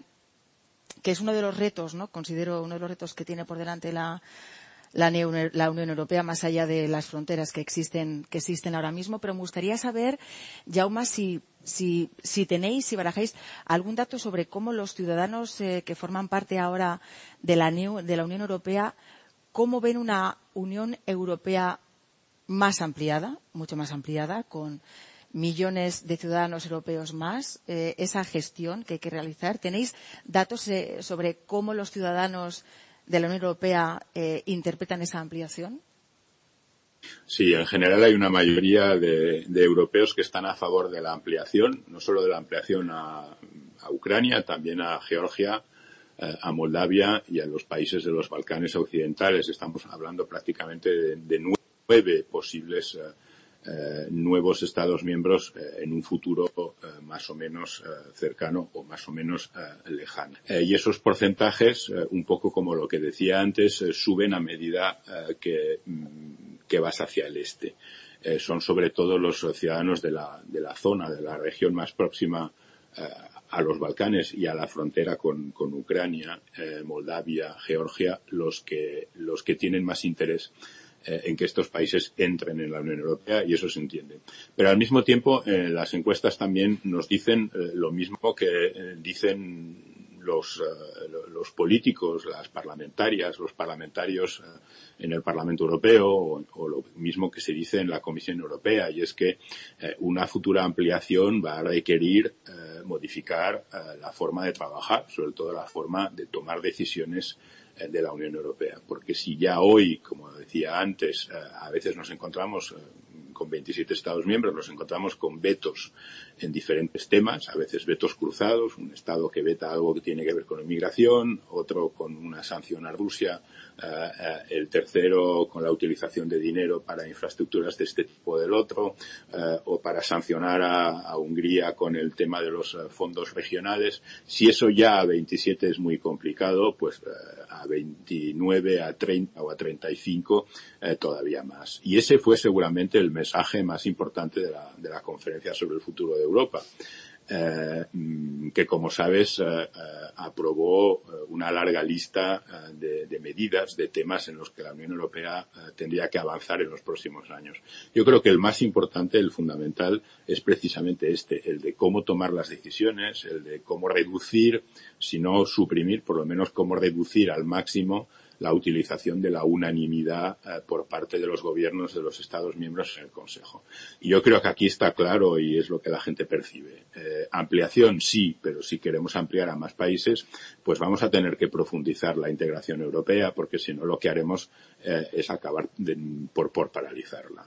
que 1.03 1.13
es 1.13 1.21
uno 1.21 1.33
de 1.33 1.43
los 1.43 1.57
retos, 1.57 1.95
¿no? 1.95 2.09
Considero 2.09 2.63
uno 2.63 2.75
de 2.75 2.81
los 2.81 2.91
retos 2.91 3.15
que 3.15 3.25
tiene 3.25 3.45
por 3.45 3.59
delante 3.59 3.93
la, 3.93 4.23
la, 4.93 5.09
Unión 5.71 5.89
Europea 5.91 6.23
más 6.23 6.45
allá 6.45 6.67
de 6.67 6.89
las 6.89 7.07
fronteras 7.07 7.53
que 7.53 7.61
existen, 7.61 8.27
que 8.29 8.39
existen 8.39 8.75
ahora 8.75 8.93
mismo. 8.93 9.19
Pero 9.19 9.35
me 9.35 9.41
gustaría 9.41 9.77
saber, 9.79 10.19
Jauma, 10.73 11.05
si, 11.05 11.41
si, 11.65 12.11
si 12.23 12.47
tenéis, 12.47 12.87
si 12.87 12.97
barajáis 12.97 13.35
algún 13.65 13.95
dato 13.97 14.19
sobre 14.19 14.47
cómo 14.47 14.73
los 14.73 14.95
ciudadanos 14.95 15.61
eh, 15.61 15.83
que 15.85 15.95
forman 15.95 16.29
parte 16.29 16.59
ahora 16.59 17.01
de 17.43 17.57
la, 17.57 17.71
de 17.71 18.17
la 18.17 18.25
Unión 18.25 18.41
Europea, 18.43 18.95
cómo 19.53 19.81
ven 19.81 19.97
una 19.97 20.39
Unión 20.55 20.99
Europea 21.07 21.81
más 22.47 22.83
ampliada, 22.83 23.39
mucho 23.53 23.77
más 23.77 23.93
ampliada, 23.93 24.43
con 24.43 24.83
millones 25.33 26.07
de 26.07 26.17
ciudadanos 26.19 26.67
europeos 26.67 27.15
más, 27.15 27.61
eh, 27.67 27.95
esa 27.97 28.23
gestión 28.25 28.85
que 28.85 28.95
hay 28.95 28.99
que 29.01 29.09
realizar. 29.11 29.59
¿Tenéis 29.59 29.95
datos 30.25 30.69
eh, 30.69 30.99
sobre 31.03 31.37
cómo 31.47 31.73
los 31.73 31.91
ciudadanos 31.91 32.65
de 33.07 33.21
la 33.21 33.27
Unión 33.27 33.43
Europea 33.43 34.01
eh, 34.15 34.43
interpretan 34.47 35.03
esa 35.03 35.21
ampliación? 35.21 35.81
Sí, 37.27 37.53
en 37.53 37.67
general 37.67 38.03
hay 38.05 38.15
una 38.15 38.31
mayoría 38.31 38.97
de, 38.97 39.45
europeos 39.55 40.15
que 40.15 40.23
están 40.23 40.47
a 40.47 40.55
favor 40.55 40.91
de 40.91 41.01
la 41.01 41.13
ampliación, 41.13 41.85
no 41.89 41.99
solo 42.01 42.23
de 42.23 42.29
la 42.29 42.39
ampliación 42.39 42.91
a, 42.91 43.37
a 43.81 43.91
Ucrania, 43.91 44.43
también 44.45 44.81
a 44.81 45.01
Georgia, 45.01 45.63
eh, 46.19 46.37
a 46.41 46.53
Moldavia 46.53 47.23
y 47.27 47.41
a 47.41 47.47
los 47.47 47.65
países 47.65 48.05
de 48.05 48.13
los 48.13 48.29
Balcanes 48.29 48.77
occidentales. 48.77 49.49
Estamos 49.49 49.85
hablando 49.87 50.27
prácticamente 50.27 50.91
de, 50.91 51.17
de 51.17 51.41
nueve 51.41 52.25
posibles 52.31 52.95
eh, 52.95 53.13
eh, 53.65 54.09
nuevos 54.11 54.63
Estados 54.63 55.05
miembros 55.05 55.53
eh, 55.57 55.83
en 55.83 55.93
un 55.93 56.03
futuro 56.03 56.51
eh, 56.83 56.87
más 57.03 57.31
o 57.31 57.35
menos 57.35 57.83
cercano 58.13 58.71
o 58.73 58.83
más 58.83 59.07
o 59.09 59.13
menos 59.13 59.51
lejano. 59.87 60.37
y 60.49 60.75
esos 60.75 60.99
porcentajes, 60.99 61.89
un 62.11 62.25
poco 62.25 62.53
como 62.53 62.75
lo 62.75 62.89
que 62.89 62.99
decía 62.99 63.41
antes, 63.41 63.85
suben 63.93 64.35
a 64.35 64.41
medida 64.41 65.01
que, 65.41 65.81
mm, 65.85 66.57
que, 66.67 66.81
vas 66.81 67.01
hacia 67.01 67.27
el 67.27 67.37
este. 67.37 67.75
son 68.39 68.61
sobre 68.61 68.91
todo 68.91 69.19
los 69.19 69.47
ciudadanos 69.55 70.03
de 70.03 70.11
la, 70.11 70.43
de 70.45 70.61
la 70.61 70.75
zona, 70.75 71.11
de 71.11 71.23
la 71.23 71.37
región 71.37 71.75
más 71.75 71.93
próxima 71.93 72.53
a 73.53 73.61
los 73.61 73.79
Balcanes 73.79 74.33
y 74.35 74.47
a 74.47 74.55
la 74.55 74.67
frontera 74.67 75.17
con, 75.17 75.51
con 75.51 75.75
Ucrania, 75.75 76.41
eh, 76.57 76.83
Moldavia, 76.85 77.55
Georgia, 77.61 78.19
los 78.29 78.63
que, 78.63 79.09
los 79.17 79.43
que 79.43 79.57
tienen 79.57 79.85
más 79.85 80.05
interés 80.07 80.53
eh, 81.05 81.23
en 81.25 81.37
que 81.37 81.45
estos 81.45 81.69
países 81.69 82.13
entren 82.17 82.61
en 82.61 82.71
la 82.71 82.81
Unión 82.81 83.01
Europea 83.01 83.45
y 83.45 83.55
eso 83.55 83.69
se 83.69 83.81
entiende. 83.81 84.21
Pero 84.55 84.71
al 84.71 84.79
mismo 84.79 85.03
tiempo, 85.03 85.43
eh, 85.45 85.69
las 85.69 85.95
encuestas 85.95 86.39
también 86.39 86.79
nos 86.85 87.09
dicen 87.09 87.51
eh, 87.55 87.71
lo 87.75 87.91
mismo 87.91 88.35
que 88.35 88.95
dicen 88.99 90.19
los, 90.21 90.63
los, 91.33 91.51
políticos, 91.51 92.25
las 92.27 92.49
parlamentarias, 92.49 93.41
los 93.41 93.53
parlamentarios 93.53 94.41
en 95.01 95.13
el 95.13 95.23
Parlamento 95.23 95.65
Europeo 95.65 96.07
o, 96.09 96.69
lo 96.69 96.85
mismo 96.95 97.29
que 97.29 97.41
se 97.41 97.53
dice 97.53 97.81
en 97.81 97.91
la 97.91 98.01
Comisión 98.01 98.39
Europea 98.39 98.89
y 98.93 99.01
es 99.01 99.15
que 99.15 99.39
una 99.99 100.29
futura 100.29 100.63
ampliación 100.63 101.43
va 101.45 101.59
a 101.59 101.65
requerir 101.65 102.37
modificar 102.85 103.65
la 104.01 104.13
forma 104.13 104.45
de 104.45 104.53
trabajar, 104.53 105.07
sobre 105.09 105.33
todo 105.33 105.53
la 105.53 105.67
forma 105.67 106.09
de 106.15 106.27
tomar 106.27 106.61
decisiones 106.61 107.37
de 107.77 108.03
la 108.03 108.13
Unión 108.13 108.35
Europea. 108.35 108.81
Porque 108.87 109.15
si 109.15 109.37
ya 109.37 109.61
hoy, 109.61 109.99
como 109.99 110.33
decía 110.33 110.79
antes, 110.79 111.29
a 111.31 111.71
veces 111.71 111.97
nos 111.97 112.11
encontramos 112.11 112.75
con 113.33 113.51
27 113.51 113.95
Estados 113.95 114.25
miembros 114.25 114.55
nos 114.55 114.69
encontramos 114.69 115.17
con 115.17 115.41
vetos 115.41 115.93
en 116.39 116.53
diferentes 116.53 117.09
temas, 117.09 117.49
a 117.49 117.57
veces 117.57 117.87
vetos 117.87 118.15
cruzados, 118.15 118.77
un 118.79 118.93
Estado 118.93 119.29
que 119.29 119.43
veta 119.43 119.71
algo 119.71 119.95
que 119.95 120.01
tiene 120.01 120.25
que 120.25 120.35
ver 120.35 120.45
con 120.45 120.61
inmigración, 120.61 121.41
otro 121.51 121.91
con 121.91 122.17
una 122.17 122.43
sanción 122.43 122.87
a 122.87 122.93
Rusia, 122.93 123.41
uh, 123.79 123.87
uh, 123.87 124.43
el 124.51 124.69
tercero 124.69 125.49
con 125.49 125.63
la 125.63 125.71
utilización 125.71 126.29
de 126.29 126.39
dinero 126.39 126.83
para 126.83 127.09
infraestructuras 127.09 127.77
de 127.77 127.85
este 127.85 128.05
tipo 128.05 128.39
del 128.39 128.53
otro, 128.53 128.97
uh, 129.33 129.37
o 129.65 129.81
para 129.81 130.03
sancionar 130.03 130.63
a, 130.63 131.01
a, 131.01 131.17
Hungría 131.17 131.75
con 131.75 131.97
el 131.97 132.15
tema 132.15 132.41
de 132.41 132.51
los 132.51 132.77
fondos 132.91 133.35
regionales. 133.35 134.03
Si 134.27 134.49
eso 134.49 134.69
ya 134.69 134.99
a 135.01 135.07
27 135.07 135.69
es 135.69 135.79
muy 135.79 135.99
complicado, 135.99 136.75
pues 136.77 137.01
a 137.49 137.67
29, 137.67 138.83
a 138.83 138.93
30 138.95 139.43
o 139.43 139.51
a 139.51 139.57
35 139.57 140.47
todavía 140.99 141.43
más. 141.43 141.81
Y 141.85 141.97
ese 141.97 142.19
fue 142.19 142.37
seguramente 142.37 142.99
el 142.99 143.11
mensaje 143.11 143.63
más 143.63 143.87
importante 143.87 144.41
de 144.41 144.51
la, 144.51 144.73
de 144.77 144.89
la 144.89 145.01
conferencia 145.01 145.55
sobre 145.55 145.77
el 145.77 145.81
futuro 145.81 146.17
de 146.17 146.22
Europa. 146.23 146.63
Eh, 147.29 147.85
que 148.53 148.67
como 148.67 148.91
sabes 148.91 149.39
eh, 149.39 149.45
eh, 149.45 149.69
aprobó 150.17 151.03
una 151.29 151.51
larga 151.51 151.83
lista 151.83 152.43
de, 152.75 153.19
medidas, 153.21 153.77
de 153.77 153.89
temas 153.89 154.29
en 154.29 154.37
los 154.37 154.51
que 154.51 154.63
la 154.63 154.73
Unión 154.73 154.93
Europea 154.93 155.47
tendría 155.75 156.11
que 156.11 156.19
avanzar 156.19 156.61
en 156.61 156.69
los 156.69 156.83
próximos 156.83 157.31
años. 157.31 157.57
Yo 157.95 158.05
creo 158.05 158.21
que 158.21 158.29
el 158.29 158.39
más 158.39 158.61
importante, 158.61 159.19
el 159.19 159.31
fundamental, 159.31 160.03
es 160.27 160.41
precisamente 160.43 161.11
este, 161.11 161.49
el 161.49 161.61
de 161.61 161.75
cómo 161.75 162.03
tomar 162.03 162.33
las 162.33 162.51
decisiones, 162.51 163.25
el 163.25 163.43
de 163.45 163.63
cómo 163.63 163.89
reducir, 163.89 164.65
si 164.99 165.19
no 165.19 165.47
suprimir, 165.47 166.03
por 166.03 166.17
lo 166.17 166.27
menos 166.27 166.51
cómo 166.51 166.75
reducir 166.75 167.31
al 167.31 167.45
máximo 167.45 168.09
la 168.43 168.53
utilización 168.53 169.23
de 169.23 169.31
la 169.31 169.45
unanimidad 169.45 170.39
eh, 170.45 170.61
por 170.67 170.87
parte 170.87 171.19
de 171.19 171.27
los 171.27 171.43
gobiernos 171.43 171.95
de 171.95 172.03
los 172.03 172.21
Estados 172.21 172.57
miembros 172.57 172.97
en 172.99 173.05
el 173.05 173.11
Consejo. 173.11 173.65
Y 174.01 174.11
yo 174.11 174.23
creo 174.23 174.43
que 174.43 174.49
aquí 174.49 174.67
está 174.67 174.93
claro 174.93 175.39
y 175.39 175.59
es 175.59 175.71
lo 175.71 175.81
que 175.81 175.91
la 175.91 176.01
gente 176.01 176.27
percibe. 176.27 176.87
Eh, 176.95 177.29
ampliación 177.31 178.01
sí, 178.01 178.37
pero 178.43 178.63
si 178.63 178.79
queremos 178.79 179.17
ampliar 179.17 179.49
a 179.49 179.57
más 179.57 179.75
países, 179.75 180.27
pues 180.63 180.79
vamos 180.79 181.03
a 181.03 181.11
tener 181.11 181.37
que 181.37 181.49
profundizar 181.49 182.19
la 182.19 182.29
integración 182.29 182.83
europea 182.83 183.33
porque 183.33 183.59
si 183.59 183.73
no 183.73 183.87
lo 183.87 183.99
que 183.99 184.09
haremos 184.09 184.51
eh, 184.85 185.09
es 185.13 185.31
acabar 185.31 185.71
por 186.33 186.71
paralizarla. 186.71 187.47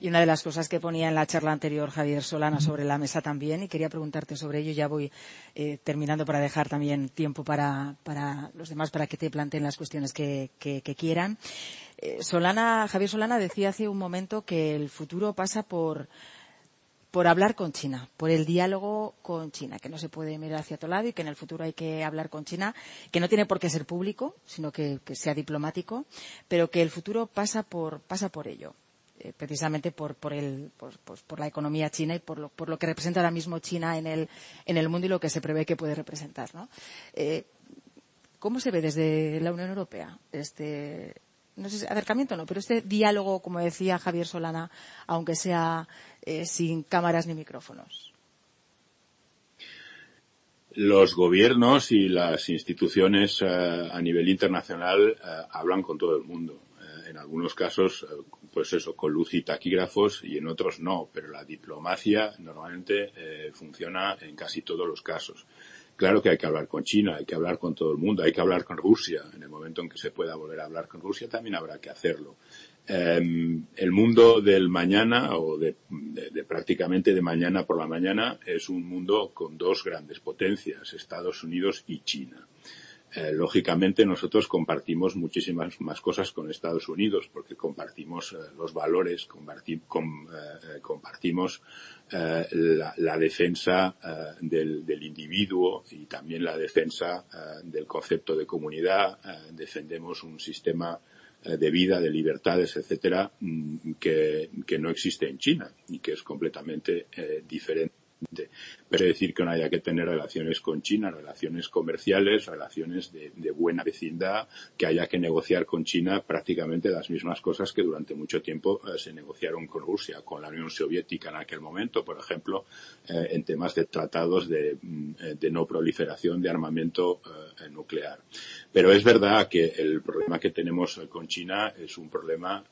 Y 0.00 0.08
una 0.08 0.20
de 0.20 0.26
las 0.26 0.42
cosas 0.42 0.68
que 0.68 0.80
ponía 0.80 1.08
en 1.08 1.14
la 1.14 1.26
charla 1.26 1.52
anterior 1.52 1.90
Javier 1.90 2.22
Solana 2.22 2.60
sobre 2.60 2.84
la 2.84 2.98
mesa 2.98 3.20
también, 3.20 3.62
y 3.62 3.68
quería 3.68 3.88
preguntarte 3.88 4.36
sobre 4.36 4.60
ello, 4.60 4.72
ya 4.72 4.88
voy 4.88 5.10
eh, 5.54 5.78
terminando 5.82 6.24
para 6.24 6.40
dejar 6.40 6.68
también 6.68 7.08
tiempo 7.08 7.44
para, 7.44 7.96
para, 8.02 8.50
los 8.54 8.68
demás 8.68 8.90
para 8.90 9.06
que 9.06 9.16
te 9.16 9.30
planteen 9.30 9.62
las 9.62 9.76
cuestiones 9.76 10.12
que, 10.12 10.50
que, 10.58 10.82
que 10.82 10.94
quieran. 10.94 11.38
Eh, 11.98 12.18
Solana, 12.22 12.88
Javier 12.88 13.10
Solana 13.10 13.38
decía 13.38 13.70
hace 13.70 13.88
un 13.88 13.98
momento 13.98 14.42
que 14.42 14.74
el 14.74 14.88
futuro 14.88 15.34
pasa 15.34 15.62
por 15.62 16.08
por 17.10 17.26
hablar 17.26 17.54
con 17.54 17.72
China, 17.72 18.08
por 18.16 18.30
el 18.30 18.46
diálogo 18.46 19.14
con 19.22 19.50
China, 19.50 19.78
que 19.78 19.88
no 19.88 19.98
se 19.98 20.08
puede 20.08 20.38
mirar 20.38 20.60
hacia 20.60 20.76
otro 20.76 20.88
lado 20.88 21.08
y 21.08 21.12
que 21.12 21.22
en 21.22 21.28
el 21.28 21.36
futuro 21.36 21.64
hay 21.64 21.72
que 21.72 22.04
hablar 22.04 22.30
con 22.30 22.44
China, 22.44 22.74
que 23.10 23.20
no 23.20 23.28
tiene 23.28 23.46
por 23.46 23.58
qué 23.58 23.68
ser 23.68 23.84
público, 23.84 24.36
sino 24.46 24.70
que, 24.70 25.00
que 25.04 25.16
sea 25.16 25.34
diplomático, 25.34 26.04
pero 26.48 26.70
que 26.70 26.82
el 26.82 26.90
futuro 26.90 27.26
pasa 27.26 27.62
por, 27.62 28.00
pasa 28.00 28.28
por 28.28 28.46
ello. 28.46 28.74
Eh, 29.22 29.34
precisamente 29.36 29.92
por, 29.92 30.16
el, 30.32 30.70
por, 30.78 31.38
la 31.38 31.46
economía 31.46 31.90
china 31.90 32.14
y 32.14 32.20
por 32.20 32.38
lo, 32.38 32.48
por 32.48 32.70
lo 32.70 32.78
que 32.78 32.86
representa 32.86 33.20
ahora 33.20 33.30
mismo 33.30 33.58
China 33.58 33.98
en 33.98 34.06
el, 34.06 34.88
mundo 34.88 35.06
y 35.06 35.10
lo 35.10 35.20
que 35.20 35.28
se 35.28 35.42
prevé 35.42 35.66
que 35.66 35.76
puede 35.76 35.94
representar. 35.94 36.48
Eh, 37.12 37.44
¿Cómo 38.38 38.60
se 38.60 38.70
ve 38.70 38.80
desde 38.80 39.38
la 39.42 39.52
Unión 39.52 39.68
Europea 39.68 40.18
este, 40.32 41.16
no 41.56 41.68
sé 41.68 41.80
si 41.80 41.86
acercamiento 41.86 42.34
no, 42.34 42.46
pero 42.46 42.60
este 42.60 42.80
diálogo, 42.80 43.42
como 43.42 43.58
decía 43.58 43.98
Javier 43.98 44.26
Solana, 44.26 44.70
aunque 45.06 45.34
sea 45.34 45.86
eh, 46.22 46.46
sin 46.46 46.82
cámaras 46.82 47.26
ni 47.26 47.34
micrófonos? 47.34 48.14
Los 50.72 51.14
gobiernos 51.14 51.92
y 51.92 52.08
las 52.08 52.48
instituciones 52.48 53.42
a 53.42 54.00
nivel 54.00 54.30
internacional 54.30 55.18
hablan 55.50 55.82
con 55.82 55.98
todo 55.98 56.16
el 56.16 56.22
mundo 56.22 56.62
en 57.06 57.18
algunos 57.18 57.54
casos, 57.54 58.06
pues 58.52 58.72
eso, 58.72 58.96
con 58.96 59.12
luz 59.12 59.34
y 59.34 59.42
taquígrafos 59.42 60.22
y 60.24 60.38
en 60.38 60.48
otros 60.48 60.80
no, 60.80 61.08
pero 61.12 61.28
la 61.28 61.44
diplomacia 61.44 62.32
normalmente 62.38 63.12
eh, 63.16 63.50
funciona 63.52 64.16
en 64.20 64.34
casi 64.36 64.62
todos 64.62 64.86
los 64.86 65.02
casos. 65.02 65.46
Claro 66.00 66.22
que 66.22 66.30
hay 66.30 66.38
que 66.38 66.46
hablar 66.46 66.66
con 66.66 66.82
China, 66.82 67.16
hay 67.16 67.26
que 67.26 67.34
hablar 67.34 67.58
con 67.58 67.74
todo 67.74 67.92
el 67.92 67.98
mundo, 67.98 68.22
hay 68.22 68.32
que 68.32 68.40
hablar 68.40 68.64
con 68.64 68.78
Rusia. 68.78 69.22
En 69.34 69.42
el 69.42 69.50
momento 69.50 69.82
en 69.82 69.88
que 69.90 69.98
se 69.98 70.10
pueda 70.10 70.34
volver 70.34 70.60
a 70.60 70.64
hablar 70.64 70.88
con 70.88 71.02
Rusia 71.02 71.28
también 71.28 71.54
habrá 71.54 71.78
que 71.78 71.90
hacerlo. 71.90 72.36
Eh, 72.88 73.20
el 73.76 73.92
mundo 73.92 74.40
del 74.40 74.70
mañana 74.70 75.36
o 75.36 75.58
de, 75.58 75.76
prácticamente 76.48 77.12
de 77.12 77.20
mañana 77.20 77.66
por 77.66 77.78
la 77.78 77.86
mañana 77.86 78.40
es 78.46 78.70
un 78.70 78.82
mundo 78.88 79.32
con 79.34 79.58
dos 79.58 79.84
grandes 79.84 80.20
potencias, 80.20 80.94
Estados 80.94 81.44
Unidos 81.44 81.84
y 81.86 82.00
China. 82.00 82.48
Eh, 83.12 83.32
lógicamente 83.32 84.06
nosotros 84.06 84.46
compartimos 84.46 85.16
muchísimas 85.16 85.80
más 85.80 86.00
cosas 86.00 86.30
con 86.30 86.48
Estados 86.48 86.88
Unidos 86.88 87.28
porque 87.32 87.56
compartimos 87.56 88.32
eh, 88.32 88.36
los 88.56 88.72
valores, 88.72 89.26
comparti 89.26 89.80
com, 89.88 90.28
eh, 90.28 90.80
compartimos 90.80 91.60
la, 92.12 92.92
la, 92.96 93.16
defensa 93.16 93.94
del, 94.40 94.84
del, 94.84 95.02
individuo 95.04 95.84
y 95.92 96.06
también 96.06 96.42
la 96.42 96.56
defensa 96.56 97.24
del 97.62 97.86
concepto 97.86 98.34
de 98.34 98.46
comunidad. 98.46 99.20
defendemos 99.52 100.24
un 100.24 100.40
sistema 100.40 100.98
de 101.44 101.70
vida, 101.70 102.00
de 102.00 102.10
libertades, 102.10 102.76
etcétera, 102.76 103.30
mm, 103.38 103.92
que, 104.00 104.50
que, 104.66 104.78
no 104.80 104.90
existe 104.90 105.28
en 105.28 105.38
China 105.38 105.70
y 105.88 106.00
que 106.00 106.14
es 106.14 106.22
completamente 106.24 107.06
diferente 107.46 108.50
pero 108.90 109.04
decir 109.04 109.32
que 109.32 109.44
no 109.44 109.52
haya 109.52 109.70
que 109.70 109.78
tener 109.78 110.06
relaciones 110.06 110.60
con 110.60 110.82
China, 110.82 111.12
relaciones 111.12 111.68
comerciales, 111.68 112.46
relaciones 112.46 113.12
de, 113.12 113.50
buena 113.52 113.84
vecindad, 113.84 114.48
que 114.76 114.86
haya 114.86 115.06
que 115.06 115.18
negociar 115.18 115.64
con 115.64 115.84
China 115.84 116.24
prácticamente 116.26 116.88
las 116.88 117.08
mismas 117.08 117.40
cosas 117.40 117.72
que 117.72 117.82
durante 117.82 118.16
mucho 118.16 118.42
tiempo 118.42 118.80
eh, 118.84 118.98
se 118.98 119.12
negociaron 119.12 119.68
con 119.68 119.82
Rusia, 119.82 120.22
con 120.24 120.42
la 120.42 120.48
Unión 120.48 120.70
Soviética 120.70 121.28
en 121.28 121.36
aquel 121.36 121.60
momento, 121.60 122.04
por 122.04 122.18
ejemplo, 122.18 122.64
eh, 123.08 123.28
en 123.30 123.44
temas 123.44 123.76
de 123.76 123.84
tratados 123.84 124.48
de, 124.48 124.76
mm, 124.82 125.14
no 125.52 125.66
proliferación 125.66 126.42
de 126.42 126.50
armamento 126.50 127.20
eh, 127.64 127.68
nuclear. 127.70 128.18
Pero 128.72 128.90
es 128.90 129.04
verdad 129.04 129.48
que 129.48 129.66
el 129.66 130.02
problema 130.02 130.40
que 130.40 130.50
tenemos 130.50 131.00
con 131.08 131.28
China 131.28 131.74
es 131.78 131.96
un 131.96 132.08
problema 132.08 132.64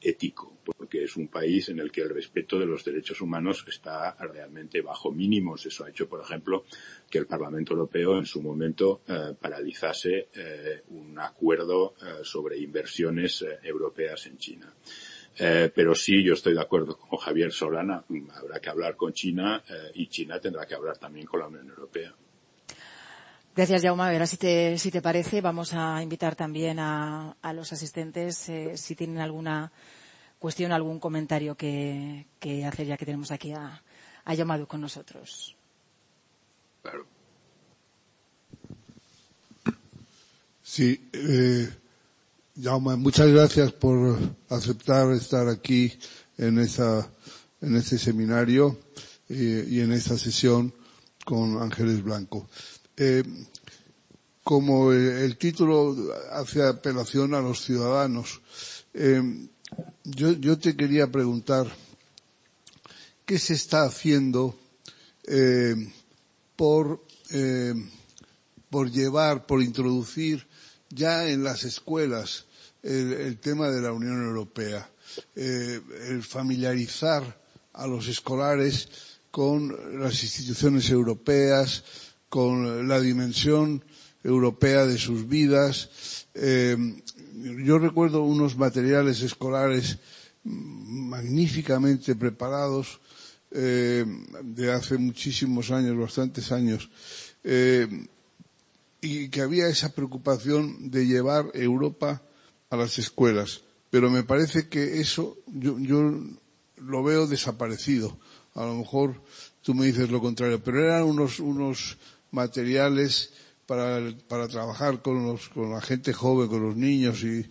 ético, 0.00 0.58
porque 0.64 1.04
es 1.04 1.16
un 1.16 1.28
país 1.28 1.68
en 1.68 1.78
el 1.78 1.90
que 1.90 2.02
el 2.02 2.10
respeto 2.10 2.58
de 2.58 2.66
los 2.66 2.84
derechos 2.84 3.20
humanos 3.20 3.64
está 3.68 4.16
realmente 4.18 4.80
bajo 4.80 5.12
Eso 5.54 5.84
ha 5.84 5.90
hecho, 5.90 6.08
por 6.08 6.20
ejemplo, 6.20 6.64
que 7.08 7.18
el 7.18 7.26
Parlamento 7.26 7.72
Europeo 7.72 8.18
en 8.18 8.26
su 8.26 8.42
momento 8.42 9.02
uh, 9.08 9.34
paralizase 9.34 10.28
uh, 10.34 10.94
un 10.94 11.18
acuerdo 11.18 11.94
sobre 12.22 12.58
inversiones 12.58 13.44
europeas 13.62 14.26
en 14.26 14.38
China. 14.38 14.74
Eh, 15.38 15.70
pero 15.74 15.94
sí, 15.94 16.24
yo 16.24 16.32
estoy 16.32 16.54
de 16.54 16.62
acuerdo 16.62 16.96
con 16.96 17.18
Javier 17.18 17.52
Solana. 17.52 18.04
Habrá 18.34 18.58
que 18.58 18.70
hablar 18.70 18.96
con 18.96 19.12
China 19.12 19.62
eh, 19.68 19.90
y 19.94 20.08
China 20.08 20.40
tendrá 20.40 20.66
que 20.66 20.74
hablar 20.74 20.96
también 20.96 21.26
con 21.26 21.40
la 21.40 21.48
Unión 21.48 21.68
Europea. 21.68 22.14
Gracias, 23.54 23.82
Jaume. 23.82 24.02
A 24.02 24.10
ver, 24.10 24.26
si 24.26 24.36
te, 24.36 25.02
parece, 25.02 25.40
vamos 25.40 25.72
a 25.74 26.02
invitar 26.02 26.36
también 26.36 26.78
a, 26.78 27.36
los 27.54 27.72
asistentes 27.72 28.48
eh, 28.48 28.76
si 28.76 28.94
tienen 28.94 29.18
alguna 29.18 29.72
cuestión, 30.38 30.72
algún 30.72 31.00
comentario 31.00 31.54
que, 31.54 32.26
hacer, 32.66 32.86
ya 32.86 32.96
que 32.96 33.06
tenemos 33.06 33.30
aquí 33.30 33.52
a, 33.52 33.82
a 34.26 34.34
Yamadu 34.34 34.66
con 34.66 34.80
nosotros. 34.80 35.56
Claro. 36.82 37.06
Sí, 40.62 41.08
eh, 41.12 41.68
Jaume, 42.60 42.96
muchas 42.96 43.28
gracias 43.28 43.72
por 43.72 44.18
aceptar 44.48 45.10
estar 45.12 45.48
aquí 45.48 45.92
en, 46.38 46.58
esa, 46.58 47.08
en 47.60 47.76
este 47.76 47.98
seminario 47.98 48.78
eh, 49.28 49.66
y 49.68 49.80
en 49.80 49.92
esta 49.92 50.18
sesión 50.18 50.72
con 51.24 51.60
Ángeles 51.62 52.02
Blanco. 52.02 52.48
Eh, 52.96 53.22
como 54.42 54.92
el 54.92 55.36
título 55.38 55.96
hace 56.30 56.62
apelación 56.62 57.34
a 57.34 57.40
los 57.40 57.64
ciudadanos, 57.64 58.40
eh, 58.94 59.20
yo, 60.04 60.32
yo, 60.32 60.56
te 60.56 60.76
quería 60.76 61.10
preguntar, 61.10 61.66
¿qué 63.26 63.38
se 63.38 63.54
está 63.54 63.82
haciendo 63.82 64.56
eh, 65.26 65.74
por, 66.54 67.04
eh, 67.30 67.74
por 68.70 68.90
llevar, 68.90 69.46
por 69.46 69.62
introducir 69.62 70.46
ya 70.90 71.28
en 71.28 71.42
las 71.44 71.64
escuelas 71.64 72.46
el, 72.82 73.12
el 73.12 73.38
tema 73.38 73.68
de 73.68 73.82
la 73.82 73.92
Unión 73.92 74.24
Europea? 74.24 74.88
Eh, 75.34 75.80
el 76.08 76.22
familiarizar 76.22 77.40
a 77.74 77.86
los 77.86 78.06
escolares 78.08 78.88
con 79.30 80.00
las 80.00 80.22
instituciones 80.22 80.88
europeas, 80.90 81.84
con 82.28 82.88
la 82.88 83.00
dimensión 83.00 83.84
europea 84.24 84.86
de 84.86 84.98
sus 84.98 85.28
vidas. 85.28 86.26
Eh, 86.34 86.76
yo 87.64 87.78
recuerdo 87.78 88.22
unos 88.22 88.56
materiales 88.56 89.20
escolares 89.22 89.98
magníficamente 90.44 92.14
preparados 92.14 93.00
eh, 93.58 94.04
de 94.42 94.70
hace 94.70 94.98
muchísimos 94.98 95.70
años, 95.70 95.96
bastantes 95.96 96.52
años, 96.52 96.90
eh, 97.42 97.88
y 99.00 99.30
que 99.30 99.40
había 99.40 99.68
esa 99.68 99.94
preocupación 99.94 100.90
de 100.90 101.06
llevar 101.06 101.46
Europa 101.54 102.20
a 102.68 102.76
las 102.76 102.98
escuelas. 102.98 103.62
Pero 103.88 104.10
me 104.10 104.24
parece 104.24 104.68
que 104.68 105.00
eso 105.00 105.38
yo, 105.46 105.78
yo 105.78 106.12
lo 106.76 107.02
veo 107.02 107.26
desaparecido. 107.26 108.18
A 108.54 108.66
lo 108.66 108.74
mejor 108.74 109.22
tú 109.62 109.74
me 109.74 109.86
dices 109.86 110.10
lo 110.10 110.20
contrario, 110.20 110.62
pero 110.62 110.84
eran 110.84 111.04
unos, 111.04 111.40
unos 111.40 111.96
materiales 112.32 113.32
para, 113.64 114.00
para 114.28 114.48
trabajar 114.48 115.00
con, 115.00 115.24
los, 115.24 115.48
con 115.48 115.70
la 115.70 115.80
gente 115.80 116.12
joven, 116.12 116.48
con 116.48 116.62
los 116.62 116.76
niños 116.76 117.22
y 117.24 117.48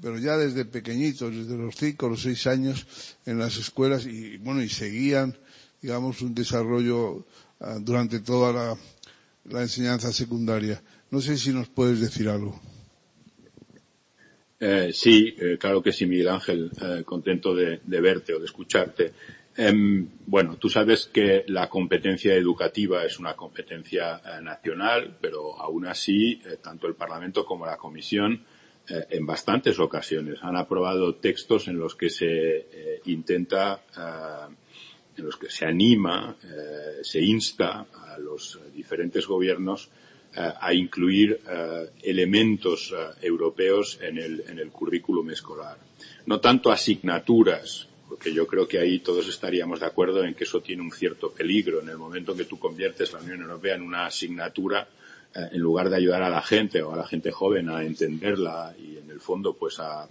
pero 0.00 0.18
ya 0.18 0.36
desde 0.36 0.64
pequeñitos, 0.64 1.34
desde 1.34 1.56
los 1.56 1.74
cinco 1.74 2.06
o 2.06 2.10
los 2.10 2.22
seis 2.22 2.46
años 2.46 2.86
en 3.26 3.38
las 3.38 3.56
escuelas 3.56 4.06
y 4.06 4.36
bueno, 4.38 4.62
y 4.62 4.68
seguían, 4.68 5.36
digamos, 5.80 6.20
un 6.22 6.34
desarrollo 6.34 7.26
uh, 7.60 7.80
durante 7.80 8.20
toda 8.20 8.52
la, 8.52 8.76
la, 9.44 9.62
enseñanza 9.62 10.12
secundaria. 10.12 10.80
No 11.10 11.20
sé 11.20 11.36
si 11.36 11.52
nos 11.52 11.68
puedes 11.68 12.00
decir 12.00 12.28
algo. 12.28 12.60
Eh, 14.60 14.90
sí, 14.92 15.34
eh, 15.38 15.56
claro 15.58 15.82
que 15.82 15.92
sí, 15.92 16.06
Miguel 16.06 16.28
Ángel, 16.28 16.70
eh, 16.80 17.02
contento 17.04 17.54
de, 17.54 17.80
de, 17.84 18.00
verte 18.00 18.34
o 18.34 18.38
de 18.38 18.46
escucharte. 18.46 19.12
bueno, 20.26 20.56
tú 20.56 20.68
sabes 20.68 21.06
que 21.12 21.44
la 21.48 21.68
competencia 21.68 22.34
educativa 22.34 23.04
es 23.04 23.18
una 23.18 23.34
competencia 23.34 24.20
nacional, 24.40 25.16
pero 25.20 25.60
aún 25.60 25.86
así, 25.86 26.40
tanto 26.62 26.86
el 26.86 26.94
Parlamento 26.94 27.44
como 27.44 27.66
la 27.66 27.76
Comisión 27.76 28.44
en 28.88 29.26
bastantes 29.26 29.78
ocasiones 29.80 30.38
han 30.42 30.56
aprobado 30.56 31.16
textos 31.16 31.66
en 31.66 31.76
los 31.76 31.96
que 31.96 32.08
se 32.08 33.00
intenta, 33.06 33.82
eh, 33.96 34.54
en 35.18 35.26
los 35.26 35.36
que 35.36 35.50
se 35.50 35.66
anima, 35.66 36.36
eh, 36.42 37.02
se 37.02 37.20
insta 37.20 37.86
a 37.92 38.18
los 38.18 38.58
diferentes 38.74 39.26
gobiernos 39.26 39.90
eh, 40.34 40.52
a 40.60 40.72
incluir 40.72 41.40
elementos 42.02 42.94
europeos 43.20 43.98
en 44.00 44.18
el, 44.18 44.44
en 44.48 44.58
el 44.58 44.70
currículum 44.70 45.30
escolar. 45.30 45.78
No 46.26 46.40
tanto 46.40 46.70
asignaturas, 46.70 47.88
porque 48.08 48.32
yo 48.32 48.46
creo 48.46 48.66
que 48.66 48.78
ahí 48.78 49.00
todos 49.00 49.28
estaríamos 49.28 49.80
de 49.80 49.86
acuerdo 49.86 50.24
en 50.24 50.34
que 50.34 50.44
eso 50.44 50.60
tiene 50.60 50.82
un 50.82 50.92
cierto 50.92 51.30
peligro 51.30 51.80
en 51.80 51.88
el 51.88 51.98
momento 51.98 52.32
en 52.32 52.38
que 52.38 52.44
tú 52.44 52.58
conviertes 52.58 53.12
la 53.12 53.20
Unión 53.20 53.42
Europea 53.42 53.74
en 53.74 53.82
una 53.82 54.06
asignatura 54.06 54.82
eh, 54.82 54.97
en 55.34 55.60
lugar 55.60 55.90
de 55.90 55.96
ayudar 55.96 56.22
a 56.22 56.30
la 56.30 56.42
gente 56.42 56.82
o 56.82 56.92
a 56.92 56.96
la 56.96 57.06
gente 57.06 57.30
joven 57.30 57.68
a 57.68 57.82
entenderla 57.84 58.74
y 58.78 58.96
en 58.96 59.10
el 59.10 59.20
fondo 59.20 59.54
pues 59.54 59.78
a, 59.78 60.02
a, 60.02 60.08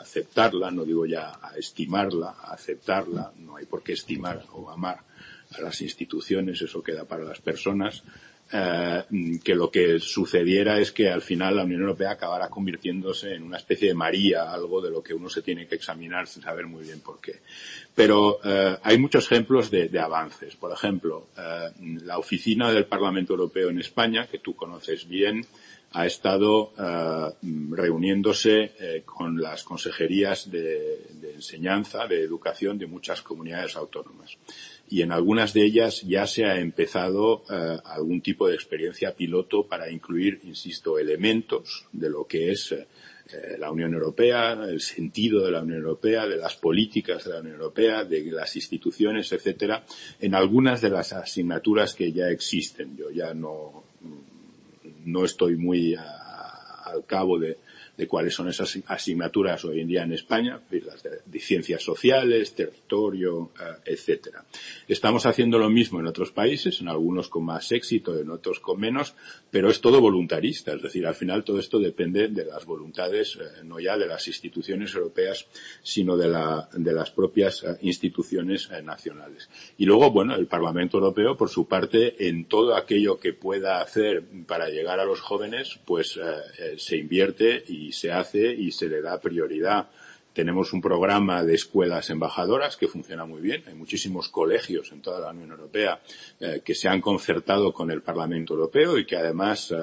aceptarla, 0.00 0.70
no 0.70 0.84
digo 0.84 1.06
ya 1.06 1.38
a 1.42 1.56
estimarla, 1.56 2.36
a 2.40 2.54
aceptarla, 2.54 3.32
no 3.38 3.56
hay 3.56 3.66
por 3.66 3.82
qué 3.82 3.92
estimar 3.92 4.44
o 4.52 4.70
amar 4.70 5.00
a 5.52 5.60
las 5.60 5.80
instituciones, 5.80 6.62
eso 6.62 6.82
queda 6.82 7.04
para 7.04 7.24
las 7.24 7.40
personas, 7.40 8.04
eh, 8.52 9.04
que 9.44 9.54
lo 9.54 9.70
que 9.70 10.00
sucediera 10.00 10.80
es 10.80 10.90
que 10.90 11.08
al 11.08 11.22
final 11.22 11.54
la 11.54 11.64
Unión 11.64 11.82
Europea 11.82 12.12
acabara 12.12 12.48
convirtiéndose 12.48 13.34
en 13.34 13.44
una 13.44 13.58
especie 13.58 13.88
de 13.88 13.94
María, 13.94 14.50
algo 14.52 14.80
de 14.80 14.90
lo 14.90 15.02
que 15.02 15.14
uno 15.14 15.28
se 15.28 15.42
tiene 15.42 15.68
que 15.68 15.76
examinar 15.76 16.26
sin 16.26 16.42
saber 16.42 16.66
muy 16.66 16.82
bien 16.82 17.00
por 17.00 17.20
qué. 17.20 17.40
Pero 17.94 18.40
eh, 18.44 18.76
hay 18.82 18.98
muchos 18.98 19.26
ejemplos 19.26 19.70
de, 19.70 19.88
avances. 20.00 20.56
Por 20.56 20.72
ejemplo, 20.72 21.28
eh, 21.38 21.70
la 22.04 22.18
oficina 22.18 22.72
del 22.72 22.86
Parlamento 22.86 23.34
Europeo 23.34 23.70
en 23.70 23.78
España, 23.78 24.26
que 24.26 24.38
tú 24.38 24.56
conoces 24.56 25.06
bien, 25.06 25.46
ha 25.92 26.06
estado 26.06 26.72
reuniéndose 27.42 29.02
con 29.04 29.40
las 29.40 29.64
consejerías 29.64 30.48
de, 30.48 31.00
enseñanza, 31.34 32.06
de 32.06 32.22
educación 32.22 32.78
de 32.78 32.86
muchas 32.86 33.22
comunidades 33.22 33.74
autónomas 33.74 34.38
y 34.90 35.02
en 35.02 35.12
algunas 35.12 35.54
de 35.54 35.64
ellas 35.64 36.02
ya 36.02 36.26
se 36.26 36.44
ha 36.44 36.58
empezado 36.58 37.44
uh, 37.48 37.80
algún 37.84 38.20
tipo 38.20 38.48
de 38.48 38.56
experiencia 38.56 39.14
piloto 39.14 39.66
para 39.66 39.88
incluir, 39.88 40.40
insisto, 40.42 40.98
elementos 40.98 41.86
de 41.92 42.10
lo 42.10 42.26
que 42.26 42.50
es 42.50 42.72
uh, 42.72 42.78
la 43.58 43.70
Unión 43.70 43.94
Europea, 43.94 44.54
el 44.68 44.80
sentido 44.80 45.44
de 45.44 45.52
la 45.52 45.62
Unión 45.62 45.78
Europea, 45.78 46.26
de 46.26 46.36
las 46.36 46.56
políticas 46.56 47.24
de 47.24 47.34
la 47.34 47.40
Unión 47.40 47.54
Europea, 47.54 48.04
de 48.04 48.24
las 48.32 48.56
instituciones, 48.56 49.30
etcétera, 49.30 49.84
en 50.20 50.34
algunas 50.34 50.80
de 50.80 50.90
las 50.90 51.12
asignaturas 51.12 51.94
que 51.94 52.10
ya 52.10 52.28
existen. 52.28 52.96
Yo 52.96 53.10
ya 53.10 53.32
no, 53.32 53.84
no 55.04 55.24
estoy 55.24 55.54
muy 55.56 55.94
a, 55.94 56.82
al 56.84 57.06
cabo 57.06 57.38
de, 57.38 57.58
de 58.00 58.08
cuáles 58.08 58.32
son 58.34 58.48
esas 58.48 58.78
asignaturas 58.86 59.62
hoy 59.66 59.80
en 59.80 59.88
día 59.88 60.04
en 60.04 60.12
España, 60.14 60.58
las 60.70 61.02
de, 61.02 61.38
ciencias 61.38 61.82
sociales, 61.82 62.54
territorio, 62.54 63.36
uh, 63.40 63.50
etcétera. 63.84 64.42
Estamos 64.88 65.26
haciendo 65.26 65.58
lo 65.58 65.68
mismo 65.68 66.00
en 66.00 66.06
otros 66.06 66.32
países, 66.32 66.80
en 66.80 66.88
algunos 66.88 67.28
con 67.28 67.44
más 67.44 67.70
éxito, 67.72 68.18
en 68.18 68.30
otros 68.30 68.58
con 68.58 68.80
menos, 68.80 69.14
pero 69.50 69.68
es 69.68 69.82
todo 69.82 70.00
voluntarista, 70.00 70.72
es 70.72 70.80
decir, 70.80 71.06
al 71.06 71.14
final 71.14 71.44
todo 71.44 71.58
esto 71.58 71.78
depende 71.78 72.28
de 72.28 72.46
las 72.46 72.64
voluntades, 72.64 73.36
eh, 73.36 73.64
no 73.64 73.78
ya 73.78 73.98
de 73.98 74.06
las 74.06 74.26
instituciones 74.28 74.94
europeas, 74.94 75.46
sino 75.82 76.16
de, 76.16 76.28
la, 76.28 76.70
de 76.72 76.92
las 76.94 77.10
propias 77.10 77.62
eh, 77.64 77.76
instituciones 77.82 78.70
eh, 78.72 78.80
nacionales. 78.80 79.50
Y 79.76 79.84
luego, 79.84 80.10
bueno, 80.10 80.34
el 80.36 80.46
Parlamento 80.46 80.96
Europeo, 80.96 81.36
por 81.36 81.50
su 81.50 81.68
parte, 81.68 82.28
en 82.28 82.46
todo 82.46 82.74
aquello 82.76 83.20
que 83.20 83.34
pueda 83.34 83.82
hacer 83.82 84.24
para 84.46 84.70
llegar 84.70 85.00
a 85.00 85.04
los 85.04 85.20
jóvenes, 85.20 85.78
pues 85.84 86.16
eh, 86.16 86.76
se 86.78 86.96
invierte 86.96 87.64
y 87.66 87.89
se 87.92 88.12
hace 88.12 88.52
y 88.52 88.72
se 88.72 88.88
le 88.88 89.00
da 89.00 89.20
prioridad. 89.20 89.88
Tenemos 90.32 90.72
un 90.72 90.80
programa 90.80 91.42
de 91.42 91.54
escuelas 91.54 92.08
embajadoras 92.08 92.76
que 92.76 92.86
funciona 92.86 93.24
muy 93.24 93.40
bien. 93.40 93.64
Hay 93.66 93.74
muchísimos 93.74 94.28
colegios 94.28 94.92
en 94.92 95.02
toda 95.02 95.18
la 95.18 95.30
Unión 95.30 95.50
Europea 95.50 96.00
eh, 96.38 96.62
que 96.64 96.74
se 96.74 96.88
han 96.88 97.00
concertado 97.00 97.72
con 97.72 97.90
el 97.90 98.02
Parlamento 98.02 98.54
Europeo 98.54 98.96
y 98.96 99.04
que 99.04 99.16
además 99.16 99.72
eh, 99.72 99.76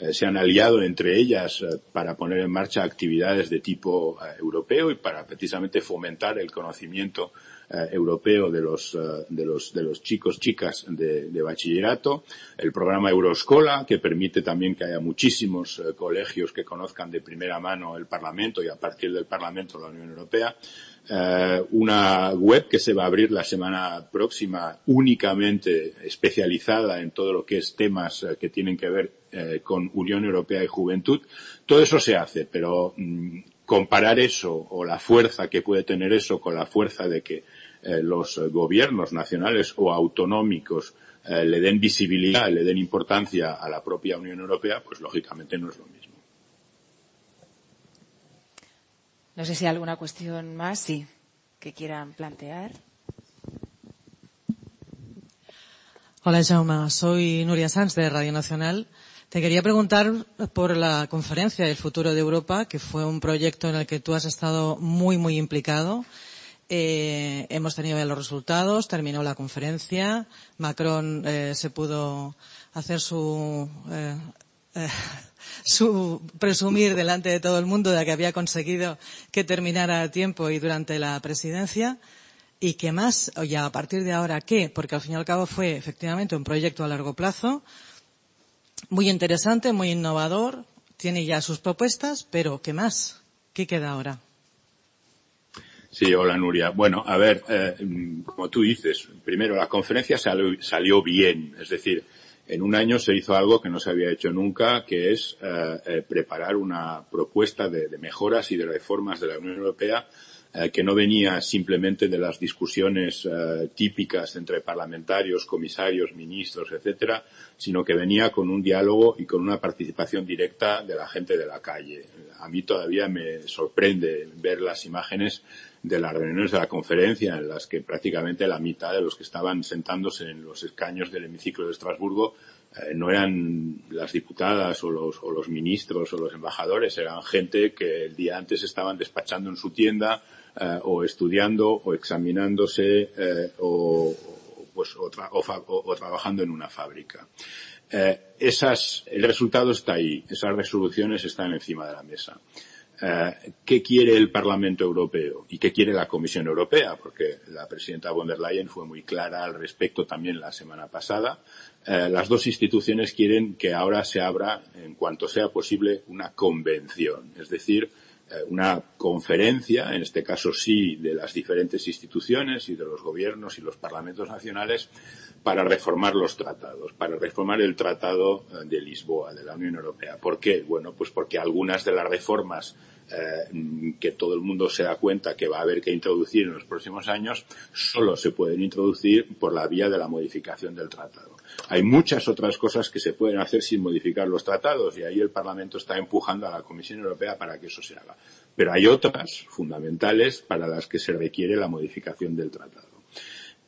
eh, 0.00 0.12
se 0.12 0.26
han 0.26 0.36
aliado 0.36 0.82
entre 0.82 1.16
ellas 1.16 1.64
para 1.92 2.16
poner 2.16 2.40
en 2.40 2.50
marcha 2.50 2.82
actividades 2.82 3.48
de 3.48 3.60
tipo 3.60 4.18
europeo 4.38 4.90
y 4.90 4.96
para 4.96 5.24
precisamente 5.24 5.80
fomentar 5.80 6.38
el 6.38 6.50
conocimiento 6.50 7.32
eh, 7.70 7.88
europeo 7.92 8.50
de 8.50 8.62
los, 8.62 8.94
uh, 8.94 9.26
de 9.28 9.44
los, 9.44 9.74
de 9.74 9.82
los 9.82 10.02
chicos, 10.02 10.40
chicas 10.40 10.86
de, 10.88 11.28
de, 11.28 11.42
bachillerato, 11.42 12.24
el 12.56 12.72
programa 12.72 13.10
Euroscola, 13.10 13.84
que 13.86 13.98
permite 13.98 14.40
también 14.40 14.74
que 14.74 14.84
haya 14.84 15.00
muchísimos 15.00 15.78
uh, 15.78 15.94
colegios 15.94 16.50
que 16.52 16.64
conozcan 16.64 17.10
de 17.10 17.20
primera 17.20 17.60
mano 17.60 17.98
el 17.98 18.06
Parlamento 18.06 18.62
y 18.62 18.68
a 18.68 18.76
partir 18.76 19.12
del 19.12 19.26
Parlamento 19.26 19.78
la 19.78 19.88
Unión 19.88 20.08
Europea, 20.08 20.56
uh, 21.10 21.66
una 21.72 22.30
web 22.32 22.68
que 22.68 22.78
se 22.78 22.94
va 22.94 23.02
a 23.02 23.06
abrir 23.06 23.30
la 23.32 23.44
semana 23.44 24.08
próxima 24.10 24.78
únicamente 24.86 25.92
especializada 26.04 27.02
en 27.02 27.10
todo 27.10 27.34
lo 27.34 27.44
que 27.44 27.58
es 27.58 27.76
temas 27.76 28.26
que 28.40 28.48
tienen 28.48 28.78
que 28.78 28.88
ver 28.88 29.12
con 29.62 29.90
Unión 29.92 30.24
Europea 30.24 30.64
y 30.64 30.66
Juventud. 30.66 31.20
Todo 31.66 31.82
eso 31.82 32.00
se 32.00 32.16
hace, 32.16 32.46
pero 32.46 32.94
mmm, 32.96 33.40
comparar 33.68 34.18
eso 34.18 34.66
o 34.70 34.82
la 34.82 34.98
fuerza 34.98 35.50
que 35.50 35.60
puede 35.60 35.82
tener 35.82 36.10
eso 36.14 36.40
con 36.40 36.54
la 36.54 36.64
fuerza 36.64 37.06
de 37.06 37.22
que 37.22 37.44
eh, 37.82 38.02
los 38.02 38.38
gobiernos 38.50 39.12
nacionales 39.12 39.74
o 39.76 39.92
autonómicos 39.92 40.94
eh, 41.26 41.44
le 41.44 41.60
den 41.60 41.78
visibilidad, 41.78 42.50
le 42.50 42.64
den 42.64 42.78
importancia 42.78 43.52
a 43.52 43.68
la 43.68 43.84
propia 43.84 44.16
Unión 44.16 44.40
Europea, 44.40 44.82
pues 44.82 45.02
lógicamente 45.02 45.58
no 45.58 45.68
es 45.68 45.76
lo 45.76 45.84
mismo. 45.84 46.14
No 49.36 49.44
sé 49.44 49.54
si 49.54 49.66
hay 49.66 49.72
alguna 49.72 49.96
cuestión 49.96 50.56
más, 50.56 50.78
sí, 50.78 51.06
que 51.60 51.74
quieran 51.74 52.14
plantear. 52.14 52.72
Hola, 56.24 56.42
Jaume. 56.42 56.88
Soy 56.88 57.44
Nuria 57.44 57.68
Sanz 57.68 57.94
de 57.94 58.08
Radio 58.08 58.32
Nacional. 58.32 58.86
Te 59.28 59.42
quería 59.42 59.62
preguntar 59.62 60.10
por 60.54 60.74
la 60.74 61.06
conferencia 61.06 61.66
del 61.66 61.76
futuro 61.76 62.14
de 62.14 62.20
Europa, 62.20 62.64
que 62.64 62.78
fue 62.78 63.04
un 63.04 63.20
proyecto 63.20 63.68
en 63.68 63.74
el 63.74 63.86
que 63.86 64.00
tú 64.00 64.14
has 64.14 64.24
estado 64.24 64.76
muy, 64.76 65.18
muy 65.18 65.36
implicado. 65.36 66.06
Eh, 66.70 67.46
hemos 67.50 67.74
tenido 67.74 67.98
ya 67.98 68.06
los 68.06 68.16
resultados, 68.16 68.88
terminó 68.88 69.22
la 69.22 69.34
conferencia, 69.34 70.26
Macron 70.56 71.24
eh, 71.26 71.52
se 71.54 71.68
pudo 71.68 72.36
hacer 72.72 73.00
su, 73.00 73.68
eh, 73.90 74.16
eh, 74.74 74.88
su 75.66 76.22
presumir 76.38 76.94
delante 76.94 77.28
de 77.28 77.38
todo 77.38 77.58
el 77.58 77.66
mundo 77.66 77.90
de 77.90 78.06
que 78.06 78.12
había 78.12 78.32
conseguido 78.32 78.96
que 79.30 79.44
terminara 79.44 80.00
a 80.00 80.10
tiempo 80.10 80.48
y 80.48 80.58
durante 80.58 80.98
la 80.98 81.20
presidencia. 81.20 81.98
¿Y 82.60 82.74
qué 82.74 82.92
más? 82.92 83.30
Ya 83.46 83.66
a 83.66 83.72
partir 83.72 84.04
de 84.04 84.12
ahora, 84.14 84.40
¿qué? 84.40 84.70
Porque 84.70 84.94
al 84.94 85.02
fin 85.02 85.12
y 85.12 85.16
al 85.16 85.26
cabo 85.26 85.44
fue 85.44 85.76
efectivamente 85.76 86.34
un 86.34 86.44
proyecto 86.44 86.82
a 86.82 86.88
largo 86.88 87.12
plazo 87.12 87.62
muy 88.88 89.08
interesante, 89.08 89.72
muy 89.72 89.90
innovador, 89.90 90.64
tiene 90.96 91.24
ya 91.24 91.40
sus 91.40 91.58
propuestas, 91.58 92.24
pero 92.24 92.60
¿qué 92.62 92.72
más? 92.72 93.22
¿Qué 93.52 93.66
queda 93.66 93.90
ahora? 93.90 94.20
Sí, 95.90 96.12
hola 96.14 96.36
Nuria. 96.36 96.70
Bueno, 96.70 97.02
a 97.06 97.16
ver, 97.16 97.42
eh, 97.48 97.74
como 98.24 98.48
tú 98.50 98.62
dices, 98.62 99.08
primero 99.24 99.56
la 99.56 99.68
conferencia 99.68 100.18
salió, 100.18 101.02
bien, 101.02 101.56
es 101.60 101.70
decir, 101.70 102.04
En 102.46 102.62
un 102.62 102.74
año 102.74 102.98
se 102.98 103.14
hizo 103.14 103.36
algo 103.36 103.60
que 103.60 103.68
no 103.68 103.78
se 103.78 103.90
había 103.90 104.10
hecho 104.10 104.30
nunca, 104.30 104.86
que 104.86 105.12
es 105.12 105.36
eh, 105.42 105.80
eh, 105.84 106.02
preparar 106.08 106.56
una 106.56 107.02
propuesta 107.10 107.68
de, 107.68 107.98
mejoras 107.98 108.50
y 108.52 108.56
de 108.56 108.64
reformas 108.64 109.20
de 109.20 109.26
la 109.26 109.38
Unión 109.38 109.56
Europea 109.56 110.08
eh, 110.54 110.70
que 110.70 110.82
no 110.82 110.94
venía 110.94 111.42
simplemente 111.42 112.08
de 112.08 112.16
las 112.16 112.40
discusiones 112.40 113.28
eh, 113.30 113.68
típicas 113.74 114.34
entre 114.36 114.62
parlamentarios, 114.62 115.44
comisarios, 115.44 116.14
ministros, 116.14 116.72
etcétera, 116.72 117.22
sino 117.56 117.84
que 117.84 117.94
venía 117.94 118.30
con 118.30 118.48
un 118.48 118.62
diálogo 118.62 119.14
y 119.18 119.26
con 119.26 119.42
una 119.42 119.60
participación 119.60 120.24
directa 120.24 120.82
de 120.82 120.94
la 120.94 121.06
gente 121.06 121.36
de 121.36 121.44
la 121.44 121.60
calle. 121.60 122.02
A 122.40 122.48
mí 122.48 122.62
todavía 122.62 123.08
me 123.08 123.42
sorprende 123.42 124.26
ver 124.36 124.62
las 124.62 124.86
imágenes 124.86 125.42
de 125.82 126.00
las 126.00 126.14
reuniones 126.14 126.50
de 126.50 126.58
la 126.58 126.66
conferencia 126.66 127.36
en 127.36 127.46
las 127.46 127.66
que 127.66 127.82
prácticamente 127.82 128.46
la 128.46 128.58
mitad 128.58 128.92
de 128.92 129.02
los 129.02 129.16
que 129.16 129.24
estaban 129.24 129.62
sentándose 129.62 130.30
en 130.30 130.42
los 130.42 130.62
escaños 130.62 131.12
del 131.12 131.26
hemiciclo 131.26 131.66
de 131.66 131.72
Estrasburgo 131.72 132.34
eh, 132.74 132.94
no 132.94 133.10
eran 133.10 133.82
las 133.90 134.12
diputadas 134.12 134.82
o 134.82 134.90
los, 134.90 135.22
o 135.22 135.30
los 135.30 135.48
ministros 135.48 136.12
o 136.14 136.16
los 136.16 136.32
embajadores, 136.32 136.96
eran 136.96 137.22
gente 137.22 137.74
que 137.74 138.06
el 138.06 138.16
día 138.16 138.38
antes 138.38 138.62
estaban 138.62 138.96
despachando 138.96 139.50
en 139.50 139.56
su 139.56 139.70
tienda 139.70 140.22
eh, 140.60 140.80
o 140.82 141.04
estudiando 141.04 141.70
o 141.70 141.94
examinándose 141.94 143.10
eh, 143.16 143.52
o, 143.60 144.12
pues, 144.74 144.96
o, 144.96 145.08
tra 145.08 145.28
o, 145.30 145.40
o, 145.40 145.94
trabajando 145.94 146.42
en 146.42 146.50
una 146.50 146.68
fábrica. 146.68 147.28
Eh, 147.88 148.34
esas, 148.40 149.04
el 149.06 149.22
resultado 149.22 149.70
está 149.70 149.92
ahí, 149.92 150.24
esas 150.28 150.56
resoluciones 150.56 151.24
están 151.24 151.52
encima 151.52 151.86
de 151.86 151.92
la 151.92 152.02
mesa. 152.02 152.40
¿Qué 153.64 153.80
quiere 153.80 154.16
el 154.16 154.32
Parlamento 154.32 154.82
Europeo 154.82 155.46
y 155.48 155.58
qué 155.58 155.72
quiere 155.72 155.92
la 155.92 156.08
Comisión 156.08 156.48
Europea? 156.48 156.96
Porque 156.96 157.38
la 157.46 157.68
presidenta 157.68 158.10
von 158.10 158.26
der 158.26 158.40
Leyen 158.40 158.68
fue 158.68 158.84
muy 158.86 159.04
clara 159.04 159.44
al 159.44 159.54
respecto 159.54 160.04
también 160.04 160.40
la 160.40 160.50
semana 160.50 160.88
pasada. 160.88 161.38
Las 161.86 162.28
dos 162.28 162.48
instituciones 162.48 163.12
quieren 163.12 163.54
que 163.54 163.72
ahora 163.72 164.04
se 164.04 164.20
abra, 164.20 164.64
en 164.74 164.96
cuanto 164.96 165.28
sea 165.28 165.48
posible, 165.50 166.02
una 166.08 166.32
convención, 166.32 167.30
es 167.38 167.48
decir, 167.48 167.88
una 168.48 168.82
conferencia, 168.96 169.94
en 169.94 170.02
este 170.02 170.22
caso 170.22 170.52
sí, 170.52 170.96
de 170.96 171.14
las 171.14 171.32
diferentes 171.32 171.86
instituciones 171.86 172.68
y 172.68 172.76
de 172.76 172.84
los 172.84 173.02
gobiernos 173.02 173.58
y 173.58 173.62
los 173.62 173.76
parlamentos 173.76 174.28
nacionales 174.28 174.90
para 175.42 175.64
reformar 175.64 176.14
los 176.14 176.36
tratados, 176.36 176.92
para 176.92 177.16
reformar 177.16 177.60
el 177.60 177.76
Tratado 177.76 178.44
eh, 178.50 178.66
de 178.66 178.80
Lisboa, 178.80 179.32
de 179.32 179.44
la 179.44 179.54
Unión 179.54 179.76
Europea. 179.76 180.18
¿Por 180.18 180.38
qué? 180.38 180.62
Bueno, 180.62 180.92
pues 180.92 181.10
porque 181.10 181.38
algunas 181.38 181.84
de 181.84 181.92
las 181.92 182.08
reformas 182.08 182.76
eh, 183.10 183.94
que 183.98 184.12
todo 184.12 184.34
el 184.34 184.40
mundo 184.40 184.68
se 184.68 184.82
da 184.82 184.96
cuenta 184.96 185.36
que 185.36 185.48
va 185.48 185.58
a 185.58 185.62
haber 185.62 185.80
que 185.80 185.90
introducir 185.90 186.42
en 186.42 186.52
los 186.52 186.64
próximos 186.64 187.08
años 187.08 187.46
solo 187.72 188.16
se 188.16 188.32
pueden 188.32 188.62
introducir 188.62 189.38
por 189.38 189.54
la 189.54 189.66
vía 189.66 189.88
de 189.88 189.96
la 189.96 190.08
modificación 190.08 190.74
del 190.74 190.90
tratado. 190.90 191.37
Hay 191.68 191.82
muchas 191.82 192.28
otras 192.28 192.56
cosas 192.56 192.88
que 192.88 193.00
se 193.00 193.12
pueden 193.12 193.40
hacer 193.40 193.62
sin 193.62 193.82
modificar 193.82 194.28
los 194.28 194.44
tratados 194.44 194.96
y 194.96 195.02
ahí 195.02 195.20
el 195.20 195.30
Parlamento 195.30 195.78
está 195.78 195.98
empujando 195.98 196.46
a 196.46 196.50
la 196.50 196.62
Comisión 196.62 197.00
Europea 197.00 197.36
para 197.36 197.60
que 197.60 197.66
eso 197.66 197.82
se 197.82 197.94
haga. 197.94 198.16
Pero 198.54 198.72
hay 198.72 198.86
otras 198.86 199.44
fundamentales 199.48 200.40
para 200.40 200.66
las 200.66 200.86
que 200.86 200.98
se 200.98 201.12
requiere 201.12 201.56
la 201.56 201.68
modificación 201.68 202.36
del 202.36 202.50
tratado. 202.50 202.98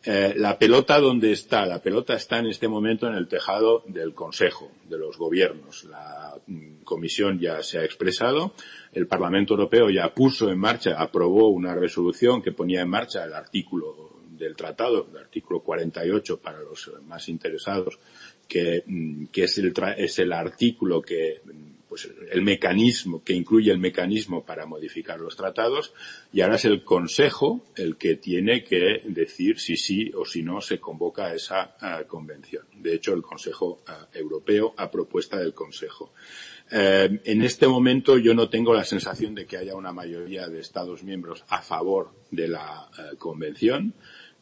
Eh, 0.02 0.32
la 0.36 0.58
pelota 0.58 0.98
dónde 0.98 1.30
está? 1.30 1.66
La 1.66 1.82
pelota 1.82 2.14
está 2.14 2.38
en 2.38 2.46
este 2.46 2.68
momento 2.68 3.06
en 3.06 3.14
el 3.14 3.28
tejado 3.28 3.84
del 3.86 4.14
Consejo, 4.14 4.70
de 4.88 4.96
los 4.96 5.18
gobiernos. 5.18 5.84
La 5.84 6.34
mm, 6.46 6.84
Comisión 6.84 7.38
ya 7.38 7.62
se 7.62 7.78
ha 7.78 7.84
expresado, 7.84 8.54
el 8.92 9.06
Parlamento 9.06 9.52
Europeo 9.52 9.90
ya 9.90 10.14
puso 10.14 10.50
en 10.50 10.58
marcha, 10.58 10.98
aprobó 10.98 11.48
una 11.48 11.74
resolución 11.74 12.40
que 12.40 12.52
ponía 12.52 12.80
en 12.80 12.88
marcha 12.88 13.24
el 13.24 13.34
artículo 13.34 14.09
del 14.40 14.56
tratado, 14.56 15.06
el 15.12 15.18
artículo 15.18 15.60
48 15.60 16.40
para 16.40 16.60
los 16.60 16.90
más 17.06 17.28
interesados, 17.28 18.00
que, 18.48 18.82
mm, 18.84 19.26
que 19.26 19.44
es, 19.44 19.58
el 19.58 19.72
es 19.96 20.18
el 20.18 20.32
artículo 20.32 21.00
que 21.00 21.40
pues 21.90 22.08
el 22.30 22.42
mecanismo 22.42 23.24
que 23.24 23.32
incluye 23.32 23.72
el 23.72 23.78
mecanismo 23.78 24.44
para 24.46 24.64
modificar 24.64 25.18
los 25.18 25.34
tratados 25.34 25.92
y 26.32 26.40
ahora 26.40 26.54
es 26.54 26.64
el 26.64 26.84
Consejo 26.84 27.64
el 27.74 27.96
que 27.96 28.14
tiene 28.14 28.62
que 28.62 29.02
decir 29.06 29.58
si 29.58 29.76
sí 29.76 30.12
o 30.14 30.24
si 30.24 30.44
no 30.44 30.60
se 30.60 30.78
convoca 30.78 31.34
esa 31.34 31.74
uh, 31.82 32.06
convención. 32.06 32.64
De 32.76 32.94
hecho, 32.94 33.12
el 33.12 33.22
Consejo 33.22 33.82
Europeo 34.14 34.72
a 34.76 34.88
propuesta 34.88 35.36
del 35.38 35.52
Consejo. 35.52 36.12
Uh, 36.70 37.18
en 37.24 37.42
este 37.42 37.66
momento 37.66 38.16
yo 38.18 38.34
no 38.34 38.48
tengo 38.48 38.72
la 38.72 38.84
sensación 38.84 39.34
de 39.34 39.46
que 39.46 39.56
haya 39.56 39.74
una 39.74 39.92
mayoría 39.92 40.46
de 40.46 40.60
Estados 40.60 41.02
miembros 41.02 41.44
a 41.48 41.60
favor 41.60 42.12
de 42.30 42.46
la 42.46 42.88
convención. 43.18 43.94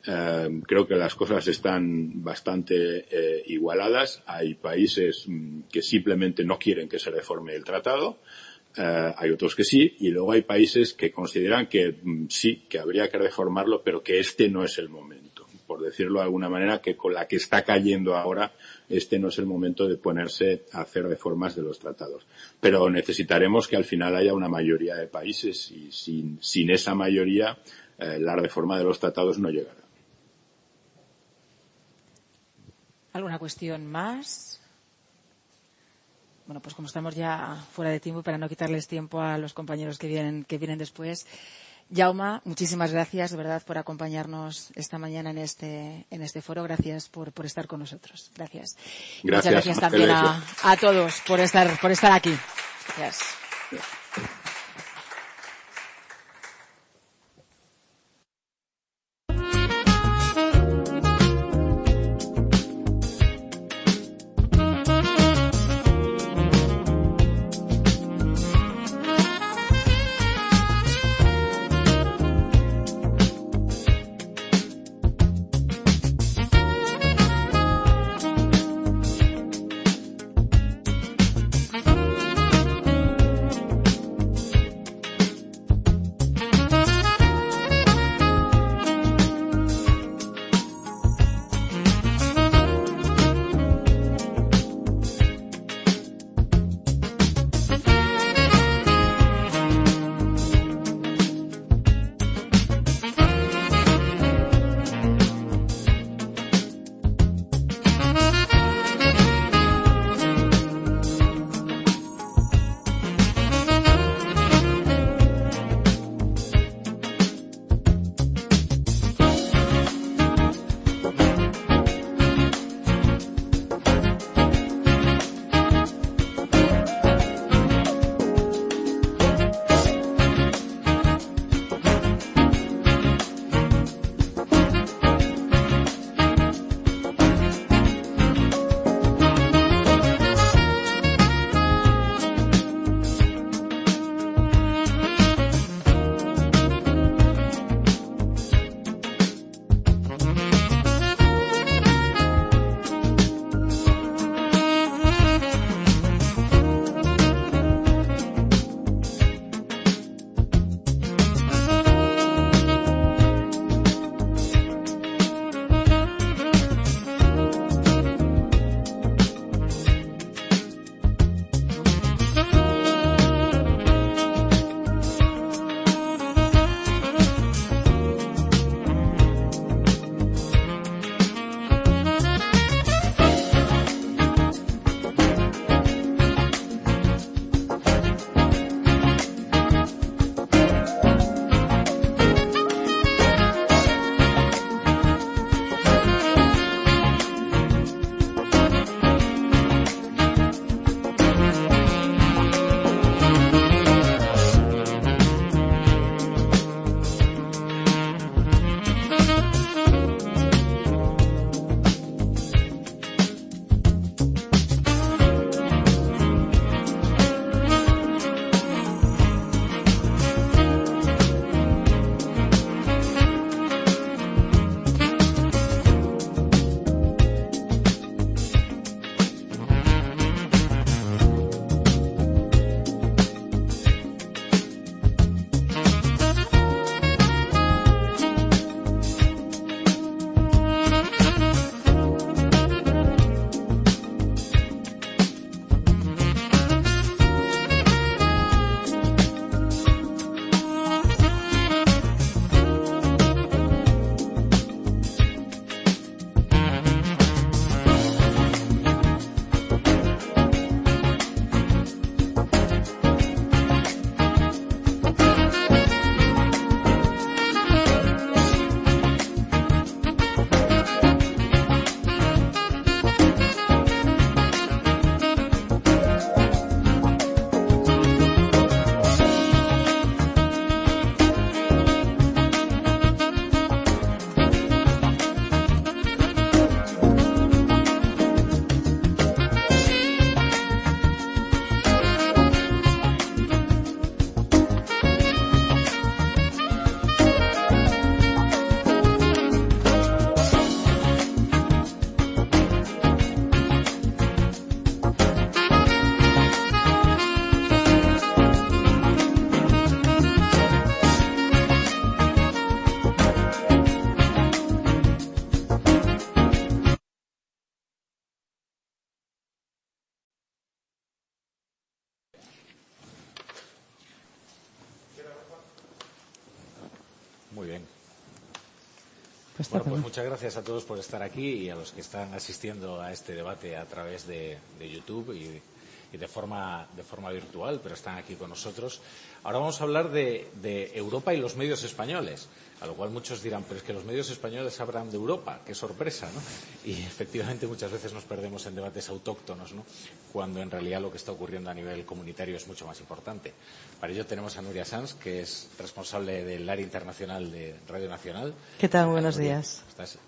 Eh, 0.07 0.61
creo 0.67 0.87
que 0.87 0.95
las 0.95 1.15
cosas 1.15 1.47
están 1.49 2.23
bastante 2.23 3.07
eh, 3.11 3.43
igualadas. 3.47 4.23
Hay 4.27 4.55
países 4.55 5.25
mm, 5.27 5.63
que 5.71 5.83
simplemente 5.83 6.45
no 6.45 6.59
quieren 6.59 6.89
que 6.89 6.99
se 6.99 7.11
reforme 7.11 7.55
el 7.55 7.65
tratado. 7.65 8.19
Eh, 8.77 9.15
hay 9.17 9.31
otros 9.31 9.55
que 9.55 9.65
sí. 9.65 9.97
Y 10.01 10.11
luego 10.11 10.33
hay 10.33 10.43
países 10.43 10.95
que 10.95 11.11
consideran 11.11 11.67
que 11.67 11.97
mm, 12.03 12.27
sí, 12.29 12.67
que 12.69 12.79
habría 12.79 13.09
que 13.09 13.19
reformarlo, 13.19 13.83
pero 13.83 14.03
que 14.03 14.21
este 14.21 14.49
no 14.49 14.65
es 14.65 14.79
el 14.79 14.89
momento. 14.89 15.47
Por 15.67 15.83
decirlo 15.83 16.21
de 16.21 16.25
alguna 16.25 16.49
manera, 16.49 16.81
que 16.81 16.97
con 16.97 17.13
la 17.13 17.29
que 17.29 17.37
está 17.37 17.63
cayendo 17.63 18.17
ahora, 18.17 18.53
este 18.89 19.19
no 19.19 19.29
es 19.29 19.39
el 19.39 19.45
momento 19.45 19.87
de 19.87 19.99
ponerse 19.99 20.65
a 20.73 20.81
hacer 20.81 21.05
reformas 21.05 21.55
de 21.57 21.63
los 21.63 21.79
tratados. 21.79 22.27
Pero 22.59 22.89
necesitaremos 22.89 23.69
que 23.69 23.77
al 23.77 23.85
final 23.85 24.17
haya 24.17 24.33
una 24.33 24.49
mayoría 24.49 24.95
de 24.95 25.09
países 25.09 25.71
y 25.71 25.93
sin, 25.93 26.39
sin 26.41 26.71
esa 26.71 26.95
mayoría 26.95 27.59
eh, 27.99 28.19
la 28.21 28.37
reforma 28.37 28.79
de 28.79 28.85
los 28.85 28.99
tratados 28.99 29.39
no 29.39 29.51
llegará. 29.51 29.88
¿Alguna 33.19 33.41
cuestión 33.41 33.85
más? 33.85 34.61
Bueno, 36.47 36.63
pues 36.63 36.77
como 36.77 36.87
estamos 36.87 37.17
ya 37.17 37.57
fuera 37.73 37.91
de 37.91 37.99
tiempo, 37.99 38.23
para 38.23 38.39
no 38.39 38.49
quitarles 38.49 38.87
tiempo 38.87 39.21
a 39.21 39.37
los 39.39 39.55
compañeros 39.55 39.99
que 39.99 40.07
vienen, 40.07 40.45
que 40.45 40.57
vienen 40.57 40.79
después, 40.79 41.27
Jauma, 41.93 42.41
muchísimas 42.45 42.93
gracias 42.93 43.33
de 43.33 43.37
verdad 43.37 43.61
por 43.67 43.77
acompañarnos 43.77 44.71
esta 44.77 44.99
mañana 44.99 45.31
en 45.31 45.39
este, 45.39 46.07
en 46.13 46.23
este 46.23 46.43
foro. 46.43 46.63
Gracias 46.63 47.09
por, 47.09 47.33
por 47.33 47.45
estar 47.45 47.67
con 47.67 47.81
nosotros. 47.81 48.31
Gracias. 48.37 48.77
gracias 48.77 49.25
Muchas 49.25 49.53
gracias 49.53 49.81
también 49.81 50.11
a, 50.11 50.41
a, 50.63 50.77
todos 50.77 51.21
por 51.27 51.41
estar, 51.41 51.77
por 51.81 51.91
estar 51.91 52.13
aquí. 52.13 52.39
Gracias. 52.97 53.19
Bueno, 329.79 329.91
pues 329.93 330.03
muchas 330.03 330.25
gracias 330.25 330.57
a 330.57 330.63
todos 330.63 330.85
por 330.85 330.99
estar 330.99 331.23
aquí 331.23 331.65
y 331.65 331.71
a 331.71 331.77
los 331.77 331.93
que 331.93 332.01
están 332.01 332.35
asistiendo 332.35 333.01
a 333.01 333.13
este 333.13 333.35
debate 333.35 333.77
a 333.77 333.85
través 333.85 334.27
de, 334.27 334.59
de 334.79 334.91
YouTube 334.91 335.33
y, 335.35 335.61
y 336.13 336.17
de, 336.17 336.29
forma, 336.29 336.87
de 336.97 337.03
forma 337.03 337.31
virtual, 337.31 337.81
pero 337.83 337.95
están 337.95 338.17
aquí 338.17 338.35
con 338.35 338.51
nosotros. 338.51 339.01
Ahora 339.43 339.59
vamos 339.59 339.81
a 339.81 339.85
hablar 339.85 340.11
de, 340.11 340.51
de 340.63 340.91
Europa 340.95 341.35
y 341.35 341.39
los 341.39 341.57
medios 341.57 341.83
españoles. 341.85 342.49
A 342.81 342.87
lo 342.87 342.95
cual 342.95 343.11
muchos 343.11 343.43
dirán, 343.43 343.65
pero 343.65 343.79
es 343.79 343.83
que 343.83 343.93
los 343.93 344.05
medios 344.05 344.31
españoles 344.31 344.79
hablan 344.81 345.11
de 345.11 345.17
Europa, 345.17 345.61
qué 345.67 345.75
sorpresa, 345.75 346.31
¿no? 346.33 346.41
Y 346.85 346.93
efectivamente 347.07 347.67
muchas 347.67 347.91
veces 347.91 348.13
nos 348.13 348.25
perdemos 348.25 348.67
en 348.67 348.77
debates 348.77 349.09
autóctonos, 349.09 349.73
¿no? 349.73 349.85
Cuando 350.33 350.63
en 350.63 350.71
realidad 350.71 351.01
lo 351.01 351.11
que 351.11 351.17
está 351.17 351.33
ocurriendo 351.33 351.71
a 351.71 351.75
nivel 351.75 352.05
comunitario 352.05 352.57
es 352.57 352.69
mucho 352.69 352.87
más 352.87 353.01
importante. 353.01 353.53
Para 354.01 354.13
ello 354.13 354.27
tenemos 354.27 354.57
a 354.57 354.63
Nuria 354.63 354.85
Sanz, 354.85 355.15
que 355.15 355.41
es 355.41 355.69
responsable 355.79 356.45
del 356.45 356.69
área 356.69 356.85
internacional 356.85 357.51
de 357.51 357.75
Radio 357.89 358.09
Nacional. 358.09 358.55
¿Qué 358.79 358.89
tal? 358.89 359.09
Buenos 359.09 359.37
días. 359.37 359.83
¿Estás? 359.89 360.19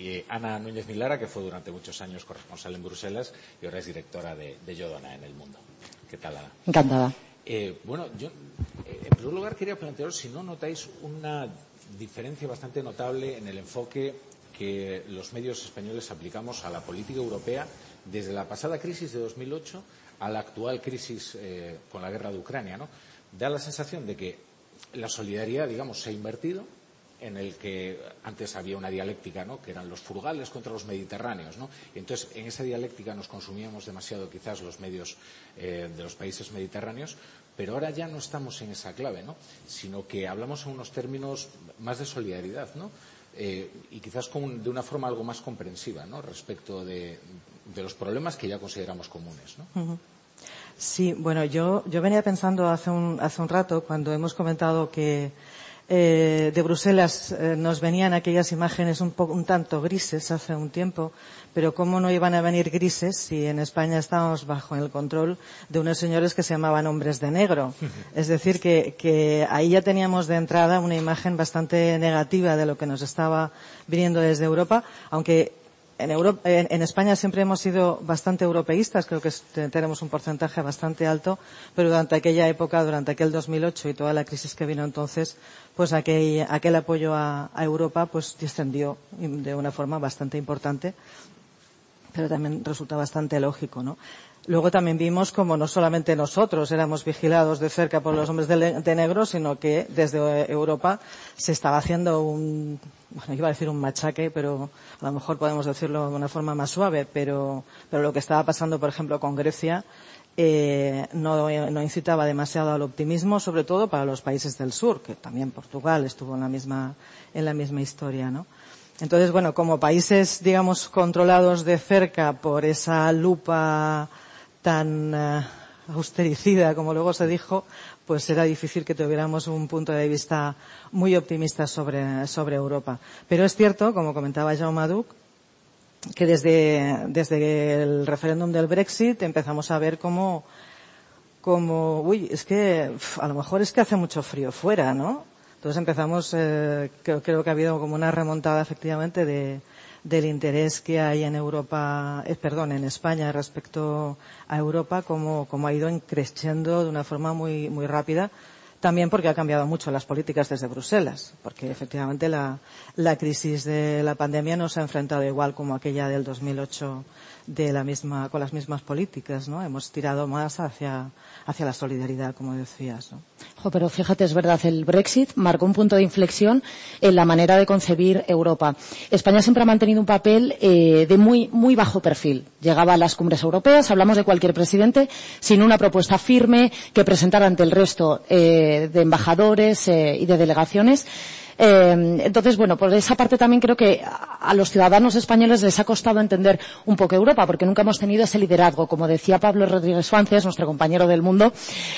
Y 0.00 0.24
Ana 0.30 0.58
Núñez 0.58 0.86
Milara, 0.86 1.18
que 1.18 1.26
fue 1.26 1.42
durante 1.42 1.70
muchos 1.70 2.00
años 2.00 2.24
corresponsal 2.24 2.74
en 2.74 2.82
Bruselas 2.82 3.34
y 3.60 3.66
ahora 3.66 3.80
es 3.80 3.86
directora 3.86 4.34
de, 4.34 4.56
de 4.64 4.74
Yodona 4.74 5.14
en 5.14 5.24
el 5.24 5.34
mundo. 5.34 5.58
¿Qué 6.08 6.16
tal, 6.16 6.38
Ana? 6.38 6.48
Encantada. 6.66 7.12
Eh, 7.44 7.78
bueno, 7.84 8.06
yo 8.16 8.28
eh, 8.86 9.00
en 9.04 9.10
primer 9.10 9.34
lugar 9.34 9.56
quería 9.56 9.78
plantearos 9.78 10.16
si 10.16 10.30
no 10.30 10.42
notáis 10.42 10.88
una 11.02 11.46
diferencia 11.98 12.48
bastante 12.48 12.82
notable 12.82 13.36
en 13.36 13.46
el 13.46 13.58
enfoque 13.58 14.14
que 14.56 15.04
los 15.10 15.34
medios 15.34 15.62
españoles 15.64 16.10
aplicamos 16.10 16.64
a 16.64 16.70
la 16.70 16.80
política 16.80 17.18
europea 17.18 17.66
desde 18.04 18.32
la 18.32 18.48
pasada 18.48 18.78
crisis 18.78 19.12
de 19.12 19.20
2008 19.20 19.82
a 20.20 20.28
la 20.30 20.40
actual 20.40 20.80
crisis 20.80 21.36
eh, 21.38 21.78
con 21.92 22.00
la 22.00 22.10
guerra 22.10 22.30
de 22.30 22.38
Ucrania. 22.38 22.78
¿no? 22.78 22.88
Da 23.38 23.50
la 23.50 23.58
sensación 23.58 24.06
de 24.06 24.16
que 24.16 24.38
la 24.94 25.08
solidaridad, 25.08 25.68
digamos, 25.68 26.00
se 26.00 26.10
ha 26.10 26.12
invertido, 26.12 26.64
en 27.20 27.36
el 27.36 27.54
que 27.56 28.00
antes 28.24 28.56
había 28.56 28.76
una 28.76 28.90
dialéctica, 28.90 29.44
¿no? 29.44 29.60
que 29.60 29.70
eran 29.70 29.88
los 29.88 30.00
frugales 30.00 30.50
contra 30.50 30.72
los 30.72 30.86
mediterráneos. 30.86 31.56
¿no? 31.56 31.68
Entonces, 31.94 32.28
en 32.34 32.46
esa 32.46 32.62
dialéctica 32.62 33.14
nos 33.14 33.28
consumíamos 33.28 33.86
demasiado 33.86 34.28
quizás 34.30 34.62
los 34.62 34.80
medios 34.80 35.16
eh, 35.56 35.90
de 35.94 36.02
los 36.02 36.14
países 36.14 36.52
mediterráneos, 36.52 37.16
pero 37.56 37.74
ahora 37.74 37.90
ya 37.90 38.08
no 38.08 38.18
estamos 38.18 38.60
en 38.62 38.70
esa 38.72 38.94
clave, 38.94 39.22
¿no? 39.22 39.36
sino 39.66 40.06
que 40.06 40.26
hablamos 40.26 40.64
en 40.66 40.72
unos 40.72 40.92
términos 40.92 41.48
más 41.78 41.98
de 41.98 42.06
solidaridad 42.06 42.74
¿no? 42.74 42.90
Eh, 43.36 43.70
y 43.90 44.00
quizás 44.00 44.28
con, 44.28 44.62
de 44.62 44.70
una 44.70 44.82
forma 44.82 45.08
algo 45.08 45.22
más 45.22 45.40
comprensiva 45.40 46.06
¿no? 46.06 46.22
respecto 46.22 46.84
de, 46.84 47.18
de, 47.74 47.82
los 47.82 47.94
problemas 47.94 48.36
que 48.36 48.48
ya 48.48 48.58
consideramos 48.58 49.08
comunes. 49.08 49.56
¿no? 49.58 49.98
Sí, 50.76 51.12
bueno, 51.12 51.44
yo, 51.44 51.84
yo 51.86 52.00
venía 52.00 52.22
pensando 52.22 52.68
hace 52.68 52.90
un, 52.90 53.18
hace 53.20 53.42
un 53.42 53.48
rato 53.48 53.82
cuando 53.82 54.12
hemos 54.14 54.32
comentado 54.32 54.90
que 54.90 55.30
eh, 55.92 56.52
de 56.54 56.62
Bruselas 56.62 57.32
eh, 57.32 57.56
nos 57.58 57.80
venían 57.80 58.14
aquellas 58.14 58.52
imágenes 58.52 59.00
un, 59.00 59.10
poco, 59.10 59.32
un 59.32 59.44
tanto 59.44 59.82
grises 59.82 60.30
hace 60.30 60.54
un 60.54 60.70
tiempo, 60.70 61.10
pero 61.52 61.74
cómo 61.74 61.98
no 61.98 62.12
iban 62.12 62.32
a 62.34 62.40
venir 62.40 62.70
grises 62.70 63.16
si 63.16 63.44
en 63.44 63.58
España 63.58 63.98
estábamos 63.98 64.46
bajo 64.46 64.76
el 64.76 64.88
control 64.90 65.36
de 65.68 65.80
unos 65.80 65.98
señores 65.98 66.32
que 66.32 66.44
se 66.44 66.54
llamaban 66.54 66.86
hombres 66.86 67.18
de 67.18 67.32
negro. 67.32 67.74
Es 68.14 68.28
decir, 68.28 68.60
que, 68.60 68.94
que 68.96 69.48
ahí 69.50 69.70
ya 69.70 69.82
teníamos 69.82 70.28
de 70.28 70.36
entrada 70.36 70.78
una 70.78 70.94
imagen 70.94 71.36
bastante 71.36 71.98
negativa 71.98 72.54
de 72.54 72.66
lo 72.66 72.78
que 72.78 72.86
nos 72.86 73.02
estaba 73.02 73.50
viniendo 73.88 74.20
desde 74.20 74.44
Europa, 74.44 74.84
aunque 75.10 75.59
en, 76.02 76.10
Europa, 76.10 76.40
en, 76.48 76.82
España 76.82 77.16
siempre 77.16 77.42
hemos 77.42 77.60
sido 77.60 78.00
bastante 78.02 78.44
europeístas, 78.44 79.06
creo 79.06 79.20
que 79.20 79.30
tenemos 79.70 80.02
un 80.02 80.08
porcentaje 80.08 80.62
bastante 80.62 81.06
alto, 81.06 81.38
pero 81.74 81.88
durante 81.88 82.16
aquella 82.16 82.48
época, 82.48 82.84
durante 82.84 83.12
aquel 83.12 83.30
2008 83.32 83.88
y 83.90 83.94
toda 83.94 84.12
la 84.12 84.24
crisis 84.24 84.54
que 84.54 84.66
vino 84.66 84.84
entonces, 84.84 85.36
pues 85.76 85.92
aquel, 85.92 86.74
apoyo 86.74 87.14
a, 87.14 87.50
a, 87.54 87.64
Europa 87.64 88.06
pues 88.06 88.36
descendió 88.40 88.96
de 89.12 89.54
una 89.54 89.70
forma 89.70 89.98
bastante 89.98 90.38
importante, 90.38 90.94
pero 92.12 92.28
también 92.28 92.64
resulta 92.64 92.96
bastante 92.96 93.38
lógico, 93.38 93.82
¿no? 93.82 93.96
Luego 94.46 94.70
también 94.70 94.98
vimos 94.98 95.32
como 95.32 95.56
no 95.56 95.68
solamente 95.68 96.16
nosotros 96.16 96.72
éramos 96.72 97.04
vigilados 97.04 97.60
de 97.60 97.68
cerca 97.68 98.00
por 98.00 98.14
los 98.14 98.28
hombres 98.28 98.48
de, 98.48 98.80
de 98.80 98.94
negro, 98.94 99.26
sino 99.26 99.58
que 99.58 99.86
desde 99.90 100.50
Europa 100.50 100.98
se 101.36 101.52
estaba 101.52 101.76
haciendo 101.76 102.22
un, 102.22 102.80
bueno, 103.10 103.34
iba 103.34 103.48
a 103.48 103.50
decir 103.50 103.68
un 103.68 103.80
machaque, 103.80 104.30
pero 104.30 104.70
a 105.00 105.06
lo 105.06 105.12
mejor 105.12 105.38
podemos 105.38 105.66
decirlo 105.66 106.08
de 106.08 106.16
una 106.16 106.28
forma 106.28 106.54
más 106.54 106.70
suave, 106.70 107.06
pero, 107.12 107.64
pero 107.90 108.02
lo 108.02 108.12
que 108.12 108.18
estaba 108.18 108.44
pasando, 108.44 108.78
por 108.78 108.88
ejemplo, 108.88 109.18
con 109.20 109.34
Grecia, 109.34 109.84
eh, 110.36 111.06
no, 111.12 111.50
no, 111.70 111.82
incitaba 111.82 112.24
demasiado 112.24 112.72
al 112.72 112.82
optimismo, 112.82 113.40
sobre 113.40 113.64
todo 113.64 113.88
para 113.88 114.04
los 114.04 114.22
países 114.22 114.56
del 114.56 114.72
sur, 114.72 115.02
que 115.02 115.16
también 115.16 115.50
Portugal 115.50 116.04
estuvo 116.04 116.34
en 116.34 116.40
la 116.40 116.48
misma, 116.48 116.94
en 117.34 117.44
la 117.44 117.52
misma 117.52 117.82
historia, 117.82 118.30
¿no? 118.30 118.46
Entonces, 119.00 119.32
bueno, 119.32 119.54
como 119.54 119.80
países, 119.80 120.42
digamos, 120.42 120.88
controlados 120.88 121.64
de 121.64 121.78
cerca 121.78 122.34
por 122.34 122.64
esa 122.64 123.10
lupa 123.12 124.08
tan 124.62 125.14
uh, 125.14 125.42
austericida, 125.92 126.74
como 126.74 126.94
luego 126.94 127.12
se 127.12 127.26
dijo, 127.26 127.64
pues 128.06 128.28
era 128.30 128.44
difícil 128.44 128.84
que 128.84 128.94
tuviéramos 128.94 129.46
un 129.46 129.68
punto 129.68 129.92
de 129.92 130.08
vista 130.08 130.56
muy 130.92 131.16
optimista 131.16 131.66
sobre, 131.66 132.26
sobre 132.26 132.56
Europa. 132.56 132.98
Pero 133.28 133.44
es 133.44 133.56
cierto, 133.56 133.94
como 133.94 134.14
comentaba 134.14 134.56
Jaume 134.56 134.86
Duc, 134.86 135.06
que 136.14 136.26
desde, 136.26 137.04
desde 137.08 137.82
el 137.82 138.06
referéndum 138.06 138.52
del 138.52 138.66
Brexit 138.66 139.22
empezamos 139.22 139.70
a 139.70 139.78
ver 139.78 139.98
cómo, 139.98 140.44
como, 141.40 142.00
uy, 142.00 142.28
es 142.30 142.44
que 142.44 142.90
a 143.20 143.28
lo 143.28 143.34
mejor 143.34 143.60
es 143.60 143.72
que 143.72 143.82
hace 143.82 143.96
mucho 143.96 144.22
frío 144.22 144.50
fuera, 144.52 144.94
¿no? 144.94 145.24
Entonces 145.56 145.76
empezamos, 145.76 146.32
eh, 146.34 146.90
creo, 147.02 147.22
creo 147.22 147.44
que 147.44 147.50
ha 147.50 147.52
habido 147.52 147.78
como 147.78 147.94
una 147.94 148.10
remontada 148.10 148.62
efectivamente 148.62 149.26
de, 149.26 149.60
del 150.04 150.24
interés 150.24 150.80
que 150.80 151.00
hay 151.00 151.24
en 151.24 151.34
Europa, 151.34 152.22
eh, 152.26 152.34
perdón, 152.34 152.72
en 152.72 152.84
España 152.84 153.32
respecto 153.32 154.16
a 154.48 154.56
Europa, 154.56 155.02
como, 155.02 155.46
como 155.46 155.66
ha 155.66 155.72
ido 155.72 155.88
creciendo 156.06 156.84
de 156.84 156.90
una 156.90 157.04
forma 157.04 157.32
muy, 157.32 157.68
muy 157.70 157.86
rápida. 157.86 158.30
También 158.80 159.10
porque 159.10 159.28
ha 159.28 159.34
cambiado 159.34 159.66
mucho 159.66 159.90
las 159.90 160.06
políticas 160.06 160.48
desde 160.48 160.66
Bruselas, 160.66 161.34
porque 161.42 161.70
efectivamente 161.70 162.30
la, 162.30 162.58
la 162.96 163.16
crisis 163.18 163.64
de 163.64 164.02
la 164.02 164.14
pandemia 164.14 164.56
no 164.56 164.70
se 164.70 164.80
ha 164.80 164.82
enfrentado 164.82 165.22
igual 165.22 165.54
como 165.54 165.74
aquella 165.74 166.08
del 166.08 166.24
2008 166.24 167.04
de 167.54 167.72
la 167.72 167.82
misma, 167.82 168.28
con 168.28 168.38
las 168.40 168.52
mismas 168.52 168.80
políticas, 168.80 169.48
¿no? 169.48 169.60
Hemos 169.60 169.90
tirado 169.90 170.28
más 170.28 170.60
hacia, 170.60 171.10
hacia 171.46 171.66
la 171.66 171.72
solidaridad, 171.72 172.32
como 172.32 172.54
decías, 172.54 173.10
¿no? 173.10 173.20
Jo, 173.60 173.72
pero 173.72 173.88
fíjate, 173.88 174.22
es 174.22 174.34
verdad, 174.34 174.60
el 174.64 174.84
Brexit 174.84 175.32
marcó 175.34 175.66
un 175.66 175.72
punto 175.72 175.96
de 175.96 176.02
inflexión 176.04 176.62
en 177.00 177.16
la 177.16 177.24
manera 177.24 177.56
de 177.56 177.66
concebir 177.66 178.24
Europa. 178.28 178.76
España 179.10 179.42
siempre 179.42 179.64
ha 179.64 179.66
mantenido 179.66 179.98
un 179.98 180.06
papel 180.06 180.54
eh, 180.60 181.06
de 181.08 181.18
muy, 181.18 181.48
muy 181.52 181.74
bajo 181.74 182.00
perfil. 182.00 182.44
Llegaba 182.60 182.94
a 182.94 182.96
las 182.96 183.16
cumbres 183.16 183.42
europeas, 183.42 183.90
hablamos 183.90 184.16
de 184.16 184.22
cualquier 184.24 184.54
presidente, 184.54 185.08
sin 185.40 185.60
una 185.62 185.76
propuesta 185.76 186.18
firme 186.18 186.70
que 186.92 187.04
presentara 187.04 187.46
ante 187.46 187.64
el 187.64 187.72
resto 187.72 188.22
eh, 188.28 188.88
de 188.92 189.00
embajadores 189.00 189.88
eh, 189.88 190.16
y 190.20 190.26
de 190.26 190.36
delegaciones. 190.38 191.04
Eh, 191.62 192.22
entonces, 192.24 192.56
bueno, 192.56 192.78
por 192.78 192.92
esa 192.94 193.14
parte 193.14 193.36
también 193.36 193.60
creo 193.60 193.76
que 193.76 194.02
a 194.02 194.54
los 194.54 194.70
ciudadanos 194.70 195.14
españoles 195.14 195.60
les 195.62 195.78
ha 195.78 195.84
costado 195.84 196.18
entender 196.18 196.58
un 196.86 196.96
poco 196.96 197.14
Europa, 197.14 197.46
porque 197.46 197.66
nunca 197.66 197.82
hemos 197.82 197.98
tenido 197.98 198.24
ese 198.24 198.38
liderazgo. 198.38 198.86
Como 198.86 199.06
decía 199.06 199.38
Pablo 199.38 199.66
Rodríguez 199.66 200.06
Suárez, 200.06 200.42
nuestro 200.44 200.66
compañero 200.66 201.06
del 201.06 201.20
mundo, 201.20 201.52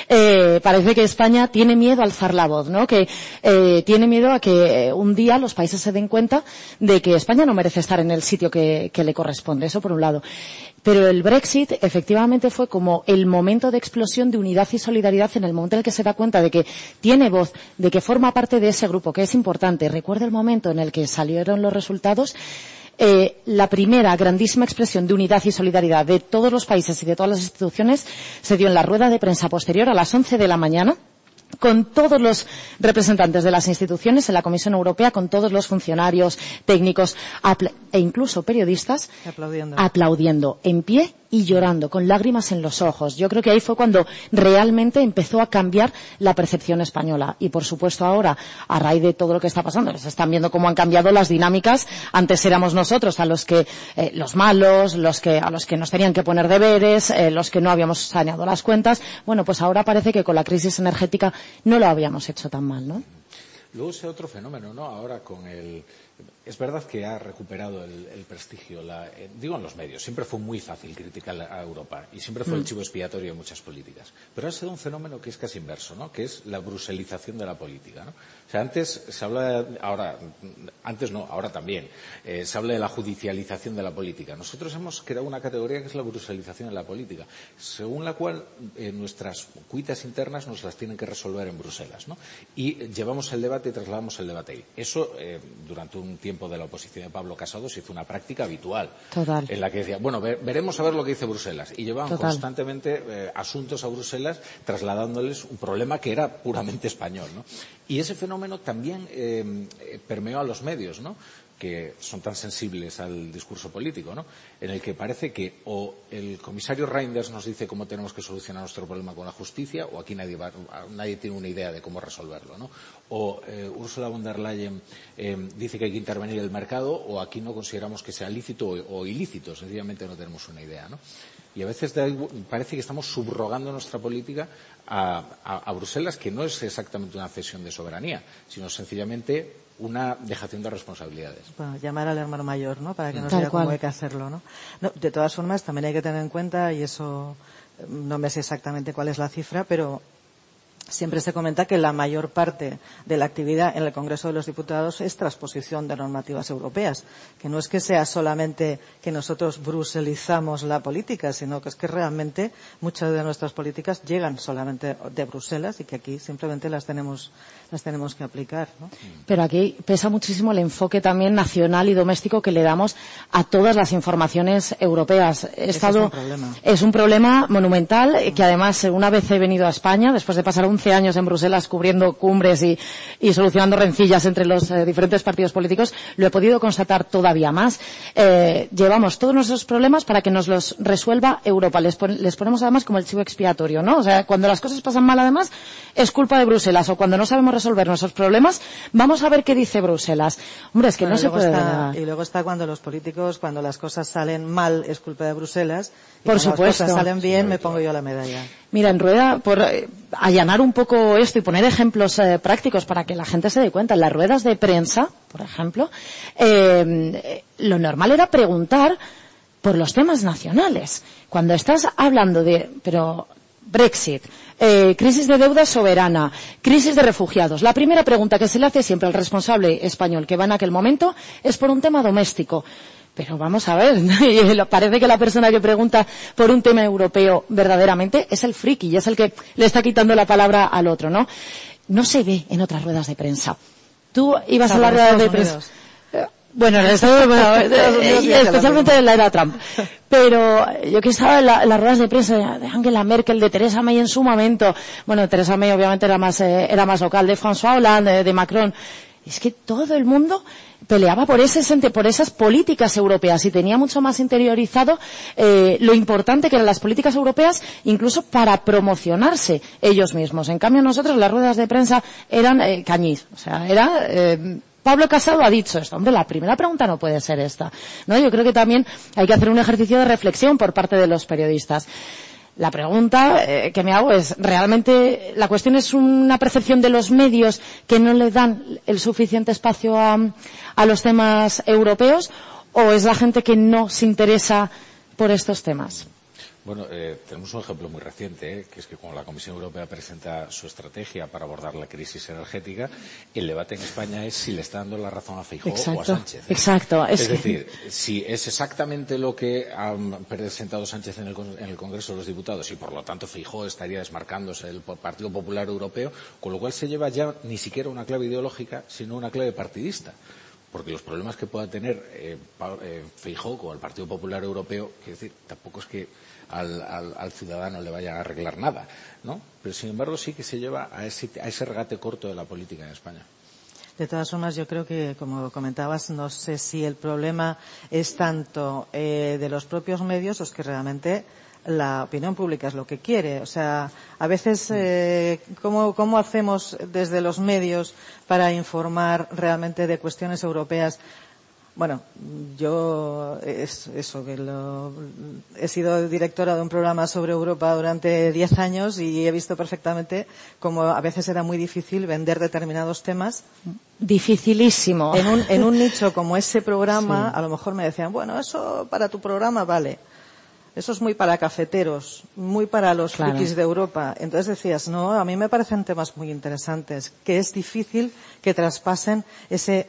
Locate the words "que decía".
99.71-99.97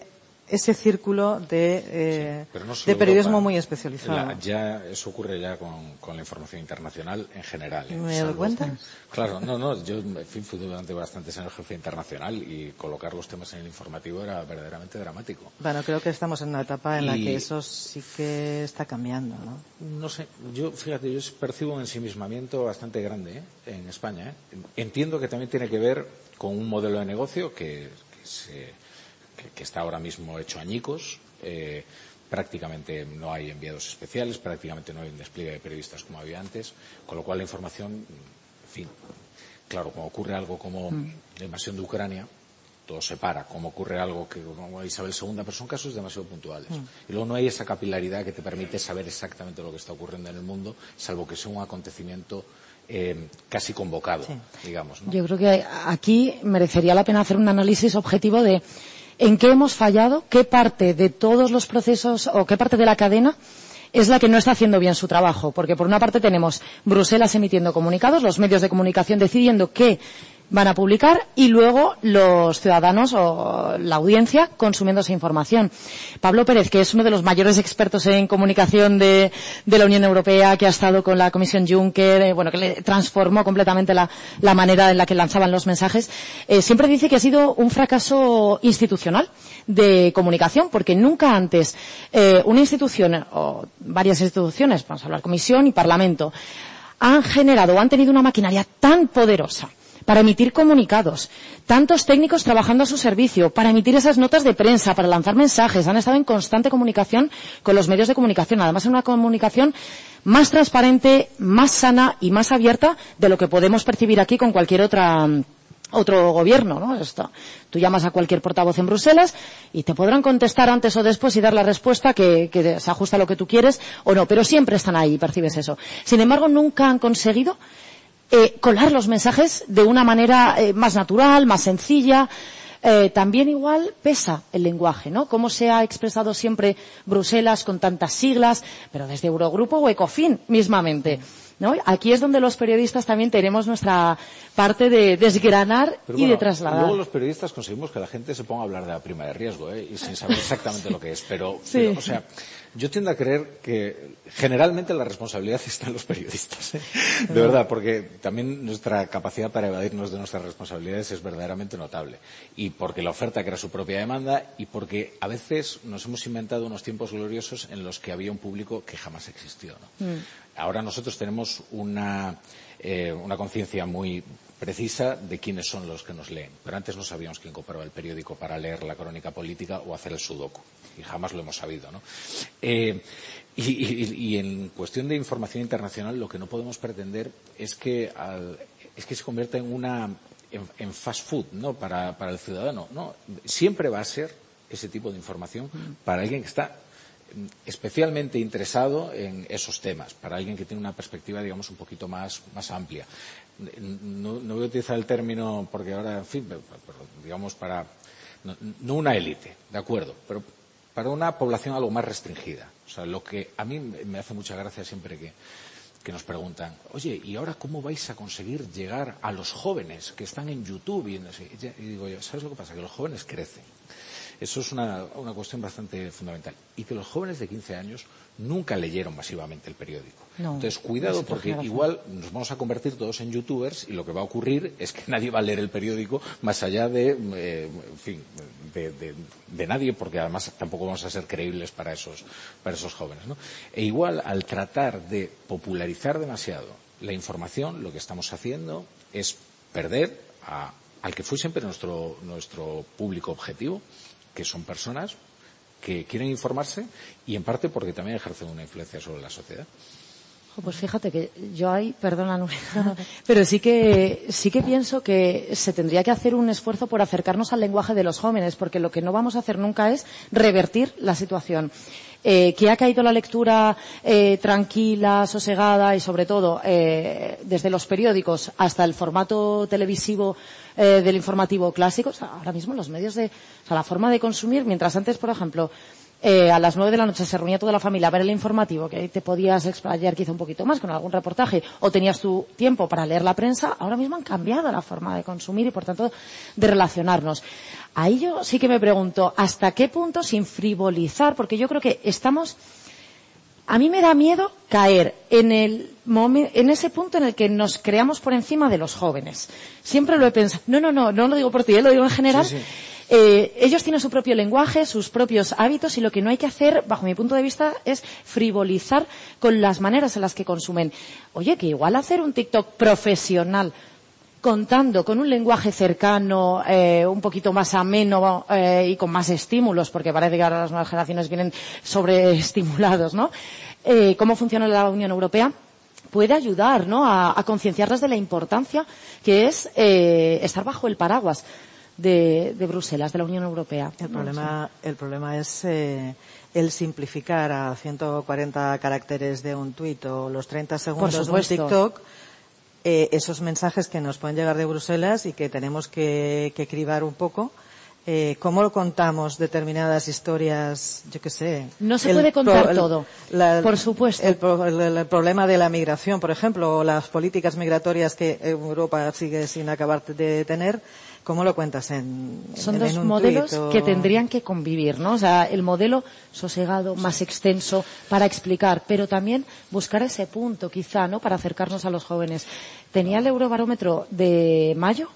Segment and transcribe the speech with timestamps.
[0.48, 4.16] ese círculo de, eh, sí, no de periodismo Europa, muy especializado.
[4.16, 7.88] La, ya eso ocurre ya con, con, la información internacional en general.
[7.90, 7.96] ¿eh?
[7.96, 8.76] ¿Me doy cuenta?
[9.10, 13.28] Claro, no, no, yo en fin, fui durante bastantes años jefe internacional y colocar los
[13.28, 15.52] temas en el informativo era verdaderamente dramático.
[15.60, 18.86] Bueno, creo que estamos en una etapa en y, la que eso sí que está
[18.86, 19.60] cambiando, ¿no?
[20.00, 23.44] No sé, yo, fíjate, yo percibo un ensimismamiento bastante grande ¿eh?
[23.68, 24.30] en España.
[24.30, 24.58] ¿eh?
[24.76, 26.08] Entiendo que también tiene que ver
[26.38, 27.90] con un modelo de negocio que,
[28.20, 28.83] que se
[29.44, 31.20] que, que está ahora mismo hecho añicos.
[31.42, 31.84] Eh,
[32.34, 36.74] prácticamente no hay enviados especiales, prácticamente no hay un despliegue de periodistas como había antes,
[37.06, 38.88] con lo cual la información, en fin,
[39.68, 41.14] claro, cuando ocurre algo como mm.
[41.38, 42.28] la invasión de Ucrania,
[42.88, 46.72] todo se para, como ocurre algo que como Isabel II, pero son casos demasiado puntuales.
[46.72, 47.10] Mm.
[47.10, 50.32] Y luego no hay esa capilaridad que te permite saber exactamente lo que está ocurriendo
[50.32, 52.44] en el mundo, salvo que sea un acontecimiento
[52.88, 54.34] eh, casi convocado, sí.
[54.66, 55.02] digamos.
[55.04, 55.12] ¿no?
[55.12, 58.62] Yo creo que aquí merecería la pena hacer un análisis objetivo de
[59.18, 62.96] en qué hemos fallado, qué parte de todos los procesos o qué parte de la
[62.96, 63.36] cadena
[63.94, 65.52] es la que no está haciendo bien su trabajo.
[65.52, 70.00] Porque por una parte tenemos Bruselas emitiendo comunicados, los medios de comunicación decidiendo qué
[70.54, 75.72] van a publicar y luego los ciudadanos o la audiencia consumiendo esa información.
[76.22, 79.32] Pablo Pérez, que es uno de los mayores expertos en comunicación de,
[79.66, 83.44] la Unión Europea, que ha estado con la Comisión Juncker, eh, bueno, que le transformó
[83.44, 84.08] completamente la,
[84.42, 86.10] la, manera en la que lanzaban los mensajes,
[86.48, 89.28] eh, siempre dice que ha sido un fracaso institucional
[89.66, 91.76] de comunicación, porque nunca antes
[92.12, 96.32] eh, una institución o varias instituciones, vamos a hablar Comisión y Parlamento,
[97.00, 99.68] han generado o han tenido una maquinaria tan poderosa
[100.06, 101.30] para emitir comunicados,
[101.66, 105.88] tantos técnicos trabajando a su servicio, para emitir esas notas de prensa, para lanzar mensajes,
[105.88, 107.32] han estado en constante comunicación
[107.64, 109.74] con los medios de comunicación, además en una comunicación
[110.24, 114.82] más transparente, más sana y más abierta de lo que podemos percibir aquí con cualquier
[114.82, 115.28] otra
[115.94, 116.96] otro gobierno, ¿no?
[116.96, 117.30] Esto.
[117.70, 119.34] Tú llamas a cualquier portavoz en Bruselas
[119.72, 123.16] y te podrán contestar antes o después y dar la respuesta que, que se ajusta
[123.16, 125.78] a lo que tú quieres o no, pero siempre están ahí, percibes eso.
[126.04, 127.58] Sin embargo, nunca han conseguido
[128.36, 132.28] eh, colar los mensajes de una manera eh, más natural, más sencilla.
[132.82, 135.28] Eh, también igual pesa el lenguaje, ¿no?
[135.28, 141.20] Cómo se ha expresado siempre Bruselas con tantas siglas, pero desde Eurogrupo o Ecofin mismamente.
[141.60, 141.76] ¿No?
[141.86, 144.18] Aquí es donde los periodistas también tenemos nuestra
[144.56, 146.80] parte de desgranar Pero y bueno, de trasladar.
[146.82, 149.34] Luego los periodistas conseguimos que la gente se ponga a hablar de la prima de
[149.34, 149.88] riesgo, ¿eh?
[149.94, 151.24] y sin saber exactamente lo que es.
[151.30, 151.78] Pero, Sí.
[151.88, 152.24] pero, o sea,
[152.76, 156.76] yo tiendo a creer que generalmente la responsabilidad está en los periodistas.
[156.76, 156.82] ¿eh?
[157.30, 162.18] De verdad, porque también nuestra capacidad para evadirnos de nuestras responsabilidades es verdaderamente notable.
[162.56, 166.66] Y porque la oferta crea su propia demanda y porque a veces nos hemos inventado
[166.66, 169.76] unos tiempos gloriosos en los que había un público que jamás existió.
[170.00, 170.08] ¿no?
[170.08, 170.20] Mm.
[170.56, 172.40] Ahora nosotros tenemos una,
[172.80, 174.24] eh, una conciencia muy
[174.60, 176.50] precisa de quiénes son los que nos leen.
[176.64, 180.14] Pero antes no sabíamos quién compraba el periódico para leer la crónica política o hacer
[180.14, 180.62] el sudoku.
[180.98, 182.02] Y jamás lo hemos sabido, ¿no?
[182.62, 183.02] Eh,
[183.56, 188.58] y, en cuestión de información internacional, lo que no podemos pretender es que, al,
[188.96, 190.10] es que se convierta en una
[190.52, 191.74] en, fast food, ¿no?
[191.74, 192.88] Para, para el ciudadano.
[192.92, 193.16] No,
[193.46, 194.34] siempre va a ser
[194.70, 195.70] ese tipo de información
[196.04, 196.78] para alguien que está
[197.66, 202.42] especialmente interesado en esos temas, para alguien que tiene una perspectiva, digamos, un poquito más,
[202.54, 203.06] más amplia.
[203.80, 206.48] No, no voy a utilizar el término porque ahora, en fin,
[207.24, 207.86] digamos, para,
[208.44, 210.44] no, no una élite, de acuerdo, pero
[210.94, 212.70] para una población algo más restringida.
[212.86, 215.34] O sea, lo que a mí me hace mucha gracia siempre que,
[216.04, 220.26] que nos preguntan, oye, ¿y ahora cómo vais a conseguir llegar a los jóvenes que
[220.26, 221.08] están en YouTube?
[221.08, 222.76] Y, y digo ¿sabes lo que pasa?
[222.76, 223.64] Que los jóvenes crecen.
[224.44, 226.54] Eso es una, una cuestión bastante fundamental.
[226.76, 228.06] Y que los jóvenes de 15 años
[228.40, 230.22] nunca leyeron masivamente el periódico.
[230.38, 234.12] No, Entonces, cuidado, porque igual nos vamos a convertir todos en youtubers y lo que
[234.12, 237.70] va a ocurrir es que nadie va a leer el periódico más allá de, eh,
[237.90, 238.22] en fin,
[238.74, 239.16] de, de,
[239.48, 242.26] de, nadie, porque además tampoco vamos a ser creíbles para esos,
[242.64, 243.26] para esos jóvenes.
[243.26, 243.38] ¿no?
[243.72, 246.68] E igual, al tratar de popularizar demasiado
[247.00, 249.38] la información, lo que estamos haciendo es
[249.72, 250.74] perder a,
[251.04, 253.82] al que fue siempre nuestro, nuestro público objetivo,
[254.34, 255.16] que son personas
[255.82, 256.86] que quieren informarse
[257.28, 259.66] y en parte porque también ejercen una influencia sobre la sociedad.
[260.62, 262.40] Pues fíjate que yo ahí, perdona,
[263.26, 267.54] pero sí que, sí que pienso que se tendría que hacer un esfuerzo por acercarnos
[267.54, 270.94] al lenguaje de los jóvenes, porque lo que no vamos a hacer nunca es revertir
[271.00, 271.72] la situación.
[272.26, 277.86] Eh, que ha caído la lectura eh, tranquila, sosegada y sobre todo eh, desde los
[277.86, 280.38] periódicos hasta el formato televisivo
[280.78, 284.10] eh, del informativo clásico, o sea, ahora mismo los medios de, o sea, la forma
[284.10, 285.70] de consumir, mientras antes, por ejemplo,
[286.26, 288.30] eh, a las nueve de la noche se reunía toda la familia a ver el
[288.30, 292.48] informativo, que te podías explayar quizá un poquito más con algún reportaje, o tenías tu
[292.56, 295.84] tiempo para leer la prensa, ahora mismo han cambiado la forma de consumir y, por
[295.84, 296.14] tanto,
[296.56, 297.44] de relacionarnos.
[297.96, 301.36] Ahí yo sí que me pregunto, ¿hasta qué punto sin frivolizar?
[301.36, 302.56] Porque yo creo que estamos...
[303.68, 307.78] A mí me da miedo caer en, el en ese punto en el que nos
[307.78, 309.50] creamos por encima de los jóvenes.
[309.84, 310.64] Siempre lo he pensado.
[310.68, 311.82] No, no, no, no lo digo por ti, ¿eh?
[311.82, 312.46] lo digo en general.
[313.16, 316.48] Eh, ellos tienen su propio lenguaje, sus propios hábitos y lo que no hay que
[316.48, 319.06] hacer, bajo mi punto de vista, es frivolizar
[319.40, 320.92] con las maneras en las que consumen.
[321.34, 323.72] Oye, que igual hacer un TikTok profesional
[324.42, 329.92] contando con un lenguaje cercano, eh, un poquito más ameno eh, y con más estímulos,
[329.92, 333.30] porque parece que ahora las nuevas generaciones vienen sobreestimulados, ¿no?
[334.18, 335.52] ¿Cómo funciona la Unión Europea?
[336.10, 337.06] puede ayudar ¿no?
[337.06, 338.86] a, a de la importancia
[339.26, 341.44] que es estar bajo el paraguas
[341.98, 343.92] de, de, Bruselas, de la Unión Europea.
[344.00, 346.16] El problema, el problema es eh,
[346.54, 352.02] el simplificar a 140 caracteres de un tuit o los 30 segundos de un TikTok
[352.86, 357.04] eh, esos mensajes que nos pueden llegar de Bruselas y que tenemos que, que cribar
[357.04, 357.52] un poco.
[358.06, 361.04] Eh, ¿Cómo lo contamos determinadas historias?
[361.10, 361.68] Yo qué sé.
[361.80, 364.28] No se puede contar pro, todo, la, por supuesto.
[364.28, 369.10] El, el, el, problema de la migración, por ejemplo, o las políticas migratorias que Europa
[369.14, 370.82] sigue sin acabar de tener.
[371.24, 373.70] ¿Cómo lo cuentas en, Son en, dos en un modelos o...
[373.70, 375.14] que tendrían que convivir, ¿no?
[375.14, 376.04] O sea, el modelo
[376.34, 381.20] sosegado, más extenso, para explicar, pero también buscar ese punto, quizá, ¿no?
[381.20, 382.46] Para acercarnos a los jóvenes.
[382.92, 385.08] Tenía el Eurobarómetro de mayo,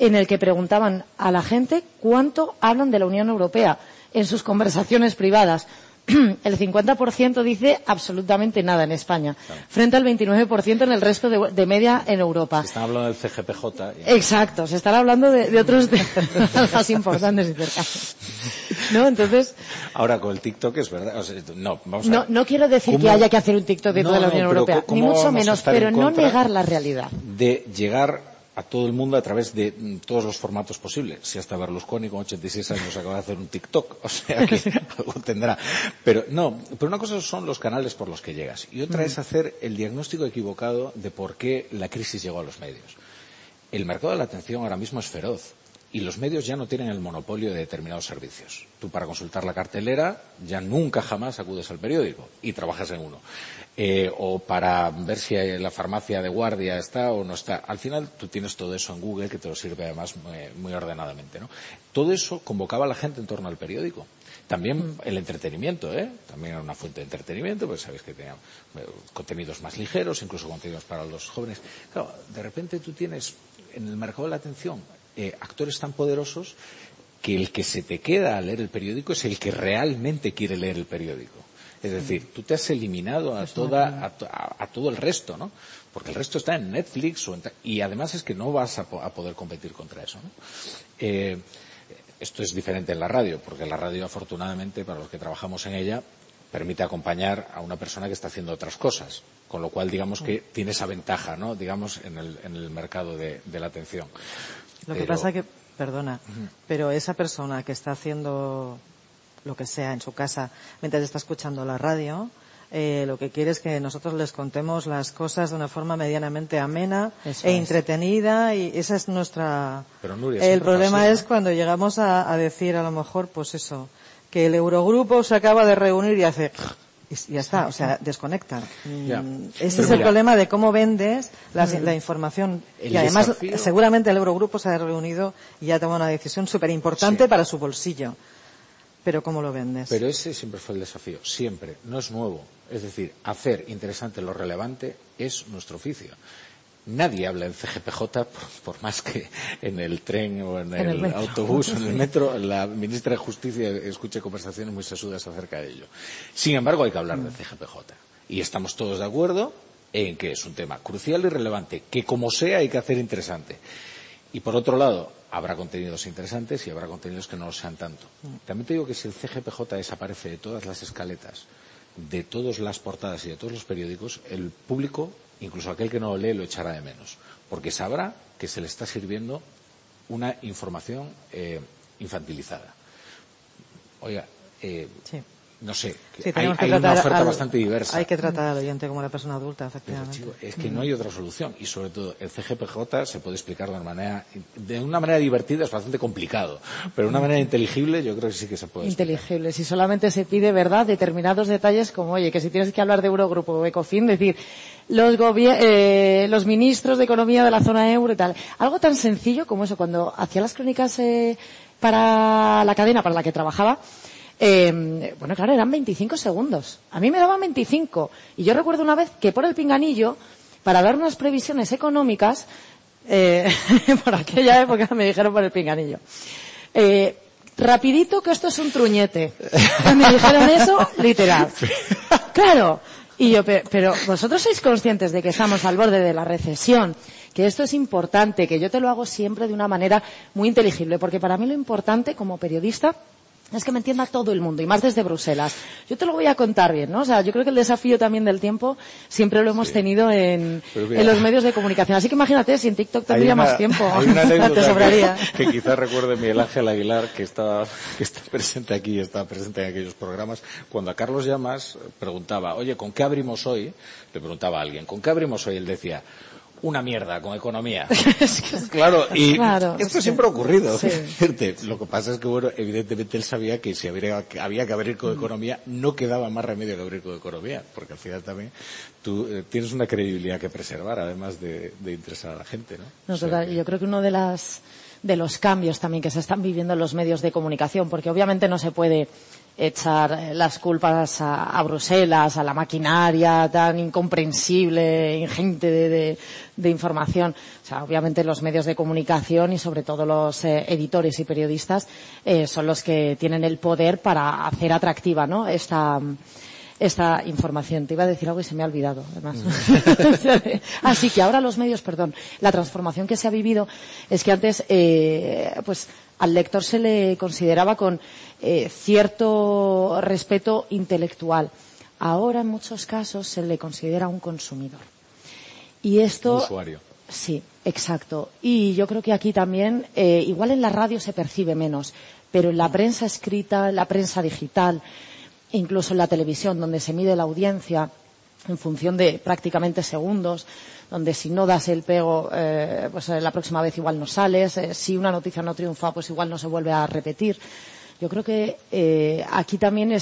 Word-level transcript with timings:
en 0.00 0.16
el 0.16 0.26
que 0.26 0.38
preguntaban 0.38 1.04
a 1.16 1.30
la 1.30 1.42
gente 1.42 1.84
cuánto 2.00 2.54
hablan 2.60 2.90
de 2.90 2.98
la 2.98 3.06
Unión 3.06 3.28
Europea 3.28 3.78
en 4.12 4.26
sus 4.26 4.42
conversaciones 4.42 5.14
privadas. 5.14 5.66
El 6.44 6.58
50% 6.58 7.42
dice 7.42 7.80
absolutamente 7.86 8.62
nada 8.62 8.84
en 8.84 8.92
España, 8.92 9.36
claro. 9.46 9.62
frente 9.68 9.96
al 9.96 10.04
29% 10.04 10.82
en 10.82 10.92
el 10.92 11.00
resto 11.00 11.28
de, 11.30 11.50
de, 11.52 11.66
media 11.66 12.02
en 12.06 12.20
Europa. 12.20 12.62
Se 12.62 12.68
están 12.68 12.82
hablando 12.84 13.08
del 13.08 13.16
CGPJ. 13.16 13.64
Exacto, 14.06 14.66
se 14.66 14.76
están 14.76 14.94
hablando 14.94 15.30
de, 15.30 15.50
de 15.50 15.60
otros 15.60 15.88
más 16.72 16.90
importantes 16.90 17.48
y 17.48 17.54
cercanos. 17.54 18.16
¿No? 18.92 19.06
Entonces. 19.06 19.54
Ahora 19.94 20.20
con 20.20 20.32
el 20.32 20.40
TikTok 20.40 20.76
es 20.78 20.90
verdad. 20.90 21.16
O 21.18 21.22
sea, 21.22 21.40
no, 21.54 21.80
vamos 21.84 22.06
a... 22.08 22.10
no, 22.10 22.24
no 22.28 22.44
quiero 22.46 22.68
decir 22.68 22.94
¿Cómo? 22.94 23.04
que 23.04 23.10
haya 23.10 23.28
que 23.28 23.36
hacer 23.36 23.54
un 23.56 23.64
TikTok 23.64 23.94
dentro 23.94 24.12
no, 24.12 24.20
de 24.20 24.26
la 24.26 24.32
Unión 24.32 24.46
Europea, 24.46 24.84
ni 24.88 25.02
mucho 25.02 25.30
menos, 25.32 25.62
pero 25.62 25.90
no 25.90 26.10
negar 26.10 26.50
la 26.50 26.62
realidad. 26.62 27.10
De 27.10 27.66
llegar 27.74 28.29
a 28.60 28.62
todo 28.62 28.86
el 28.86 28.92
mundo 28.92 29.16
a 29.16 29.22
través 29.22 29.54
de 29.54 29.72
mm, 29.72 29.98
todos 30.06 30.24
los 30.24 30.36
formatos 30.36 30.78
posibles. 30.78 31.20
Si 31.22 31.38
hasta 31.38 31.56
Berlusconi 31.56 32.08
con 32.08 32.20
86 32.20 32.70
años 32.72 32.96
acaba 32.96 33.14
de 33.14 33.20
hacer 33.20 33.38
un 33.38 33.48
TikTok, 33.48 33.96
o 34.04 34.08
sea 34.08 34.46
que 34.46 34.60
algo 34.98 35.14
tendrá. 35.24 35.58
Pero 36.04 36.24
no, 36.28 36.60
pero 36.78 36.88
una 36.88 36.98
cosa 36.98 37.20
son 37.20 37.46
los 37.46 37.58
canales 37.58 37.94
por 37.94 38.08
los 38.08 38.20
que 38.20 38.34
llegas 38.34 38.68
y 38.70 38.82
otra 38.82 39.02
mm. 39.02 39.06
es 39.06 39.18
hacer 39.18 39.54
el 39.62 39.76
diagnóstico 39.76 40.26
equivocado 40.26 40.92
de 40.94 41.10
por 41.10 41.36
qué 41.36 41.68
la 41.72 41.88
crisis 41.88 42.22
llegó 42.22 42.40
a 42.40 42.44
los 42.44 42.60
medios. 42.60 42.96
El 43.72 43.86
mercado 43.86 44.12
de 44.12 44.18
la 44.18 44.24
atención 44.24 44.62
ahora 44.62 44.76
mismo 44.76 45.00
es 45.00 45.06
feroz 45.06 45.54
y 45.92 46.00
los 46.00 46.18
medios 46.18 46.46
ya 46.46 46.56
no 46.56 46.66
tienen 46.66 46.88
el 46.88 47.00
monopolio 47.00 47.50
de 47.50 47.56
determinados 47.56 48.06
servicios. 48.06 48.66
Tú 48.78 48.90
para 48.90 49.06
consultar 49.06 49.44
la 49.44 49.54
cartelera 49.54 50.22
ya 50.46 50.60
nunca 50.60 51.02
jamás 51.02 51.40
acudes 51.40 51.70
al 51.70 51.78
periódico 51.78 52.28
y 52.42 52.52
trabajas 52.52 52.90
en 52.90 53.00
uno. 53.00 53.20
Eh, 53.82 54.12
o 54.18 54.38
para 54.40 54.90
ver 54.90 55.18
si 55.18 55.34
la 55.36 55.70
farmacia 55.70 56.20
de 56.20 56.28
guardia 56.28 56.76
está 56.76 57.12
o 57.12 57.24
no 57.24 57.32
está. 57.32 57.64
Al 57.64 57.78
final 57.78 58.10
tú 58.10 58.28
tienes 58.28 58.54
todo 58.54 58.74
eso 58.74 58.92
en 58.92 59.00
Google 59.00 59.30
que 59.30 59.38
te 59.38 59.48
lo 59.48 59.54
sirve 59.54 59.84
además 59.84 60.16
muy, 60.16 60.36
muy 60.60 60.74
ordenadamente. 60.74 61.40
¿no? 61.40 61.48
Todo 61.90 62.12
eso 62.12 62.40
convocaba 62.40 62.84
a 62.84 62.88
la 62.88 62.94
gente 62.94 63.20
en 63.20 63.26
torno 63.26 63.48
al 63.48 63.56
periódico. 63.56 64.06
También 64.46 64.98
el 65.02 65.16
entretenimiento, 65.16 65.94
¿eh? 65.94 66.10
También 66.28 66.56
era 66.56 66.62
una 66.62 66.74
fuente 66.74 67.00
de 67.00 67.04
entretenimiento, 67.04 67.66
pues 67.66 67.80
sabéis 67.80 68.02
que 68.02 68.12
tenía 68.12 68.34
eh, 68.34 68.84
contenidos 69.14 69.62
más 69.62 69.78
ligeros, 69.78 70.20
incluso 70.20 70.46
contenidos 70.46 70.84
para 70.84 71.06
los 71.06 71.30
jóvenes. 71.30 71.62
Claro, 71.90 72.12
de 72.34 72.42
repente 72.42 72.80
tú 72.80 72.92
tienes 72.92 73.34
en 73.72 73.88
el 73.88 73.96
mercado 73.96 74.24
de 74.24 74.30
la 74.30 74.36
atención 74.36 74.82
eh, 75.16 75.34
actores 75.40 75.78
tan 75.78 75.94
poderosos 75.94 76.54
que 77.22 77.34
el 77.34 77.50
que 77.50 77.64
se 77.64 77.82
te 77.82 78.00
queda 78.00 78.36
a 78.36 78.42
leer 78.42 78.60
el 78.60 78.68
periódico 78.68 79.14
es 79.14 79.24
el 79.24 79.38
que 79.38 79.50
realmente 79.50 80.34
quiere 80.34 80.58
leer 80.58 80.76
el 80.76 80.84
periódico. 80.84 81.49
Es 81.82 81.92
decir, 81.92 82.32
tú 82.34 82.42
te 82.42 82.54
has 82.54 82.68
eliminado 82.70 83.36
a, 83.36 83.46
toda, 83.46 83.88
a, 84.04 84.12
a, 84.26 84.64
a, 84.64 84.66
todo 84.66 84.90
el 84.90 84.98
resto, 84.98 85.36
¿no? 85.38 85.50
Porque 85.94 86.10
el 86.10 86.14
resto 86.14 86.36
está 86.38 86.56
en 86.56 86.70
Netflix 86.70 87.26
o 87.28 87.34
en, 87.34 87.42
y 87.64 87.80
además 87.80 88.14
es 88.14 88.22
que 88.22 88.34
no 88.34 88.52
vas 88.52 88.78
a, 88.78 88.84
poder 88.84 89.34
competir 89.34 89.72
contra 89.72 90.02
eso, 90.02 90.18
¿no? 90.22 90.30
Eh, 90.98 91.38
esto 92.20 92.42
es 92.42 92.54
diferente 92.54 92.92
en 92.92 93.00
la 93.00 93.08
radio, 93.08 93.40
porque 93.40 93.64
la 93.64 93.78
radio, 93.78 94.04
afortunadamente, 94.04 94.84
para 94.84 94.98
los 95.00 95.08
que 95.08 95.16
trabajamos 95.16 95.64
en 95.64 95.74
ella, 95.74 96.02
permite 96.52 96.82
acompañar 96.82 97.48
a 97.54 97.60
una 97.60 97.76
persona 97.76 98.08
que 98.08 98.12
está 98.12 98.28
haciendo 98.28 98.52
otras 98.52 98.76
cosas. 98.76 99.22
Con 99.48 99.62
lo 99.62 99.70
cual, 99.70 99.90
digamos 99.90 100.20
que 100.20 100.44
tiene 100.52 100.72
esa 100.72 100.86
ventaja, 100.86 101.36
¿no? 101.36 101.56
Digamos, 101.56 101.98
en 102.04 102.18
el, 102.18 102.38
en 102.44 102.54
el 102.54 102.70
mercado 102.70 103.16
de, 103.16 103.40
de 103.44 103.58
la 103.58 103.66
atención. 103.66 104.06
Lo 104.86 104.94
que 104.94 105.04
pasa 105.04 105.32
que, 105.32 105.44
perdona, 105.76 106.20
uh 106.28 106.30
-huh. 106.30 106.48
pero 106.68 106.90
esa 106.90 107.14
persona 107.14 107.64
que 107.64 107.72
está 107.72 107.90
haciendo 107.92 108.78
lo 109.44 109.56
que 109.56 109.66
sea 109.66 109.92
en 109.92 110.00
su 110.00 110.12
casa 110.12 110.50
mientras 110.82 111.02
está 111.02 111.18
escuchando 111.18 111.64
la 111.64 111.78
radio, 111.78 112.30
eh, 112.72 113.04
lo 113.06 113.18
que 113.18 113.30
quiere 113.30 113.50
es 113.50 113.58
que 113.60 113.80
nosotros 113.80 114.14
les 114.14 114.32
contemos 114.32 114.86
las 114.86 115.10
cosas 115.10 115.50
de 115.50 115.56
una 115.56 115.66
forma 115.66 115.96
medianamente 115.96 116.58
amena 116.60 117.12
Eso 117.24 117.46
e 117.48 117.52
es. 117.52 117.58
entretenida 117.58 118.54
y 118.54 118.70
esa 118.74 118.94
es 118.94 119.08
nuestra. 119.08 119.84
Pero 120.00 120.16
Nuria, 120.16 120.44
el 120.44 120.60
problema 120.60 121.08
es 121.08 121.24
cuando 121.24 121.50
llegamos 121.50 121.98
a, 121.98 122.30
a, 122.30 122.36
decir 122.36 122.76
a 122.76 122.82
lo 122.84 122.92
mejor, 122.92 123.26
pues 123.28 123.54
eso, 123.56 123.88
que 124.30 124.46
el 124.46 124.54
Eurogrupo 124.54 125.24
se 125.24 125.34
acaba 125.34 125.64
de 125.66 125.74
reunir 125.74 126.16
y 126.16 126.22
hace 126.22 126.52
y 127.10 127.32
ya 127.32 127.40
está, 127.40 127.66
o 127.66 127.72
sea, 127.72 127.98
desconecta. 128.00 128.62
Ya. 129.04 129.18
Ese 129.58 129.58
Pero 129.58 129.66
es 129.66 129.78
el 129.78 129.96
mira, 129.96 130.04
problema 130.04 130.36
de 130.36 130.46
cómo 130.46 130.70
vendes 130.70 131.30
la, 131.54 131.66
mm. 131.66 131.82
la 131.82 131.94
información. 131.94 132.62
y 132.80 132.96
además, 132.96 133.26
desafío... 133.26 133.58
seguramente 133.58 134.10
el 134.10 134.16
Eurogrupo 134.16 134.60
se 134.60 134.68
ha 134.68 134.78
reunido 134.78 135.34
y 135.60 135.66
ya 135.66 135.80
toma 135.80 135.96
una 135.96 136.06
decisión 136.06 136.46
súper 136.46 136.70
importante 136.70 137.24
sí. 137.24 137.28
para 137.28 137.44
su 137.44 137.58
bolsillo. 137.58 138.14
Pero 139.04 139.22
¿cómo 139.22 139.40
lo 139.40 139.52
vendes? 139.52 139.88
Pero 139.88 140.06
ese 140.06 140.34
siempre 140.34 140.60
fue 140.60 140.74
el 140.74 140.80
desafío, 140.80 141.18
siempre, 141.22 141.76
no 141.84 141.98
es 141.98 142.10
nuevo. 142.10 142.44
Es 142.70 142.82
decir, 142.82 143.12
hacer 143.24 143.64
interesante 143.68 144.22
lo 144.22 144.32
relevante 144.32 144.96
es 145.18 145.48
nuestro 145.48 145.76
oficio. 145.76 146.14
Nadie 146.86 147.26
habla 147.26 147.46
en 147.46 147.52
CGPJ, 147.52 148.00
por, 148.00 148.24
por, 148.64 148.82
más 148.82 149.02
que 149.02 149.28
en 149.62 149.78
el 149.80 150.00
tren 150.00 150.42
o 150.42 150.58
en, 150.58 150.74
en 150.74 150.88
el, 150.88 151.04
el 151.04 151.14
autobús 151.14 151.68
o 151.70 151.76
en 151.76 151.86
el 151.88 151.94
metro 151.94 152.38
la 152.38 152.66
ministra 152.66 153.10
de 153.10 153.16
Justicia 153.16 153.68
escuche 153.68 154.20
conversaciones 154.20 154.72
muy 154.72 154.82
sesudas 154.82 155.26
acerca 155.26 155.60
de 155.60 155.70
ello. 155.70 155.86
Sin 156.34 156.56
embargo, 156.56 156.84
hay 156.84 156.90
que 156.90 156.98
hablar 156.98 157.18
de 157.18 157.30
CGPJ. 157.30 157.94
Y 158.28 158.40
estamos 158.40 158.76
todos 158.76 158.98
de 158.98 159.04
acuerdo 159.04 159.52
en 159.92 160.16
que 160.16 160.32
es 160.32 160.44
un 160.44 160.54
tema 160.54 160.78
crucial 160.78 161.24
y 161.24 161.28
relevante, 161.28 161.82
que 161.90 162.04
como 162.04 162.30
sea 162.30 162.58
hay 162.58 162.68
que 162.68 162.78
hacer 162.78 162.98
interesante. 162.98 163.56
Y 164.32 164.40
por 164.40 164.54
otro 164.56 164.76
lado, 164.76 165.12
habrá 165.30 165.56
contenidos 165.56 166.06
interesantes 166.06 166.66
y 166.66 166.70
habrá 166.70 166.86
contenidos 166.86 167.28
que 167.28 167.36
no 167.36 167.46
lo 167.46 167.52
sean 167.52 167.76
tanto. 167.76 168.06
También 168.44 168.66
te 168.66 168.74
digo 168.74 168.86
que 168.86 168.94
si 168.94 169.08
el 169.08 169.14
CGPJ 169.14 169.76
desaparece 169.76 170.30
de 170.30 170.38
todas 170.38 170.66
las 170.66 170.82
escaletas, 170.82 171.44
de 171.96 172.24
todas 172.24 172.58
las 172.58 172.78
portadas 172.78 173.24
y 173.24 173.30
de 173.30 173.36
todos 173.36 173.52
los 173.52 173.64
periódicos, 173.64 174.20
el 174.30 174.50
público, 174.50 175.12
incluso 175.40 175.70
aquel 175.70 175.90
que 175.90 176.00
no 176.00 176.10
lo 176.10 176.16
lee, 176.16 176.34
lo 176.34 176.42
echará 176.42 176.72
de 176.72 176.80
menos, 176.80 177.18
porque 177.48 177.70
sabrá 177.70 178.14
que 178.38 178.48
se 178.48 178.60
le 178.60 178.66
está 178.66 178.86
sirviendo 178.86 179.42
una 180.08 180.36
información 180.42 181.10
eh, 181.32 181.60
infantilizada. 182.00 182.74
Oiga, 184.00 184.26
eh, 184.62 184.88
no 185.60 185.74
sé, 185.74 185.94
hay, 186.34 186.46
una 186.46 186.92
oferta 186.92 187.22
bastante 187.22 187.58
diversa. 187.58 187.98
Hay 187.98 188.06
que 188.06 188.16
tratar 188.16 188.48
al 188.48 188.58
oyente 188.58 188.88
como 188.88 189.02
la 189.02 189.10
persona 189.10 189.34
adulta, 189.34 189.66
efectivamente. 189.66 190.24
es 190.40 190.54
que 190.54 190.70
no 190.70 190.80
hay 190.80 190.92
otra 190.92 191.10
solución 191.10 191.54
y 191.60 191.66
sobre 191.66 191.90
todo 191.90 192.14
el 192.18 192.30
CGPJ 192.30 193.04
se 193.04 193.20
puede 193.20 193.36
explicar 193.36 193.68
de 193.68 193.74
una 193.74 193.84
manera, 193.84 194.24
de 194.56 194.80
una 194.80 195.00
manera 195.00 195.18
divertida 195.18 195.64
es 195.64 195.70
bastante 195.70 195.98
complicado, 195.98 196.60
pero 196.96 197.08
de 197.08 197.10
una 197.10 197.20
manera 197.20 197.38
inteligible 197.38 198.02
yo 198.02 198.16
creo 198.16 198.30
que 198.30 198.34
sí 198.34 198.46
que 198.46 198.56
se 198.56 198.68
puede. 198.68 198.88
Inteligible, 198.88 199.52
si 199.52 199.64
solamente 199.64 200.10
se 200.10 200.24
pide 200.24 200.50
verdad 200.50 200.86
determinados 200.86 201.46
detalles 201.48 201.92
como 201.92 202.12
oye 202.12 202.32
que 202.32 202.40
si 202.40 202.48
tienes 202.48 202.72
que 202.72 202.80
hablar 202.80 203.02
de 203.02 203.08
Eurogrupo 203.08 203.52
o 203.52 203.66
Ecofin 203.66 204.06
decir 204.06 204.36
los, 204.88 205.16
eh, 205.36 206.26
los 206.30 206.46
ministros 206.46 206.96
de 206.96 207.04
economía 207.04 207.44
de 207.44 207.50
la 207.50 207.60
zona 207.60 207.92
euro 207.92 208.14
y 208.14 208.16
tal, 208.16 208.34
algo 208.58 208.80
tan 208.80 208.96
sencillo 208.96 209.46
como 209.46 209.64
eso 209.64 209.76
cuando 209.76 210.14
hacía 210.16 210.40
las 210.40 210.54
crónicas 210.54 210.98
eh, 211.00 211.36
para 211.80 212.64
la 212.64 212.74
cadena 212.74 213.02
para 213.02 213.14
la 213.14 213.22
que 213.22 213.32
trabajaba 213.32 213.78
eh, 214.42 215.14
bueno, 215.18 215.36
claro, 215.36 215.52
eran 215.52 215.70
25 215.70 216.16
segundos. 216.16 216.78
A 216.92 216.98
mí 216.98 217.10
me 217.10 217.18
daban 217.18 217.38
25. 217.40 218.10
Y 218.38 218.44
yo 218.44 218.54
recuerdo 218.54 218.82
una 218.82 218.94
vez 218.94 219.10
que 219.20 219.32
por 219.32 219.44
el 219.44 219.54
pinganillo, 219.54 220.16
para 220.62 220.80
dar 220.80 220.96
unas 220.96 221.16
previsiones 221.16 221.72
económicas, 221.72 222.46
eh, 223.06 223.52
por 224.04 224.14
aquella 224.14 224.62
época 224.62 224.88
me 224.94 225.04
dijeron 225.04 225.34
por 225.34 225.44
el 225.44 225.50
pinganillo. 225.50 225.98
Eh, 226.72 227.18
rapidito 227.58 228.22
que 228.22 228.30
esto 228.30 228.48
es 228.48 228.58
un 228.58 228.72
truñete. 228.72 229.34
me 229.94 230.08
dijeron 230.08 230.48
eso 230.48 230.88
literal. 230.98 231.48
Claro. 232.32 232.80
Y 233.18 233.32
yo, 233.32 233.44
pero 233.44 233.92
vosotros 234.06 234.40
sois 234.40 234.62
conscientes 234.62 235.12
de 235.12 235.20
que 235.20 235.28
estamos 235.28 235.66
al 235.66 235.76
borde 235.76 236.00
de 236.00 236.14
la 236.14 236.24
recesión, 236.24 236.96
que 237.34 237.44
esto 237.44 237.64
es 237.64 237.74
importante, 237.74 238.48
que 238.48 238.58
yo 238.58 238.70
te 238.70 238.80
lo 238.80 238.88
hago 238.88 239.04
siempre 239.04 239.46
de 239.46 239.52
una 239.52 239.68
manera 239.68 240.02
muy 240.32 240.48
inteligible, 240.48 240.98
porque 240.98 241.20
para 241.20 241.36
mí 241.36 241.44
lo 241.44 241.52
importante 241.52 242.14
como 242.14 242.38
periodista 242.38 242.96
es 243.58 243.64
que 243.64 243.72
me 243.72 243.78
entienda 243.78 244.06
todo 244.06 244.32
el 244.32 244.40
mundo 244.40 244.62
y 244.62 244.66
más 244.66 244.82
desde 244.82 245.02
Bruselas. 245.02 245.56
Yo 245.88 245.96
te 245.96 246.06
lo 246.06 246.12
voy 246.12 246.26
a 246.26 246.34
contar 246.34 246.72
bien, 246.72 246.90
¿no? 246.90 247.00
O 247.00 247.04
sea, 247.04 247.20
yo 247.22 247.32
creo 247.32 247.44
que 247.44 247.50
el 247.50 247.56
desafío 247.56 247.98
también 247.98 248.24
del 248.24 248.40
tiempo 248.40 248.76
siempre 249.08 249.42
lo 249.42 249.50
hemos 249.50 249.72
tenido 249.72 250.10
en, 250.10 250.62
los 250.74 251.20
medios 251.20 251.42
de 251.42 251.52
comunicación. 251.52 251.96
Así 251.96 252.08
que 252.08 252.14
imagínate 252.14 252.56
si 252.58 252.68
en 252.68 252.76
TikTok 252.76 253.04
tendría 253.04 253.34
más 253.34 253.56
tiempo. 253.56 253.90
Hay 253.92 254.06
una 254.06 254.22
anécdota 254.22 254.62
sobraría. 254.62 255.16
Que, 255.36 255.46
que, 255.46 255.52
quizás 255.52 255.78
recuerde 255.78 256.16
Miguel 256.16 256.40
Ángel 256.40 256.68
Aguilar, 256.68 257.08
que 257.08 257.22
está, 257.22 257.64
que 257.96 258.04
está 258.04 258.20
presente 258.30 258.74
aquí, 258.74 258.98
está 259.00 259.26
presente 259.26 259.62
en 259.62 259.70
aquellos 259.70 259.94
programas, 259.94 260.42
cuando 260.68 260.90
a 260.90 260.94
Carlos 260.94 261.24
Llamas 261.24 261.78
preguntaba, 261.98 262.54
oye, 262.54 262.76
¿con 262.76 262.92
qué 262.92 263.02
abrimos 263.02 263.46
hoy? 263.46 263.72
Le 264.12 264.20
preguntaba 264.20 264.58
a 264.58 264.62
alguien, 264.62 264.86
¿con 264.86 265.00
qué 265.00 265.10
abrimos 265.10 265.46
hoy? 265.46 265.56
Él 265.56 265.66
decía, 265.66 266.02
una 266.62 266.82
mierda 266.82 267.20
con 267.20 267.36
economía. 267.36 267.86
claro, 268.70 269.06
y 269.14 269.38
esto 269.78 270.00
siempre 270.00 270.26
ha 270.26 270.30
ocurrido. 270.30 270.78
Lo 271.64 271.78
que 271.78 271.86
pasa 271.86 272.12
es 272.12 272.18
que, 272.18 272.28
bueno, 272.28 272.50
evidentemente 272.56 273.16
él 273.16 273.22
sabía 273.22 273.60
que 273.60 273.74
si 273.74 273.88
había, 273.88 274.24
había 274.40 274.66
que 274.66 274.72
abrir 274.72 274.96
con 274.96 275.12
economía, 275.12 275.60
no 275.66 275.94
quedaba 275.94 276.28
más 276.30 276.44
remedio 276.44 276.76
que 276.76 276.82
abrir 276.82 277.02
con 277.02 277.16
economía, 277.16 277.62
porque 277.74 277.94
al 277.94 277.98
final 277.98 278.22
también 278.22 278.50
tú 279.02 279.26
eh, 279.28 279.44
tienes 279.48 279.72
una 279.72 279.86
credibilidad 279.86 280.40
que 280.40 280.50
preservar, 280.50 281.00
además 281.00 281.40
de, 281.40 281.72
interesar 281.86 282.32
a 282.32 282.36
la 282.36 282.44
gente, 282.44 282.76
¿no? 282.78 283.16
Yo 283.16 283.64
creo 283.64 283.78
que 283.78 283.84
uno 283.84 284.00
de 284.00 284.10
las 284.10 284.62
de 285.02 285.16
los 285.16 285.38
cambios 285.38 285.80
también 285.80 286.02
que 286.02 286.10
se 286.10 286.20
están 286.20 286.42
viviendo 286.42 286.74
en 286.74 286.78
los 286.78 286.94
medios 286.94 287.22
de 287.22 287.32
comunicación, 287.32 287.88
porque 287.88 288.10
obviamente 288.10 288.48
no 288.48 288.58
se 288.58 288.70
puede 288.70 289.08
echar 289.60 290.30
las 290.32 290.58
culpas 290.58 291.20
a, 291.20 291.62
Bruselas, 291.62 292.38
a 292.38 292.42
la 292.42 292.54
maquinaria 292.54 293.48
tan 293.52 293.78
incomprensible, 293.78 295.18
ingente 295.18 295.70
de, 295.70 296.18
de, 296.56 296.70
información. 296.70 297.34
O 297.62 297.66
sea, 297.66 297.84
obviamente 297.84 298.24
los 298.24 298.40
medios 298.40 298.64
de 298.64 298.74
comunicación 298.74 299.52
y 299.52 299.58
sobre 299.58 299.82
todo 299.82 300.06
los 300.06 300.44
eh, 300.46 300.64
editores 300.66 301.18
y 301.20 301.24
periodistas 301.24 301.86
eh, 302.24 302.46
son 302.46 302.66
los 302.66 302.82
que 302.82 303.18
tienen 303.20 303.44
el 303.44 303.58
poder 303.58 303.98
para 304.00 304.46
hacer 304.46 304.72
atractiva, 304.72 305.26
¿no? 305.26 305.46
Esta, 305.46 306.00
esta 306.78 307.22
información. 307.26 307.86
Te 307.86 307.92
iba 307.92 308.04
a 308.04 308.06
decir 308.06 308.30
algo 308.30 308.40
y 308.40 308.44
se 308.44 308.54
me 308.54 308.62
ha 308.62 308.66
olvidado, 308.66 309.04
además. 309.12 309.36
Así 310.82 311.10
que 311.10 311.20
ahora 311.20 311.42
los 311.42 311.58
medios, 311.58 311.82
perdón, 311.82 312.14
la 312.40 312.50
transformación 312.50 313.06
que 313.06 313.18
se 313.18 313.28
ha 313.28 313.30
vivido 313.30 313.68
es 314.08 314.24
que 314.24 314.32
antes, 314.32 314.64
eh, 314.70 315.52
pues, 315.66 315.86
al 316.20 316.34
lector 316.34 316.62
se 316.62 316.78
le 316.78 317.16
consideraba 317.18 317.76
con 317.76 317.98
eh, 318.40 318.68
cierto 318.68 319.98
respeto 320.02 320.66
intelectual. 320.70 321.50
Ahora, 321.98 322.42
en 322.42 322.46
muchos 322.46 322.86
casos, 322.86 323.26
se 323.26 323.42
le 323.42 323.58
considera 323.58 324.06
un 324.06 324.20
consumidor. 324.20 324.80
Y 325.82 326.00
esto. 326.00 326.36
usuario. 326.36 326.80
Sí, 327.08 327.42
exacto. 327.64 328.28
Y 328.42 328.74
yo 328.74 328.86
creo 328.86 329.02
que 329.02 329.12
aquí 329.14 329.32
también, 329.32 329.86
eh, 329.96 330.22
igual 330.26 330.50
en 330.52 330.60
la 330.60 330.68
radio 330.68 331.00
se 331.00 331.12
percibe 331.14 331.54
menos, 331.54 331.92
pero 332.30 332.50
en 332.50 332.58
la 332.58 332.70
prensa 332.70 333.06
escrita, 333.06 333.70
en 333.70 333.76
la 333.76 333.86
prensa 333.86 334.22
digital, 334.22 334.82
incluso 335.52 335.94
en 335.94 335.98
la 335.98 336.06
televisión, 336.06 336.60
donde 336.60 336.80
se 336.80 336.92
mide 336.92 337.16
la 337.16 337.24
audiencia 337.24 337.90
en 338.46 338.58
función 338.58 338.96
de 338.96 339.18
prácticamente 339.18 339.82
segundos, 339.82 340.46
donde 340.90 341.14
si 341.14 341.30
no 341.30 341.46
das 341.46 341.68
el 341.68 341.82
pego, 341.82 342.28
eh, 342.32 342.88
pues 342.90 343.08
eh, 343.08 343.20
la 343.20 343.30
próxima 343.30 343.62
vez 343.62 343.78
igual 343.78 343.98
no 343.98 344.06
sales, 344.06 344.56
eh, 344.56 344.74
si 344.74 344.96
una 344.96 345.12
noticia 345.12 345.42
no 345.42 345.54
triunfa, 345.54 345.92
pues 345.92 346.10
igual 346.10 346.28
no 346.28 346.36
se 346.36 346.48
vuelve 346.48 346.72
a 346.72 346.86
repetir. 346.86 347.38
Yo 348.00 348.08
creo 348.08 348.24
que 348.24 349.26
aquí 349.30 349.58
también 349.58 349.94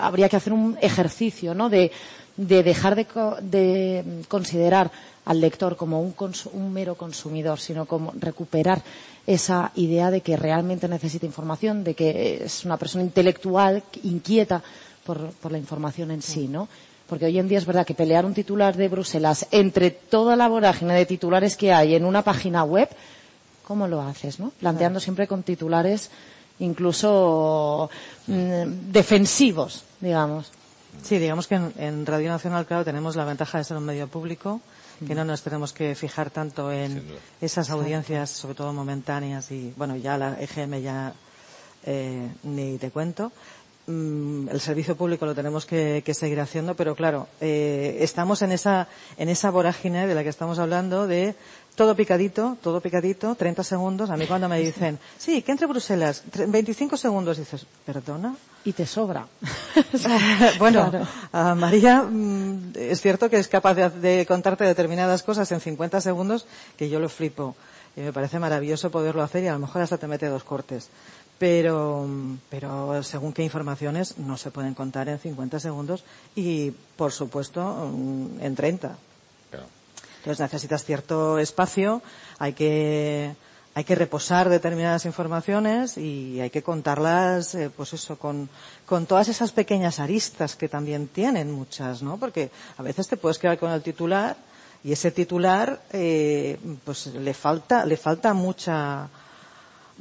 habría 0.00 0.26
que 0.30 0.36
hacer 0.36 0.54
un 0.54 0.78
ejercicio, 0.80 1.54
¿no? 1.54 1.68
De, 1.68 1.92
dejar 2.34 2.96
de, 2.96 4.24
considerar 4.26 4.90
al 5.26 5.38
lector 5.38 5.76
como 5.76 6.00
un, 6.00 6.14
un 6.54 6.72
mero 6.72 6.94
consumidor, 6.94 7.60
sino 7.60 7.84
como 7.84 8.14
recuperar 8.18 8.82
esa 9.26 9.70
idea 9.74 10.10
de 10.10 10.22
que 10.22 10.38
realmente 10.38 10.88
necesita 10.88 11.26
información, 11.26 11.84
de 11.84 11.92
que 11.94 12.44
es 12.44 12.64
una 12.64 12.78
persona 12.78 13.04
intelectual, 13.04 13.82
inquieta 14.02 14.62
por, 15.04 15.32
la 15.50 15.58
información 15.58 16.10
en 16.10 16.22
sí, 16.22 16.48
¿no? 16.48 16.68
Porque 17.12 17.26
hoy 17.26 17.38
en 17.38 17.46
día 17.46 17.58
es 17.58 17.66
verdad 17.66 17.84
que 17.84 17.92
pelear 17.92 18.24
un 18.24 18.32
titular 18.32 18.74
de 18.74 18.88
Bruselas 18.88 19.46
entre 19.50 19.90
toda 19.90 20.34
la 20.34 20.48
vorágine 20.48 20.94
de 20.94 21.04
titulares 21.04 21.58
que 21.58 21.70
hay 21.70 21.94
en 21.94 22.06
una 22.06 22.22
página 22.22 22.64
web, 22.64 22.88
¿cómo 23.66 23.86
lo 23.86 24.00
haces, 24.00 24.40
no? 24.40 24.50
Planteando 24.58 24.98
siempre 24.98 25.26
con 25.26 25.42
titulares 25.42 26.10
incluso 26.58 27.90
mm, 28.28 28.90
defensivos, 28.90 29.84
digamos. 30.00 30.52
Sí, 31.02 31.18
digamos 31.18 31.48
que 31.48 31.56
en, 31.56 32.06
Radio 32.06 32.30
Nacional, 32.30 32.64
claro, 32.64 32.82
tenemos 32.82 33.14
la 33.14 33.26
ventaja 33.26 33.58
de 33.58 33.64
ser 33.64 33.76
un 33.76 33.84
medio 33.84 34.08
público, 34.08 34.62
que 35.06 35.14
no 35.14 35.22
nos 35.26 35.42
tenemos 35.42 35.74
que 35.74 35.94
fijar 35.94 36.30
tanto 36.30 36.72
en 36.72 37.04
esas 37.42 37.68
audiencias, 37.68 38.30
sobre 38.30 38.54
todo 38.54 38.72
momentáneas, 38.72 39.50
y 39.50 39.74
bueno, 39.76 39.96
ya 39.96 40.16
la 40.16 40.40
EGM 40.40 40.80
ya 40.80 41.12
eh, 41.84 42.26
ni 42.44 42.78
te 42.78 42.90
cuento. 42.90 43.32
Mm, 43.84 44.48
el 44.48 44.60
servicio 44.60 44.96
público 44.96 45.26
lo 45.26 45.34
tenemos 45.34 45.66
que, 45.66 46.04
seguir 46.14 46.40
haciendo, 46.40 46.76
pero 46.76 46.94
claro, 46.94 47.26
eh, 47.40 47.96
estamos 48.00 48.40
en 48.42 48.52
esa, 48.52 48.86
en 49.16 49.28
esa 49.28 49.50
vorágine 49.50 50.06
de 50.06 50.14
la 50.14 50.22
que 50.22 50.28
estamos 50.28 50.60
hablando 50.60 51.08
de 51.08 51.34
todo 51.74 51.96
picadito, 51.96 52.56
todo 52.62 52.80
picadito, 52.80 53.34
30 53.34 53.64
segundos. 53.64 54.10
A 54.10 54.16
mí 54.16 54.26
cuando 54.26 54.48
me 54.48 54.60
dicen, 54.60 55.00
sí, 55.18 55.42
que 55.42 55.50
entre 55.50 55.66
Bruselas, 55.66 56.22
25 56.46 56.96
segundos, 56.96 57.38
dices, 57.38 57.66
¿perdona? 57.84 58.36
Y 58.64 58.72
te 58.72 58.86
sobra. 58.86 59.26
bueno, 60.60 60.92
María 61.56 62.02
mm, 62.02 62.74
es 62.76 63.00
cierto 63.00 63.28
que 63.28 63.38
es 63.38 63.48
capaz 63.48 63.74
de, 63.74 63.90
de, 63.90 64.26
contarte 64.26 64.62
determinadas 64.62 65.24
cosas 65.24 65.50
en 65.50 65.60
50 65.60 66.00
segundos 66.00 66.46
que 66.76 66.88
yo 66.88 67.00
lo 67.00 67.08
flipo. 67.08 67.56
Y 67.96 68.00
me 68.00 68.12
parece 68.12 68.38
maravilloso 68.38 68.90
poderlo 68.90 69.22
hacer 69.22 69.42
y 69.42 69.48
a 69.48 69.52
lo 69.52 69.58
mejor 69.58 69.82
hasta 69.82 69.98
te 69.98 70.06
mete 70.06 70.26
dos 70.26 70.44
cortes 70.44 70.88
pero, 71.38 72.06
pero 72.48 73.02
según 73.02 73.32
qué 73.32 73.42
informaciones 73.42 74.18
no 74.18 74.36
se 74.36 74.50
pueden 74.50 74.74
contar 74.74 75.08
en 75.08 75.18
50 75.18 75.58
segundos 75.60 76.04
y, 76.34 76.70
por 76.96 77.12
supuesto, 77.12 77.90
mm, 77.92 78.40
en 78.40 78.54
30. 78.54 78.96
Entonces 80.22 80.38
necesitas 80.38 80.84
cierto 80.84 81.38
espacio, 81.40 82.00
hay 82.38 82.52
que, 82.52 83.34
hay 83.74 83.82
que 83.82 83.96
reposar 83.96 84.48
determinadas 84.48 85.04
informaciones 85.04 85.98
y 85.98 86.40
hay 86.40 86.48
que 86.50 86.62
contarlas, 86.62 87.56
eh, 87.56 87.70
pues 87.76 87.92
eso, 87.94 88.16
con, 88.16 88.48
con 88.86 89.06
todas 89.06 89.26
esas 89.26 89.50
pequeñas 89.50 89.98
aristas 89.98 90.54
que 90.54 90.68
también 90.68 91.08
tienen 91.08 91.50
muchas, 91.50 92.02
¿no? 92.04 92.18
Porque 92.18 92.52
a 92.78 92.84
veces 92.84 93.08
te 93.08 93.16
puedes 93.16 93.40
quedar 93.40 93.58
con 93.58 93.72
el 93.72 93.82
titular 93.82 94.36
y 94.84 94.92
ese 94.92 95.10
titular, 95.10 95.80
eh, 95.92 96.56
pues 96.84 97.06
le 97.06 97.34
falta, 97.34 97.84
le 97.84 97.96
falta 97.96 98.32
mucha, 98.32 99.08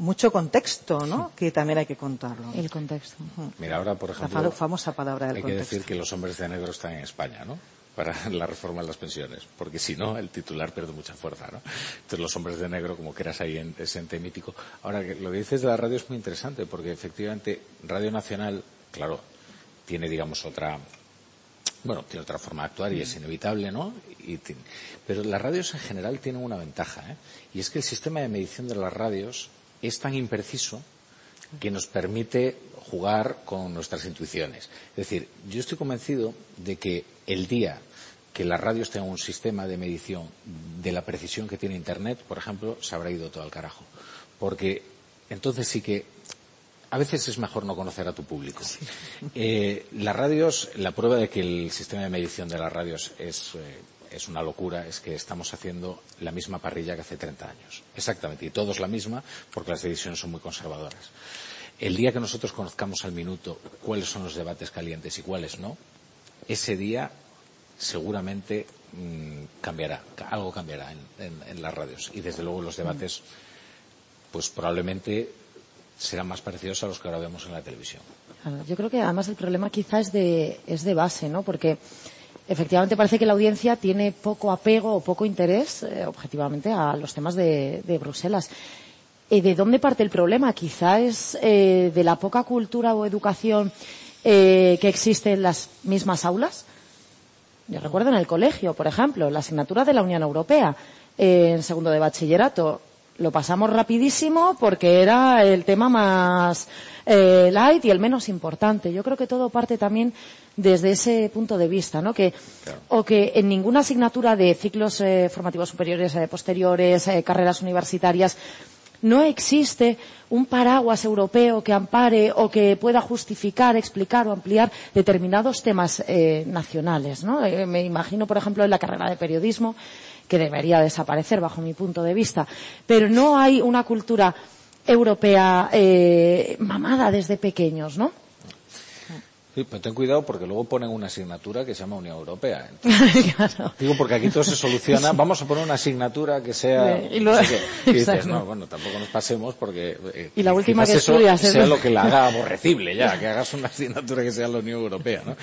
mucho 0.01 0.31
contexto, 0.31 1.05
¿no? 1.05 1.31
Que 1.35 1.51
también 1.51 1.77
hay 1.77 1.85
que 1.85 1.95
contarlo. 1.95 2.51
El 2.55 2.69
contexto. 2.69 3.23
Mira, 3.59 3.77
ahora, 3.77 3.93
por 3.93 4.09
ejemplo. 4.09 4.41
La 4.41 4.51
famosa 4.51 4.93
palabra 4.93 5.27
del 5.27 5.37
Hay 5.37 5.43
que 5.43 5.53
decir 5.53 5.83
que 5.83 5.93
los 5.93 6.11
hombres 6.11 6.37
de 6.37 6.49
negro 6.49 6.71
están 6.71 6.93
en 6.93 7.01
España, 7.01 7.45
¿no? 7.45 7.57
Para 7.95 8.15
la 8.31 8.47
reforma 8.47 8.81
de 8.81 8.87
las 8.87 8.97
pensiones, 8.97 9.43
porque 9.57 9.77
si 9.77 9.95
no, 9.95 10.17
el 10.17 10.29
titular 10.29 10.73
pierde 10.73 10.91
mucha 10.91 11.13
fuerza, 11.13 11.49
¿no? 11.51 11.61
Entonces, 11.97 12.19
los 12.19 12.35
hombres 12.35 12.57
de 12.57 12.67
negro, 12.67 12.97
como 12.97 13.13
que 13.13 13.21
eras 13.21 13.41
ahí 13.41 13.57
en 13.57 13.75
ese 13.77 13.99
ente 13.99 14.19
mítico. 14.19 14.55
Ahora, 14.81 15.01
lo 15.01 15.31
que 15.31 15.37
dices 15.37 15.61
de 15.61 15.67
la 15.67 15.77
radio 15.77 15.97
es 15.97 16.09
muy 16.09 16.17
interesante, 16.17 16.65
porque 16.65 16.91
efectivamente, 16.91 17.61
Radio 17.83 18.09
Nacional, 18.09 18.63
claro, 18.91 19.19
tiene, 19.85 20.09
digamos, 20.09 20.43
otra, 20.45 20.79
bueno, 21.83 22.03
tiene 22.05 22.23
otra 22.23 22.39
forma 22.39 22.63
de 22.63 22.69
actuar 22.69 22.93
y 22.93 23.01
es 23.01 23.15
inevitable, 23.15 23.71
¿no? 23.71 23.93
Y 24.25 24.39
pero 25.05 25.23
las 25.23 25.41
radios 25.41 25.75
en 25.75 25.79
general 25.79 26.19
tienen 26.19 26.43
una 26.43 26.55
ventaja, 26.55 27.03
¿eh? 27.11 27.17
Y 27.53 27.59
es 27.59 27.69
que 27.69 27.79
el 27.79 27.83
sistema 27.83 28.21
de 28.21 28.29
medición 28.29 28.67
de 28.67 28.75
las 28.75 28.93
radios 28.93 29.49
es 29.81 29.99
tan 29.99 30.13
impreciso 30.13 30.81
que 31.59 31.71
nos 31.71 31.87
permite 31.87 32.57
jugar 32.89 33.39
con 33.45 33.73
nuestras 33.73 34.05
intuiciones. 34.05 34.69
Es 34.91 34.95
decir, 34.95 35.27
yo 35.49 35.59
estoy 35.59 35.77
convencido 35.77 36.33
de 36.57 36.77
que 36.77 37.05
el 37.27 37.47
día 37.47 37.79
que 38.33 38.45
las 38.45 38.61
radios 38.61 38.89
tengan 38.89 39.09
un 39.09 39.17
sistema 39.17 39.67
de 39.67 39.77
medición 39.77 40.29
de 40.81 40.91
la 40.91 41.03
precisión 41.03 41.47
que 41.47 41.57
tiene 41.57 41.75
Internet, 41.75 42.19
por 42.27 42.37
ejemplo, 42.37 42.77
se 42.81 42.95
habrá 42.95 43.11
ido 43.11 43.29
todo 43.29 43.43
al 43.43 43.51
carajo. 43.51 43.83
Porque 44.39 44.83
entonces 45.29 45.67
sí 45.67 45.81
que 45.81 46.05
a 46.89 46.97
veces 46.97 47.27
es 47.27 47.37
mejor 47.37 47.65
no 47.65 47.75
conocer 47.75 48.07
a 48.07 48.13
tu 48.13 48.23
público. 48.23 48.61
Eh, 49.35 49.85
las 49.93 50.15
radios, 50.15 50.69
la 50.75 50.91
prueba 50.91 51.15
de 51.15 51.29
que 51.29 51.39
el 51.39 51.71
sistema 51.71 52.03
de 52.03 52.09
medición 52.09 52.49
de 52.49 52.57
las 52.57 52.71
radios 52.71 53.13
es, 53.17 53.55
eh, 53.55 53.79
es, 54.11 54.27
una 54.27 54.41
locura 54.41 54.87
es 54.87 54.99
que 54.99 55.15
estamos 55.15 55.53
haciendo 55.53 56.03
la 56.19 56.31
misma 56.31 56.59
parrilla 56.59 56.95
que 56.95 57.01
hace 57.01 57.17
30 57.17 57.49
años. 57.49 57.83
Exactamente. 57.95 58.45
Y 58.45 58.49
todos 58.49 58.79
la 58.79 58.87
misma 58.87 59.23
porque 59.53 59.71
las 59.71 59.81
decisiones 59.81 60.19
son 60.19 60.31
muy 60.31 60.39
conservadoras. 60.39 61.09
El 61.79 61.95
día 61.95 62.11
que 62.11 62.19
nosotros 62.19 62.51
conozcamos 62.51 63.03
al 63.05 63.11
minuto 63.11 63.59
cuáles 63.83 64.07
son 64.07 64.23
los 64.23 64.35
debates 64.35 64.69
calientes 64.69 65.17
y 65.17 65.23
cuáles 65.23 65.59
no, 65.59 65.77
ese 66.47 66.77
día 66.77 67.11
seguramente 67.77 68.67
mmm, 68.93 69.45
cambiará, 69.61 70.03
algo 70.29 70.51
cambiará 70.51 70.91
en, 70.91 71.61
las 71.61 71.73
radios. 71.73 72.11
Y 72.13 72.21
desde 72.21 72.43
luego 72.43 72.61
los 72.61 72.77
debates, 72.77 73.21
pues 74.31 74.49
probablemente 74.49 75.31
serán 75.97 76.27
más 76.27 76.41
parecidos 76.41 76.83
a 76.83 76.87
los 76.87 76.99
que 76.99 77.07
ahora 77.07 77.19
vemos 77.19 77.45
en 77.45 77.53
la 77.53 77.61
televisión. 77.61 78.01
Yo 78.67 78.75
creo 78.75 78.89
que 78.89 79.01
además 79.01 79.27
el 79.27 79.35
problema 79.35 79.69
quizá 79.69 79.99
es 79.99 80.11
de, 80.11 80.59
es 80.65 80.83
de 80.83 80.93
base, 80.95 81.29
¿no? 81.29 81.43
Porque 81.43 81.77
efectivamente 82.47 82.97
parece 82.97 83.19
que 83.19 83.25
la 83.25 83.33
audiencia 83.33 83.75
tiene 83.75 84.11
poco 84.11 84.51
apego 84.51 84.93
o 84.95 85.01
poco 85.01 85.25
interés, 85.25 85.83
eh, 85.83 86.05
objetivamente, 86.05 86.71
a 86.71 86.95
los 86.95 87.13
temas 87.13 87.35
de, 87.35 87.81
Bruselas. 87.99 88.49
Eh, 89.29 89.41
¿De 89.41 89.55
dónde 89.55 89.79
parte 89.79 90.03
el 90.03 90.09
problema? 90.09 90.53
Quizá 90.53 90.99
es 90.99 91.37
eh, 91.41 91.91
de 91.93 92.03
la 92.03 92.17
poca 92.17 92.43
cultura 92.43 92.93
o 92.95 93.05
educación 93.05 93.71
eh, 94.23 94.77
que 94.81 94.89
existe 94.89 95.31
en 95.33 95.41
las 95.43 95.69
mismas 95.83 96.25
aulas. 96.25 96.65
Yo 97.67 97.79
recuerdo 97.79 98.09
en 98.09 98.15
el 98.17 98.27
colegio, 98.27 98.73
por 98.73 98.87
ejemplo, 98.87 99.29
la 99.29 99.39
asignatura 99.39 99.85
de 99.85 99.93
la 99.93 100.01
Unión 100.03 100.21
Europea, 100.21 100.75
en 101.17 101.63
segundo 101.63 101.89
de 101.91 101.99
bachillerato 101.99 102.81
lo 103.21 103.31
pasamos 103.31 103.69
rapidísimo 103.69 104.57
porque 104.59 105.01
era 105.01 105.43
el 105.43 105.63
tema 105.63 105.89
más 105.89 106.67
eh, 107.05 107.49
light 107.51 107.85
y 107.85 107.91
el 107.91 107.99
menos 107.99 108.29
importante. 108.29 108.91
Yo 108.91 109.03
creo 109.03 109.15
que 109.15 109.27
todo 109.27 109.49
parte 109.49 109.77
también 109.77 110.13
desde 110.55 110.91
ese 110.91 111.31
punto 111.33 111.57
de 111.57 111.67
vista, 111.67 112.01
¿no? 112.01 112.13
Que, 112.13 112.33
claro. 112.63 112.79
O 112.89 113.03
que 113.03 113.31
en 113.35 113.47
ninguna 113.47 113.81
asignatura 113.81 114.35
de 114.35 114.53
ciclos 114.53 114.99
eh, 115.01 115.29
formativos 115.33 115.69
superiores, 115.69 116.15
eh, 116.15 116.27
posteriores, 116.27 117.09
carreras 117.23 117.61
universitarias, 117.61 118.37
no 119.01 119.23
existe 119.23 119.97
un 120.29 120.45
paraguas 120.45 121.03
europeo 121.03 121.63
que 121.63 121.73
ampare 121.73 122.31
o 122.31 122.49
que 122.49 122.77
pueda 122.77 123.01
justificar, 123.01 123.75
explicar 123.75 124.27
o 124.27 124.31
ampliar 124.31 124.71
determinados 124.93 125.63
temas 125.63 126.03
eh, 126.07 126.43
nacionales, 126.47 127.23
¿no? 127.23 127.43
Eh, 127.43 127.65
me 127.65 127.83
imagino, 127.83 128.27
por 128.27 128.37
ejemplo, 128.37 128.63
en 128.63 128.69
la 128.69 128.79
carrera 128.79 129.09
de 129.09 129.17
periodismo, 129.17 129.75
que 130.31 130.37
debería 130.39 130.79
desaparecer 130.79 131.41
bajo 131.41 131.59
mi 131.61 131.73
punto 131.73 132.03
de 132.03 132.13
vista. 132.13 132.47
Pero 132.87 133.09
no 133.09 133.37
hay 133.37 133.59
una 133.59 133.83
cultura 133.83 134.33
europea 134.87 135.69
eh, 135.73 136.55
mamada 136.59 137.11
desde 137.11 137.35
pequeños, 137.35 137.97
¿no? 137.97 138.13
Sí, 139.53 139.65
pero 139.69 139.81
ten 139.81 139.93
cuidado 139.93 140.21
porque 140.21 140.47
luego 140.47 140.63
ponen 140.63 140.89
una 140.89 141.07
asignatura 141.07 141.65
que 141.65 141.75
se 141.75 141.81
llama 141.81 141.97
Unión 141.97 142.15
Europea. 142.15 142.69
Entonces, 142.83 143.33
claro. 143.35 143.73
Digo, 143.77 143.95
porque 143.97 144.15
aquí 144.15 144.29
todo 144.29 144.45
se 144.45 144.55
soluciona. 144.55 145.11
Vamos 145.11 145.41
a 145.41 145.45
poner 145.45 145.65
una 145.65 145.73
asignatura 145.73 146.41
que 146.41 146.53
sea. 146.53 147.01
Y, 147.11 147.19
luego, 147.19 147.41
y 147.85 147.91
dices, 147.91 148.25
no, 148.25 148.45
bueno, 148.45 148.67
tampoco 148.67 148.97
nos 148.97 149.09
pasemos 149.09 149.55
porque. 149.55 149.97
Eh, 150.13 150.31
y 150.37 150.43
la 150.43 150.53
última 150.53 150.85
que 150.85 150.93
eso 150.93 151.13
estudias 151.13 151.41
sea 151.41 151.65
lo 151.65 151.81
que 151.81 151.89
la 151.89 152.03
haga 152.03 152.27
aborrecible 152.27 152.95
ya, 152.95 153.19
que 153.19 153.27
hagas 153.27 153.53
una 153.53 153.67
asignatura 153.67 154.23
que 154.23 154.31
sea 154.31 154.47
la 154.47 154.59
Unión 154.59 154.81
Europea, 154.81 155.21
¿no? 155.25 155.35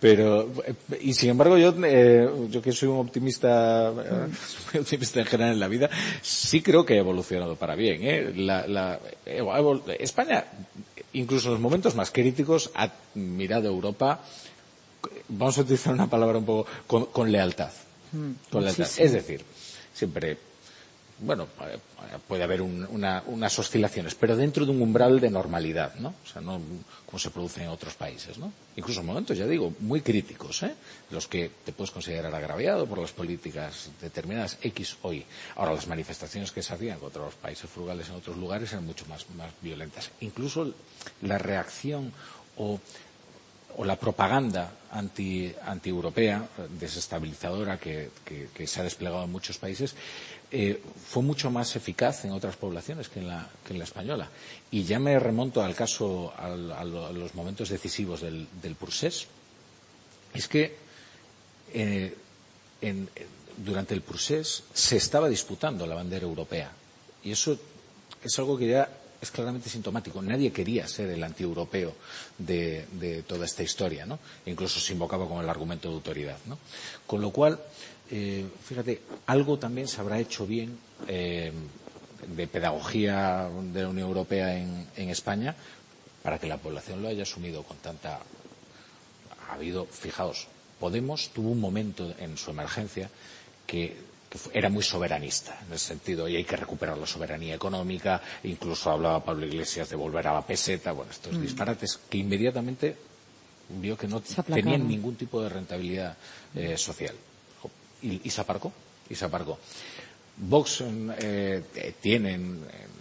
Pero, 0.00 0.52
y 1.00 1.14
sin 1.14 1.30
embargo, 1.30 1.56
yo, 1.56 1.74
eh, 1.82 2.28
yo 2.50 2.60
que 2.60 2.72
soy 2.72 2.90
un 2.90 2.98
optimista, 2.98 3.88
eh, 3.88 4.78
optimista 4.78 5.20
en 5.20 5.26
general 5.26 5.54
en 5.54 5.60
la 5.60 5.68
vida, 5.68 5.88
sí 6.20 6.60
creo 6.60 6.84
que 6.84 6.94
ha 6.94 6.98
evolucionado 6.98 7.56
para 7.56 7.74
bien, 7.74 8.00
¿eh? 8.02 8.32
La, 8.36 8.66
la, 8.66 9.00
España 9.98 10.44
incluso 11.16 11.48
en 11.48 11.52
los 11.54 11.60
momentos 11.60 11.94
más 11.94 12.10
críticos, 12.10 12.70
ha 12.74 12.90
mirado 13.14 13.68
a 13.68 13.72
Europa, 13.72 14.20
vamos 15.28 15.58
a 15.58 15.62
utilizar 15.62 15.92
una 15.94 16.08
palabra 16.08 16.38
un 16.38 16.44
poco, 16.44 16.68
con, 16.86 17.06
con 17.06 17.30
lealtad. 17.32 17.70
Mm, 18.12 18.32
con 18.50 18.64
lealtad. 18.64 18.88
Es 18.98 19.12
decir, 19.12 19.42
siempre, 19.94 20.38
bueno, 21.18 21.46
puede 22.28 22.44
haber 22.44 22.60
un, 22.60 22.86
una, 22.90 23.22
unas 23.26 23.58
oscilaciones, 23.58 24.14
pero 24.14 24.36
dentro 24.36 24.66
de 24.66 24.70
un 24.72 24.82
umbral 24.82 25.18
de 25.18 25.30
normalidad, 25.30 25.94
¿no? 25.96 26.14
O 26.22 26.26
sea, 26.26 26.42
no 26.42 26.60
como 27.06 27.18
se 27.18 27.30
produce 27.30 27.62
en 27.62 27.68
otros 27.68 27.94
países, 27.94 28.36
¿no? 28.36 28.52
Incluso 28.76 29.00
en 29.00 29.06
momentos, 29.06 29.36
ya 29.38 29.46
digo, 29.46 29.72
muy 29.80 30.02
críticos, 30.02 30.62
¿eh? 30.64 30.74
Los 31.10 31.26
que 31.26 31.50
te 31.64 31.72
puedes 31.72 31.90
considerar 31.90 32.34
agraviado 32.34 32.86
por 32.86 32.98
las 32.98 33.12
políticas 33.12 33.90
determinadas 34.00 34.58
X 34.60 34.98
o 35.02 35.12
Y. 35.12 35.24
Ahora, 35.56 35.74
las 35.74 35.86
manifestaciones 35.86 36.52
que 36.52 36.62
se 36.62 36.74
hacían 36.74 36.98
contra 36.98 37.22
los 37.22 37.34
países 37.34 37.70
frugales 37.70 38.08
en 38.08 38.16
otros 38.16 38.36
lugares 38.36 38.72
eran 38.72 38.84
mucho 38.84 39.06
más, 39.06 39.24
violentas. 39.62 40.10
Incluso 40.20 40.74
la 41.22 41.38
reacción 41.38 42.12
o 42.58 42.78
la 43.84 43.96
propaganda 43.96 44.72
anti, 44.90 45.52
anti-europea, 45.64 46.48
desestabilizadora, 46.80 47.78
que, 47.78 48.10
que, 48.24 48.48
que, 48.54 48.66
se 48.66 48.80
ha 48.80 48.84
desplegado 48.84 49.24
en 49.24 49.32
muchos 49.32 49.58
países, 49.58 49.94
eh, 50.50 50.80
fue 51.08 51.22
mucho 51.22 51.50
más 51.50 51.74
eficaz 51.76 52.24
en 52.24 52.32
otras 52.32 52.56
poblaciones 52.56 53.08
que 53.08 53.20
en, 53.20 53.28
la, 53.28 53.48
que 53.64 53.72
en 53.72 53.78
la 53.78 53.84
española. 53.84 54.28
Y 54.70 54.84
ya 54.84 54.98
me 54.98 55.18
remonto 55.18 55.62
al 55.62 55.74
caso, 55.74 56.32
al, 56.36 56.70
a, 56.72 56.84
los 56.84 57.34
momentos 57.34 57.68
decisivos 57.68 58.20
del, 58.20 58.46
del 58.62 58.74
Pursés. 58.74 59.26
Es 60.34 60.48
que 60.48 60.76
eh, 61.72 62.14
durante 63.56 63.94
el 63.94 64.02
Pursés 64.02 64.62
se 64.72 64.96
estaba 64.96 65.28
disputando 65.28 65.86
la 65.86 65.94
bandera 65.94 66.24
europea. 66.26 66.70
Y 67.24 67.32
eso 67.32 67.58
es 68.22 68.38
algo 68.38 68.56
que 68.56 68.68
ya 68.68 68.88
es 69.20 69.30
claramente 69.30 69.68
sintomático. 69.68 70.20
Nadie 70.22 70.52
quería 70.52 70.86
ser 70.86 71.10
el 71.10 71.22
antieuropeo 71.22 71.94
de, 72.38 72.86
de 72.92 73.22
toda 73.22 73.46
esta 73.46 73.62
historia, 73.62 74.06
¿no? 74.06 74.18
Incluso 74.46 74.78
se 74.78 74.92
invocaba 74.92 75.26
con 75.26 75.42
el 75.42 75.48
argumento 75.48 75.88
de 75.88 75.94
autoridad, 75.94 76.38
¿no? 76.46 76.58
Con 77.06 77.20
lo 77.20 77.30
cual, 77.30 77.58
eh, 78.10 78.46
fíjate, 78.64 79.02
algo 79.26 79.58
también 79.58 79.88
se 79.88 80.00
habrá 80.00 80.18
hecho 80.18 80.46
bien 80.46 80.78
eh, 81.08 81.52
de 82.26 82.46
pedagogía 82.46 83.48
de 83.72 83.82
la 83.82 83.88
Unión 83.88 84.08
Europea 84.08 84.56
en, 84.56 84.86
en 84.96 85.10
España 85.10 85.54
para 86.22 86.38
que 86.38 86.46
la 86.46 86.58
población 86.58 87.02
lo 87.02 87.08
haya 87.08 87.22
asumido 87.22 87.62
con 87.62 87.76
tanta. 87.78 88.20
Ha 89.48 89.54
habido, 89.54 89.86
fijaos, 89.86 90.48
Podemos 90.78 91.30
tuvo 91.30 91.50
un 91.50 91.60
momento 91.60 92.14
en 92.18 92.36
su 92.36 92.50
emergencia 92.50 93.08
que 93.66 93.96
era 94.52 94.68
muy 94.68 94.82
soberanista 94.82 95.58
en 95.66 95.72
ese 95.72 95.86
sentido 95.86 96.28
y 96.28 96.36
hay 96.36 96.44
que 96.44 96.56
recuperar 96.56 96.98
la 96.98 97.06
soberanía 97.06 97.54
económica 97.54 98.20
incluso 98.42 98.90
hablaba 98.90 99.24
Pablo 99.24 99.46
Iglesias 99.46 99.88
de 99.88 99.96
volver 99.96 100.26
a 100.26 100.34
la 100.34 100.46
peseta 100.46 100.92
bueno 100.92 101.10
estos 101.10 101.32
mm. 101.32 101.40
disparates 101.40 101.98
que 102.10 102.18
inmediatamente 102.18 102.96
vio 103.80 103.96
que 103.96 104.08
no 104.08 104.20
tenían 104.20 104.86
ningún 104.86 105.16
tipo 105.16 105.40
de 105.40 105.48
rentabilidad 105.48 106.16
eh, 106.54 106.76
social 106.76 107.14
y, 108.06 108.20
y, 108.24 108.30
se 108.30 108.40
aparcó 108.40 108.72
y 109.08 109.14
se 109.14 109.24
aparcó 109.24 109.58
Vox 110.38 110.82
eh, 111.18 111.62
tiene 112.00 112.34
en, 112.34 112.42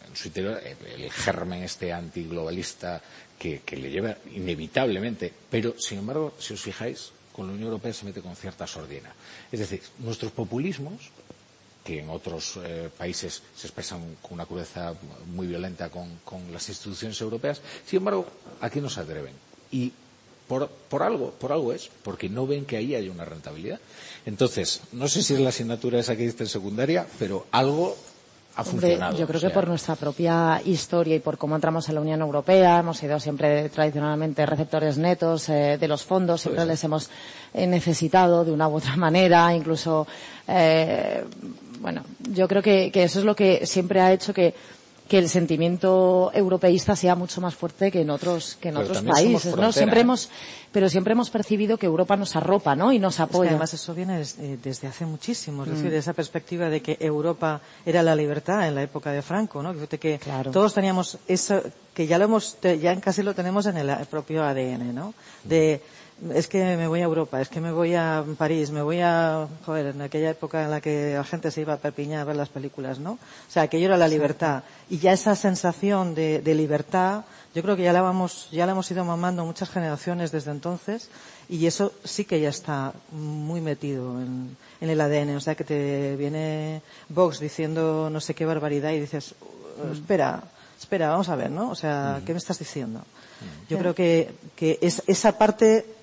en, 0.09 0.15
su 0.15 0.29
interior 0.29 0.61
el 0.63 1.11
germen 1.11 1.63
este 1.63 1.91
antiglobalista 1.91 3.01
que, 3.37 3.61
que 3.65 3.75
le 3.75 3.89
lleva 3.91 4.15
inevitablemente 4.33 5.31
pero 5.49 5.75
sin 5.77 5.99
embargo 5.99 6.33
si 6.39 6.53
os 6.53 6.61
fijáis 6.61 7.11
con 7.35 7.47
la 7.47 7.53
Unión 7.53 7.67
Europea 7.67 7.91
se 7.91 8.05
mete 8.05 8.21
con 8.21 8.33
cierta 8.35 8.65
sordina. 8.65 9.13
Es 9.51 9.59
decir, 9.59 9.81
nuestros 9.99 10.31
populismos, 10.31 11.11
que 11.83 11.99
en 11.99 12.09
otros 12.09 12.57
eh, 12.63 12.89
países 12.97 13.43
se 13.53 13.67
expresan 13.67 14.15
con 14.21 14.33
una 14.35 14.45
crudeza 14.45 14.93
muy 15.27 15.45
violenta 15.45 15.89
con, 15.89 16.19
con, 16.23 16.49
las 16.53 16.69
instituciones 16.69 17.19
europeas, 17.19 17.61
sin 17.85 17.97
embargo, 17.97 18.25
aquí 18.61 18.79
no 18.79 18.89
se 18.89 19.01
atreven. 19.01 19.33
Y 19.69 19.91
por, 20.47 20.67
por, 20.69 21.03
algo, 21.03 21.31
por 21.31 21.51
algo 21.51 21.73
es, 21.73 21.89
porque 22.03 22.29
no 22.29 22.45
ven 22.47 22.65
que 22.65 22.77
ahí 22.77 22.95
hay 22.95 23.09
una 23.09 23.25
rentabilidad. 23.25 23.79
Entonces, 24.25 24.81
no 24.91 25.07
sé 25.07 25.21
si 25.21 25.33
es 25.33 25.39
la 25.39 25.49
asignatura 25.49 25.99
esa 25.99 26.15
que 26.15 26.23
diste 26.23 26.43
en 26.43 26.49
secundaria, 26.49 27.07
pero 27.19 27.45
algo 27.51 27.95
ha 28.55 28.63
funcionado. 28.63 29.11
Hombre, 29.11 29.19
yo 29.19 29.27
creo 29.27 29.37
o 29.37 29.41
sea, 29.41 29.49
que 29.49 29.53
por 29.53 29.67
nuestra 29.67 29.95
propia 29.95 30.61
historia 30.65 31.15
y 31.15 31.19
por 31.19 31.37
cómo 31.37 31.55
entramos 31.55 31.89
en 31.89 31.95
la 31.95 32.01
Unión 32.01 32.21
Europea, 32.21 32.79
hemos 32.79 32.97
sido 32.97 33.19
siempre 33.19 33.69
tradicionalmente 33.69 34.45
receptores 34.45 34.97
netos 34.97 35.49
eh, 35.49 35.77
de 35.79 35.87
los 35.87 36.03
fondos, 36.03 36.41
siempre 36.41 36.61
pues, 36.61 36.69
les 36.69 36.83
hemos 36.83 37.09
eh, 37.53 37.67
necesitado 37.67 38.45
de 38.45 38.51
una 38.51 38.67
u 38.67 38.75
otra 38.75 38.95
manera, 38.97 39.53
incluso, 39.53 40.07
eh, 40.47 41.23
bueno, 41.81 42.03
yo 42.31 42.47
creo 42.47 42.61
que, 42.61 42.91
que, 42.91 43.03
eso 43.03 43.19
es 43.19 43.25
lo 43.25 43.35
que 43.35 43.65
siempre 43.65 43.99
ha 43.99 44.13
hecho 44.13 44.33
que 44.33 44.53
que 45.07 45.19
el 45.19 45.29
sentimiento 45.29 46.31
europeísta 46.33 46.95
sea 46.95 47.15
mucho 47.15 47.39
más 47.39 47.55
fuerte 47.55 47.91
que 47.91 48.01
en 48.01 48.09
otros 48.09 48.57
que 48.59 48.69
en 48.69 48.77
otros 48.77 49.01
países, 49.03 49.55
¿no? 49.55 49.71
Siempre 49.71 49.99
¿eh? 49.99 50.01
hemos 50.01 50.29
pero 50.71 50.89
siempre 50.89 51.13
hemos 51.13 51.29
percibido 51.29 51.77
que 51.77 51.85
Europa 51.85 52.17
nos 52.17 52.35
arropa, 52.35 52.75
¿no? 52.75 52.91
Y 52.91 52.99
nos 52.99 53.19
apoya. 53.19 53.51
además 53.51 53.73
eso 53.73 53.93
viene 53.93 54.21
eh, 54.21 54.57
desde 54.61 54.87
hace 54.87 55.05
muchísimo, 55.05 55.63
es 55.63 55.69
decir, 55.69 55.91
mm. 55.91 55.95
esa 55.95 56.13
perspectiva 56.13 56.69
de 56.69 56.81
que 56.81 56.97
Europa 56.99 57.61
era 57.85 58.03
la 58.03 58.15
libertad 58.15 58.67
en 58.67 58.75
la 58.75 58.83
época 58.83 59.11
de 59.11 59.21
Franco, 59.21 59.63
¿no? 59.63 59.73
Fíjate 59.73 59.99
que 59.99 60.19
todos 60.51 60.73
teníamos 60.73 61.17
eso 61.27 61.61
que 61.93 62.07
ya 62.07 62.17
lo 62.17 62.25
hemos 62.25 62.57
ya 62.61 62.99
casi 62.99 63.23
lo 63.23 63.33
tenemos 63.33 63.67
en 63.67 63.77
el 63.77 64.05
propio 64.07 64.43
ADN, 64.43 64.93
¿no? 64.93 65.13
De 65.43 65.81
es 66.33 66.47
que 66.47 66.77
me 66.77 66.87
voy 66.87 67.01
a 67.01 67.03
Europa, 67.03 67.41
es 67.41 67.49
que 67.49 67.59
me 67.59 67.71
voy 67.73 67.93
a 67.93 68.23
París, 68.37 68.71
me 68.71 68.81
voy 68.81 69.01
a, 69.01 69.47
joder, 69.65 69.87
en 69.87 70.01
aquella 70.01 70.29
época 70.29 70.63
en 70.63 70.71
la 70.71 70.79
que 70.79 71.15
la 71.15 71.23
gente 71.25 71.51
se 71.51 71.61
iba 71.61 71.73
a 71.73 71.77
Perpiñán 71.77 72.21
a 72.21 72.23
ver 72.23 72.37
las 72.37 72.47
películas, 72.47 72.99
¿no? 72.99 73.13
O 73.13 73.49
sea, 73.51 73.63
aquello 73.63 73.87
era 73.87 73.97
la 73.97 74.07
libertad. 74.07 74.63
Y 74.89 74.99
ya 74.99 75.11
esa 75.11 75.35
sensación 75.35 76.15
de, 76.15 76.41
libertad, 76.55 77.25
yo 77.53 77.61
creo 77.61 77.75
que 77.75 77.83
ya 77.83 77.91
la 77.91 78.01
vamos, 78.01 78.47
ya 78.51 78.65
la 78.65 78.71
hemos 78.71 78.89
ido 78.89 79.03
mamando 79.03 79.45
muchas 79.45 79.69
generaciones 79.69 80.31
desde 80.31 80.51
entonces, 80.51 81.09
y 81.49 81.65
eso 81.65 81.91
sí 82.05 82.23
que 82.23 82.39
ya 82.39 82.49
está 82.49 82.93
muy 83.11 83.59
metido 83.59 84.21
en, 84.21 84.55
el 84.79 85.01
ADN. 85.01 85.35
O 85.35 85.41
sea, 85.41 85.55
que 85.55 85.65
te 85.65 86.15
viene 86.15 86.81
Vox 87.09 87.39
diciendo 87.39 88.09
no 88.09 88.21
sé 88.21 88.33
qué 88.33 88.45
barbaridad 88.45 88.91
y 88.91 89.01
dices, 89.01 89.35
mm. 89.83 89.91
espera, 89.91 90.43
espera, 90.79 91.09
vamos 91.09 91.27
a 91.27 91.35
ver, 91.35 91.51
¿no? 91.51 91.71
O 91.71 91.75
sea, 91.75 92.19
mm. 92.21 92.25
¿qué 92.25 92.31
me 92.31 92.39
estás 92.39 92.59
diciendo? 92.59 92.99
Mm. 92.99 93.69
Yo 93.69 93.77
creo 93.79 93.93
que, 93.93 94.33
que 94.55 94.79
es, 94.81 95.03
esa 95.07 95.37
parte 95.37 95.94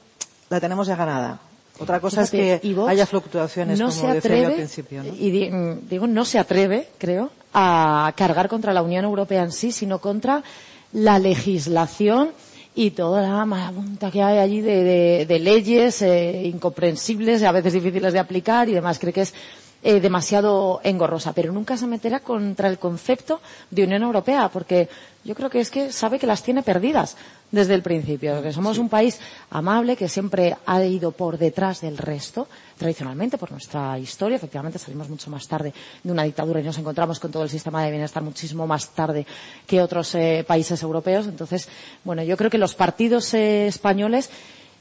la 0.52 0.60
tenemos 0.60 0.86
ya 0.86 0.96
ganada. 0.96 1.40
Otra 1.78 1.98
cosa 1.98 2.22
es 2.22 2.30
que 2.30 2.60
haya 2.86 3.06
fluctuaciones, 3.06 3.78
como 3.80 3.90
se 3.90 4.06
atreve, 4.06 4.46
al 4.46 4.54
principio. 4.54 5.02
Y 5.18 5.50
mm, 5.50 5.88
digo, 5.88 6.06
no 6.06 6.24
se 6.26 6.38
atreve, 6.38 6.88
creo, 6.98 7.30
a 7.54 8.12
cargar 8.14 8.48
contra 8.48 8.74
la 8.74 8.82
Unión 8.82 9.04
Europea 9.04 9.42
en 9.44 9.50
sí, 9.52 9.72
sino 9.72 9.98
contra 9.98 10.42
la 10.92 11.18
legislación 11.18 12.30
y 12.74 12.90
toda 12.90 13.22
la 13.22 13.44
marabunta 13.46 14.10
que 14.10 14.22
hay 14.22 14.38
allí 14.38 14.60
de, 14.60 15.38
leyes 15.40 16.02
eh, 16.02 16.42
incomprensibles, 16.44 17.42
a 17.42 17.52
veces 17.52 17.72
difíciles 17.72 18.12
de 18.12 18.18
aplicar 18.18 18.68
y 18.68 18.72
demás. 18.74 18.98
Creo 18.98 19.14
que 19.14 19.22
es 19.22 19.32
eh, 19.82 20.00
demasiado 20.00 20.80
engorrosa, 20.84 21.32
pero 21.32 21.52
nunca 21.52 21.76
se 21.76 21.86
meterá 21.86 22.20
contra 22.20 22.68
el 22.68 22.78
concepto 22.78 23.40
de 23.70 23.84
Unión 23.84 24.02
Europea, 24.02 24.48
porque 24.48 24.88
yo 25.24 25.34
creo 25.34 25.50
que 25.50 25.60
es 25.60 25.70
que 25.70 25.92
sabe 25.92 26.18
que 26.18 26.26
las 26.26 26.42
tiene 26.42 26.62
perdidas 26.62 27.16
desde 27.50 27.74
el 27.74 27.82
principio, 27.82 28.42
que 28.42 28.52
somos 28.52 28.78
un 28.78 28.88
país 28.88 29.20
amable 29.50 29.94
que 29.96 30.08
siempre 30.08 30.56
ha 30.66 30.82
ido 30.84 31.12
por 31.12 31.36
detrás 31.36 31.80
del 31.82 31.98
resto, 31.98 32.48
tradicionalmente 32.78 33.36
por 33.38 33.50
nuestra 33.52 33.98
historia, 33.98 34.36
efectivamente 34.36 34.78
salimos 34.78 35.08
mucho 35.08 35.30
más 35.30 35.46
tarde 35.46 35.72
de 36.02 36.12
una 36.12 36.22
dictadura 36.24 36.60
y 36.60 36.64
nos 36.64 36.78
encontramos 36.78 37.20
con 37.20 37.30
todo 37.30 37.42
el 37.42 37.50
sistema 37.50 37.84
de 37.84 37.90
bienestar 37.90 38.22
muchísimo 38.22 38.66
más 38.66 38.88
tarde 38.90 39.26
que 39.66 39.82
otros 39.82 40.14
eh, 40.14 40.44
países 40.46 40.82
europeos. 40.82 41.26
Entonces, 41.26 41.68
bueno, 42.04 42.22
yo 42.22 42.36
creo 42.36 42.50
que 42.50 42.58
los 42.58 42.74
partidos 42.74 43.34
eh, 43.34 43.66
españoles 43.66 44.30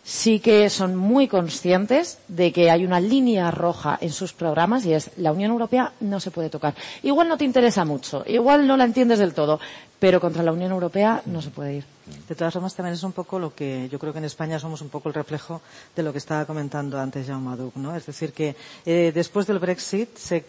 sí 0.04 0.40
que 0.40 0.70
son 0.70 0.96
muy 0.96 1.28
conscientes 1.28 2.18
de 2.28 2.52
que 2.52 2.72
hay 2.72 2.86
una 2.86 3.00
línea 3.00 3.52
roja 3.52 3.98
en 4.02 4.12
sus 4.12 4.34
programas 4.34 4.86
y 4.86 4.94
es 4.94 5.12
la 5.18 5.32
Unión 5.32 5.52
Europea 5.52 5.94
no 6.00 6.20
se 6.20 6.32
puede 6.32 6.50
tocar. 6.50 6.74
Igual 7.04 7.28
no 7.30 7.38
te 7.38 7.46
interesa 7.46 7.86
mucho, 7.86 8.24
igual 8.28 8.68
no 8.68 8.78
la 8.78 8.86
entiendes 8.86 9.20
del 9.20 9.34
todo, 9.34 9.60
pero 10.00 10.20
contra 10.20 10.44
la 10.44 10.52
Unión 10.52 10.72
Europea 10.72 11.22
no 11.28 11.42
se 11.42 11.52
puede 11.52 11.76
ir. 11.76 11.86
De 12.28 12.36
todas 12.36 12.54
formas, 12.54 12.76
también 12.76 12.96
es 12.96 13.04
un 13.04 13.12
poco 13.14 13.38
lo 13.40 13.54
que 13.54 13.88
yo 13.90 14.00
creo 14.00 14.12
que 14.12 14.20
en 14.20 14.26
España 14.26 14.60
somos 14.60 14.82
un 14.82 14.90
poco 14.90 15.08
el 15.10 15.14
reflejo 15.16 15.62
de 15.96 16.04
lo 16.04 16.12
que 16.12 16.18
estaba 16.18 16.46
comentando 16.46 17.00
antes 17.00 17.28
Jaume 17.28 17.56
Duc, 17.56 17.76
¿no? 17.76 17.96
Es 17.96 18.06
decir, 18.06 18.34
que 18.34 18.56
eh, 18.86 19.12
después 19.14 19.46
del 19.48 19.60
Brexit 19.60 20.18
se, 20.18 20.44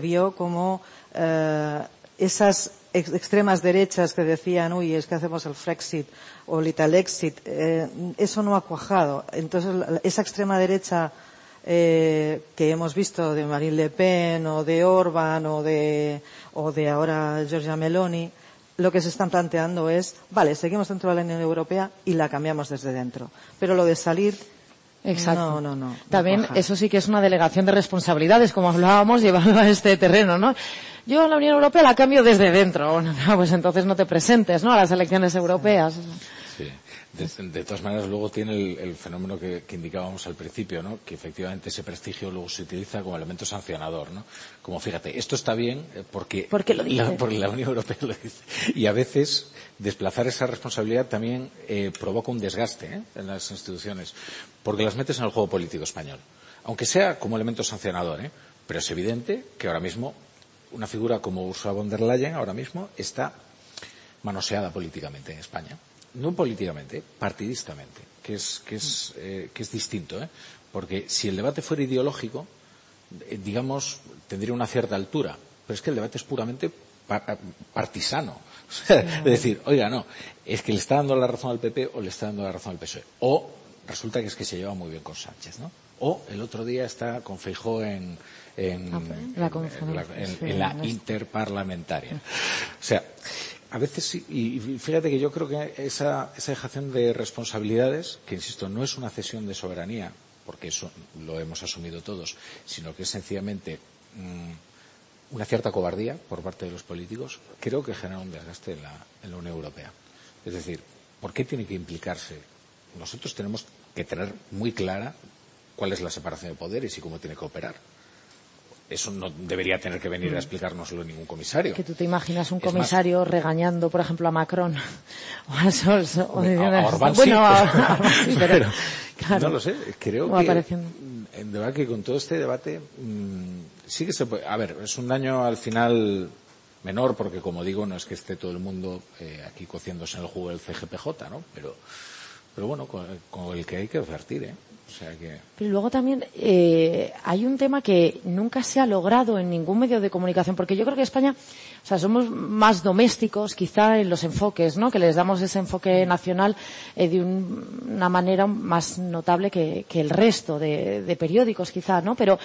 vio 0.00 0.32
como 0.32 0.82
eh, 1.14 1.80
esas 2.18 2.72
extremas 2.92 3.62
derechas 3.62 4.14
que 4.14 4.24
decían, 4.24 4.72
uy, 4.72 4.94
es 4.94 5.06
que 5.06 5.14
hacemos 5.14 5.44
el 5.46 5.54
Frexit 5.54 6.06
o 6.46 6.60
el 6.60 6.68
Italexit, 6.68 7.40
eh, 7.44 7.88
eso 8.16 8.42
no 8.42 8.56
ha 8.56 8.62
cuajado. 8.62 9.24
Entonces, 9.32 10.00
esa 10.02 10.22
extrema 10.22 10.58
derecha 10.58 11.12
eh, 11.64 12.42
que 12.56 12.70
hemos 12.70 12.94
visto 12.94 13.34
de 13.34 13.44
Marine 13.44 13.76
Le 13.76 13.90
Pen 13.90 14.46
o 14.46 14.64
de 14.64 14.84
Orban 14.84 15.44
o 15.46 15.62
de, 15.62 16.22
o 16.54 16.72
de 16.72 16.88
ahora 16.88 17.44
Giorgia 17.48 17.76
Meloni, 17.76 18.30
lo 18.78 18.92
que 18.92 19.00
se 19.00 19.08
están 19.08 19.28
planteando 19.28 19.90
es, 19.90 20.14
vale, 20.30 20.54
seguimos 20.54 20.88
dentro 20.88 21.10
de 21.10 21.16
la 21.16 21.22
Unión 21.22 21.40
Europea 21.40 21.90
y 22.04 22.14
la 22.14 22.28
cambiamos 22.28 22.68
desde 22.68 22.92
dentro. 22.92 23.30
Pero 23.58 23.74
lo 23.74 23.84
de 23.84 23.96
salir 23.96 24.38
Exacto. 25.10 25.60
No, 25.60 25.60
no, 25.60 25.76
no. 25.76 25.96
También 26.10 26.46
eso 26.54 26.76
sí 26.76 26.88
que 26.88 26.98
es 26.98 27.08
una 27.08 27.20
delegación 27.20 27.66
de 27.66 27.72
responsabilidades, 27.72 28.52
como 28.52 28.68
hablábamos, 28.68 29.22
llevando 29.22 29.58
a 29.58 29.68
este 29.68 29.96
terreno, 29.96 30.38
¿no? 30.38 30.54
yo 31.08 31.26
la 31.26 31.38
Unión 31.38 31.54
Europea 31.54 31.82
la 31.82 31.94
cambio 31.94 32.22
desde 32.22 32.50
dentro. 32.50 32.92
Bueno, 32.92 33.14
pues 33.36 33.50
entonces 33.52 33.86
no 33.86 33.96
te 33.96 34.06
presentes, 34.06 34.62
¿no? 34.62 34.72
A 34.72 34.76
las 34.76 34.90
elecciones 34.90 35.34
europeas. 35.34 35.94
Sí. 36.56 36.68
De, 37.38 37.64
todas 37.64 37.82
maneras, 37.82 38.06
luego 38.06 38.28
tiene 38.28 38.74
el, 38.74 38.94
fenómeno 38.94 39.38
que, 39.40 39.64
indicábamos 39.72 40.26
al 40.26 40.34
principio, 40.34 40.82
¿no? 40.82 40.98
Que 41.04 41.14
efectivamente 41.14 41.70
ese 41.70 41.82
prestigio 41.82 42.30
luego 42.30 42.48
se 42.48 42.62
utiliza 42.62 43.02
como 43.02 43.16
elemento 43.16 43.44
sancionador, 43.44 44.12
¿no? 44.12 44.24
Como 44.62 44.78
fíjate, 44.78 45.18
esto 45.18 45.34
está 45.34 45.54
bien 45.54 45.84
eh, 45.94 46.04
porque, 46.08 46.46
lo 46.74 46.84
la, 46.84 47.16
porque 47.16 47.38
la 47.38 47.48
Unión 47.48 47.70
Europea 47.70 47.96
lo 48.02 48.14
dice. 48.14 48.42
Y 48.74 48.86
a 48.86 48.92
veces 48.92 49.50
desplazar 49.78 50.26
esa 50.26 50.46
responsabilidad 50.46 51.06
también 51.06 51.50
eh, 51.68 51.92
provoca 51.98 52.30
un 52.30 52.38
desgaste 52.38 52.86
¿eh? 52.86 53.02
en 53.14 53.26
las 53.26 53.50
instituciones, 53.50 54.14
porque 54.62 54.84
las 54.84 54.96
metes 54.96 55.18
en 55.18 55.24
el 55.24 55.30
juego 55.30 55.48
político 55.48 55.84
español. 55.84 56.18
Aunque 56.64 56.86
sea 56.86 57.18
como 57.18 57.36
elemento 57.36 57.62
sancionador, 57.62 58.20
¿eh? 58.24 58.30
Pero 58.66 58.80
es 58.80 58.90
evidente 58.90 59.44
que 59.56 59.66
ahora 59.66 59.80
mismo 59.80 60.14
una 60.72 60.86
figura 60.86 61.20
como 61.20 61.48
Ursula 61.48 61.72
von 61.72 61.88
der 61.88 62.02
Leyen 62.02 62.34
ahora 62.34 62.52
mismo 62.52 62.90
está 62.96 63.32
manoseada 64.22 64.70
políticamente 64.70 65.32
en 65.32 65.38
España. 65.38 65.78
No 66.14 66.32
políticamente, 66.32 67.02
partidistamente, 67.18 68.02
que 68.22 68.34
es, 68.34 68.60
que 68.60 68.76
es, 68.76 69.14
eh, 69.16 69.50
que 69.54 69.62
es 69.62 69.70
distinto. 69.70 70.22
¿eh? 70.22 70.28
Porque 70.72 71.08
si 71.08 71.28
el 71.28 71.36
debate 71.36 71.62
fuera 71.62 71.82
ideológico, 71.82 72.46
digamos, 73.42 74.00
tendría 74.26 74.52
una 74.52 74.66
cierta 74.66 74.96
altura. 74.96 75.38
Pero 75.66 75.74
es 75.74 75.80
que 75.80 75.90
el 75.90 75.96
debate 75.96 76.18
es 76.18 76.24
puramente 76.24 76.70
partisano. 77.72 78.38
es 78.88 79.24
decir, 79.24 79.60
oiga, 79.64 79.88
no, 79.88 80.06
es 80.44 80.62
que 80.62 80.72
le 80.72 80.78
está 80.78 80.96
dando 80.96 81.16
la 81.16 81.26
razón 81.26 81.50
al 81.50 81.58
PP 81.58 81.90
o 81.94 82.00
le 82.00 82.08
está 82.08 82.26
dando 82.26 82.42
la 82.42 82.52
razón 82.52 82.72
al 82.72 82.78
PSOE. 82.78 83.04
O 83.20 83.50
resulta 83.86 84.20
que 84.20 84.26
es 84.26 84.36
que 84.36 84.44
se 84.44 84.56
lleva 84.56 84.74
muy 84.74 84.90
bien 84.90 85.02
con 85.02 85.14
Sánchez, 85.14 85.58
¿no? 85.58 85.70
O 86.00 86.22
el 86.30 86.40
otro 86.40 86.64
día 86.64 86.84
está 86.84 87.22
con 87.22 87.38
Feijó 87.38 87.82
en, 87.82 88.16
en, 88.56 88.90
la, 90.58 90.76
interparlamentaria. 90.82 92.14
O 92.14 92.84
sea, 92.84 93.02
a 93.70 93.78
veces 93.78 94.04
sí, 94.04 94.24
y 94.28 94.78
fíjate 94.78 95.10
que 95.10 95.18
yo 95.18 95.32
creo 95.32 95.48
que 95.48 95.74
esa, 95.78 96.32
esa 96.36 96.52
dejación 96.52 96.92
de 96.92 97.12
responsabilidades, 97.12 98.20
que 98.26 98.36
insisto, 98.36 98.68
no 98.68 98.84
es 98.84 98.96
una 98.96 99.10
cesión 99.10 99.46
de 99.46 99.54
soberanía, 99.54 100.12
porque 100.46 100.68
eso 100.68 100.90
lo 101.26 101.40
hemos 101.40 101.62
asumido 101.62 102.00
todos, 102.00 102.36
sino 102.64 102.94
que 102.94 103.02
es 103.02 103.08
sencillamente 103.10 103.78
mm, 104.16 104.52
una 105.30 105.44
cierta 105.44 105.72
cobardía 105.72 106.16
por 106.16 106.40
parte 106.40 106.66
de 106.66 106.72
los 106.72 106.82
políticos, 106.82 107.38
creo 107.60 107.82
que 107.82 107.94
genera 107.94 108.20
un 108.20 108.30
desgaste 108.30 108.72
en 108.72 108.82
la, 108.82 108.92
en 109.22 109.30
la 109.30 109.36
Unión 109.36 109.54
Europea. 109.54 109.92
Es 110.44 110.54
decir, 110.54 110.80
¿por 111.20 111.32
qué 111.32 111.44
tiene 111.44 111.66
que 111.66 111.74
implicarse? 111.74 112.38
Nosotros 112.98 113.34
tenemos 113.34 113.66
que 113.94 114.04
tener 114.04 114.32
muy 114.50 114.72
clara 114.72 115.14
cuál 115.76 115.92
es 115.92 116.00
la 116.00 116.10
separación 116.10 116.52
de 116.52 116.58
poderes 116.58 116.96
y 116.96 117.00
cómo 117.00 117.18
tiene 117.18 117.36
que 117.36 117.44
operar 117.44 117.74
eso 118.90 119.10
no 119.10 119.30
debería 119.30 119.78
tener 119.78 120.00
que 120.00 120.08
venir 120.08 120.30
a 120.30 120.34
mm. 120.34 120.38
explicárnoslo 120.38 121.04
ningún 121.04 121.26
comisario. 121.26 121.74
Que 121.74 121.84
tú 121.84 121.94
te 121.94 122.04
imaginas 122.04 122.50
un 122.52 122.60
comisario 122.60 123.24
regañando, 123.24 123.90
por 123.90 124.00
ejemplo, 124.00 124.28
a 124.28 124.30
Macron 124.30 124.74
o 125.48 125.52
a 125.52 125.70
Scholz. 125.70 126.16
O 126.18 126.40
a, 126.40 126.86
Orbán 126.86 127.12
bueno, 127.14 127.44
sí, 128.24 128.34
pero, 128.38 128.66
no 129.40 129.48
lo 129.50 129.60
sé. 129.60 129.74
Creo 129.98 130.32
que, 130.38 130.76
en 131.34 131.52
verdad 131.52 131.72
que 131.72 131.86
con 131.86 132.02
todo 132.02 132.16
este 132.16 132.38
debate 132.38 132.80
mm, 132.80 133.57
sí 133.88 134.06
que 134.06 134.12
se 134.12 134.26
puede. 134.26 134.46
A 134.46 134.56
ver, 134.56 134.76
es 134.82 134.96
un 134.98 135.08
daño 135.08 135.44
al 135.44 135.56
final 135.56 136.28
menor 136.84 137.16
porque, 137.16 137.40
como 137.40 137.64
digo, 137.64 137.86
no 137.86 137.96
es 137.96 138.04
que 138.04 138.14
esté 138.14 138.36
todo 138.36 138.52
el 138.52 138.58
mundo 138.58 139.02
eh, 139.20 139.44
aquí 139.46 139.66
cociéndose 139.66 140.18
en 140.18 140.24
el 140.24 140.28
jugo 140.28 140.50
del 140.50 140.60
CGPJ, 140.60 141.06
¿no? 141.30 141.42
Pero, 141.54 141.74
pero 142.54 142.66
bueno, 142.66 142.86
con, 142.86 143.56
el 143.56 143.66
que 143.66 143.76
hay 143.76 143.88
que 143.88 143.98
advertir, 143.98 144.44
¿eh? 144.44 144.54
Pero 145.56 145.70
luego 145.70 145.90
también 145.90 146.24
eh, 146.34 147.12
hay 147.24 147.44
un 147.44 147.58
tema 147.58 147.82
que 147.82 148.20
nunca 148.24 148.62
se 148.62 148.80
ha 148.80 148.86
logrado 148.86 149.38
en 149.38 149.50
ningún 149.50 149.78
medio 149.78 150.00
de 150.00 150.08
comunicación, 150.08 150.56
porque 150.56 150.76
yo 150.76 150.84
creo 150.84 150.96
que 150.96 151.02
España, 151.02 151.34
o 151.82 151.86
sea, 151.86 151.98
somos 151.98 152.30
más 152.30 152.82
domésticos 152.82 153.54
quizá 153.54 153.98
en 154.00 154.08
los 154.08 154.24
enfoques, 154.24 154.76
¿no? 154.78 154.90
Que 154.90 154.98
les 154.98 155.14
damos 155.14 155.42
ese 155.42 155.58
enfoque 155.58 156.06
nacional 156.06 156.56
eh, 156.96 157.08
de 157.08 157.22
una 157.22 158.08
manera 158.08 158.46
más 158.46 158.98
notable 158.98 159.50
que, 159.50 159.84
el 159.92 160.10
resto 160.10 160.58
de, 160.58 161.16
periódicos 161.18 161.70
quizá, 161.70 162.00
¿no? 162.00 162.14
Pero 162.14 162.38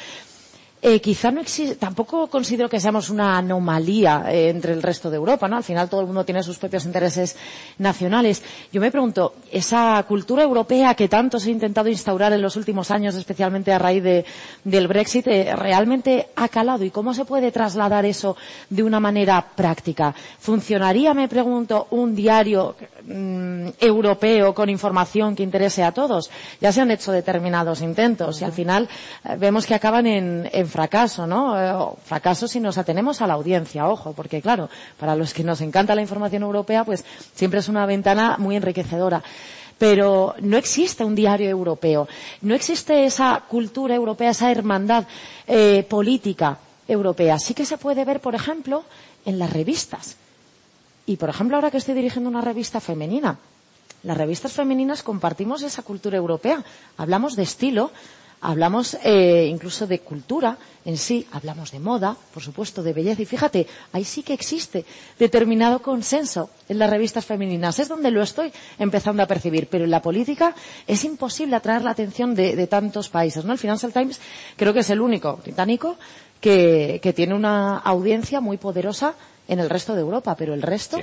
eh, 0.85 0.99
quizá 0.99 1.31
no 1.31 1.39
existe, 1.39 1.75
tampoco 1.75 2.27
considero 2.27 2.67
que 2.67 2.77
seamos 2.79 3.09
una 3.09 3.37
anomalía 3.37 4.25
eh, 4.27 4.49
entre 4.49 4.73
el 4.73 4.81
resto 4.83 5.09
de 5.09 5.15
Europa, 5.15 5.47
¿no? 5.47 5.55
Al 5.55 5.63
final 5.63 5.89
todo 5.89 6.01
el 6.01 6.07
mundo 6.07 6.25
tiene 6.25 6.43
sus 6.43 6.57
propios 6.59 6.83
intereses 6.83 7.37
nacionales. 7.77 8.43
Yo 8.69 8.81
me 8.81 8.91
pregunto, 8.91 9.35
esa 9.49 10.03
cultura 10.05 10.43
europea 10.43 10.93
que 10.93 11.07
tanto 11.07 11.39
se 11.39 11.49
ha 11.49 11.53
intentado 11.53 11.87
instaurar 11.87 12.33
en 12.33 12.41
los 12.41 12.57
últimos 12.57 12.91
años, 12.91 13.15
especialmente 13.15 13.71
a 13.71 13.79
raíz 13.79 14.03
de, 14.03 14.25
del 14.65 14.89
Brexit, 14.89 15.25
eh, 15.27 15.55
¿realmente 15.55 16.27
ha 16.35 16.49
calado? 16.49 16.83
¿Y 16.83 16.89
cómo 16.91 17.13
se 17.13 17.23
puede 17.23 17.53
trasladar 17.53 18.05
eso 18.05 18.35
de 18.69 18.83
una 18.83 18.99
manera 18.99 19.41
práctica? 19.55 20.13
¿Funcionaría, 20.37 21.13
me 21.13 21.29
pregunto, 21.29 21.87
un 21.91 22.13
diario 22.13 22.75
mm, 23.05 23.67
europeo 23.79 24.53
con 24.53 24.69
información 24.69 25.35
que 25.35 25.43
interese 25.43 25.83
a 25.83 25.91
todos? 25.91 26.29
Ya 26.61 26.71
se 26.71 26.81
han 26.81 26.91
hecho 26.91 27.11
determinados 27.11 27.81
intentos 27.81 28.41
y 28.41 28.45
al 28.45 28.51
final 28.51 28.87
eh, 29.25 29.35
vemos 29.37 29.65
que 29.65 29.75
acaban 29.75 30.07
en, 30.07 30.49
en 30.51 30.67
fracaso, 30.67 31.27
¿no? 31.27 31.57
Eh, 31.59 31.95
fracaso 32.05 32.47
si 32.47 32.59
nos 32.59 32.77
atenemos 32.77 33.21
a 33.21 33.27
la 33.27 33.33
audiencia, 33.33 33.87
ojo, 33.87 34.13
porque 34.13 34.41
claro, 34.41 34.69
para 34.99 35.15
los 35.15 35.33
que 35.33 35.43
nos 35.43 35.61
encanta 35.61 35.95
la 35.95 36.01
información 36.01 36.43
europea, 36.43 36.83
pues 36.83 37.03
siempre 37.33 37.59
es 37.59 37.69
una 37.69 37.85
ventana 37.85 38.35
muy 38.39 38.55
enriquecedora 38.55 39.23
pero 39.77 40.35
no 40.39 40.55
existe 40.55 41.03
un 41.03 41.13
diario 41.15 41.49
europeo, 41.49 42.07
no 42.41 42.55
existe 42.55 43.03
esa 43.05 43.43
cultura 43.49 43.95
europea, 43.95 44.29
esa 44.29 44.49
hermandad 44.49 45.05
eh, 45.45 45.85
política 45.89 46.57
europea. 46.87 47.37
Sí 47.39 47.53
que 47.53 47.65
se 47.65 47.77
puede 47.77 48.05
ver, 48.05 48.19
por 48.21 48.35
ejemplo, 48.35 48.83
en 49.25 49.39
las 49.39 49.51
revistas. 49.51 50.17
Y, 51.05 51.17
por 51.17 51.29
ejemplo, 51.29 51.55
ahora 51.57 51.71
que 51.71 51.77
estoy 51.77 51.95
dirigiendo 51.95 52.29
una 52.29 52.41
revista 52.41 52.79
femenina, 52.79 53.37
las 54.03 54.17
revistas 54.17 54.51
femeninas 54.53 55.03
compartimos 55.03 55.63
esa 55.63 55.81
cultura 55.81 56.17
europea. 56.17 56.63
Hablamos 56.97 57.35
de 57.35 57.43
estilo, 57.43 57.91
hablamos 58.41 58.97
eh, 59.03 59.47
incluso 59.49 59.87
de 59.87 59.99
cultura 59.99 60.57
en 60.85 60.97
sí, 60.97 61.25
hablamos 61.31 61.71
de 61.71 61.79
moda, 61.79 62.15
por 62.33 62.43
supuesto, 62.43 62.83
de 62.83 62.91
belleza. 62.91 63.21
Y 63.21 63.25
fíjate, 63.25 63.67
ahí 63.93 64.03
sí 64.03 64.21
que 64.21 64.33
existe 64.33 64.83
determinado 65.17 65.81
consenso 65.81 66.49
en 66.67 66.79
las 66.79 66.89
revistas 66.89 67.25
femeninas. 67.25 67.79
Es 67.79 67.87
donde 67.87 68.11
lo 68.11 68.21
estoy 68.21 68.51
empezando 68.79 69.23
a 69.23 69.27
percibir. 69.27 69.67
Pero 69.69 69.85
en 69.85 69.91
la 69.91 70.01
política 70.01 70.53
es 70.85 71.05
imposible 71.05 71.55
atraer 71.55 71.83
la 71.83 71.91
atención 71.91 72.35
de, 72.35 72.67
tantos 72.67 73.07
países. 73.07 73.45
¿no? 73.45 73.53
El 73.53 73.59
Financial 73.59 73.93
Times 73.93 74.19
creo 74.57 74.73
que 74.73 74.81
es 74.81 74.89
el 74.89 74.99
único 74.99 75.37
británico 75.37 75.97
que, 76.41 77.13
tiene 77.15 77.33
una 77.33 77.77
audiencia 77.77 78.41
muy 78.41 78.57
poderosa 78.57 79.15
en 79.53 79.59
el 79.59 79.69
resto 79.69 79.95
de 79.95 80.01
Europa, 80.01 80.35
pero 80.35 80.53
el 80.53 80.61
resto. 80.61 80.99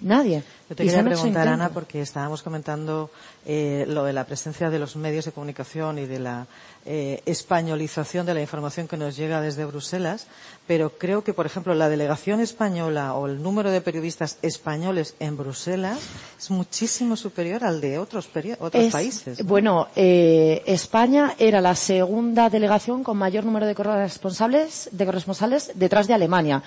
Nadie. 0.00 0.42
Yo 0.68 0.76
te 0.76 0.84
quería 0.84 1.04
preguntar, 1.04 1.46
Ana, 1.48 1.68
porque 1.68 2.00
estábamos 2.00 2.42
comentando 2.42 3.10
eh, 3.44 3.84
lo 3.86 4.04
de 4.04 4.12
la 4.12 4.24
presencia 4.24 4.70
de 4.70 4.78
los 4.78 4.96
medios 4.96 5.26
de 5.26 5.32
comunicación 5.32 5.98
y 5.98 6.06
de 6.06 6.18
la 6.18 6.46
eh, 6.86 7.22
españolización 7.26 8.24
de 8.24 8.34
la 8.34 8.40
información 8.40 8.88
que 8.88 8.96
nos 8.96 9.16
llega 9.16 9.42
desde 9.42 9.66
Bruselas, 9.66 10.26
pero 10.66 10.90
creo 10.96 11.22
que, 11.22 11.34
por 11.34 11.44
ejemplo, 11.44 11.74
la 11.74 11.88
delegación 11.90 12.40
española 12.40 13.14
o 13.14 13.26
el 13.26 13.42
número 13.42 13.70
de 13.70 13.82
periodistas 13.82 14.38
españoles 14.40 15.14
en 15.20 15.36
Bruselas 15.36 15.98
es 16.38 16.50
muchísimo 16.50 17.16
superior 17.16 17.64
al 17.64 17.80
de 17.80 17.98
otros, 17.98 18.26
países. 18.26 19.44
Bueno, 19.44 19.88
eh, 19.94 20.62
España 20.66 21.34
era 21.38 21.60
la 21.60 21.74
segunda 21.74 22.48
delegación 22.48 23.04
con 23.04 23.18
mayor 23.18 23.44
número 23.44 23.66
de 23.66 23.74
corresponsales, 23.74 24.88
de 24.92 25.04
corresponsales 25.04 25.72
detrás 25.74 26.06
de 26.06 26.14
Alemania. 26.14 26.62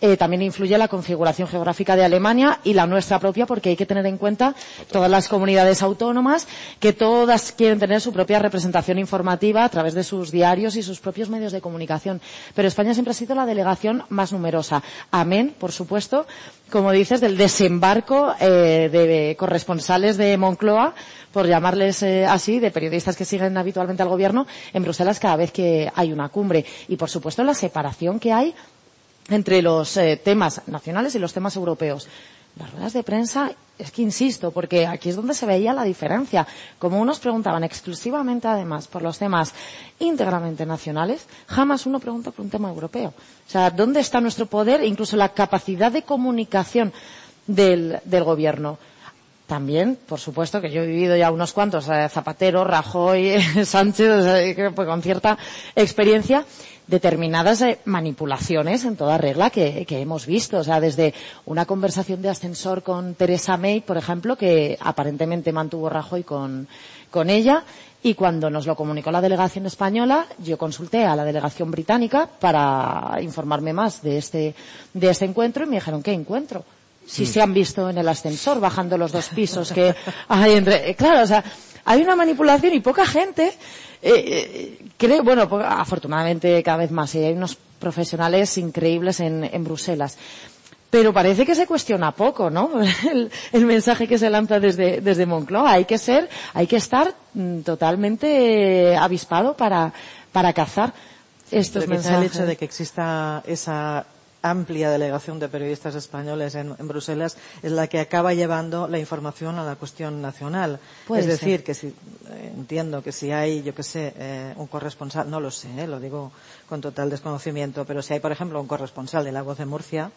Eh, 0.00 0.16
también 0.16 0.42
influye 0.42 0.78
la 0.78 0.86
configuración 0.86 1.48
geográfica 1.48 1.96
de 1.96 2.04
Alemania 2.04 2.60
y 2.62 2.74
la 2.74 2.86
nuestra 2.86 3.18
propia, 3.18 3.46
porque 3.46 3.70
hay 3.70 3.76
que 3.76 3.86
tener 3.86 4.06
en 4.06 4.16
cuenta 4.16 4.54
todas 4.92 5.10
las 5.10 5.28
comunidades 5.28 5.82
autónomas, 5.82 6.46
que 6.78 6.92
todas 6.92 7.50
quieren 7.50 7.80
tener 7.80 8.00
su 8.00 8.12
propia 8.12 8.38
representación 8.38 9.00
informativa 9.00 9.64
a 9.64 9.68
través 9.68 9.94
de 9.94 10.04
sus 10.04 10.30
diarios 10.30 10.76
y 10.76 10.84
sus 10.84 11.00
propios 11.00 11.30
medios 11.30 11.50
de 11.50 11.60
comunicación. 11.60 12.20
Pero 12.54 12.68
España 12.68 12.94
siempre 12.94 13.10
ha 13.10 13.14
sido 13.14 13.34
la 13.34 13.44
delegación 13.44 14.04
más 14.08 14.32
numerosa. 14.32 14.84
Amén, 15.10 15.54
por 15.58 15.72
supuesto, 15.72 16.26
como 16.70 16.92
dices, 16.92 17.20
del 17.20 17.36
desembarco 17.36 18.34
eh, 18.38 18.88
de 18.92 19.36
corresponsales 19.36 20.16
de 20.16 20.36
Moncloa 20.36 20.94
por 21.32 21.46
llamarles 21.46 22.02
eh, 22.02 22.24
así, 22.24 22.60
de 22.60 22.70
periodistas 22.70 23.16
que 23.16 23.24
siguen 23.24 23.56
habitualmente 23.56 24.02
al 24.02 24.08
gobierno 24.08 24.46
en 24.72 24.82
Bruselas 24.82 25.18
cada 25.18 25.36
vez 25.36 25.50
que 25.50 25.90
hay 25.94 26.12
una 26.12 26.28
cumbre. 26.28 26.64
Y, 26.88 26.96
por 26.96 27.10
supuesto, 27.10 27.42
la 27.42 27.54
separación 27.54 28.20
que 28.20 28.32
hay 28.32 28.54
entre 29.28 29.62
los 29.62 29.96
eh, 29.96 30.20
temas 30.22 30.62
nacionales 30.66 31.14
y 31.14 31.18
los 31.18 31.32
temas 31.32 31.56
europeos. 31.56 32.08
Las 32.58 32.72
ruedas 32.72 32.92
de 32.92 33.02
prensa, 33.04 33.52
es 33.78 33.92
que 33.92 34.02
insisto, 34.02 34.50
porque 34.50 34.86
aquí 34.86 35.10
es 35.10 35.16
donde 35.16 35.34
se 35.34 35.46
veía 35.46 35.72
la 35.72 35.84
diferencia. 35.84 36.46
Como 36.78 37.00
unos 37.00 37.20
preguntaban 37.20 37.62
exclusivamente, 37.62 38.48
además, 38.48 38.88
por 38.88 39.02
los 39.02 39.18
temas 39.18 39.54
íntegramente 40.00 40.66
nacionales, 40.66 41.26
jamás 41.46 41.86
uno 41.86 42.00
pregunta 42.00 42.32
por 42.32 42.44
un 42.44 42.50
tema 42.50 42.68
europeo. 42.68 43.10
O 43.46 43.50
sea, 43.50 43.70
¿dónde 43.70 44.00
está 44.00 44.20
nuestro 44.20 44.46
poder 44.46 44.80
e 44.80 44.86
incluso 44.86 45.16
la 45.16 45.28
capacidad 45.28 45.92
de 45.92 46.02
comunicación 46.02 46.92
del, 47.46 48.00
gobierno? 48.24 48.78
También, 49.48 49.96
por 50.06 50.20
supuesto, 50.20 50.60
que 50.60 50.70
yo 50.70 50.82
he 50.82 50.86
vivido 50.86 51.16
ya 51.16 51.30
unos 51.30 51.54
cuantos, 51.54 51.88
eh, 51.88 52.06
Zapatero, 52.10 52.64
Rajoy, 52.64 53.40
Sánchez, 53.64 54.54
con 54.76 55.00
cierta 55.00 55.38
experiencia, 55.74 56.44
determinadas 56.86 57.62
eh, 57.62 57.78
manipulaciones 57.86 58.84
en 58.84 58.96
toda 58.96 59.16
regla 59.16 59.48
que, 59.48 59.86
hemos 59.88 60.26
visto. 60.26 60.58
O 60.58 60.64
sea, 60.64 60.80
desde 60.80 61.14
una 61.46 61.64
conversación 61.64 62.20
de 62.20 62.28
ascensor 62.28 62.82
con 62.82 63.14
Teresa 63.14 63.56
May, 63.56 63.80
por 63.80 63.96
ejemplo, 63.96 64.36
que 64.36 64.76
aparentemente 64.82 65.50
mantuvo 65.50 65.88
Rajoy 65.88 66.24
con, 66.24 66.68
con 67.10 67.30
ella, 67.30 67.64
y 68.02 68.12
cuando 68.12 68.50
nos 68.50 68.66
lo 68.66 68.76
comunicó 68.76 69.10
la 69.10 69.22
delegación 69.22 69.64
española, 69.64 70.26
yo 70.44 70.58
consulté 70.58 71.06
a 71.06 71.16
la 71.16 71.24
delegación 71.24 71.70
británica 71.70 72.28
para 72.38 73.16
informarme 73.22 73.72
más 73.72 74.02
de 74.02 74.18
este, 74.18 74.54
de 74.92 75.08
este 75.08 75.24
encuentro 75.24 75.64
y 75.64 75.68
me 75.68 75.76
dijeron, 75.76 76.02
¿qué 76.02 76.12
encuentro? 76.12 76.64
Si 77.08 77.22
mm. 77.22 77.26
se 77.26 77.40
han 77.40 77.54
visto 77.54 77.88
en 77.88 77.98
el 77.98 78.08
ascensor 78.08 78.60
bajando 78.60 78.98
los 78.98 79.10
dos 79.10 79.28
pisos 79.30 79.72
que 79.72 79.94
hay 80.28 80.52
entre, 80.52 80.94
claro, 80.94 81.22
o 81.22 81.26
sea, 81.26 81.42
hay 81.84 82.02
una 82.02 82.14
manipulación 82.14 82.74
y 82.74 82.80
poca 82.80 83.06
gente 83.06 83.54
eh, 84.00 84.12
eh, 84.16 84.88
creo, 84.96 85.22
bueno, 85.22 85.42
afortunadamente 85.64 86.62
cada 86.62 86.78
vez 86.78 86.90
más, 86.90 87.14
y 87.14 87.24
hay 87.24 87.32
unos 87.32 87.56
profesionales 87.78 88.56
increíbles 88.58 89.20
en, 89.20 89.64
Bruselas. 89.64 90.16
Pero 90.90 91.12
parece 91.12 91.44
que 91.44 91.54
se 91.54 91.66
cuestiona 91.66 92.12
poco, 92.12 92.48
¿no? 92.48 92.70
El, 93.52 93.66
mensaje 93.66 94.08
que 94.08 94.18
se 94.18 94.30
lanza 94.30 94.58
desde, 94.58 95.00
desde 95.00 95.26
Moncloa. 95.26 95.72
Hay 95.72 95.84
que 95.84 95.98
ser, 95.98 96.28
hay 96.54 96.66
que 96.66 96.76
estar 96.76 97.14
mm, 97.34 97.60
totalmente 97.60 98.96
avispado 98.96 99.54
para, 99.54 99.92
para 100.32 100.52
cazar 100.52 100.94
estos 101.50 101.86
mensajes. 101.86 102.18
El 102.18 102.26
hecho 102.26 102.46
de 102.46 102.56
que 102.56 102.64
exista 102.64 103.42
esa 103.46 104.06
amplia 104.42 104.90
delegación 104.90 105.38
de 105.38 105.48
periodistas 105.48 105.94
españoles 105.94 106.54
en, 106.54 106.76
Bruselas 106.86 107.36
es 107.62 107.72
la 107.72 107.86
que 107.86 108.00
acaba 108.00 108.34
llevando 108.34 108.88
la 108.88 108.98
información 108.98 109.58
a 109.58 109.64
la 109.64 109.76
cuestión 109.76 110.22
nacional. 110.22 110.78
es 111.14 111.26
decir, 111.26 111.64
que 111.64 111.74
si 111.74 111.88
eh, 111.88 112.52
entiendo 112.56 113.02
que 113.02 113.12
si 113.12 113.32
hay, 113.32 113.62
yo 113.62 113.74
qué 113.74 113.82
sé, 113.82 114.14
eh, 114.16 114.54
un 114.56 114.66
corresponsal, 114.66 115.30
no 115.30 115.40
lo 115.40 115.50
sé, 115.50 115.68
eh, 115.82 115.86
lo 115.86 115.98
digo 115.98 116.32
con 116.68 116.80
total 116.80 117.10
desconocimiento, 117.10 117.84
pero 117.84 118.02
si 118.02 118.14
hay, 118.14 118.20
por 118.20 118.32
ejemplo, 118.32 118.60
un 118.60 118.66
corresponsal 118.66 119.24
de 119.24 119.32
La 119.32 119.42
Voz 119.42 119.58
de 119.58 119.66
Murcia, 119.66 120.10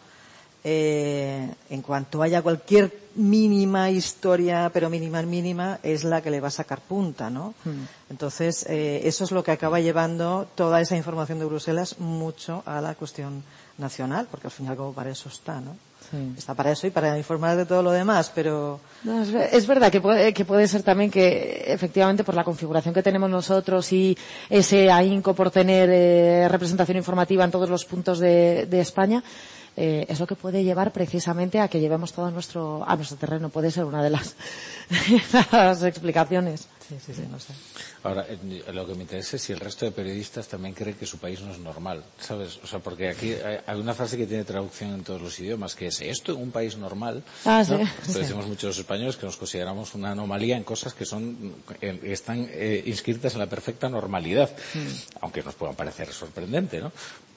en 0.64 1.82
cuanto 1.84 2.22
haya 2.22 2.40
cualquier 2.40 2.96
mínima 3.16 3.90
historia, 3.90 4.70
pero 4.72 4.88
mínima 4.88 5.20
mínima, 5.22 5.80
es 5.82 6.04
la 6.04 6.22
que 6.22 6.30
le 6.30 6.40
va 6.40 6.48
a 6.48 6.52
sacar 6.52 6.80
punta, 6.80 7.30
¿no? 7.30 7.52
Hmm. 7.64 7.82
Entonces, 8.10 8.64
eso 8.68 9.24
es 9.24 9.32
lo 9.32 9.42
que 9.42 9.50
acaba 9.50 9.80
llevando 9.80 10.46
toda 10.54 10.80
esa 10.80 10.96
información 10.96 11.40
de 11.40 11.46
Bruselas 11.46 11.98
mucho 11.98 12.62
a 12.64 12.80
la 12.80 12.94
cuestión 12.94 13.42
nacional, 13.42 13.61
porque 14.30 14.46
al 14.46 14.52
final 14.52 14.76
como 14.76 14.92
para 14.92 15.10
eso 15.10 15.28
está, 15.28 15.60
¿no? 15.60 15.76
Está 16.36 16.54
para 16.54 16.72
eso 16.72 16.86
y 16.86 16.90
para 16.90 17.16
informar 17.16 17.56
de 17.56 17.64
todo 17.64 17.82
lo 17.82 17.90
demás, 17.90 18.30
pero... 18.34 18.80
es, 19.50 19.66
verdad 19.66 19.90
que 19.90 20.00
puede, 20.00 20.34
que 20.34 20.44
puede 20.44 20.68
ser 20.68 20.82
también 20.82 21.10
que 21.10 21.64
efectivamente 21.68 22.22
por 22.22 22.34
la 22.34 22.44
configuración 22.44 22.92
que 22.92 23.02
tenemos 23.02 23.30
nosotros 23.30 23.90
y 23.92 24.16
ese 24.50 24.90
ahínco 24.90 25.34
por 25.34 25.50
tener 25.50 25.88
eh, 25.90 26.48
representación 26.50 26.98
informativa 26.98 27.44
en 27.44 27.50
todos 27.50 27.70
los 27.70 27.86
puntos 27.86 28.18
de, 28.18 28.68
España, 28.72 29.22
eh, 29.76 30.04
es 30.08 30.20
lo 30.20 30.26
que 30.26 30.34
puede 30.34 30.64
llevar 30.64 30.92
precisamente 30.92 31.60
a 31.60 31.68
que 31.68 31.80
llevemos 31.80 32.12
todo 32.12 32.26
a 32.26 32.30
nuestro, 32.30 32.84
a 32.86 32.94
nuestro 32.96 33.16
terreno. 33.16 33.48
Puede 33.48 33.70
ser 33.70 33.84
una 33.84 34.02
de 34.02 34.10
las, 34.10 34.36
las 35.52 35.82
explicaciones. 35.82 36.68
Sí, 36.88 36.96
sí, 37.06 37.14
sí, 37.14 37.22
no 37.30 37.38
sé. 37.38 37.54
Ahora, 38.02 38.26
lo 38.72 38.86
que 38.86 38.94
me 38.94 39.02
interesa 39.02 39.36
es 39.36 39.42
si 39.42 39.52
el 39.52 39.60
resto 39.60 39.86
de 39.86 39.92
periodistas 39.92 40.48
también 40.48 40.74
cree 40.74 40.94
que 40.94 41.06
su 41.06 41.18
país 41.18 41.40
no 41.40 41.52
es 41.52 41.58
normal, 41.58 42.04
¿sabes? 42.18 42.58
O 42.62 42.66
sea, 42.66 42.80
porque 42.80 43.08
aquí 43.08 43.34
hay 43.66 43.80
una 43.80 43.94
frase 43.94 44.18
que 44.18 44.26
tiene 44.26 44.44
traducción 44.44 44.92
en 44.92 45.04
todos 45.04 45.22
los 45.22 45.38
idiomas, 45.40 45.74
que 45.74 45.86
es 45.86 46.00
esto 46.02 46.32
en 46.32 46.42
un 46.42 46.50
país 46.50 46.76
normal. 46.76 47.22
Ah, 47.44 47.64
sí. 47.64 47.74
Esto 48.06 48.18
decimos 48.18 48.46
muchos 48.46 48.76
españoles 48.76 49.16
que 49.16 49.24
nos 49.24 49.36
consideramos 49.36 49.94
una 49.94 50.10
anomalía 50.10 50.56
en 50.56 50.64
cosas 50.64 50.92
que 50.92 51.06
son, 51.06 51.54
están 51.80 52.46
eh, 52.50 52.82
inscritas 52.86 53.32
en 53.34 53.38
la 53.38 53.48
perfecta 53.48 53.88
normalidad, 53.88 54.50
mm. 54.74 55.20
aunque 55.22 55.42
nos 55.42 55.54
puedan 55.54 55.76
parecer 55.76 56.12
sorprendente, 56.12 56.80
¿no? 56.80 56.92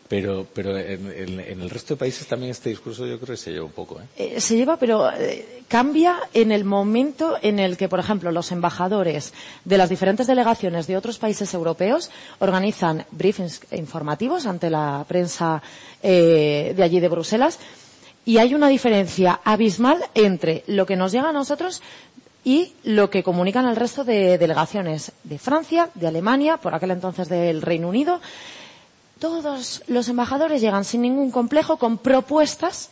Pero, 0.08 0.45
pero 0.53 0.77
en, 0.77 1.40
el 1.40 1.69
resto 1.69 1.95
de 1.95 2.00
países 2.00 2.27
también 2.27 2.51
este 2.51 2.69
discurso 2.69 3.08
yo 3.08 3.17
creo 3.19 3.35
que 3.35 3.42
se 3.42 3.51
lleva 3.51 3.66
un 3.66 3.72
poco. 3.72 4.00
¿eh? 4.00 4.35
Eh, 4.35 4.42
se 4.42 4.56
lleva, 4.56 4.77
pero 4.77 5.09
eh, 5.11 5.64
cambia 5.67 6.19
en 6.34 6.51
el 6.51 6.64
momento 6.64 7.38
en 7.42 7.58
el 7.58 7.75
que, 7.75 7.90
por 7.90 8.00
ejemplo, 8.00 8.32
los 8.32 8.51
embajadores 8.51 9.34
de 9.64 9.77
las 9.80 9.90
diferentes 9.90 10.27
delegaciones 10.27 10.85
de 10.85 10.95
otros 10.98 11.17
países 11.17 11.51
europeos 11.56 12.11
organizan 12.38 13.06
briefings 13.11 13.61
informativos 13.72 14.45
ante 14.45 14.69
la 14.69 15.03
prensa 15.08 15.64
de 16.03 16.75
allí 16.84 17.00
de 17.00 17.08
Bruselas 17.08 17.58
y 18.25 18.38
hay 18.38 18.53
una 18.53 18.67
diferencia 18.67 19.40
abismal 19.43 20.03
entre 20.14 20.64
lo 20.67 20.85
que 20.85 20.95
nos 20.95 21.11
llega 21.11 21.30
a 21.30 21.34
nosotros 21.34 21.82
y 22.43 22.74
lo 22.84 23.09
que 23.09 23.24
comunican 23.24 23.66
al 23.66 23.75
resto 23.75 24.03
de 24.03 24.38
delegaciones 24.38 25.11
de 25.24 25.40
Francia, 25.40 25.90
de 25.95 26.08
Alemania, 26.08 26.58
por 26.58 26.75
aquel 26.75 26.92
entonces 26.92 27.27
del 27.27 27.61
Reino 27.64 27.90
Unido. 27.90 28.22
Todos 29.26 29.82
los 29.88 30.08
embajadores 30.08 30.62
llegan 30.62 30.86
sin 30.86 31.02
ningún 31.02 31.32
complejo 31.32 31.78
con 31.78 31.98
propuestas 31.98 32.90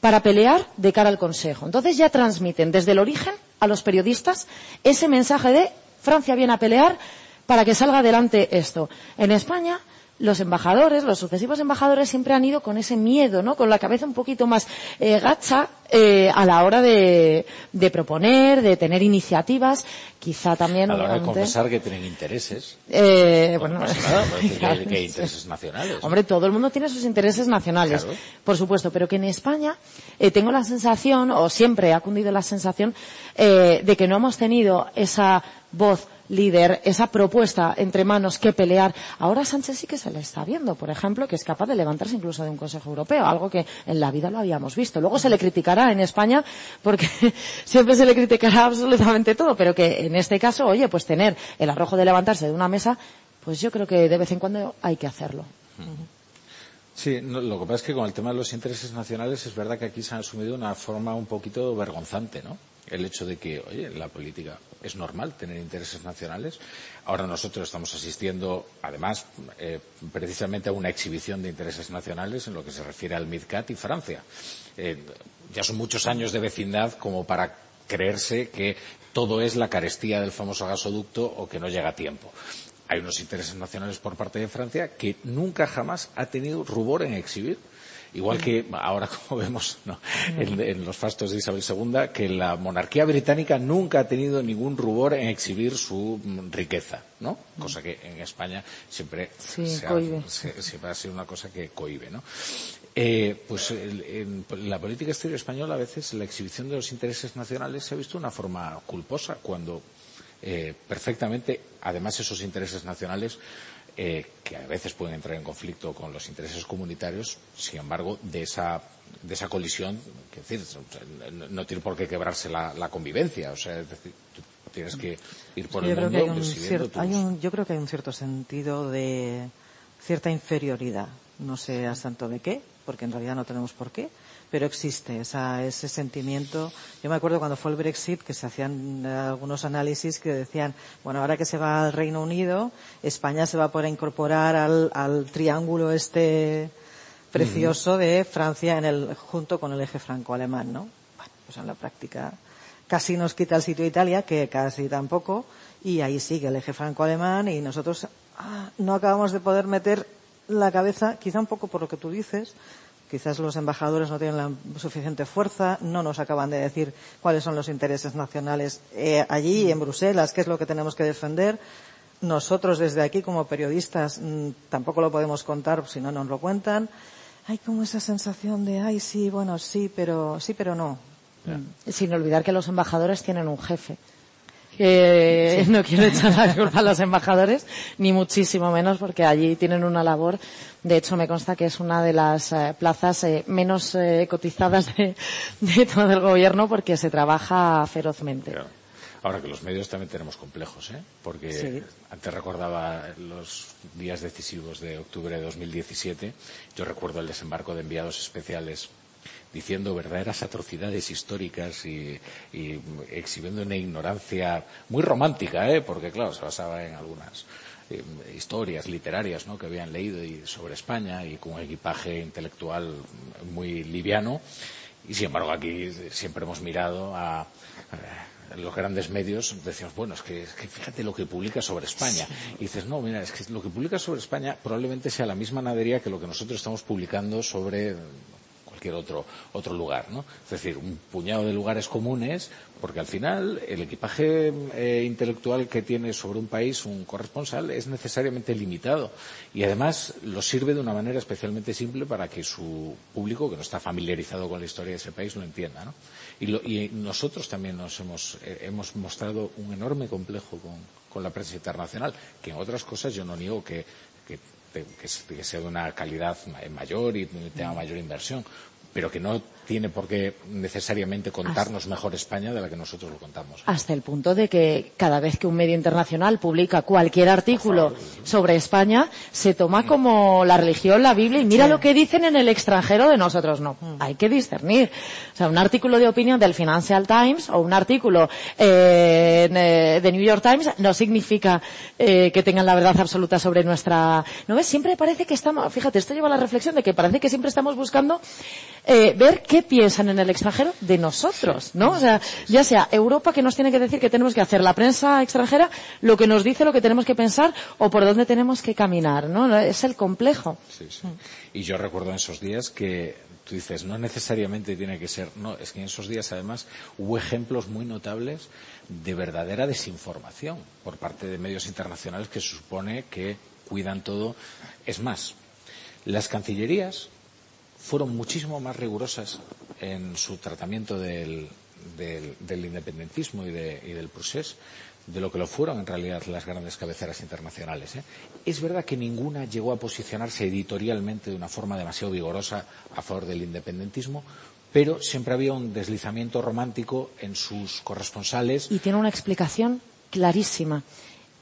para 0.00 0.24
pelear 0.24 0.66
de 0.76 0.92
cara 0.92 1.08
al 1.08 1.18
Consejo. 1.20 1.66
Entonces 1.66 1.96
ya 1.96 2.10
transmiten 2.10 2.72
desde 2.72 2.90
el 2.90 2.98
origen 2.98 3.32
a 3.60 3.68
los 3.68 3.84
periodistas 3.84 4.48
ese 4.82 5.06
mensaje 5.06 5.52
de 5.52 5.70
Francia 6.02 6.34
viene 6.34 6.52
a 6.52 6.56
pelear 6.58 6.98
para 7.46 7.64
que 7.64 7.76
salga 7.76 7.98
adelante 8.00 8.58
esto. 8.58 8.90
En 9.18 9.30
España 9.30 9.78
los 10.18 10.40
embajadores, 10.40 11.04
los 11.04 11.18
sucesivos 11.18 11.60
embajadores 11.60 12.08
siempre 12.08 12.34
han 12.34 12.44
ido 12.44 12.60
con 12.60 12.76
ese 12.76 12.96
miedo, 12.96 13.42
¿no? 13.42 13.54
Con 13.54 13.70
la 13.70 13.78
cabeza 13.78 14.06
un 14.06 14.14
poquito 14.14 14.46
más 14.46 14.66
eh, 14.98 15.20
gacha 15.20 15.68
eh, 15.90 16.30
a 16.34 16.44
la 16.44 16.64
hora 16.64 16.82
de, 16.82 17.46
de, 17.72 17.90
proponer, 17.90 18.60
de 18.60 18.76
tener 18.76 19.02
iniciativas, 19.02 19.86
quizá 20.18 20.56
también. 20.56 20.90
A 20.90 20.96
la 20.96 21.04
hora 21.04 21.14
de 21.14 21.20
confesar 21.20 21.68
que 21.68 21.80
tienen 21.80 22.04
intereses. 22.04 22.76
Eh, 22.90 23.56
bueno, 23.58 23.80
que, 24.58 24.66
hay 24.66 25.04
intereses 25.06 25.46
nacionales. 25.46 25.98
Hombre, 26.02 26.24
todo 26.24 26.46
el 26.46 26.52
mundo 26.52 26.70
tiene 26.70 26.88
sus 26.88 27.04
intereses 27.04 27.48
nacionales, 27.48 28.04
claro. 28.04 28.18
por 28.44 28.56
supuesto, 28.56 28.90
pero 28.90 29.08
que 29.08 29.16
en 29.16 29.24
España 29.24 29.76
eh, 30.18 30.30
tengo 30.30 30.50
la 30.52 30.64
sensación, 30.64 31.30
o 31.30 31.48
siempre 31.48 31.94
ha 31.94 32.00
cundido 32.00 32.32
la 32.32 32.42
sensación, 32.42 32.94
eh, 33.36 33.80
de 33.84 33.96
que 33.96 34.08
no 34.08 34.16
hemos 34.16 34.36
tenido 34.36 34.88
esa 34.94 35.42
voz 35.72 36.08
líder, 36.28 36.80
esa 36.84 37.08
propuesta 37.08 37.74
entre 37.76 38.04
manos 38.04 38.38
que 38.38 38.52
pelear. 38.52 38.94
Ahora 39.18 39.44
Sánchez 39.44 39.78
sí 39.78 39.86
que 39.86 39.98
se 39.98 40.10
le 40.10 40.20
está 40.20 40.44
viendo, 40.44 40.74
por 40.74 40.90
ejemplo, 40.90 41.26
que 41.26 41.36
es 41.36 41.44
capaz 41.44 41.66
de 41.66 41.74
levantarse 41.76 42.14
incluso 42.16 42.44
de 42.44 42.50
un 42.50 42.56
Consejo 42.56 42.90
Europeo, 42.90 43.24
algo 43.26 43.50
que 43.50 43.66
en 43.86 44.00
la 44.00 44.10
vida 44.10 44.30
lo 44.30 44.38
habíamos 44.38 44.76
visto. 44.76 45.00
Luego 45.00 45.18
se 45.18 45.28
le 45.28 45.38
criticará 45.38 45.92
en 45.92 46.00
España 46.00 46.44
porque 46.82 47.08
siempre 47.64 47.96
se 47.96 48.06
le 48.06 48.14
criticará 48.14 48.66
absolutamente 48.66 49.34
todo, 49.34 49.56
pero 49.56 49.74
que 49.74 50.06
en 50.06 50.16
este 50.16 50.38
caso, 50.38 50.66
oye, 50.66 50.88
pues 50.88 51.06
tener 51.06 51.36
el 51.58 51.70
arrojo 51.70 51.96
de 51.96 52.04
levantarse 52.04 52.46
de 52.46 52.52
una 52.52 52.68
mesa, 52.68 52.98
pues 53.44 53.60
yo 53.60 53.70
creo 53.70 53.86
que 53.86 54.08
de 54.08 54.18
vez 54.18 54.30
en 54.32 54.38
cuando 54.38 54.74
hay 54.82 54.96
que 54.96 55.06
hacerlo. 55.06 55.44
Sí, 56.94 57.20
no, 57.22 57.40
lo 57.40 57.60
que 57.60 57.66
pasa 57.66 57.76
es 57.76 57.82
que 57.82 57.94
con 57.94 58.06
el 58.06 58.12
tema 58.12 58.30
de 58.30 58.36
los 58.36 58.52
intereses 58.52 58.92
nacionales 58.92 59.46
es 59.46 59.54
verdad 59.54 59.78
que 59.78 59.84
aquí 59.84 60.02
se 60.02 60.16
ha 60.16 60.18
asumido 60.18 60.54
una 60.54 60.74
forma 60.74 61.14
un 61.14 61.26
poquito 61.26 61.74
vergonzante, 61.76 62.42
¿no? 62.42 62.58
El 62.88 63.04
hecho 63.04 63.24
de 63.24 63.36
que, 63.36 63.60
oye, 63.60 63.90
la 63.90 64.08
política 64.08 64.58
es 64.82 64.96
normal 64.96 65.34
tener 65.36 65.56
intereses 65.58 66.04
nacionales. 66.04 66.58
Ahora 67.04 67.26
nosotros 67.26 67.68
estamos 67.68 67.94
asistiendo, 67.94 68.66
además, 68.82 69.26
eh, 69.58 69.80
precisamente 70.12 70.68
a 70.68 70.72
una 70.72 70.88
exhibición 70.88 71.42
de 71.42 71.50
intereses 71.50 71.90
nacionales 71.90 72.46
en 72.46 72.54
lo 72.54 72.64
que 72.64 72.70
se 72.70 72.84
refiere 72.84 73.14
al 73.14 73.26
MidCat 73.26 73.70
y 73.70 73.74
Francia. 73.74 74.22
Eh, 74.76 75.02
ya 75.52 75.62
son 75.62 75.76
muchos 75.76 76.06
años 76.06 76.32
de 76.32 76.40
vecindad 76.40 76.92
como 76.94 77.24
para 77.24 77.56
creerse 77.86 78.50
que 78.50 78.76
todo 79.12 79.40
es 79.40 79.56
la 79.56 79.68
carestía 79.70 80.20
del 80.20 80.32
famoso 80.32 80.66
gasoducto 80.66 81.24
o 81.24 81.48
que 81.48 81.58
no 81.58 81.68
llega 81.68 81.88
a 81.88 81.96
tiempo. 81.96 82.32
Hay 82.88 83.00
unos 83.00 83.20
intereses 83.20 83.54
nacionales 83.54 83.98
por 83.98 84.16
parte 84.16 84.38
de 84.38 84.48
Francia 84.48 84.96
que 84.96 85.16
nunca 85.24 85.66
jamás 85.66 86.10
ha 86.16 86.26
tenido 86.26 86.64
rubor 86.64 87.02
en 87.02 87.14
exhibir 87.14 87.58
Igual 88.14 88.38
que 88.38 88.64
ahora, 88.72 89.08
como 89.28 89.40
vemos 89.40 89.78
¿no? 89.84 89.98
en, 90.38 90.60
en, 90.60 90.84
los 90.84 90.96
fastos 90.96 91.30
de 91.30 91.38
Isabel 91.38 91.62
II, 91.66 92.10
que 92.12 92.28
la 92.28 92.56
monarquía 92.56 93.04
británica 93.04 93.58
nunca 93.58 94.00
ha 94.00 94.08
tenido 94.08 94.42
ningún 94.42 94.76
rubor 94.76 95.14
en 95.14 95.28
exhibir 95.28 95.76
su 95.76 96.20
riqueza, 96.50 97.02
¿no? 97.20 97.38
Cosa 97.58 97.82
que 97.82 97.98
en 98.02 98.20
España 98.20 98.64
siempre, 98.88 99.30
sí, 99.38 99.66
se 99.66 99.86
ha, 99.86 99.98
se, 100.26 100.62
siempre 100.62 100.90
ha 100.90 100.94
sido 100.94 101.14
una 101.14 101.26
cosa 101.26 101.50
que 101.50 101.68
cohibe, 101.70 102.10
¿no? 102.10 102.22
Eh, 102.94 103.36
pues 103.46 103.70
en 103.70 104.44
la 104.64 104.80
política 104.80 105.12
exterior 105.12 105.36
española 105.36 105.74
a 105.74 105.78
veces 105.78 106.14
la 106.14 106.24
exhibición 106.24 106.68
de 106.68 106.76
los 106.76 106.90
intereses 106.90 107.36
nacionales 107.36 107.84
se 107.84 107.94
ha 107.94 107.96
visto 107.98 108.14
de 108.14 108.18
una 108.18 108.30
forma 108.32 108.80
culposa 108.86 109.36
cuando 109.40 109.80
eh, 110.42 110.74
perfectamente, 110.86 111.60
además 111.82 112.18
esos 112.20 112.40
intereses 112.42 112.84
nacionales 112.84 113.38
eh, 114.00 114.24
que 114.44 114.56
a 114.56 114.64
veces 114.68 114.94
pueden 114.94 115.16
entrar 115.16 115.34
en 115.34 115.42
conflicto 115.42 115.92
con 115.92 116.12
los 116.12 116.28
intereses 116.28 116.64
comunitarios, 116.64 117.36
sin 117.56 117.80
embargo, 117.80 118.16
de 118.22 118.42
esa, 118.42 118.80
de 119.20 119.34
esa 119.34 119.48
colisión, 119.48 119.98
que 120.32 120.40
decir, 120.40 120.64
no 121.50 121.66
tiene 121.66 121.82
por 121.82 121.96
qué 121.96 122.06
quebrarse 122.06 122.48
la, 122.48 122.72
la 122.74 122.90
convivencia, 122.90 123.50
o 123.50 123.56
sea, 123.56 123.80
es 123.80 123.90
decir, 123.90 124.12
tú 124.36 124.40
tienes 124.70 124.94
que 124.94 125.18
ir 125.56 125.68
por 125.68 125.84
el 125.84 125.96
mundo 125.96 126.10
que 126.10 126.16
hay 126.16 126.28
un, 126.28 126.36
persiguiendo 126.36 126.88
cier 126.88 127.02
hay 127.02 127.12
un, 127.12 127.40
Yo 127.40 127.50
creo 127.50 127.66
que 127.66 127.72
hay 127.72 127.80
un 127.80 127.88
cierto 127.88 128.12
sentido 128.12 128.88
de 128.88 129.48
cierta 130.00 130.30
inferioridad, 130.30 131.08
no 131.40 131.56
sé 131.56 131.88
hasta 131.88 132.04
tanto 132.04 132.28
de 132.28 132.38
qué, 132.38 132.62
porque 132.86 133.04
en 133.04 133.10
realidad 133.10 133.34
no 133.34 133.44
tenemos 133.44 133.72
por 133.72 133.90
qué, 133.90 134.10
pero 134.50 134.66
existe 134.66 135.20
esa, 135.20 135.64
ese 135.64 135.88
sentimiento. 135.88 136.72
Yo 137.02 137.10
me 137.10 137.16
acuerdo 137.16 137.38
cuando 137.38 137.56
fue 137.56 137.70
el 137.70 137.76
Brexit 137.76 138.22
que 138.22 138.34
se 138.34 138.46
hacían 138.46 139.04
eh, 139.04 139.08
algunos 139.08 139.64
análisis 139.64 140.18
que 140.18 140.32
decían, 140.32 140.74
bueno, 141.04 141.20
ahora 141.20 141.36
que 141.36 141.44
se 141.44 141.58
va 141.58 141.84
al 141.84 141.92
Reino 141.92 142.22
Unido, 142.22 142.72
España 143.02 143.46
se 143.46 143.58
va 143.58 143.64
a 143.64 143.72
poder 143.72 143.88
incorporar 143.90 144.56
al, 144.56 144.90
al 144.94 145.26
triángulo 145.26 145.92
este 145.92 146.70
precioso 147.32 147.92
uh 147.92 147.94
-huh. 147.94 147.98
de 147.98 148.24
Francia 148.24 148.78
en 148.78 148.84
el, 148.84 149.14
junto 149.14 149.60
con 149.60 149.72
el 149.72 149.80
eje 149.80 149.98
franco-alemán, 149.98 150.72
¿no? 150.72 150.88
Bueno, 151.16 151.32
pues 151.46 151.58
en 151.58 151.66
la 151.66 151.74
práctica 151.74 152.32
casi 152.88 153.16
nos 153.16 153.34
quita 153.34 153.56
el 153.56 153.62
sitio 153.62 153.84
Italia, 153.84 154.22
que 154.22 154.48
casi 154.48 154.88
tampoco, 154.88 155.44
y 155.84 156.00
ahí 156.00 156.18
sigue 156.18 156.48
el 156.48 156.56
eje 156.56 156.72
franco-alemán 156.72 157.48
y 157.48 157.60
nosotros 157.60 158.08
ah, 158.38 158.70
no 158.78 158.94
acabamos 158.94 159.30
de 159.32 159.40
poder 159.40 159.66
meter 159.66 160.06
la 160.48 160.72
cabeza, 160.72 161.18
quizá 161.18 161.38
un 161.38 161.46
poco 161.46 161.68
por 161.68 161.82
lo 161.82 161.88
que 161.88 161.98
tú 161.98 162.10
dices, 162.10 162.54
Quizás 163.10 163.38
los 163.38 163.56
embajadores 163.56 164.10
no 164.10 164.18
tienen 164.18 164.36
la 164.36 164.50
suficiente 164.78 165.24
fuerza, 165.24 165.78
no 165.80 166.02
nos 166.02 166.18
acaban 166.18 166.50
de 166.50 166.58
decir 166.58 166.92
cuáles 167.22 167.42
son 167.42 167.54
los 167.54 167.68
intereses 167.68 168.14
nacionales 168.14 168.80
eh, 168.92 169.24
allí, 169.28 169.70
en 169.70 169.80
Bruselas, 169.80 170.32
qué 170.32 170.42
es 170.42 170.46
lo 170.46 170.58
que 170.58 170.66
tenemos 170.66 170.94
que 170.94 171.04
defender. 171.04 171.58
Nosotros 172.20 172.78
desde 172.78 173.02
aquí 173.02 173.22
como 173.22 173.46
periodistas 173.46 174.18
mmm, 174.18 174.50
tampoco 174.68 175.00
lo 175.00 175.10
podemos 175.10 175.42
contar 175.42 175.86
si 175.88 176.00
no 176.00 176.12
nos 176.12 176.26
lo 176.26 176.38
cuentan. 176.38 176.88
Hay 177.46 177.56
como 177.58 177.82
esa 177.82 178.00
sensación 178.00 178.66
de, 178.66 178.80
ay, 178.80 179.00
sí, 179.00 179.30
bueno, 179.30 179.58
sí, 179.58 179.90
pero, 179.94 180.38
sí, 180.38 180.52
pero 180.52 180.74
no. 180.74 180.98
Yeah. 181.46 181.60
Sin 181.90 182.12
olvidar 182.12 182.44
que 182.44 182.52
los 182.52 182.68
embajadores 182.68 183.22
tienen 183.22 183.48
un 183.48 183.58
jefe. 183.58 183.96
Que 184.78 185.62
sí. 185.64 185.70
no 185.70 185.84
quiero 185.84 186.04
echar 186.04 186.34
la 186.34 186.54
culpa 186.54 186.78
a 186.78 186.82
los 186.82 187.00
embajadores, 187.00 187.66
ni 187.98 188.12
muchísimo 188.12 188.72
menos, 188.72 188.96
porque 188.98 189.24
allí 189.24 189.56
tienen 189.56 189.84
una 189.84 190.02
labor 190.02 190.38
de 190.82 190.96
hecho, 190.96 191.16
me 191.16 191.26
consta 191.26 191.56
que 191.56 191.66
es 191.66 191.80
una 191.80 192.02
de 192.02 192.12
las 192.12 192.52
eh, 192.52 192.74
plazas 192.78 193.24
eh, 193.24 193.44
menos 193.46 193.94
eh, 193.94 194.26
cotizadas 194.30 194.94
de, 194.96 195.14
de, 195.60 195.86
todo 195.86 196.10
el 196.10 196.20
gobierno 196.20 196.68
porque 196.68 196.96
se 196.96 197.10
trabaja 197.10 197.84
ferozmente. 197.86 198.52
Claro. 198.52 198.68
Ahora 199.22 199.42
que 199.42 199.48
los 199.48 199.64
medios 199.64 199.88
también 199.88 200.08
tenemos 200.08 200.36
complejos, 200.36 200.92
¿eh? 200.92 201.02
porque 201.22 201.52
sí. 201.52 201.82
antes 202.10 202.32
recordaba 202.32 203.08
los 203.18 203.74
días 203.94 204.20
decisivos 204.20 204.78
de 204.78 204.98
octubre 204.98 205.36
de 205.36 205.42
2017, 205.42 206.32
yo 206.76 206.84
recuerdo 206.84 207.18
el 207.18 207.26
desembarco 207.26 207.74
de 207.74 207.80
enviados 207.80 208.20
especiales 208.20 208.88
diciendo 209.58 209.94
verdaderas 209.94 210.42
atrocidades 210.42 211.10
históricas 211.10 211.84
y, 211.84 212.18
y 212.52 212.80
exhibiendo 213.10 213.62
una 213.62 213.76
ignorancia 213.76 214.64
muy 214.88 215.02
romántica, 215.02 215.68
¿eh? 215.70 215.80
porque 215.80 216.10
claro, 216.10 216.32
se 216.32 216.42
basaba 216.42 216.84
en 216.84 216.94
algunas 216.94 217.44
eh, 217.90 218.02
historias 218.36 218.86
literarias 218.86 219.46
¿no? 219.48 219.58
que 219.58 219.66
habían 219.66 219.92
leído 219.92 220.22
y 220.22 220.46
sobre 220.46 220.74
España 220.74 221.24
y 221.24 221.36
con 221.38 221.54
un 221.54 221.60
equipaje 221.60 222.20
intelectual 222.20 222.94
muy 223.52 223.82
liviano. 223.82 224.40
Y 225.08 225.14
sin 225.14 225.26
embargo 225.26 225.50
aquí 225.50 225.90
siempre 226.10 226.44
hemos 226.44 226.60
mirado 226.60 227.16
a, 227.16 227.40
a 227.40 227.46
los 228.56 228.74
grandes 228.74 229.10
medios 229.10 229.54
decíamos, 229.64 229.94
bueno, 229.96 230.14
es 230.14 230.22
que, 230.22 230.42
es 230.42 230.52
que, 230.52 230.68
fíjate 230.68 231.02
lo 231.02 231.14
que 231.14 231.26
publica 231.26 231.60
sobre 231.60 231.86
España. 231.86 232.26
Y 232.58 232.62
dices, 232.62 232.86
no, 232.86 233.00
mira, 233.00 233.22
es 233.22 233.32
que 233.32 233.50
lo 233.52 233.60
que 233.60 233.68
publica 233.68 233.98
sobre 233.98 234.20
España 234.20 234.56
probablemente 234.62 235.10
sea 235.10 235.26
la 235.26 235.34
misma 235.34 235.62
nadería 235.62 236.00
que 236.00 236.10
lo 236.10 236.20
que 236.20 236.26
nosotros 236.26 236.58
estamos 236.58 236.82
publicando 236.82 237.42
sobre 237.42 237.96
cualquier 238.78 238.94
otro, 238.94 239.24
otro 239.52 239.74
lugar, 239.74 240.06
¿no? 240.10 240.24
Es 240.44 240.50
decir, 240.50 240.76
un 240.76 240.98
puñado 241.10 241.44
de 241.44 241.52
lugares 241.52 241.88
comunes, 241.88 242.50
porque 242.80 243.00
al 243.00 243.06
final 243.06 243.60
el 243.66 243.82
equipaje 243.82 244.52
eh, 244.72 245.02
intelectual 245.04 245.66
que 245.66 245.82
tiene 245.82 246.12
sobre 246.12 246.38
un 246.38 246.46
país 246.46 246.84
un 246.86 247.04
corresponsal 247.04 247.72
es 247.72 247.88
necesariamente 247.88 248.54
limitado 248.54 249.10
y 249.52 249.64
además 249.64 250.14
lo 250.22 250.40
sirve 250.42 250.74
de 250.74 250.80
una 250.80 250.92
manera 250.92 251.18
especialmente 251.18 251.74
simple 251.74 252.06
para 252.06 252.28
que 252.28 252.44
su 252.44 252.94
público, 253.12 253.50
que 253.50 253.56
no 253.56 253.62
está 253.62 253.80
familiarizado 253.80 254.48
con 254.48 254.60
la 254.60 254.66
historia 254.66 254.90
de 254.90 254.98
ese 254.98 255.10
país, 255.10 255.34
lo 255.34 255.42
entienda, 255.42 255.84
¿no? 255.84 255.94
Y, 256.38 256.46
lo, 256.46 256.62
y 256.62 256.88
nosotros 256.90 257.48
también 257.48 257.76
nos 257.76 257.98
hemos, 257.98 258.38
eh, 258.44 258.58
hemos 258.62 258.94
mostrado 258.94 259.50
un 259.56 259.72
enorme 259.72 260.06
complejo 260.06 260.58
con, 260.58 260.76
con 261.12 261.24
la 261.24 261.30
prensa 261.30 261.56
internacional, 261.56 262.14
que 262.40 262.50
en 262.50 262.56
otras 262.56 262.84
cosas 262.84 263.12
yo 263.12 263.24
no 263.24 263.34
niego 263.36 263.64
que, 263.64 263.84
que 264.26 264.38
que, 264.72 265.44
sea 265.44 265.60
de 265.60 265.66
una 265.66 265.92
calidad 265.92 266.36
mayor 266.70 267.16
y 267.16 267.26
tenga 267.26 267.72
mayor 267.72 267.98
inversión 267.98 268.44
pero 268.92 269.10
que 269.10 269.20
no 269.20 269.42
tiene 269.68 269.90
por 269.90 270.08
qué 270.08 270.32
necesariamente 270.50 271.30
contarnos 271.30 271.86
mejor 271.86 272.14
España 272.14 272.54
de 272.54 272.60
la 272.62 272.70
que 272.70 272.76
nosotros 272.76 273.12
lo 273.12 273.18
contamos. 273.18 273.62
Hasta 273.66 273.92
el 273.92 274.00
punto 274.00 274.34
de 274.34 274.48
que 274.48 274.92
cada 274.96 275.20
vez 275.20 275.36
que 275.36 275.46
un 275.46 275.56
medio 275.56 275.74
internacional 275.74 276.38
publica 276.38 276.80
cualquier 276.80 277.28
artículo 277.28 277.92
sobre 278.24 278.56
España, 278.56 279.10
se 279.30 279.52
toma 279.52 279.84
como 279.84 280.46
la 280.46 280.56
religión, 280.56 281.02
la 281.02 281.12
Biblia, 281.12 281.42
y 281.42 281.44
mira 281.44 281.68
lo 281.68 281.80
que 281.80 281.92
dicen 281.92 282.24
en 282.24 282.36
el 282.36 282.48
extranjero 282.48 283.10
de 283.10 283.18
nosotros. 283.18 283.60
No, 283.60 283.76
mm. 283.78 283.96
hay 284.00 284.14
que 284.14 284.30
discernir. 284.30 284.90
O 285.34 285.36
sea, 285.36 285.48
un 285.48 285.58
artículo 285.58 285.98
de 285.98 286.08
opinión 286.08 286.40
del 286.40 286.54
Financial 286.54 287.06
Times 287.06 287.50
o 287.50 287.58
un 287.58 287.74
artículo 287.74 288.30
eh, 288.56 289.50
eh, 289.52 290.00
de 290.02 290.12
New 290.12 290.22
York 290.22 290.42
Times 290.42 290.70
no 290.78 290.94
significa 290.94 291.60
eh, 291.98 292.30
que 292.32 292.42
tengan 292.42 292.64
la 292.64 292.74
verdad 292.74 292.98
absoluta 292.98 293.38
sobre 293.38 293.64
nuestra... 293.64 294.24
¿No 294.46 294.54
ves? 294.54 294.66
Siempre 294.66 294.96
parece 294.96 295.26
que 295.26 295.34
estamos... 295.34 295.70
Fíjate, 295.70 295.98
esto 295.98 296.14
lleva 296.14 296.28
a 296.28 296.30
la 296.30 296.38
reflexión 296.38 296.74
de 296.74 296.82
que 296.82 296.94
parece 296.94 297.20
que 297.20 297.28
siempre 297.28 297.50
estamos 297.50 297.76
buscando 297.76 298.18
ver 298.88 299.42
qué 299.42 299.57
piensan 299.62 300.08
en 300.08 300.18
el 300.18 300.30
extranjero 300.30 300.72
de 300.80 300.98
nosotros, 300.98 301.70
¿no? 301.74 301.92
O 301.92 301.98
sea, 301.98 302.20
ya 302.46 302.64
sea 302.64 302.88
Europa 302.90 303.32
que 303.32 303.42
nos 303.42 303.54
tiene 303.54 303.70
que 303.70 303.78
decir 303.78 304.00
que 304.00 304.10
tenemos 304.10 304.34
que 304.34 304.40
hacer, 304.40 304.60
la 304.60 304.74
prensa 304.74 305.22
extranjera 305.22 305.70
lo 306.00 306.16
que 306.16 306.26
nos 306.26 306.44
dice 306.44 306.64
lo 306.64 306.72
que 306.72 306.80
tenemos 306.80 307.04
que 307.04 307.14
pensar 307.14 307.54
o 307.78 307.90
por 307.90 308.04
dónde 308.04 308.26
tenemos 308.26 308.62
que 308.62 308.74
caminar, 308.74 309.28
¿no? 309.28 309.56
Es 309.58 309.84
el 309.84 309.96
complejo. 309.96 310.58
Sí, 310.70 310.86
sí. 310.90 311.08
Y 311.52 311.62
yo 311.62 311.76
recuerdo 311.78 312.10
en 312.10 312.16
esos 312.16 312.40
días 312.40 312.70
que 312.70 313.16
tú 313.48 313.54
dices, 313.54 313.84
no 313.84 313.96
necesariamente 313.98 314.76
tiene 314.76 314.98
que 314.98 315.08
ser, 315.08 315.30
no, 315.36 315.56
es 315.56 315.72
que 315.72 315.80
en 315.80 315.86
esos 315.86 316.06
días 316.06 316.30
además 316.32 316.66
hubo 316.98 317.16
ejemplos 317.16 317.68
muy 317.68 317.86
notables 317.86 318.48
de 318.88 319.14
verdadera 319.14 319.66
desinformación 319.66 320.58
por 320.84 320.98
parte 320.98 321.26
de 321.26 321.38
medios 321.38 321.66
internacionales 321.66 322.28
que 322.28 322.40
se 322.40 322.48
supone 322.48 323.04
que 323.10 323.36
cuidan 323.68 324.02
todo. 324.02 324.36
Es 324.84 325.00
más, 325.00 325.34
las 326.04 326.28
cancillerías 326.28 327.08
fueron 327.88 328.14
muchísimo 328.14 328.60
más 328.60 328.76
rigurosas 328.76 329.38
en 329.80 330.14
su 330.14 330.36
tratamiento 330.36 330.98
del, 330.98 331.48
independentismo 332.50 333.46
y, 333.46 333.50
del 333.50 334.08
procés 334.10 334.56
de 335.06 335.22
lo 335.22 335.32
que 335.32 335.38
lo 335.38 335.46
fueron 335.46 335.78
en 335.80 335.86
realidad 335.86 336.22
las 336.26 336.44
grandes 336.44 336.76
cabeceras 336.76 337.22
internacionales. 337.22 337.96
¿eh? 337.96 338.02
Es 338.44 338.60
verdad 338.60 338.84
que 338.84 338.98
ninguna 338.98 339.46
llegó 339.46 339.72
a 339.72 339.78
posicionarse 339.78 340.46
editorialmente 340.46 341.30
de 341.30 341.36
una 341.36 341.48
forma 341.48 341.78
demasiado 341.78 342.12
vigorosa 342.12 342.66
a 342.94 343.00
favor 343.00 343.24
del 343.24 343.42
independentismo, 343.42 344.22
pero 344.70 345.00
siempre 345.00 345.32
había 345.32 345.54
un 345.54 345.72
deslizamiento 345.72 346.42
romántico 346.42 347.12
en 347.20 347.34
sus 347.34 347.80
corresponsales. 347.80 348.70
Y 348.70 348.80
tiene 348.80 348.98
una 348.98 349.08
explicación 349.08 349.80
clarísima. 350.10 350.82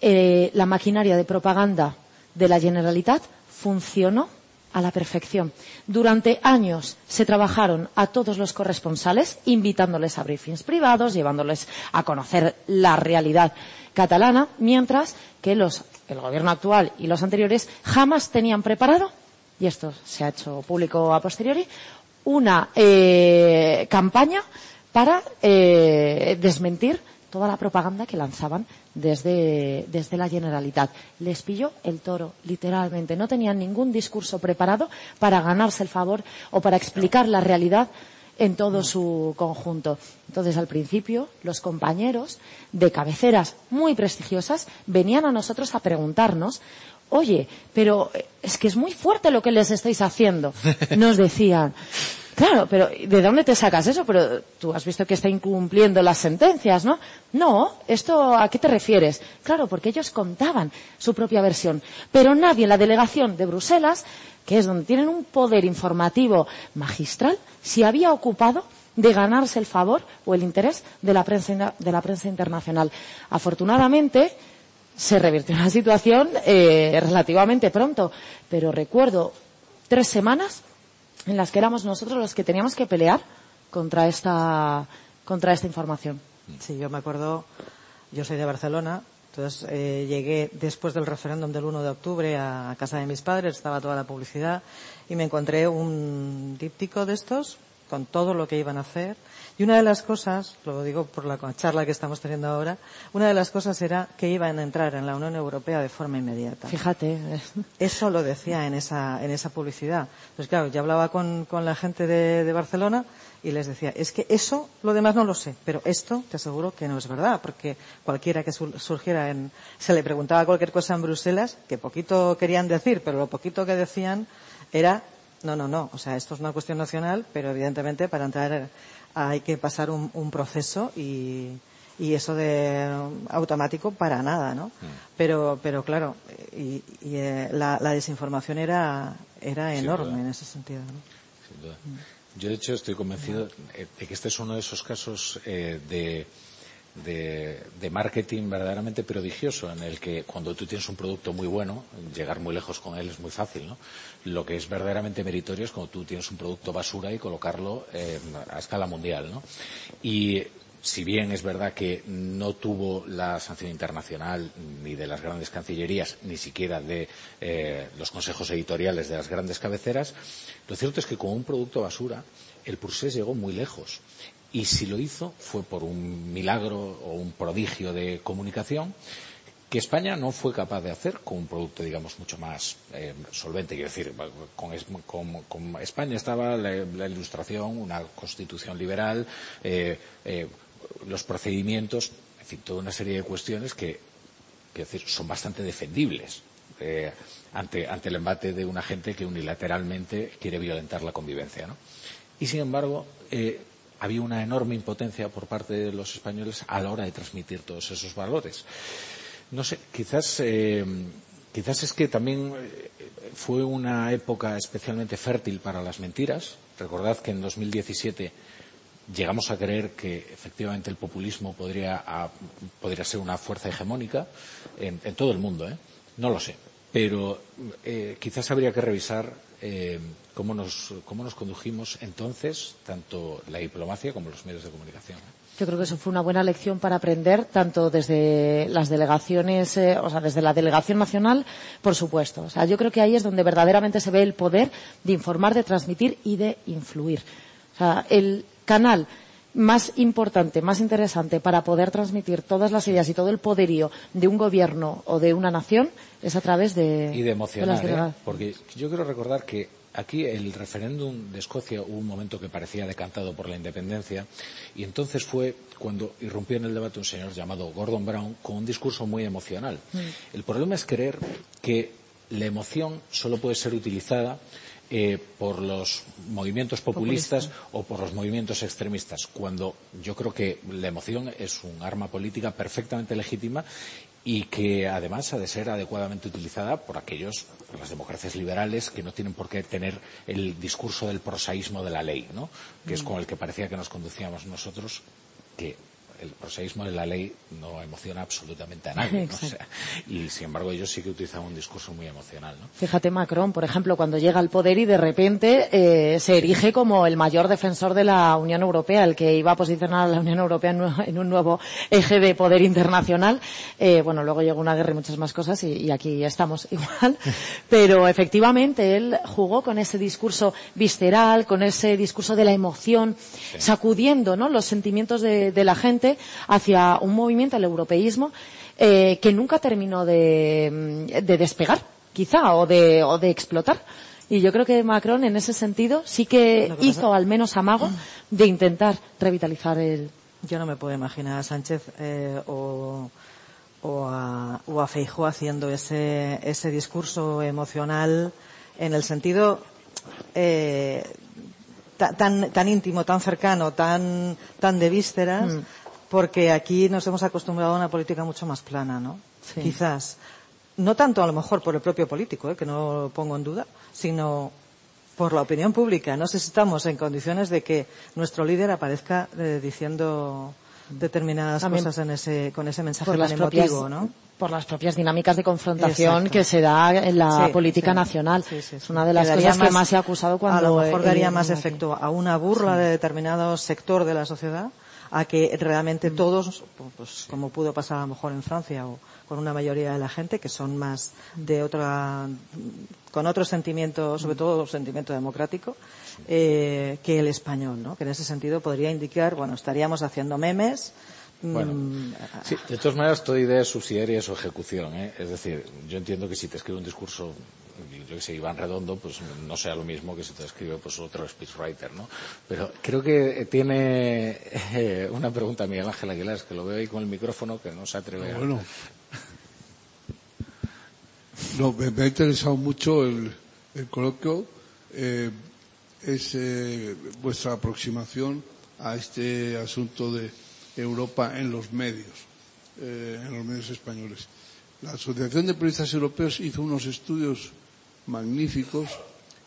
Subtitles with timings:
[0.00, 1.96] Eh, la maquinaria de propaganda
[2.36, 4.28] de la Generalitat funcionó
[4.72, 5.52] a la perfección.
[5.86, 12.54] Durante años se trabajaron a todos los corresponsales, invitándoles a briefings privados, llevándoles a conocer
[12.66, 13.52] la realidad
[13.94, 19.10] catalana, mientras que los, el gobierno actual y los anteriores jamás tenían preparado,
[19.58, 21.66] y esto se ha hecho público a posteriori,
[22.24, 24.42] una eh, campaña
[24.92, 27.00] para eh, desmentir
[27.36, 30.90] toda la propaganda que lanzaban desde, la Generalitat.
[31.20, 33.14] Les pilló el toro, literalmente.
[33.14, 37.88] No tenían ningún discurso preparado para ganarse el favor o para explicar la realidad
[38.38, 39.98] en todo su conjunto.
[40.28, 42.38] Entonces, al principio, los compañeros
[42.72, 46.62] de cabeceras muy prestigiosas venían a nosotros a preguntarnos
[47.10, 48.10] oye, pero
[48.42, 50.54] es que es muy fuerte lo que les estáis haciendo.
[50.96, 51.74] Nos decían,
[52.36, 54.04] Claro, pero ¿de dónde te sacas eso?
[54.04, 56.98] Pero tú has visto que está incumpliendo las sentencias, ¿no?
[57.32, 59.22] No, ¿esto a qué te refieres?
[59.42, 61.80] Claro, porque ellos contaban su propia versión.
[62.12, 64.04] Pero nadie en la delegación de Bruselas,
[64.44, 68.64] que es donde tienen un poder informativo magistral, se había ocupado
[68.96, 72.92] de ganarse el favor o el interés de la prensa, de la prensa internacional.
[73.30, 74.30] Afortunadamente,
[74.94, 78.12] se revirtió la situación eh, relativamente pronto,
[78.50, 79.32] pero recuerdo
[79.88, 80.62] tres semanas
[81.26, 83.20] en las que éramos nosotros los que teníamos que pelear
[83.70, 84.86] contra esta,
[85.24, 86.20] contra esta información.
[86.60, 87.44] Sí, yo me acuerdo,
[88.12, 92.74] yo soy de Barcelona, entonces eh, llegué después del referéndum del 1 de octubre a,
[92.78, 94.62] casa de mis padres, estaba toda la publicidad
[95.08, 97.58] y me encontré un díptico de estos
[97.90, 99.16] con todo lo que iban a hacer
[99.58, 102.76] y una de las cosas, lo digo por la charla que estamos teniendo ahora,
[103.14, 106.18] una de las cosas era que iban a entrar en la Unión Europea de forma
[106.18, 106.68] inmediata.
[106.68, 107.18] Fíjate.
[107.78, 110.08] Eso lo decía en esa, en esa publicidad.
[110.36, 113.06] Pues claro, yo hablaba con, con la gente de, de, Barcelona
[113.42, 116.74] y les decía, es que eso, lo demás no lo sé, pero esto te aseguro
[116.74, 121.02] que no es verdad, porque cualquiera que surgiera en, se le preguntaba cualquier cosa en
[121.02, 124.26] Bruselas, que poquito querían decir, pero lo poquito que decían
[124.70, 125.02] era
[125.42, 125.90] no, no, no.
[125.92, 128.68] O sea, esto es una cuestión nacional, pero evidentemente para entrar
[129.16, 131.58] hay que pasar un, proceso y,
[131.98, 132.86] eso de
[133.30, 134.66] automático para nada, ¿no?
[134.66, 135.16] Mm.
[135.16, 136.14] Pero, pero claro,
[136.54, 140.82] y, eh, la, desinformación era, era enorme en ese sentido.
[141.48, 141.76] Sin duda.
[142.36, 143.48] Yo, de hecho, estoy convencido
[143.98, 146.26] de que este es uno de esos casos eh, de
[147.04, 151.84] de, marketing verdaderamente prodigioso, en el que cuando tú tienes un producto muy bueno,
[152.14, 153.78] llegar muy lejos con él es muy fácil, ¿no?
[154.24, 157.86] Lo que es verdaderamente meritorio es cuando tú tienes un producto basura y colocarlo
[158.50, 159.42] a escala mundial, ¿no?
[160.02, 160.42] Y
[160.86, 164.52] si bien es verdad que no tuvo la sanción internacional
[164.82, 167.08] ni de las grandes cancillerías, ni siquiera de
[167.40, 170.14] eh, los consejos editoriales de las grandes cabeceras,
[170.68, 172.22] lo cierto es que con un producto basura
[172.64, 174.00] el Pursés llegó muy lejos
[174.56, 178.94] y si lo hizo fue por un milagro o un prodigio de comunicación
[179.68, 183.74] que España no fue capaz de hacer con un producto, digamos, mucho más eh, solvente.
[183.74, 184.14] Quiero decir,
[184.56, 184.72] con,
[185.82, 189.26] España estaba la, ilustración, una constitución liberal,
[189.62, 190.46] eh, eh,
[191.06, 194.00] los procedimientos, en fin, toda una serie de cuestiones que,
[194.74, 196.40] decir, son bastante defendibles
[197.52, 201.66] ante, ante el embate de una gente que unilateralmente quiere violentar la convivencia.
[201.66, 201.76] ¿no?
[202.40, 203.04] Y, sin embargo,
[204.00, 207.90] había una enorme impotencia por parte de los españoles a la hora de transmitir todos
[207.90, 208.64] esos valores.
[209.50, 210.84] No sé, quizás, eh,
[211.52, 212.90] quizás es que también eh,
[213.34, 216.56] fue una época especialmente fértil para las mentiras.
[216.78, 218.32] Recordad que en 2017
[219.14, 222.30] llegamos a creer que efectivamente el populismo podría,
[222.80, 224.26] podría ser una fuerza hegemónica
[224.78, 225.68] en, todo el mundo.
[225.68, 225.76] ¿eh?
[226.16, 226.56] No lo sé.
[226.92, 227.40] Pero
[227.84, 229.98] eh, quizás habría que revisar eh,
[230.36, 235.18] cómo, nos, cómo nos condujimos entonces, tanto la diplomacia como los medios de comunicación.
[235.58, 239.98] Yo creo que eso fue una buena lección para aprender, tanto desde las delegaciones, eh,
[239.98, 241.46] o sea, desde la delegación nacional,
[241.80, 242.42] por supuesto.
[242.42, 244.70] O sea, yo creo que ahí es donde verdaderamente se ve el poder
[245.04, 247.22] de informar, de transmitir y de influir.
[247.74, 249.06] O sea, el canal
[249.54, 254.28] más importante, más interesante para poder transmitir todas las ideas y todo el poderío de
[254.28, 255.88] un gobierno o de una nación
[256.22, 257.10] es a través de.
[257.14, 258.12] Y de emocionar, ¿eh?
[258.22, 262.86] porque yo quiero recordar que aquí el referéndum de Escocia hubo un momento que parecía
[262.86, 264.26] decantado por la independencia
[264.74, 268.66] y entonces fue cuando irrumpió en el debate un señor llamado Gordon Brown con un
[268.66, 269.78] discurso muy emocional.
[269.92, 269.98] Mm.
[270.34, 271.18] El problema es creer
[271.62, 271.90] que
[272.30, 274.38] la emoción solo puede ser utilizada
[274.88, 280.86] eh, por los movimientos populistas o por los movimientos extremistas, cuando yo creo que la
[280.86, 283.64] emoción es un arma política perfectamente legítima
[284.26, 289.04] y que además ha de ser adecuadamente utilizada por aquellos, por las democracias liberales, que
[289.04, 292.50] no tienen por qué tener el discurso del prosaísmo de la ley, ¿no?
[292.84, 293.06] que es mm.
[293.06, 295.02] con el que parecía que nos conducíamos nosotros,
[295.56, 295.76] que
[296.20, 299.28] el proseísmo de la ley no emociona absolutamente a nadie.
[300.08, 302.56] y sin embargo ellos sí que utilizan un discurso muy emocional.
[302.60, 302.68] ¿no?
[302.72, 307.06] Fíjate Macron, por ejemplo, cuando llega al poder y de repente eh, se erige como
[307.06, 310.38] el mayor defensor de la Unión Europea, el que iba a posicionar a la Unión
[310.38, 313.40] Europea en, un nuevo eje de poder internacional.
[313.78, 317.16] Eh, bueno, luego llegó una guerra y muchas más cosas y, aquí estamos igual.
[317.68, 323.16] Pero efectivamente él jugó con ese discurso visceral, con ese discurso de la emoción,
[323.58, 324.48] sacudiendo ¿no?
[324.48, 326.05] los sentimientos de la gente
[326.48, 328.32] hacia un movimiento, el europeísmo,
[328.78, 331.80] eh, que nunca terminó de, despegar,
[332.12, 333.82] quizá, o de, o de explotar.
[334.28, 337.88] Y yo creo que Macron, en ese sentido, sí que hizo al menos amago
[338.30, 340.10] de intentar revitalizar el.
[340.42, 343.10] Yo no me puedo imaginar a Sánchez eh, o,
[343.82, 348.32] o, a, o a Feijóo haciendo ese, ese discurso emocional
[348.78, 349.60] en el sentido
[350.34, 351.02] eh,
[351.96, 355.54] tan, tan íntimo, tan cercano, tan, tan de vísceras.
[355.54, 355.60] Mm
[356.08, 359.18] porque aquí nos hemos acostumbrado a una política mucho más plana, ¿no?
[359.54, 360.16] Quizás.
[360.76, 362.56] No tanto a lo mejor por el propio político, ¿eh?
[362.56, 364.52] que no lo pongo en duda, sino
[365.16, 366.16] por la opinión pública.
[366.16, 370.52] No sé si estamos en condiciones de que nuestro líder aparezca eh, diciendo
[370.90, 374.10] determinadas cosas en ese, con ese mensaje tan emotivo, ¿no?
[374.38, 378.44] por las propias dinámicas de confrontación que se da en la política nacional.
[378.50, 380.58] es una de las cosas que más se ha acusado cuando...
[380.58, 384.70] A lo mejor daría más efecto a una burla de determinado sector de la sociedad
[385.10, 386.64] a que realmente todos,
[386.96, 390.08] pues como pudo pasar a lo mejor en Francia o con una mayoría de la
[390.08, 392.28] gente que son más de otra,
[393.10, 395.76] con otro sentimiento, sobre todo sentimiento democrático,
[396.28, 397.96] eh, que el español, ¿no?
[397.96, 400.92] Que en ese sentido podría indicar, bueno, estaríamos haciendo memes,
[401.42, 404.94] bueno, mm, sí, de todas maneras, toda idea es subsidiaria su ejecución.
[404.94, 405.12] ¿eh?
[405.18, 407.34] Es decir, yo entiendo que si te escribe un discurso
[408.08, 410.98] yo que sé, Iván Redondo, pues no sea lo mismo que si te escribe pues
[410.98, 412.08] otro speechwriter, ¿no?
[412.48, 414.38] Pero creo que tiene
[414.72, 417.84] eh, una pregunta Miguel Ángel Aguilar, que lo veo ahí con el micrófono, que no
[417.86, 418.38] se atreve a...
[418.38, 418.60] Bueno.
[421.58, 423.30] No, me, ha interesado mucho el,
[423.90, 424.46] coloquio.
[424.92, 425.30] Eh,
[426.02, 428.42] es eh, vuestra aproximación
[428.78, 430.30] a este asunto de
[430.76, 432.24] Europa en los medios,
[432.80, 434.28] en los medios españoles.
[434.82, 437.52] La Asociación de Periodistas Europeos hizo unos estudios
[438.06, 438.88] magníficos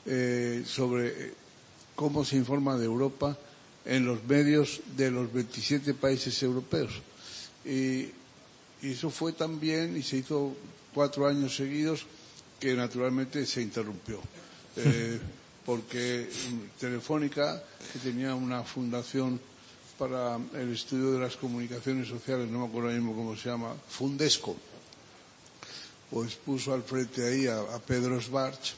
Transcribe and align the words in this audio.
eh, 0.05 0.63
sobre 0.65 1.33
cómo 1.95 2.23
se 2.25 2.37
informa 2.37 2.77
de 2.77 2.85
Europa 2.85 3.37
en 3.85 4.05
los 4.05 4.23
medios 4.23 4.81
de 4.95 5.11
los 5.11 5.31
27 5.31 5.93
países 5.93 6.41
europeos. 6.43 6.91
Y, 7.65 8.09
eso 8.81 9.09
fue 9.09 9.33
también, 9.33 9.97
y 9.97 10.03
se 10.03 10.15
hizo 10.17 10.55
cuatro 10.93 11.27
años 11.27 11.53
seguidos, 11.53 12.05
que 12.59 12.73
naturalmente 12.75 13.45
se 13.45 13.61
interrumpió. 13.61 14.19
Eh, 14.81 15.19
porque 15.65 16.29
Telefónica, 16.79 17.61
que 17.91 17.99
tenía 17.99 18.33
una 18.33 18.63
fundación 18.63 19.39
para 19.97 20.39
el 20.53 20.71
estudio 20.71 21.11
de 21.11 21.19
las 21.19 21.35
comunicaciones 21.35 22.07
sociales, 22.07 22.49
no 22.49 22.59
me 22.59 22.67
acuerdo 22.67 22.89
mismo 22.89 23.13
cómo 23.13 23.35
se 23.35 23.49
llama, 23.49 23.75
Fundesco, 23.89 24.55
pues 26.11 26.35
puso 26.35 26.73
al 26.73 26.83
frente 26.83 27.27
ahí 27.27 27.47
a, 27.47 27.79
Pedro 27.79 28.19
Schwartz 28.21 28.73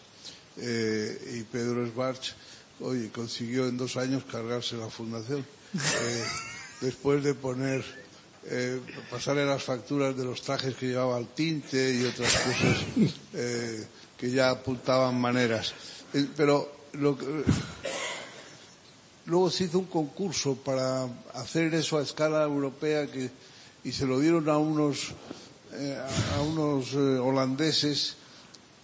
eh, 0.57 1.37
y 1.39 1.43
Pedro 1.43 1.85
Schwartz, 1.87 2.33
oye, 2.81 3.09
consiguió 3.09 3.67
en 3.67 3.77
dos 3.77 3.95
años 3.97 4.23
cargarse 4.29 4.77
la 4.77 4.89
fundación. 4.89 5.45
Eh, 5.73 6.23
después 6.81 7.23
de 7.23 7.33
poner, 7.33 7.85
eh, 8.45 8.81
pasarle 9.09 9.45
las 9.45 9.63
facturas 9.63 10.17
de 10.17 10.25
los 10.25 10.41
trajes 10.41 10.75
que 10.75 10.87
llevaba 10.87 11.15
al 11.15 11.29
tinte 11.29 11.93
y 11.93 12.03
otras 12.03 12.33
cosas 12.39 12.77
que 14.17 14.31
ya 14.31 14.49
apuntaban 14.49 15.15
maneras. 15.21 15.73
pero 16.35 16.69
luego 19.25 19.49
se 19.49 19.63
hizo 19.65 19.79
un 19.79 19.85
concurso 19.85 20.55
para 20.55 21.07
hacer 21.35 21.73
eso 21.73 21.97
a 21.97 22.01
escala 22.01 22.43
europea 22.43 23.07
que, 23.07 23.29
y 23.83 23.91
se 23.93 24.05
lo 24.05 24.19
dieron 24.19 24.49
a 24.49 24.57
unos 24.57 25.13
eh, 25.73 25.97
a 26.35 26.41
unos 26.41 26.93
eh, 26.93 26.97
holandeses 26.97 28.15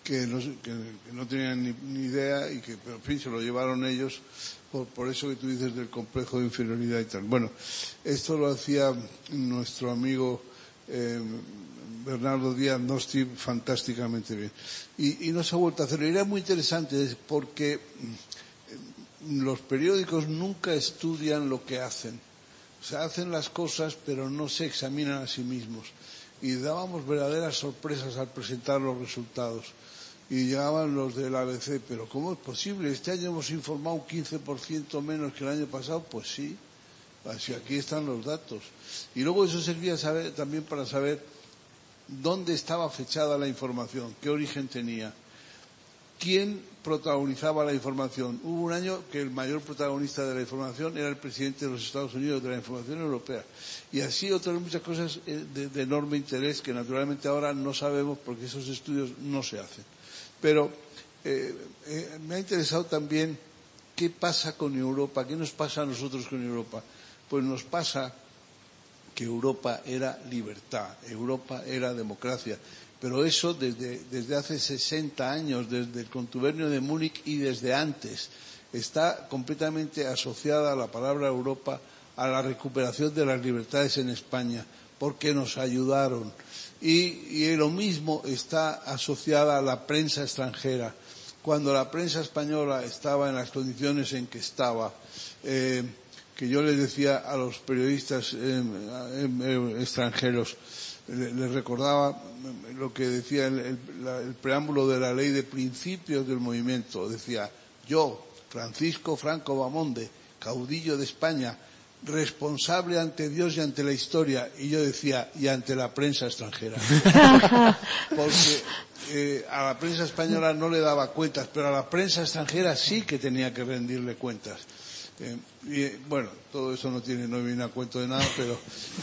que 0.04 0.26
no, 0.26 0.40
que, 0.40 0.72
no 1.12 1.28
tenían 1.28 1.64
ni, 1.64 2.06
idea 2.06 2.50
y 2.50 2.62
que, 2.62 2.74
en 2.74 3.02
fin, 3.02 3.20
se 3.20 3.30
lo 3.30 3.42
llevaron 3.42 3.86
ellos 3.86 4.22
por, 4.72 5.10
eso 5.10 5.30
que 5.30 5.36
tú 5.36 5.50
dices 5.50 5.76
del 5.76 5.90
complejo 5.90 6.40
de 6.40 6.46
inferioridad 6.46 7.00
y 7.00 7.06
tal. 7.06 7.24
Bueno, 7.24 7.52
esto 8.04 8.38
lo 8.38 8.48
hacía 8.48 8.94
nuestro 9.32 9.92
amigo 9.92 10.42
eh, 10.88 11.20
Bernardo 12.06 12.54
Díaz 12.54 12.80
Nosti 12.80 13.26
fantásticamente 13.26 14.36
bien. 14.36 14.52
Y, 14.98 15.30
y 15.30 15.32
no 15.32 15.44
se 15.44 15.56
ha 15.56 15.58
vuelto 15.58 15.84
a 15.84 15.86
hacerlo. 15.86 16.08
Y 16.08 16.12
era 16.12 16.24
muy 16.24 16.40
interesante 16.42 17.16
porque 17.28 17.80
mm, 19.22 19.42
los 19.42 19.60
periódicos 19.60 20.28
nunca 20.28 20.74
estudian 20.74 21.50
lo 21.50 21.66
que 21.66 21.80
hacen. 21.80 22.20
O 22.80 22.84
sea, 22.84 23.04
hacen 23.04 23.32
las 23.32 23.50
cosas 23.50 23.98
pero 24.06 24.30
no 24.30 24.48
se 24.48 24.66
examinan 24.66 25.22
a 25.22 25.28
sí 25.28 25.42
mismos. 25.42 25.88
Y 26.42 26.56
dábamos 26.56 27.08
verdaderas 27.08 27.56
sorpresas 27.58 28.18
al 28.18 28.28
presentar 28.30 28.80
los 28.80 28.98
resultados. 28.98 29.66
Y 30.30 30.46
llegaban 30.48 30.94
los 30.94 31.16
del 31.16 31.36
ABC, 31.36 31.82
pero 31.88 32.08
¿cómo 32.08 32.34
es 32.34 32.38
posible? 32.38 32.92
Este 32.92 33.12
año 33.12 33.30
hemos 33.30 33.50
informado 33.50 33.96
un 33.96 34.06
15% 34.06 35.02
menos 35.02 35.34
que 35.34 35.44
el 35.44 35.52
año 35.52 35.66
pasado. 35.68 36.04
Pues 36.04 36.28
sí, 36.28 36.56
así 37.26 37.54
aquí 37.54 37.76
están 37.78 38.06
los 38.06 38.26
datos. 38.26 38.62
Y 39.16 39.22
luego 39.22 39.46
eso 39.46 39.62
servía 39.62 39.98
saber, 39.98 40.32
también 40.36 40.64
para 40.64 40.86
saber 40.86 41.24
dónde 42.08 42.54
estaba 42.54 42.90
fechada 42.90 43.38
la 43.38 43.48
información, 43.48 44.16
qué 44.22 44.30
origen 44.30 44.68
tenía, 44.68 45.14
quién 46.20 46.62
protagonizaba 46.84 47.66
la 47.66 47.74
información. 47.74 48.40
Hubo 48.44 48.62
un 48.62 48.72
año 48.74 49.02
que 49.12 49.20
el 49.22 49.30
mayor 49.30 49.62
protagonista 49.62 50.26
de 50.26 50.36
la 50.36 50.42
información 50.42 50.98
era 50.98 51.10
el 51.10 51.18
presidente 51.18 51.66
de 51.66 51.72
los 51.72 51.86
Estados 51.86 52.14
Unidos 52.14 52.42
de 52.42 52.50
la 52.52 52.56
información 52.56 53.00
europea. 53.02 53.44
Y 53.92 54.00
así 54.02 54.32
otras 54.32 54.60
muchas 54.60 54.82
cosas 54.82 55.20
eh, 55.28 55.44
de, 55.54 55.82
enorme 55.82 56.16
interés 56.18 56.62
que 56.62 56.74
naturalmente 56.74 57.28
ahora 57.28 57.54
no 57.54 57.74
sabemos 57.74 58.18
porque 58.26 58.46
esos 58.46 58.68
estudios 58.70 59.12
no 59.20 59.44
se 59.44 59.60
hacen. 59.60 59.84
Pero 60.42 60.72
eh, 61.26 61.54
eh, 61.88 62.20
me 62.26 62.36
ha 62.36 62.40
interesado 62.40 62.86
también 62.86 63.38
qué 63.96 64.10
pasa 64.10 64.56
con 64.56 64.78
Europa, 64.78 65.28
qué 65.28 65.36
nos 65.36 65.52
pasa 65.52 65.82
a 65.82 65.86
nosotros 65.86 66.26
con 66.28 66.42
Europa. 66.42 66.82
Pues 67.30 67.44
nos 67.44 67.64
pasa 67.64 68.14
que 69.14 69.26
Europa 69.26 69.82
era 69.86 70.18
libertad, 70.30 70.88
Europa 71.10 71.64
era 71.66 71.94
democracia. 71.94 72.58
Pero 73.00 73.24
eso 73.26 73.54
desde, 73.54 74.02
desde 74.10 74.36
hace 74.36 74.60
60 74.60 75.32
años, 75.32 75.70
desde 75.70 76.00
el 76.02 76.10
contubernio 76.10 76.70
de 76.70 76.80
Múnich 76.80 77.22
y 77.26 77.38
desde 77.38 77.74
antes, 77.74 78.30
está 78.74 79.28
completamente 79.30 80.08
asociada 80.08 80.76
la 80.76 80.88
palabra 80.88 81.28
Europa 81.28 81.80
a 82.16 82.28
la 82.28 82.42
recuperación 82.42 83.14
de 83.14 83.26
las 83.26 83.40
libertades 83.42 83.98
en 83.98 84.10
España, 84.10 84.66
porque 84.98 85.34
nos 85.34 85.58
ayudaron. 85.58 86.34
Y, 86.82 87.44
y 87.44 87.56
lo 87.56 87.70
mismo 87.70 88.24
está 88.26 88.74
asociada 88.74 89.58
a 89.60 89.62
la 89.62 89.86
prensa 89.86 90.24
extranjera. 90.24 90.94
Cuando 91.44 91.74
la 91.74 91.90
prensa 91.90 92.22
española 92.22 92.84
estaba 92.84 93.30
en 93.30 93.36
las 93.36 93.52
condiciones 93.52 94.12
en 94.14 94.28
que 94.28 94.40
estaba, 94.40 94.92
eh, 95.44 95.84
que 96.36 96.50
yo 96.50 96.62
les 96.62 96.78
decía 96.78 97.18
a 97.18 97.38
los 97.38 97.60
periodistas 97.60 98.34
eh, 98.34 98.64
extranjeros, 99.80 100.58
les 101.08 101.52
recordaba 101.52 102.22
lo 102.76 102.94
que 102.94 103.08
decía 103.08 103.48
el, 103.48 103.60
el, 103.60 104.36
preámbulo 104.42 104.88
de 104.88 105.00
la 105.00 105.14
ley 105.14 105.30
de 105.30 105.44
principios 105.44 106.28
del 106.28 106.40
movimiento. 106.40 107.08
Decía, 107.08 107.50
yo, 107.88 108.26
Francisco 108.50 109.16
Franco 109.16 109.58
Bamonde, 109.58 110.10
caudillo 110.40 110.98
de 110.98 111.06
España, 111.06 111.58
responsable 112.04 113.00
ante 113.00 113.30
Dios 113.30 113.58
y 113.58 113.62
ante 113.62 113.84
la 113.84 113.92
historia. 113.92 114.50
Y 114.60 114.70
yo 114.70 114.82
decía, 114.82 115.30
y 115.40 115.48
ante 115.48 115.76
la 115.76 115.94
prensa 115.94 116.26
extranjera. 116.26 116.78
Porque 118.10 118.64
eh, 119.12 119.46
a 119.50 119.66
la 119.66 119.80
prensa 119.80 120.04
española 120.04 120.54
no 120.54 120.70
le 120.70 120.80
daba 120.80 121.12
cuentas, 121.12 121.48
pero 121.54 121.70
a 121.70 121.72
la 121.72 121.90
prensa 121.90 122.22
extranjera 122.22 122.76
sí 122.76 123.04
que 123.04 123.18
tenía 123.18 123.54
que 123.54 123.64
rendirle 123.64 124.16
cuentas. 124.16 124.60
Eh, 125.20 126.00
bueno, 126.08 126.30
todo 126.52 126.74
eso 126.74 126.92
no 126.92 127.02
tiene, 127.02 127.28
no 127.28 127.42
viene 127.42 127.64
a 127.64 127.70
cuento 127.70 128.00
de 128.00 128.08
nada, 128.08 128.26
pero 128.38 128.56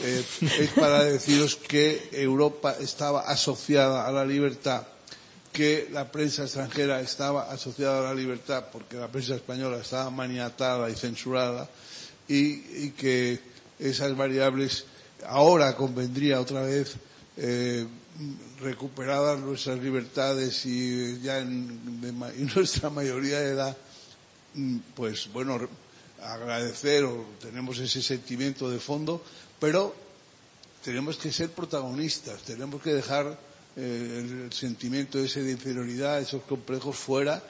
eh, 0.02 0.25
es 0.43 0.70
para 0.70 1.02
deciros 1.02 1.57
que 1.57 2.09
Europa 2.12 2.76
estaba 2.78 3.23
asociada 3.23 4.07
a 4.07 4.12
la 4.12 4.25
libertad, 4.25 4.86
que 5.52 5.89
la 5.91 6.12
prensa 6.12 6.44
extranjera 6.44 7.01
estaba 7.01 7.51
asociada 7.51 7.99
a 7.99 8.15
la 8.15 8.15
libertad 8.15 8.67
porque 8.73 8.97
la 8.97 9.09
prensa 9.09 9.34
española 9.34 9.78
estaba 9.78 10.09
maniatada 10.10 10.89
y 10.89 10.94
censurada 10.94 11.68
y, 12.28 12.91
que 12.91 13.41
esas 13.81 14.17
variables 14.17 14.84
ahora 15.26 15.75
convendría 15.75 16.41
otra 16.41 16.62
vez 16.62 16.94
eh, 17.36 17.86
recuperadas 18.60 19.41
nuestras 19.41 19.81
libertades 19.81 20.65
y 20.65 21.20
ya 21.20 21.41
en 21.41 22.01
nuestra 22.55 22.89
mayoría 22.89 23.41
de 23.41 23.51
edad, 23.51 23.76
mm, 24.55 24.78
pues 24.94 25.28
bueno, 25.33 25.59
agradecer 26.25 27.05
o 27.05 27.25
tenemos 27.41 27.78
ese 27.78 28.03
sentimiento 28.03 28.70
de 28.70 28.81
fondo, 28.81 29.23
pero 29.61 29.94
tenemos 30.83 31.17
que 31.17 31.33
ser 31.33 31.51
protagonistas, 31.51 32.43
tenemos 32.43 32.83
que 32.83 32.94
dejar 32.94 33.39
eh, 33.77 34.43
el 34.47 34.53
sentimiento 34.53 35.19
ese 35.19 35.43
de 35.43 35.53
inferioridad, 35.53 36.20
esos 36.20 36.43
complejos 36.43 36.97
fuera 36.97 37.43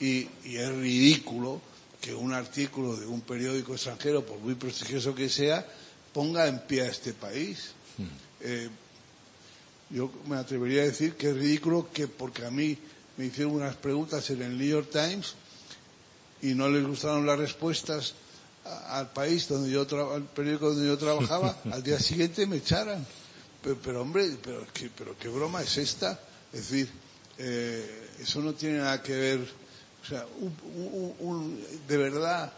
y, 0.00 0.28
y, 0.44 0.56
es 0.56 0.74
ridículo 0.74 1.60
que 2.00 2.14
un 2.14 2.32
artículo 2.32 2.96
de 2.96 3.06
un 3.06 3.20
periódico 3.20 3.72
extranjero, 3.74 4.24
por 4.24 4.38
muy 4.38 4.54
prestigioso 4.54 5.14
que 5.14 5.28
sea, 5.28 5.66
ponga 6.12 6.46
en 6.46 6.60
pie 6.60 6.82
a 6.82 6.86
este 6.86 7.12
país. 7.12 7.72
Hmm. 7.96 8.06
Eh, 8.40 8.68
yo 9.90 10.10
me 10.26 10.36
atrevería 10.36 10.82
a 10.82 10.86
decir 10.86 11.14
que 11.14 11.30
es 11.30 11.36
ridículo 11.36 11.88
que 11.92 12.08
porque 12.08 12.44
a 12.44 12.50
mí 12.50 12.76
me 13.16 13.26
hicieron 13.26 13.54
unas 13.54 13.76
preguntas 13.76 14.28
en 14.30 14.42
el 14.42 14.58
New 14.58 14.66
York 14.66 14.90
Times 14.90 15.34
y 16.44 16.54
no 16.54 16.68
les 16.68 16.86
gustaron 16.86 17.26
las 17.26 17.38
respuestas 17.38 18.14
al 18.88 19.10
país 19.12 19.48
donde 19.48 19.70
yo 19.70 19.86
al 20.12 20.24
periódico 20.24 20.70
donde 20.70 20.86
yo 20.86 20.98
trabajaba, 20.98 21.56
al 21.72 21.82
día 21.82 21.98
siguiente 21.98 22.46
me 22.46 22.56
echaran. 22.56 23.04
Pero, 23.62 23.78
pero 23.82 24.02
hombre, 24.02 24.36
pero 24.42 24.66
qué, 24.74 24.90
pero 24.94 25.16
qué 25.18 25.28
broma 25.28 25.62
es 25.62 25.78
esta. 25.78 26.20
Es 26.52 26.68
decir, 26.68 26.90
eh, 27.38 28.08
eso 28.20 28.40
no 28.40 28.52
tiene 28.52 28.78
nada 28.78 29.02
que 29.02 29.14
ver. 29.14 29.40
O 30.02 30.06
sea, 30.06 30.26
un, 30.38 31.14
un, 31.20 31.64
de 31.88 31.96
verdad, 31.96 32.52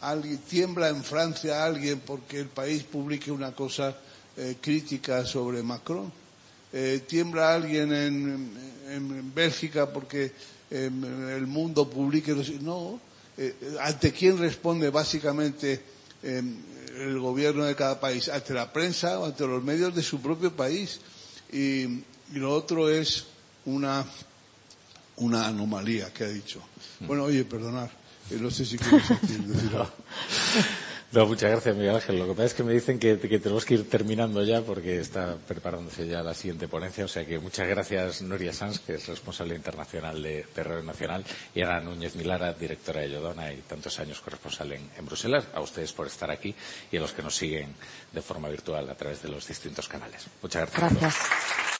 alguien 0.00 0.38
tiembla 0.38 0.88
en 0.88 1.04
Francia 1.04 1.64
alguien 1.64 2.00
porque 2.00 2.40
el 2.40 2.48
país 2.48 2.82
publique 2.82 3.30
una 3.30 3.52
cosa 3.52 3.96
eh, 4.36 4.56
crítica 4.60 5.24
sobre 5.24 5.62
Macron. 5.62 6.12
Eh, 6.72 7.04
tiembla 7.06 7.54
alguien 7.54 7.92
en, 7.92 8.52
en, 8.88 9.32
Bélgica 9.32 9.90
porque 9.92 10.32
eh, 10.70 10.90
el 11.36 11.46
mundo 11.46 11.88
publique. 11.88 12.34
No, 12.60 13.00
eh, 13.38 13.54
¿ante 13.80 14.12
quién 14.12 14.36
responde 14.38 14.90
básicamente 14.90 15.80
eh, 16.22 16.42
el 16.96 17.18
gobierno 17.20 17.64
de 17.64 17.74
cada 17.76 18.00
país? 18.00 18.28
¿Ante 18.28 18.52
la 18.52 18.72
prensa 18.72 19.18
o 19.20 19.26
ante 19.26 19.46
los 19.46 19.62
medios 19.62 19.94
de 19.94 20.02
su 20.02 20.20
propio 20.20 20.54
país? 20.54 21.00
Y, 21.52 21.82
y 21.84 22.34
lo 22.34 22.52
otro 22.52 22.90
es 22.90 23.26
una, 23.64 24.04
una 25.16 25.46
anomalía 25.46 26.12
que 26.12 26.24
ha 26.24 26.28
dicho. 26.28 26.60
Bueno, 27.00 27.24
oye, 27.24 27.44
perdonar, 27.44 27.90
eh, 28.30 28.38
no 28.40 28.50
sé 28.50 28.64
si 28.64 28.76
quieres 28.76 29.08
decir 29.22 29.70
algo. 29.72 29.90
No, 31.10 31.24
muchas 31.24 31.50
gracias, 31.50 31.74
Miguel 31.74 31.94
Ángel. 31.94 32.18
Lo 32.18 32.26
que 32.26 32.32
pasa 32.32 32.44
es 32.44 32.54
que 32.54 32.62
me 32.62 32.72
dicen 32.74 32.98
que, 32.98 33.16
tenemos 33.16 33.64
que 33.64 33.74
ir 33.74 33.88
terminando 33.88 34.44
ya 34.44 34.60
porque 34.60 35.00
está 35.00 35.36
preparándose 35.36 36.06
ya 36.06 36.22
la 36.22 36.34
siguiente 36.34 36.68
ponencia. 36.68 37.06
O 37.06 37.08
sea 37.08 37.24
que 37.24 37.38
muchas 37.38 37.66
gracias, 37.66 38.20
Noria 38.20 38.52
Sanz, 38.52 38.80
que 38.80 38.94
es 38.96 39.06
responsable 39.06 39.54
internacional 39.54 40.22
de, 40.22 40.44
de 40.54 40.82
Nacional, 40.82 41.24
y 41.54 41.62
Ana 41.62 41.80
Núñez 41.80 42.14
Milara, 42.14 42.52
directora 42.52 43.00
de 43.00 43.10
Yodona 43.10 43.50
y 43.52 43.56
tantos 43.62 43.98
años 44.00 44.20
corresponsal 44.20 44.70
en, 44.72 44.90
en 44.98 45.06
Bruselas. 45.06 45.46
A 45.54 45.60
ustedes 45.60 45.94
por 45.94 46.06
estar 46.06 46.30
aquí 46.30 46.54
y 46.92 46.98
a 46.98 47.00
los 47.00 47.12
que 47.12 47.22
nos 47.22 47.34
siguen 47.34 47.74
de 48.12 48.20
forma 48.20 48.50
virtual 48.50 48.90
a 48.90 48.94
través 48.94 49.22
de 49.22 49.30
los 49.30 49.48
distintos 49.48 49.88
canales. 49.88 50.26
Muchas 50.42 50.70
gracias. 50.70 51.00
Gracias. 51.00 51.77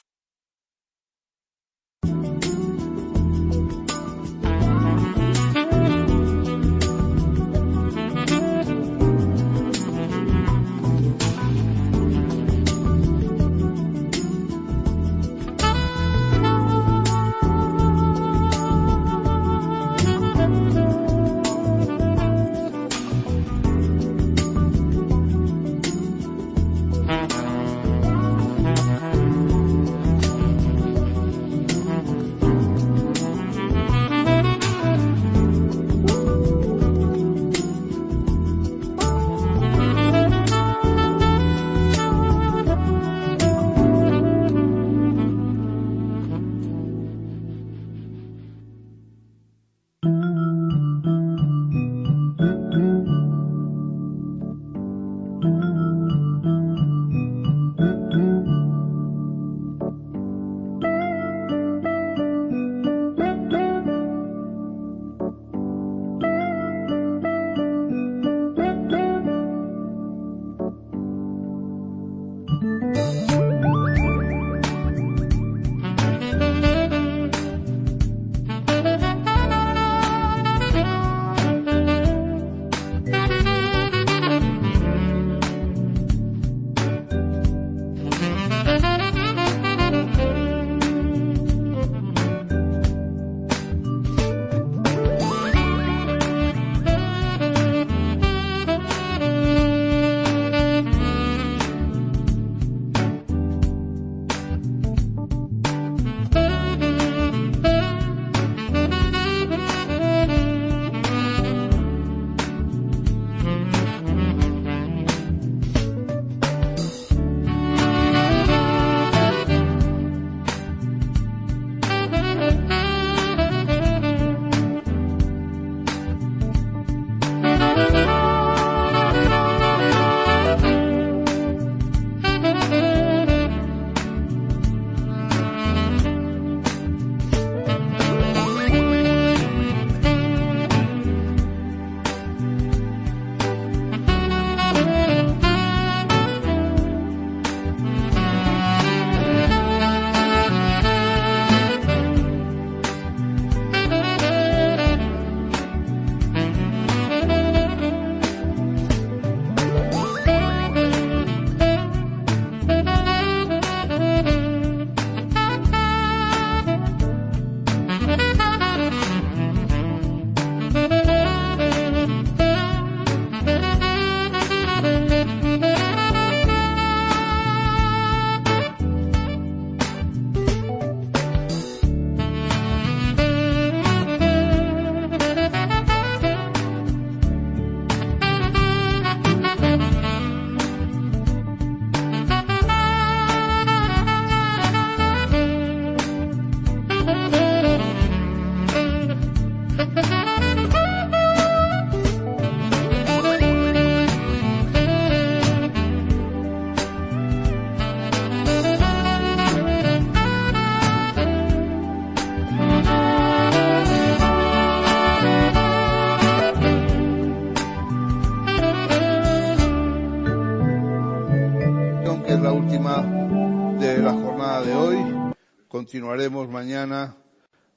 Continuaremos 225.89 226.47
mañana 226.47 227.15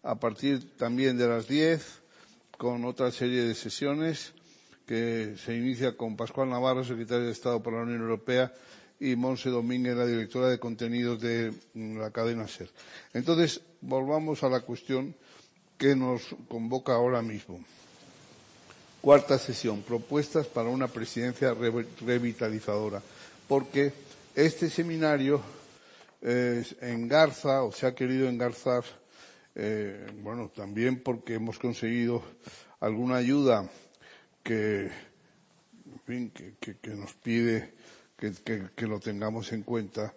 a 0.03 0.17
partir 0.17 0.77
también 0.77 1.17
de 1.17 1.27
las 1.27 1.49
10 1.49 1.83
con 2.59 2.85
otra 2.85 3.11
serie 3.11 3.41
de 3.41 3.55
sesiones 3.55 4.35
que 4.87 5.37
se 5.43 5.57
inicia 5.57 5.97
con 5.97 6.15
Pascual 6.15 6.51
Navarro, 6.51 6.85
secretario 6.85 7.25
de 7.25 7.33
Estado 7.33 7.63
para 7.63 7.79
la 7.79 7.85
Unión 7.85 8.03
Europea, 8.03 8.53
y 9.01 9.17
Monse 9.17 9.49
Domínguez, 9.49 9.97
la 9.97 10.05
directora 10.05 10.49
de 10.51 10.59
contenidos 10.59 11.23
de 11.23 11.55
la 11.73 12.11
cadena 12.11 12.47
SER. 12.47 12.69
Entonces, 13.15 13.63
volvamos 13.81 14.43
a 14.43 14.51
la 14.51 14.61
cuestión 14.61 15.17
que 15.79 15.97
nos 15.97 16.21
convoca 16.49 16.93
ahora 16.93 17.23
mismo. 17.23 17.65
Cuarta 19.01 19.39
sesión, 19.39 19.81
propuestas 19.81 20.47
para 20.49 20.69
una 20.69 20.87
presidencia 20.87 21.55
revitalizadora. 21.55 23.01
Porque 23.49 23.95
este 24.35 24.69
seminario 24.69 25.41
eh, 26.23 26.65
engarza, 26.81 27.63
o 27.63 27.73
se 27.73 27.87
ha 27.87 27.95
querido 27.95 28.29
engarzar, 28.29 28.85
eh, 29.55 30.07
bueno, 30.23 30.51
también 30.55 31.03
porque 31.03 31.35
hemos 31.35 31.59
conseguido 31.59 32.23
alguna 32.81 33.17
ayuda 33.17 33.69
que, 34.43 34.85
en 34.87 36.01
fin, 36.07 36.31
que, 36.31 36.55
que 36.79 36.91
nos 36.95 37.13
pide 37.15 37.75
que, 38.77 38.87
lo 38.87 39.01
tengamos 39.01 39.53
en 39.53 39.63
cuenta, 39.63 40.15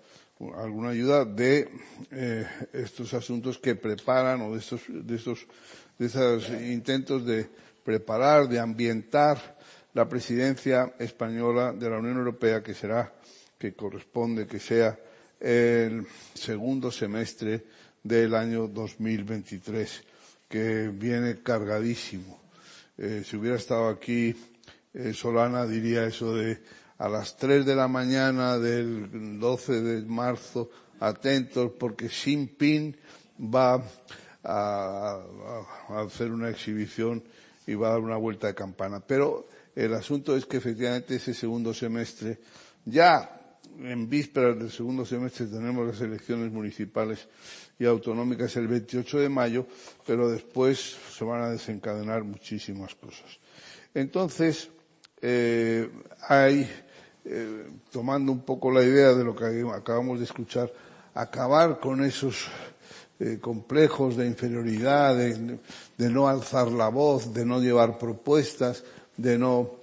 alguna 0.58 0.90
ayuda 0.90 1.25
de 1.25 1.69
eh, 2.11 2.45
estos 2.74 3.14
asuntos 3.14 3.58
que 3.58 3.75
preparan 3.75 4.42
o 4.42 4.53
de 4.53 4.59
estos, 4.59 4.82
de 4.88 5.16
estos, 5.16 5.48
de 5.98 6.06
esos 6.06 6.50
intentos 6.50 7.25
de 7.25 7.50
preparar, 7.84 8.48
de 8.48 8.59
ambientar 8.59 9.58
la 9.93 10.08
presidencia 10.08 10.93
española 11.00 11.74
de 11.74 11.90
la 11.90 11.98
Unión 11.98 12.17
Europea 12.17 12.61
que 12.61 12.74
será, 12.74 13.11
que 13.58 13.74
corresponde 13.74 14.45
que 14.45 14.59
sea 14.59 15.00
el 15.45 16.07
segundo 16.33 16.90
semestre 16.90 17.64
del 18.01 18.33
año 18.33 18.67
2023, 18.67 20.03
que 20.49 20.90
viene 20.91 21.43
cargadísimo. 21.43 22.40
Eh, 22.98 23.24
si 23.24 23.38
hubiera 23.38 23.57
estado 23.57 23.90
aquí 23.90 24.35
eh, 24.93 25.14
Solana 25.14 25.67
diría 25.67 26.06
eso 26.06 26.33
de 26.33 26.59
a 26.98 27.07
las 27.09 27.38
3 27.38 27.64
de 27.64 27.75
la 27.75 27.88
mañana 27.88 28.57
del 28.57 29.40
12 29.40 29.82
de 29.82 30.01
marzo, 30.03 30.72
atentos 30.99 31.74
porque 31.77 32.07
Xi 32.07 32.32
Jinping 32.32 32.95
va 33.40 33.83
a, 34.43 35.19
hacer 35.90 36.32
una 36.32 36.49
exhibición 36.49 37.22
y 37.67 37.75
va 37.75 37.90
a 37.90 37.91
dar 37.91 37.99
una 37.99 38.17
vuelta 38.17 38.48
de 38.48 38.56
campana. 38.56 38.99
Pero 38.99 39.48
el 39.75 39.93
asunto 39.93 40.35
es 40.35 40.45
que 40.45 40.57
efectivamente 40.57 41.15
ese 41.15 41.35
segundo 41.35 41.72
semestre, 41.74 42.40
ya 42.85 43.34
en 43.83 44.09
vísperas 44.09 44.57
del 44.57 44.71
segundo 44.71 45.05
semestre 45.05 45.47
tenemos 45.47 45.87
las 45.87 46.01
elecciones 46.01 46.51
municipales 46.51 47.27
y 47.77 47.85
autonómicas 47.85 48.55
el 48.55 48.67
28 48.67 49.19
de 49.19 49.29
mayo, 49.29 49.67
pero 50.05 50.29
después 50.29 50.97
se 51.11 51.23
van 51.23 51.41
a 51.41 51.49
desencadenar 51.49 52.23
muchísimas 52.23 52.95
cosas. 52.95 53.39
Entonces, 53.93 54.69
eh, 55.21 55.89
hay 56.27 56.69
eh, 57.25 57.67
tomando 57.91 58.31
un 58.31 58.41
poco 58.41 58.71
la 58.71 58.83
idea 58.83 59.13
de 59.13 59.23
lo 59.23 59.35
que 59.35 59.65
acabamos 59.73 60.19
de 60.19 60.25
escuchar, 60.25 60.71
acabar 61.13 61.79
con 61.79 62.03
esos 62.03 62.47
eh, 63.19 63.39
complejos 63.41 64.17
de 64.17 64.27
inferioridad, 64.27 65.15
de, 65.15 66.09
no 66.09 66.27
alzar 66.27 66.71
la 66.71 66.89
voz, 66.89 67.33
de 67.33 67.45
no 67.45 67.59
llevar 67.61 67.97
propuestas, 67.97 68.83
de 69.17 69.37
no, 69.37 69.77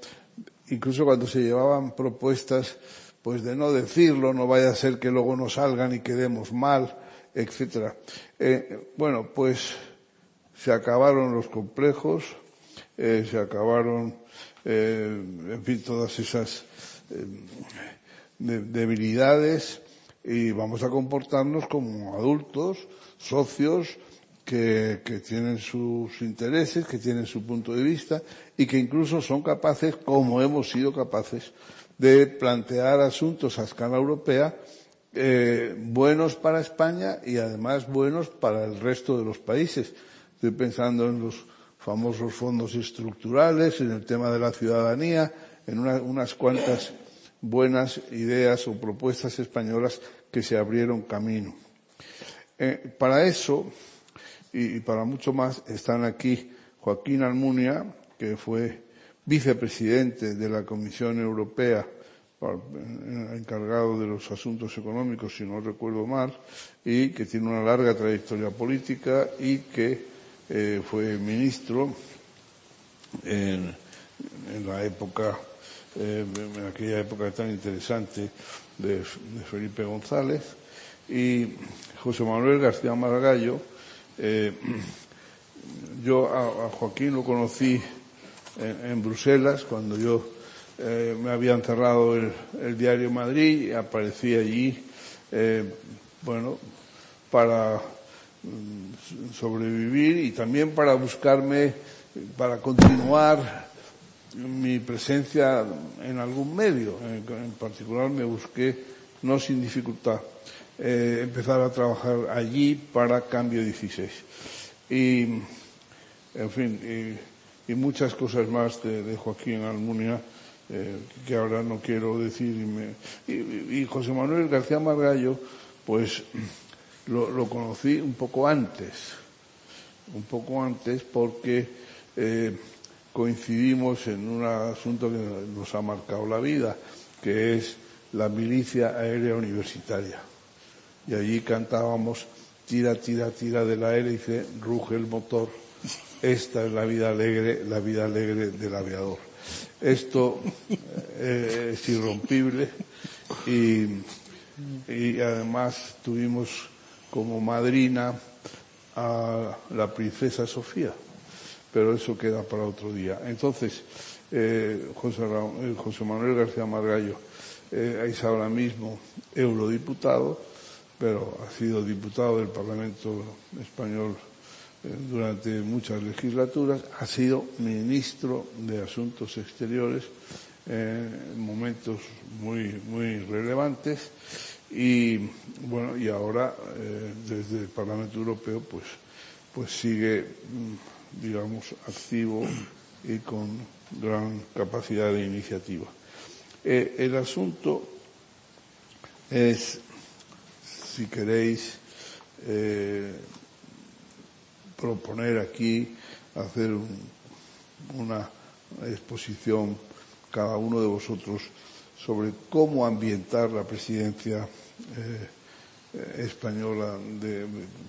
incluso 0.69 1.05
cuando 1.05 1.27
se 1.27 1.41
llevaban 1.41 1.97
propuestas, 1.97 2.77
pues 3.23 3.43
de 3.43 3.57
no 3.57 3.73
decirlo, 3.73 4.35
no 4.35 4.47
vaya 4.47 4.71
a 4.71 4.75
ser 4.75 4.99
que 4.99 5.11
luego 5.11 5.37
nos 5.37 5.55
salgan 5.55 5.95
y 5.95 6.01
quedemos 6.01 6.53
mal, 6.53 6.99
etcétera. 7.35 7.97
Eh, 8.39 8.93
bueno, 8.97 9.31
pues 9.35 9.75
se 10.55 10.73
acabaron 10.73 11.35
los 11.35 11.49
complejos, 11.49 12.25
se 12.97 13.39
acabaron, 13.39 14.15
en 14.65 15.63
fin, 15.65 15.83
todas 15.83 16.19
esas 16.19 16.65
debilidades 18.39 19.83
y 20.25 20.53
vamos 20.53 20.83
a 20.83 20.91
comportarnos 20.91 21.67
como 21.67 22.15
adultos, 22.15 22.87
socios, 23.19 23.99
que, 24.45 25.23
tienen 25.27 25.59
sus 25.59 26.21
intereses, 26.21 26.87
que 26.87 26.99
tienen 26.99 27.27
su 27.27 27.45
punto 27.45 27.75
de 27.75 27.83
vista 27.83 28.23
y 28.57 28.67
que 28.67 28.79
incluso 28.79 29.23
son 29.23 29.43
capaces, 29.43 29.97
como 29.97 30.43
hemos 30.43 30.71
sido 30.71 30.93
capaces, 30.93 31.53
de 32.03 32.27
plantear 32.27 32.99
asuntos 32.99 33.61
a 33.61 33.63
escala 33.63 33.95
europea 33.97 34.59
eh, 35.15 35.77
buenos 35.79 36.35
para 36.35 36.59
España 36.59 37.21
y 37.25 37.37
además 37.39 37.87
buenos 37.87 38.27
para 38.27 38.65
el 38.65 38.81
resto 38.81 39.17
de 39.17 39.25
los 39.25 39.39
países. 39.39 39.95
Estoy 40.35 40.51
pensando 40.51 41.07
en 41.07 41.23
los 41.23 41.47
famosos 41.79 42.35
fondos 42.35 42.75
estructurales, 42.75 43.81
en 43.81 43.93
el 43.93 44.05
tema 44.05 44.33
de 44.33 44.41
la 44.41 44.51
ciudadanía, 44.51 45.33
en 45.65 45.79
unas 45.79 46.35
cuantas 46.35 46.93
buenas 47.41 48.01
ideas 48.11 48.67
o 48.67 48.75
propuestas 48.75 49.39
españolas 49.39 50.01
que 50.29 50.43
se 50.43 50.59
abrieron 50.59 51.03
camino. 51.03 51.55
Eh, 52.59 52.93
para 52.99 53.25
eso, 53.25 53.71
y, 54.53 54.81
para 54.81 55.05
mucho 55.05 55.33
más, 55.33 55.63
están 55.69 56.03
aquí 56.03 56.51
Joaquín 56.81 57.23
Almunia, 57.23 57.87
que 58.19 58.37
fue 58.37 58.91
vicepresidente 59.25 60.35
de 60.35 60.49
la 60.49 60.65
Comisión 60.65 61.21
Europea, 61.21 61.87
encargado 63.35 63.99
de 64.01 64.07
los 64.07 64.31
asuntos 64.31 64.77
económicos, 64.77 65.37
si 65.37 65.45
no 65.45 65.61
recuerdo 65.61 66.07
mal, 66.07 66.37
y 66.85 67.11
que 67.11 67.27
tiene 67.27 67.49
una 67.49 67.63
larga 67.63 67.95
trayectoria 67.95 68.51
política 68.51 69.29
y 69.39 69.59
que 69.59 70.07
eh, 70.49 70.83
fue 70.85 71.17
ministro 71.19 71.95
en 73.25 73.75
la 74.67 74.85
época 74.85 75.39
eh, 75.99 76.25
en 76.57 76.67
aquella 76.67 77.01
época 77.01 77.31
tan 77.33 77.51
interesante 77.51 78.31
de, 78.79 79.05
Felipe 79.05 79.85
González, 79.85 80.41
y 81.09 81.53
José 82.03 82.25
Manuel 82.25 82.61
García 82.61 82.95
Margallo. 82.95 83.61
Eh, 84.17 84.53
yo 86.03 86.35
a, 86.35 86.71
Joaquín 86.71 87.15
lo 87.15 87.23
conocí 87.23 87.81
en, 88.59 89.03
Bruselas 89.03 89.65
cuando 89.65 89.97
yo 89.97 90.25
eh, 90.79 91.17
me 91.21 91.31
había 91.31 91.55
encerrado 91.55 92.17
el, 92.17 92.77
diario 92.77 93.11
Madrid 93.11 93.69
y 93.69 93.73
aparecí 93.73 94.35
allí, 94.35 94.85
bueno, 96.23 96.59
para 97.31 97.81
mm, 98.43 99.33
sobrevivir 99.33 100.19
y 100.19 100.31
también 100.33 100.73
para 100.73 100.95
buscarme, 100.95 101.73
para 102.37 102.59
continuar 102.59 103.69
mi 104.35 104.79
presencia 104.79 105.65
en 106.03 106.19
algún 106.19 106.55
medio. 106.55 106.99
En, 107.01 107.53
particular 107.53 108.11
me 108.11 108.25
busqué, 108.25 108.85
no 109.23 109.39
sin 109.41 109.63
dificultad, 109.63 110.21
eh, 110.79 111.21
empezar 111.23 111.61
a 111.63 111.71
trabajar 111.71 112.29
allí 112.31 112.75
para 112.75 113.23
Cambio 113.23 113.65
16. 113.65 114.11
Y, 114.91 115.23
en 116.35 116.51
fin, 116.51 117.19
muchas 117.75 118.15
cosas 118.15 118.49
más 118.49 118.83
de, 118.83 119.17
Joaquín 119.17 119.63
Almunia 119.63 120.21
eh, 120.71 120.97
que 121.27 121.37
ahora 121.37 121.63
no 121.63 121.81
quiero 121.81 122.19
decir. 122.19 122.95
Y, 123.29 123.85
José 123.87 124.13
Manuel 124.13 124.49
García 124.49 124.81
Margallo, 124.81 125.39
pues 125.85 126.23
lo, 127.07 127.49
conocí 127.49 128.01
un 128.01 128.15
poco 128.15 128.49
antes, 128.49 129.13
un 130.15 130.23
poco 130.23 130.63
antes 130.63 131.03
porque 131.03 131.69
eh, 132.17 132.57
coincidimos 133.13 134.07
en 134.07 134.29
un 134.29 134.45
asunto 134.45 135.11
que 135.11 135.19
nos 135.55 135.75
ha 135.75 135.83
marcado 135.83 136.27
la 136.27 136.39
vida, 136.39 136.77
que 137.23 137.57
es 137.57 137.77
la 138.13 138.29
milicia 138.29 138.97
aérea 138.99 139.35
universitaria. 139.35 140.21
Y 141.07 141.15
allí 141.15 141.41
cantábamos 141.41 142.27
tira, 142.67 142.95
tira, 142.95 143.31
tira 143.31 143.65
de 143.65 143.77
la 143.77 143.97
hélice, 143.97 144.47
ruge 144.61 144.95
el 144.95 145.07
motor. 145.07 145.49
Esta 146.21 146.65
es 146.65 146.73
la 146.73 146.85
vida 146.85 147.11
alegre, 147.11 147.65
la 147.65 147.81
vida 147.81 148.05
alegre 148.05 148.51
del 148.51 148.75
aviador. 148.75 149.19
Esto 149.81 150.41
eh, 151.19 151.71
es 151.75 151.89
irrompible 151.89 152.69
y, 153.47 154.01
además 155.21 155.97
tuvimos 156.05 156.69
como 157.11 157.41
madrina 157.41 158.15
a 158.95 159.57
la 159.71 159.93
princesa 159.93 160.47
Sofía 160.47 160.93
pero 161.73 161.95
eso 161.95 162.17
queda 162.19 162.43
para 162.43 162.65
otro 162.65 162.93
día. 162.93 163.21
Entonces, 163.25 163.83
eh, 164.31 164.93
José, 164.95 165.23
eh, 165.25 165.75
José, 165.77 166.05
Manuel 166.05 166.35
García 166.35 166.67
Margallo 166.67 167.17
eh, 167.71 168.07
es 168.09 168.23
ahora 168.23 168.49
mismo 168.49 168.99
eurodiputado, 169.35 170.39
pero 170.99 171.39
ha 171.43 171.51
sido 171.59 171.83
diputado 171.83 172.39
del 172.39 172.49
Parlamento 172.49 173.25
español 173.61 174.17
durante 175.11 175.61
muchas 175.61 176.03
legislaturas, 176.03 176.83
ha 176.99 177.07
sido 177.07 177.45
ministro 177.59 178.47
de 178.59 178.83
Asuntos 178.83 179.39
Exteriores 179.39 180.05
en 180.67 181.39
momentos 181.41 182.01
muy, 182.41 182.81
muy 182.89 183.19
relevantes 183.21 184.11
Y 184.75 185.19
bueno, 185.67 185.97
y 185.99 186.09
ahora 186.09 186.55
eh, 186.77 187.13
desde 187.29 187.59
el 187.61 187.67
Parlamento 187.69 188.19
Europeo 188.19 188.61
pues, 188.61 188.85
pues 189.55 189.71
sigue, 189.71 190.23
mm, 190.23 191.21
digamos, 191.23 191.73
activo 191.87 192.47
y 193.05 193.19
con 193.19 193.51
gran 194.01 194.41
capacidad 194.57 195.13
de 195.13 195.27
iniciativa. 195.27 195.85
Eh, 196.65 196.95
el 196.99 197.15
asunto 197.17 197.87
es, 199.31 199.79
si 200.95 201.05
queréis, 201.07 201.75
eh, 202.47 203.13
proponer 204.83 205.39
aquí, 205.39 205.95
hacer 206.35 206.73
una 207.95 208.29
exposición 208.85 209.79
cada 210.33 210.57
uno 210.57 210.81
de 210.81 210.89
vosotros 210.89 211.43
sobre 211.97 212.33
cómo 212.51 212.85
ambientar 212.85 213.51
la 213.51 213.63
presidencia 213.63 214.49
eh, 214.97 215.29
española 216.19 216.99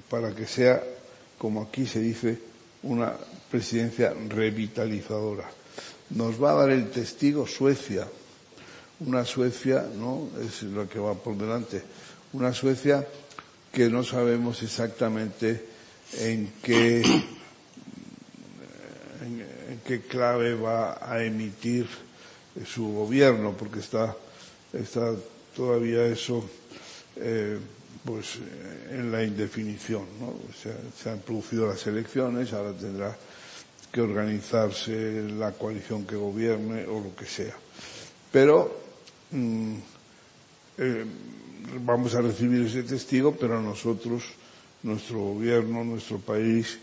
para 0.08 0.36
que 0.36 0.46
sea, 0.46 0.84
como 1.40 1.64
aquí 1.64 1.88
se 1.88 2.00
dice, 2.00 2.38
una 2.84 3.14
presidencia 3.50 4.14
revitalizadora. 4.30 5.50
Nos 6.12 6.42
va 6.42 6.52
a 6.52 6.56
dar 6.56 6.70
el 6.70 6.92
testigo 6.92 7.48
Suecia, 7.48 8.08
una 9.00 9.26
Suecia, 9.26 9.84
¿no? 9.98 10.30
Es 10.46 10.62
lo 10.62 10.88
que 10.88 11.00
va 11.00 11.16
por 11.16 11.36
delante, 11.36 11.82
una 12.34 12.54
Suecia 12.54 13.08
que 13.72 13.90
no 13.90 14.04
sabemos 14.04 14.62
exactamente 14.62 15.73
en 16.20 16.52
qué, 16.62 17.02
en, 19.22 19.82
qué 19.86 20.02
clave 20.02 20.56
va 20.56 20.98
a 21.02 21.24
emitir 21.24 21.88
su 22.66 22.94
gobierno, 22.94 23.56
porque 23.58 23.80
está, 23.80 24.16
está 24.72 25.16
todavía 25.56 26.06
eso 26.06 26.48
eh, 27.16 27.58
pues 28.04 28.40
en 28.92 29.12
la 29.12 29.24
indefinición. 29.24 30.06
¿no? 30.20 30.34
se 31.02 31.10
han 31.10 31.20
producido 31.20 31.68
las 31.68 31.86
elecciones, 31.88 32.54
ahora 32.54 32.74
tendrá 32.74 33.18
que 33.94 34.02
organizarse 34.02 35.22
la 35.38 35.52
coalición 35.52 36.06
que 36.08 36.16
gobierne 36.16 36.86
o 36.88 37.00
lo 37.00 37.16
que 37.16 37.26
sea. 37.26 37.54
Pero 38.32 38.76
mm, 39.30 39.76
eh, 40.80 41.06
vamos 41.86 42.16
a 42.16 42.22
recibir 42.22 42.66
ese 42.66 42.82
testigo, 42.82 43.38
pero 43.40 43.62
nosotros, 43.62 44.24
nuestro 44.84 45.20
gobierno, 45.20 45.84
nuestro 45.84 46.20
país, 46.20 46.78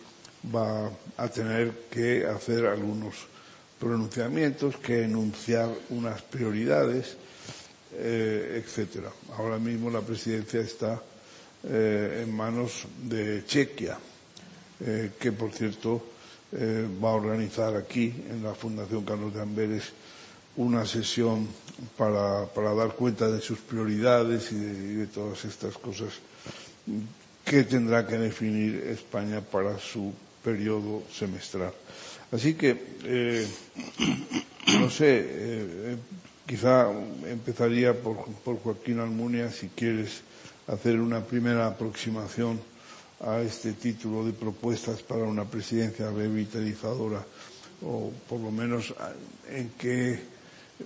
va 0.54 0.90
a 1.16 1.28
tener 1.28 1.72
que 1.90 2.26
hacer 2.26 2.66
algunos 2.66 3.14
pronunciamientos, 3.78 4.76
que 4.76 5.04
enunciar 5.04 5.70
unas 5.90 6.22
prioridades, 6.22 7.16
eh, 7.94 8.62
etcétera. 8.62 9.10
Ahora 9.36 9.58
mismo 9.58 9.90
la 9.90 10.00
presidencia 10.00 10.60
está 10.60 11.02
eh, 11.64 12.24
en 12.24 12.34
manos 12.34 12.86
de 13.02 13.44
Chequia, 13.46 13.98
eh, 14.80 15.12
que 15.18 15.32
por 15.32 15.52
cierto 15.52 16.06
va 16.52 17.10
a 17.10 17.14
organizar 17.14 17.76
aquí 17.76 18.12
en 18.28 18.42
la 18.42 18.54
Fundación 18.56 19.04
Carlos 19.04 19.32
de 19.32 19.40
Amberes 19.40 19.92
una 20.56 20.84
sesión 20.84 21.46
para, 21.96 22.46
para 22.46 22.74
dar 22.74 22.96
cuenta 22.96 23.30
de 23.30 23.40
sus 23.40 23.60
prioridades 23.60 24.50
y 24.50 24.56
de, 24.56 25.06
todas 25.06 25.44
estas 25.44 25.78
cosas 25.78 26.14
que 27.50 27.64
tendrá 27.64 28.06
que 28.06 28.14
definir 28.14 28.86
España 28.86 29.40
para 29.42 29.74
su 29.82 30.14
periodo 30.38 31.02
semestral. 31.10 31.74
Así 32.30 32.54
que, 32.54 32.78
eh, 33.02 33.42
no 34.78 34.88
sé, 34.88 35.18
eh, 35.18 35.96
quizá 36.46 36.86
empezaría 37.26 37.90
por, 37.90 38.22
por 38.46 38.62
Joaquín 38.62 39.00
Almunia, 39.00 39.50
si 39.50 39.66
quieres 39.66 40.22
hacer 40.68 41.00
una 41.00 41.26
primera 41.26 41.66
aproximación 41.66 42.60
a 43.18 43.40
este 43.40 43.72
título 43.72 44.24
de 44.24 44.32
propuestas 44.32 45.02
para 45.02 45.24
una 45.24 45.44
presidencia 45.44 46.08
revitalizadora, 46.08 47.26
o 47.82 48.12
por 48.28 48.38
lo 48.38 48.52
menos 48.52 48.94
en 49.50 49.70
qué 49.76 50.22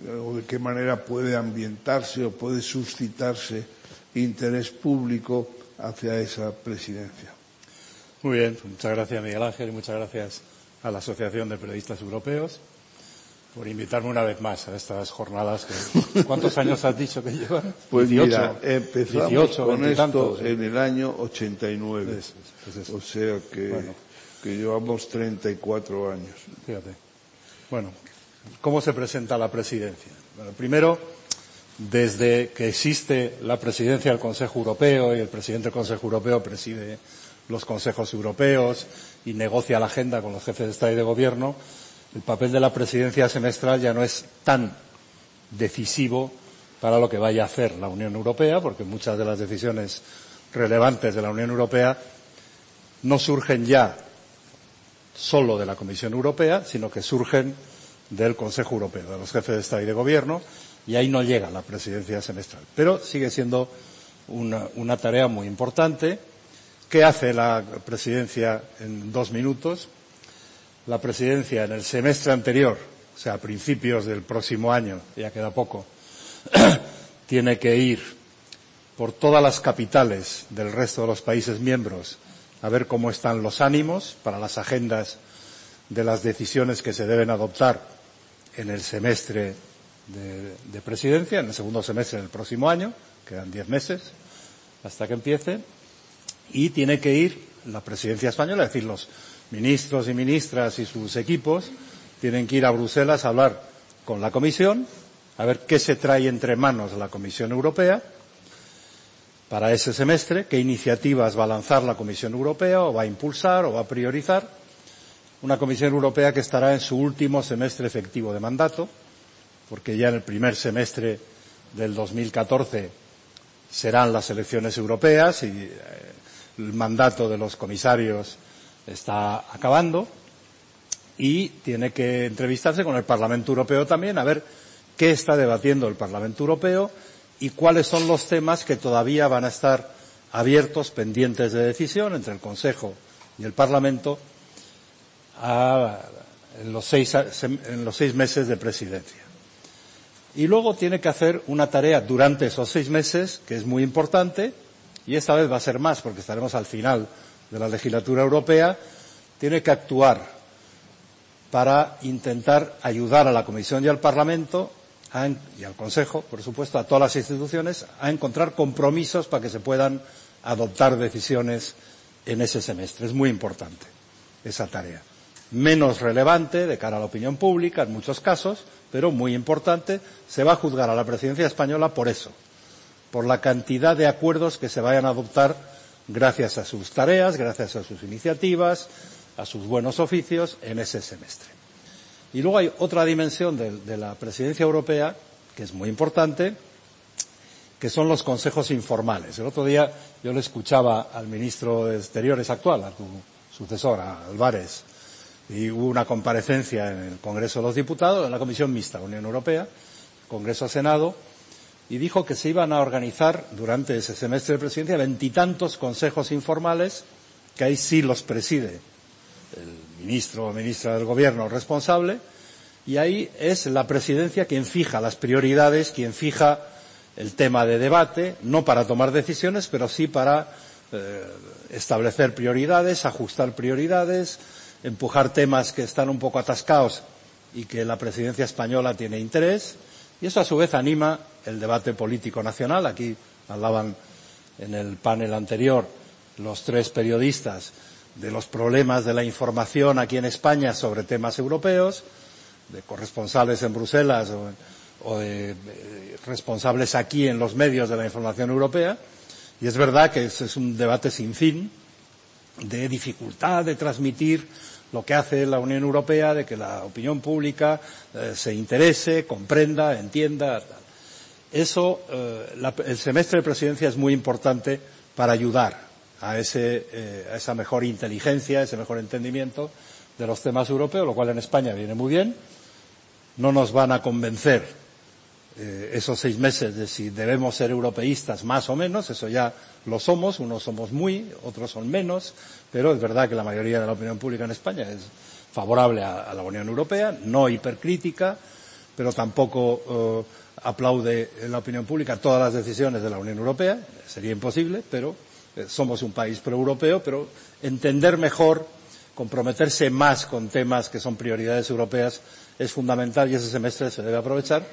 o 0.09 0.37
de 0.37 0.45
qué 0.49 0.59
manera 0.59 1.05
puede 1.05 1.37
ambientarse 1.37 2.25
o 2.25 2.33
puede 2.33 2.63
suscitarse 2.63 3.67
interés 4.15 4.71
público 4.71 5.47
hacia 5.79 6.19
esa 6.21 6.53
presidencia. 6.53 7.33
Muy 8.23 8.39
bien, 8.39 8.59
muchas 8.65 8.93
gracias 8.93 9.23
Miguel 9.23 9.43
Ángel 9.43 9.69
y 9.69 9.73
muchas 9.73 9.97
gracias 9.97 10.41
a 10.83 10.91
la 10.91 10.99
Asociación 10.99 11.49
de 11.49 11.59
Periodistas 11.59 12.01
Europeos 12.01 12.61
por 13.55 13.69
invitarme 13.69 14.09
una 14.09 14.23
vez 14.23 14.41
más 14.41 14.67
a 14.69 14.75
estas 14.75 15.11
jornadas. 15.11 15.67
¿Cuántos 16.27 16.59
años 16.59 16.85
has 16.85 16.99
dicho 16.99 17.23
que 17.23 17.31
llevan? 17.31 17.75
Pues 17.91 18.09
18, 18.09 18.27
mira, 18.27 18.59
empezamos 18.63 19.31
18, 19.31 19.67
con 19.67 19.85
esto 19.85 20.39
en 20.41 20.63
el 20.63 20.77
año 20.79 21.15
89. 21.19 22.21
Pues 22.65 22.91
o 22.91 23.01
sea 23.01 23.39
que, 23.53 23.93
que 24.43 24.57
llevamos 24.57 25.09
34 25.09 26.13
años. 26.13 26.35
Fíjate. 26.67 26.91
Bueno, 27.71 27.93
¿Cómo 28.61 28.81
se 28.81 28.93
presenta 28.93 29.39
la 29.39 29.51
presidencia? 29.51 30.13
Bueno, 30.37 30.53
primero, 30.53 30.99
desde 31.79 32.51
que 32.51 32.69
existe 32.69 33.37
la 33.43 33.59
presidencia 33.59 34.11
del 34.11 34.21
Consejo 34.21 34.59
Europeo 34.61 35.15
y 35.17 35.21
el 35.21 35.29
presidente 35.29 35.65
del 35.65 35.73
Consejo 35.73 36.07
Europeo 36.07 36.43
preside 36.43 36.99
los 37.49 37.65
consejos 37.65 38.13
europeos 38.15 38.87
y 39.25 39.35
negocia 39.35 39.81
la 39.81 39.87
agenda 39.87 40.23
con 40.23 40.33
los 40.33 40.45
jefes 40.45 40.67
de 40.67 40.73
Estado 40.73 40.93
y 40.93 40.97
de 40.97 41.03
Gobierno, 41.03 41.55
el 42.15 42.23
papel 42.23 42.53
de 42.53 42.61
la 42.61 42.73
presidencia 42.73 43.29
semestral 43.29 43.81
ya 43.81 43.93
no 43.93 44.03
es 44.05 44.25
tan 44.45 44.75
decisivo 45.51 46.33
para 46.81 46.99
lo 46.99 47.09
que 47.09 47.19
vaya 47.19 47.43
a 47.43 47.47
hacer 47.47 47.73
la 47.77 47.89
Unión 47.89 48.15
Europea, 48.15 48.61
porque 48.61 48.85
muchas 48.85 49.19
de 49.19 49.25
las 49.25 49.39
decisiones 49.39 50.03
relevantes 50.53 51.15
de 51.15 51.23
la 51.23 51.31
Unión 51.31 51.51
Europea 51.51 51.99
no 53.03 53.19
surgen 53.19 53.67
ya 53.67 53.97
solo 55.15 55.59
de 55.59 55.67
la 55.67 55.77
Comisión 55.77 56.13
Europea, 56.13 56.65
sino 56.65 56.91
que 56.91 57.03
surgen 57.03 57.55
del 58.11 58.37
Consejo 58.37 58.75
Europeo, 58.75 59.11
de 59.11 59.19
los 59.19 59.33
jefes 59.33 59.55
de 59.55 59.61
Estado 59.61 59.83
y 59.83 59.87
de 59.87 59.93
Gobierno, 59.93 60.41
y 60.87 60.97
ahí 60.97 61.09
no 61.09 61.23
llega 61.23 61.51
la 61.51 61.63
presidencia 61.63 62.21
semestral. 62.21 62.63
Pero 62.75 62.99
sigue 62.99 63.31
siendo 63.31 63.71
una, 64.29 64.97
tarea 64.97 65.29
muy 65.29 65.47
importante. 65.47 66.19
¿Qué 66.89 67.05
hace 67.05 67.33
la 67.33 67.63
presidencia 67.85 68.63
en 68.81 69.13
dos 69.13 69.33
minutos? 69.33 69.89
La 70.87 71.01
presidencia 71.01 71.65
en 71.65 71.73
el 71.73 71.83
semestre 71.83 72.33
anterior, 72.33 72.77
o 73.15 73.19
sea, 73.19 73.35
a 73.35 73.39
principios 73.39 74.05
del 74.05 74.23
próximo 74.23 74.73
año, 74.73 75.01
ya 75.17 75.31
queda 75.31 75.51
poco, 75.51 75.87
tiene 77.27 77.59
que 77.59 77.77
ir 77.77 78.01
por 78.97 79.13
todas 79.13 79.43
las 79.43 79.61
capitales 79.61 80.47
del 80.51 80.71
resto 80.71 81.01
de 81.03 81.07
los 81.09 81.23
países 81.23 81.59
miembros 81.59 82.19
a 82.63 82.69
ver 82.69 82.87
cómo 82.87 83.11
están 83.11 83.43
los 83.43 83.61
ánimos 83.61 84.17
para 84.23 84.39
las 84.39 84.57
agendas 84.57 85.19
de 85.89 86.05
las 86.05 86.23
decisiones 86.23 86.81
que 86.81 86.93
se 86.93 87.07
deben 87.07 87.29
adoptar 87.29 87.83
en 88.57 88.71
el 88.71 88.81
semestre 88.81 89.55
de, 90.09 90.81
presidencia, 90.81 91.41
en 91.41 91.47
el 91.47 91.55
segundo 91.55 91.83
semestre 91.83 92.21
del 92.21 92.29
próximo 92.31 92.69
año, 92.69 92.93
quedan 93.27 93.51
diez 93.51 93.69
meses 93.69 94.03
hasta 94.83 95.07
que 95.07 95.15
empiece, 95.15 95.61
y 96.53 96.71
tiene 96.71 97.01
que 97.01 97.15
ir 97.15 97.43
la 97.67 97.81
presidencia 97.81 98.29
española, 98.29 98.65
es 98.65 98.69
decir, 98.71 98.85
los 98.85 99.09
ministros 99.51 100.09
y 100.09 100.15
ministras 100.15 100.79
y 100.79 100.85
sus 100.85 101.17
equipos 101.17 101.71
tienen 102.21 102.47
que 102.47 102.57
ir 102.57 102.67
a 102.67 102.71
Bruselas 102.71 103.25
a 103.25 103.29
hablar 103.29 103.63
con 104.05 104.21
la 104.21 104.31
Comisión, 104.31 104.87
a 105.39 105.45
ver 105.47 105.61
qué 105.61 105.79
se 105.79 105.97
trae 105.97 106.29
entre 106.29 106.57
manos 106.57 106.93
la 106.93 107.09
Comisión 107.09 107.51
Europea 107.53 108.03
para 109.49 109.73
ese 109.73 109.93
semestre, 109.93 110.47
qué 110.47 110.59
iniciativas 110.59 111.39
va 111.39 111.45
a 111.45 111.49
lanzar 111.49 111.83
la 111.83 111.95
Comisión 111.97 112.33
Europea 112.35 112.83
o 112.83 112.93
va 112.93 113.03
a 113.03 113.07
impulsar 113.07 113.65
o 113.65 113.73
va 113.73 113.81
a 113.81 113.89
priorizar 113.89 114.49
una 115.43 115.59
Comisión 115.59 115.93
Europea 115.93 116.33
que 116.33 116.41
estará 116.41 116.73
en 116.75 116.81
su 116.81 116.97
último 116.99 117.43
semestre 117.43 117.87
efectivo 117.87 118.33
de 118.33 118.41
mandato, 118.41 118.89
porque 119.69 119.97
ya 119.97 120.09
en 120.09 120.17
el 120.17 120.23
primer 120.23 120.57
semestre 120.57 121.19
del 121.73 121.95
2014 121.95 122.91
serán 123.71 124.13
las 124.13 124.31
elecciones 124.31 124.77
europeas 124.79 125.43
y 125.43 125.47
eh, 125.49 125.71
el 126.59 126.73
mandato 126.73 127.29
de 127.29 127.39
los 127.39 127.57
comisarios 127.57 128.37
está 128.87 129.39
acabando 129.53 130.07
y 131.19 131.49
tiene 131.49 131.93
que 131.93 132.27
entrevistarse 132.27 132.85
con 132.85 132.97
el 132.97 133.05
Parlamento 133.05 133.53
Europeo 133.53 133.87
también 133.87 134.19
a 134.19 134.25
ver 134.25 134.45
qué 134.97 135.11
está 135.11 135.37
debatiendo 135.37 135.89
el 135.89 135.95
Parlamento 135.97 136.43
Europeo 136.45 136.91
y 137.41 137.51
cuáles 137.51 137.87
son 137.87 138.07
los 138.07 138.27
temas 138.29 138.65
que 138.65 138.77
todavía 138.77 139.27
van 139.29 139.45
a 139.45 139.49
estar 139.49 139.93
abiertos, 140.33 140.91
pendientes 140.91 141.53
de 141.53 141.63
decisión 141.65 142.15
entre 142.15 142.33
el 142.35 142.41
Consejo 142.41 142.95
y 143.39 143.45
el 143.45 143.53
Parlamento 143.53 144.19
en, 145.43 146.73
los 146.73 146.85
seis, 146.85 147.15
en 147.15 147.85
los 147.85 147.97
seis 147.97 148.15
meses 148.15 148.47
de 148.49 148.57
presidencia. 148.57 149.24
Y 150.37 150.47
luego 150.47 150.75
tiene 150.75 151.01
que 151.01 151.09
hacer 151.09 151.43
una 151.47 151.69
tarea 151.71 152.01
durante 152.01 152.47
esos 152.47 152.69
seis 152.69 152.89
meses, 152.91 153.41
que 153.47 153.55
es 153.57 153.65
muy 153.65 153.83
importante, 153.83 154.53
y 155.07 155.17
esta 155.17 155.35
vez 155.35 155.51
va 155.51 155.57
a 155.57 155.61
ser 155.61 155.79
más 155.79 156.01
porque 156.01 156.21
estaremos 156.21 156.55
al 156.55 156.67
final 156.67 157.07
de 157.51 157.59
la 157.59 157.69
legislatura 157.69 158.23
europea, 158.23 158.77
tiene 159.39 159.63
que 159.63 159.71
actuar 159.71 160.21
para 161.51 161.99
intentar 162.03 162.75
ayudar 162.83 163.29
a 163.29 163.33
la 163.33 163.45
Comisión 163.45 163.85
y 163.85 163.89
al 163.89 164.01
Parlamento 164.01 164.73
y 165.57 165.63
al 165.63 165.75
Consejo, 165.77 166.23
por 166.23 166.43
supuesto, 166.43 166.79
a 166.79 166.85
todas 166.85 167.03
las 167.03 167.17
instituciones, 167.17 167.87
a 168.01 168.11
encontrar 168.11 168.55
compromisos 168.55 169.29
para 169.29 169.43
que 169.43 169.51
se 169.51 169.61
puedan 169.61 170.03
adoptar 170.43 170.97
decisiones 170.97 171.77
en 172.27 172.41
ese 172.43 172.61
semestre. 172.61 173.07
Es 173.07 173.13
muy 173.13 173.31
importante 173.31 173.87
esa 174.45 174.67
tarea. 174.67 175.01
Menos 175.53 176.01
relevante 176.01 176.67
de 176.67 176.79
cara 176.79 176.97
a 176.97 177.01
la 177.01 177.07
opinión 177.07 177.37
pública 177.37 177.83
en 177.83 177.93
muchos 177.93 178.19
casos, 178.19 178.65
pero 178.95 179.11
muy 179.11 179.35
importante. 179.35 180.01
Se 180.29 180.45
va 180.45 180.53
a 180.53 180.57
juzgar 180.57 180.89
a 180.89 180.95
la 180.95 181.03
presidencia 181.03 181.49
española 181.49 181.93
por 181.95 182.07
eso, 182.07 182.31
por 183.11 183.27
la 183.27 183.41
cantidad 183.41 183.97
de 183.97 184.07
acuerdos 184.07 184.57
que 184.57 184.69
se 184.69 184.81
vayan 184.81 185.05
a 185.05 185.09
adoptar 185.09 185.57
gracias 186.07 186.59
a 186.59 186.65
sus 186.65 186.93
tareas, 186.93 187.37
gracias 187.37 187.75
a 187.75 187.83
sus 187.83 188.05
iniciativas, 188.05 188.89
a 189.37 189.47
sus 189.47 189.67
buenos 189.67 189.99
oficios 189.99 190.59
en 190.63 190.79
ese 190.79 191.03
semestre. 191.03 191.49
Y 192.35 192.43
luego 192.43 192.59
hay 192.59 192.73
otra 192.79 193.05
dimensión 193.05 193.57
de, 193.57 193.97
la 193.97 194.15
presidencia 194.15 194.63
europea 194.63 195.17
que 195.57 195.65
es 195.65 195.75
muy 195.75 195.89
importante, 195.89 196.55
que 197.81 197.91
son 197.91 198.09
los 198.09 198.23
consejos 198.23 198.71
informales. 198.71 199.37
El 199.41 199.47
otro 199.47 199.65
día 199.65 199.91
yo 200.23 200.33
le 200.33 200.39
escuchaba 200.39 201.09
al 201.13 201.27
ministro 201.27 201.87
de 201.87 201.97
Exteriores 201.97 202.49
actual, 202.49 202.85
a 202.85 202.91
tu 202.93 203.05
sucesor, 203.57 203.99
a 203.99 204.27
Álvarez, 204.27 204.85
y 205.49 205.71
hubo 205.71 205.87
una 205.87 206.05
comparecencia 206.05 206.91
en 206.91 206.99
el 207.13 207.19
Congreso 207.19 207.61
de 207.61 207.67
los 207.67 207.75
Diputados, 207.75 208.25
en 208.25 208.33
la 208.33 208.39
Comisión 208.39 208.73
Mixta 208.73 209.01
Unión 209.01 209.25
Europea, 209.25 209.69
Congreso-Senado, 210.29 211.15
y 211.91 211.99
dijo 211.99 212.25
que 212.25 212.35
se 212.35 212.49
iban 212.49 212.73
a 212.73 212.81
organizar 212.81 213.45
durante 213.53 213.97
ese 213.97 214.15
semestre 214.15 214.55
de 214.55 214.59
presidencia 214.59 214.97
veintitantos 214.97 215.77
consejos 215.77 216.33
informales, 216.33 217.05
que 217.57 217.65
ahí 217.65 217.77
sí 217.77 218.03
los 218.03 218.23
preside 218.23 218.81
el 219.57 220.05
ministro 220.05 220.47
o 220.49 220.53
ministra 220.53 220.95
del 220.97 221.05
Gobierno 221.05 221.49
responsable, 221.49 222.19
y 222.87 222.97
ahí 222.97 223.31
es 223.39 223.67
la 223.67 223.87
presidencia 223.87 224.47
quien 224.47 224.65
fija 224.65 225.01
las 225.01 225.17
prioridades, 225.17 225.91
quien 225.91 226.13
fija 226.13 226.61
el 227.17 227.35
tema 227.35 227.65
de 227.67 227.79
debate, 227.79 228.37
no 228.43 228.65
para 228.65 228.87
tomar 228.87 229.13
decisiones, 229.13 229.69
pero 229.69 229.89
sí 229.89 230.07
para 230.07 230.49
eh, 230.93 231.23
establecer 231.71 232.35
prioridades, 232.35 233.05
ajustar 233.07 233.55
prioridades, 233.55 234.39
empujar 234.85 235.33
temas 235.33 235.73
que 235.73 235.83
están 235.83 236.09
un 236.09 236.19
poco 236.21 236.39
atascados 236.39 237.03
y 237.55 237.65
que 237.65 237.85
la 237.85 237.99
presidencia 237.99 238.45
española 238.45 238.95
tiene 238.95 239.19
interés, 239.19 239.77
y 240.21 240.27
eso 240.27 240.41
a 240.41 240.45
su 240.45 240.57
vez 240.57 240.75
anima 240.75 241.19
el 241.47 241.59
debate 241.59 241.95
político 241.95 242.43
nacional. 242.43 242.87
Aquí 242.87 243.17
hablaban 243.49 243.97
en 244.59 244.75
el 244.75 244.97
panel 244.97 245.35
anterior 245.35 245.87
los 246.39 246.63
tres 246.63 246.91
periodistas 246.91 247.73
de 248.15 248.31
los 248.31 248.47
problemas 248.47 249.05
de 249.05 249.15
la 249.15 249.25
información 249.25 249.99
aquí 249.99 250.17
en 250.17 250.25
España 250.25 250.73
sobre 250.75 251.03
temas 251.03 251.39
europeos, 251.39 252.05
de 252.69 252.83
corresponsales 252.83 253.63
en 253.63 253.73
Bruselas 253.75 254.31
o, 255.03 255.19
de, 255.19 255.55
responsables 256.27 256.95
aquí 256.95 257.27
en 257.29 257.39
los 257.39 257.55
medios 257.55 257.89
de 257.89 257.97
la 257.97 258.05
información 258.05 258.51
europea. 258.51 258.97
Y 259.61 259.67
es 259.67 259.77
verdad 259.77 260.11
que 260.11 260.25
es 260.25 260.57
un 260.57 260.77
debate 260.77 261.11
sin 261.11 261.35
fin 261.35 261.71
de 262.63 262.89
dificultad 262.89 263.65
de 263.65 263.75
transmitir 263.75 264.47
lo 264.95 265.05
que 265.05 265.13
hace 265.15 265.45
la 265.45 265.59
Unión 265.59 265.83
Europea, 265.83 266.33
de 266.35 266.47
que 266.47 266.57
la 266.57 266.85
opinión 266.85 267.21
pública 267.21 267.81
eh, 268.15 268.33
se 268.37 268.55
interese, 268.55 269.27
comprenda, 269.27 269.99
entienda. 269.99 270.63
Eso, 271.53 272.03
eh, 272.11 272.55
la, 272.59 272.73
el 272.87 272.97
semestre 272.97 273.41
de 273.41 273.43
presidencia 273.43 273.89
es 273.89 273.97
muy 273.97 274.13
importante 274.13 274.79
para 275.17 275.33
ayudar 275.33 275.77
a, 276.21 276.39
ese, 276.39 276.87
eh, 276.93 277.29
a 277.33 277.37
esa 277.37 277.55
mejor 277.55 277.83
inteligencia, 277.83 278.63
ese 278.63 278.77
mejor 278.77 278.99
entendimiento 278.99 279.69
de 280.17 280.29
los 280.29 280.41
temas 280.43 280.71
europeos, 280.71 281.05
lo 281.05 281.13
cual 281.15 281.31
en 281.31 281.39
España 281.39 281.75
viene 281.75 281.95
muy 281.95 282.11
bien. 282.15 282.37
No 283.37 283.51
nos 283.51 283.73
van 283.73 283.91
a 283.91 284.01
convencer 284.01 284.85
esos 285.57 286.19
seis 286.19 286.37
meses 286.37 286.75
de 286.75 286.89
si 286.89 287.11
debemos 287.11 287.55
ser 287.55 287.71
europeístas 287.71 288.43
más 288.43 288.69
o 288.71 288.75
menos, 288.75 289.09
eso 289.11 289.29
ya 289.29 289.55
lo 289.87 290.01
somos, 290.01 290.41
unos 290.41 290.65
somos 290.65 290.91
muy, 290.91 291.31
otros 291.45 291.71
son 291.71 291.89
menos, 291.89 292.35
pero 292.75 292.93
es 292.93 293.01
verdad 293.01 293.29
que 293.29 293.37
la 293.37 293.45
mayoría 293.45 293.79
de 293.79 293.87
la 293.87 293.93
opinión 293.93 294.19
pública 294.19 294.43
en 294.47 294.51
España 294.51 294.83
es 294.91 295.03
favorable 295.53 296.03
a, 296.03 296.35
la 296.35 296.43
Unión 296.43 296.67
Europea, 296.67 297.17
no 297.23 297.49
hipercrítica, 297.49 298.37
pero 298.97 299.13
tampoco 299.13 300.25
eh, 300.27 300.59
aplaude 300.65 301.31
en 301.43 301.53
la 301.53 301.59
opinión 301.59 301.85
pública 301.85 302.17
todas 302.17 302.41
las 302.53 302.53
decisiones 302.65 303.01
de 303.01 303.11
la 303.11 303.19
Unión 303.19 303.39
Europea, 303.39 303.79
sería 304.09 304.33
imposible, 304.33 304.83
pero 304.91 305.15
eh, 305.55 305.67
somos 305.69 306.03
un 306.03 306.11
país 306.11 306.41
proeuropeo, 306.41 307.01
pero 307.01 307.29
entender 307.63 308.19
mejor, 308.19 308.67
comprometerse 309.15 309.89
más 309.89 310.27
con 310.27 310.49
temas 310.49 310.89
que 310.89 310.99
son 310.99 311.15
prioridades 311.15 311.71
europeas 311.71 312.23
es 312.59 312.73
fundamental 312.73 313.31
y 313.31 313.37
ese 313.37 313.49
semestre 313.51 313.89
se 313.93 314.03
debe 314.03 314.17
aprovechar 314.17 314.67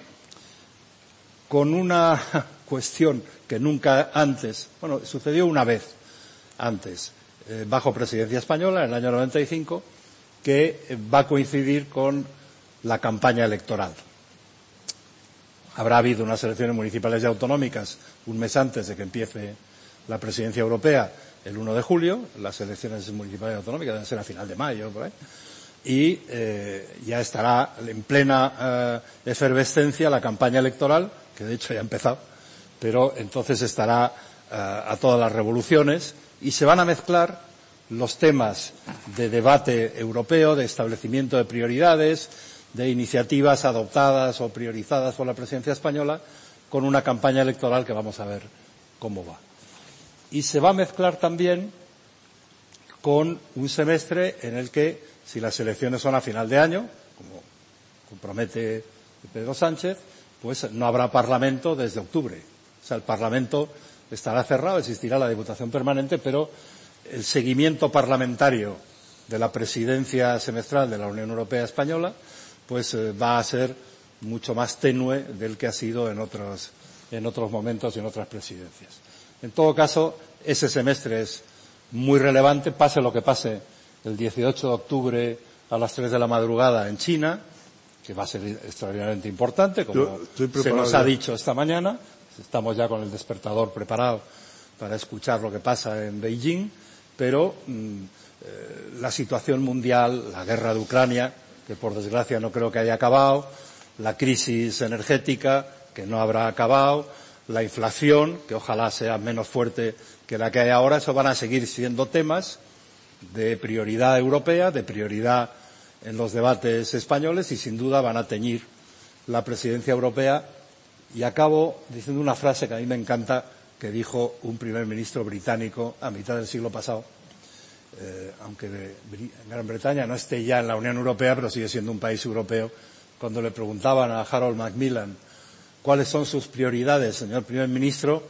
con 1.48 1.72
una 1.76 2.20
cuestión 2.66 3.22
que 3.48 3.60
nunca 3.60 4.10
antes, 4.12 4.70
bueno, 4.82 5.02
sucedió 5.06 5.46
una 5.46 5.64
vez 5.66 5.84
antes, 6.58 7.12
eh, 7.52 7.66
bajo 7.68 7.94
presidencia 7.94 8.40
española, 8.40 8.86
en 8.86 8.92
el 8.92 8.94
año 8.94 9.12
95, 9.12 9.84
que 10.42 10.86
eh, 10.88 10.98
va 11.14 11.20
a 11.20 11.28
coincidir 11.28 11.90
con 11.90 12.26
la 12.84 13.00
campaña 13.00 13.44
electoral. 13.44 13.92
Habrá 15.76 15.98
habido 15.98 16.24
unas 16.24 16.42
elecciones 16.46 16.74
municipales 16.74 17.22
y 17.22 17.26
autonómicas 17.26 17.98
un 18.28 18.40
mes 18.40 18.56
antes 18.56 18.88
de 18.88 18.96
que 18.96 19.04
empiece 19.04 19.54
la 20.08 20.18
presidencia 20.18 20.62
europea, 20.62 21.12
el 21.44 21.58
1 21.58 21.74
de 21.74 21.82
julio, 21.82 22.20
las 22.40 22.62
elecciones 22.62 23.12
municipales 23.12 23.56
y 23.56 23.58
autonómicas 23.58 23.96
deben 23.96 24.06
ser 24.06 24.20
a 24.20 24.24
final 24.24 24.48
de 24.48 24.56
mayo, 24.56 24.90
y 25.84 26.22
eh, 26.30 27.00
ya 27.06 27.20
estará 27.20 27.74
en 27.86 28.04
plena 28.04 29.02
efervescencia 29.26 30.10
la 30.10 30.22
campaña 30.22 30.60
electoral, 30.60 31.12
que 31.38 31.44
de 31.44 31.56
hecho 31.56 31.74
ya 31.74 31.82
ha 31.82 31.84
empezado, 31.84 32.18
pero 32.80 33.14
entonces 33.18 33.62
estará 33.62 34.14
a 34.52 34.98
todas 35.02 35.20
las 35.20 35.32
revoluciones 35.34 36.14
y 36.42 36.52
se 36.52 36.66
van 36.66 36.80
a 36.80 36.86
mezclar 36.86 37.40
los 37.90 38.18
temas 38.18 38.74
de 39.18 39.30
debate 39.30 40.00
europeo, 40.00 40.56
de 40.56 40.66
establecimiento 40.66 41.38
de 41.38 41.46
prioridades, 41.46 42.30
de 42.74 42.90
iniciativas 42.90 43.66
adoptadas 43.66 44.40
o 44.42 44.50
priorizadas 44.50 45.16
por 45.16 45.28
la 45.28 45.34
presidencia 45.34 45.74
española, 45.74 46.22
con 46.70 46.86
una 46.86 47.04
campaña 47.04 47.42
electoral 47.42 47.86
que 47.86 47.92
vamos 47.94 48.20
a 48.20 48.26
ver 48.26 48.44
cómo 48.98 49.26
va. 49.26 49.38
Y 50.32 50.44
se 50.44 50.62
va 50.62 50.70
a 50.70 50.74
mezclar 50.74 51.18
también 51.18 51.72
con 53.02 53.40
un 53.56 53.70
semestre 53.70 54.38
en 54.42 54.56
el 54.58 54.70
que, 54.72 55.04
si 55.26 55.40
las 55.42 55.60
elecciones 55.60 56.02
son 56.02 56.16
a 56.16 56.22
final 56.22 56.48
de 56.48 56.60
año, 56.60 56.88
como 57.18 57.42
compromete 58.10 58.84
Pedro 59.34 59.54
Sánchez, 59.54 59.98
pues 60.42 60.72
no 60.72 60.86
habrá 60.86 61.12
Parlamento 61.12 61.76
desde 61.76 62.00
octubre. 62.00 62.42
O 62.84 62.88
sea, 62.88 62.96
el 62.98 63.04
Parlamento 63.04 63.68
estará 64.12 64.44
cerrado, 64.44 64.78
existirá 64.78 65.18
la 65.18 65.30
Diputación 65.30 65.72
Permanente, 65.72 66.18
pero 66.18 66.50
el 67.12 67.24
seguimiento 67.24 67.90
parlamentario 67.92 68.76
de 69.28 69.40
la 69.40 69.52
presidencia 69.52 70.40
semestral 70.40 70.90
de 70.90 70.98
la 70.98 71.08
Unión 71.08 71.30
Europea 71.30 71.64
Española 71.64 72.14
pues 72.68 72.94
eh, 72.94 73.12
va 73.12 73.38
a 73.38 73.44
ser 73.44 73.76
mucho 74.22 74.54
más 74.56 74.78
tenue 74.78 75.24
del 75.24 75.58
que 75.58 75.68
ha 75.68 75.72
sido 75.74 76.10
en 76.12 76.20
otros, 76.20 76.72
en 77.12 77.26
otros 77.26 77.52
momentos 77.52 77.96
y 77.96 78.00
en 78.00 78.06
otras 78.06 78.28
presidencias. 78.28 79.00
En 79.42 79.52
todo 79.52 79.74
caso, 79.76 80.18
ese 80.46 80.70
semestre 80.70 81.22
es 81.22 81.44
muy 81.92 82.20
relevante, 82.20 82.72
pase 82.72 83.02
lo 83.02 83.12
que 83.12 83.22
pase 83.22 83.60
el 84.06 84.16
18 84.16 84.68
de 84.68 84.74
octubre 84.74 85.40
a 85.70 85.78
las 85.78 85.94
3 85.94 86.12
de 86.12 86.20
la 86.20 86.28
madrugada 86.28 86.88
en 86.88 86.98
China, 86.98 87.42
que 88.06 88.14
va 88.14 88.24
a 88.24 88.28
ser 88.28 88.46
extraordinariamente 88.48 89.28
importante, 89.28 89.86
como 89.86 90.20
se 90.36 90.72
nos 90.72 90.94
ha 90.94 91.04
dicho 91.04 91.34
esta 91.34 91.54
mañana. 91.54 91.98
Estamos 92.40 92.78
ya 92.78 92.88
con 92.88 93.02
el 93.04 93.12
despertador 93.12 93.72
preparado 93.74 94.22
para 94.80 94.96
escuchar 94.96 95.42
lo 95.42 95.52
que 95.52 95.60
pasa 95.60 96.06
en 96.06 96.22
Beijing, 96.22 96.70
pero 97.18 97.56
mmm, 97.68 98.04
eh, 98.44 98.90
la 99.00 99.12
situación 99.12 99.62
mundial, 99.62 100.32
la 100.32 100.44
guerra 100.46 100.74
de 100.74 100.80
Ucrania, 100.80 101.34
que 101.68 101.76
por 101.76 101.94
desgracia 101.94 102.40
no 102.40 102.52
creo 102.52 102.72
que 102.72 102.80
haya 102.80 102.96
acabado, 102.96 103.48
la 104.00 104.18
crisis 104.18 104.82
energética, 104.82 105.68
que 105.94 106.06
no 106.08 106.20
habrá 106.20 106.48
acabado, 106.48 107.08
la 107.48 107.64
inflación, 107.64 108.40
que 108.48 108.56
ojalá 108.56 108.90
sea 108.92 109.18
menos 109.18 109.48
fuerte 109.48 109.96
que 110.26 110.38
la 110.38 110.52
que 110.52 110.60
hay 110.60 110.70
ahora, 110.70 110.98
eso 110.98 111.14
van 111.14 111.28
a 111.28 111.36
seguir 111.36 111.68
siendo 111.68 112.08
temas 112.08 112.60
de 113.34 113.58
prioridad 113.58 114.18
europea, 114.18 114.72
de 114.72 114.84
prioridad 114.84 115.52
en 116.04 116.18
los 116.18 116.32
debates 116.34 116.94
españoles 116.94 117.52
y 117.52 117.58
sin 117.58 117.78
duda 117.78 118.02
van 118.02 118.18
a 118.18 118.28
teñir 118.28 118.64
la 119.28 119.44
presidencia 119.44 119.92
europea. 119.92 120.44
Y 121.16 121.24
acabo 121.24 121.84
diciendo 121.90 122.22
una 122.22 122.36
frase 122.36 122.68
que 122.68 122.76
a 122.76 122.78
mí 122.78 122.86
me 122.86 122.96
encanta 122.96 123.46
que 123.80 123.92
dijo 123.92 124.36
un 124.44 124.58
primer 124.58 124.86
ministro 124.86 125.24
británico 125.24 125.96
a 126.02 126.12
mitad 126.12 126.36
del 126.36 126.48
siglo 126.48 126.70
pasado, 126.70 127.04
eh, 128.00 128.32
aunque 128.44 128.70
Gran 129.50 129.68
Bretaña 129.68 130.06
no 130.06 130.16
esté 130.16 130.44
ya 130.44 130.60
en 130.60 130.68
la 130.68 130.76
Unión 130.76 130.98
Europea, 130.98 131.36
pero 131.36 131.50
sigue 131.50 131.68
siendo 131.68 131.92
un 131.92 132.00
país 132.00 132.24
europeo, 132.26 132.72
cuando 133.20 133.42
le 133.42 133.52
preguntaban 133.52 134.12
a 134.12 134.22
Harold 134.22 134.56
Macmillan 134.58 135.16
cuáles 135.82 136.08
son 136.08 136.26
sus 136.26 136.48
prioridades, 136.48 137.16
señor 137.18 137.44
primer 137.44 137.68
ministro, 137.68 138.24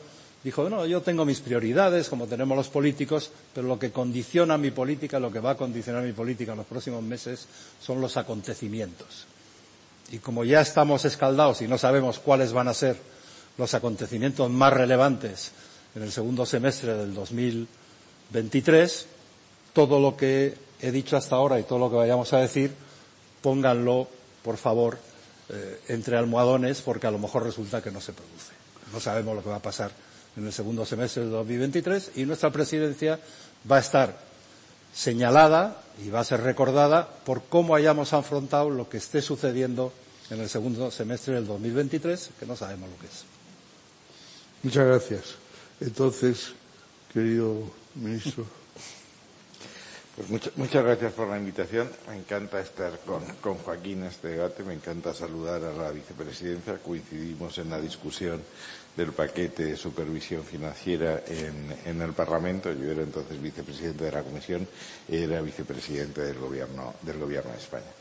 dijo, 0.44 0.70
no, 0.70 0.86
yo 0.86 1.02
tengo 1.02 1.26
mis 1.26 1.42
prioridades, 1.42 2.10
como 2.10 2.28
tenemos 2.28 2.58
los 2.58 2.70
políticos, 2.70 3.32
pero 3.54 3.68
lo 3.68 3.78
que 3.78 3.92
condiciona 3.92 4.58
mi 4.58 4.72
política, 4.72 5.20
lo 5.20 5.32
que 5.32 5.40
va 5.40 5.52
a 5.52 5.58
condicionar 5.58 6.04
mi 6.04 6.14
política 6.14 6.54
en 6.54 6.60
los 6.60 6.68
próximos 6.68 7.04
meses, 7.04 7.46
son 7.82 8.02
los 8.02 8.18
acontecimientos. 8.18 9.28
Y 10.12 10.20
como 10.20 10.44
ya 10.44 10.62
estamos 10.62 11.06
escaldados 11.06 11.62
y 11.62 11.68
no 11.68 11.78
sabemos 11.78 12.20
cuáles 12.20 12.52
van 12.52 12.68
a 12.68 12.74
ser 12.74 12.98
los 13.58 13.74
acontecimientos 13.74 14.50
más 14.50 14.74
relevantes 14.74 15.52
en 15.96 16.04
el 16.04 16.12
segundo 16.12 16.46
semestre 16.46 16.96
del 16.96 17.14
2023, 17.14 19.06
todo 19.74 20.00
lo 20.00 20.18
que 20.18 20.56
he 20.82 20.92
dicho 20.92 21.16
hasta 21.16 21.36
ahora 21.38 21.60
y 21.60 21.64
todo 21.64 21.80
lo 21.80 21.90
que 21.90 21.96
vayamos 21.96 22.34
a 22.34 22.40
decir, 22.40 22.74
pónganlo, 23.42 24.08
por 24.44 24.58
favor, 24.58 24.98
eh, 25.50 25.82
entre 25.88 26.18
almohadones, 26.18 26.82
porque 26.82 27.08
a 27.08 27.12
lo 27.12 27.20
mejor 27.20 27.44
resulta 27.44 27.82
que 27.82 27.92
no 27.92 28.02
se 28.02 28.14
produce. 28.14 28.54
No 28.92 29.00
sabemos 29.00 29.36
lo 29.36 29.44
que 29.44 29.50
va 29.50 29.58
a 29.58 29.62
pasar 29.62 29.92
en 30.36 30.46
el 30.46 30.54
segundo 30.54 30.86
semestre 30.86 31.24
del 31.24 31.32
2023 31.32 32.12
y 32.16 32.26
nuestra 32.26 32.52
presidencia 32.52 33.20
va 33.70 33.78
a 33.78 33.80
estar 33.80 34.31
señalada 34.94 35.82
y 36.04 36.10
va 36.10 36.22
a 36.22 36.24
ser 36.24 36.42
recordada 36.42 37.08
por 37.26 37.44
cómo 37.44 37.76
hayamos 37.76 38.14
afrontado 38.14 38.70
lo 38.70 38.90
que 38.90 38.98
esté 38.98 39.22
sucediendo 39.22 39.94
en 40.30 40.40
el 40.40 40.50
segundo 40.50 40.90
semestre 40.92 41.36
del 41.36 41.46
2023, 41.46 42.32
que 42.40 42.46
no 42.46 42.56
sabemos 42.56 42.90
lo 42.90 42.98
que 42.98 43.08
es. 43.08 43.26
Muchas 44.64 44.86
gracias. 44.86 45.36
Entonces, 45.80 46.54
querido 47.14 47.64
ministro. 47.96 48.46
Pues 50.14 50.30
muchas, 50.30 50.58
muchas 50.58 50.84
gracias 50.84 51.14
por 51.14 51.30
la 51.30 51.38
invitación. 51.38 51.90
Me 52.10 52.18
encanta 52.18 52.60
estar 52.60 53.00
con, 53.00 53.24
con 53.38 53.56
Joaquín 53.56 54.00
en 54.00 54.10
este 54.10 54.28
debate. 54.28 54.62
Me 54.62 54.74
encanta 54.74 55.14
saludar 55.14 55.64
a 55.64 55.72
la 55.72 55.90
vicepresidencia. 55.90 56.78
Coincidimos 56.80 57.58
en 57.58 57.70
la 57.70 57.80
discusión 57.80 58.42
del 58.96 59.14
paquete 59.14 59.66
de 59.66 59.78
supervisión 59.78 60.44
financiera 60.44 61.24
en, 61.28 61.76
en, 61.86 62.02
el 62.02 62.14
Parlamento. 62.14 62.72
Yo 62.74 62.92
era 62.92 63.04
entonces 63.04 63.42
vicepresidente 63.42 64.04
de 64.06 64.12
la 64.12 64.24
Comisión 64.24 64.68
era 65.08 65.42
vicepresidente 65.42 66.22
del 66.22 66.38
Gobierno, 66.40 66.96
del 67.02 67.18
gobierno 67.20 67.52
de 67.52 67.58
España. 67.58 67.92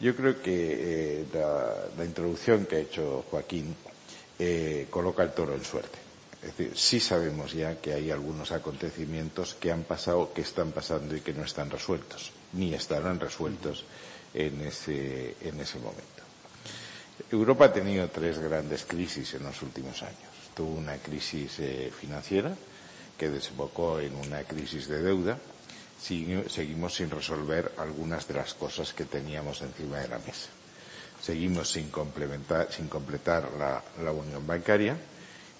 Yo 0.00 0.16
creo 0.16 0.40
que 0.42 1.20
eh, 1.20 1.24
la, 1.32 1.74
la, 1.96 2.04
introducción 2.04 2.66
que 2.66 2.76
ha 2.76 2.80
hecho 2.80 3.24
Joaquín 3.30 3.74
eh, 4.38 4.86
coloca 4.90 5.22
el 5.22 5.32
toro 5.32 5.54
en 5.54 5.64
suerte. 5.64 5.98
Es 6.42 6.56
decir, 6.56 6.76
sí 6.76 7.00
sabemos 7.00 7.52
ya 7.52 7.80
que 7.80 7.94
hay 7.94 8.10
algunos 8.10 8.52
acontecimientos 8.52 9.54
que 9.54 9.72
han 9.72 9.84
pasado, 9.84 10.32
que 10.34 10.42
están 10.42 10.72
pasando 10.72 11.16
y 11.16 11.20
que 11.20 11.32
no 11.32 11.42
están 11.44 11.70
resueltos, 11.70 12.32
ni 12.52 12.74
estarán 12.74 13.18
resueltos 13.18 13.84
en 14.34 14.60
ese, 14.60 15.36
en 15.40 15.60
ese 15.60 15.78
momento. 15.78 16.13
Europa 17.30 17.66
ha 17.66 17.72
tenido 17.72 18.08
tres 18.08 18.38
grandes 18.38 18.84
crisis 18.84 19.34
en 19.34 19.44
los 19.44 19.62
últimos 19.62 20.02
años. 20.02 20.34
Tuvo 20.54 20.74
una 20.74 20.96
crisis 20.98 21.58
eh, 21.60 21.92
financiera 21.96 22.54
que 23.18 23.30
desembocó 23.30 24.00
en 24.00 24.14
una 24.16 24.42
crisis 24.42 24.88
de 24.88 25.02
deuda. 25.02 25.38
seguimos 25.98 26.94
sin 26.94 27.10
resolver 27.10 27.72
algunas 27.78 28.26
de 28.26 28.34
las 28.34 28.54
cosas 28.54 28.92
que 28.92 29.04
teníamos 29.04 29.62
encima 29.62 29.98
de 29.98 30.08
la 30.08 30.18
mesa. 30.18 30.48
Seguimos 31.22 31.70
sin, 31.70 31.90
sin 32.70 32.88
completar 32.88 33.48
la, 33.58 33.82
la 34.02 34.12
unión 34.12 34.46
bancaria 34.46 34.96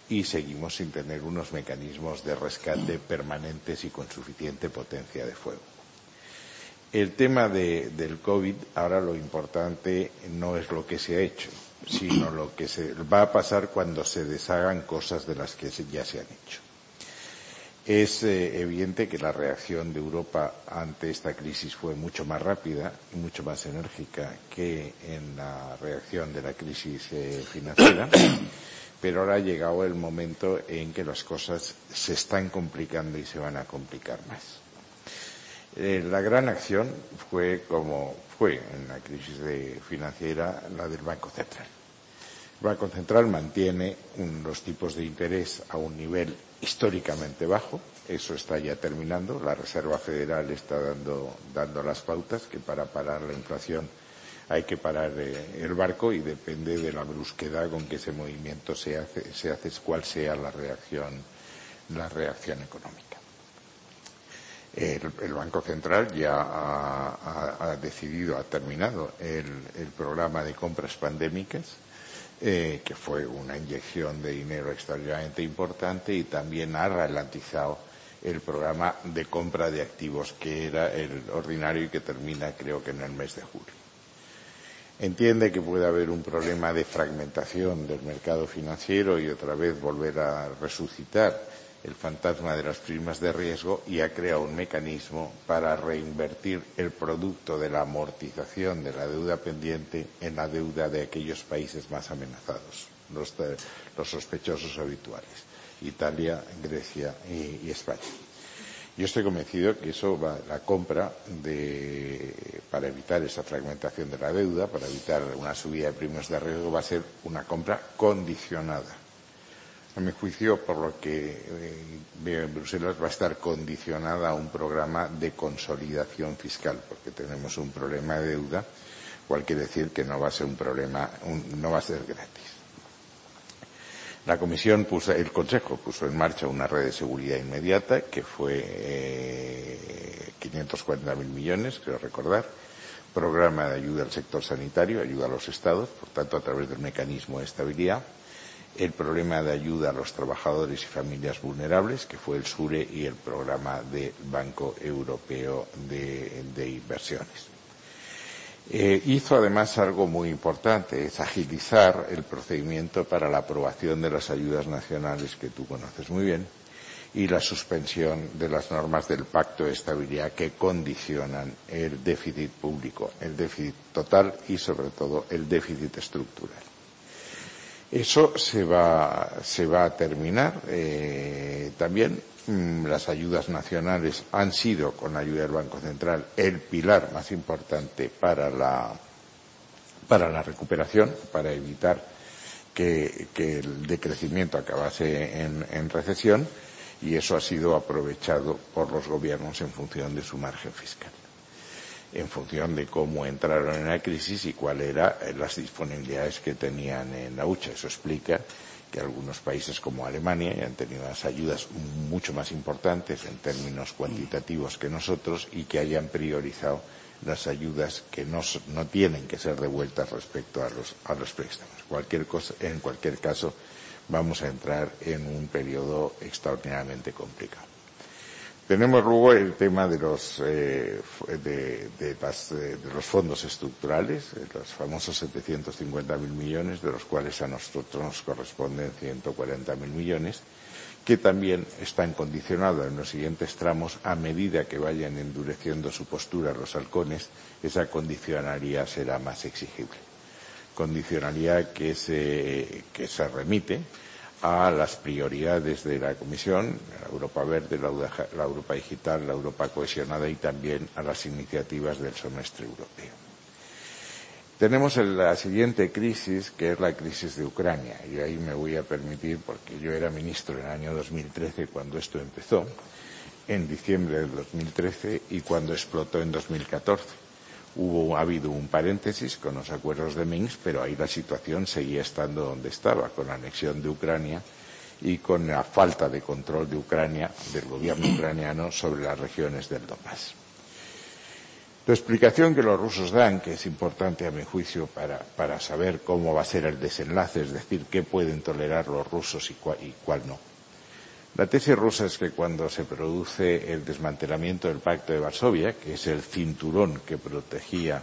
y 0.08 0.24
seguimos 0.24 0.76
sin 0.76 0.90
tener 0.90 1.22
unos 1.22 1.52
mecanismos 1.52 2.24
de 2.24 2.34
rescate 2.34 2.98
permanentes 2.98 3.84
y 3.84 3.90
con 3.90 4.10
suficiente 4.10 4.68
potencia 4.68 5.24
de 5.24 5.34
fuego. 5.34 5.73
El 6.94 7.10
tema 7.14 7.48
de, 7.48 7.90
del 7.90 8.20
COVID, 8.20 8.54
ahora 8.76 9.00
lo 9.00 9.16
importante 9.16 10.12
no 10.30 10.56
es 10.56 10.70
lo 10.70 10.86
que 10.86 10.96
se 10.96 11.16
ha 11.16 11.20
hecho, 11.20 11.50
sino 11.88 12.30
lo 12.30 12.54
que 12.54 12.68
se 12.68 12.94
va 12.94 13.22
a 13.22 13.32
pasar 13.32 13.70
cuando 13.70 14.04
se 14.04 14.24
deshagan 14.24 14.82
cosas 14.82 15.26
de 15.26 15.34
las 15.34 15.56
que 15.56 15.70
ya 15.70 16.04
se 16.04 16.20
han 16.20 16.26
hecho. 16.26 16.60
Es 17.84 18.22
eh, 18.22 18.60
evidente 18.60 19.08
que 19.08 19.18
la 19.18 19.32
reacción 19.32 19.92
de 19.92 19.98
Europa 19.98 20.54
ante 20.70 21.10
esta 21.10 21.34
crisis 21.34 21.74
fue 21.74 21.96
mucho 21.96 22.24
más 22.24 22.40
rápida 22.40 22.92
y 23.12 23.16
mucho 23.16 23.42
más 23.42 23.66
enérgica 23.66 24.32
que 24.48 24.94
en 25.08 25.34
la 25.36 25.76
reacción 25.78 26.32
de 26.32 26.42
la 26.42 26.52
crisis 26.52 27.08
eh, 27.10 27.44
financiera 27.52 28.08
pero 29.04 29.20
ahora 29.20 29.34
ha 29.34 29.38
llegado 29.38 29.84
el 29.84 29.94
momento 29.94 30.60
en 30.66 30.94
que 30.94 31.04
las 31.04 31.24
cosas 31.24 31.74
se 31.92 32.14
están 32.14 32.48
complicando 32.48 33.18
y 33.18 33.26
se 33.26 33.38
van 33.38 33.58
a 33.58 33.64
complicar 33.64 34.18
más. 34.28 34.63
Eh, 35.76 36.04
la 36.08 36.20
gran 36.20 36.48
acción 36.48 36.88
fue 37.30 37.64
como 37.66 38.14
fue 38.38 38.54
en 38.54 38.88
la 38.88 38.98
crisis 38.98 39.36
financiera 39.88 40.62
la 40.76 40.88
del 40.88 41.02
Banco 41.02 41.30
Central. 41.30 41.66
El 42.60 42.66
Banco 42.66 42.88
Central 42.88 43.26
mantiene 43.26 43.96
los 44.42 44.62
tipos 44.62 44.94
de 44.94 45.04
interés 45.04 45.62
a 45.68 45.76
un 45.76 45.96
nivel 45.96 46.34
históricamente 46.60 47.46
bajo. 47.46 47.80
Eso 48.08 48.34
está 48.34 48.58
ya 48.58 48.76
terminando. 48.76 49.40
La 49.40 49.54
Reserva 49.54 49.98
Federal 49.98 50.50
está 50.50 50.80
dando, 50.80 51.36
dando 51.52 51.82
las 51.82 52.00
pautas 52.02 52.42
que 52.42 52.58
para 52.58 52.84
parar 52.84 53.22
la 53.22 53.32
inflación 53.32 53.88
hay 54.48 54.64
que 54.64 54.76
parar 54.76 55.12
eh, 55.16 55.60
el 55.60 55.74
barco 55.74 56.12
y 56.12 56.20
depende 56.20 56.76
de 56.76 56.92
la 56.92 57.02
brusquedad 57.02 57.70
con 57.70 57.86
que 57.86 57.96
ese 57.96 58.12
movimiento 58.12 58.74
se 58.74 58.98
hace, 58.98 59.32
se 59.32 59.50
hace 59.50 59.70
cuál 59.82 60.04
sea 60.04 60.36
la 60.36 60.50
reacción, 60.50 61.22
la 61.94 62.08
reacción 62.08 62.62
económica. 62.62 63.03
El, 64.76 65.34
Banco 65.34 65.60
Central 65.60 66.12
ya 66.14 66.40
ha, 66.40 67.76
decidido, 67.80 68.36
ha 68.36 68.42
terminado 68.42 69.12
el, 69.20 69.46
el 69.76 69.86
programa 69.96 70.42
de 70.42 70.54
compras 70.54 70.94
pandémicas, 70.94 71.76
eh, 72.40 72.82
que 72.84 72.94
fue 72.94 73.24
una 73.24 73.56
inyección 73.56 74.20
de 74.20 74.32
dinero 74.32 74.72
extraordinariamente 74.72 75.42
importante 75.42 76.12
y 76.12 76.24
también 76.24 76.74
ha 76.74 76.88
ralentizado 76.88 77.78
el 78.22 78.40
programa 78.40 78.96
de 79.04 79.26
compra 79.26 79.70
de 79.70 79.82
activos 79.82 80.34
que 80.40 80.66
era 80.66 80.92
el 80.92 81.22
ordinario 81.32 81.84
y 81.84 81.88
que 81.88 82.00
termina 82.00 82.52
creo 82.52 82.82
que 82.82 82.90
en 82.90 83.02
el 83.02 83.12
mes 83.12 83.36
de 83.36 83.42
julio. 83.42 83.72
Entiende 84.98 85.52
que 85.52 85.60
puede 85.60 85.86
haber 85.86 86.10
un 86.10 86.22
problema 86.22 86.72
de 86.72 86.84
fragmentación 86.84 87.86
del 87.86 88.02
mercado 88.02 88.46
financiero 88.46 89.18
y 89.18 89.28
otra 89.28 89.54
vez 89.54 89.80
volver 89.80 90.18
a 90.18 90.48
resucitar 90.60 91.40
el 91.84 91.94
fantasma 91.94 92.56
de 92.56 92.62
las 92.62 92.78
primas 92.78 93.20
de 93.20 93.32
riesgo 93.32 93.82
y 93.86 94.00
ha 94.00 94.12
creado 94.12 94.40
un 94.40 94.56
mecanismo 94.56 95.32
para 95.46 95.76
reinvertir 95.76 96.62
el 96.78 96.90
producto 96.90 97.58
de 97.58 97.68
la 97.68 97.82
amortización 97.82 98.82
de 98.82 98.92
la 98.92 99.06
deuda 99.06 99.36
pendiente 99.36 100.06
en 100.20 100.34
la 100.34 100.48
deuda 100.48 100.88
de 100.88 101.02
aquellos 101.02 101.42
países 101.42 101.90
más 101.90 102.10
amenazados, 102.10 102.88
los, 103.12 103.34
sospechosos 104.08 104.78
habituales, 104.78 105.44
Italia, 105.82 106.42
Grecia 106.62 107.14
y, 107.30 107.70
España. 107.70 108.00
Yo 108.96 109.04
estoy 109.04 109.24
convencido 109.24 109.78
que 109.78 109.90
eso 109.90 110.18
va, 110.18 110.38
la 110.48 110.60
compra 110.60 111.12
de, 111.42 112.32
para 112.70 112.86
evitar 112.86 113.22
esa 113.22 113.42
fragmentación 113.42 114.10
de 114.10 114.18
la 114.18 114.32
deuda, 114.32 114.68
para 114.68 114.86
evitar 114.86 115.22
una 115.36 115.54
subida 115.54 115.88
de 115.88 115.92
primos 115.92 116.28
de 116.28 116.40
riesgo, 116.40 116.72
va 116.72 116.78
a 116.78 116.82
ser 116.82 117.02
una 117.24 117.42
compra 117.42 117.78
condicionada. 117.96 119.03
A 119.96 120.00
mi 120.00 120.10
juicio, 120.10 120.60
por 120.60 120.76
lo 120.76 120.98
que 120.98 121.30
eh, 121.30 122.00
veo 122.22 122.42
en 122.42 122.54
Bruselas, 122.54 122.96
va 123.00 123.06
a 123.06 123.10
estar 123.10 123.38
condicionada 123.38 124.30
a 124.30 124.34
un 124.34 124.48
programa 124.48 125.08
de 125.08 125.32
consolidación 125.32 126.36
fiscal, 126.36 126.80
porque 126.88 127.12
tenemos 127.12 127.56
un 127.58 127.70
problema 127.70 128.18
de 128.18 128.30
deuda, 128.30 128.64
cual 129.28 129.44
quiere 129.44 129.62
decir 129.62 129.90
que 129.90 130.02
no 130.02 130.18
va 130.18 130.28
a 130.28 130.30
ser 130.32 130.46
un 130.46 130.56
problema, 130.56 131.08
no 131.56 131.70
va 131.70 131.78
a 131.78 131.82
ser 131.82 132.04
gratis. 132.04 132.54
La 134.26 134.38
Comisión 134.38 134.86
puso, 134.86 135.12
el 135.12 135.30
Consejo 135.30 135.76
puso 135.76 136.06
en 136.06 136.16
marcha 136.16 136.48
una 136.48 136.66
red 136.66 136.86
de 136.86 136.92
seguridad 136.92 137.36
inmediata 137.36 138.00
que 138.00 138.22
fue 138.22 138.64
eh, 138.64 140.32
540.000 140.40 141.16
millones, 141.26 141.80
creo 141.84 141.98
recordar, 141.98 142.44
programa 143.12 143.68
de 143.68 143.76
ayuda 143.76 144.02
al 144.02 144.10
sector 144.10 144.42
sanitario, 144.42 145.00
ayuda 145.02 145.26
a 145.26 145.28
los 145.28 145.48
Estados, 145.48 145.88
por 145.90 146.08
tanto 146.08 146.36
a 146.36 146.40
través 146.40 146.68
del 146.68 146.78
mecanismo 146.78 147.38
de 147.38 147.44
estabilidad, 147.44 148.02
el 148.76 148.92
programa 148.92 149.42
de 149.42 149.52
ayuda 149.52 149.90
a 149.90 149.92
los 149.92 150.12
trabajadores 150.12 150.82
y 150.82 150.86
familias 150.86 151.40
vulnerables, 151.40 152.06
que 152.06 152.16
fue 152.18 152.36
el 152.36 152.44
SURE, 152.46 152.86
y 152.92 153.04
el 153.06 153.14
programa 153.14 153.80
del 153.82 154.12
Banco 154.30 154.74
Europeo 154.80 155.66
de, 155.88 156.42
de 156.54 156.68
Inversiones. 156.68 157.54
Eh, 158.70 159.02
hizo 159.06 159.36
además 159.36 159.76
algo 159.78 160.06
muy 160.06 160.30
importante, 160.30 161.04
es 161.04 161.20
agilizar 161.20 162.06
el 162.10 162.22
procedimiento 162.22 163.04
para 163.04 163.28
la 163.28 163.38
aprobación 163.38 164.00
de 164.00 164.10
las 164.10 164.30
ayudas 164.30 164.66
nacionales 164.66 165.36
que 165.36 165.50
tú 165.50 165.66
conoces 165.66 166.08
muy 166.08 166.24
bien 166.24 166.46
y 167.12 167.28
la 167.28 167.40
suspensión 167.40 168.30
de 168.38 168.48
las 168.48 168.70
normas 168.70 169.06
del 169.06 169.24
Pacto 169.24 169.64
de 169.64 169.72
Estabilidad 169.72 170.32
que 170.32 170.52
condicionan 170.52 171.52
el 171.68 172.02
déficit 172.02 172.50
público, 172.50 173.12
el 173.20 173.36
déficit 173.36 173.74
total 173.92 174.34
y 174.48 174.58
sobre 174.58 174.88
todo 174.90 175.26
el 175.30 175.48
déficit 175.48 175.96
estructural. 175.98 176.73
Eso 177.94 178.36
se 178.36 178.64
va, 178.64 179.22
a 179.84 179.96
terminar 179.96 180.60
eh, 180.68 181.70
también 181.78 182.20
Mm, 182.46 182.86
las 182.86 183.08
ayudas 183.08 183.48
nacionales 183.48 184.24
han 184.32 184.52
sido, 184.52 184.92
con 184.92 185.14
la 185.14 185.20
ayuda 185.20 185.42
del 185.42 185.52
Banco 185.52 185.80
Central, 185.80 186.26
el 186.36 186.60
pilar 186.60 187.10
más 187.12 187.32
importante 187.32 188.10
para 188.10 188.50
la, 188.50 188.92
recuperación, 190.42 191.14
para 191.32 191.52
evitar 191.52 192.04
que, 192.74 193.28
el 193.34 193.86
decrecimiento 193.86 194.58
acabase 194.58 195.42
en 195.42 195.88
recesión, 195.88 196.46
y 197.00 197.14
eso 197.14 197.34
ha 197.34 197.40
sido 197.40 197.74
aprovechado 197.74 198.58
por 198.74 198.92
los 198.92 199.08
gobiernos 199.08 199.60
en 199.62 199.70
función 199.70 200.14
de 200.14 200.22
su 200.22 200.36
margen 200.36 200.72
fiscal. 200.72 201.13
En 202.14 202.28
función 202.28 202.76
de 202.76 202.86
cómo 202.86 203.26
entraron 203.26 203.74
en 203.74 203.88
la 203.88 203.98
crisis 204.00 204.46
y 204.46 204.52
cuáles 204.52 204.90
eran 204.90 205.14
las 205.36 205.56
disponibilidades 205.56 206.40
que 206.40 206.54
tenían 206.54 207.12
en 207.14 207.36
la 207.36 207.44
hucha. 207.44 207.72
Eso 207.72 207.88
explica 207.88 208.40
que 208.90 209.00
algunos 209.00 209.40
países 209.40 209.80
como 209.80 210.06
Alemania 210.06 210.64
han 210.64 210.74
tenido 210.74 211.04
unas 211.04 211.24
ayudas 211.24 211.66
mucho 212.08 212.32
más 212.32 212.52
importantes 212.52 213.24
en 213.24 213.36
términos 213.38 213.92
cuantitativos 213.92 214.78
que 214.78 214.88
nosotros 214.88 215.48
y 215.50 215.64
que 215.64 215.80
hayan 215.80 216.06
priorizado 216.06 216.80
las 217.26 217.48
ayudas 217.48 218.04
que 218.10 218.24
no, 218.24 218.40
no 218.68 218.86
tienen 218.86 219.26
que 219.26 219.38
ser 219.38 219.60
devueltas 219.60 220.10
respecto 220.10 220.62
a 220.62 220.70
los, 220.70 220.94
a 221.06 221.14
los 221.14 221.32
préstamos. 221.32 221.74
Cualquier 221.88 222.26
cosa, 222.26 222.54
en 222.60 222.78
cualquier 222.78 223.18
caso, 223.18 223.52
vamos 224.08 224.42
a 224.42 224.48
entrar 224.48 224.92
en 225.00 225.26
un 225.26 225.48
periodo 225.48 226.14
extraordinariamente 226.20 227.12
complicado. 227.12 227.73
Tenemos 228.66 229.04
luego 229.04 229.34
el 229.34 229.52
tema 229.54 229.86
de 229.86 229.98
los, 229.98 230.40
eh, 230.42 230.98
de, 231.28 231.88
de, 231.98 232.16
las, 232.18 232.48
de, 232.48 232.78
los 232.94 233.04
fondos 233.04 233.44
estructurales, 233.44 234.30
los 234.54 234.68
famosos 234.68 235.22
750.000 235.22 236.18
millones, 236.18 236.80
de 236.80 236.90
los 236.90 237.04
cuales 237.04 237.42
a 237.42 237.48
nosotros 237.48 238.02
nos 238.02 238.22
corresponden 238.22 238.90
140.000 239.02 239.76
millones, 239.88 240.40
que 241.04 241.18
también 241.18 241.66
están 241.82 242.14
condicionados 242.14 242.86
en 242.86 242.96
los 242.96 243.10
siguientes 243.10 243.54
tramos 243.56 243.98
a 244.02 244.14
medida 244.14 244.64
que 244.64 244.78
vayan 244.78 245.18
endureciendo 245.18 245.92
su 245.92 246.06
postura 246.06 246.54
los 246.54 246.74
halcones, 246.74 247.28
esa 247.62 247.90
condicionalidad 247.90 248.86
será 248.86 249.18
más 249.18 249.44
exigible. 249.44 249.98
Condicionalidad 250.74 251.72
que 251.72 251.94
se, 251.94 252.84
que 252.94 253.06
se 253.06 253.28
remite 253.28 253.82
a 254.44 254.70
las 254.70 254.96
prioridades 254.96 255.84
de 255.84 255.98
la 255.98 256.14
Comisión, 256.16 256.78
la 257.00 257.08
Europa 257.10 257.42
Verde, 257.44 257.78
la, 257.78 257.88
Europa 258.44 258.74
Digital, 258.74 259.26
la 259.26 259.32
Europa 259.32 259.70
Cohesionada 259.70 260.28
y 260.28 260.34
también 260.34 260.86
a 260.96 261.02
las 261.02 261.24
iniciativas 261.24 261.98
del 261.98 262.12
semestre 262.12 262.66
europeo. 262.66 263.10
Tenemos 264.58 264.98
la 264.98 265.34
siguiente 265.34 265.90
crisis, 265.90 266.50
que 266.50 266.72
es 266.72 266.78
la 266.80 266.92
crisis 266.94 267.36
de 267.36 267.46
Ucrania, 267.46 267.98
y 268.06 268.18
ahí 268.18 268.36
me 268.36 268.52
voy 268.52 268.76
a 268.76 268.82
permitir, 268.82 269.38
porque 269.38 269.78
yo 269.80 269.90
era 269.92 270.10
ministro 270.10 270.58
en 270.58 270.66
el 270.66 270.70
año 270.72 270.94
2013 270.94 271.68
cuando 271.68 271.96
esto 271.96 272.18
empezó, 272.20 272.66
en 273.48 273.66
diciembre 273.66 274.18
del 274.20 274.34
2013 274.34 275.22
y 275.30 275.40
cuando 275.40 275.72
explotó 275.72 276.20
en 276.20 276.30
2014 276.32 277.23
Ha 277.76 278.20
habido 278.20 278.50
un 278.50 278.68
paréntesis 278.68 279.36
con 279.36 279.56
los 279.56 279.70
acuerdos 279.70 280.14
de 280.14 280.24
Minsk, 280.24 280.60
pero 280.62 280.82
ahí 280.82 280.94
la 280.94 281.08
situación 281.08 281.66
seguía 281.66 282.02
estando 282.02 282.44
donde 282.44 282.68
estaba, 282.68 283.08
con 283.08 283.26
la 283.26 283.34
anexión 283.34 283.82
de 283.82 283.88
Ucrania 283.88 284.40
y 285.00 285.18
con 285.18 285.48
la 285.48 285.64
falta 285.64 286.08
de 286.08 286.20
control 286.20 286.70
de 286.70 286.76
Ucrania, 286.76 287.30
del 287.52 287.64
gobierno 287.64 288.06
ucraniano, 288.14 288.70
sobre 288.70 289.02
las 289.02 289.18
regiones 289.18 289.68
del 289.68 289.86
Donbass. 289.86 290.34
La 291.86 291.94
explicación 291.94 292.54
que 292.54 292.62
los 292.62 292.80
rusos 292.80 293.10
dan, 293.10 293.40
que 293.40 293.54
es 293.54 293.66
importante 293.66 294.26
a 294.26 294.30
mi 294.30 294.44
juicio 294.44 294.86
para, 294.86 295.18
para 295.18 295.58
saber 295.60 296.00
cómo 296.00 296.32
va 296.32 296.42
a 296.42 296.46
ser 296.46 296.64
el 296.66 296.80
desenlace, 296.80 297.42
es 297.42 297.52
decir, 297.52 297.86
qué 297.90 298.02
pueden 298.02 298.40
tolerar 298.40 298.86
los 298.88 299.10
rusos 299.10 299.50
y 299.50 299.54
cuál 299.54 300.22
no, 300.26 300.38
la 301.36 301.46
tesis 301.46 301.74
rusa 301.74 302.06
es 302.06 302.16
que 302.16 302.30
cuando 302.30 302.68
se 302.68 302.84
produce 302.84 303.72
el 303.72 303.84
desmantelamiento 303.84 304.68
del 304.68 304.78
Pacto 304.78 305.12
de 305.12 305.18
Varsovia, 305.18 305.72
que 305.72 305.94
es 305.94 306.06
el 306.06 306.22
cinturón 306.22 307.00
que 307.04 307.18
protegía 307.18 308.02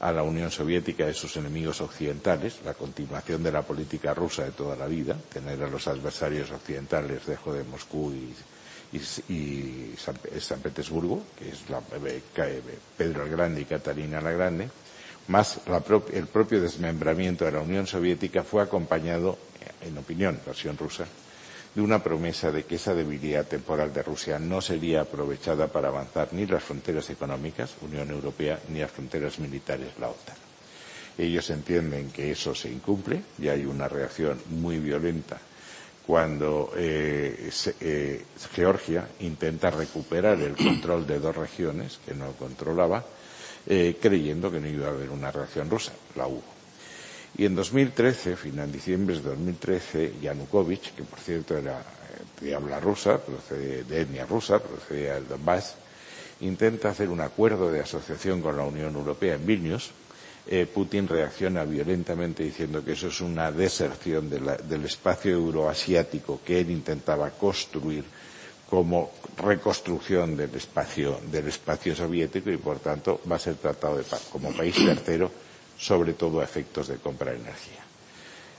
a 0.00 0.10
la 0.10 0.24
Unión 0.24 0.50
Soviética 0.50 1.06
de 1.06 1.14
sus 1.14 1.36
enemigos 1.36 1.80
occidentales, 1.80 2.58
la 2.64 2.74
continuación 2.74 3.44
de 3.44 3.52
la 3.52 3.62
política 3.62 4.12
rusa 4.12 4.44
de 4.44 4.50
toda 4.50 4.74
la 4.74 4.86
vida, 4.86 5.16
tener 5.32 5.62
a 5.62 5.68
los 5.68 5.86
adversarios 5.86 6.50
occidentales 6.50 7.26
lejos 7.28 7.54
de 7.54 7.62
Moscú 7.64 8.12
y, 8.92 9.94
San, 9.96 10.60
Petersburgo, 10.60 11.22
que 11.38 11.50
es 11.50 11.70
la, 11.70 11.80
Pedro 11.80 13.24
el 13.24 13.30
Grande 13.30 13.60
y 13.60 13.64
Catalina 13.64 14.20
la 14.20 14.32
Grande, 14.32 14.68
más 15.28 15.60
la 15.68 15.82
el 16.12 16.26
propio 16.26 16.60
desmembramiento 16.60 17.44
de 17.44 17.52
la 17.52 17.60
Unión 17.60 17.86
Soviética 17.86 18.42
fue 18.42 18.62
acompañado, 18.62 19.38
en 19.80 19.96
opinión, 19.96 20.40
versión 20.44 20.76
rusa, 20.76 21.06
de 21.74 21.82
una 21.82 22.02
promesa 22.02 22.52
de 22.52 22.64
que 22.64 22.76
esa 22.76 22.94
debilidad 22.94 23.46
temporal 23.46 23.92
de 23.92 24.02
Rusia 24.02 24.38
no 24.38 24.60
sería 24.60 25.00
aprovechada 25.02 25.66
para 25.68 25.88
avanzar 25.88 26.28
ni 26.32 26.46
las 26.46 26.62
fronteras 26.62 27.10
económicas, 27.10 27.74
Unión 27.82 28.10
Europea, 28.10 28.60
ni 28.68 28.78
las 28.80 28.90
fronteras 28.92 29.38
militares, 29.38 29.88
la 29.98 30.08
OTAN. 30.08 30.36
Ellos 31.18 31.50
entienden 31.50 32.10
que 32.10 32.30
eso 32.30 32.54
se 32.54 32.70
incumple 32.70 33.22
y 33.38 33.48
hay 33.48 33.64
una 33.64 33.88
reacción 33.88 34.40
muy 34.50 34.78
violenta 34.78 35.38
cuando 36.06 36.72
eh, 36.76 37.50
eh, 37.80 38.24
Georgia 38.54 39.08
intenta 39.20 39.70
recuperar 39.70 40.40
el 40.40 40.54
control 40.56 41.06
de 41.06 41.18
dos 41.18 41.34
regiones 41.34 41.98
que 42.04 42.14
no 42.14 42.32
controlaba, 42.32 43.02
eh, 43.66 43.96
creyendo 44.00 44.50
que 44.50 44.60
no 44.60 44.68
iba 44.68 44.88
a 44.88 44.90
haber 44.90 45.08
una 45.10 45.30
reacción 45.30 45.70
rusa. 45.70 45.92
La 46.16 46.26
hubo. 46.26 46.53
Y 47.36 47.46
en 47.46 47.54
2013, 47.56 48.36
final 48.36 48.70
de 48.70 48.78
diciembre 48.78 49.16
de 49.16 49.22
2013, 49.22 50.14
Yanukovych, 50.22 50.94
que 50.94 51.02
por 51.02 51.18
cierto 51.18 51.56
era 51.56 51.82
de 52.40 52.54
habla 52.54 52.78
rusa, 52.78 53.18
procede 53.18 53.82
de 53.84 54.00
etnia 54.02 54.26
rusa, 54.26 54.60
procedía 54.60 55.14
del 55.14 55.26
Donbass, 55.28 55.74
intenta 56.40 56.90
hacer 56.90 57.08
un 57.08 57.20
acuerdo 57.20 57.70
de 57.72 57.80
asociación 57.80 58.40
con 58.40 58.56
la 58.56 58.62
Unión 58.64 58.94
Europea 58.94 59.34
en 59.34 59.46
Vilnius. 59.46 59.90
Eh, 60.46 60.66
Putin 60.72 61.08
reacciona 61.08 61.64
violentamente 61.64 62.42
diciendo 62.42 62.84
que 62.84 62.92
eso 62.92 63.08
es 63.08 63.20
una 63.22 63.50
deserción 63.50 64.28
de 64.28 64.38
del 64.68 64.84
espacio 64.84 65.32
euroasiático 65.32 66.40
que 66.44 66.60
él 66.60 66.70
intentaba 66.70 67.30
construir 67.30 68.04
como 68.68 69.10
reconstrucción 69.38 70.36
del 70.36 70.54
espacio, 70.54 71.18
del 71.32 71.48
espacio 71.48 71.96
soviético 71.96 72.50
y 72.50 72.58
por 72.58 72.78
tanto 72.80 73.20
va 73.30 73.36
a 73.36 73.38
ser 73.38 73.54
tratado 73.54 73.96
de 73.96 74.04
como 74.30 74.52
país 74.52 74.74
tercero 74.76 75.30
sobre 75.78 76.14
todo 76.14 76.40
a 76.40 76.44
efectos 76.44 76.88
de 76.88 76.96
compra 76.96 77.32
de 77.32 77.38
energía. 77.38 77.84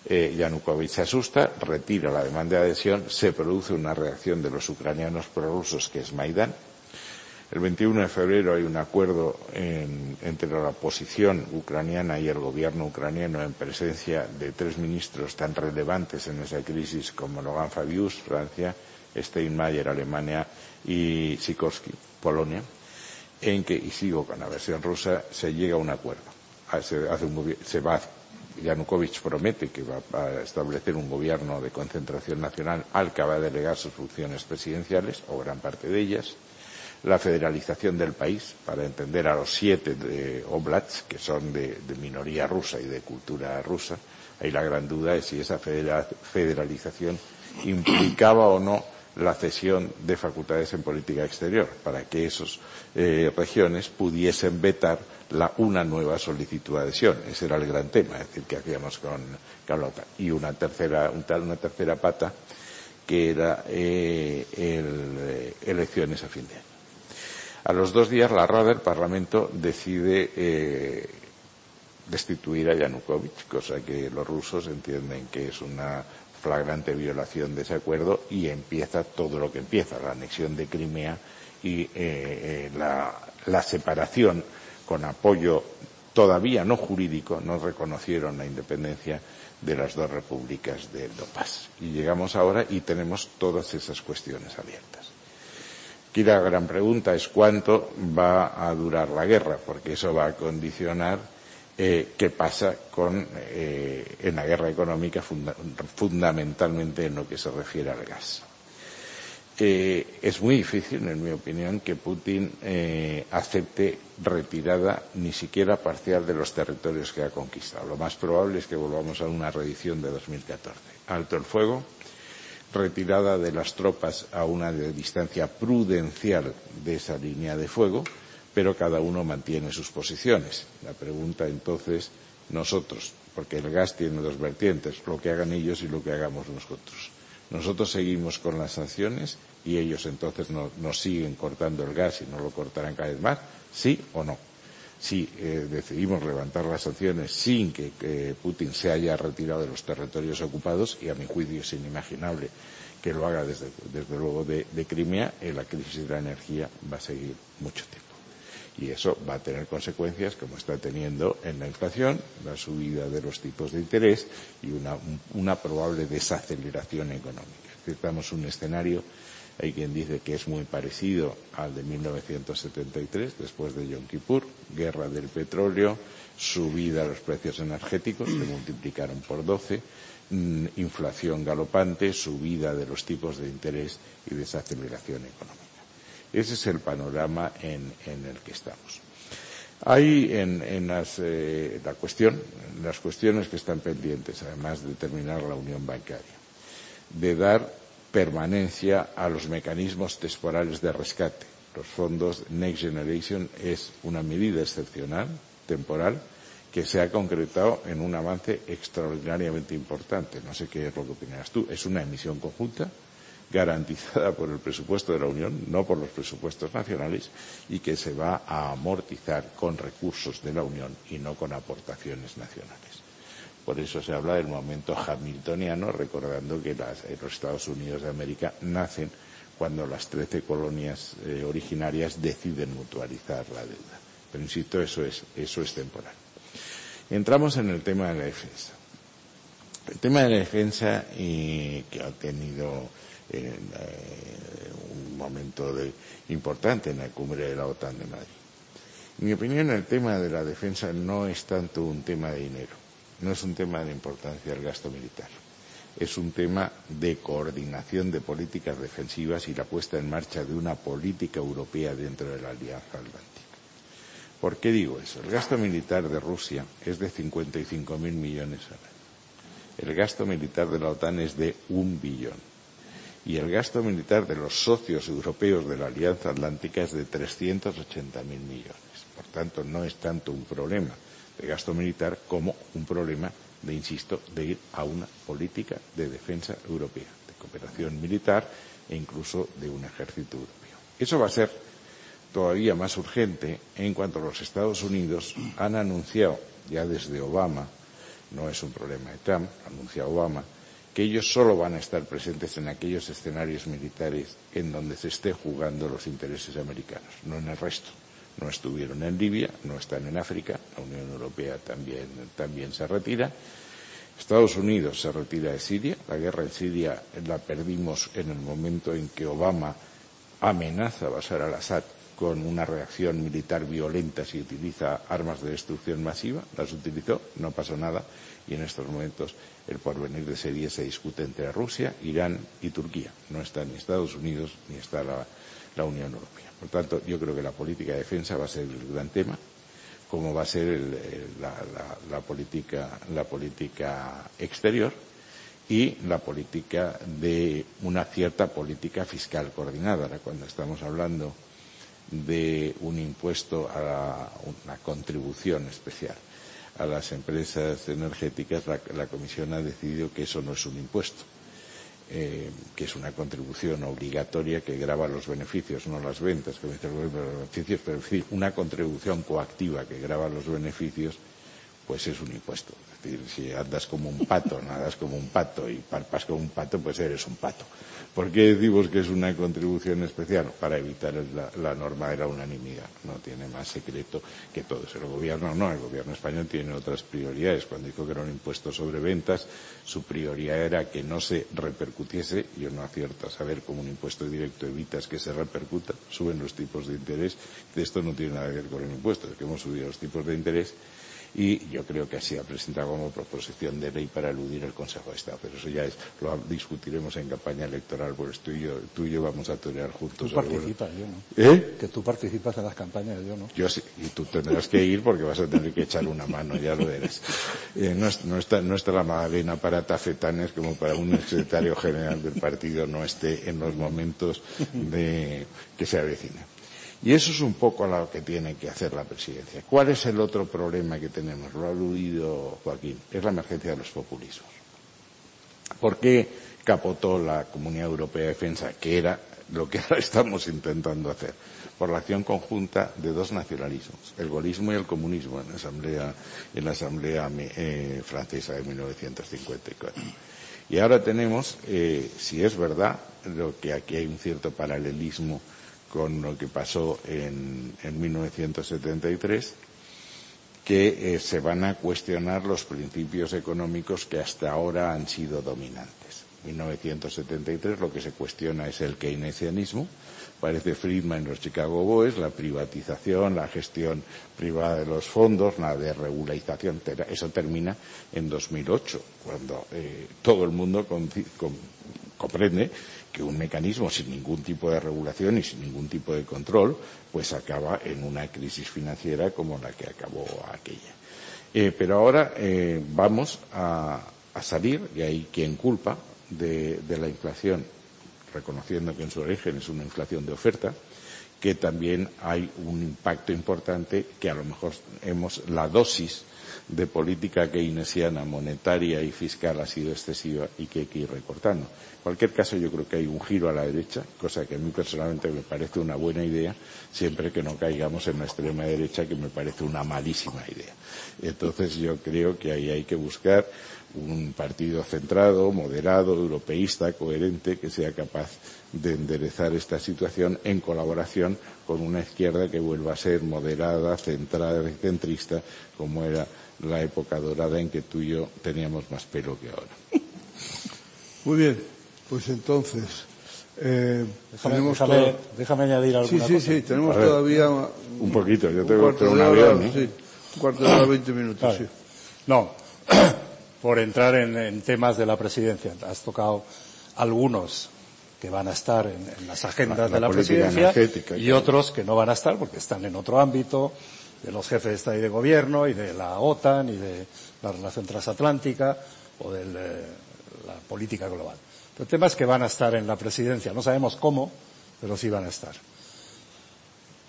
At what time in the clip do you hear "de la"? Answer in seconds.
156.07-156.19, 215.11-215.25, 220.41-220.63, 238.09-238.25, 240.23-240.37, 247.49-247.65, 250.19-250.43, 262.29-262.49, 270.69-270.89, 275.67-275.87, 382.07-382.27, 496.85-497.07, 554.97-555.17, 559.85-560.07, 565.73-566.19, 566.77-567.51, 569.31-570.53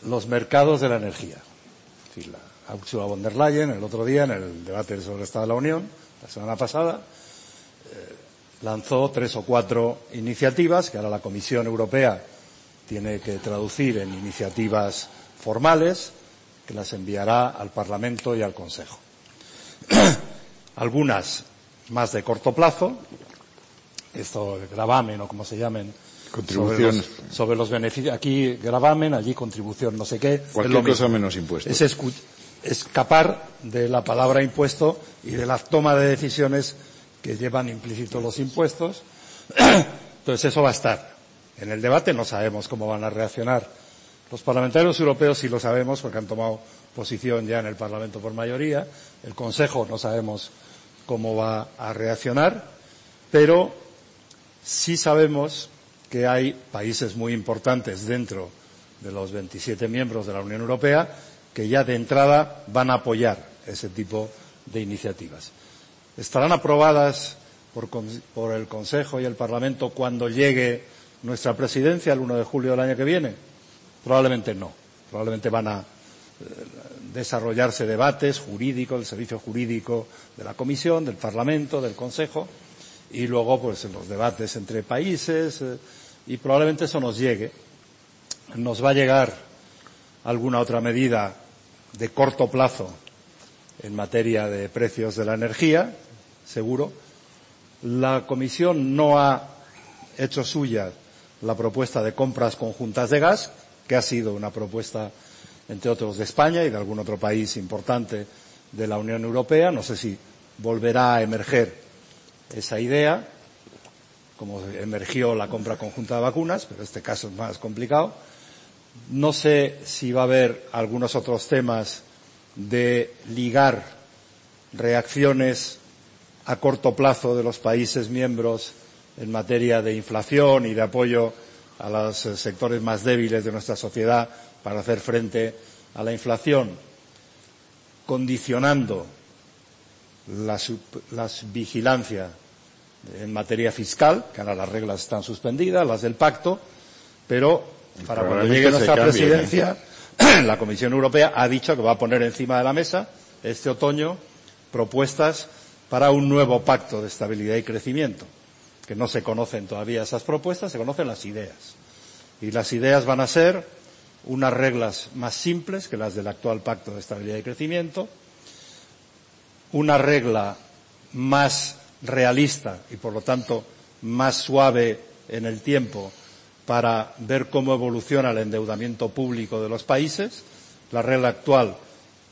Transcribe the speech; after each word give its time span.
Los 0.03 0.27
mercados 0.27 0.81
de 0.81 0.89
la 0.89 0.97
energía. 0.97 1.37
Decir, 2.15 2.33
la 2.33 2.75
Ursula 2.75 3.05
von 3.05 3.23
der 3.23 3.37
Leyen 3.37 3.71
el 3.71 3.83
otro 3.83 4.05
día 4.05 4.25
en 4.25 4.33
el 4.33 4.65
debate 4.65 5.01
sobre 5.01 5.19
el 5.19 5.23
Estado 5.25 5.45
de 5.45 5.49
la 5.49 5.55
Unión, 5.55 5.89
la 6.23 6.29
semana 6.29 6.57
pasada, 6.57 7.01
eh, 7.93 8.17
lanzó 8.63 9.11
tres 9.11 9.37
o 9.37 9.43
cuatro 9.43 9.99
iniciativas 10.15 10.91
que 10.91 10.97
ahora 10.97 11.11
la 11.11 11.21
Comisión 11.21 11.67
Europea 11.67 12.23
tiene 12.89 13.21
que 13.21 13.39
traducir 13.39 13.99
en 13.99 14.13
iniciativas 14.15 15.09
formales 15.39 16.13
que 16.67 16.75
las 16.75 16.93
enviará 16.93 17.51
al 17.51 17.71
Parlamento 17.71 18.35
y 18.35 18.43
al 18.43 18.55
Consejo. 18.55 18.99
Algunas 20.77 21.45
más 21.91 22.13
de 22.13 22.23
corto 22.25 22.53
plazo, 22.53 22.99
esto 24.17 24.59
gravamen 24.73 25.21
o 25.21 25.29
como 25.29 25.45
se 25.45 25.57
llamen, 25.57 25.93
Contribución. 26.31 26.93
Sobre 26.93 27.07
los, 27.29 27.35
sobre 27.35 27.57
los, 27.57 27.71
beneficios. 27.71 28.15
Aquí 28.15 28.57
gravamen, 28.57 29.15
allí 29.15 29.33
contribución, 29.33 29.97
no 29.97 30.05
sé 30.05 30.19
qué. 30.19 30.43
Cualquier 30.53 30.83
cosa 30.83 31.09
menos 31.09 31.37
impuestos. 31.37 31.81
Es 31.81 31.97
escapar 32.65 33.47
de 33.63 33.89
la 33.89 34.03
palabra 34.03 34.43
impuesto 34.43 34.99
y 35.23 35.31
de 35.31 35.47
la 35.47 35.57
toma 35.59 35.95
de 35.95 36.09
decisiones 36.09 36.75
que 37.23 37.37
llevan 37.37 37.69
implícitos 37.69 38.23
los 38.23 38.39
impuestos. 38.39 39.03
Entonces 39.57 40.45
eso 40.53 40.63
va 40.63 40.71
a 40.71 40.73
estar. 40.73 41.17
En 41.59 41.71
el 41.71 41.81
debate 41.81 42.13
no 42.13 42.25
sabemos 42.25 42.67
cómo 42.69 42.87
van 42.89 43.05
a 43.05 43.11
reaccionar 43.11 43.67
los 44.31 44.43
parlamentarios 44.43 44.99
europeos 44.99 45.39
sí 45.39 45.49
lo 45.49 45.61
sabemos 45.61 46.01
porque 46.01 46.19
han 46.19 46.27
tomado 46.27 46.59
posición 46.95 47.47
ya 47.47 47.61
en 47.61 47.67
el 47.67 47.77
Parlamento 47.77 48.19
por 48.19 48.33
mayoría. 48.33 48.87
El 49.23 49.35
Consejo 49.35 49.87
no 49.89 49.99
sabemos 49.99 50.51
cómo 51.07 51.37
va 51.37 51.69
a 51.79 51.93
reaccionar, 51.93 52.65
pero 53.31 53.73
sí 54.67 54.97
sabemos 54.97 55.71
que 56.11 56.27
hay 56.27 56.53
países 56.73 57.15
muy 57.17 57.33
importantes 57.33 58.07
dentro 58.07 58.51
de 59.01 59.13
los 59.13 59.31
27 59.31 59.87
miembros 59.89 60.27
de 60.27 60.33
la 60.33 60.41
Unión 60.41 60.61
Europea 60.61 61.09
que 61.55 61.69
ya 61.69 61.85
de 61.85 61.95
entrada 61.95 62.65
van 62.67 62.91
a 62.91 62.95
apoyar 62.95 63.39
ese 63.67 63.89
tipo 63.89 64.29
de 64.67 64.81
iniciativas. 64.81 65.53
¿Estarán 66.17 66.53
aprobadas 66.53 67.37
por, 68.35 68.53
el 68.53 68.67
Consejo 68.67 69.21
y 69.21 69.25
el 69.25 69.37
Parlamento 69.37 69.91
cuando 69.91 70.29
llegue 70.29 70.85
nuestra 71.23 71.57
presidencia 71.57 72.13
el 72.13 72.19
1 72.19 72.37
de 72.37 72.45
julio 72.45 72.73
del 72.73 72.81
año 72.81 72.97
que 72.97 73.05
viene? 73.05 73.35
Probablemente 74.05 74.55
no. 74.55 74.73
Probablemente 75.11 75.49
van 75.49 75.69
a 75.69 75.85
desarrollarse 77.15 77.87
debates 77.87 78.41
jurídicos, 78.41 78.99
del 78.99 79.07
servicio 79.07 79.39
jurídico 79.39 80.07
de 80.37 80.45
la 80.45 80.55
Comisión, 80.55 81.05
del 81.05 81.17
Parlamento, 81.17 81.81
del 81.81 81.95
Consejo, 81.95 82.47
y 83.11 83.27
luego, 83.27 83.61
pues, 83.61 83.85
en 83.85 83.93
los 83.93 84.09
debates 84.09 84.57
entre 84.57 84.83
países, 84.83 85.63
eh, 85.63 85.79
y 86.27 86.37
probablemente 86.39 86.87
eso 86.87 87.01
nos 87.01 87.19
llegue. 87.19 87.53
Nos 88.55 88.85
va 88.85 88.91
a 88.91 88.95
llegar 88.95 89.35
alguna 90.25 90.61
otra 90.61 90.81
medida 90.81 91.35
de 91.99 92.09
corto 92.11 92.51
plazo 92.51 92.91
en 93.83 93.95
materia 93.95 94.49
de 94.49 94.69
precios 94.69 95.17
de 95.17 95.25
la 95.25 95.35
energía, 95.35 95.95
seguro. 96.45 96.93
La 97.83 98.25
Comisión 98.27 98.97
no 98.97 99.19
ha 99.19 99.49
hecho 100.19 100.43
suya 100.45 100.91
la 101.43 101.55
propuesta 101.55 102.03
de 102.03 102.15
compras 102.15 102.57
conjuntas 102.57 103.11
de 103.11 103.21
gas, 103.21 103.53
que 103.87 103.97
ha 103.97 104.03
sido 104.03 104.35
una 104.35 104.51
propuesta, 104.51 105.11
entre 105.69 105.91
otros, 105.91 106.17
de 106.19 106.25
España 106.25 106.65
y 106.65 106.71
de 106.71 106.77
algún 106.77 106.99
otro 106.99 107.19
país 107.19 107.57
importante 107.57 108.27
de 108.73 108.87
la 108.87 108.99
Unión 108.99 109.23
Europea. 109.25 109.71
No 109.71 109.83
sé 109.83 109.97
si 109.97 110.17
volverá 110.59 111.17
a 111.17 111.23
emerger 111.23 111.86
esa 112.55 112.81
idea, 112.81 113.27
como 114.37 114.61
emergió 114.63 115.35
la 115.35 115.49
compra 115.49 115.77
conjunta 115.77 116.17
de 116.17 116.23
vacunas, 116.23 116.67
pero 116.67 116.83
este 116.83 117.03
caso 117.03 117.29
es 117.29 117.35
más 117.35 117.59
complicado. 117.59 118.15
No 119.11 119.33
sé 119.33 119.79
si 119.85 120.13
va 120.13 120.23
a 120.23 120.25
haber 120.25 120.69
algunos 120.73 121.15
otros 121.15 121.49
temas 121.49 122.03
de 122.55 123.15
ligar 123.29 123.85
reacciones 124.73 125.79
a 126.47 126.57
corto 126.57 126.95
plazo 126.95 127.37
de 127.37 127.43
los 127.43 127.59
países 127.59 128.09
miembros 128.09 128.73
en 129.19 129.31
materia 129.33 129.83
de 129.83 129.95
inflación 129.95 130.67
y 130.67 130.75
de 130.75 130.83
apoyo 130.83 131.33
a 131.79 131.91
los 131.91 132.27
eh, 132.27 132.37
sectores 132.37 132.81
más 132.81 133.05
débiles 133.05 133.45
de 133.45 133.53
nuestra 133.53 133.77
sociedad 133.77 134.29
para 134.63 134.81
hacer 134.81 135.01
frente 135.01 135.55
a 135.95 136.03
la 136.03 136.13
inflación, 136.13 136.71
condicionando 138.07 139.07
la, 140.29 140.59
la 141.13 141.29
vigilancia 141.53 142.31
en 143.21 143.33
materia 143.33 143.71
fiscal, 143.71 144.27
que 144.35 144.41
ahora 144.41 144.55
las 144.55 144.69
reglas 144.69 145.01
están 145.03 145.23
suspendidas, 145.23 145.87
las 145.87 146.03
del 146.03 146.15
pacto, 146.15 146.59
pero 147.27 147.65
para 148.07 148.25
cuando 148.25 148.47
llegue 148.47 148.71
nuestra 148.71 148.95
presidencia, 148.95 149.77
la 150.45 150.59
Comisión 150.59 150.93
Europea 150.93 151.33
ha 151.35 151.49
dicho 151.49 151.77
que 151.77 151.83
va 151.83 151.93
a 151.93 151.99
poner 151.99 152.23
encima 152.23 152.59
de 152.59 152.65
la 152.65 152.73
mesa 152.73 153.09
este 153.43 153.71
otoño 153.71 154.17
propuestas 154.73 155.49
para 155.89 156.11
un 156.11 156.29
nuevo 156.29 156.63
pacto 156.63 157.01
de 157.01 157.09
estabilidad 157.09 157.57
y 157.57 157.63
crecimiento, 157.63 158.25
que 158.87 158.97
no 158.97 159.07
se 159.09 159.23
conocen 159.23 159.67
todavía 159.67 160.03
esas 160.03 160.25
propuestas, 160.25 160.73
se 160.73 160.79
conocen 160.79 161.07
las 161.07 161.25
ideas. 161.25 161.77
Y 162.41 162.51
las 162.51 162.73
ideas 162.73 163.05
van 163.07 163.21
a 163.21 163.27
ser 163.27 163.65
unas 164.25 164.53
reglas 164.53 165.09
más 165.15 165.35
simples 165.35 165.89
que 165.89 165.97
las 165.97 166.15
del 166.15 166.27
actual 166.27 166.61
pacto 166.61 166.91
de 166.93 167.01
estabilidad 167.01 167.37
y 167.39 167.43
crecimiento, 167.43 168.09
una 169.73 169.99
regla 169.99 170.57
más 171.13 171.77
realista 172.03 172.79
y 172.91 172.97
por 172.97 173.13
lo 173.13 173.21
tanto 173.21 173.65
más 174.03 174.37
suave 174.37 175.01
en 175.29 175.47
el 175.47 175.61
tiempo 175.61 176.13
para 176.67 177.15
ver 177.19 177.49
cómo 177.49 177.73
evoluciona 177.75 178.31
el 178.31 178.39
endeudamiento 178.39 179.09
público 179.09 179.63
de 179.63 179.69
los 179.69 179.85
países. 179.85 180.43
La 180.93 181.03
regla 181.03 181.29
actual, 181.29 181.77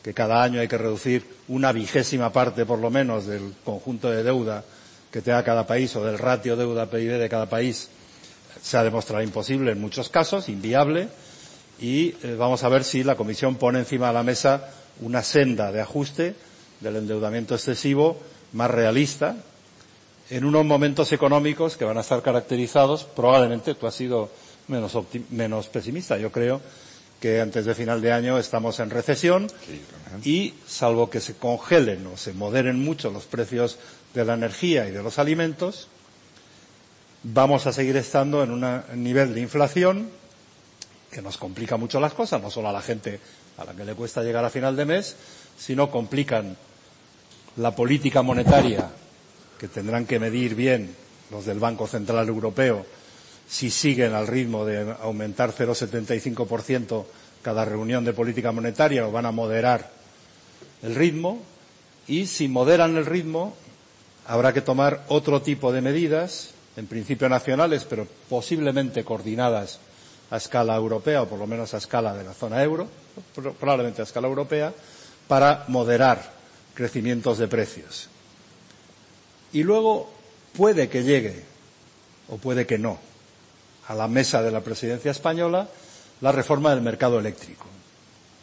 que 0.03 0.15
cada 0.15 0.43
año 0.43 0.61
hay 0.61 0.69
que 0.69 0.79
reducir 0.79 1.25
una 1.49 1.73
vigésima 1.73 2.33
parte 2.33 2.67
por 2.67 2.79
lo 2.79 2.91
menos 2.91 3.27
del 3.27 3.55
conjunto 3.65 4.11
de 4.11 4.23
deuda 4.23 4.65
que 5.11 5.23
tenga 5.23 5.45
cada 5.45 5.67
país 5.67 5.95
o 5.95 6.05
del 6.05 6.19
ratio 6.19 6.57
deuda 6.57 6.91
PIB 6.91 7.19
de 7.19 7.29
cada 7.29 7.49
país, 7.49 7.89
se 8.61 8.77
ha 8.77 8.83
demostrado 8.83 9.23
imposible 9.23 9.71
en 9.73 9.81
muchos 9.81 10.09
casos, 10.09 10.49
inviable, 10.49 11.09
y 11.79 12.15
eh, 12.23 12.35
vamos 12.37 12.65
a 12.65 12.69
ver 12.69 12.83
si 12.83 13.05
la 13.05 13.15
Comisión 13.15 13.57
pone 13.57 13.79
encima 13.79 14.09
de 14.09 14.15
la 14.15 14.23
mesa 14.23 14.71
una 15.01 15.23
senda 15.23 15.71
de 15.71 15.81
ajuste 15.81 16.35
del 16.81 16.97
endeudamiento 16.97 17.55
excesivo 17.55 18.19
más 18.53 18.71
realista, 18.71 19.37
en 20.31 20.45
unos 20.45 20.65
momentos 20.65 21.13
económicos 21.13 21.77
que 21.77 21.85
van 21.85 21.99
a 21.99 22.01
estar 22.01 22.23
caracterizados, 22.23 23.05
probablemente 23.05 23.75
tú 23.75 23.87
has 23.87 23.95
sido 23.95 24.31
menos, 24.69 24.97
menos 25.31 25.69
pesimista, 25.69 26.17
yo 26.17 26.33
creo 26.33 26.61
que 27.21 27.41
antes 27.41 27.65
de 27.65 27.75
final 27.75 28.01
de 28.01 28.13
año 28.13 28.39
estamos 28.39 28.81
en 28.81 28.91
recesión 28.91 29.47
y 30.25 30.55
salvo 30.67 31.11
que 31.11 31.21
se 31.21 31.35
congelen 31.35 32.07
o 32.07 32.17
se 32.17 32.33
moderen 32.33 32.83
mucho 32.83 33.11
los 33.11 33.25
precios 33.25 33.79
de 34.15 34.25
la 34.25 34.35
energía 34.35 34.87
y 34.89 34.91
de 34.91 35.03
los 35.03 35.19
alimentos, 35.19 35.89
vamos 37.23 37.67
a 37.67 37.73
seguir 37.73 37.97
estando 37.97 38.43
en 38.43 38.51
un 38.51 38.83
nivel 39.03 39.35
de 39.35 39.41
inflación 39.41 40.11
que 41.11 41.23
nos 41.23 41.39
complica 41.39 41.77
mucho 41.77 42.01
las 42.01 42.13
cosas, 42.13 42.43
no 42.43 42.51
solo 42.51 42.69
a 42.69 42.73
la 42.73 42.83
gente 42.83 43.21
a 43.57 43.65
la 43.65 43.73
que 43.73 43.85
le 43.85 43.95
cuesta 43.95 44.23
llegar 44.23 44.45
a 44.45 44.51
final 44.51 44.77
de 44.77 44.85
mes, 44.85 45.17
sino 45.59 45.91
complican 45.91 46.57
la 47.57 47.75
política 47.75 48.23
monetaria 48.23 48.91
que 49.59 49.69
tendrán 49.69 50.07
que 50.07 50.19
medir 50.19 50.55
bien 50.55 50.95
los 51.31 51.45
del 51.47 51.59
Banco 51.59 51.87
Central 51.87 52.29
Europeo 52.29 52.85
si 53.49 53.71
siguen 53.71 54.15
al 54.15 54.27
ritmo 54.27 54.65
de 54.65 54.95
aumentar 55.03 55.53
0,75% 55.53 57.05
cada 57.43 57.65
reunión 57.65 58.05
de 58.05 58.13
política 58.13 58.53
monetaria 58.53 59.07
o 59.07 59.13
van 59.13 59.27
a 59.27 59.31
moderar 59.33 59.91
el 60.83 60.95
ritmo 60.95 61.41
y 62.07 62.27
si 62.27 62.49
moderan 62.49 62.97
el 62.97 63.07
ritmo 63.07 63.55
habrá 64.27 64.53
que 64.53 64.63
tomar 64.63 65.05
otro 65.09 65.43
tipo 65.43 65.73
de 65.73 65.83
medidas, 65.83 66.51
en 66.77 66.87
principio 66.87 67.29
nacionales, 67.29 67.85
pero 67.85 68.07
posiblemente 68.29 69.05
coordinadas 69.05 69.79
a 70.31 70.37
escala 70.39 70.75
europea 70.77 71.23
o 71.23 71.29
por 71.29 71.39
lo 71.39 71.47
menos 71.47 71.75
a 71.75 71.79
escala 71.79 72.15
de 72.15 72.25
la 72.25 72.33
zona 72.33 72.63
euro, 72.63 72.89
probablemente 73.61 74.01
a 74.01 74.05
escala 74.09 74.27
europea, 74.29 74.73
para 75.29 75.65
moderar 75.69 76.33
crecimientos 76.75 77.39
de 77.39 77.49
precios. 77.49 78.09
Y 79.53 79.63
luego 79.63 80.13
puede 80.57 80.89
que 80.89 81.05
llegue, 81.05 81.45
o 82.29 82.37
puede 82.37 82.67
que 82.67 82.79
no, 82.79 82.99
a 83.87 83.95
la 83.95 84.09
mesa 84.09 84.43
de 84.43 84.51
la 84.51 84.61
presidencia 84.63 85.11
española 85.11 85.69
la 86.21 86.33
reforma 86.33 86.71
del 86.71 86.81
mercado 86.81 87.19
eléctrico. 87.19 87.67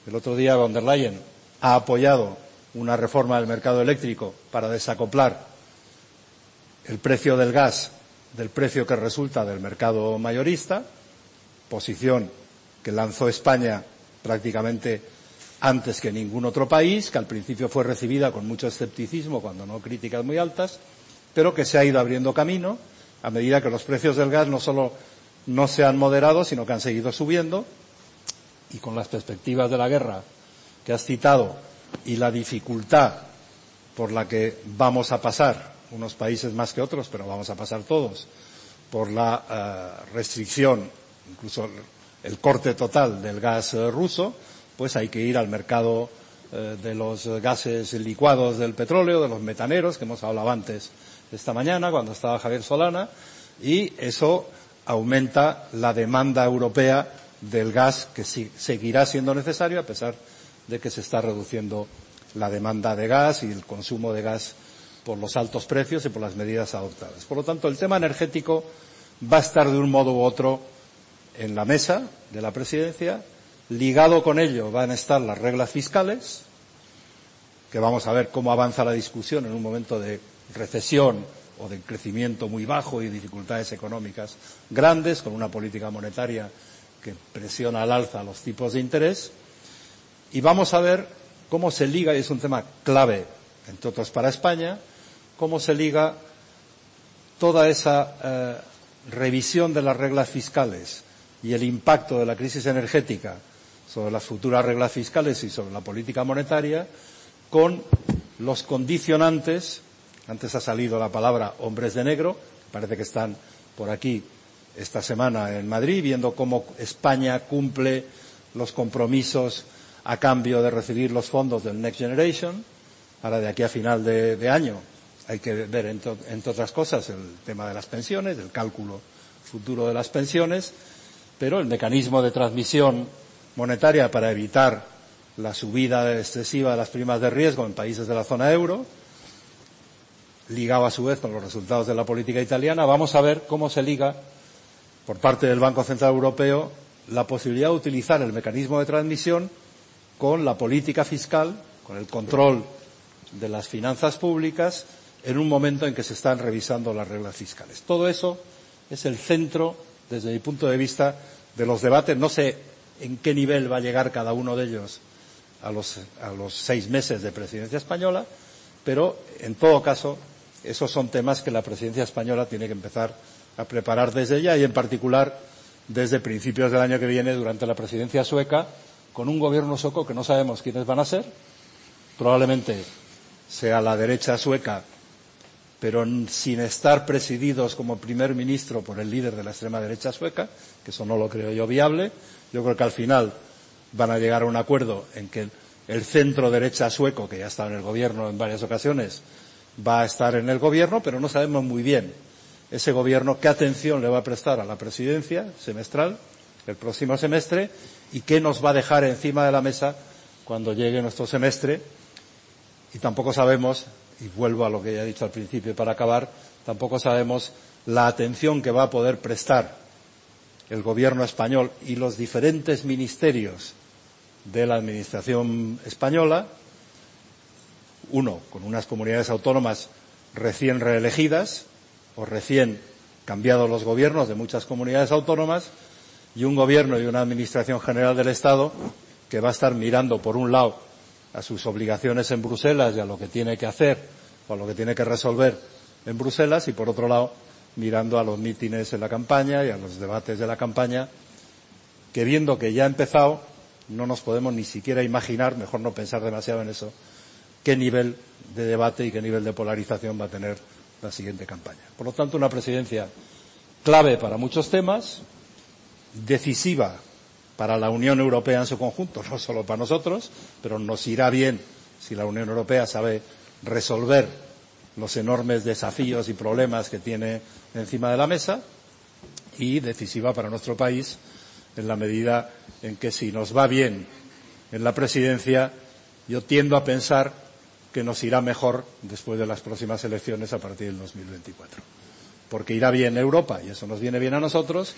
El 0.08 0.16
otro 0.16 0.36
día 0.36 0.56
von 0.56 0.74
der 0.74 0.84
Leyen 0.84 1.20
ha 1.62 1.76
apoyado 1.76 2.38
una 2.74 2.96
reforma 2.98 3.38
del 3.38 3.48
mercado 3.48 3.82
eléctrico 3.82 4.34
para 4.52 4.70
desacoplar 4.70 5.46
el 6.86 6.98
precio 7.00 7.38
del 7.38 7.52
gas 7.52 7.92
del 8.34 8.50
precio 8.50 8.86
que 8.88 8.96
resulta 8.96 9.46
del 9.46 9.60
mercado 9.60 10.18
mayorista, 10.18 10.84
posición 11.70 12.32
que 12.84 12.92
lanzó 12.92 13.28
España 13.28 13.84
prácticamente 14.24 15.02
antes 15.62 16.02
que 16.02 16.12
ningún 16.12 16.46
otro 16.46 16.68
país, 16.68 17.12
que 17.12 17.20
al 17.20 17.28
principio 17.28 17.70
fue 17.70 17.84
recibida 17.84 18.32
con 18.32 18.48
mucho 18.48 18.68
escepticismo, 18.68 19.42
cuando 19.42 19.66
no 19.66 19.80
críticas 19.80 20.26
muy 20.26 20.38
altas, 20.38 20.80
pero 21.34 21.54
que 21.54 21.66
se 21.66 21.78
ha 21.78 21.86
ido 21.86 22.00
abriendo 22.00 22.34
camino 22.34 22.78
a 23.24 23.30
medida 23.30 23.62
que 23.62 23.70
los 23.70 23.84
precios 23.84 24.16
del 24.18 24.32
gas 24.32 24.48
no 24.48 24.60
solo 24.60 24.92
no 25.46 25.68
se 25.68 25.84
han 25.86 25.98
moderado, 25.98 26.44
sino 26.44 26.66
que 26.66 26.74
han 26.74 26.82
seguido 26.82 27.12
subiendo. 27.12 27.66
Y 28.74 28.78
con 28.78 28.96
las 28.96 29.08
perspectivas 29.08 29.70
de 29.70 29.78
la 29.78 29.88
guerra 29.88 30.24
que 30.86 30.94
has 30.94 31.04
citado 31.06 31.56
y 32.06 32.16
la 32.16 32.32
dificultad 32.32 33.14
por 33.96 34.12
la 34.12 34.28
que 34.28 34.58
vamos 34.78 35.12
a 35.12 35.22
pasar, 35.22 35.74
unos 35.92 36.16
países 36.16 36.54
más 36.54 36.74
que 36.74 36.82
otros, 36.82 37.10
pero 37.12 37.28
vamos 37.28 37.50
a 37.50 37.56
pasar 37.56 37.84
todos, 37.84 38.28
por 38.90 39.12
la 39.12 40.00
uh, 40.10 40.16
restricción, 40.16 40.90
incluso 41.30 41.70
el 42.24 42.40
corte 42.40 42.74
total 42.74 43.22
del 43.22 43.40
gas 43.40 43.74
uh, 43.74 43.92
ruso, 43.92 44.34
pues 44.82 44.96
hay 44.96 45.10
que 45.10 45.20
ir 45.20 45.38
al 45.38 45.48
mercado 45.48 46.10
uh, 46.54 46.56
de 46.82 46.96
los 46.96 47.28
gases 47.40 47.94
licuados 47.94 48.58
del 48.58 48.74
petróleo, 48.74 49.22
de 49.22 49.30
los 49.30 49.40
metaneros, 49.40 50.00
que 50.00 50.06
hemos 50.06 50.24
hablado 50.24 50.50
antes 50.50 50.90
esta 51.32 51.54
mañana 51.54 51.92
cuando 51.92 52.14
estaba 52.14 52.40
Javier 52.40 52.64
Solana 52.64 53.08
y 53.62 53.94
eso 54.00 54.50
aumenta 54.88 55.68
la 55.74 55.94
demanda 55.94 56.44
europea 56.46 57.08
del 57.42 57.72
gas 57.72 58.08
que 58.12 58.24
seguirá 58.24 59.06
siendo 59.06 59.36
necesario 59.36 59.80
a 59.80 59.84
pesar 59.86 60.16
de 60.68 60.80
que 60.80 60.90
se 60.90 61.02
está 61.02 61.22
reduciendo 61.22 61.86
la 62.34 62.50
demanda 62.50 62.96
de 62.96 63.08
gas 63.08 63.44
y 63.44 63.52
el 63.52 63.64
consumo 63.64 64.14
de 64.14 64.24
gas 64.24 64.56
por 65.04 65.20
los 65.20 65.38
altos 65.38 65.68
precios 65.68 66.04
y 66.06 66.10
por 66.10 66.24
las 66.24 66.36
medidas 66.36 66.74
adoptadas. 66.74 67.24
Por 67.26 67.38
lo 67.38 67.44
tanto, 67.44 67.68
el 67.68 67.78
tema 67.78 67.98
energético 67.98 68.64
va 69.32 69.38
a 69.38 69.42
estar 69.42 69.70
de 69.70 69.78
un 69.78 69.92
modo 69.92 70.12
u 70.14 70.22
otro 70.24 70.60
en 71.38 71.54
la 71.54 71.66
mesa 71.66 72.02
de 72.32 72.42
la 72.42 72.50
presidencia. 72.52 73.22
Ligado 73.72 74.22
con 74.22 74.38
ello 74.38 74.70
van 74.70 74.92
a 74.92 74.96
estar 74.96 75.22
las 75.22 75.38
reglas 75.38 75.70
fiscales, 75.70 76.42
que 77.72 77.80
vamos 77.80 78.06
a 78.06 78.12
ver 78.12 78.28
cómo 78.28 78.52
avanza 78.52 78.84
la 78.84 78.92
discusión 78.92 79.46
en 79.46 79.54
un 79.54 79.62
momento 79.62 79.98
de 79.98 80.20
recesión 80.54 81.24
o 81.58 81.70
de 81.70 81.80
crecimiento 81.80 82.50
muy 82.50 82.66
bajo 82.66 83.02
y 83.02 83.08
dificultades 83.08 83.72
económicas 83.72 84.36
grandes, 84.70 85.22
con 85.22 85.34
una 85.34 85.48
política 85.48 85.90
monetaria 85.90 86.50
que 87.02 87.16
presiona 87.32 87.84
al 87.84 87.94
alza 87.94 88.24
los 88.24 88.42
tipos 88.42 88.74
de 88.74 88.82
interés. 88.82 89.32
Y 90.34 90.42
vamos 90.42 90.74
a 90.74 90.82
ver 90.82 91.08
cómo 91.48 91.72
se 91.72 91.88
liga, 91.88 92.14
y 92.14 92.20
es 92.20 92.30
un 92.30 92.42
tema 92.42 92.66
clave, 92.84 93.26
entre 93.70 93.90
otros 93.90 94.12
para 94.12 94.28
España, 94.28 94.80
cómo 95.38 95.62
se 95.62 95.76
liga 95.76 96.16
toda 97.40 97.70
esa 97.70 98.16
eh, 98.22 98.58
revisión 99.12 99.74
de 99.74 99.82
las 99.82 99.96
reglas 99.96 100.30
fiscales 100.30 101.06
y 101.42 101.54
el 101.54 101.64
impacto 101.64 102.20
de 102.20 102.26
la 102.26 102.36
crisis 102.36 102.66
energética 102.66 103.38
sobre 103.94 104.12
las 104.12 104.24
futuras 104.24 104.64
reglas 104.64 104.92
fiscales 104.92 105.44
y 105.44 105.50
sobre 105.50 105.74
la 105.74 105.82
política 105.82 106.24
monetaria 106.24 106.88
con 107.50 107.84
los 108.40 108.64
condicionantes 108.64 109.82
antes 110.28 110.56
ha 110.56 110.62
salido 110.62 110.98
la 111.00 111.10
palabra 111.10 111.56
hombres 111.60 111.94
de 111.96 112.04
negro, 112.04 112.38
parece 112.72 112.96
que 112.96 113.04
están 113.04 113.36
por 113.76 113.90
aquí 113.90 114.24
esta 114.78 115.02
semana 115.02 115.58
en 115.58 115.68
Madrid, 115.68 116.02
viendo 116.02 116.34
cómo 116.34 116.64
España 116.78 117.40
cumple 117.42 118.06
los 118.54 118.72
compromisos 118.72 119.66
a 120.06 120.18
cambio 120.18 120.62
de 120.62 120.70
recibir 120.72 121.12
los 121.12 121.26
fondos 121.26 121.64
del 121.64 121.82
Next 121.82 122.00
Generation. 122.00 122.64
Ahora, 123.24 123.40
de 123.40 123.50
aquí 123.50 123.64
a 123.64 123.70
final 123.70 124.06
de, 124.06 124.50
año, 124.50 124.76
hay 125.28 125.40
que 125.40 125.54
ver, 125.66 125.88
entre 125.88 126.52
otras 126.52 126.72
cosas, 126.72 127.10
el 127.10 127.36
tema 127.46 127.68
de 127.68 127.74
las 127.74 127.88
pensiones, 127.88 128.38
el 128.38 128.52
cálculo 128.52 129.02
futuro 129.44 129.88
de 129.88 129.94
las 129.94 130.08
pensiones, 130.10 130.74
pero 131.38 131.60
el 131.60 131.66
mecanismo 131.66 132.22
de 132.22 132.32
transmisión 132.32 133.06
monetaria 133.56 134.10
para 134.12 134.32
evitar 134.32 134.86
la 135.38 135.54
subida 135.54 136.18
excesiva 136.18 136.72
de 136.72 136.78
las 136.78 136.90
primas 136.90 137.22
de 137.22 137.30
riesgo 137.30 137.66
en 137.66 137.74
países 137.74 138.08
de 138.08 138.16
la 138.16 138.24
zona 138.24 138.52
euro, 138.52 138.86
ligado 140.50 140.86
a 140.86 140.92
su 140.92 141.06
vez 141.06 141.20
con 141.20 141.32
los 141.34 141.44
resultados 141.44 141.88
de 141.88 141.96
la 141.96 142.06
política 142.06 142.42
italiana, 142.42 142.86
vamos 142.86 143.16
a 143.16 143.22
ver 143.22 143.44
cómo 143.48 143.70
se 143.70 143.82
liga 143.84 144.16
por 145.06 145.18
parte 145.18 145.48
del 145.48 145.60
Banco 145.60 145.84
Central 145.84 146.14
Europeo 146.14 146.72
la 147.10 147.26
posibilidad 147.26 147.70
de 147.70 147.76
utilizar 147.76 148.22
el 148.22 148.34
mecanismo 148.34 148.80
de 148.80 148.86
transmisión 148.86 149.50
con 150.18 150.46
la 150.46 150.58
política 150.58 151.04
fiscal, 151.04 151.56
con 151.86 151.98
el 151.98 152.08
control 152.08 152.64
de 153.40 153.50
las 153.50 153.68
finanzas 153.68 154.18
públicas 154.18 154.86
en 155.24 155.38
un 155.38 155.48
momento 155.48 155.88
en 155.88 155.94
que 155.96 156.04
se 156.04 156.14
están 156.14 156.40
revisando 156.40 156.94
las 156.94 157.08
reglas 157.08 157.36
fiscales. 157.36 157.82
Todo 157.82 158.08
eso 158.08 158.38
es 158.90 159.06
el 159.06 159.18
centro, 159.18 159.76
desde 160.10 160.32
mi 160.32 160.40
punto 160.40 160.68
de 160.68 160.78
vista, 160.78 161.16
de 161.56 161.66
los 161.66 161.82
debates. 161.82 162.18
No 162.18 162.30
sé 162.30 162.58
en 163.02 163.18
qué 163.18 163.34
nivel 163.34 163.72
va 163.72 163.78
a 163.78 163.82
llegar 163.82 164.12
cada 164.12 164.34
uno 164.34 164.56
de 164.56 164.66
ellos 164.66 165.02
a 165.62 165.72
los, 165.72 166.00
a 166.22 166.32
los 166.32 166.54
seis 166.54 166.90
meses 166.90 167.22
de 167.22 167.32
presidencia 167.32 167.78
española, 167.78 168.26
pero 168.84 169.20
en 169.40 169.56
todo 169.56 169.82
caso 169.82 170.18
esos 170.64 170.92
son 170.92 171.10
temas 171.10 171.42
que 171.42 171.52
la 171.52 171.62
presidencia 171.62 172.04
española 172.04 172.46
tiene 172.46 172.68
que 172.68 172.74
empezar 172.74 173.16
a 173.58 173.66
preparar 173.66 174.14
desde 174.14 174.42
ya 174.42 174.58
y 174.58 174.64
en 174.64 174.74
particular 174.74 175.38
desde 175.88 176.20
principios 176.20 176.72
del 176.72 176.82
año 176.82 177.00
que 177.00 177.08
viene 177.08 177.34
durante 177.34 177.66
la 177.66 177.76
presidencia 177.76 178.24
sueca 178.24 178.68
con 179.14 179.28
un 179.28 179.40
gobierno 179.40 179.78
sueco 179.78 180.06
que 180.06 180.14
no 180.14 180.24
sabemos 180.24 180.62
quiénes 180.62 180.86
van 180.86 181.00
a 181.00 181.06
ser, 181.06 181.26
probablemente 182.18 182.84
sea 183.50 183.82
la 183.82 183.98
derecha 183.98 184.38
sueca, 184.38 184.84
pero 185.80 186.06
sin 186.30 186.60
estar 186.62 187.06
presididos 187.06 187.76
como 187.76 187.98
primer 187.98 188.36
ministro 188.36 188.82
por 188.82 189.00
el 189.00 189.10
líder 189.10 189.36
de 189.36 189.44
la 189.44 189.52
extrema 189.52 189.82
derecha 189.82 190.12
sueca, 190.12 190.48
que 190.84 190.92
eso 190.92 191.06
no 191.06 191.18
lo 191.18 191.28
creo 191.28 191.52
yo 191.52 191.68
viable. 191.68 192.12
Yo 192.54 192.64
creo 192.64 192.76
que 192.76 192.84
al 192.84 192.92
final 192.92 193.34
van 193.94 194.12
a 194.12 194.20
llegar 194.20 194.44
a 194.44 194.46
un 194.46 194.56
acuerdo 194.56 195.06
en 195.16 195.30
que 195.30 195.50
el 195.88 196.04
centro 196.04 196.52
derecha 196.52 196.90
sueco, 196.90 197.28
que 197.28 197.40
ya 197.40 197.48
está 197.48 197.68
en 197.68 197.74
el 197.74 197.82
gobierno 197.82 198.30
en 198.30 198.38
varias 198.38 198.64
ocasiones, 198.64 199.22
va 199.86 200.02
a 200.02 200.06
estar 200.06 200.36
en 200.36 200.50
el 200.50 200.60
gobierno, 200.60 201.02
pero 201.02 201.20
no 201.20 201.30
sabemos 201.30 201.64
muy 201.64 201.84
bien 201.84 202.14
ese 202.72 202.94
gobierno 202.94 203.40
qué 203.40 203.50
atención 203.50 204.02
le 204.02 204.08
va 204.08 204.20
a 204.20 204.24
prestar 204.24 204.60
a 204.60 204.66
la 204.66 204.78
presidencia 204.78 205.48
semestral 205.60 206.18
el 206.68 206.76
próximo 206.76 207.18
semestre 207.18 207.70
y 208.14 208.22
qué 208.22 208.40
nos 208.40 208.64
va 208.64 208.70
a 208.70 208.74
dejar 208.74 209.04
encima 209.04 209.46
de 209.46 209.52
la 209.52 209.62
mesa 209.62 209.96
cuando 210.46 210.74
llegue 210.74 211.02
nuestro 211.02 211.28
semestre. 211.28 211.82
Y 212.94 213.00
tampoco 213.00 213.34
sabemos, 213.34 213.86
y 214.20 214.28
vuelvo 214.30 214.66
a 214.66 214.70
lo 214.70 214.82
que 214.82 214.94
ya 214.94 215.04
he 215.04 215.06
dicho 215.06 215.26
al 215.26 215.32
principio 215.32 215.76
para 215.76 215.94
acabar, 215.94 216.30
tampoco 216.66 217.00
sabemos 217.00 217.52
la 217.86 218.08
atención 218.08 218.62
que 218.62 218.72
va 218.72 218.84
a 218.84 218.90
poder 218.90 219.20
prestar 219.20 219.81
el 220.72 220.84
gobierno 220.84 221.26
español 221.26 221.70
y 221.86 221.98
los 221.98 222.18
diferentes 222.18 222.86
ministerios 222.86 223.74
de 224.46 224.66
la 224.66 224.76
administración 224.76 225.80
española, 225.86 226.48
uno 228.12 228.40
con 228.50 228.64
unas 228.64 228.88
comunidades 228.88 229.30
autónomas 229.30 229.90
recién 230.34 230.80
reelegidas 230.80 231.66
o 232.16 232.26
recién 232.26 232.80
cambiados 233.26 233.70
los 233.70 233.84
gobiernos 233.84 234.30
de 234.30 234.36
muchas 234.36 234.66
comunidades 234.66 235.12
autónomas 235.12 235.70
y 236.36 236.46
un 236.46 236.56
gobierno 236.56 236.98
y 236.98 237.06
una 237.06 237.20
administración 237.20 237.82
general 237.82 238.16
del 238.16 238.30
Estado 238.30 238.72
que 239.30 239.42
va 239.42 239.50
a 239.50 239.52
estar 239.52 239.76
mirando 239.76 240.22
por 240.22 240.38
un 240.38 240.54
lado 240.54 240.78
a 241.34 241.42
sus 241.42 241.66
obligaciones 241.66 242.32
en 242.32 242.42
Bruselas 242.42 242.96
y 242.96 243.02
a 243.02 243.06
lo 243.06 243.18
que 243.18 243.28
tiene 243.28 243.58
que 243.58 243.66
hacer 243.66 243.98
o 244.48 244.54
a 244.54 244.56
lo 244.56 244.66
que 244.66 244.74
tiene 244.74 244.96
que 244.96 245.04
resolver 245.04 245.60
en 246.06 246.18
Bruselas 246.18 246.70
y 246.70 246.72
por 246.72 246.88
otro 246.88 247.10
lado 247.10 247.34
mirando 247.76 248.20
a 248.20 248.24
los 248.24 248.38
mítines 248.40 248.92
en 248.94 249.00
la 249.00 249.10
campaña 249.10 249.66
y 249.66 249.70
a 249.70 249.78
los 249.78 250.00
debates 250.00 250.38
de 250.40 250.48
la 250.48 250.58
campaña 250.58 251.08
que 252.14 252.24
viendo 252.26 252.58
que 252.60 252.74
ya 252.74 252.84
ha 252.84 252.88
empezado 252.88 253.42
no 253.90 254.06
nos 254.06 254.22
podemos 254.22 254.54
ni 254.54 254.64
siquiera 254.64 255.04
imaginar, 255.04 255.58
mejor 255.58 255.80
no 255.82 255.94
pensar 255.94 256.22
demasiado 256.22 256.62
en 256.62 256.70
eso, 256.70 256.92
qué 257.64 257.76
nivel 257.76 258.16
de 258.56 258.66
debate 258.66 259.06
y 259.06 259.12
qué 259.12 259.22
nivel 259.22 259.44
de 259.44 259.54
polarización 259.54 260.20
va 260.20 260.26
a 260.26 260.30
tener 260.30 260.58
la 261.02 261.12
siguiente 261.12 261.46
campaña. 261.46 261.80
Por 261.98 262.06
lo 262.08 262.14
tanto, 262.14 262.38
una 262.38 262.50
presidencia 262.50 263.08
clave 263.84 264.18
para 264.18 264.38
muchos 264.38 264.70
temas, 264.70 265.22
decisiva 266.26 266.98
para 267.58 267.78
la 267.78 267.90
Unión 267.90 268.20
Europea 268.20 268.60
en 268.62 268.68
su 268.68 268.78
conjunto, 268.78 269.22
no 269.30 269.38
solo 269.38 269.66
para 269.66 269.78
nosotros, 269.78 270.32
pero 270.62 270.80
nos 270.80 271.06
irá 271.08 271.30
bien 271.30 271.60
si 272.00 272.16
la 272.16 272.26
Unión 272.26 272.50
Europea 272.50 272.88
sabe 272.88 273.22
resolver 273.64 274.28
los 274.98 275.16
enormes 275.18 275.64
desafíos 275.64 276.30
y 276.30 276.34
problemas 276.34 276.90
que 276.90 277.00
tiene 277.00 277.42
encima 277.74 278.12
de 278.12 278.18
la 278.18 278.28
mesa 278.28 278.62
y 279.58 279.80
decisiva 279.80 280.34
para 280.34 280.50
nuestro 280.50 280.76
país 280.76 281.18
en 281.78 281.88
la 281.88 281.96
medida 281.96 282.50
en 282.82 282.96
que 282.96 283.12
si 283.12 283.32
nos 283.32 283.56
va 283.56 283.68
bien 283.68 284.08
en 284.72 284.84
la 284.84 284.94
presidencia, 284.94 285.72
yo 286.28 286.42
tiendo 286.44 286.76
a 286.78 286.84
pensar 286.84 287.34
que 287.94 288.04
nos 288.04 288.24
irá 288.24 288.42
mejor 288.42 288.86
después 289.02 289.40
de 289.40 289.46
las 289.46 289.62
próximas 289.62 290.04
elecciones 290.04 290.54
a 290.54 290.60
partir 290.60 290.88
del 290.88 291.00
2024. 291.00 291.82
Porque 292.50 292.74
irá 292.74 292.92
bien 292.92 293.18
Europa, 293.18 293.62
y 293.64 293.70
eso 293.70 293.88
nos 293.88 294.00
viene 294.00 294.20
bien 294.20 294.34
a 294.34 294.40
nosotros, 294.40 294.94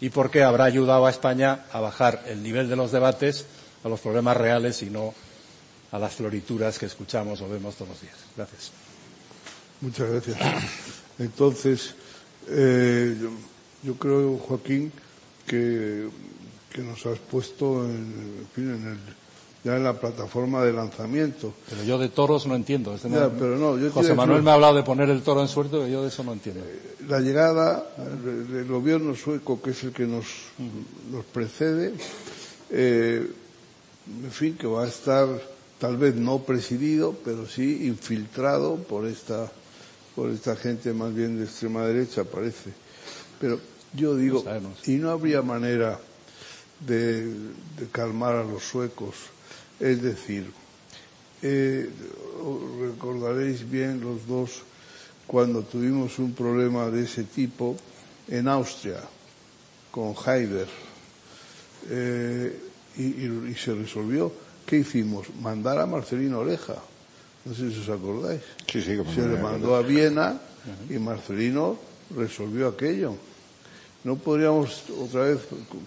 y 0.00 0.10
porque 0.10 0.42
habrá 0.42 0.64
ayudado 0.64 1.06
a 1.06 1.10
España 1.10 1.64
a 1.72 1.80
bajar 1.80 2.22
el 2.26 2.42
nivel 2.42 2.68
de 2.68 2.76
los 2.76 2.92
debates 2.92 3.46
a 3.84 3.88
los 3.88 4.00
problemas 4.00 4.36
reales 4.36 4.82
y 4.82 4.90
no 4.90 5.14
a 5.92 5.98
las 5.98 6.14
florituras 6.14 6.78
que 6.78 6.86
escuchamos 6.86 7.40
o 7.40 7.48
vemos 7.48 7.74
todos 7.76 7.90
los 7.90 8.00
días. 8.00 8.16
Gracias. 8.36 8.85
Muchas 9.80 10.10
gracias. 10.10 10.38
Entonces, 11.18 11.94
eh, 12.48 13.16
yo, 13.20 13.30
yo, 13.82 13.94
creo, 13.98 14.36
Joaquín, 14.38 14.92
que, 15.46 16.08
que, 16.72 16.82
nos 16.82 17.04
has 17.06 17.18
puesto 17.18 17.84
en, 17.84 17.90
en, 18.40 18.46
fin, 18.54 18.70
en 18.74 18.86
el, 18.92 18.98
ya 19.66 19.76
en 19.76 19.84
la 19.84 19.94
plataforma 19.94 20.62
de 20.64 20.72
lanzamiento. 20.72 21.52
Pero 21.68 21.82
yo 21.82 21.98
de 21.98 22.08
toros 22.08 22.46
no 22.46 22.54
entiendo. 22.54 22.94
Este 22.94 23.10
ya, 23.10 23.28
pero 23.30 23.56
no, 23.56 23.76
yo 23.76 23.90
José 23.90 24.14
Manuel 24.14 24.42
me 24.42 24.50
ha 24.50 24.54
hablado 24.54 24.76
de 24.76 24.84
poner 24.84 25.10
el 25.10 25.22
toro 25.22 25.42
en 25.42 25.48
suerte, 25.48 25.72
pero 25.72 25.88
yo 25.88 26.02
de 26.02 26.08
eso 26.08 26.22
no 26.22 26.32
entiendo. 26.32 26.62
La 27.08 27.20
llegada 27.20 27.84
del 28.24 28.66
gobierno 28.66 29.14
sueco, 29.16 29.60
que 29.60 29.70
es 29.70 29.82
el 29.82 29.92
que 29.92 30.06
nos, 30.06 30.26
nos 31.10 31.24
precede, 31.24 31.94
eh, 32.70 33.28
en 34.22 34.30
fin, 34.30 34.56
que 34.56 34.68
va 34.68 34.84
a 34.84 34.88
estar 34.88 35.28
tal 35.78 35.96
vez 35.96 36.14
no 36.14 36.38
presidido, 36.38 37.14
pero 37.24 37.46
sí 37.46 37.86
infiltrado 37.86 38.76
por 38.76 39.06
esta, 39.06 39.50
por 40.16 40.30
esta 40.30 40.56
gente 40.56 40.92
más 40.92 41.14
bien 41.14 41.38
de 41.38 41.44
extrema 41.44 41.86
derecha, 41.86 42.24
parece. 42.24 42.70
Pero 43.40 43.60
yo 43.92 44.16
digo, 44.16 44.42
y 44.86 44.96
no 44.96 45.10
habría 45.10 45.42
manera 45.42 46.00
de, 46.80 47.26
de 47.26 47.86
calmar 47.92 48.34
a 48.34 48.44
los 48.44 48.64
suecos 48.64 49.14
es 49.78 50.02
decir, 50.02 50.50
eh, 51.42 51.90
recordaréis 52.80 53.68
bien 53.68 54.00
los 54.00 54.26
dos 54.26 54.62
cuando 55.26 55.62
tuvimos 55.62 56.18
un 56.18 56.32
problema 56.32 56.88
de 56.88 57.04
ese 57.04 57.24
tipo 57.24 57.76
en 58.28 58.48
Austria 58.48 59.00
con 59.90 60.14
Haider 60.24 60.68
eh, 61.90 62.58
y, 62.96 63.02
y, 63.02 63.48
y, 63.50 63.54
se 63.54 63.74
resolvió. 63.74 64.32
¿Qué 64.64 64.78
hicimos? 64.78 65.26
Mandar 65.40 65.78
a 65.78 65.86
Marcelino 65.86 66.40
Oreja. 66.40 66.76
No 67.46 67.54
sé 67.54 67.70
si 67.70 67.78
os 67.80 67.88
acordáis. 67.88 68.40
Sí, 68.66 68.82
sí, 68.82 68.98
se 69.14 69.28
le 69.28 69.38
mandó 69.38 69.76
a 69.76 69.82
Viena 69.82 70.36
y 70.90 70.98
Marcelino 70.98 71.78
resolvió 72.16 72.66
aquello. 72.66 73.14
¿No 74.02 74.16
podríamos 74.16 74.82
otra 75.00 75.22
vez 75.22 75.40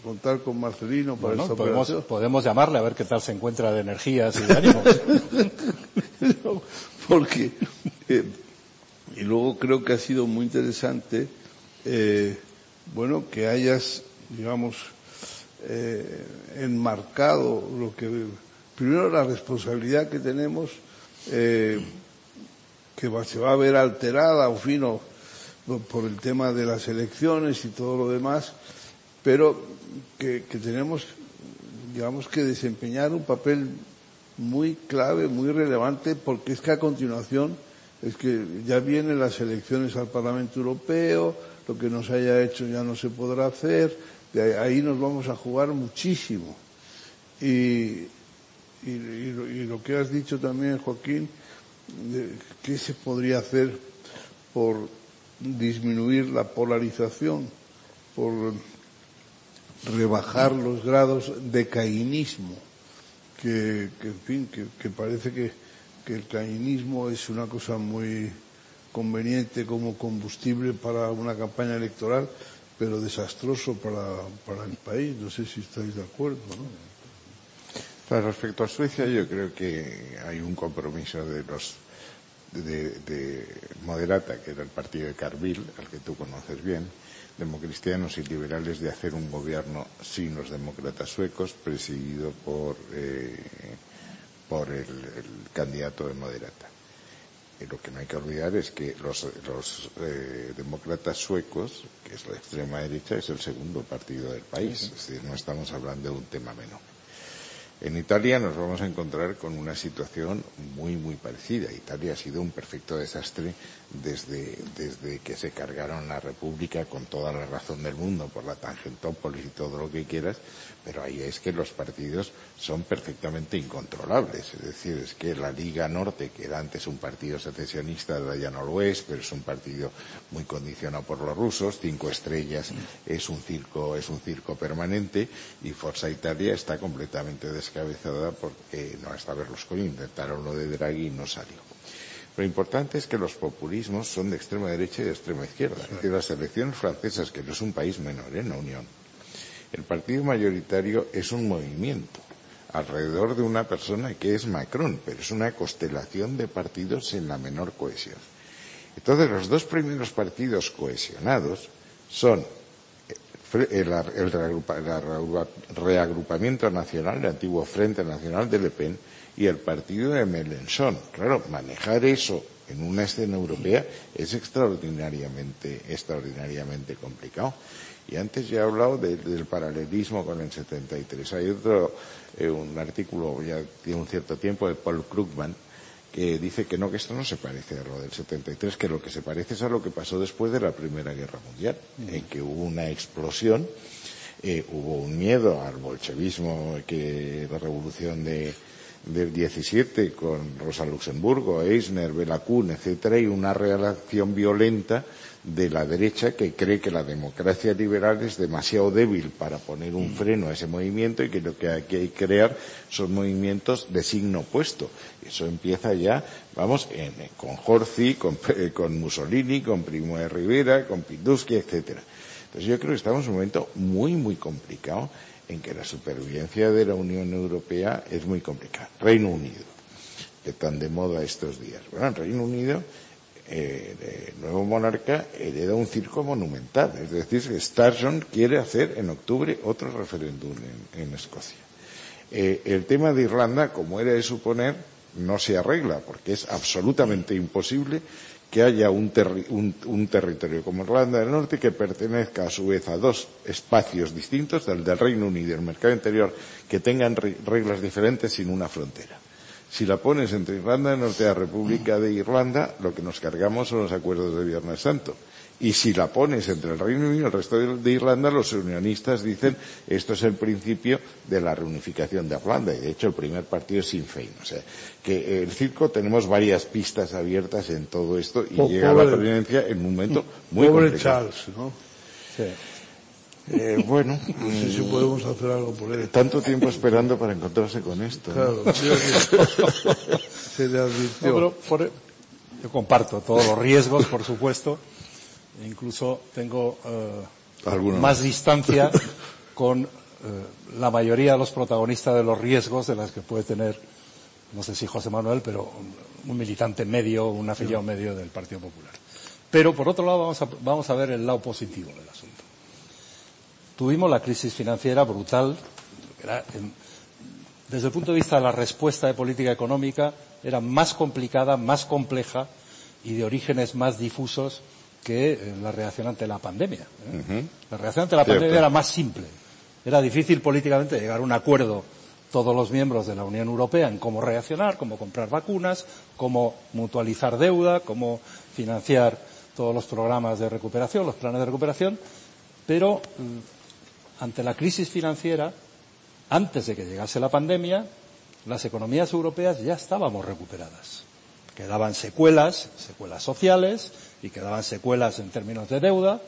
contar 0.03 0.39
con 0.39 0.59
Marcelino 0.59 1.15
para 1.15 1.35
bueno, 1.35 1.43
esta 1.43 1.55
podemos, 1.55 1.89
operación? 1.89 2.07
podemos 2.07 2.43
llamarle 2.43 2.79
a 2.79 2.81
ver 2.81 2.95
qué 2.95 3.03
tal 3.03 3.21
se 3.21 3.33
encuentra 3.33 3.73
de 3.73 3.81
energías 3.81 4.37
y 4.39 4.43
de 4.43 4.57
ánimos. 4.57 4.83
no, 6.43 6.61
porque, 7.07 7.51
eh, 8.07 8.23
y 9.17 9.21
luego 9.21 9.57
creo 9.57 9.83
que 9.83 9.93
ha 9.93 9.97
sido 9.97 10.27
muy 10.27 10.45
interesante, 10.45 11.27
eh, 11.85 12.37
bueno, 12.93 13.25
que 13.29 13.47
hayas, 13.47 14.03
digamos, 14.29 14.75
eh, 15.63 16.25
enmarcado 16.57 17.63
lo 17.77 17.95
que, 17.95 18.25
primero 18.75 19.09
la 19.09 19.23
responsabilidad 19.23 20.09
que 20.09 20.19
tenemos, 20.19 20.71
que 21.25 23.07
va, 23.07 23.23
se 23.23 23.39
va 23.39 23.51
a 23.53 23.55
ver 23.55 23.75
alterada, 23.75 24.49
o 24.49 24.57
fin, 24.57 24.83
o, 24.83 24.99
por 25.89 26.05
el 26.05 26.17
tema 26.19 26.51
de 26.51 26.65
las 26.65 26.87
elecciones 26.87 27.63
y 27.65 27.69
todo 27.69 27.97
lo 27.97 28.09
demás, 28.09 28.53
pero 29.23 29.61
que, 30.17 30.43
que, 30.49 30.57
tenemos, 30.57 31.05
digamos, 31.93 32.27
que 32.27 32.43
desempeñar 32.43 33.11
un 33.11 33.23
papel 33.23 33.69
muy 34.37 34.75
clave, 34.87 35.27
muy 35.27 35.51
relevante, 35.51 36.15
porque 36.15 36.53
es 36.53 36.61
que 36.61 36.71
a 36.71 36.79
continuación 36.79 37.55
es 38.01 38.15
que 38.15 38.45
ya 38.65 38.79
vienen 38.79 39.19
las 39.19 39.39
elecciones 39.41 39.95
al 39.95 40.07
Parlamento 40.07 40.59
Europeo, 40.59 41.35
lo 41.67 41.77
que 41.77 41.89
no 41.89 42.01
se 42.03 42.13
haya 42.13 42.41
hecho 42.41 42.65
ya 42.65 42.83
no 42.83 42.95
se 42.95 43.09
podrá 43.09 43.45
hacer, 43.47 43.95
de 44.33 44.57
ahí 44.57 44.81
nos 44.81 44.99
vamos 44.99 45.27
a 45.27 45.35
jugar 45.35 45.67
muchísimo. 45.69 46.55
Y, 47.41 48.07
y, 48.85 48.91
y, 48.91 49.31
lo, 49.33 49.47
y 49.47 49.63
lo 49.65 49.81
que 49.83 49.97
has 49.97 50.11
dicho 50.11 50.39
también, 50.39 50.77
Joaquín, 50.77 51.29
de, 52.11 52.35
¿qué 52.63 52.77
se 52.77 52.93
podría 52.93 53.39
hacer 53.39 53.77
por 54.53 54.87
disminuir 55.39 56.27
la 56.29 56.43
polarización, 56.43 57.49
por 58.15 58.53
rebajar 59.85 60.51
los 60.51 60.83
grados 60.83 61.31
de 61.51 61.67
cainismo, 61.67 62.55
que, 63.41 63.89
que 64.01 64.07
en 64.07 64.19
fin, 64.19 64.47
que, 64.47 64.89
parece 64.89 65.31
que, 65.31 65.51
que, 66.05 66.15
el 66.15 66.27
cainismo 66.27 67.09
es 67.09 67.29
una 67.29 67.45
cosa 67.45 67.77
muy 67.77 68.31
conveniente 68.91 69.65
como 69.65 69.97
combustible 69.97 70.73
para 70.73 71.11
una 71.11 71.37
campaña 71.37 71.75
electoral, 71.75 72.29
pero 72.77 72.99
desastroso 72.99 73.75
para, 73.75 74.17
para 74.45 74.65
el 74.65 74.75
país. 74.77 75.15
No 75.17 75.29
sé 75.29 75.45
si 75.45 75.61
estáis 75.61 75.95
de 75.95 76.03
acuerdo, 76.03 76.39
¿no? 76.49 76.88
Respecto 78.09 78.63
a 78.63 78.67
Suecia, 78.67 79.05
yo 79.05 79.27
creo 79.27 79.53
que 79.53 80.17
hay 80.25 80.39
un 80.39 80.55
compromiso 80.55 81.23
de 81.23 81.43
los 81.43 81.75
de, 82.51 83.45
Moderata, 83.85 84.41
que 84.41 84.51
era 84.51 84.63
el 84.63 84.69
partido 84.69 85.05
de 85.07 85.13
Carville, 85.13 85.61
al 85.77 85.87
que 85.87 85.99
tú 85.99 86.15
conoces 86.15 86.63
bien, 86.63 86.89
democristianos 87.37 88.17
y 88.17 88.23
liberales 88.23 88.79
de 88.79 88.89
hacer 88.89 89.13
un 89.13 89.29
gobierno 89.29 89.85
sin 90.01 90.33
los 90.33 90.49
demócratas 90.49 91.07
suecos, 91.07 91.53
presidido 91.53 92.31
por, 92.31 92.77
eh, 92.93 93.37
por 94.49 94.71
el, 94.71 94.87
candidato 95.53 96.07
de 96.07 96.15
Moderata. 96.15 96.67
Y 97.61 97.67
lo 97.67 97.79
que 97.79 97.91
no 97.91 97.99
hay 97.99 98.07
que 98.07 98.17
olvidar 98.17 98.55
es 98.55 98.71
que 98.71 98.95
los, 99.03 99.27
eh, 99.99 100.53
demócratas 100.57 101.17
suecos, 101.17 101.83
que 102.03 102.15
es 102.15 102.25
la 102.25 102.37
extrema 102.37 102.79
derecha, 102.79 103.17
es 103.17 103.29
el 103.29 103.39
segundo 103.39 103.83
partido 103.83 104.31
del 104.31 104.41
país. 104.41 104.83
Es 104.83 105.07
decir, 105.07 105.23
no 105.25 105.35
estamos 105.35 105.71
hablando 105.73 106.09
de 106.09 106.15
un 106.15 106.25
tema 106.25 106.55
menor. 106.55 106.88
En 107.81 107.95
Italia 107.95 108.39
nos 108.39 108.57
vamos 108.57 108.81
a 108.81 108.85
encontrar 108.85 109.35
con 109.35 109.57
una 109.57 109.73
situación 109.73 110.43
muy, 110.75 110.97
muy 110.97 111.15
parecida. 111.15 111.71
Italia 111.71 112.11
ha 112.11 112.15
sido 112.17 112.41
un 112.41 112.51
perfecto 112.51 112.97
desastre 112.97 113.53
desde, 113.91 114.57
desde 114.77 115.19
que 115.19 115.35
se 115.35 115.51
cargaron 115.51 116.07
la 116.07 116.19
República 116.19 116.85
con 116.85 117.05
toda 117.05 117.31
la 117.31 117.45
razón 117.45 117.81
del 117.81 117.95
mundo 117.95 118.27
por 118.27 118.43
la 118.43 118.55
tangentópolis 118.55 119.45
y 119.45 119.49
todo 119.49 119.77
lo 119.77 119.91
que 119.91 120.05
quieras, 120.05 120.37
pero 120.85 121.03
ahí 121.03 121.21
es 121.21 121.39
que 121.39 121.51
los 121.51 121.71
partidos 121.71 122.31
son 122.57 122.83
perfectamente 122.83 123.57
incontrolables. 123.57 124.53
Es 124.53 124.61
decir, 124.61 124.97
es 124.97 125.13
que 125.15 125.35
la 125.35 125.51
Liga 125.51 125.87
Norte, 125.87 126.29
que 126.29 126.45
era 126.45 126.59
antes 126.59 126.87
un 126.87 126.97
partido 126.97 127.39
secesionista 127.39 128.19
de 128.19 128.37
la 128.37 128.51
Noroeste, 128.51 129.05
pero 129.09 129.21
es 129.21 129.31
un 129.31 129.41
partido 129.41 129.91
muy 130.31 130.43
condicionado 130.43 131.03
por 131.03 131.19
los 131.21 131.35
rusos, 131.35 131.79
cinco 131.81 132.09
estrellas 132.09 132.71
es 133.05 133.29
un 133.29 133.41
circo, 133.41 133.95
es 133.95 134.09
un 134.09 134.19
circo 134.19 134.55
permanente, 134.55 135.27
y 135.63 135.71
Forza 135.71 136.09
Italia 136.09 136.53
está 136.53 136.77
completamente 136.77 137.51
descabezada 137.51 138.31
porque 138.31 138.97
no 139.01 139.09
hasta 139.09 139.33
Berlusconi 139.33 139.85
intentaron 139.85 140.43
lo 140.43 140.55
de 140.55 140.67
Draghi 140.67 141.07
y 141.07 141.09
no 141.09 141.25
salió. 141.25 141.68
Lo 142.39 142.45
importante 142.45 142.97
es 142.97 143.05
que 143.05 143.17
los 143.17 143.33
populismos 143.33 144.07
son 144.07 144.29
de 144.29 144.37
extrema 144.37 144.69
derecha 144.69 145.01
y 145.01 145.05
de 145.05 145.11
extrema 145.11 145.43
izquierda. 145.43 145.83
Es 145.83 145.89
decir, 145.89 146.09
las 146.09 146.29
elecciones 146.29 146.77
francesas, 146.77 147.31
que 147.31 147.43
no 147.43 147.51
es 147.51 147.59
un 147.59 147.73
país 147.73 147.99
menor 147.99 148.33
en 148.33 148.47
la 148.47 148.55
Unión, 148.55 148.87
el 149.73 149.83
partido 149.83 150.23
mayoritario 150.23 151.07
es 151.11 151.33
un 151.33 151.49
movimiento 151.49 152.21
alrededor 152.71 153.35
de 153.35 153.41
una 153.41 153.65
persona 153.67 154.13
que 154.13 154.35
es 154.35 154.47
Macron, 154.47 155.01
pero 155.05 155.19
es 155.19 155.31
una 155.31 155.51
constelación 155.51 156.37
de 156.37 156.47
partidos 156.47 157.13
en 157.13 157.27
la 157.27 157.37
menor 157.37 157.73
cohesión. 157.73 158.15
Entonces, 158.95 159.29
los 159.29 159.49
dos 159.49 159.65
primeros 159.65 160.11
partidos 160.11 160.71
cohesionados 160.71 161.67
son 162.09 162.45
el, 163.51 164.31
reagrupamiento 165.75 166.71
nacional, 166.71 167.17
el 167.17 167.25
antiguo 167.25 167.65
Frente 167.65 168.05
Nacional 168.05 168.49
de 168.49 168.59
Le 168.59 168.69
Pen, 168.69 168.97
y 169.39 169.47
el 169.47 169.57
partido 169.57 170.11
de 170.11 170.25
Mélenchon. 170.25 170.97
Claro, 171.13 171.41
manejar 171.49 172.03
eso 172.03 172.43
en 172.67 172.83
una 172.83 173.03
escena 173.03 173.37
europea 173.37 173.85
es 174.13 174.33
extraordinariamente, 174.33 175.81
extraordinariamente 175.87 176.95
complicado. 176.95 177.53
Y 178.09 178.17
antes 178.17 178.49
ya 178.49 178.59
he 178.59 178.63
hablado 178.63 178.97
del 178.97 179.45
paralelismo 179.45 180.25
con 180.25 180.41
el 180.41 180.51
73. 180.51 181.33
Hay 181.33 181.49
otro, 181.51 181.95
eh, 182.37 182.49
un 182.49 182.77
artículo 182.77 183.41
ya 183.41 183.61
tiene 183.81 184.01
un 184.01 184.07
cierto 184.07 184.35
tiempo 184.35 184.67
de 184.67 184.75
Paul 184.75 185.05
Krugman 185.05 185.55
que 186.11 186.37
dice 186.37 186.65
que 186.65 186.77
no, 186.77 186.91
que 186.91 186.97
esto 186.97 187.13
no 187.13 187.23
se 187.23 187.37
parece 187.37 187.79
a 187.79 187.83
lo 187.83 188.01
del 188.01 188.11
73, 188.11 188.75
que 188.75 188.89
lo 188.89 189.01
que 189.01 189.09
se 189.09 189.21
parece 189.21 189.53
es 189.53 189.61
a 189.61 189.69
lo 189.69 189.81
que 189.81 189.91
pasó 189.91 190.19
después 190.19 190.51
de 190.51 190.59
la 190.59 190.71
Primera 190.71 191.13
Guerra 191.13 191.39
Mundial, 191.45 191.77
mm. 191.97 192.09
en 192.09 192.23
que 192.23 192.41
hubo 192.41 192.63
una 192.63 192.89
explosión, 192.89 193.65
eh, 194.41 194.65
hubo 194.69 194.95
un 194.95 195.17
miedo 195.17 195.61
al 195.61 195.77
bolchevismo, 195.77 196.79
que 196.87 197.47
la 197.49 197.59
revolución 197.59 198.23
de, 198.23 198.53
del 199.05 199.33
17 199.33 200.11
con 200.11 200.59
Rosa 200.59 200.85
Luxemburgo, 200.85 201.61
Eisner, 201.61 202.11
Belacún, 202.11 202.71
etcétera, 202.71 203.17
y 203.17 203.25
una 203.25 203.53
reacción 203.53 204.35
violenta 204.35 205.03
de 205.43 205.69
la 205.69 205.85
derecha 205.85 206.33
que 206.35 206.53
cree 206.53 206.81
que 206.81 206.91
la 206.91 207.03
democracia 207.03 207.73
liberal 207.73 208.21
es 208.21 208.37
demasiado 208.37 208.91
débil 208.91 209.29
para 209.29 209.57
poner 209.57 209.95
un 209.95 210.11
mm. 210.11 210.15
freno 210.15 210.47
a 210.47 210.53
ese 210.53 210.67
movimiento 210.67 211.23
y 211.23 211.29
que 211.29 211.39
lo 211.41 211.57
que 211.57 211.69
hay 211.69 211.81
que 211.83 212.09
crear 212.11 212.57
son 212.89 213.13
movimientos 213.13 213.87
de 213.89 214.03
signo 214.03 214.41
opuesto. 214.41 214.89
Eso 215.25 215.45
empieza 215.45 215.93
ya, 215.93 216.23
vamos, 216.55 216.89
con 217.37 217.55
Jorci, 217.55 218.17
eh, 218.57 218.71
con, 218.73 218.99
Mussolini, 218.99 219.61
con 219.61 219.83
Primo 219.83 220.17
de 220.17 220.27
Rivera, 220.27 220.85
con 220.85 221.03
Pinduski, 221.03 221.55
etcétera. 221.55 222.01
Entonces 222.47 222.69
yo 222.69 222.79
creo 222.79 222.91
que 222.91 222.97
estamos 222.97 223.23
en 223.23 223.29
un 223.29 223.35
momento 223.35 223.69
muy, 223.75 224.13
muy 224.13 224.35
complicado 224.35 225.09
en 225.49 225.59
que 225.59 225.73
la 225.73 225.83
supervivencia 225.83 226.71
de 226.71 226.85
la 226.85 226.93
Unión 226.93 227.33
Europea 227.33 228.03
es 228.09 228.25
muy 228.25 228.39
complicada. 228.39 228.89
Reino 229.01 229.29
Unido, 229.29 229.65
que 230.43 230.53
tan 230.53 230.79
de 230.79 230.89
moda 230.89 231.23
estos 231.23 231.59
días. 231.59 231.81
Bueno, 231.91 232.07
el 232.07 232.15
Reino 232.15 232.43
Unido 232.43 232.83
eh, 233.51 234.31
el 234.35 234.41
nuevo 234.41 234.63
monarca 234.63 235.25
hereda 235.39 235.73
un 235.73 235.87
circo 235.87 236.23
monumental. 236.23 236.93
Es 237.01 237.09
decir, 237.09 237.41
que 237.41 237.59
Sturgeon 237.59 238.23
quiere 238.31 238.59
hacer 238.59 238.93
en 238.97 239.09
octubre 239.09 239.59
otro 239.63 239.89
referéndum 239.89 240.53
en, 240.95 241.13
Escocia. 241.15 241.57
Eh, 242.31 242.61
el 242.65 242.85
tema 242.85 243.11
de 243.11 243.23
Irlanda, 243.23 243.73
como 243.73 243.99
era 243.99 244.13
de 244.13 244.21
suponer, 244.21 244.75
no 245.17 245.39
se 245.39 245.57
arregla, 245.57 245.97
porque 245.97 246.33
es 246.33 246.47
absolutamente 246.47 247.33
imposible 247.33 248.01
que 248.49 248.63
haya 248.63 248.89
un, 248.89 249.09
territorio 249.11 250.63
como 250.63 250.83
Irlanda 250.83 251.19
del 251.19 251.29
Norte 251.29 251.59
que 251.59 251.71
pertenezca 251.71 252.47
a 252.47 252.49
su 252.49 252.67
vez 252.67 252.87
a 252.87 252.97
dos 252.97 253.27
espacios 253.45 254.15
distintos, 254.15 254.67
el 254.67 254.83
del 254.83 254.97
Reino 254.97 255.27
Unido 255.27 255.49
y 255.49 255.53
el 255.53 255.61
mercado 255.61 255.93
interior, 255.93 256.35
que 256.67 256.79
tengan 256.79 257.15
reglas 257.15 257.81
diferentes 257.81 258.33
sin 258.33 258.49
una 258.49 258.67
frontera. 258.67 259.17
Si 259.69 259.85
la 259.85 259.97
pones 259.97 260.33
entre 260.33 260.55
Irlanda 260.55 260.91
del 260.91 261.01
Norte 261.01 261.23
y 261.23 261.27
la 261.27 261.35
República 261.35 261.99
de 261.99 262.11
Irlanda, 262.11 262.75
lo 262.79 262.93
que 262.93 263.03
nos 263.03 263.19
cargamos 263.19 263.67
son 263.67 263.83
los 263.83 263.91
acuerdos 263.91 264.35
de 264.35 264.45
Viernes 264.45 264.79
Santo. 264.79 265.15
Y 265.61 265.73
si 265.73 265.93
la 265.93 266.07
pones 266.07 266.47
entre 266.47 266.71
el 266.71 266.79
Reino 266.79 267.07
Unido 267.07 267.23
y 267.23 267.25
el 267.25 267.31
resto 267.31 267.59
de 267.59 267.91
Irlanda, 267.91 268.31
los 268.31 268.53
unionistas 268.53 269.23
dicen 269.23 269.57
esto 269.87 270.13
es 270.13 270.23
el 270.23 270.33
principio 270.33 270.99
de 271.27 271.41
la 271.41 271.53
reunificación 271.53 272.29
de 272.29 272.35
Irlanda. 272.35 272.73
Y 272.73 272.79
de 272.79 272.91
hecho 272.91 273.07
el 273.07 273.13
primer 273.13 273.43
partido 273.43 273.81
es 273.81 273.87
Sinn 273.87 274.05
Féin. 274.05 274.31
O 274.41 274.45
sea, 274.45 274.61
que 275.03 275.43
el 275.43 275.51
circo 275.51 275.89
tenemos 275.89 276.27
varias 276.27 276.65
pistas 276.65 277.13
abiertas 277.13 277.69
en 277.71 277.87
todo 277.87 278.17
esto 278.17 278.45
y 278.49 278.55
llega 278.69 278.91
a 278.91 278.93
la 278.93 279.05
presidencia 279.05 279.67
en 279.67 279.79
un 279.79 279.95
momento 279.95 280.23
muy 280.51 280.67
pobre 280.67 280.87
complicado. 280.87 281.29
Charles, 281.29 281.57
¿no? 281.57 281.73
Sí. 282.37 282.43
Eh, 283.51 283.83
bueno, 283.85 284.19
no 284.39 284.51
sé 284.51 284.71
si 284.71 284.81
podemos 284.83 285.25
hacer 285.25 285.49
algo 285.49 285.73
por 285.73 285.91
él. 285.91 286.07
Tanto 286.09 286.41
tiempo 286.41 286.69
esperando 286.69 287.17
para 287.17 287.33
encontrarse 287.33 287.81
con 287.81 288.01
esto. 288.03 288.31
Claro, 288.31 288.63
se 290.55 290.67
le 290.67 290.79
advirtió. 290.79 291.53
yo 292.63 292.69
comparto 292.71 293.21
todos 293.21 293.45
los 293.47 293.57
riesgos, 293.57 294.05
por 294.05 294.23
supuesto. 294.23 294.77
E 295.61 295.67
incluso 295.67 296.21
tengo 296.33 296.77
eh, 296.85 297.25
más 297.99 298.21
distancia 298.21 298.91
con 299.53 299.83
eh, 299.83 299.87
la 300.79 300.91
mayoría 300.91 301.33
de 301.33 301.37
los 301.37 301.51
protagonistas 301.51 302.15
de 302.15 302.23
los 302.23 302.37
riesgos 302.37 302.87
de 302.87 302.95
las 302.95 303.11
que 303.11 303.21
puede 303.21 303.43
tener, 303.43 303.79
no 304.53 304.63
sé 304.63 304.75
si 304.75 304.85
José 304.85 305.09
Manuel, 305.09 305.41
pero 305.41 305.71
un, 306.25 306.37
militante 306.37 306.85
medio, 306.85 307.27
un 307.27 307.49
afiliado 307.49 307.83
medio 307.83 308.15
del 308.15 308.29
Partido 308.29 308.61
Popular. 308.61 308.93
Pero 309.49 309.73
por 309.73 309.89
otro 309.89 310.05
lado 310.05 310.19
vamos 310.19 310.41
a, 310.41 310.47
vamos 310.61 310.89
a 310.89 310.95
ver 310.95 311.11
el 311.11 311.25
lado 311.25 311.41
positivo 311.41 311.89
del 311.89 312.07
asunto. 312.07 312.43
Tuvimos 313.75 314.09
la 314.09 314.21
crisis 314.21 314.53
financiera 314.53 315.03
brutal. 315.03 315.57
desde 317.69 317.87
el 317.87 317.93
punto 317.93 318.11
de 318.11 318.17
vista 318.17 318.35
de 318.35 318.43
la 318.43 318.51
respuesta 318.51 319.07
de 319.07 319.13
política 319.13 319.51
económica, 319.51 320.13
era 320.43 320.61
más 320.61 320.93
complicada, 320.93 321.57
más 321.57 321.85
compleja 321.85 322.47
y 323.03 323.13
de 323.13 323.23
orígenes 323.23 323.75
más 323.75 323.97
difusos 323.97 324.61
que 325.03 325.53
la 325.61 325.71
reacción 325.71 326.07
ante 326.07 326.27
la 326.27 326.37
pandemia. 326.37 326.85
¿eh? 327.29 327.43
La 327.71 327.77
reacción 327.77 328.03
ante 328.03 328.15
la 328.15 328.25
pandemia 328.25 328.57
era 328.59 328.69
más 328.69 328.87
simple. 328.87 329.23
Era 329.85 330.01
difícil 330.01 330.41
políticamente 330.41 330.99
llegar 330.99 331.19
a 331.19 331.23
un 331.23 331.31
acuerdo 331.31 331.83
todos 332.31 332.55
los 332.55 332.69
miembros 332.71 333.07
de 333.07 333.15
la 333.15 333.23
Unión 333.23 333.47
Europea 333.47 333.87
en 333.87 333.97
cómo 333.97 334.21
reaccionar, 334.21 334.77
cómo 334.77 334.97
comprar 334.97 335.29
vacunas, 335.29 335.85
cómo 336.15 336.55
mutualizar 336.73 337.37
deuda, 337.37 337.79
cómo 337.79 338.19
financiar 338.53 339.17
todos 339.55 339.73
los 339.73 339.85
programas 339.85 340.39
de 340.39 340.47
recuperación, 340.49 341.05
los 341.05 341.15
planes 341.15 341.39
de 341.39 341.45
recuperación, 341.45 341.99
pero 342.67 343.01
mm, 343.17 344.23
ante 344.23 344.43
la 344.43 344.53
crisis 344.53 344.89
financiera, 344.89 345.51
antes 346.29 346.67
de 346.67 346.75
que 346.75 346.85
llegase 346.85 347.19
la 347.19 347.29
pandemia, 347.29 347.85
las 348.45 348.63
economías 348.65 349.11
europeas 349.11 349.61
ya 349.61 349.73
estábamos 349.73 350.25
recuperadas. 350.25 351.03
Quedaban 351.55 351.93
secuelas, 351.93 352.69
secuelas 352.77 353.23
sociales, 353.23 353.91
y 354.21 354.29
quedaban 354.29 354.63
secuelas 354.63 355.19
en 355.19 355.29
términos 355.29 355.69
de 355.69 355.79
deuda, 355.79 356.21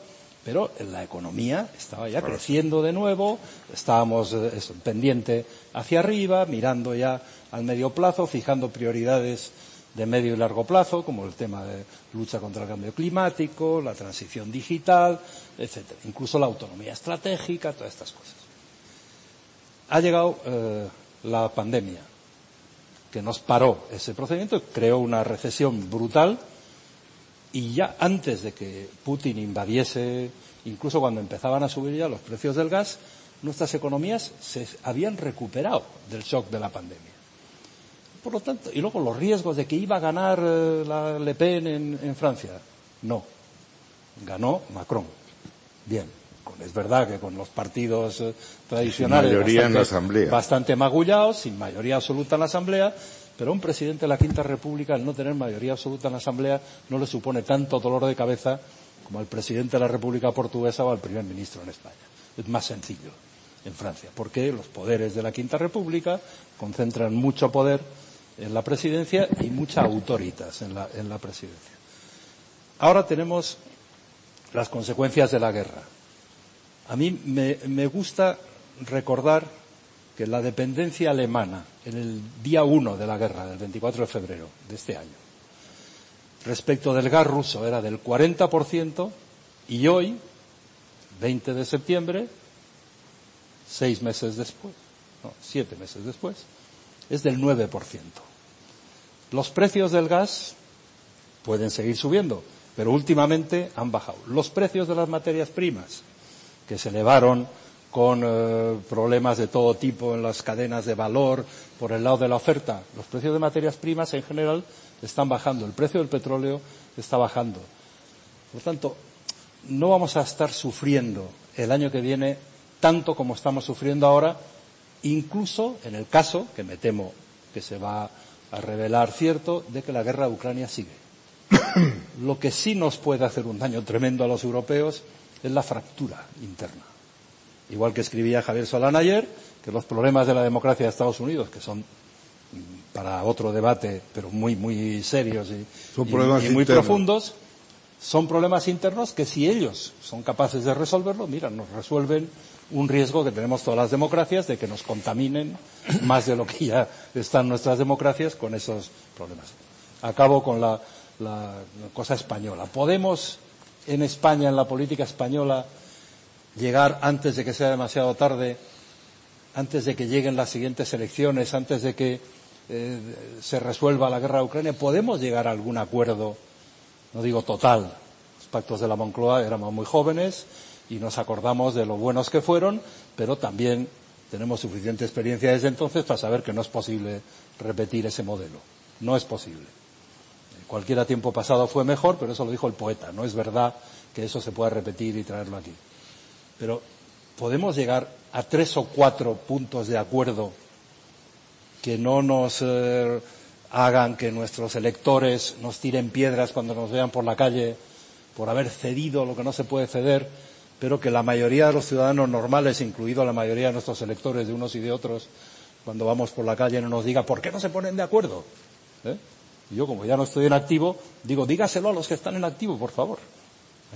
pero 0.44 0.70
la 0.90 1.02
economía 1.02 1.68
estaba 1.76 2.08
ya 2.08 2.20
creciendo 2.20 2.82
de 2.82 2.92
nuevo, 2.92 3.38
estábamos 3.72 4.32
eh, 4.32 4.50
pendiente 4.82 5.46
hacia 5.72 6.00
arriba, 6.00 6.46
mirando 6.46 6.94
ya 6.94 7.22
al 7.52 7.64
medio 7.64 7.90
plazo, 7.90 8.26
fijando 8.26 8.70
prioridades 8.70 9.52
de 9.94 10.06
medio 10.06 10.34
y 10.34 10.36
largo 10.36 10.64
plazo, 10.64 11.04
como 11.04 11.26
el 11.26 11.34
tema 11.34 11.64
de 11.64 11.84
lucha 12.14 12.40
contra 12.40 12.62
el 12.62 12.68
cambio 12.68 12.92
climático, 12.92 13.80
la 13.80 13.94
transición 13.94 14.50
digital, 14.50 15.20
etcétera, 15.58 16.00
incluso 16.04 16.38
la 16.38 16.46
autonomía 16.46 16.92
estratégica, 16.92 17.72
todas 17.72 17.92
estas 17.92 18.12
cosas. 18.12 18.34
Ha 19.90 20.00
llegado 20.00 20.38
eh, 20.46 20.88
la 21.24 21.48
pandemia 21.50 22.00
que 23.12 23.20
nos 23.20 23.38
paró 23.38 23.84
ese 23.92 24.14
procedimiento, 24.14 24.62
creó 24.72 24.98
una 24.98 25.22
recesión 25.22 25.90
brutal 25.90 26.38
y 27.52 27.74
ya 27.74 27.96
antes 27.98 28.42
de 28.42 28.52
que 28.52 28.88
Putin 29.04 29.38
invadiese, 29.38 30.30
incluso 30.64 31.00
cuando 31.00 31.20
empezaban 31.20 31.62
a 31.62 31.68
subir 31.68 31.96
ya 31.96 32.08
los 32.08 32.20
precios 32.20 32.56
del 32.56 32.68
gas, 32.68 32.98
nuestras 33.42 33.74
economías 33.74 34.32
se 34.40 34.66
habían 34.84 35.16
recuperado 35.16 35.82
del 36.10 36.22
shock 36.22 36.48
de 36.50 36.60
la 36.60 36.70
pandemia. 36.70 37.12
Por 38.22 38.32
lo 38.32 38.40
tanto, 38.40 38.70
y 38.72 38.80
luego 38.80 39.00
los 39.00 39.16
riesgos 39.16 39.56
de 39.56 39.66
que 39.66 39.76
iba 39.76 39.96
a 39.96 40.00
ganar 40.00 40.38
eh, 40.40 40.84
la 40.86 41.18
Le 41.18 41.34
Pen 41.34 41.66
en, 41.66 42.16
Francia. 42.16 42.50
No. 43.02 43.24
Ganó 44.24 44.62
Macron. 44.72 45.04
Bien. 45.86 46.06
Es 46.62 46.72
verdad 46.72 47.08
que 47.08 47.18
con 47.18 47.34
los 47.34 47.48
partidos 47.48 48.20
eh, 48.20 48.34
tradicionales 48.68 49.72
bastante, 49.74 50.26
bastante 50.26 50.76
magullados, 50.76 51.38
sin 51.38 51.58
mayoría 51.58 51.96
absoluta 51.96 52.36
en 52.36 52.40
la 52.40 52.46
Asamblea, 52.46 52.94
pero 53.42 53.50
un 53.50 53.58
presidente 53.58 54.02
de 54.02 54.06
la 54.06 54.16
Quinta 54.18 54.44
República, 54.44 54.94
al 54.94 55.04
no 55.04 55.14
tener 55.14 55.34
mayoría 55.34 55.72
absoluta 55.72 56.06
en 56.06 56.12
la 56.12 56.18
Asamblea, 56.18 56.60
no 56.88 56.96
le 56.96 57.08
supone 57.08 57.42
tanto 57.42 57.80
dolor 57.80 58.06
de 58.06 58.14
cabeza 58.14 58.60
como 59.02 59.18
al 59.18 59.26
presidente 59.26 59.72
de 59.72 59.80
la 59.80 59.88
República 59.88 60.30
Portuguesa 60.30 60.84
o 60.84 60.92
al 60.92 61.00
primer 61.00 61.24
ministro 61.24 61.60
en 61.60 61.70
España. 61.70 61.96
Es 62.36 62.46
más 62.46 62.66
sencillo 62.66 63.10
en 63.64 63.74
Francia, 63.74 64.10
porque 64.14 64.52
los 64.52 64.66
poderes 64.66 65.16
de 65.16 65.24
la 65.24 65.32
Quinta 65.32 65.58
República 65.58 66.20
concentran 66.56 67.16
mucho 67.16 67.50
poder 67.50 67.80
en 68.38 68.54
la 68.54 68.62
presidencia 68.62 69.28
y 69.40 69.50
mucha 69.50 69.82
autoritas 69.82 70.62
en 70.62 70.74
la, 70.74 70.88
en 70.94 71.08
la 71.08 71.18
presidencia. 71.18 71.74
Ahora 72.78 73.04
tenemos 73.04 73.58
las 74.52 74.68
consecuencias 74.68 75.32
de 75.32 75.40
la 75.40 75.50
guerra. 75.50 75.82
A 76.90 76.94
mí 76.94 77.10
me 77.10 77.86
gusta 77.88 78.38
recordar 78.82 79.61
que 80.16 80.26
la 80.26 80.42
dependencia 80.42 81.10
alemana 81.10 81.64
en 81.84 81.96
el 81.96 82.20
día 82.42 82.64
uno 82.64 82.96
de 82.96 83.06
la 83.06 83.18
guerra, 83.18 83.46
del 83.46 83.58
24 83.58 84.02
de 84.02 84.06
febrero 84.06 84.48
de 84.68 84.74
este 84.74 84.96
año, 84.96 85.08
respecto 86.44 86.92
del 86.92 87.08
gas 87.08 87.26
ruso 87.26 87.66
era 87.66 87.80
del 87.80 88.02
40% 88.02 89.10
y 89.68 89.86
hoy, 89.86 90.16
20 91.20 91.54
de 91.54 91.64
septiembre, 91.64 92.28
seis 93.68 94.02
meses 94.02 94.36
después, 94.36 94.74
no, 95.24 95.32
siete 95.40 95.76
meses 95.76 96.04
después, 96.04 96.36
es 97.08 97.22
del 97.22 97.38
9%. 97.38 97.68
Los 99.30 99.50
precios 99.50 99.92
del 99.92 100.08
gas 100.08 100.54
pueden 101.42 101.70
seguir 101.70 101.96
subiendo, 101.96 102.42
pero 102.76 102.90
últimamente 102.90 103.70
han 103.76 103.90
bajado. 103.90 104.18
Los 104.26 104.50
precios 104.50 104.88
de 104.88 104.94
las 104.94 105.08
materias 105.08 105.48
primas, 105.48 106.02
que 106.68 106.78
se 106.78 106.90
elevaron 106.90 107.46
con 107.92 108.22
eh, 108.24 108.78
problemas 108.88 109.36
de 109.36 109.46
todo 109.46 109.74
tipo 109.74 110.14
en 110.14 110.22
las 110.22 110.42
cadenas 110.42 110.86
de 110.86 110.94
valor 110.94 111.44
por 111.78 111.92
el 111.92 112.02
lado 112.02 112.16
de 112.16 112.28
la 112.28 112.36
oferta, 112.36 112.82
los 112.96 113.04
precios 113.04 113.34
de 113.34 113.38
materias 113.38 113.76
primas 113.76 114.14
en 114.14 114.22
general 114.22 114.64
están 115.02 115.28
bajando. 115.28 115.66
El 115.66 115.72
precio 115.72 116.00
del 116.00 116.08
petróleo 116.08 116.60
está 116.96 117.18
bajando. 117.18 117.60
Por 118.50 118.62
tanto, 118.62 118.96
no 119.68 119.90
vamos 119.90 120.16
a 120.16 120.22
estar 120.22 120.50
sufriendo 120.50 121.28
el 121.56 121.70
año 121.70 121.90
que 121.90 122.00
viene 122.00 122.38
tanto 122.80 123.14
como 123.14 123.34
estamos 123.34 123.64
sufriendo 123.64 124.06
ahora, 124.06 124.38
incluso 125.02 125.76
en 125.84 125.94
el 125.94 126.08
caso, 126.08 126.46
que 126.56 126.64
me 126.64 126.78
temo 126.78 127.12
que 127.52 127.60
se 127.60 127.76
va 127.76 128.10
a 128.50 128.60
revelar 128.60 129.12
cierto, 129.12 129.64
de 129.68 129.82
que 129.82 129.92
la 129.92 130.02
guerra 130.02 130.28
de 130.28 130.32
Ucrania 130.32 130.66
sigue. 130.66 130.96
Lo 132.22 132.38
que 132.38 132.50
sí 132.50 132.74
nos 132.74 132.96
puede 132.96 133.26
hacer 133.26 133.46
un 133.46 133.58
daño 133.58 133.82
tremendo 133.82 134.24
a 134.24 134.28
los 134.28 134.44
europeos 134.44 135.02
es 135.42 135.52
la 135.52 135.62
fractura 135.62 136.24
interna. 136.42 136.91
Igual 137.72 137.94
que 137.94 138.02
escribía 138.02 138.42
Javier 138.42 138.66
Solán 138.66 138.96
ayer, 138.96 139.26
que 139.64 139.72
los 139.72 139.86
problemas 139.86 140.26
de 140.26 140.34
la 140.34 140.42
democracia 140.42 140.84
de 140.84 140.90
Estados 140.90 141.20
Unidos, 141.20 141.48
que 141.48 141.60
son 141.60 141.82
para 142.92 143.24
otro 143.24 143.50
debate, 143.50 144.02
pero 144.14 144.28
muy, 144.28 144.54
muy 144.56 145.02
serios 145.02 145.48
y, 145.50 145.66
muy 146.50 146.66
profundos, 146.66 147.34
son 148.00 148.28
problemas 148.28 148.68
internos 148.68 149.12
que 149.12 149.24
si 149.24 149.48
ellos 149.48 149.94
son 150.02 150.22
capaces 150.22 150.64
de 150.64 150.74
resolverlo, 150.74 151.26
mira, 151.26 151.48
nos 151.48 151.70
resuelven 151.70 152.28
un 152.72 152.88
riesgo 152.88 153.24
que 153.24 153.30
tenemos 153.30 153.62
todas 153.62 153.78
las 153.78 153.90
democracias 153.90 154.46
de 154.46 154.58
que 154.58 154.68
nos 154.68 154.82
contaminen 154.82 155.56
más 156.02 156.26
de 156.26 156.36
lo 156.36 156.46
que 156.46 156.66
ya 156.66 156.88
están 157.14 157.48
nuestras 157.48 157.78
democracias 157.78 158.36
con 158.36 158.54
esos 158.54 158.90
problemas. 159.16 159.46
Acabo 160.02 160.42
con 160.42 160.60
la, 160.60 160.78
la 161.20 161.54
cosa 161.94 162.14
española. 162.14 162.66
¿Podemos 162.66 163.38
en 163.86 164.02
España, 164.02 164.48
en 164.48 164.56
la 164.56 164.68
política 164.68 165.04
española, 165.04 165.64
llegar 166.56 166.98
antes 167.02 167.36
de 167.36 167.44
que 167.44 167.54
sea 167.54 167.70
demasiado 167.70 168.14
tarde, 168.14 168.56
antes 169.54 169.84
de 169.84 169.96
que 169.96 170.06
lleguen 170.06 170.36
las 170.36 170.50
siguientes 170.50 170.92
elecciones, 170.92 171.54
antes 171.54 171.82
de 171.82 171.94
que 171.94 172.20
eh, 172.68 172.98
se 173.40 173.60
resuelva 173.60 174.10
la 174.10 174.20
guerra 174.20 174.38
de 174.38 174.44
Ucrania? 174.44 174.72
¿Podemos 174.72 175.20
llegar 175.20 175.46
a 175.48 175.50
algún 175.50 175.78
acuerdo, 175.78 176.36
no 177.12 177.22
digo 177.22 177.42
total? 177.42 177.92
Los 178.38 178.48
pactos 178.50 178.80
de 178.80 178.88
la 178.88 178.96
Moncloa 178.96 179.44
éramos 179.44 179.72
muy 179.72 179.84
jóvenes, 179.84 180.46
y 180.92 180.96
nos 180.96 181.16
acordamos 181.16 181.74
de 181.74 181.86
lo 181.86 181.96
buenos 181.96 182.28
que 182.28 182.42
fueron, 182.42 182.82
pero 183.16 183.36
también 183.36 183.88
tenemos 184.30 184.60
suficiente 184.60 185.06
experiencia 185.06 185.50
desde 185.50 185.68
entonces 185.68 186.04
para 186.04 186.18
saber 186.18 186.42
que 186.42 186.52
no 186.52 186.60
es 186.60 186.68
posible 186.68 187.22
repetir 187.58 188.04
ese 188.04 188.22
modelo. 188.22 188.58
No 189.00 189.16
es 189.16 189.24
posible. 189.24 189.66
Cualquiera 190.66 191.06
tiempo 191.06 191.32
pasado 191.32 191.66
fue 191.66 191.84
mejor, 191.84 192.16
pero 192.18 192.32
eso 192.32 192.44
lo 192.44 192.50
dijo 192.50 192.66
el 192.66 192.74
poeta. 192.74 193.10
No 193.10 193.24
es 193.24 193.34
verdad 193.34 193.74
que 194.14 194.24
eso 194.24 194.40
se 194.42 194.52
pueda 194.52 194.68
repetir 194.68 195.16
y 195.16 195.24
traerlo 195.24 195.56
aquí. 195.56 195.72
Pero 196.62 196.80
podemos 197.36 197.74
llegar 197.74 198.06
a 198.32 198.44
tres 198.44 198.76
o 198.76 198.84
cuatro 198.84 199.34
puntos 199.34 199.88
de 199.88 199.98
acuerdo 199.98 200.52
que 201.82 201.98
no 201.98 202.22
nos 202.22 202.58
eh, 202.60 203.20
hagan 203.72 204.16
que 204.16 204.30
nuestros 204.30 204.76
electores 204.76 205.56
nos 205.60 205.80
tiren 205.80 206.10
piedras 206.10 206.52
cuando 206.52 206.72
nos 206.72 206.92
vean 206.92 207.10
por 207.10 207.24
la 207.24 207.34
calle 207.34 207.74
por 208.36 208.48
haber 208.48 208.70
cedido 208.70 209.24
lo 209.24 209.34
que 209.34 209.42
no 209.42 209.52
se 209.52 209.64
puede 209.64 209.88
ceder 209.88 210.28
pero 210.78 211.00
que 211.00 211.10
la 211.10 211.24
mayoría 211.24 211.66
de 211.66 211.72
los 211.72 211.86
ciudadanos 211.86 212.28
normales, 212.28 212.80
incluido 212.80 213.24
la 213.24 213.32
mayoría 213.32 213.66
de 213.66 213.72
nuestros 213.72 214.00
electores 214.02 214.46
de 214.46 214.54
unos 214.54 214.76
y 214.76 214.78
de 214.78 214.92
otros, 214.92 215.28
cuando 215.84 216.06
vamos 216.06 216.30
por 216.30 216.44
la 216.44 216.54
calle 216.54 216.80
no 216.80 216.88
nos 216.88 217.04
diga 217.04 217.26
por 217.26 217.40
qué 217.40 217.50
no 217.50 217.58
se 217.58 217.70
ponen 217.70 217.96
de 217.96 218.04
acuerdo. 218.04 218.44
¿Eh? 219.02 219.16
Y 219.72 219.76
yo, 219.76 219.88
como 219.88 220.04
ya 220.04 220.16
no 220.16 220.22
estoy 220.22 220.46
en 220.46 220.52
activo, 220.52 220.96
digo, 221.24 221.44
dígaselo 221.44 221.88
a 221.88 221.92
los 221.92 222.06
que 222.06 222.14
están 222.14 222.36
en 222.36 222.44
activo, 222.44 222.78
por 222.78 222.92
favor. 222.92 223.18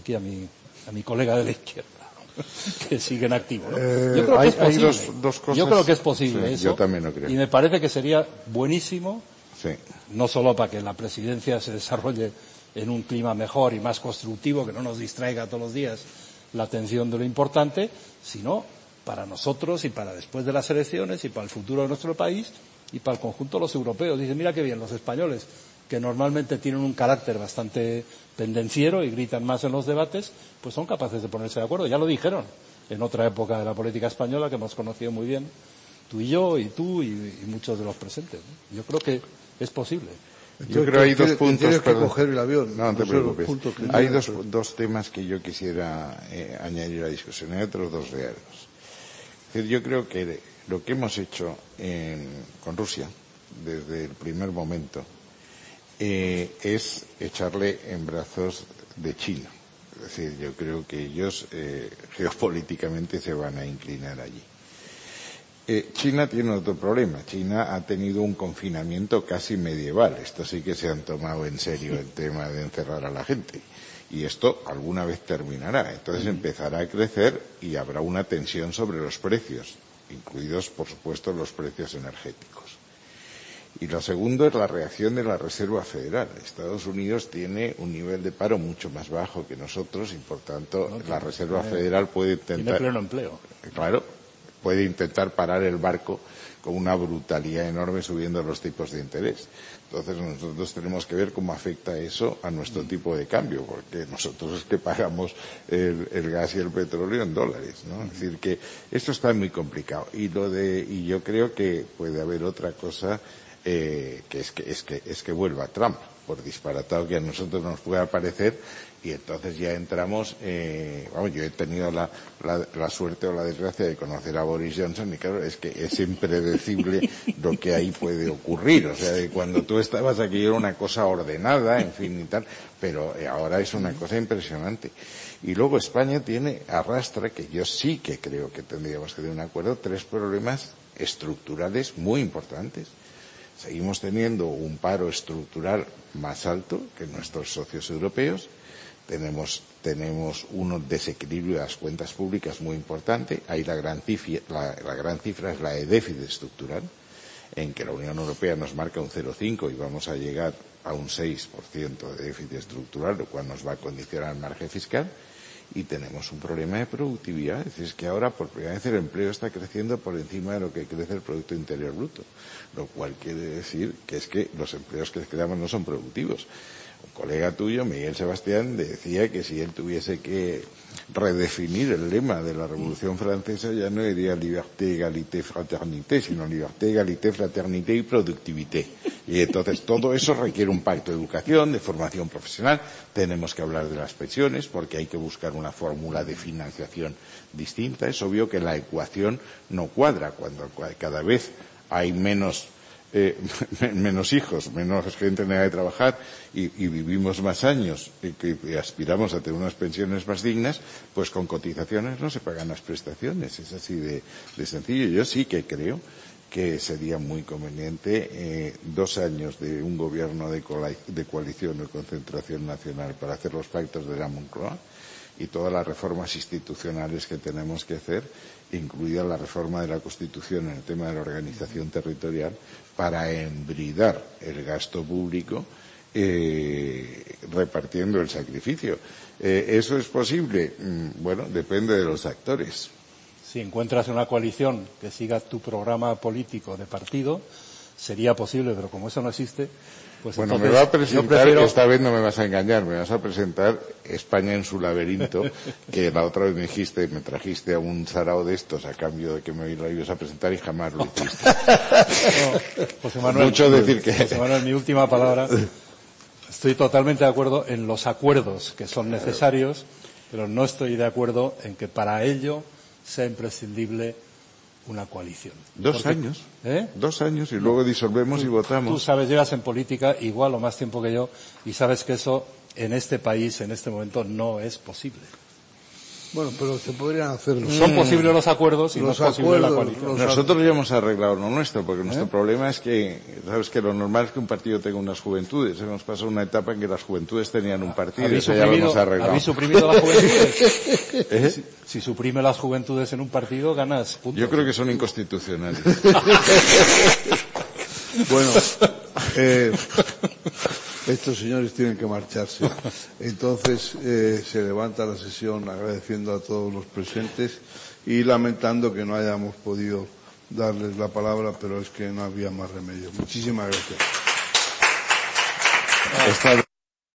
Aquí 0.01 0.15
a 0.15 0.21
mi, 0.21 0.49
a 0.89 0.93
mi 0.93 1.05
colega 1.05 1.37
de 1.37 1.45
la 1.45 1.51
izquierda, 1.53 1.96
que 2.89 2.99
sigue 2.99 3.27
en 3.27 3.33
activo. 3.33 3.65
Eh, 3.77 4.15
yo 4.17 4.27
creo 4.27 4.41
que 4.41 4.49
es 4.49 4.55
posible. 4.55 4.93
Dos, 5.21 5.41
cosas... 5.41 5.57
Yo 5.57 5.67
creo 5.67 5.85
que 5.85 5.93
es 5.93 5.99
posible 5.99 6.53
eso. 6.53 6.65
Yo 6.65 6.75
también 6.75 7.05
lo 7.05 7.13
creo. 7.13 7.29
Y 7.29 7.35
me 7.35 7.47
parece 7.47 7.81
que 7.81 7.89
sería 7.89 8.27
buenísimo, 8.47 9.23
no 10.13 10.29
solo 10.29 10.55
para 10.55 10.71
que 10.71 10.81
la 10.81 10.93
presidencia 10.93 11.61
se 11.61 11.73
desarrolle 11.73 12.31
en 12.75 12.91
un 12.91 13.03
clima 13.03 13.35
mejor 13.35 13.73
y 13.73 13.81
más 13.81 14.01
constructivo, 14.01 14.67
que 14.67 14.73
no 14.73 14.83
nos 14.83 14.99
distraiga 14.99 15.47
todos 15.47 15.61
los 15.61 15.75
días, 15.75 16.03
la 16.53 16.65
atención 16.65 17.11
de 17.11 17.19
lo 17.19 17.25
importante, 17.25 17.91
sino 18.23 18.65
para 19.05 19.25
nosotros 19.25 19.85
y 19.85 19.89
para 19.91 20.15
después 20.15 20.45
de 20.45 20.53
las 20.53 20.69
elecciones 20.71 21.25
y 21.25 21.29
para 21.31 21.45
el 21.45 21.51
futuro 21.51 21.83
de 21.83 21.89
nuestro 21.89 22.15
país 22.15 22.53
y 22.93 22.99
para 22.99 23.15
el 23.17 23.21
conjunto 23.21 23.57
de 23.57 23.63
los 23.63 23.75
europeos. 23.75 24.19
Dice, 24.19 24.35
mira 24.35 24.53
qué 24.53 24.63
bien, 24.63 24.79
los 24.79 24.93
españoles, 24.93 25.47
que 25.89 26.01
normalmente 26.01 26.59
tienen 26.59 26.81
un 26.81 26.93
carácter 26.95 27.39
bastante 27.39 28.05
pendenciero 28.37 29.05
y 29.05 29.11
gritan 29.11 29.45
más 29.45 29.65
en 29.65 29.73
los 29.73 29.87
debates, 29.87 30.33
pues 30.61 30.75
son 30.75 30.87
capaces 30.87 31.23
de 31.23 31.29
ponerse 31.29 31.61
de 31.61 31.67
acuerdo. 31.67 31.87
Ya 31.87 31.99
lo 31.99 32.07
dijeron 32.07 32.45
en 32.91 33.03
otra 33.03 33.27
época 33.27 33.59
de 33.59 33.65
la 33.65 33.75
política 33.75 34.07
española 34.07 34.49
que 34.49 34.57
hemos 34.57 34.75
conocido 34.75 35.11
muy 35.13 35.27
bien, 35.27 35.49
tú 36.11 36.21
y 36.21 36.29
yo, 36.29 36.59
y 36.59 36.67
tú 36.67 37.03
y, 37.03 37.33
muchos 37.47 37.79
de 37.79 37.85
los 37.85 37.97
presentes. 37.97 38.41
Yo 38.73 38.83
creo 38.83 38.99
que 38.99 39.21
es 39.59 39.71
posible. 39.71 40.09
Yo 40.69 40.85
creo 40.85 41.03
que 41.03 41.09
hay 41.09 41.15
dos 41.15 41.33
puntos. 41.33 41.81
que 41.81 41.93
coger 41.93 42.31
el 42.31 42.39
avión. 42.39 42.77
No, 42.77 42.91
no 42.91 42.99
te 42.99 43.05
preocupes. 43.05 43.49
Hay 43.93 44.09
dos, 44.09 44.31
dos, 44.45 44.75
temas 44.75 45.11
que 45.11 45.27
yo 45.27 45.43
quisiera 45.43 46.27
eh, 46.31 46.57
añadir 46.61 47.01
a 47.01 47.03
la 47.03 47.09
discusión. 47.09 47.53
Hay 47.53 47.63
otros 47.63 47.93
dos 47.93 48.11
reales. 48.11 48.39
Yo 49.55 49.83
creo 49.83 50.09
que 50.09 50.41
lo 50.69 50.83
que 50.83 50.93
hemos 50.93 51.17
hecho 51.19 51.57
en, 51.79 52.27
con 52.65 52.77
Rusia 52.77 53.07
desde 53.65 54.05
el 54.05 54.11
primer 54.11 54.51
momento 54.51 55.05
eh, 55.99 56.57
es 56.63 57.05
echarle 57.21 57.79
en 57.89 58.07
brazos 58.07 58.65
de 58.97 59.17
China. 59.17 59.49
Es 59.97 60.03
decir, 60.03 60.39
yo 60.39 60.53
creo 60.53 60.87
que 60.87 61.01
ellos 61.01 61.47
eh, 61.53 61.91
geopolíticamente 62.13 63.21
se 63.21 63.33
van 63.33 63.57
a 63.59 63.65
inclinar 63.65 64.21
allí. 64.21 64.43
Eh, 65.69 65.91
China 65.93 66.29
tiene 66.29 66.51
otro 66.53 66.77
problema. 66.77 67.25
China 67.27 67.75
ha 67.75 67.85
tenido 67.85 68.23
un 68.23 68.35
confinamiento 68.35 69.25
casi 69.25 69.57
medieval. 69.57 70.17
Esto 70.23 70.45
sí 70.45 70.63
que 70.63 70.75
se 70.75 70.89
han 70.89 71.01
tomado 71.01 71.45
en 71.45 71.59
serio 71.59 71.99
el 71.99 72.11
tema 72.11 72.49
de 72.49 72.63
encerrar 72.63 73.05
a 73.05 73.11
la 73.11 73.25
gente. 73.25 73.61
Y 74.11 74.25
esto 74.25 74.63
alguna 74.67 75.05
vez 75.05 75.21
terminará. 75.21 75.93
Entonces 75.93 76.27
empezará 76.27 76.81
a 76.81 76.89
crecer 76.89 77.43
y 77.61 77.75
habrá 77.75 78.01
una 78.01 78.23
tensión 78.23 78.73
sobre 78.73 78.99
los 78.99 79.19
precios, 79.19 79.75
incluidos, 80.11 80.71
por 80.71 80.87
supuesto, 80.87 81.33
los 81.33 81.51
precios 81.51 81.95
energéticos. 81.95 82.66
Y 83.79 83.89
lo 83.89 84.01
segundo 84.01 84.47
es 84.47 84.55
la 84.55 84.67
reacción 84.67 85.15
de 85.15 85.25
la 85.25 85.37
Reserva 85.37 85.83
Federal. 85.83 86.29
Estados 86.43 86.87
Unidos 86.87 87.31
tiene 87.31 87.75
un 87.79 87.93
nivel 87.93 88.23
de 88.23 88.33
paro 88.33 88.59
mucho 88.59 88.89
más 88.89 89.11
bajo 89.11 89.47
que 89.47 89.57
nosotros 89.57 90.13
y, 90.13 90.17
por 90.17 90.39
tanto, 90.39 90.99
la 91.09 91.19
Reserva 91.19 91.63
Federal 91.63 92.09
puede 92.09 92.33
intentar. 92.33 92.65
Tiene 92.65 92.79
pleno 92.79 92.99
empleo. 92.99 93.39
Claro, 93.75 94.03
puede 94.63 94.85
intentar 94.85 95.33
parar 95.33 95.63
el 95.63 95.77
barco 95.77 96.21
con 96.63 96.75
una 96.75 96.97
brutalidad 96.97 97.69
enorme 97.69 98.03
subiendo 98.03 98.43
los 98.43 98.61
tipos 98.61 98.91
de 98.91 99.01
interés. 99.01 99.47
Entonces 99.89 100.17
nosotros 100.17 100.75
tenemos 100.75 101.07
que 101.07 101.15
ver 101.15 101.33
cómo 101.33 101.53
afecta 101.53 101.97
eso 101.97 102.41
a 102.43 102.51
nuestro 102.51 102.83
mm. 102.83 102.89
tipo 102.89 103.17
de 103.17 103.27
cambio, 103.27 103.63
porque 103.63 104.05
nosotros 104.11 104.59
es 104.59 104.65
que 104.65 104.79
pagamos 104.79 105.33
el, 105.69 106.09
el 106.11 106.31
gas 106.31 106.57
y 106.57 106.59
el 106.59 106.71
petróleo 106.71 107.23
en 107.23 107.33
dólares, 107.33 107.85
¿no? 107.89 108.03
Es 108.03 108.19
decir 108.19 108.39
que 108.39 108.59
esto 108.91 109.13
está 109.13 109.33
muy 109.33 109.51
complicado 109.51 110.09
y 110.13 110.29
lo 110.29 110.51
de 110.51 110.81
y 110.81 111.07
yo 111.07 111.23
creo 111.23 111.55
que 111.55 111.85
puede 111.97 112.21
haber 112.21 112.43
otra 112.43 112.73
cosa 112.73 113.21
eh, 113.69 114.23
que 114.29 114.41
es 114.41 114.53
que 114.53 114.71
es 114.71 114.85
que 114.85 115.03
es 115.05 115.23
que 115.25 115.33
vuelva 115.33 115.67
Trump 115.67 115.97
por 116.25 116.43
disparatado 116.43 117.07
que 117.07 117.17
a 117.17 117.21
nosotros 117.21 117.63
nos 117.63 117.81
pueda 117.81 118.07
parecer 118.07 118.59
y 119.03 119.13
entonces 119.13 119.57
ya 119.59 119.73
entramos, 119.73 120.37
eh, 120.41 121.09
vamos, 121.15 121.33
yo 121.33 121.45
he 121.45 121.51
tenido 121.51 121.91
la, 121.93 122.11
la, 122.43 122.67
la, 122.75 122.91
suerte 122.91 123.29
o 123.29 123.33
la 123.33 123.45
desgracia 123.45 123.87
de 123.87 123.95
conocer 123.95 124.37
a 124.37 124.43
Boris 124.43 124.75
Johnson 124.77 125.13
y 125.15 125.17
claro, 125.17 125.45
es 125.45 125.57
que 125.57 125.69
es 125.69 126.01
impredecible 126.01 127.09
lo 127.43 127.53
que 127.53 127.75
ahí 127.75 127.93
puede 127.93 128.29
ocurrir. 128.29 128.87
O 128.89 128.97
sea, 128.97 129.13
de 129.13 129.29
cuando 129.29 129.63
tú 129.63 129.79
estabas 129.79 130.19
aquí 130.19 130.45
era 130.45 130.55
una 130.55 130.75
cosa 130.75 131.07
ordenada, 131.07 131.81
en 131.81 131.93
fin 131.93 132.21
y 132.21 132.25
tal, 132.25 132.45
pero 132.81 133.15
ahora 133.31 133.61
es 133.61 133.75
una 133.75 133.93
cosa 133.93 134.17
impresionante. 134.17 134.91
Y 135.45 135.55
luego 135.55 135.79
España 135.79 136.19
tiene, 136.21 136.63
arrastra, 136.67 137.31
que 137.31 137.47
yo 137.47 137.65
sí 137.65 137.99
que 137.99 138.19
creo 138.19 138.51
que 138.51 138.63
tendríamos 138.63 139.15
que 139.15 139.23
tener 139.23 139.37
un 139.37 139.41
acuerdo, 139.41 139.77
tres 139.77 140.03
problemas 140.03 140.73
estructurales 140.99 141.97
muy 141.97 142.21
importantes. 142.21 142.89
Seguimos 143.59 144.01
teniendo 144.01 144.47
un 144.47 144.77
paro 144.79 145.09
estructural 145.09 145.87
más 146.15 146.47
alto 146.47 146.81
que 146.99 147.07
nuestros 147.07 147.51
socios 147.53 147.89
europeos 147.91 148.49
tenemos, 149.07 149.63
tenemos 149.83 150.47
un 150.51 150.87
desequilibrio 150.89 151.55
de 151.57 151.61
las 151.63 151.77
cuentas 151.77 152.13
públicas 152.13 152.61
muy 152.61 152.77
importante. 152.77 153.43
Ahí 153.49 153.65
la 153.65 153.75
gran, 153.77 154.01
cifra, 154.03 154.41
la, 154.49 154.95
gran 154.95 155.19
cifra 155.19 155.53
es 155.53 155.61
la 155.61 155.71
de 155.71 155.87
déficit 155.87 156.23
estructural, 156.23 156.83
en 157.55 157.73
que 157.73 157.85
la 157.85 157.93
Unión 157.93 158.19
Europea 158.19 158.57
nos 158.57 158.75
marca 158.75 159.01
un 159.01 159.09
0,5 159.11 159.71
y 159.73 159.75
vamos 159.77 160.09
a 160.09 160.17
llegar 160.17 160.55
a 160.85 160.93
un 160.93 161.09
6% 161.09 162.17
de 162.17 162.25
déficit 162.25 162.53
estructural, 162.55 163.17
lo 163.19 163.27
cual 163.27 163.49
nos 163.49 163.67
va 163.67 163.73
a 163.73 163.77
condicionar 163.77 164.35
el 164.35 164.41
margen 164.41 164.69
fiscal. 164.69 165.09
Y 165.75 165.83
tenemos 165.83 166.31
un 166.31 166.39
problema 166.39 166.79
de 166.79 166.87
productividad. 166.87 167.59
Es 167.67 167.77
decir, 167.77 167.95
que 167.95 168.07
ahora 168.07 168.31
por 168.31 168.49
primera 168.49 168.75
vez 168.75 168.87
el 168.87 168.95
empleo 168.97 169.31
está 169.31 169.51
creciendo 169.51 169.99
por 169.99 170.15
encima 170.17 170.55
de 170.55 170.61
lo 170.61 170.73
que 170.73 170.87
crece 170.87 171.15
el 171.15 171.23
Producto 171.23 171.57
Interior 171.57 171.93
Bruto. 171.93 172.23
Lo 172.77 172.87
cual 172.87 173.15
quiere 173.15 173.41
decir 173.41 173.95
que 174.07 174.19
es 174.19 174.27
que 174.27 174.51
los 174.59 174.75
empleos 174.75 175.11
que 175.11 175.21
creamos 175.21 175.59
no 175.59 175.67
son 175.67 175.85
productivos 175.85 176.47
un 177.05 177.11
colega 177.11 177.53
tuyo, 177.53 177.85
Miguel 177.85 178.15
Sebastián, 178.15 178.77
decía 178.77 179.31
que 179.31 179.43
si 179.43 179.61
él 179.61 179.71
tuviese 179.71 180.21
que 180.21 180.63
redefinir 181.13 181.93
el 181.93 182.11
lema 182.11 182.43
de 182.43 182.55
la 182.55 182.67
Revolución 182.67 183.19
Francesa 183.19 183.73
ya 183.73 183.91
no 183.91 184.03
diría 184.03 184.35
liberté, 184.35 184.95
égalité, 184.95 185.43
fraternité, 185.43 186.21
sino 186.21 186.47
liberté, 186.47 186.91
égalité, 186.91 187.33
fraternité 187.33 187.95
y 187.95 188.03
productivité. 188.03 188.87
Y 189.29 189.41
entonces 189.41 189.83
todo 189.83 190.15
eso 190.15 190.35
requiere 190.35 190.71
un 190.71 190.83
pacto 190.83 191.11
de 191.11 191.19
educación, 191.19 191.73
de 191.73 191.81
formación 191.81 192.29
profesional. 192.29 192.81
Tenemos 193.13 193.55
que 193.55 193.63
hablar 193.63 193.89
de 193.89 193.97
las 193.97 194.15
pensiones 194.15 194.69
porque 194.69 194.99
hay 194.99 195.07
que 195.07 195.17
buscar 195.17 195.53
una 195.53 195.73
fórmula 195.73 196.25
de 196.25 196.35
financiación 196.35 197.15
distinta. 197.53 198.09
Es 198.09 198.23
obvio 198.23 198.49
que 198.49 198.61
la 198.61 198.77
ecuación 198.77 199.41
no 199.71 199.89
cuadra 199.89 200.31
cuando 200.31 200.71
cada 200.99 201.23
vez 201.23 201.51
hay 201.91 202.13
menos 202.13 202.69
eh, 203.13 203.37
menos 203.95 204.33
hijos, 204.33 204.73
menos 204.73 205.17
gente 205.17 205.43
en 205.43 205.53
edad 205.53 205.63
de 205.63 205.71
trabajar 205.71 206.19
y, 206.53 206.69
vivimos 206.69 207.41
más 207.41 207.65
años 207.65 208.11
y 208.23 208.75
aspiramos 208.75 209.33
a 209.33 209.41
tener 209.41 209.59
unas 209.59 209.75
pensiones 209.75 210.27
más 210.27 210.43
dignas, 210.43 210.81
pues 211.15 211.31
con 211.31 211.47
cotizaciones 211.47 212.21
no 212.21 212.29
se 212.31 212.41
pagan 212.41 212.69
las 212.69 212.81
prestaciones. 212.81 213.59
Es 213.59 213.73
así 213.73 213.95
de, 213.95 214.23
de 214.57 214.67
sencillo. 214.67 215.09
Yo 215.09 215.25
sí 215.25 215.45
que 215.45 215.65
creo 215.65 216.01
que 216.51 216.79
sería 216.79 217.19
muy 217.19 217.43
conveniente 217.43 218.29
eh, 218.33 218.75
dos 218.83 219.19
años 219.19 219.59
de 219.61 219.83
un 219.83 219.97
gobierno 219.97 220.51
de, 220.51 220.63
de 221.07 221.25
coalición 221.25 221.81
o 221.81 221.89
concentración 221.89 222.67
nacional 222.67 223.15
para 223.15 223.35
hacer 223.35 223.53
los 223.55 223.67
pactos 223.67 224.07
de 224.07 224.17
la 224.17 224.29
Moncloa 224.29 224.79
y 225.39 225.49
todas 225.49 225.73
las 225.73 225.87
reformas 225.87 226.35
institucionales 226.35 227.27
que 227.27 227.37
tenemos 227.37 227.85
que 227.85 227.95
hacer, 227.97 228.23
incluida 228.77 229.25
la 229.25 229.37
reforma 229.37 229.83
de 229.83 229.89
la 229.89 230.01
Constitución 230.01 230.69
en 230.69 230.77
el 230.77 230.83
tema 230.83 231.09
de 231.09 231.15
la 231.15 231.21
organización 231.21 231.91
territorial, 231.91 232.53
para 232.97 233.31
embridar 233.31 234.25
el 234.41 234.65
gasto 234.65 235.03
público 235.03 235.65
eh, 236.15 237.37
repartiendo 237.53 238.21
el 238.21 238.29
sacrificio. 238.29 238.99
Eh, 239.39 239.67
¿Eso 239.69 239.99
es 239.99 240.07
posible? 240.07 240.75
Mm, 240.79 241.23
bueno, 241.23 241.45
depende 241.53 241.97
de 241.97 242.05
los 242.05 242.25
actores. 242.25 242.91
Si 243.45 243.61
encuentras 243.61 244.09
una 244.09 244.27
coalición 244.27 244.87
que 245.01 245.11
siga 245.11 245.41
tu 245.41 245.61
programa 245.61 246.15
político 246.17 246.77
de 246.77 246.87
partido, 246.87 247.41
sería 247.97 248.35
posible, 248.35 248.73
pero 248.75 248.89
como 248.89 249.09
eso 249.09 249.21
no 249.23 249.29
existe, 249.29 249.69
pues 250.27 250.39
bueno, 250.39 250.59
me 250.59 250.71
va 250.71 250.83
a 250.83 250.91
presentar, 250.91 251.47
esta 251.47 251.87
vez 251.87 252.01
no 252.01 252.11
me 252.11 252.21
vas 252.21 252.37
a 252.41 252.45
engañar, 252.45 252.85
me 252.85 252.99
vas 252.99 253.13
a 253.13 253.23
presentar 253.23 253.79
España 254.03 254.55
en 254.55 254.65
su 254.65 254.81
laberinto, 254.81 255.45
que 255.93 256.11
la 256.11 256.25
otra 256.25 256.47
vez 256.47 256.55
me 256.57 256.63
dijiste, 256.63 257.07
me 257.07 257.21
trajiste 257.21 257.75
a 257.75 257.79
un 257.79 258.09
sarao 258.09 258.45
de 258.45 258.55
estos 258.55 258.87
a 258.87 258.95
cambio 258.95 259.37
de 259.37 259.43
que 259.43 259.53
me 259.53 259.71
ibas 259.71 260.11
a 260.11 260.17
presentar 260.17 260.53
y 260.53 260.59
jamás 260.59 260.95
lo 260.95 261.05
hiciste. 261.05 261.49
No, 261.49 262.87
José 263.03 263.21
Manuel, 263.21 263.45
Mucho 263.45 263.71
decir 263.71 264.03
que... 264.03 264.15
José 264.15 264.37
Manuel, 264.37 264.65
mi 264.65 264.73
última 264.73 265.09
palabra. 265.09 265.47
Estoy 266.51 266.75
totalmente 266.75 267.23
de 267.23 267.31
acuerdo 267.31 267.65
en 267.69 267.87
los 267.87 268.09
acuerdos 268.09 268.75
que 268.77 268.89
son 268.89 269.13
necesarios, 269.13 269.87
pero 270.33 270.49
no 270.49 270.65
estoy 270.65 270.97
de 270.97 271.05
acuerdo 271.07 271.55
en 271.63 271.77
que 271.77 271.87
para 271.87 272.25
ello 272.25 272.65
sea 273.05 273.27
imprescindible 273.27 274.17
una 274.89 275.07
coalición. 275.07 275.55
Dos 275.75 276.07
años. 276.07 276.43
¿eh? 276.65 276.89
Dos 276.95 277.23
años 277.23 277.53
y 277.53 277.57
luego 277.57 277.85
disolvemos 277.85 278.43
y 278.43 278.47
votamos. 278.47 278.93
Tú 278.93 278.99
sabes, 278.99 279.29
llevas 279.29 279.53
en 279.53 279.61
política 279.61 280.17
igual 280.21 280.55
o 280.55 280.61
más 280.61 280.77
tiempo 280.77 281.03
que 281.03 281.13
yo 281.13 281.29
y 281.65 281.73
sabes 281.73 282.05
que 282.05 282.15
eso 282.15 282.47
en 282.75 282.93
este 282.93 283.19
país, 283.19 283.61
en 283.61 283.73
este 283.73 283.91
momento, 283.91 284.25
no 284.25 284.61
es 284.61 284.79
posible. 284.79 285.23
Bueno, 286.37 286.53
pero 286.59 286.79
se 286.79 286.93
podrían 286.93 287.31
hacer. 287.31 287.57
Son 287.71 287.95
posibles 287.95 288.35
los 288.35 288.47
acuerdos 288.47 288.95
y 288.97 289.01
no 289.01 289.13
es 289.13 289.19
posible 289.19 289.59
la 289.59 289.71
coalición. 289.71 290.19
Nosotros 290.19 290.63
ya 290.63 290.69
hemos 290.69 290.93
arreglado 290.93 291.35
lo 291.35 291.49
nuestro, 291.49 291.83
porque 291.83 292.05
nuestro 292.05 292.27
¿Eh? 292.27 292.29
problema 292.31 292.69
es 292.69 292.79
que, 292.79 293.23
sabes 293.47 293.71
que 293.71 293.81
lo 293.81 293.95
normal 293.95 294.27
es 294.27 294.33
que 294.33 294.39
un 294.39 294.47
partido 294.47 294.79
tenga 294.79 294.99
unas 294.99 295.19
juventudes. 295.19 295.81
Hemos 295.81 296.03
pasado 296.03 296.29
una 296.29 296.43
etapa 296.43 296.75
en 296.75 296.81
que 296.81 296.89
las 296.89 297.03
juventudes 297.03 297.51
tenían 297.51 297.83
un 297.83 297.95
partido 297.95 298.29
y 298.29 298.35
eso 298.35 298.53
ya 298.53 298.67
lo 298.67 298.75
hemos 298.75 298.95
arreglado. 298.97 299.31
¿Habéis 299.31 299.45
suprimido 299.45 299.91
las 299.91 300.03
juventudes? 300.03 301.27
¿Eh? 301.31 301.65
Si, 301.87 301.97
si, 302.01 302.01
suprime 302.01 302.43
las 302.43 302.59
juventudes 302.59 303.13
en 303.13 303.21
un 303.21 303.29
partido, 303.31 303.75
ganas 303.75 304.19
puntos. 304.23 304.41
Yo 304.41 304.51
creo 304.51 304.65
que 304.65 304.73
son 304.73 304.91
inconstitucionales. 304.91 305.81
bueno, 308.29 308.51
eh, 309.37 309.73
estos 311.07 311.39
señores 311.39 311.73
tienen 311.73 311.97
que 311.97 312.07
marcharse. 312.07 312.69
Entonces 313.21 313.95
eh, 314.03 314.43
se 314.45 314.63
levanta 314.63 315.07
la 315.07 315.17
sesión 315.17 315.69
agradeciendo 315.69 316.35
a 316.35 316.41
todos 316.41 316.73
los 316.73 316.85
presentes 316.87 317.59
y 318.05 318.23
lamentando 318.25 318.93
que 318.93 319.05
no 319.05 319.15
hayamos 319.15 319.55
podido 319.57 320.07
darles 320.51 320.97
la 320.97 321.09
palabra, 321.09 321.53
pero 321.61 321.81
es 321.81 321.89
que 321.91 322.09
no 322.09 322.23
había 322.25 322.51
más 322.51 322.71
remedio. 322.71 323.11
Muchísimas 323.19 323.67
gracias. 323.69 323.99